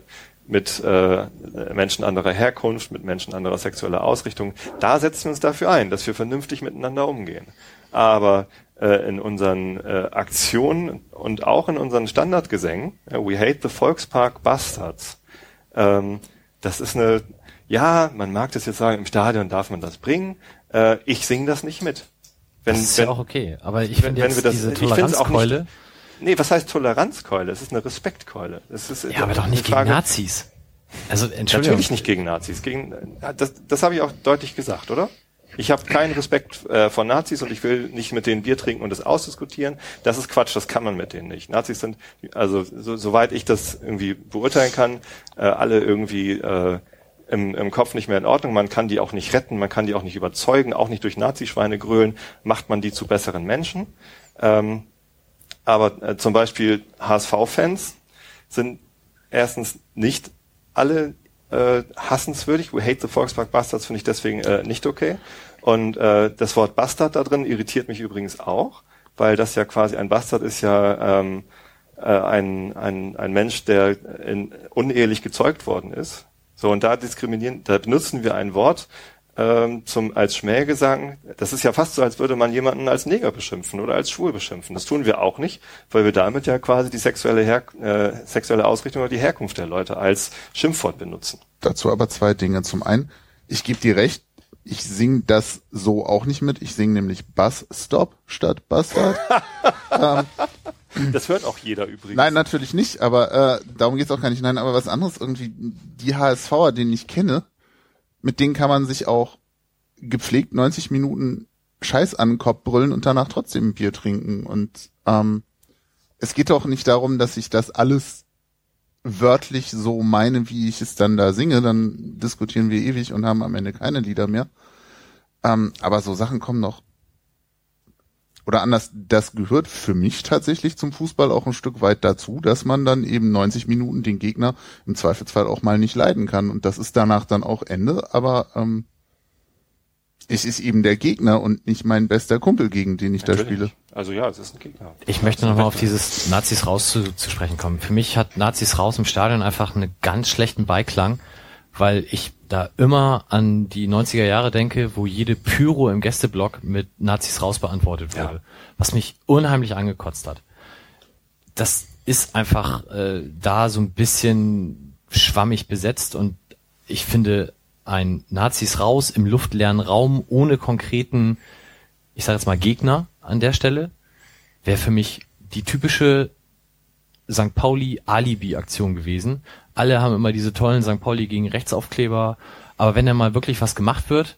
mit 0.48 0.84
äh, 0.84 1.26
Menschen 1.74 2.06
anderer 2.06 2.32
Herkunft, 2.32 2.92
mit 2.92 3.04
Menschen 3.04 3.34
anderer 3.34 3.58
sexueller 3.58 4.04
Ausrichtung. 4.04 4.54
Da 4.80 5.00
setzen 5.00 5.26
wir 5.26 5.30
uns 5.32 5.40
dafür 5.40 5.72
ein, 5.72 5.90
dass 5.90 6.06
wir 6.06 6.14
vernünftig 6.14 6.62
miteinander 6.62 7.08
umgehen. 7.08 7.48
Aber 7.92 8.48
in 9.10 9.20
unseren 9.20 9.80
äh, 9.80 10.10
Aktionen 10.12 11.06
und 11.12 11.46
auch 11.46 11.70
in 11.70 11.78
unseren 11.78 12.08
Standardgesängen, 12.08 13.00
äh, 13.06 13.16
We 13.16 13.40
Hate 13.40 13.60
the 13.64 13.70
Volkspark 13.70 14.44
Bastards, 14.44 15.22
ähm, 15.74 16.20
das 16.62 16.82
ist 16.82 16.96
eine, 16.96 17.22
ja, 17.68 18.12
man 18.14 18.34
mag 18.34 18.52
das 18.52 18.66
jetzt 18.66 18.78
sagen, 18.78 19.00
im 19.00 19.06
Stadion 19.06 19.50
darf 19.50 19.70
man 19.70 19.82
das 19.82 19.98
bringen, 19.98 20.38
äh, 20.74 20.98
ich 21.06 21.26
singe 21.26 21.46
das 21.46 21.64
nicht 21.64 21.82
mit. 21.82 22.06
Wenn, 22.64 22.76
das 22.76 22.84
ist 22.84 22.98
wenn, 22.98 23.06
ja 23.06 23.12
auch 23.12 23.20
okay, 23.20 23.58
aber 23.62 23.84
ich 23.84 24.02
finde 24.02 24.22
jetzt 24.22 24.44
das, 24.44 24.54
diese 24.54 24.74
Toleranzkeule... 24.74 25.68
Nee, 26.22 26.38
was 26.38 26.50
heißt 26.50 26.70
Toleranzkeule? 26.70 27.52
Es 27.52 27.62
ist 27.62 27.74
eine 27.74 27.84
Respektkeule. 27.84 28.62
Es 28.70 28.90
ist, 28.90 29.04
ja, 29.04 29.24
aber 29.24 29.34
doch 29.34 29.48
nicht 29.48 29.68
Frage, 29.68 29.90
gegen 29.90 29.98
Nazis. 29.98 30.50
Also 31.10 31.26
Entschuldigung. 31.26 31.74
Natürlich 31.74 31.92
nicht 31.92 32.06
gegen 32.06 32.24
Nazis. 32.24 32.62
Gegen, 32.62 32.94
das 33.36 33.54
das 33.68 33.84
habe 33.84 33.96
ich 33.96 34.02
auch 34.02 34.12
deutlich 34.24 34.56
gesagt, 34.56 34.92
oder? 34.92 35.10
Ich 35.58 35.72
habe 35.72 35.84
keinen 35.86 36.14
Respekt 36.14 36.66
äh, 36.70 36.90
vor 36.90 37.04
Nazis 37.04 37.42
und 37.42 37.52
ich 37.52 37.64
will 37.64 37.90
nicht 37.90 38.12
mit 38.12 38.26
denen 38.26 38.42
Bier 38.42 38.58
trinken 38.58 38.84
und 38.84 38.90
das 38.90 39.02
ausdiskutieren. 39.02 39.80
Das 40.04 40.18
ist 40.18 40.30
Quatsch, 40.30 40.56
das 40.56 40.68
kann 40.68 40.84
man 40.84 40.96
mit 40.96 41.14
denen 41.14 41.28
nicht. 41.28 41.50
Nazis 41.50 41.80
sind, 41.80 41.98
also 42.34 42.64
so, 42.64 42.96
soweit 42.98 43.32
ich 43.32 43.46
das 43.46 43.76
irgendwie 43.76 44.14
beurteilen 44.14 44.72
kann, 44.72 45.00
äh, 45.38 45.42
alle 45.42 45.80
irgendwie 45.80 46.34
äh, 46.34 46.80
im, 47.28 47.56
im 47.56 47.72
Kopf 47.72 47.94
nicht 47.94 48.08
mehr 48.08 48.18
in 48.18 48.26
Ordnung. 48.26 48.54
Man 48.54 48.70
kann 48.70 48.88
die 48.88 49.00
auch 49.00 49.14
nicht 49.14 49.34
retten, 49.34 49.58
man 49.58 49.70
kann 49.70 49.88
die 49.88 49.94
auch 49.94 50.04
nicht 50.04 50.16
überzeugen, 50.16 50.74
auch 50.74 50.90
nicht 50.90 51.04
durch 51.04 51.18
Nazischweine 51.18 51.78
grölen, 51.78 52.18
macht 52.44 52.70
man 52.70 52.82
die 52.82 52.92
zu 52.92 53.08
besseren 53.08 53.46
Menschen. 53.46 53.88
Ähm, 54.40 54.84
aber 55.64 56.02
äh, 56.04 56.18
zum 56.18 56.34
Beispiel 56.34 56.84
HSV-Fans 57.00 57.96
sind 58.50 58.80
erstens 59.32 59.80
nicht 59.96 60.32
alle 60.74 61.16
äh, 61.52 61.84
hassenswürdig. 61.96 62.74
We 62.74 62.82
hate 62.82 63.02
the 63.02 63.08
Volkspark 63.08 63.52
Bastards 63.52 63.86
finde 63.86 63.98
ich 63.98 64.04
deswegen 64.04 64.42
äh, 64.42 64.64
nicht 64.64 64.86
okay. 64.86 65.18
Und 65.62 65.98
äh, 65.98 66.32
das 66.36 66.56
Wort 66.56 66.76
Bastard 66.76 67.16
da 67.16 67.24
drin 67.24 67.46
irritiert 67.46 67.88
mich 67.88 68.00
übrigens 68.00 68.40
auch, 68.40 68.84
weil 69.18 69.36
das 69.36 69.56
ja 69.56 69.66
quasi 69.66 69.96
ein 69.96 70.10
Bastard 70.10 70.44
ist 70.44 70.62
ja 70.62 71.20
ähm, 71.20 71.44
äh, 71.98 72.02
ein, 72.04 72.76
ein, 72.76 73.16
ein 73.16 73.34
Mensch, 73.34 73.66
der 73.66 73.98
in, 74.24 74.54
unehelich 74.70 75.22
gezeugt 75.22 75.66
worden 75.66 75.92
ist. 75.92 76.28
So, 76.56 76.72
und 76.72 76.84
da 76.84 76.96
diskriminieren, 76.96 77.64
da 77.64 77.78
benutzen 77.78 78.24
wir 78.24 78.36
ein 78.36 78.54
Wort, 78.54 78.88
ähm, 79.38 79.86
zum, 79.86 80.16
als 80.16 80.36
Schmähgesang, 80.36 81.18
das 81.38 81.54
ist 81.54 81.64
ja 81.64 81.74
fast 81.74 81.96
so, 81.96 82.04
als 82.04 82.20
würde 82.20 82.36
man 82.36 82.54
jemanden 82.54 82.88
als 82.88 83.06
Neger 83.06 83.32
beschimpfen 83.32 83.80
oder 83.80 83.96
als 83.96 84.10
schwul 84.10 84.32
beschimpfen. 84.32 84.74
Das 84.74 84.86
tun 84.86 85.06
wir 85.06 85.22
auch 85.22 85.38
nicht, 85.38 85.62
weil 85.92 86.06
wir 86.06 86.12
damit 86.12 86.46
ja 86.46 86.58
quasi 86.60 86.90
die 86.90 86.98
sexuelle, 86.98 87.44
Her 87.44 87.64
äh, 87.82 88.26
sexuelle 88.26 88.66
Ausrichtung 88.66 89.02
oder 89.02 89.10
die 89.10 89.18
Herkunft 89.18 89.58
der 89.58 89.68
Leute 89.68 89.98
als 89.98 90.32
Schimpfwort 90.54 90.98
benutzen. 90.98 91.40
Dazu 91.60 91.92
aber 91.92 92.08
zwei 92.10 92.34
Dinge. 92.34 92.62
Zum 92.62 92.84
einen, 92.84 93.12
ich 93.48 93.64
gebe 93.64 93.80
dir 93.80 93.96
recht, 93.98 94.24
ich 94.64 94.84
singe 94.84 95.24
das 95.28 95.62
so 95.70 96.06
auch 96.06 96.26
nicht 96.26 96.42
mit. 96.42 96.62
Ich 96.62 96.74
singe 96.74 96.94
nämlich 96.94 97.28
Bass 97.28 97.68
Stop 97.72 98.18
statt 98.26 98.68
Bastard. 98.68 99.18
ähm, 99.92 101.12
das 101.12 101.30
hört 101.30 101.44
auch 101.46 101.58
jeder 101.58 101.86
übrigens. 101.86 102.18
Nein, 102.18 102.34
natürlich 102.34 102.74
nicht, 102.74 103.02
aber 103.02 103.60
äh, 103.60 103.60
darum 103.78 103.98
geht's 103.98 104.12
auch 104.12 104.22
gar 104.22 104.30
nicht. 104.30 104.42
Nein, 104.42 104.58
aber 104.58 104.74
was 104.74 104.88
anderes 104.88 105.18
irgendwie, 105.18 105.54
die 105.54 106.16
HSVer, 106.16 106.72
den 106.72 106.92
ich 106.92 107.08
kenne, 107.08 107.44
mit 108.26 108.40
denen 108.40 108.56
kann 108.56 108.70
man 108.70 108.88
sich 108.88 109.08
auch 109.08 109.38
gepflegt 109.98 110.52
90 110.52 110.90
Minuten 110.90 111.46
Scheiß 111.84 112.16
an 112.16 112.30
den 112.30 112.38
Kopf 112.40 112.64
brüllen 112.64 112.92
und 112.92 113.06
danach 113.06 113.28
trotzdem 113.28 113.68
ein 113.68 113.74
Bier 113.76 113.94
trinken. 113.94 114.48
Und 114.48 114.90
ähm, 115.06 115.44
es 116.18 116.34
geht 116.34 116.50
auch 116.50 116.66
nicht 116.66 116.88
darum, 116.88 117.20
dass 117.20 117.38
ich 117.38 117.52
das 117.52 117.70
alles 117.70 118.26
wörtlich 119.04 119.70
so 119.70 120.02
meine, 120.02 120.50
wie 120.50 120.68
ich 120.68 120.82
es 120.82 120.96
dann 120.96 121.18
da 121.18 121.34
singe. 121.34 121.62
Dann 121.62 122.18
diskutieren 122.18 122.72
wir 122.72 122.82
ewig 122.82 123.14
und 123.14 123.28
haben 123.28 123.44
am 123.44 123.54
Ende 123.54 123.74
keine 123.74 124.00
Lieder 124.00 124.26
mehr. 124.26 124.50
Ähm, 125.44 125.72
aber 125.82 126.02
so 126.02 126.16
Sachen 126.16 126.40
kommen 126.40 126.60
noch 126.60 126.82
oder 128.46 128.62
anders, 128.62 128.92
das 128.94 129.32
gehört 129.32 129.68
für 129.68 129.96
mich 129.96 130.24
tatsächlich 130.24 130.78
zum 130.78 130.92
Fußball 130.92 131.32
auch 131.32 131.48
ein 131.48 131.54
Stück 131.54 131.82
weit 131.82 132.04
dazu, 132.04 132.40
dass 132.42 132.66
man 132.66 132.86
dann 132.86 133.04
eben 133.04 133.32
90 133.32 133.68
Minuten 133.68 134.04
den 134.04 134.20
Gegner 134.20 134.56
im 134.86 134.96
Zweifelsfall 134.96 135.48
auch 135.48 135.64
mal 135.64 135.78
nicht 135.78 135.96
leiden 135.96 136.28
kann. 136.28 136.50
Und 136.50 136.66
das 136.66 136.78
ist 136.78 136.96
danach 136.96 137.26
dann 137.26 137.44
auch 137.44 137.64
Ende, 137.64 138.14
aber 138.14 138.48
ähm, 138.56 138.86
es 140.28 140.46
ist 140.46 140.60
eben 140.60 140.84
der 140.84 140.98
Gegner 140.98 141.42
und 141.42 141.68
nicht 141.68 141.86
mein 141.86 142.08
bester 142.08 142.40
Kumpel, 142.40 142.70
gegen 142.70 142.98
den 142.98 143.14
ich 143.14 143.22
Natürlich. 143.26 143.42
da 143.42 143.46
spiele. 143.46 143.72
Also 143.92 144.12
ja, 144.12 144.28
es 144.28 144.40
ist 144.40 144.56
ein 144.56 144.60
Gegner. 144.60 144.96
Ich 145.06 145.22
möchte 145.22 145.46
nochmal 145.46 145.66
auf 145.66 145.76
dieses 145.76 146.30
Nazis 146.30 146.66
raus 146.66 146.90
zu, 146.90 147.16
zu 147.16 147.30
sprechen 147.30 147.58
kommen. 147.58 147.80
Für 147.80 147.94
mich 147.94 148.18
hat 148.18 148.38
Nazis 148.38 148.80
raus 148.80 148.98
im 148.98 149.06
Stadion 149.06 149.42
einfach 149.42 149.76
einen 149.76 149.96
ganz 150.02 150.30
schlechten 150.30 150.66
Beiklang, 150.66 151.20
weil 151.74 152.06
ich 152.10 152.34
da 152.48 152.70
immer 152.78 153.26
an 153.30 153.70
die 153.70 153.88
90er 153.88 154.26
Jahre 154.26 154.52
denke, 154.52 154.96
wo 154.96 155.06
jede 155.06 155.36
Pyro 155.36 155.90
im 155.90 156.02
Gästeblock 156.02 156.64
mit 156.64 156.88
Nazis 157.00 157.42
raus 157.42 157.60
beantwortet 157.60 158.16
wurde, 158.16 158.36
ja. 158.36 158.42
was 158.78 158.94
mich 158.94 159.16
unheimlich 159.26 159.76
angekotzt 159.76 160.28
hat. 160.28 160.42
Das 161.56 161.88
ist 162.06 162.36
einfach 162.36 162.86
äh, 162.88 163.24
da 163.40 163.70
so 163.70 163.80
ein 163.80 163.92
bisschen 163.92 164.96
schwammig 165.10 165.68
besetzt 165.68 166.16
und 166.16 166.38
ich 166.88 167.06
finde 167.06 167.54
ein 167.84 168.26
Nazis 168.30 168.80
raus 168.80 169.10
im 169.10 169.26
luftleeren 169.26 169.80
Raum 169.80 170.24
ohne 170.28 170.58
konkreten, 170.58 171.38
ich 172.14 172.26
sage 172.26 172.38
jetzt 172.38 172.46
mal 172.46 172.58
Gegner 172.58 173.08
an 173.22 173.40
der 173.40 173.54
Stelle, 173.54 173.92
wäre 174.64 174.78
für 174.78 174.92
mich 174.92 175.22
die 175.40 175.64
typische 175.64 176.32
St. 177.32 177.56
Pauli 177.56 178.02
Alibi-Aktion 178.06 178.96
gewesen, 178.96 179.44
alle 179.76 180.02
haben 180.02 180.16
immer 180.16 180.32
diese 180.32 180.54
tollen 180.54 180.82
St. 180.82 181.00
Pauli 181.00 181.28
gegen 181.28 181.48
Rechtsaufkleber, 181.48 182.38
aber 182.78 182.96
wenn 182.96 183.06
dann 183.06 183.18
mal 183.18 183.34
wirklich 183.34 183.62
was 183.62 183.76
gemacht 183.76 184.10
wird, 184.10 184.38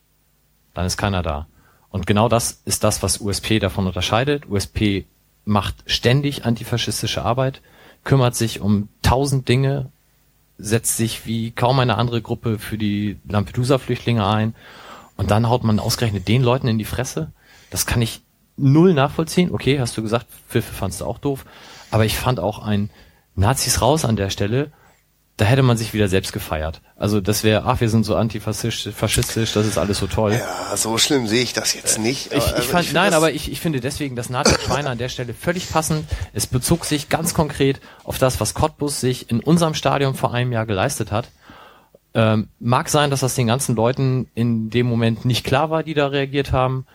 dann 0.74 0.86
ist 0.86 0.98
keiner 0.98 1.24
da. 1.24 1.48
Und 1.90 2.06
genau 2.06 2.28
das 2.28 2.62
ist 2.66 2.84
das, 2.84 3.02
was 3.02 3.22
USP 3.22 3.60
davon 3.60 3.88
unterscheidet. 3.88 4.50
USP 4.50 5.06
macht 5.46 5.76
ständig 5.86 6.46
antifaschistische 6.46 7.24
Arbeit, 7.24 7.62
kümmert 8.04 8.36
sich 8.36 8.60
um 8.60 8.90
tausend 9.02 9.48
Dinge, 9.48 9.92
setzt 10.58 10.98
sich 10.98 11.26
wie 11.26 11.52
kaum 11.52 11.80
eine 11.80 11.98
andere 11.98 12.22
Gruppe 12.22 12.60
für 12.60 12.78
die 12.78 13.18
Lampedusa-Flüchtlinge 13.30 14.26
ein 14.26 14.56
und 15.16 15.32
dann 15.32 15.50
haut 15.50 15.64
man 15.64 15.80
ausgerechnet 15.80 16.28
den 16.28 16.44
Leuten 16.44 16.68
in 16.68 16.78
die 16.78 16.86
Fresse. 16.86 17.32
Das 17.70 17.86
kann 17.86 18.02
ich 18.02 18.22
null 18.58 18.94
nachvollziehen. 18.94 19.52
Okay, 19.52 19.80
hast 19.80 19.96
du 19.98 20.02
gesagt, 20.02 20.26
Pfiffe 20.50 20.74
fandst 20.74 21.02
du 21.02 21.06
auch 21.06 21.20
doof, 21.20 21.46
aber 21.92 22.06
ich 22.06 22.18
fand 22.18 22.40
auch 22.40 22.60
ein 22.60 22.90
Nazis 23.36 23.82
raus 23.82 24.04
an 24.04 24.16
der 24.16 24.32
Stelle 24.32 24.72
da 25.38 25.46
hätte 25.46 25.62
man 25.62 25.78
sich 25.78 25.94
wieder 25.94 26.08
selbst 26.08 26.34
gefeiert. 26.34 26.82
Also 26.96 27.22
das 27.22 27.44
wäre, 27.44 27.64
ach, 27.66 27.80
wir 27.80 27.90
sind 27.90 28.04
so 28.04 28.16
antifaschistisch, 28.16 29.54
das 29.54 29.68
ist 29.68 29.78
alles 29.78 30.00
so 30.00 30.08
toll. 30.08 30.34
Ja, 30.34 30.76
so 30.76 30.98
schlimm 30.98 31.28
sehe 31.28 31.44
ich 31.44 31.54
das 31.54 31.76
jetzt 31.76 32.00
nicht. 32.00 32.34
Ich, 32.34 32.44
ich 32.58 32.66
fand, 32.66 32.88
ich 32.88 32.94
nein, 32.94 33.14
aber 33.14 33.32
ich, 33.32 33.52
ich 33.52 33.60
finde 33.60 33.80
deswegen 33.80 34.16
das 34.16 34.32
Nazi-Schweine 34.32 34.90
an 34.90 34.98
der 34.98 35.10
Stelle 35.10 35.36
völlig 35.36 35.70
passend. 35.70 36.06
Es 36.34 36.48
bezog 36.48 36.86
sich 36.86 37.10
ganz 37.10 37.36
konkret 37.36 37.80
auf 38.04 38.18
das, 38.18 38.40
was 38.40 38.56
Cottbus 38.56 39.00
sich 39.00 39.30
in 39.30 39.40
unserem 39.40 39.76
Stadion 39.76 40.16
vor 40.16 40.34
einem 40.34 40.52
Jahr 40.52 40.66
geleistet 40.66 41.12
hat. 41.12 41.30
Ähm, 42.16 42.48
mag 42.60 42.90
sein, 42.90 43.12
dass 43.12 43.20
das 43.20 43.36
den 43.36 43.46
ganzen 43.46 43.76
Leuten 43.76 44.28
in 44.34 44.72
dem 44.72 44.88
Moment 44.88 45.24
nicht 45.24 45.46
klar 45.46 45.70
war, 45.70 45.84
die 45.84 45.94
da 45.94 46.08
reagiert 46.08 46.52
haben. 46.52 46.88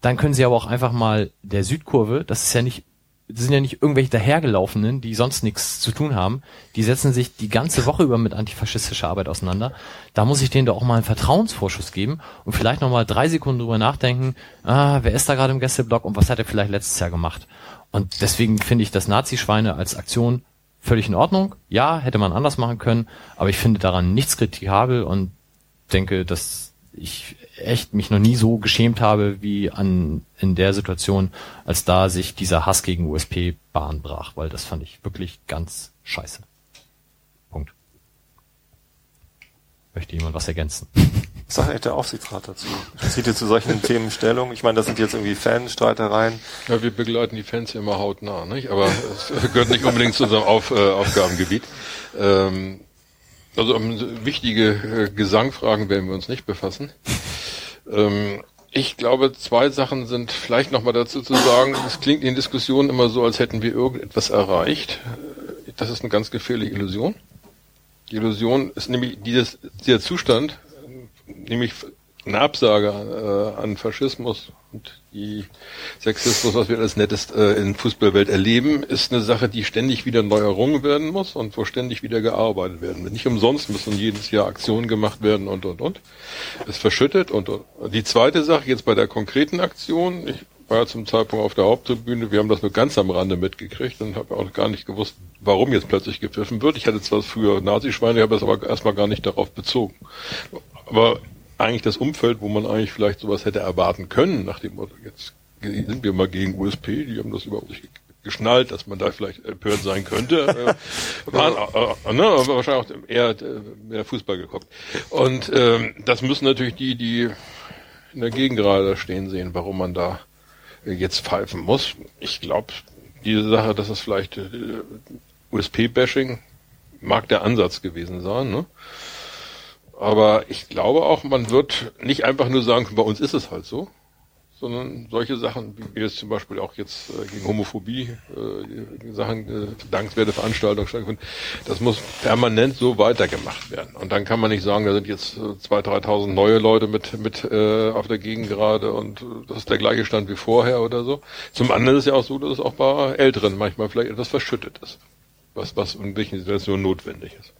Dann 0.00 0.16
können 0.16 0.32
sie 0.32 0.44
aber 0.44 0.56
auch 0.56 0.66
einfach 0.66 0.92
mal 0.92 1.32
der 1.42 1.64
Südkurve, 1.64 2.24
das 2.24 2.44
ist 2.44 2.54
ja 2.54 2.62
nicht 2.62 2.84
sind 3.28 3.52
ja 3.52 3.60
nicht 3.60 3.82
irgendwelche 3.82 4.10
dahergelaufenen, 4.10 5.00
die 5.00 5.14
sonst 5.14 5.42
nichts 5.42 5.80
zu 5.80 5.92
tun 5.92 6.14
haben. 6.14 6.42
Die 6.76 6.82
setzen 6.82 7.12
sich 7.12 7.36
die 7.36 7.48
ganze 7.48 7.84
Woche 7.84 8.02
über 8.02 8.16
mit 8.16 8.32
antifaschistischer 8.32 9.08
Arbeit 9.08 9.28
auseinander. 9.28 9.72
Da 10.14 10.24
muss 10.24 10.40
ich 10.40 10.50
denen 10.50 10.66
doch 10.66 10.76
auch 10.76 10.84
mal 10.84 10.94
einen 10.94 11.04
Vertrauensvorschuss 11.04 11.92
geben 11.92 12.20
und 12.44 12.54
vielleicht 12.54 12.80
noch 12.80 12.90
mal 12.90 13.04
drei 13.04 13.28
Sekunden 13.28 13.60
drüber 13.60 13.78
nachdenken, 13.78 14.34
ah, 14.64 15.00
wer 15.02 15.12
ist 15.12 15.28
da 15.28 15.34
gerade 15.34 15.52
im 15.52 15.60
Gästeblock 15.60 16.04
und 16.04 16.16
was 16.16 16.30
hat 16.30 16.38
er 16.38 16.46
vielleicht 16.46 16.70
letztes 16.70 16.98
Jahr 16.98 17.10
gemacht? 17.10 17.46
Und 17.90 18.22
deswegen 18.22 18.58
finde 18.58 18.82
ich 18.82 18.90
das 18.90 19.08
Nazi-Schweine 19.08 19.74
als 19.74 19.96
Aktion 19.96 20.42
völlig 20.80 21.08
in 21.08 21.14
Ordnung. 21.14 21.54
Ja, 21.68 21.98
hätte 21.98 22.18
man 22.18 22.32
anders 22.32 22.58
machen 22.58 22.78
können, 22.78 23.08
aber 23.36 23.50
ich 23.50 23.58
finde 23.58 23.80
daran 23.80 24.14
nichts 24.14 24.36
kritikabel 24.36 25.02
und 25.02 25.32
denke, 25.92 26.24
dass 26.24 26.72
ich 26.92 27.36
echt 27.60 27.94
mich 27.94 28.10
noch 28.10 28.18
nie 28.18 28.36
so 28.36 28.58
geschämt 28.58 29.00
habe 29.00 29.40
wie 29.40 29.70
an 29.70 30.24
in 30.38 30.54
der 30.54 30.74
Situation, 30.74 31.32
als 31.64 31.84
da 31.84 32.08
sich 32.08 32.34
dieser 32.34 32.66
Hass 32.66 32.82
gegen 32.82 33.06
USP 33.06 33.56
Bahn 33.72 34.00
brach, 34.02 34.32
weil 34.36 34.48
das 34.48 34.64
fand 34.64 34.82
ich 34.82 35.00
wirklich 35.04 35.40
ganz 35.46 35.92
scheiße. 36.04 36.42
Punkt. 37.50 37.72
Möchte 39.94 40.14
jemand 40.16 40.34
was 40.34 40.48
ergänzen? 40.48 40.88
Was 41.46 41.54
sagt 41.54 41.86
der 41.86 41.94
Aufsichtsrat 41.94 42.46
dazu? 42.46 42.66
Zieht 43.08 43.26
ihr 43.26 43.34
zu 43.34 43.46
solchen 43.46 43.80
Themen 43.82 44.10
Stellung? 44.10 44.52
Ich 44.52 44.62
meine, 44.62 44.76
das 44.76 44.86
sind 44.86 44.98
jetzt 44.98 45.14
irgendwie 45.14 45.34
Fanstreitereien. 45.34 46.38
Ja, 46.68 46.82
wir 46.82 46.90
begleiten 46.90 47.36
die 47.36 47.42
Fans 47.42 47.72
ja 47.72 47.80
immer 47.80 47.98
hautnah, 47.98 48.44
nicht? 48.44 48.68
Aber 48.68 48.86
es 48.86 49.32
gehört 49.52 49.70
nicht 49.70 49.84
unbedingt 49.84 50.14
zu 50.14 50.24
unserem 50.24 50.44
Auf, 50.44 50.70
äh, 50.70 50.90
Aufgabengebiet. 50.90 51.62
Ähm, 52.18 52.80
also 53.56 53.74
um 53.74 54.24
wichtige 54.24 54.70
äh, 54.70 55.10
Gesangfragen 55.10 55.88
werden 55.88 56.06
wir 56.06 56.14
uns 56.14 56.28
nicht 56.28 56.44
befassen. 56.44 56.92
Ähm, 57.90 58.42
Ich 58.70 58.98
glaube, 58.98 59.32
zwei 59.32 59.70
Sachen 59.70 60.06
sind 60.06 60.30
vielleicht 60.30 60.72
nochmal 60.72 60.92
dazu 60.92 61.22
zu 61.22 61.34
sagen. 61.34 61.74
Es 61.86 62.00
klingt 62.00 62.22
in 62.22 62.34
Diskussionen 62.34 62.90
immer 62.90 63.08
so, 63.08 63.24
als 63.24 63.38
hätten 63.38 63.62
wir 63.62 63.72
irgendetwas 63.72 64.28
erreicht. 64.28 65.00
Das 65.78 65.88
ist 65.88 66.02
eine 66.02 66.10
ganz 66.10 66.30
gefährliche 66.30 66.74
Illusion. 66.74 67.14
Die 68.10 68.16
Illusion 68.16 68.70
ist 68.74 68.90
nämlich 68.90 69.18
dieses, 69.22 69.58
dieser 69.86 70.00
Zustand, 70.00 70.58
nämlich 71.26 71.72
eine 72.28 72.40
Absage 72.40 73.54
äh, 73.56 73.62
an 73.62 73.76
Faschismus 73.76 74.52
und 74.72 75.00
die 75.12 75.44
Sexismus, 75.98 76.54
was 76.54 76.68
wir 76.68 76.78
alles 76.78 76.96
Nettes 76.96 77.30
äh, 77.30 77.60
in 77.60 77.74
Fußballwelt 77.74 78.28
erleben, 78.28 78.82
ist 78.82 79.12
eine 79.12 79.22
Sache, 79.22 79.48
die 79.48 79.64
ständig 79.64 80.06
wieder 80.06 80.22
neu 80.22 80.38
errungen 80.38 80.82
werden 80.82 81.08
muss 81.08 81.34
und 81.34 81.56
wo 81.56 81.64
ständig 81.64 82.02
wieder 82.02 82.20
gearbeitet 82.20 82.80
werden. 82.80 83.04
Nicht 83.04 83.26
umsonst 83.26 83.70
müssen 83.70 83.96
jedes 83.98 84.30
Jahr 84.30 84.46
Aktionen 84.46 84.86
gemacht 84.86 85.22
werden 85.22 85.48
und 85.48 85.64
und 85.64 85.80
und. 85.80 86.00
Es 86.66 86.76
verschüttet 86.76 87.30
und, 87.30 87.48
und. 87.48 87.64
Die 87.92 88.04
zweite 88.04 88.44
Sache 88.44 88.68
jetzt 88.68 88.84
bei 88.84 88.94
der 88.94 89.08
konkreten 89.08 89.60
Aktion, 89.60 90.28
ich 90.28 90.36
war 90.68 90.78
ja 90.78 90.86
zum 90.86 91.06
Zeitpunkt 91.06 91.44
auf 91.44 91.54
der 91.54 91.64
Haupttribüne, 91.64 92.30
wir 92.30 92.38
haben 92.38 92.48
das 92.48 92.60
nur 92.60 92.70
ganz 92.70 92.98
am 92.98 93.10
Rande 93.10 93.36
mitgekriegt 93.36 94.00
und 94.02 94.16
habe 94.16 94.36
auch 94.36 94.52
gar 94.52 94.68
nicht 94.68 94.84
gewusst, 94.86 95.16
warum 95.40 95.72
jetzt 95.72 95.88
plötzlich 95.88 96.20
gepfiffen 96.20 96.60
wird. 96.60 96.76
Ich 96.76 96.86
hatte 96.86 97.00
zwar 97.00 97.22
früher 97.22 97.62
Nazischweine, 97.62 98.20
habe 98.20 98.36
es 98.36 98.42
aber 98.42 98.68
erstmal 98.68 98.94
gar 98.94 99.06
nicht 99.06 99.24
darauf 99.24 99.50
bezogen. 99.50 99.94
Aber 100.86 101.20
eigentlich 101.58 101.82
das 101.82 101.96
Umfeld, 101.96 102.40
wo 102.40 102.48
man 102.48 102.66
eigentlich 102.66 102.92
vielleicht 102.92 103.20
sowas 103.20 103.44
hätte 103.44 103.58
erwarten 103.58 104.08
können, 104.08 104.44
nach 104.44 104.60
dem 104.60 104.76
Motto, 104.76 104.94
jetzt 105.04 105.34
sind 105.60 106.04
wir 106.04 106.12
mal 106.12 106.28
gegen 106.28 106.58
USP, 106.58 107.04
die 107.04 107.18
haben 107.18 107.32
das 107.32 107.44
überhaupt 107.44 107.68
nicht 107.68 107.82
geschnallt, 108.22 108.70
dass 108.70 108.86
man 108.86 108.98
da 108.98 109.10
vielleicht 109.10 109.44
empört 109.44 109.82
sein 109.82 110.04
könnte. 110.04 110.46
äh, 111.26 111.32
waren, 111.32 111.54
äh, 111.54 112.12
ne, 112.12 112.24
aber 112.24 112.56
wahrscheinlich 112.56 112.90
auch 112.90 113.08
eher 113.08 113.30
äh, 113.30 113.60
mehr 113.88 114.04
Fußball 114.04 114.36
geguckt. 114.36 114.66
Und 115.10 115.50
ähm, 115.54 115.94
das 116.04 116.22
müssen 116.22 116.44
natürlich 116.44 116.74
die, 116.74 116.94
die 116.94 117.28
in 118.12 118.20
der 118.20 118.30
Gegend 118.30 118.58
gerade 118.58 118.96
stehen, 118.96 119.30
sehen, 119.30 119.54
warum 119.54 119.78
man 119.78 119.94
da 119.94 120.20
jetzt 120.84 121.20
pfeifen 121.20 121.60
muss. 121.60 121.94
Ich 122.20 122.40
glaube, 122.40 122.72
diese 123.24 123.48
Sache, 123.48 123.74
dass 123.74 123.88
es 123.88 124.00
vielleicht 124.00 124.38
äh, 124.38 124.48
USP-Bashing 125.50 126.38
mag 127.00 127.28
der 127.28 127.42
Ansatz 127.42 127.82
gewesen 127.82 128.20
sein, 128.20 128.50
ne? 128.50 128.66
Aber 129.98 130.44
ich 130.48 130.68
glaube 130.68 131.02
auch, 131.02 131.24
man 131.24 131.50
wird 131.50 131.92
nicht 132.00 132.24
einfach 132.24 132.48
nur 132.48 132.62
sagen, 132.62 132.86
bei 132.94 133.02
uns 133.02 133.18
ist 133.18 133.34
es 133.34 133.50
halt 133.50 133.64
so, 133.64 133.88
sondern 134.60 135.08
solche 135.10 135.36
Sachen, 135.36 135.76
wie 135.94 136.00
jetzt 136.00 136.18
zum 136.18 136.28
Beispiel 136.28 136.60
auch 136.60 136.74
jetzt 136.74 137.10
äh, 137.10 137.26
gegen 137.26 137.46
Homophobie 137.46 138.16
äh, 138.36 139.12
Sachen, 139.12 139.48
äh, 139.48 139.66
dankenswerte 139.90 140.32
Veranstaltungen 140.32 140.86
stattfinden, 140.86 141.20
das 141.66 141.80
muss 141.80 141.98
permanent 142.22 142.76
so 142.76 142.96
weitergemacht 142.96 143.72
werden. 143.72 143.96
Und 143.96 144.12
dann 144.12 144.24
kann 144.24 144.38
man 144.38 144.50
nicht 144.50 144.62
sagen, 144.62 144.84
da 144.84 144.92
sind 144.92 145.08
jetzt 145.08 145.36
äh, 145.36 145.40
2.000, 145.40 146.04
3.000 146.04 146.26
neue 146.28 146.58
Leute 146.58 146.86
mit, 146.86 147.18
mit 147.18 147.44
äh, 147.44 147.90
auf 147.90 148.06
der 148.06 148.18
Gegend 148.18 148.48
gerade 148.48 148.92
und 148.92 149.22
äh, 149.22 149.24
das 149.48 149.58
ist 149.58 149.70
der 149.70 149.78
gleiche 149.78 150.04
Stand 150.04 150.28
wie 150.28 150.36
vorher 150.36 150.80
oder 150.80 151.02
so. 151.02 151.22
Zum 151.52 151.72
anderen 151.72 151.98
ist 151.98 152.06
ja 152.06 152.14
auch 152.14 152.24
so, 152.24 152.38
dass 152.38 152.52
es 152.52 152.60
auch 152.60 152.74
bei 152.74 153.14
Älteren 153.14 153.58
manchmal 153.58 153.88
vielleicht 153.88 154.10
etwas 154.10 154.28
verschüttet 154.28 154.78
ist, 154.80 154.98
was, 155.54 155.76
was 155.76 155.96
in 155.96 156.16
welchen 156.16 156.38
Situationen 156.38 156.82
notwendig 156.82 157.34
ist. 157.38 157.52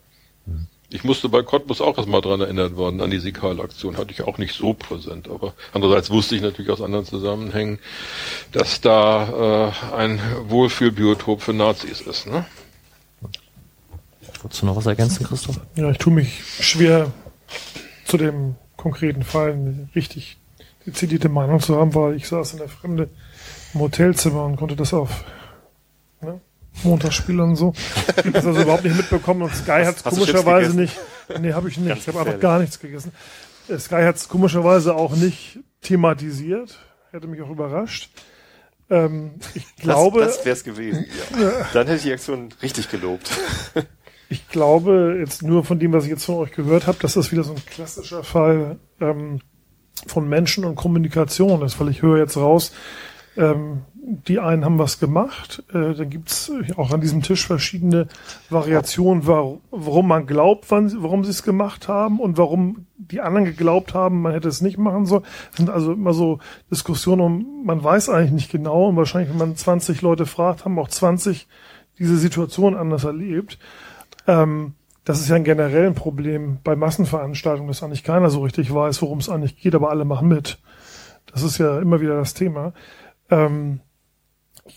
Ich 0.90 1.04
musste 1.04 1.28
bei 1.28 1.42
Cottbus 1.42 1.82
auch 1.82 1.98
erstmal 1.98 2.22
dran 2.22 2.40
erinnert 2.40 2.76
worden, 2.76 3.02
an 3.02 3.10
die 3.10 3.18
Sikal-Aktion. 3.18 3.98
Hatte 3.98 4.10
ich 4.12 4.22
auch 4.22 4.38
nicht 4.38 4.54
so 4.54 4.72
präsent. 4.72 5.28
Aber 5.28 5.52
andererseits 5.74 6.08
wusste 6.10 6.34
ich 6.34 6.40
natürlich 6.40 6.70
aus 6.70 6.80
anderen 6.80 7.04
Zusammenhängen, 7.04 7.78
dass 8.52 8.80
da 8.80 9.72
äh, 9.92 9.94
ein 9.94 10.18
Wohlfühlbiotop 10.48 11.42
für 11.42 11.52
Nazis 11.52 12.00
ist. 12.00 12.26
Ne? 12.26 12.46
Wolltest 14.40 14.62
du 14.62 14.66
noch 14.66 14.76
was 14.76 14.86
ergänzen, 14.86 15.26
Christoph? 15.26 15.60
Ja, 15.76 15.90
ich 15.90 15.98
tue 15.98 16.12
mich 16.12 16.42
schwer 16.60 17.12
zu 18.06 18.16
dem 18.16 18.54
konkreten 18.76 19.24
Fall 19.24 19.52
eine 19.52 19.88
richtig 19.94 20.38
dezidierte 20.86 21.28
Meinung 21.28 21.60
zu 21.60 21.76
haben, 21.76 21.94
weil 21.94 22.14
ich 22.14 22.28
saß 22.28 22.52
in 22.52 22.58
der 22.60 22.68
Fremde 22.68 23.10
im 23.74 23.80
Hotelzimmer 23.80 24.44
und 24.44 24.56
konnte 24.56 24.76
das 24.76 24.94
auf 24.94 25.24
Montagsspiel 26.84 27.40
und 27.40 27.56
so. 27.56 27.72
Ich 28.08 28.16
habe 28.18 28.30
das 28.30 28.46
also 28.46 28.62
überhaupt 28.62 28.84
nicht 28.84 28.96
mitbekommen 28.96 29.42
und 29.42 29.54
Sky 29.54 29.84
hat 29.84 29.96
es 29.96 30.04
komischerweise 30.04 30.76
nicht. 30.76 30.96
Nee, 31.40 31.52
habe 31.52 31.68
ich 31.68 31.76
nicht. 31.76 31.88
Ganz 31.88 32.00
ich 32.00 32.08
habe 32.08 32.20
einfach 32.20 32.40
gar 32.40 32.58
nichts 32.58 32.78
gegessen. 32.78 33.12
Äh, 33.68 33.78
Sky 33.78 34.02
hat 34.02 34.16
es 34.16 34.28
komischerweise 34.28 34.94
auch 34.94 35.14
nicht 35.16 35.58
thematisiert. 35.82 36.78
Hätte 37.10 37.26
mich 37.26 37.42
auch 37.42 37.50
überrascht. 37.50 38.10
Ähm, 38.90 39.32
ich 39.54 39.76
glaube. 39.76 40.20
Das, 40.20 40.36
das 40.36 40.44
wäre 40.44 40.56
es 40.56 40.64
gewesen. 40.64 41.06
Ja. 41.40 41.52
Dann 41.72 41.86
hätte 41.86 41.96
ich 41.96 42.02
die 42.02 42.12
Aktion 42.12 42.50
richtig 42.62 42.90
gelobt. 42.90 43.30
Ich 44.30 44.46
glaube 44.48 45.16
jetzt 45.18 45.42
nur 45.42 45.64
von 45.64 45.78
dem, 45.78 45.92
was 45.94 46.04
ich 46.04 46.10
jetzt 46.10 46.24
von 46.24 46.34
euch 46.34 46.52
gehört 46.52 46.86
habe, 46.86 46.98
dass 47.00 47.14
das 47.14 47.32
wieder 47.32 47.44
so 47.44 47.54
ein 47.54 47.64
klassischer 47.64 48.22
Fall 48.22 48.78
ähm, 49.00 49.40
von 50.06 50.28
Menschen 50.28 50.64
und 50.64 50.74
Kommunikation 50.74 51.62
ist, 51.62 51.80
weil 51.80 51.88
ich 51.88 52.02
höre 52.02 52.18
jetzt 52.18 52.36
raus, 52.36 52.72
ähm, 53.38 53.84
die 54.00 54.38
einen 54.38 54.64
haben 54.64 54.78
was 54.78 55.00
gemacht. 55.00 55.62
Äh, 55.70 55.94
dann 55.94 56.10
gibt's 56.10 56.50
auch 56.76 56.92
an 56.92 57.00
diesem 57.00 57.22
Tisch 57.22 57.46
verschiedene 57.46 58.08
Variationen, 58.48 59.26
warum 59.26 60.08
man 60.08 60.26
glaubt, 60.26 60.70
wann, 60.70 60.92
warum 61.02 61.24
sie 61.24 61.30
es 61.30 61.42
gemacht 61.42 61.88
haben 61.88 62.20
und 62.20 62.38
warum 62.38 62.86
die 62.96 63.20
anderen 63.20 63.44
geglaubt 63.44 63.94
haben, 63.94 64.22
man 64.22 64.32
hätte 64.32 64.48
es 64.48 64.60
nicht 64.60 64.78
machen 64.78 65.06
sollen. 65.06 65.24
Das 65.50 65.56
sind 65.56 65.70
also 65.70 65.92
immer 65.92 66.12
so 66.12 66.38
Diskussionen 66.70 67.20
um, 67.20 67.64
man 67.64 67.82
weiß 67.82 68.08
eigentlich 68.08 68.32
nicht 68.32 68.50
genau 68.50 68.88
und 68.88 68.96
wahrscheinlich, 68.96 69.30
wenn 69.30 69.38
man 69.38 69.56
20 69.56 70.02
Leute 70.02 70.26
fragt, 70.26 70.64
haben 70.64 70.78
auch 70.78 70.88
20 70.88 71.48
diese 71.98 72.16
Situation 72.16 72.76
anders 72.76 73.04
erlebt. 73.04 73.58
Ähm, 74.26 74.74
das 75.04 75.20
ist 75.20 75.28
ja 75.28 75.36
ein 75.36 75.44
generelles 75.44 75.94
Problem 75.94 76.58
bei 76.62 76.76
Massenveranstaltungen, 76.76 77.68
dass 77.68 77.82
eigentlich 77.82 78.04
keiner 78.04 78.30
so 78.30 78.42
richtig 78.42 78.72
weiß, 78.72 79.00
worum 79.02 79.18
es 79.18 79.28
eigentlich 79.28 79.56
geht, 79.56 79.74
aber 79.74 79.90
alle 79.90 80.04
machen 80.04 80.28
mit. 80.28 80.58
Das 81.32 81.42
ist 81.42 81.58
ja 81.58 81.80
immer 81.80 82.00
wieder 82.00 82.16
das 82.16 82.34
Thema. 82.34 82.72
Ähm, 83.30 83.80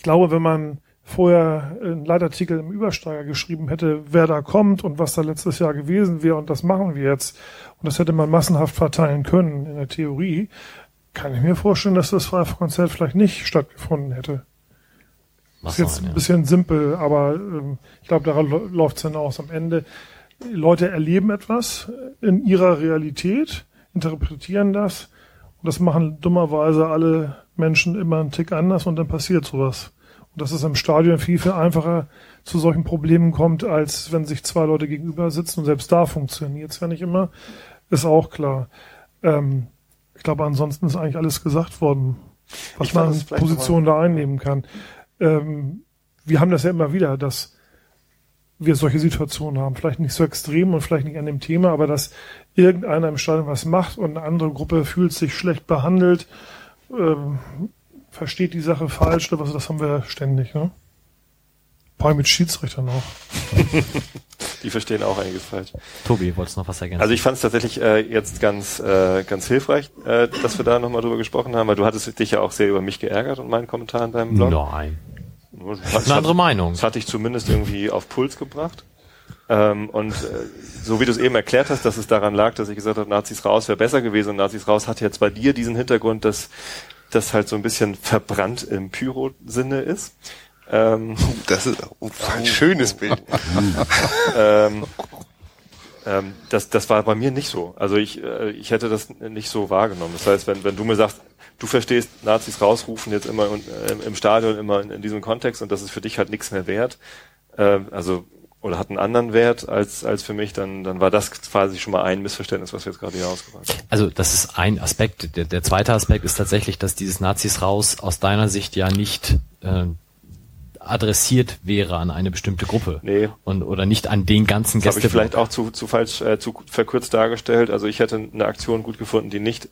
ich 0.02 0.04
glaube, 0.04 0.32
wenn 0.32 0.42
man 0.42 0.80
vorher 1.04 1.78
einen 1.80 2.06
Leitartikel 2.06 2.58
im 2.58 2.72
Übersteiger 2.72 3.24
geschrieben 3.24 3.70
hätte, 3.70 4.02
wer 4.12 4.26
da 4.26 4.42
kommt 4.42 4.84
und 4.84 4.98
was 4.98 5.14
da 5.14 5.22
letztes 5.22 5.60
Jahr 5.60 5.76
gewesen 5.76 6.24
wäre 6.24 6.38
und 6.38 6.50
das 6.50 6.64
machen 6.64 6.96
wir 6.96 7.04
jetzt 7.04 7.38
und 7.78 7.86
das 7.86 8.00
hätte 8.00 8.12
man 8.12 8.28
massenhaft 8.28 8.74
verteilen 8.74 9.22
können 9.22 9.68
in 9.68 9.76
der 9.76 9.88
Theorie, 9.88 10.50
kann 11.14 11.36
ich 11.36 11.42
mir 11.42 11.56
vorstellen, 11.56 11.94
dass 11.94 12.10
das 12.10 12.32
Konzert 12.32 12.90
vielleicht 12.90 13.14
nicht 13.14 13.46
stattgefunden 13.46 14.14
hätte. 14.14 14.44
Das 15.62 15.74
ist 15.74 15.78
jetzt 15.78 16.04
ein 16.04 16.16
bisschen 16.16 16.46
simpel, 16.46 16.96
aber 16.96 17.36
ähm, 17.36 17.78
ich 18.02 18.08
glaube, 18.08 18.26
daran 18.26 18.50
läuft 18.74 18.98
es 18.98 19.04
hinaus. 19.04 19.40
Am 19.40 19.52
Ende, 19.52 19.86
Leute 20.52 20.90
erleben 20.90 21.30
etwas 21.30 21.92
in 22.22 22.44
ihrer 22.44 22.80
Realität, 22.80 23.68
interpretieren 23.94 24.74
das 24.74 25.12
und 25.62 25.68
das 25.68 25.80
machen 25.80 26.20
dummerweise 26.22 26.88
alle 26.88 27.41
Menschen 27.56 28.00
immer 28.00 28.20
einen 28.20 28.32
Tick 28.32 28.52
anders 28.52 28.86
und 28.86 28.96
dann 28.96 29.08
passiert 29.08 29.46
sowas. 29.46 29.94
Und 30.34 30.42
dass 30.42 30.52
es 30.52 30.64
im 30.64 30.76
Stadion 30.76 31.20
viel, 31.20 31.40
viel 31.40 31.52
einfacher 31.52 32.08
zu 32.44 32.58
solchen 32.60 32.84
Problemen 32.84 33.32
kommt, 33.32 33.64
als 33.64 34.12
wenn 34.12 34.26
sich 34.26 34.44
zwei 34.44 34.66
Leute 34.66 34.88
gegenüber 34.88 35.30
sitzen 35.30 35.62
und 35.62 35.66
selbst 35.66 35.92
da 35.92 36.06
funktioniert 36.06 36.72
es 36.72 36.80
ja 36.80 36.88
nicht 36.88 37.02
immer, 37.02 37.30
ist 37.90 38.06
auch 38.06 38.30
klar. 38.30 38.70
Ähm, 39.24 39.68
ich 40.16 40.24
glaube, 40.24 40.46
ansonsten 40.46 40.86
ist 40.86 40.96
eigentlich 40.96 41.18
alles 41.18 41.44
gesagt 41.44 41.82
worden, 41.82 42.18
was 42.78 42.90
ich 42.90 42.94
man 42.94 43.20
Position 43.26 43.86
da 43.86 44.00
einnehmen 44.00 44.40
kann. 44.40 44.66
Ähm, 45.20 45.84
wir 46.24 46.40
haben 46.40 46.52
das 46.52 46.64
ja 46.64 46.70
immer 46.70 46.94
wieder, 46.94 47.18
dass 47.18 47.58
wir 48.60 48.76
solche 48.76 49.00
Situationen 49.00 49.62
haben. 49.62 49.76
Vielleicht 49.76 50.00
nicht 50.00 50.14
so 50.14 50.24
extrem 50.24 50.74
und 50.74 50.82
vielleicht 50.82 51.08
nicht 51.08 51.18
an 51.18 51.26
dem 51.26 51.40
Thema, 51.40 51.72
aber 51.72 51.88
dass 51.88 52.14
irgendeiner 52.54 53.10
im 53.10 53.18
Stadion 53.18 53.48
was 53.48 53.66
macht 53.66 53.98
und 53.98 54.18
eine 54.18 54.26
andere 54.26 54.52
Gruppe 54.52 54.86
fühlt 54.86 55.14
sich 55.14 55.34
schlecht 55.34 55.66
behandelt 55.66 56.28
ähm, 56.98 57.40
versteht 58.10 58.54
die 58.54 58.62
Sache 58.62 58.90
falsch, 58.90 59.32
oder 59.32 59.42
was, 59.42 59.54
das 59.54 59.70
haben 59.70 59.80
wir 59.80 60.04
ständig, 60.04 60.54
ne? 60.54 60.72
Paar 61.98 62.14
mit 62.16 62.28
Schiedsrichtern 62.28 62.90
auch. 62.90 63.04
die 64.64 64.70
verstehen 64.72 65.04
auch 65.04 65.20
einiges 65.20 65.44
falsch. 65.44 65.72
Tobi, 66.06 66.36
wolltest 66.36 66.58
noch 66.58 66.68
was 66.68 66.82
ergänzen? 66.82 67.02
Also 67.02 67.14
ich 67.14 67.22
fand 67.22 67.36
es 67.36 67.42
tatsächlich 67.42 67.80
äh, 67.80 68.00
jetzt 68.00 68.42
ganz 68.42 68.80
äh, 68.80 69.24
ganz 69.24 69.48
hilfreich, 69.48 69.92
äh, 70.06 70.28
dass 70.42 70.58
wir 70.58 70.66
da 70.66 70.80
nochmal 70.80 71.04
drüber 71.04 71.18
gesprochen 71.18 71.56
haben, 71.56 71.68
weil 71.68 71.76
du 71.76 71.86
hattest 71.86 72.18
dich 72.18 72.32
ja 72.32 72.42
auch 72.42 72.52
sehr 72.52 72.70
über 72.70 72.82
mich 72.82 73.00
geärgert 73.00 73.38
und 73.38 73.50
meinen 73.50 73.68
Kommentaren 73.68 74.12
beim 74.12 74.34
Blog. 74.34 74.50
Nein. 74.50 74.98
Das 75.94 76.06
eine 76.06 76.16
andere 76.16 76.34
Meinung. 76.34 76.74
Das 76.74 76.82
hatte 76.82 76.98
ich 76.98 77.06
zumindest 77.06 77.50
irgendwie 77.50 77.92
auf 77.92 78.10
Puls 78.10 78.38
gebracht. 78.38 78.84
Ähm, 79.52 79.90
und 79.90 80.14
äh, 80.14 80.48
so 80.82 81.02
wie 81.02 81.06
du 81.06 81.12
es 81.12 81.18
eben 81.18 81.36
erklärt 81.36 81.70
hast, 81.70 81.84
dass 81.84 81.98
es 81.98 82.08
daran 82.08 82.34
lag, 82.34 82.54
dass 82.54 82.70
ich 82.70 82.76
gesagt 82.76 82.98
habe, 82.98 83.10
Nazis 83.10 83.44
raus 83.44 83.68
wäre 83.68 83.76
besser 83.76 84.02
gewesen 84.02 84.30
und 84.30 84.36
Nazis 84.38 84.66
raus 84.66 84.88
hat 84.88 85.02
jetzt 85.02 85.20
bei 85.20 85.30
dir 85.30 85.52
diesen 85.54 85.76
Hintergrund, 85.76 86.24
dass 86.24 86.48
das 87.10 87.34
halt 87.34 87.50
so 87.50 87.58
ein 87.58 87.62
bisschen 87.62 87.96
verbrannt 87.96 88.64
im 88.64 88.92
Pyro-Sinne 88.92 89.82
ist. 89.82 90.16
Ähm, 90.70 91.18
das 91.48 91.68
ist 91.68 91.84
oh, 92.00 92.10
ein 92.34 92.46
schönes 92.46 92.94
Bild. 92.94 93.22
ähm, 94.38 94.86
ähm, 96.06 96.34
das, 96.48 96.70
das 96.70 96.90
war 96.90 97.04
bei 97.04 97.16
mir 97.16 97.32
nicht 97.32 97.50
so. 97.50 97.76
Also 97.76 97.98
ich, 97.98 98.24
äh, 98.24 98.52
ich 98.52 98.72
hätte 98.72 98.88
das 98.88 99.10
nicht 99.10 99.50
so 99.50 99.70
wahrgenommen. 99.70 100.14
Das 100.14 100.28
heißt, 100.28 100.48
wenn, 100.48 100.64
wenn 100.64 100.78
du 100.78 100.86
mir 100.86 100.96
sagst, 100.96 101.20
du 101.60 101.68
verstehst 101.68 102.24
Nazis 102.24 102.62
rausrufen 102.62 103.12
jetzt 103.12 103.26
immer 103.26 103.48
äh, 103.48 104.06
im 104.06 104.16
Stadion 104.16 104.58
immer 104.58 104.80
in, 104.80 104.92
in, 104.92 105.02
diesem 105.02 105.20
Kontext 105.20 105.62
und 105.62 105.74
das 105.74 105.82
ist 105.82 105.92
für 105.92 106.00
dich 106.00 106.20
halt 106.20 106.30
nichts 106.30 106.52
mehr 106.52 106.68
wert. 106.68 107.00
Äh, 107.58 107.80
also 107.92 108.24
oder 108.62 108.78
hat 108.78 108.90
einen 108.90 109.00
anderen 109.00 109.34
Wert 109.34 109.68
als, 109.68 110.06
als 110.06 110.22
für 110.24 110.34
mich, 110.34 110.54
dann, 110.54 110.84
dann 110.84 111.00
war 111.00 111.10
das 111.10 111.32
quasi 111.32 111.80
schon 111.80 111.92
mal 111.92 112.04
ein 112.04 112.22
Missverständnis, 112.22 112.74
was 112.74 112.86
wir 112.86 112.92
jetzt 112.92 113.00
gerade 113.00 113.18
hier 113.18 113.28
ausgebracht 113.28 113.68
haben. 113.70 113.80
Also 113.90 114.10
das 114.10 114.34
ist 114.36 114.58
ein 114.58 114.80
Aspekt. 114.80 115.36
Der, 115.36 115.46
der 115.46 115.64
zweite 115.64 115.94
Aspekt 115.94 116.24
ist 116.26 116.36
tatsächlich, 116.36 116.78
dass 116.78 116.94
dieses 116.96 117.20
Nazis 117.20 117.62
raus 117.62 118.00
aus 118.00 118.20
deiner 118.20 118.50
Sicht 118.50 118.76
ja 118.76 118.90
nicht 118.92 119.38
äh, 119.62 119.86
adressiert 120.80 121.58
wäre 121.64 121.98
an 121.98 122.10
eine 122.12 122.32
bestimmte 122.32 122.66
Gruppe 122.66 123.00
Nee. 123.04 123.30
und 123.44 123.62
oder 123.64 123.86
nicht 123.86 124.08
an 124.08 124.26
den 124.26 124.46
ganzen 124.48 124.80
Das 124.82 124.88
habe 124.88 125.00
ich 125.00 125.04
Gäste. 125.04 125.10
vielleicht 125.18 125.36
auch 125.36 125.48
zu, 125.48 125.72
zu 125.72 125.88
falsch, 125.88 126.22
äh, 126.22 126.40
zu 126.40 126.54
verkürzt 126.70 127.14
dargestellt. 127.14 127.70
Also 127.70 127.88
ich 127.88 128.00
hätte 128.00 128.16
eine 128.34 128.46
Aktion 128.46 128.84
gut 128.84 128.98
gefunden, 128.98 129.30
die 129.30 129.40
nicht 129.40 129.70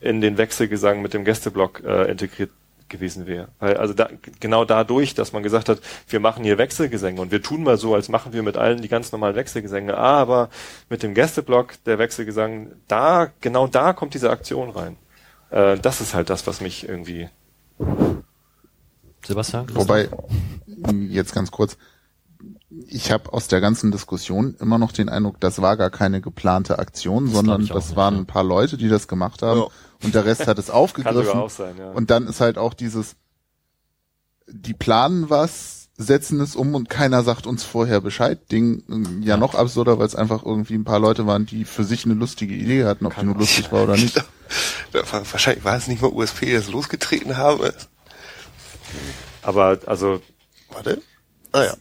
in 0.00 0.20
den 0.20 0.36
Wechselgesang 0.38 1.00
mit 1.02 1.14
dem 1.14 1.24
Gästeblock 1.24 1.82
äh, 1.84 2.10
integriert 2.10 2.50
gewesen 2.88 3.26
wäre. 3.26 3.48
Weil 3.58 3.76
also 3.76 3.94
da, 3.94 4.08
genau 4.40 4.64
dadurch, 4.64 5.14
dass 5.14 5.32
man 5.32 5.42
gesagt 5.42 5.68
hat, 5.68 5.80
wir 6.08 6.20
machen 6.20 6.44
hier 6.44 6.58
Wechselgesänge 6.58 7.20
und 7.20 7.30
wir 7.30 7.42
tun 7.42 7.62
mal 7.62 7.76
so, 7.76 7.94
als 7.94 8.08
machen 8.08 8.32
wir 8.32 8.42
mit 8.42 8.56
allen 8.56 8.82
die 8.82 8.88
ganz 8.88 9.12
normalen 9.12 9.36
Wechselgesänge, 9.36 9.96
aber 9.96 10.50
mit 10.88 11.02
dem 11.02 11.14
Gästeblock 11.14 11.74
der 11.84 11.98
Wechselgesang, 11.98 12.72
da, 12.88 13.30
genau 13.40 13.66
da 13.66 13.92
kommt 13.92 14.14
diese 14.14 14.30
Aktion 14.30 14.70
rein. 14.70 14.96
Äh, 15.50 15.78
das 15.78 16.00
ist 16.00 16.14
halt 16.14 16.30
das, 16.30 16.46
was 16.46 16.60
mich 16.60 16.88
irgendwie 16.88 17.28
Sebastian? 19.26 19.66
Christoph? 19.66 19.88
Wobei, 19.88 20.08
jetzt 21.08 21.34
ganz 21.34 21.50
kurz, 21.50 21.76
ich 22.86 23.10
habe 23.10 23.32
aus 23.32 23.48
der 23.48 23.60
ganzen 23.60 23.90
Diskussion 23.90 24.56
immer 24.60 24.78
noch 24.78 24.92
den 24.92 25.08
Eindruck, 25.08 25.40
das 25.40 25.60
war 25.60 25.76
gar 25.76 25.90
keine 25.90 26.20
geplante 26.20 26.78
Aktion, 26.78 27.26
Das 27.26 27.34
sondern 27.34 27.66
das 27.66 27.88
nicht, 27.88 27.96
waren 27.96 28.14
ja. 28.14 28.20
ein 28.20 28.26
paar 28.26 28.44
Leute, 28.44 28.76
die 28.76 28.88
das 28.88 29.08
gemacht 29.08 29.42
haben 29.42 29.60
Ja. 29.60 29.68
Und 30.02 30.14
der 30.14 30.24
Rest 30.24 30.46
hat 30.46 30.58
es 30.58 30.66
kann 30.66 30.76
aufgegriffen. 30.76 31.38
auch 31.38 31.50
sein, 31.50 31.74
ja. 31.78 31.90
Und 31.90 32.10
dann 32.10 32.26
ist 32.26 32.40
halt 32.40 32.58
auch 32.58 32.74
dieses, 32.74 33.16
die 34.46 34.74
planen 34.74 35.30
was, 35.30 35.88
setzen 35.96 36.40
es 36.40 36.54
um 36.54 36.74
und 36.74 36.88
keiner 36.88 37.24
sagt 37.24 37.46
uns 37.46 37.64
vorher 37.64 38.00
Bescheid. 38.00 38.52
Ding 38.52 38.84
ähm, 38.88 39.22
ja, 39.22 39.36
noch 39.36 39.54
absurder, 39.54 39.98
weil 39.98 40.06
es 40.06 40.14
einfach 40.14 40.44
irgendwie 40.44 40.74
ein 40.74 40.84
paar 40.84 41.00
Leute 41.00 41.26
waren, 41.26 41.44
die 41.44 41.64
für 41.64 41.84
sich 41.84 42.04
eine 42.04 42.14
lustige 42.14 42.54
Idee 42.54 42.84
hatten, 42.84 43.06
ob 43.06 43.16
die 43.16 43.24
nur 43.24 43.36
lustig 43.36 43.72
war 43.72 43.82
oder 43.82 43.96
nicht. 43.96 44.22
Wahrscheinlich 44.92 45.64
war 45.64 45.76
es 45.76 45.88
nicht 45.88 46.00
mal 46.00 46.12
USP, 46.12 46.46
die 46.46 46.52
das 46.52 46.70
losgetreten 46.70 47.36
haben. 47.36 47.70
aber 49.42 49.78
also 49.86 50.22
Warte. 50.70 51.02
Ah 51.52 51.64
ja. 51.64 51.74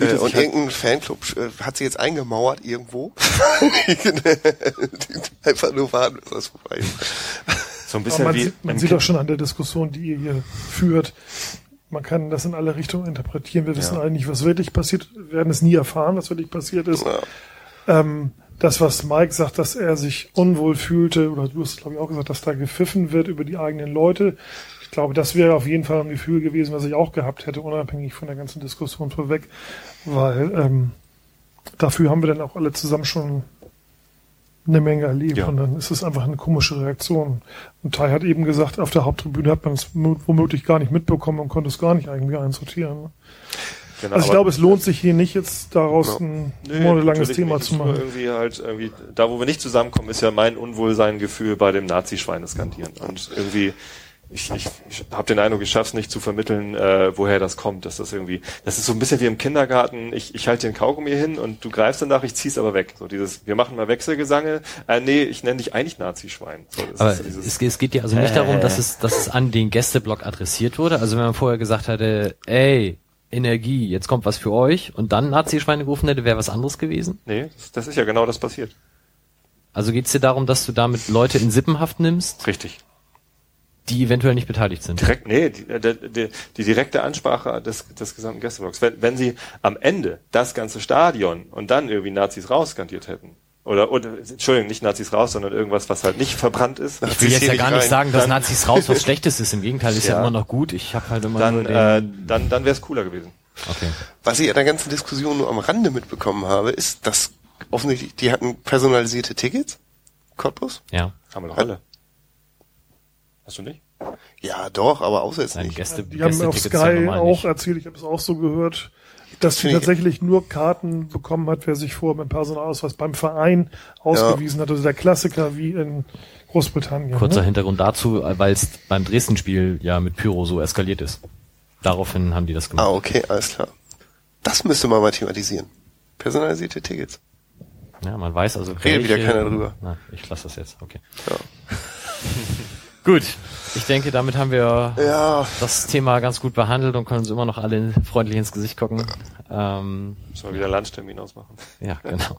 Äh, 0.00 0.12
und 0.14 0.34
halt- 0.34 0.44
irgendein 0.44 0.70
Fanclub 0.70 1.18
äh, 1.36 1.62
hat 1.62 1.76
sich 1.76 1.84
jetzt 1.86 1.98
eingemauert 2.00 2.64
irgendwo. 2.64 3.12
Einfach 5.44 5.72
nur 5.72 5.92
warten, 5.92 6.16
bis 6.20 6.30
das 6.30 6.46
vorbei 6.48 6.76
ist. 6.76 6.88
so 7.88 7.98
ein 7.98 8.02
Aber 8.02 8.04
bisschen 8.04 8.24
man 8.24 8.34
wie 8.34 8.42
sieht, 8.44 8.64
man 8.64 8.78
sieht 8.78 8.88
Kind- 8.90 8.98
auch 8.98 9.02
schon 9.02 9.16
an 9.16 9.26
der 9.26 9.36
Diskussion, 9.36 9.90
die 9.92 10.00
ihr 10.10 10.18
hier 10.18 10.42
führt. 10.70 11.12
Man 11.90 12.02
kann 12.02 12.28
das 12.30 12.44
in 12.44 12.54
alle 12.54 12.76
Richtungen 12.76 13.06
interpretieren. 13.06 13.66
Wir 13.66 13.76
wissen 13.76 13.94
Ja. 13.96 14.02
eigentlich, 14.02 14.28
was 14.28 14.44
wirklich 14.44 14.72
passiert. 14.72 15.08
Wir 15.14 15.32
werden 15.38 15.50
es 15.50 15.62
nie 15.62 15.74
erfahren, 15.74 16.16
was 16.16 16.28
wirklich 16.28 16.50
passiert 16.50 16.86
ist. 16.86 17.04
Ähm, 17.86 18.32
das, 18.58 18.80
was 18.80 19.04
Mike 19.04 19.32
sagt, 19.32 19.58
dass 19.58 19.74
er 19.76 19.96
sich 19.96 20.30
unwohl 20.34 20.74
fühlte, 20.76 21.30
oder 21.30 21.48
du 21.48 21.62
hast, 21.62 21.78
glaube 21.80 21.94
ich, 21.94 22.00
auch 22.00 22.08
gesagt, 22.08 22.28
dass 22.28 22.40
da 22.42 22.52
gepfiffen 22.52 23.12
wird 23.12 23.28
über 23.28 23.44
die 23.44 23.56
eigenen 23.56 23.92
Leute. 23.94 24.36
Ich 24.82 24.90
glaube, 24.90 25.14
das 25.14 25.34
wäre 25.34 25.54
auf 25.54 25.66
jeden 25.66 25.84
Fall 25.84 26.00
ein 26.00 26.08
Gefühl 26.10 26.40
gewesen, 26.42 26.74
was 26.74 26.84
ich 26.84 26.92
auch 26.94 27.12
gehabt 27.12 27.46
hätte, 27.46 27.60
unabhängig 27.62 28.12
von 28.14 28.26
der 28.26 28.36
ganzen 28.36 28.60
Diskussion 28.60 29.10
vorweg. 29.10 29.48
Weil 30.14 30.52
ähm, 30.58 30.90
dafür 31.78 32.10
haben 32.10 32.22
wir 32.22 32.28
dann 32.28 32.40
auch 32.40 32.56
alle 32.56 32.72
zusammen 32.72 33.04
schon 33.04 33.42
eine 34.66 34.80
Menge 34.82 35.06
erlebt 35.06 35.38
Ja. 35.38 35.46
und 35.46 35.56
dann 35.56 35.76
ist 35.76 35.90
es 35.90 36.04
einfach 36.04 36.24
eine 36.24 36.36
komische 36.36 36.78
Reaktion. 36.80 37.40
Und 37.82 37.94
Tai 37.94 38.10
hat 38.10 38.22
eben 38.22 38.44
gesagt, 38.44 38.78
auf 38.78 38.90
der 38.90 39.04
Haupttribüne 39.04 39.50
hat 39.50 39.64
man 39.64 39.74
es 39.74 39.88
womöglich 39.94 40.64
gar 40.64 40.78
nicht 40.78 40.90
mitbekommen 40.92 41.38
und 41.40 41.48
konnte 41.48 41.68
es 41.68 41.78
gar 41.78 41.94
nicht 41.94 42.08
eigentlich 42.08 42.38
einsortieren. 42.38 43.02
ne? 43.04 43.10
Genau, 44.02 44.14
Also 44.14 44.26
ich 44.26 44.30
glaube, 44.30 44.50
es 44.50 44.58
lohnt 44.58 44.82
sich 44.82 45.00
hier 45.00 45.14
nicht 45.14 45.34
jetzt 45.34 45.74
daraus 45.74 46.20
ein 46.20 46.52
Nee, 46.68 46.80
monatelanges 46.80 47.30
Thema 47.30 47.54
nicht. 47.56 47.64
zu 47.66 47.74
machen. 47.76 47.96
Irgendwie 47.96 48.28
halt 48.28 48.60
irgendwie, 48.60 48.92
da 49.14 49.28
wo 49.28 49.38
wir 49.40 49.46
nicht 49.46 49.60
zusammenkommen, 49.60 50.08
ist 50.10 50.20
ja 50.20 50.30
mein 50.30 50.56
Unwohlsein-Gefühl 50.56 51.56
bei 51.56 51.72
dem 51.72 51.86
Nazi-Schweine 51.86 52.46
skandieren. 52.46 52.92
Und 53.08 53.30
irgendwie, 53.34 53.72
ich, 54.30 54.50
ich, 54.50 54.66
ich 54.90 55.04
habe 55.10 55.24
den 55.26 55.38
Eindruck, 55.38 55.62
ich 55.62 55.70
schaff's 55.70 55.94
nicht 55.94 56.10
zu 56.10 56.20
vermitteln, 56.20 56.74
äh, 56.74 57.16
woher 57.16 57.38
das 57.38 57.56
kommt. 57.56 57.86
Dass 57.86 57.96
das 57.96 58.12
irgendwie, 58.12 58.42
das 58.64 58.78
ist 58.78 58.86
so 58.86 58.92
ein 58.92 58.98
bisschen 58.98 59.20
wie 59.20 59.26
im 59.26 59.38
Kindergarten, 59.38 60.12
ich, 60.12 60.34
ich 60.34 60.48
halte 60.48 60.66
den 60.66 60.74
Kaugummi 60.74 61.10
hin 61.12 61.38
und 61.38 61.64
du 61.64 61.70
greifst 61.70 62.02
danach, 62.02 62.22
ich 62.24 62.34
zieh's 62.34 62.58
aber 62.58 62.74
weg. 62.74 62.94
So 62.98 63.08
dieses, 63.08 63.46
wir 63.46 63.54
machen 63.54 63.76
mal 63.76 63.88
Wechselgesange. 63.88 64.60
Äh, 64.86 65.00
nee, 65.00 65.22
ich 65.22 65.42
nenne 65.44 65.56
dich 65.56 65.74
eigentlich 65.74 65.98
Nazi-Schwein. 65.98 66.66
So, 66.68 66.82
Aber 66.98 67.12
ist 67.12 67.24
dieses- 67.24 67.46
es, 67.46 67.60
es 67.60 67.78
geht 67.78 67.94
ja 67.94 68.02
also 68.02 68.16
nicht 68.16 68.36
darum, 68.36 68.60
dass 68.60 68.78
es, 68.78 68.98
dass 68.98 69.16
es 69.16 69.28
an 69.30 69.50
den 69.50 69.70
Gästeblock 69.70 70.26
adressiert 70.26 70.78
wurde. 70.78 71.00
Also 71.00 71.16
wenn 71.16 71.24
man 71.24 71.34
vorher 71.34 71.56
gesagt 71.58 71.88
hätte, 71.88 72.36
ey, 72.46 72.98
Energie, 73.30 73.88
jetzt 73.88 74.08
kommt 74.08 74.24
was 74.24 74.38
für 74.38 74.52
euch 74.52 74.94
und 74.94 75.12
dann 75.12 75.30
Nazi-Schweine 75.30 75.84
gerufen 75.84 76.08
hätte, 76.08 76.24
wäre 76.24 76.36
was 76.38 76.48
anderes 76.48 76.78
gewesen. 76.78 77.18
nee, 77.26 77.48
das, 77.56 77.72
das 77.72 77.86
ist 77.88 77.96
ja 77.96 78.04
genau 78.04 78.24
das 78.26 78.38
passiert. 78.38 78.70
Also 79.74 79.92
geht 79.92 80.06
es 80.06 80.12
dir 80.12 80.18
darum, 80.20 80.46
dass 80.46 80.64
du 80.66 80.72
damit 80.72 81.08
Leute 81.08 81.38
in 81.38 81.50
Sippenhaft 81.50 82.00
nimmst, 82.00 82.46
Richtig. 82.46 82.78
Die 83.88 84.02
eventuell 84.04 84.34
nicht 84.34 84.46
beteiligt 84.46 84.82
sind. 84.82 85.00
Direkt, 85.00 85.26
nee, 85.28 85.50
die, 85.50 85.68
äh, 85.70 85.80
die, 85.80 86.08
die, 86.08 86.28
die 86.56 86.64
direkte 86.64 87.02
Ansprache 87.02 87.60
des, 87.62 87.86
des 87.94 88.14
gesamten 88.16 88.40
Gästeblocks. 88.40 88.80
Wenn, 88.82 89.00
wenn 89.02 89.16
sie 89.16 89.34
am 89.62 89.76
Ende 89.80 90.20
das 90.30 90.54
ganze 90.54 90.80
Stadion 90.80 91.44
und 91.50 91.70
dann 91.70 91.88
irgendwie 91.88 92.10
Nazis 92.10 92.50
rausskandiert 92.50 93.08
hätten, 93.08 93.36
oder, 93.64 93.92
oder 93.92 94.16
Entschuldigung, 94.18 94.68
nicht 94.68 94.82
Nazis 94.82 95.12
raus, 95.12 95.32
sondern 95.32 95.52
irgendwas, 95.52 95.90
was 95.90 96.02
halt 96.02 96.16
nicht 96.16 96.34
verbrannt 96.36 96.78
ist, 96.78 97.02
Ich 97.02 97.20
will 97.20 97.30
jetzt 97.30 97.42
ja 97.42 97.54
gar 97.56 97.70
nicht 97.70 97.82
rein. 97.82 97.88
sagen, 97.90 98.12
dass 98.12 98.26
Nazis 98.26 98.66
raus 98.66 98.88
was 98.88 99.02
Schlechtes 99.02 99.40
ist. 99.40 99.52
Im 99.52 99.60
Gegenteil, 99.60 99.94
ist 99.94 100.06
ja, 100.06 100.14
Ja. 100.14 100.20
immer 100.20 100.30
noch 100.30 100.48
gut. 100.48 100.72
Ich 100.72 100.94
habe 100.94 101.10
halt 101.10 101.24
immer 101.26 101.38
dann, 101.38 101.54
nur 101.54 101.64
den... 101.64 101.76
äh, 101.76 102.02
dann, 102.26 102.48
dann 102.48 102.64
wäre 102.64 102.72
es 102.72 102.80
cooler 102.80 103.04
gewesen. 103.04 103.30
okay. 103.68 103.88
Was 104.24 104.40
ich 104.40 104.48
an 104.48 104.54
der 104.54 104.64
ganzen 104.64 104.88
Diskussion 104.88 105.36
nur 105.36 105.50
am 105.50 105.58
Rande 105.58 105.90
mitbekommen 105.90 106.46
habe, 106.46 106.70
ist, 106.70 107.06
dass 107.06 107.32
offensichtlich, 107.70 108.14
die 108.14 108.32
hatten 108.32 108.56
personalisierte 108.62 109.34
Tickets. 109.34 109.78
Cottbus? 110.38 110.82
Ja, 110.90 111.12
Haben 111.34 111.44
wir 111.44 111.48
doch 111.48 111.58
alle. 111.58 111.80
Hast 113.48 113.56
du 113.56 113.62
nicht? 113.62 113.80
Ja, 114.42 114.68
doch, 114.68 115.00
aber 115.00 115.22
außer 115.22 115.40
jetzt 115.40 115.56
Nein, 115.56 115.68
nicht. 115.68 115.76
Gäste, 115.78 116.02
Die 116.04 116.22
haben 116.22 116.38
auf 116.42 116.54
ja 116.54 116.60
Sky 116.60 117.00
normal 117.00 117.20
auch 117.20 117.28
nicht. 117.30 117.44
erzählt, 117.46 117.78
ich 117.78 117.86
habe 117.86 117.96
es 117.96 118.04
auch 118.04 118.20
so 118.20 118.36
gehört, 118.36 118.90
dass 119.40 119.54
sie 119.56 119.62
finde 119.62 119.78
ich- 119.78 119.80
tatsächlich 119.86 120.20
nur 120.20 120.46
Karten 120.50 121.08
bekommen 121.08 121.48
hat, 121.48 121.66
wer 121.66 121.74
sich 121.74 121.94
vorher 121.94 122.20
mit 122.22 122.28
Personalausweis 122.28 122.92
beim 122.92 123.14
Verein 123.14 123.70
ausgewiesen 124.00 124.60
hat. 124.60 124.70
Also 124.70 124.82
der 124.82 124.92
Klassiker 124.92 125.56
wie 125.56 125.70
in 125.70 126.04
Großbritannien. 126.52 127.18
Kurzer 127.18 127.40
ne? 127.40 127.46
Hintergrund 127.46 127.80
dazu, 127.80 128.22
weil 128.22 128.52
es 128.52 128.68
beim 128.86 129.06
Dresden-Spiel 129.06 129.78
ja 129.82 129.98
mit 129.98 130.16
Pyro 130.16 130.44
so 130.44 130.60
eskaliert 130.60 131.00
ist. 131.00 131.20
Daraufhin 131.82 132.34
haben 132.34 132.44
die 132.44 132.52
das 132.52 132.68
gemacht. 132.68 132.86
Ah, 132.86 132.90
okay, 132.90 133.22
alles 133.30 133.54
klar. 133.54 133.68
Das 134.42 134.62
müsste 134.64 134.88
man 134.88 135.00
mal 135.00 135.10
thematisieren. 135.10 135.68
Personalisierte 136.18 136.82
Tickets. 136.82 137.18
Ja, 138.04 138.18
man 138.18 138.34
weiß 138.34 138.58
also. 138.58 138.72
Redet 138.72 139.04
wieder 139.04 139.16
keiner 139.18 139.48
drüber. 139.48 139.74
Na, 139.80 139.96
ich 140.12 140.28
lasse 140.28 140.42
das 140.42 140.56
jetzt. 140.56 140.76
Okay. 140.82 141.00
Ja. 141.30 141.36
Gut. 143.08 143.22
Ich 143.74 143.86
denke, 143.86 144.10
damit 144.10 144.36
haben 144.36 144.50
wir 144.50 144.92
Ja, 144.98 145.46
das 145.60 145.86
Thema 145.86 146.20
ganz 146.20 146.40
gut 146.40 146.52
behandelt 146.52 146.94
und 146.94 147.06
können 147.06 147.20
uns 147.20 147.30
immer 147.30 147.46
noch 147.46 147.56
alle 147.56 147.94
freundlich 148.04 148.36
ins 148.36 148.52
Gesicht 148.52 148.76
gucken. 148.78 149.06
Ähm, 149.50 150.14
Müssen 150.28 150.48
wir 150.50 150.54
wieder 150.54 150.68
Lunchtermin 150.68 151.18
ausmachen. 151.18 151.56
ja, 151.80 151.94
genau. 152.02 152.36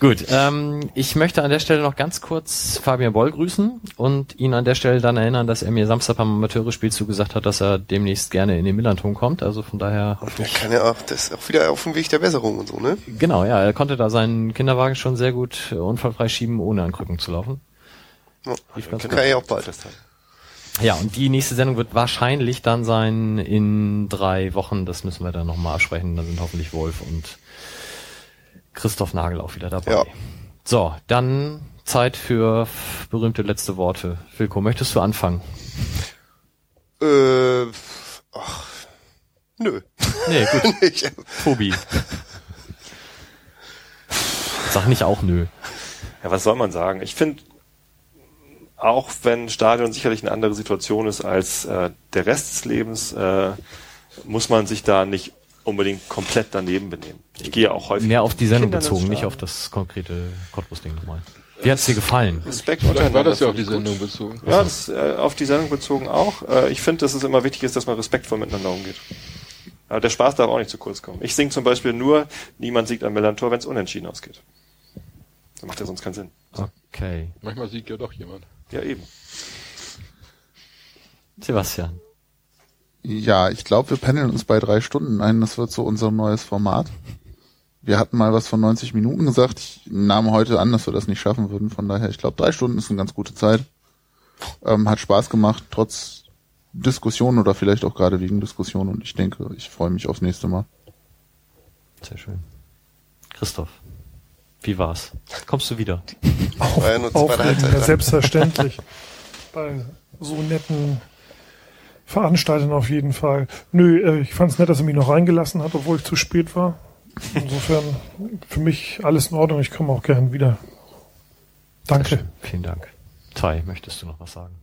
Gut, 0.00 0.26
ähm, 0.28 0.90
ich 0.94 1.14
möchte 1.14 1.44
an 1.44 1.50
der 1.50 1.60
Stelle 1.60 1.82
noch 1.82 1.94
ganz 1.94 2.20
kurz 2.20 2.78
Fabian 2.82 3.12
Boll 3.12 3.30
grüßen 3.30 3.80
und 3.96 4.36
ihn 4.40 4.54
an 4.54 4.64
der 4.64 4.74
Stelle 4.74 5.00
dann 5.00 5.16
erinnern, 5.16 5.46
dass 5.46 5.62
er 5.62 5.70
mir 5.70 5.86
Samstag 5.86 6.16
beim 6.16 6.32
Amateurspiel 6.34 6.90
zugesagt 6.90 7.36
hat, 7.36 7.46
dass 7.46 7.60
er 7.62 7.78
demnächst 7.78 8.32
gerne 8.32 8.58
in 8.58 8.64
den 8.64 8.74
Millanton 8.74 9.14
kommt. 9.14 9.44
Also 9.44 9.62
von 9.62 9.78
daher 9.78 10.18
der 10.36 10.46
ich. 10.46 10.54
kann 10.54 10.72
ja 10.72 10.82
auch, 10.90 10.96
das 11.06 11.28
ist 11.28 11.34
auch 11.34 11.48
wieder 11.48 11.70
auf 11.70 11.84
dem 11.84 11.94
Weg 11.94 12.08
der 12.08 12.18
Besserung 12.18 12.58
und 12.58 12.66
so, 12.68 12.80
ne? 12.80 12.98
Genau, 13.06 13.44
ja, 13.44 13.60
er 13.62 13.72
konnte 13.72 13.96
da 13.96 14.10
seinen 14.10 14.52
Kinderwagen 14.52 14.96
schon 14.96 15.14
sehr 15.16 15.30
gut 15.32 15.72
unfallfrei 15.72 16.28
schieben, 16.28 16.58
ohne 16.58 16.82
an 16.82 16.90
Krücken 16.90 17.20
zu 17.20 17.30
laufen. 17.30 17.60
Ja. 18.46 18.54
Lief 18.74 18.90
ganz 18.90 19.06
Kann 19.08 19.28
ja 19.28 19.36
auch 19.36 19.44
bald. 19.44 19.64
Festhalten. 19.64 19.98
Ja, 20.80 20.94
und 20.94 21.16
die 21.16 21.28
nächste 21.28 21.54
Sendung 21.54 21.76
wird 21.76 21.94
wahrscheinlich 21.94 22.62
dann 22.62 22.84
sein 22.84 23.38
in 23.38 24.08
drei 24.08 24.52
Wochen. 24.54 24.84
Das 24.84 25.04
müssen 25.04 25.24
wir 25.24 25.32
dann 25.32 25.46
nochmal 25.46 25.74
absprechen. 25.74 26.16
Da 26.16 26.22
sind 26.22 26.38
hoffentlich 26.40 26.72
Wolf 26.72 27.00
und 27.00 27.38
Christoph 28.74 29.14
Nagel 29.14 29.40
auch 29.40 29.54
wieder 29.54 29.70
dabei. 29.70 29.92
Ja. 29.92 30.04
So, 30.64 30.94
dann 31.06 31.62
Zeit 31.84 32.16
für 32.16 32.68
berühmte 33.10 33.42
letzte 33.42 33.76
Worte. 33.76 34.18
Wilko, 34.36 34.60
möchtest 34.60 34.94
du 34.94 35.00
anfangen? 35.00 35.40
Äh, 37.00 37.66
ach, 38.32 38.66
nö. 39.58 39.80
Nee, 40.28 40.46
gut. 40.52 40.74
Ich, 40.82 41.04
Tobi. 41.44 41.72
Sag 44.70 44.88
nicht 44.88 45.04
auch 45.04 45.22
nö. 45.22 45.46
Ja, 46.22 46.30
was 46.30 46.42
soll 46.42 46.56
man 46.56 46.72
sagen? 46.72 47.00
Ich 47.00 47.14
finde, 47.14 47.42
auch 48.76 49.10
wenn 49.22 49.48
Stadion 49.48 49.92
sicherlich 49.92 50.22
eine 50.22 50.32
andere 50.32 50.54
Situation 50.54 51.06
ist 51.06 51.24
als 51.24 51.64
äh, 51.64 51.90
der 52.12 52.26
Rest 52.26 52.52
des 52.52 52.64
Lebens, 52.64 53.12
äh, 53.12 53.52
muss 54.24 54.48
man 54.48 54.66
sich 54.66 54.82
da 54.82 55.06
nicht 55.06 55.32
unbedingt 55.64 56.08
komplett 56.08 56.48
daneben 56.52 56.90
benehmen. 56.90 57.18
Ich 57.40 57.50
gehe 57.50 57.72
auch 57.72 57.88
häufig 57.88 58.08
Mehr 58.08 58.22
auf 58.22 58.34
die 58.34 58.46
Sendung 58.46 58.70
bezogen, 58.70 59.08
nicht 59.08 59.24
auf 59.24 59.36
das 59.36 59.70
konkrete 59.70 60.28
Cottbus-Ding 60.52 60.94
nochmal. 60.94 61.20
Wie 61.62 61.70
hat's 61.70 61.86
dir 61.86 61.94
gefallen? 61.94 62.42
Respekt 62.44 62.82
Vielleicht 62.82 63.14
war 63.14 63.24
das 63.24 63.40
ja 63.40 63.48
auf 63.48 63.54
die 63.54 63.62
ich 63.62 63.66
gut. 63.66 63.76
Sendung 63.76 63.98
bezogen. 63.98 64.40
Ja, 64.46 64.62
das, 64.62 64.88
äh, 64.88 65.14
auf 65.16 65.34
die 65.34 65.46
Sendung 65.46 65.70
bezogen 65.70 66.06
auch. 66.06 66.46
Äh, 66.48 66.70
ich 66.70 66.82
finde, 66.82 67.00
dass 67.00 67.14
es 67.14 67.24
immer 67.24 67.44
wichtig 67.44 67.62
ist, 67.62 67.76
dass 67.76 67.86
man 67.86 67.96
respektvoll 67.96 68.38
miteinander 68.38 68.70
umgeht. 68.70 68.96
Aber 69.88 70.00
der 70.00 70.10
Spaß 70.10 70.34
darf 70.34 70.48
auch 70.48 70.58
nicht 70.58 70.70
zu 70.70 70.78
kurz 70.78 71.00
kommen. 71.00 71.18
Ich 71.22 71.34
singe 71.34 71.50
zum 71.50 71.64
Beispiel 71.64 71.92
nur, 71.92 72.26
niemand 72.58 72.88
siegt 72.88 73.04
am 73.04 73.14
Millantor, 73.14 73.50
wenn 73.50 73.58
es 73.58 73.66
unentschieden 73.66 74.06
ausgeht. 74.06 74.42
Das 75.54 75.64
macht 75.64 75.80
ja 75.80 75.86
sonst 75.86 76.02
keinen 76.02 76.14
Sinn. 76.14 76.30
Okay. 76.52 77.28
Manchmal 77.40 77.68
siegt 77.68 77.88
ja 77.88 77.96
doch 77.96 78.12
jemand. 78.12 78.44
Ja, 78.70 78.82
eben. 78.82 79.02
Sebastian. 81.38 82.00
Ja, 83.02 83.50
ich 83.50 83.64
glaube, 83.64 83.90
wir 83.90 83.96
pendeln 83.98 84.30
uns 84.30 84.44
bei 84.44 84.58
drei 84.58 84.80
Stunden 84.80 85.20
ein. 85.20 85.40
Das 85.40 85.58
wird 85.58 85.70
so 85.70 85.84
unser 85.84 86.10
neues 86.10 86.42
Format. 86.42 86.88
Wir 87.82 88.00
hatten 88.00 88.16
mal 88.16 88.32
was 88.32 88.48
von 88.48 88.60
90 88.60 88.94
Minuten 88.94 89.26
gesagt. 89.26 89.60
Ich 89.60 89.82
nahm 89.86 90.32
heute 90.32 90.58
an, 90.58 90.72
dass 90.72 90.86
wir 90.86 90.92
das 90.92 91.06
nicht 91.06 91.20
schaffen 91.20 91.50
würden. 91.50 91.70
Von 91.70 91.88
daher, 91.88 92.10
ich 92.10 92.18
glaube, 92.18 92.36
drei 92.36 92.50
Stunden 92.50 92.78
ist 92.78 92.90
eine 92.90 92.96
ganz 92.98 93.14
gute 93.14 93.32
Zeit. 93.32 93.62
Ähm, 94.64 94.88
hat 94.88 94.98
Spaß 94.98 95.30
gemacht, 95.30 95.64
trotz 95.70 96.24
Diskussion 96.72 97.38
oder 97.38 97.54
vielleicht 97.54 97.84
auch 97.84 97.94
gerade 97.94 98.18
wegen 98.18 98.40
Diskussion. 98.40 98.88
Und 98.88 99.04
ich 99.04 99.14
denke, 99.14 99.48
ich 99.56 99.70
freue 99.70 99.90
mich 99.90 100.08
aufs 100.08 100.20
nächste 100.20 100.48
Mal. 100.48 100.64
Sehr 102.02 102.18
schön. 102.18 102.40
Christoph. 103.30 103.68
Wie 104.66 104.78
war's? 104.78 105.12
Kommst 105.46 105.70
du 105.70 105.78
wieder? 105.78 106.02
War 106.58 106.92
ja 106.92 106.98
nur 106.98 107.12
zweite 107.12 107.20
Aufregend, 107.20 107.62
ja, 107.62 107.80
selbstverständlich. 107.80 108.78
Bei 109.52 109.84
so 110.18 110.34
netten 110.42 111.00
Veranstaltern 112.04 112.72
auf 112.72 112.90
jeden 112.90 113.12
Fall. 113.12 113.46
Nö, 113.70 114.00
äh, 114.00 114.20
ich 114.22 114.34
fand 114.34 114.50
es 114.50 114.58
nett, 114.58 114.68
dass 114.68 114.80
er 114.80 114.84
mich 114.84 114.96
noch 114.96 115.08
reingelassen 115.08 115.62
hat, 115.62 115.76
obwohl 115.76 115.98
ich 115.98 116.04
zu 116.04 116.16
spät 116.16 116.56
war. 116.56 116.78
Insofern 117.34 117.84
für 118.48 118.58
mich 118.58 119.04
alles 119.04 119.28
in 119.28 119.36
Ordnung. 119.36 119.60
Ich 119.60 119.70
komme 119.70 119.92
auch 119.92 120.02
gern 120.02 120.32
wieder. 120.32 120.58
Danke. 121.86 122.24
Vielen 122.40 122.64
Dank. 122.64 122.88
Tai, 123.34 123.62
möchtest 123.66 124.02
du 124.02 124.06
noch 124.06 124.18
was 124.18 124.32
sagen? 124.32 124.56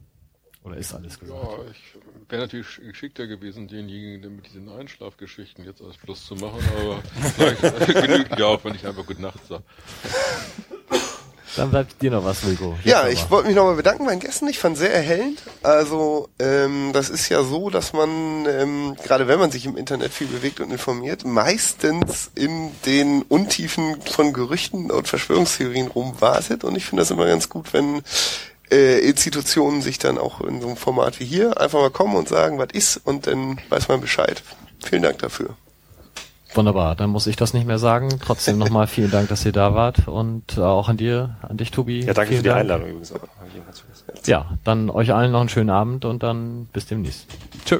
Oder 0.64 0.76
ist 0.76 0.94
alles 0.94 1.18
gesagt? 1.18 1.42
Ja, 1.42 1.72
ich 1.72 2.13
wäre 2.30 2.44
natürlich 2.44 2.78
geschickter 2.78 3.28
gewesen, 3.28 3.68
denjenigen 3.68 4.36
mit 4.36 4.46
diesen 4.46 4.70
Einschlafgeschichten 4.70 5.66
jetzt 5.66 5.82
als 5.82 5.98
Plus 5.98 6.26
zu 6.26 6.36
machen, 6.36 6.60
aber 6.78 7.02
vielleicht 7.36 7.88
genügt 7.88 8.40
ja 8.40 8.46
auch, 8.46 8.64
wenn 8.64 8.76
ich 8.76 8.86
einfach 8.86 9.06
Gute 9.06 9.22
Nacht 9.22 9.46
sage. 9.48 9.64
Dann 11.56 11.70
bleibt 11.70 12.02
dir 12.02 12.10
noch 12.10 12.24
was, 12.24 12.46
Wilko. 12.46 12.76
Jetzt 12.78 12.86
Ja, 12.86 13.08
ich 13.08 13.30
wollte 13.30 13.48
mich 13.48 13.56
nochmal 13.56 13.76
bedanken 13.76 14.06
bei 14.06 14.12
den 14.12 14.20
Gästen. 14.20 14.48
Ich 14.48 14.58
fand 14.58 14.76
sehr 14.76 14.94
erhellend. 14.94 15.44
Also 15.62 16.30
ähm, 16.40 16.92
das 16.94 17.10
ist 17.12 17.30
ja 17.30 17.44
so, 17.44 17.70
dass 17.70 17.94
man, 17.94 18.48
ähm, 18.48 18.96
gerade 19.04 19.28
wenn 19.28 19.40
man 19.40 19.52
sich 19.52 19.66
im 19.66 19.78
Internet 19.78 20.12
viel 20.12 20.28
bewegt 20.28 20.60
und 20.62 20.72
informiert, 20.72 21.26
meistens 21.26 22.32
in 22.34 22.72
den 22.88 23.22
Untiefen 23.24 24.02
von 24.02 24.34
Gerüchten 24.34 24.90
und 24.90 25.08
Verschwörungstheorien 25.08 25.88
rumwartet. 25.88 26.64
Und 26.64 26.76
ich 26.76 26.86
finde 26.86 27.02
das 27.02 27.12
immer 27.12 27.28
ganz 27.28 27.50
gut, 27.50 27.72
wenn 27.74 28.02
äh, 28.72 29.00
Institutionen 29.00 29.82
sich 29.82 30.00
dann 30.00 30.18
auch 30.18 30.42
in 30.42 30.62
so 30.62 30.68
einem 30.68 30.78
Format 30.78 31.20
wie 31.20 31.26
hier 31.26 31.60
einfach 31.60 31.80
mal 31.80 31.90
kommen 31.90 32.16
und 32.16 32.28
sagen, 32.28 32.58
was 32.58 32.70
ist, 32.74 32.98
und 32.98 33.28
dann 33.28 33.60
weiß 33.70 33.88
man 33.88 34.02
Bescheid. 34.02 34.42
Vielen 34.84 35.04
Dank 35.04 35.20
dafür. 35.20 35.56
Wunderbar, 36.56 36.96
dann 36.96 37.10
muss 37.10 37.26
ich 37.26 37.36
das 37.36 37.54
nicht 37.54 37.66
mehr 37.66 37.80
sagen. 37.80 38.10
Trotzdem 38.24 38.60
nochmal 38.60 38.86
vielen 38.86 39.10
Dank, 39.10 39.30
dass 39.30 39.44
ihr 39.44 39.52
da 39.52 39.74
wart 39.74 40.08
und 40.08 40.60
auch 40.60 40.88
an 40.88 40.98
dir, 40.98 41.38
an 41.42 41.58
dich, 41.58 41.72
Tobi. 41.72 42.02
Ja, 42.02 42.14
danke 42.14 42.30
Vielen 42.30 42.38
für 42.40 42.44
die 42.44 42.50
Dank. 42.50 42.62
Einladung 42.62 42.90
übrigens 42.90 43.12
auch. 43.12 43.20
Ja, 44.26 44.58
dann 44.64 44.90
euch 44.90 45.14
allen 45.14 45.32
noch 45.32 45.40
einen 45.40 45.50
schönen 45.50 45.72
Abend 45.72 46.06
und 46.06 46.22
dann 46.22 46.68
bis 46.72 46.86
demnächst. 46.86 47.28
Tschö. 47.66 47.80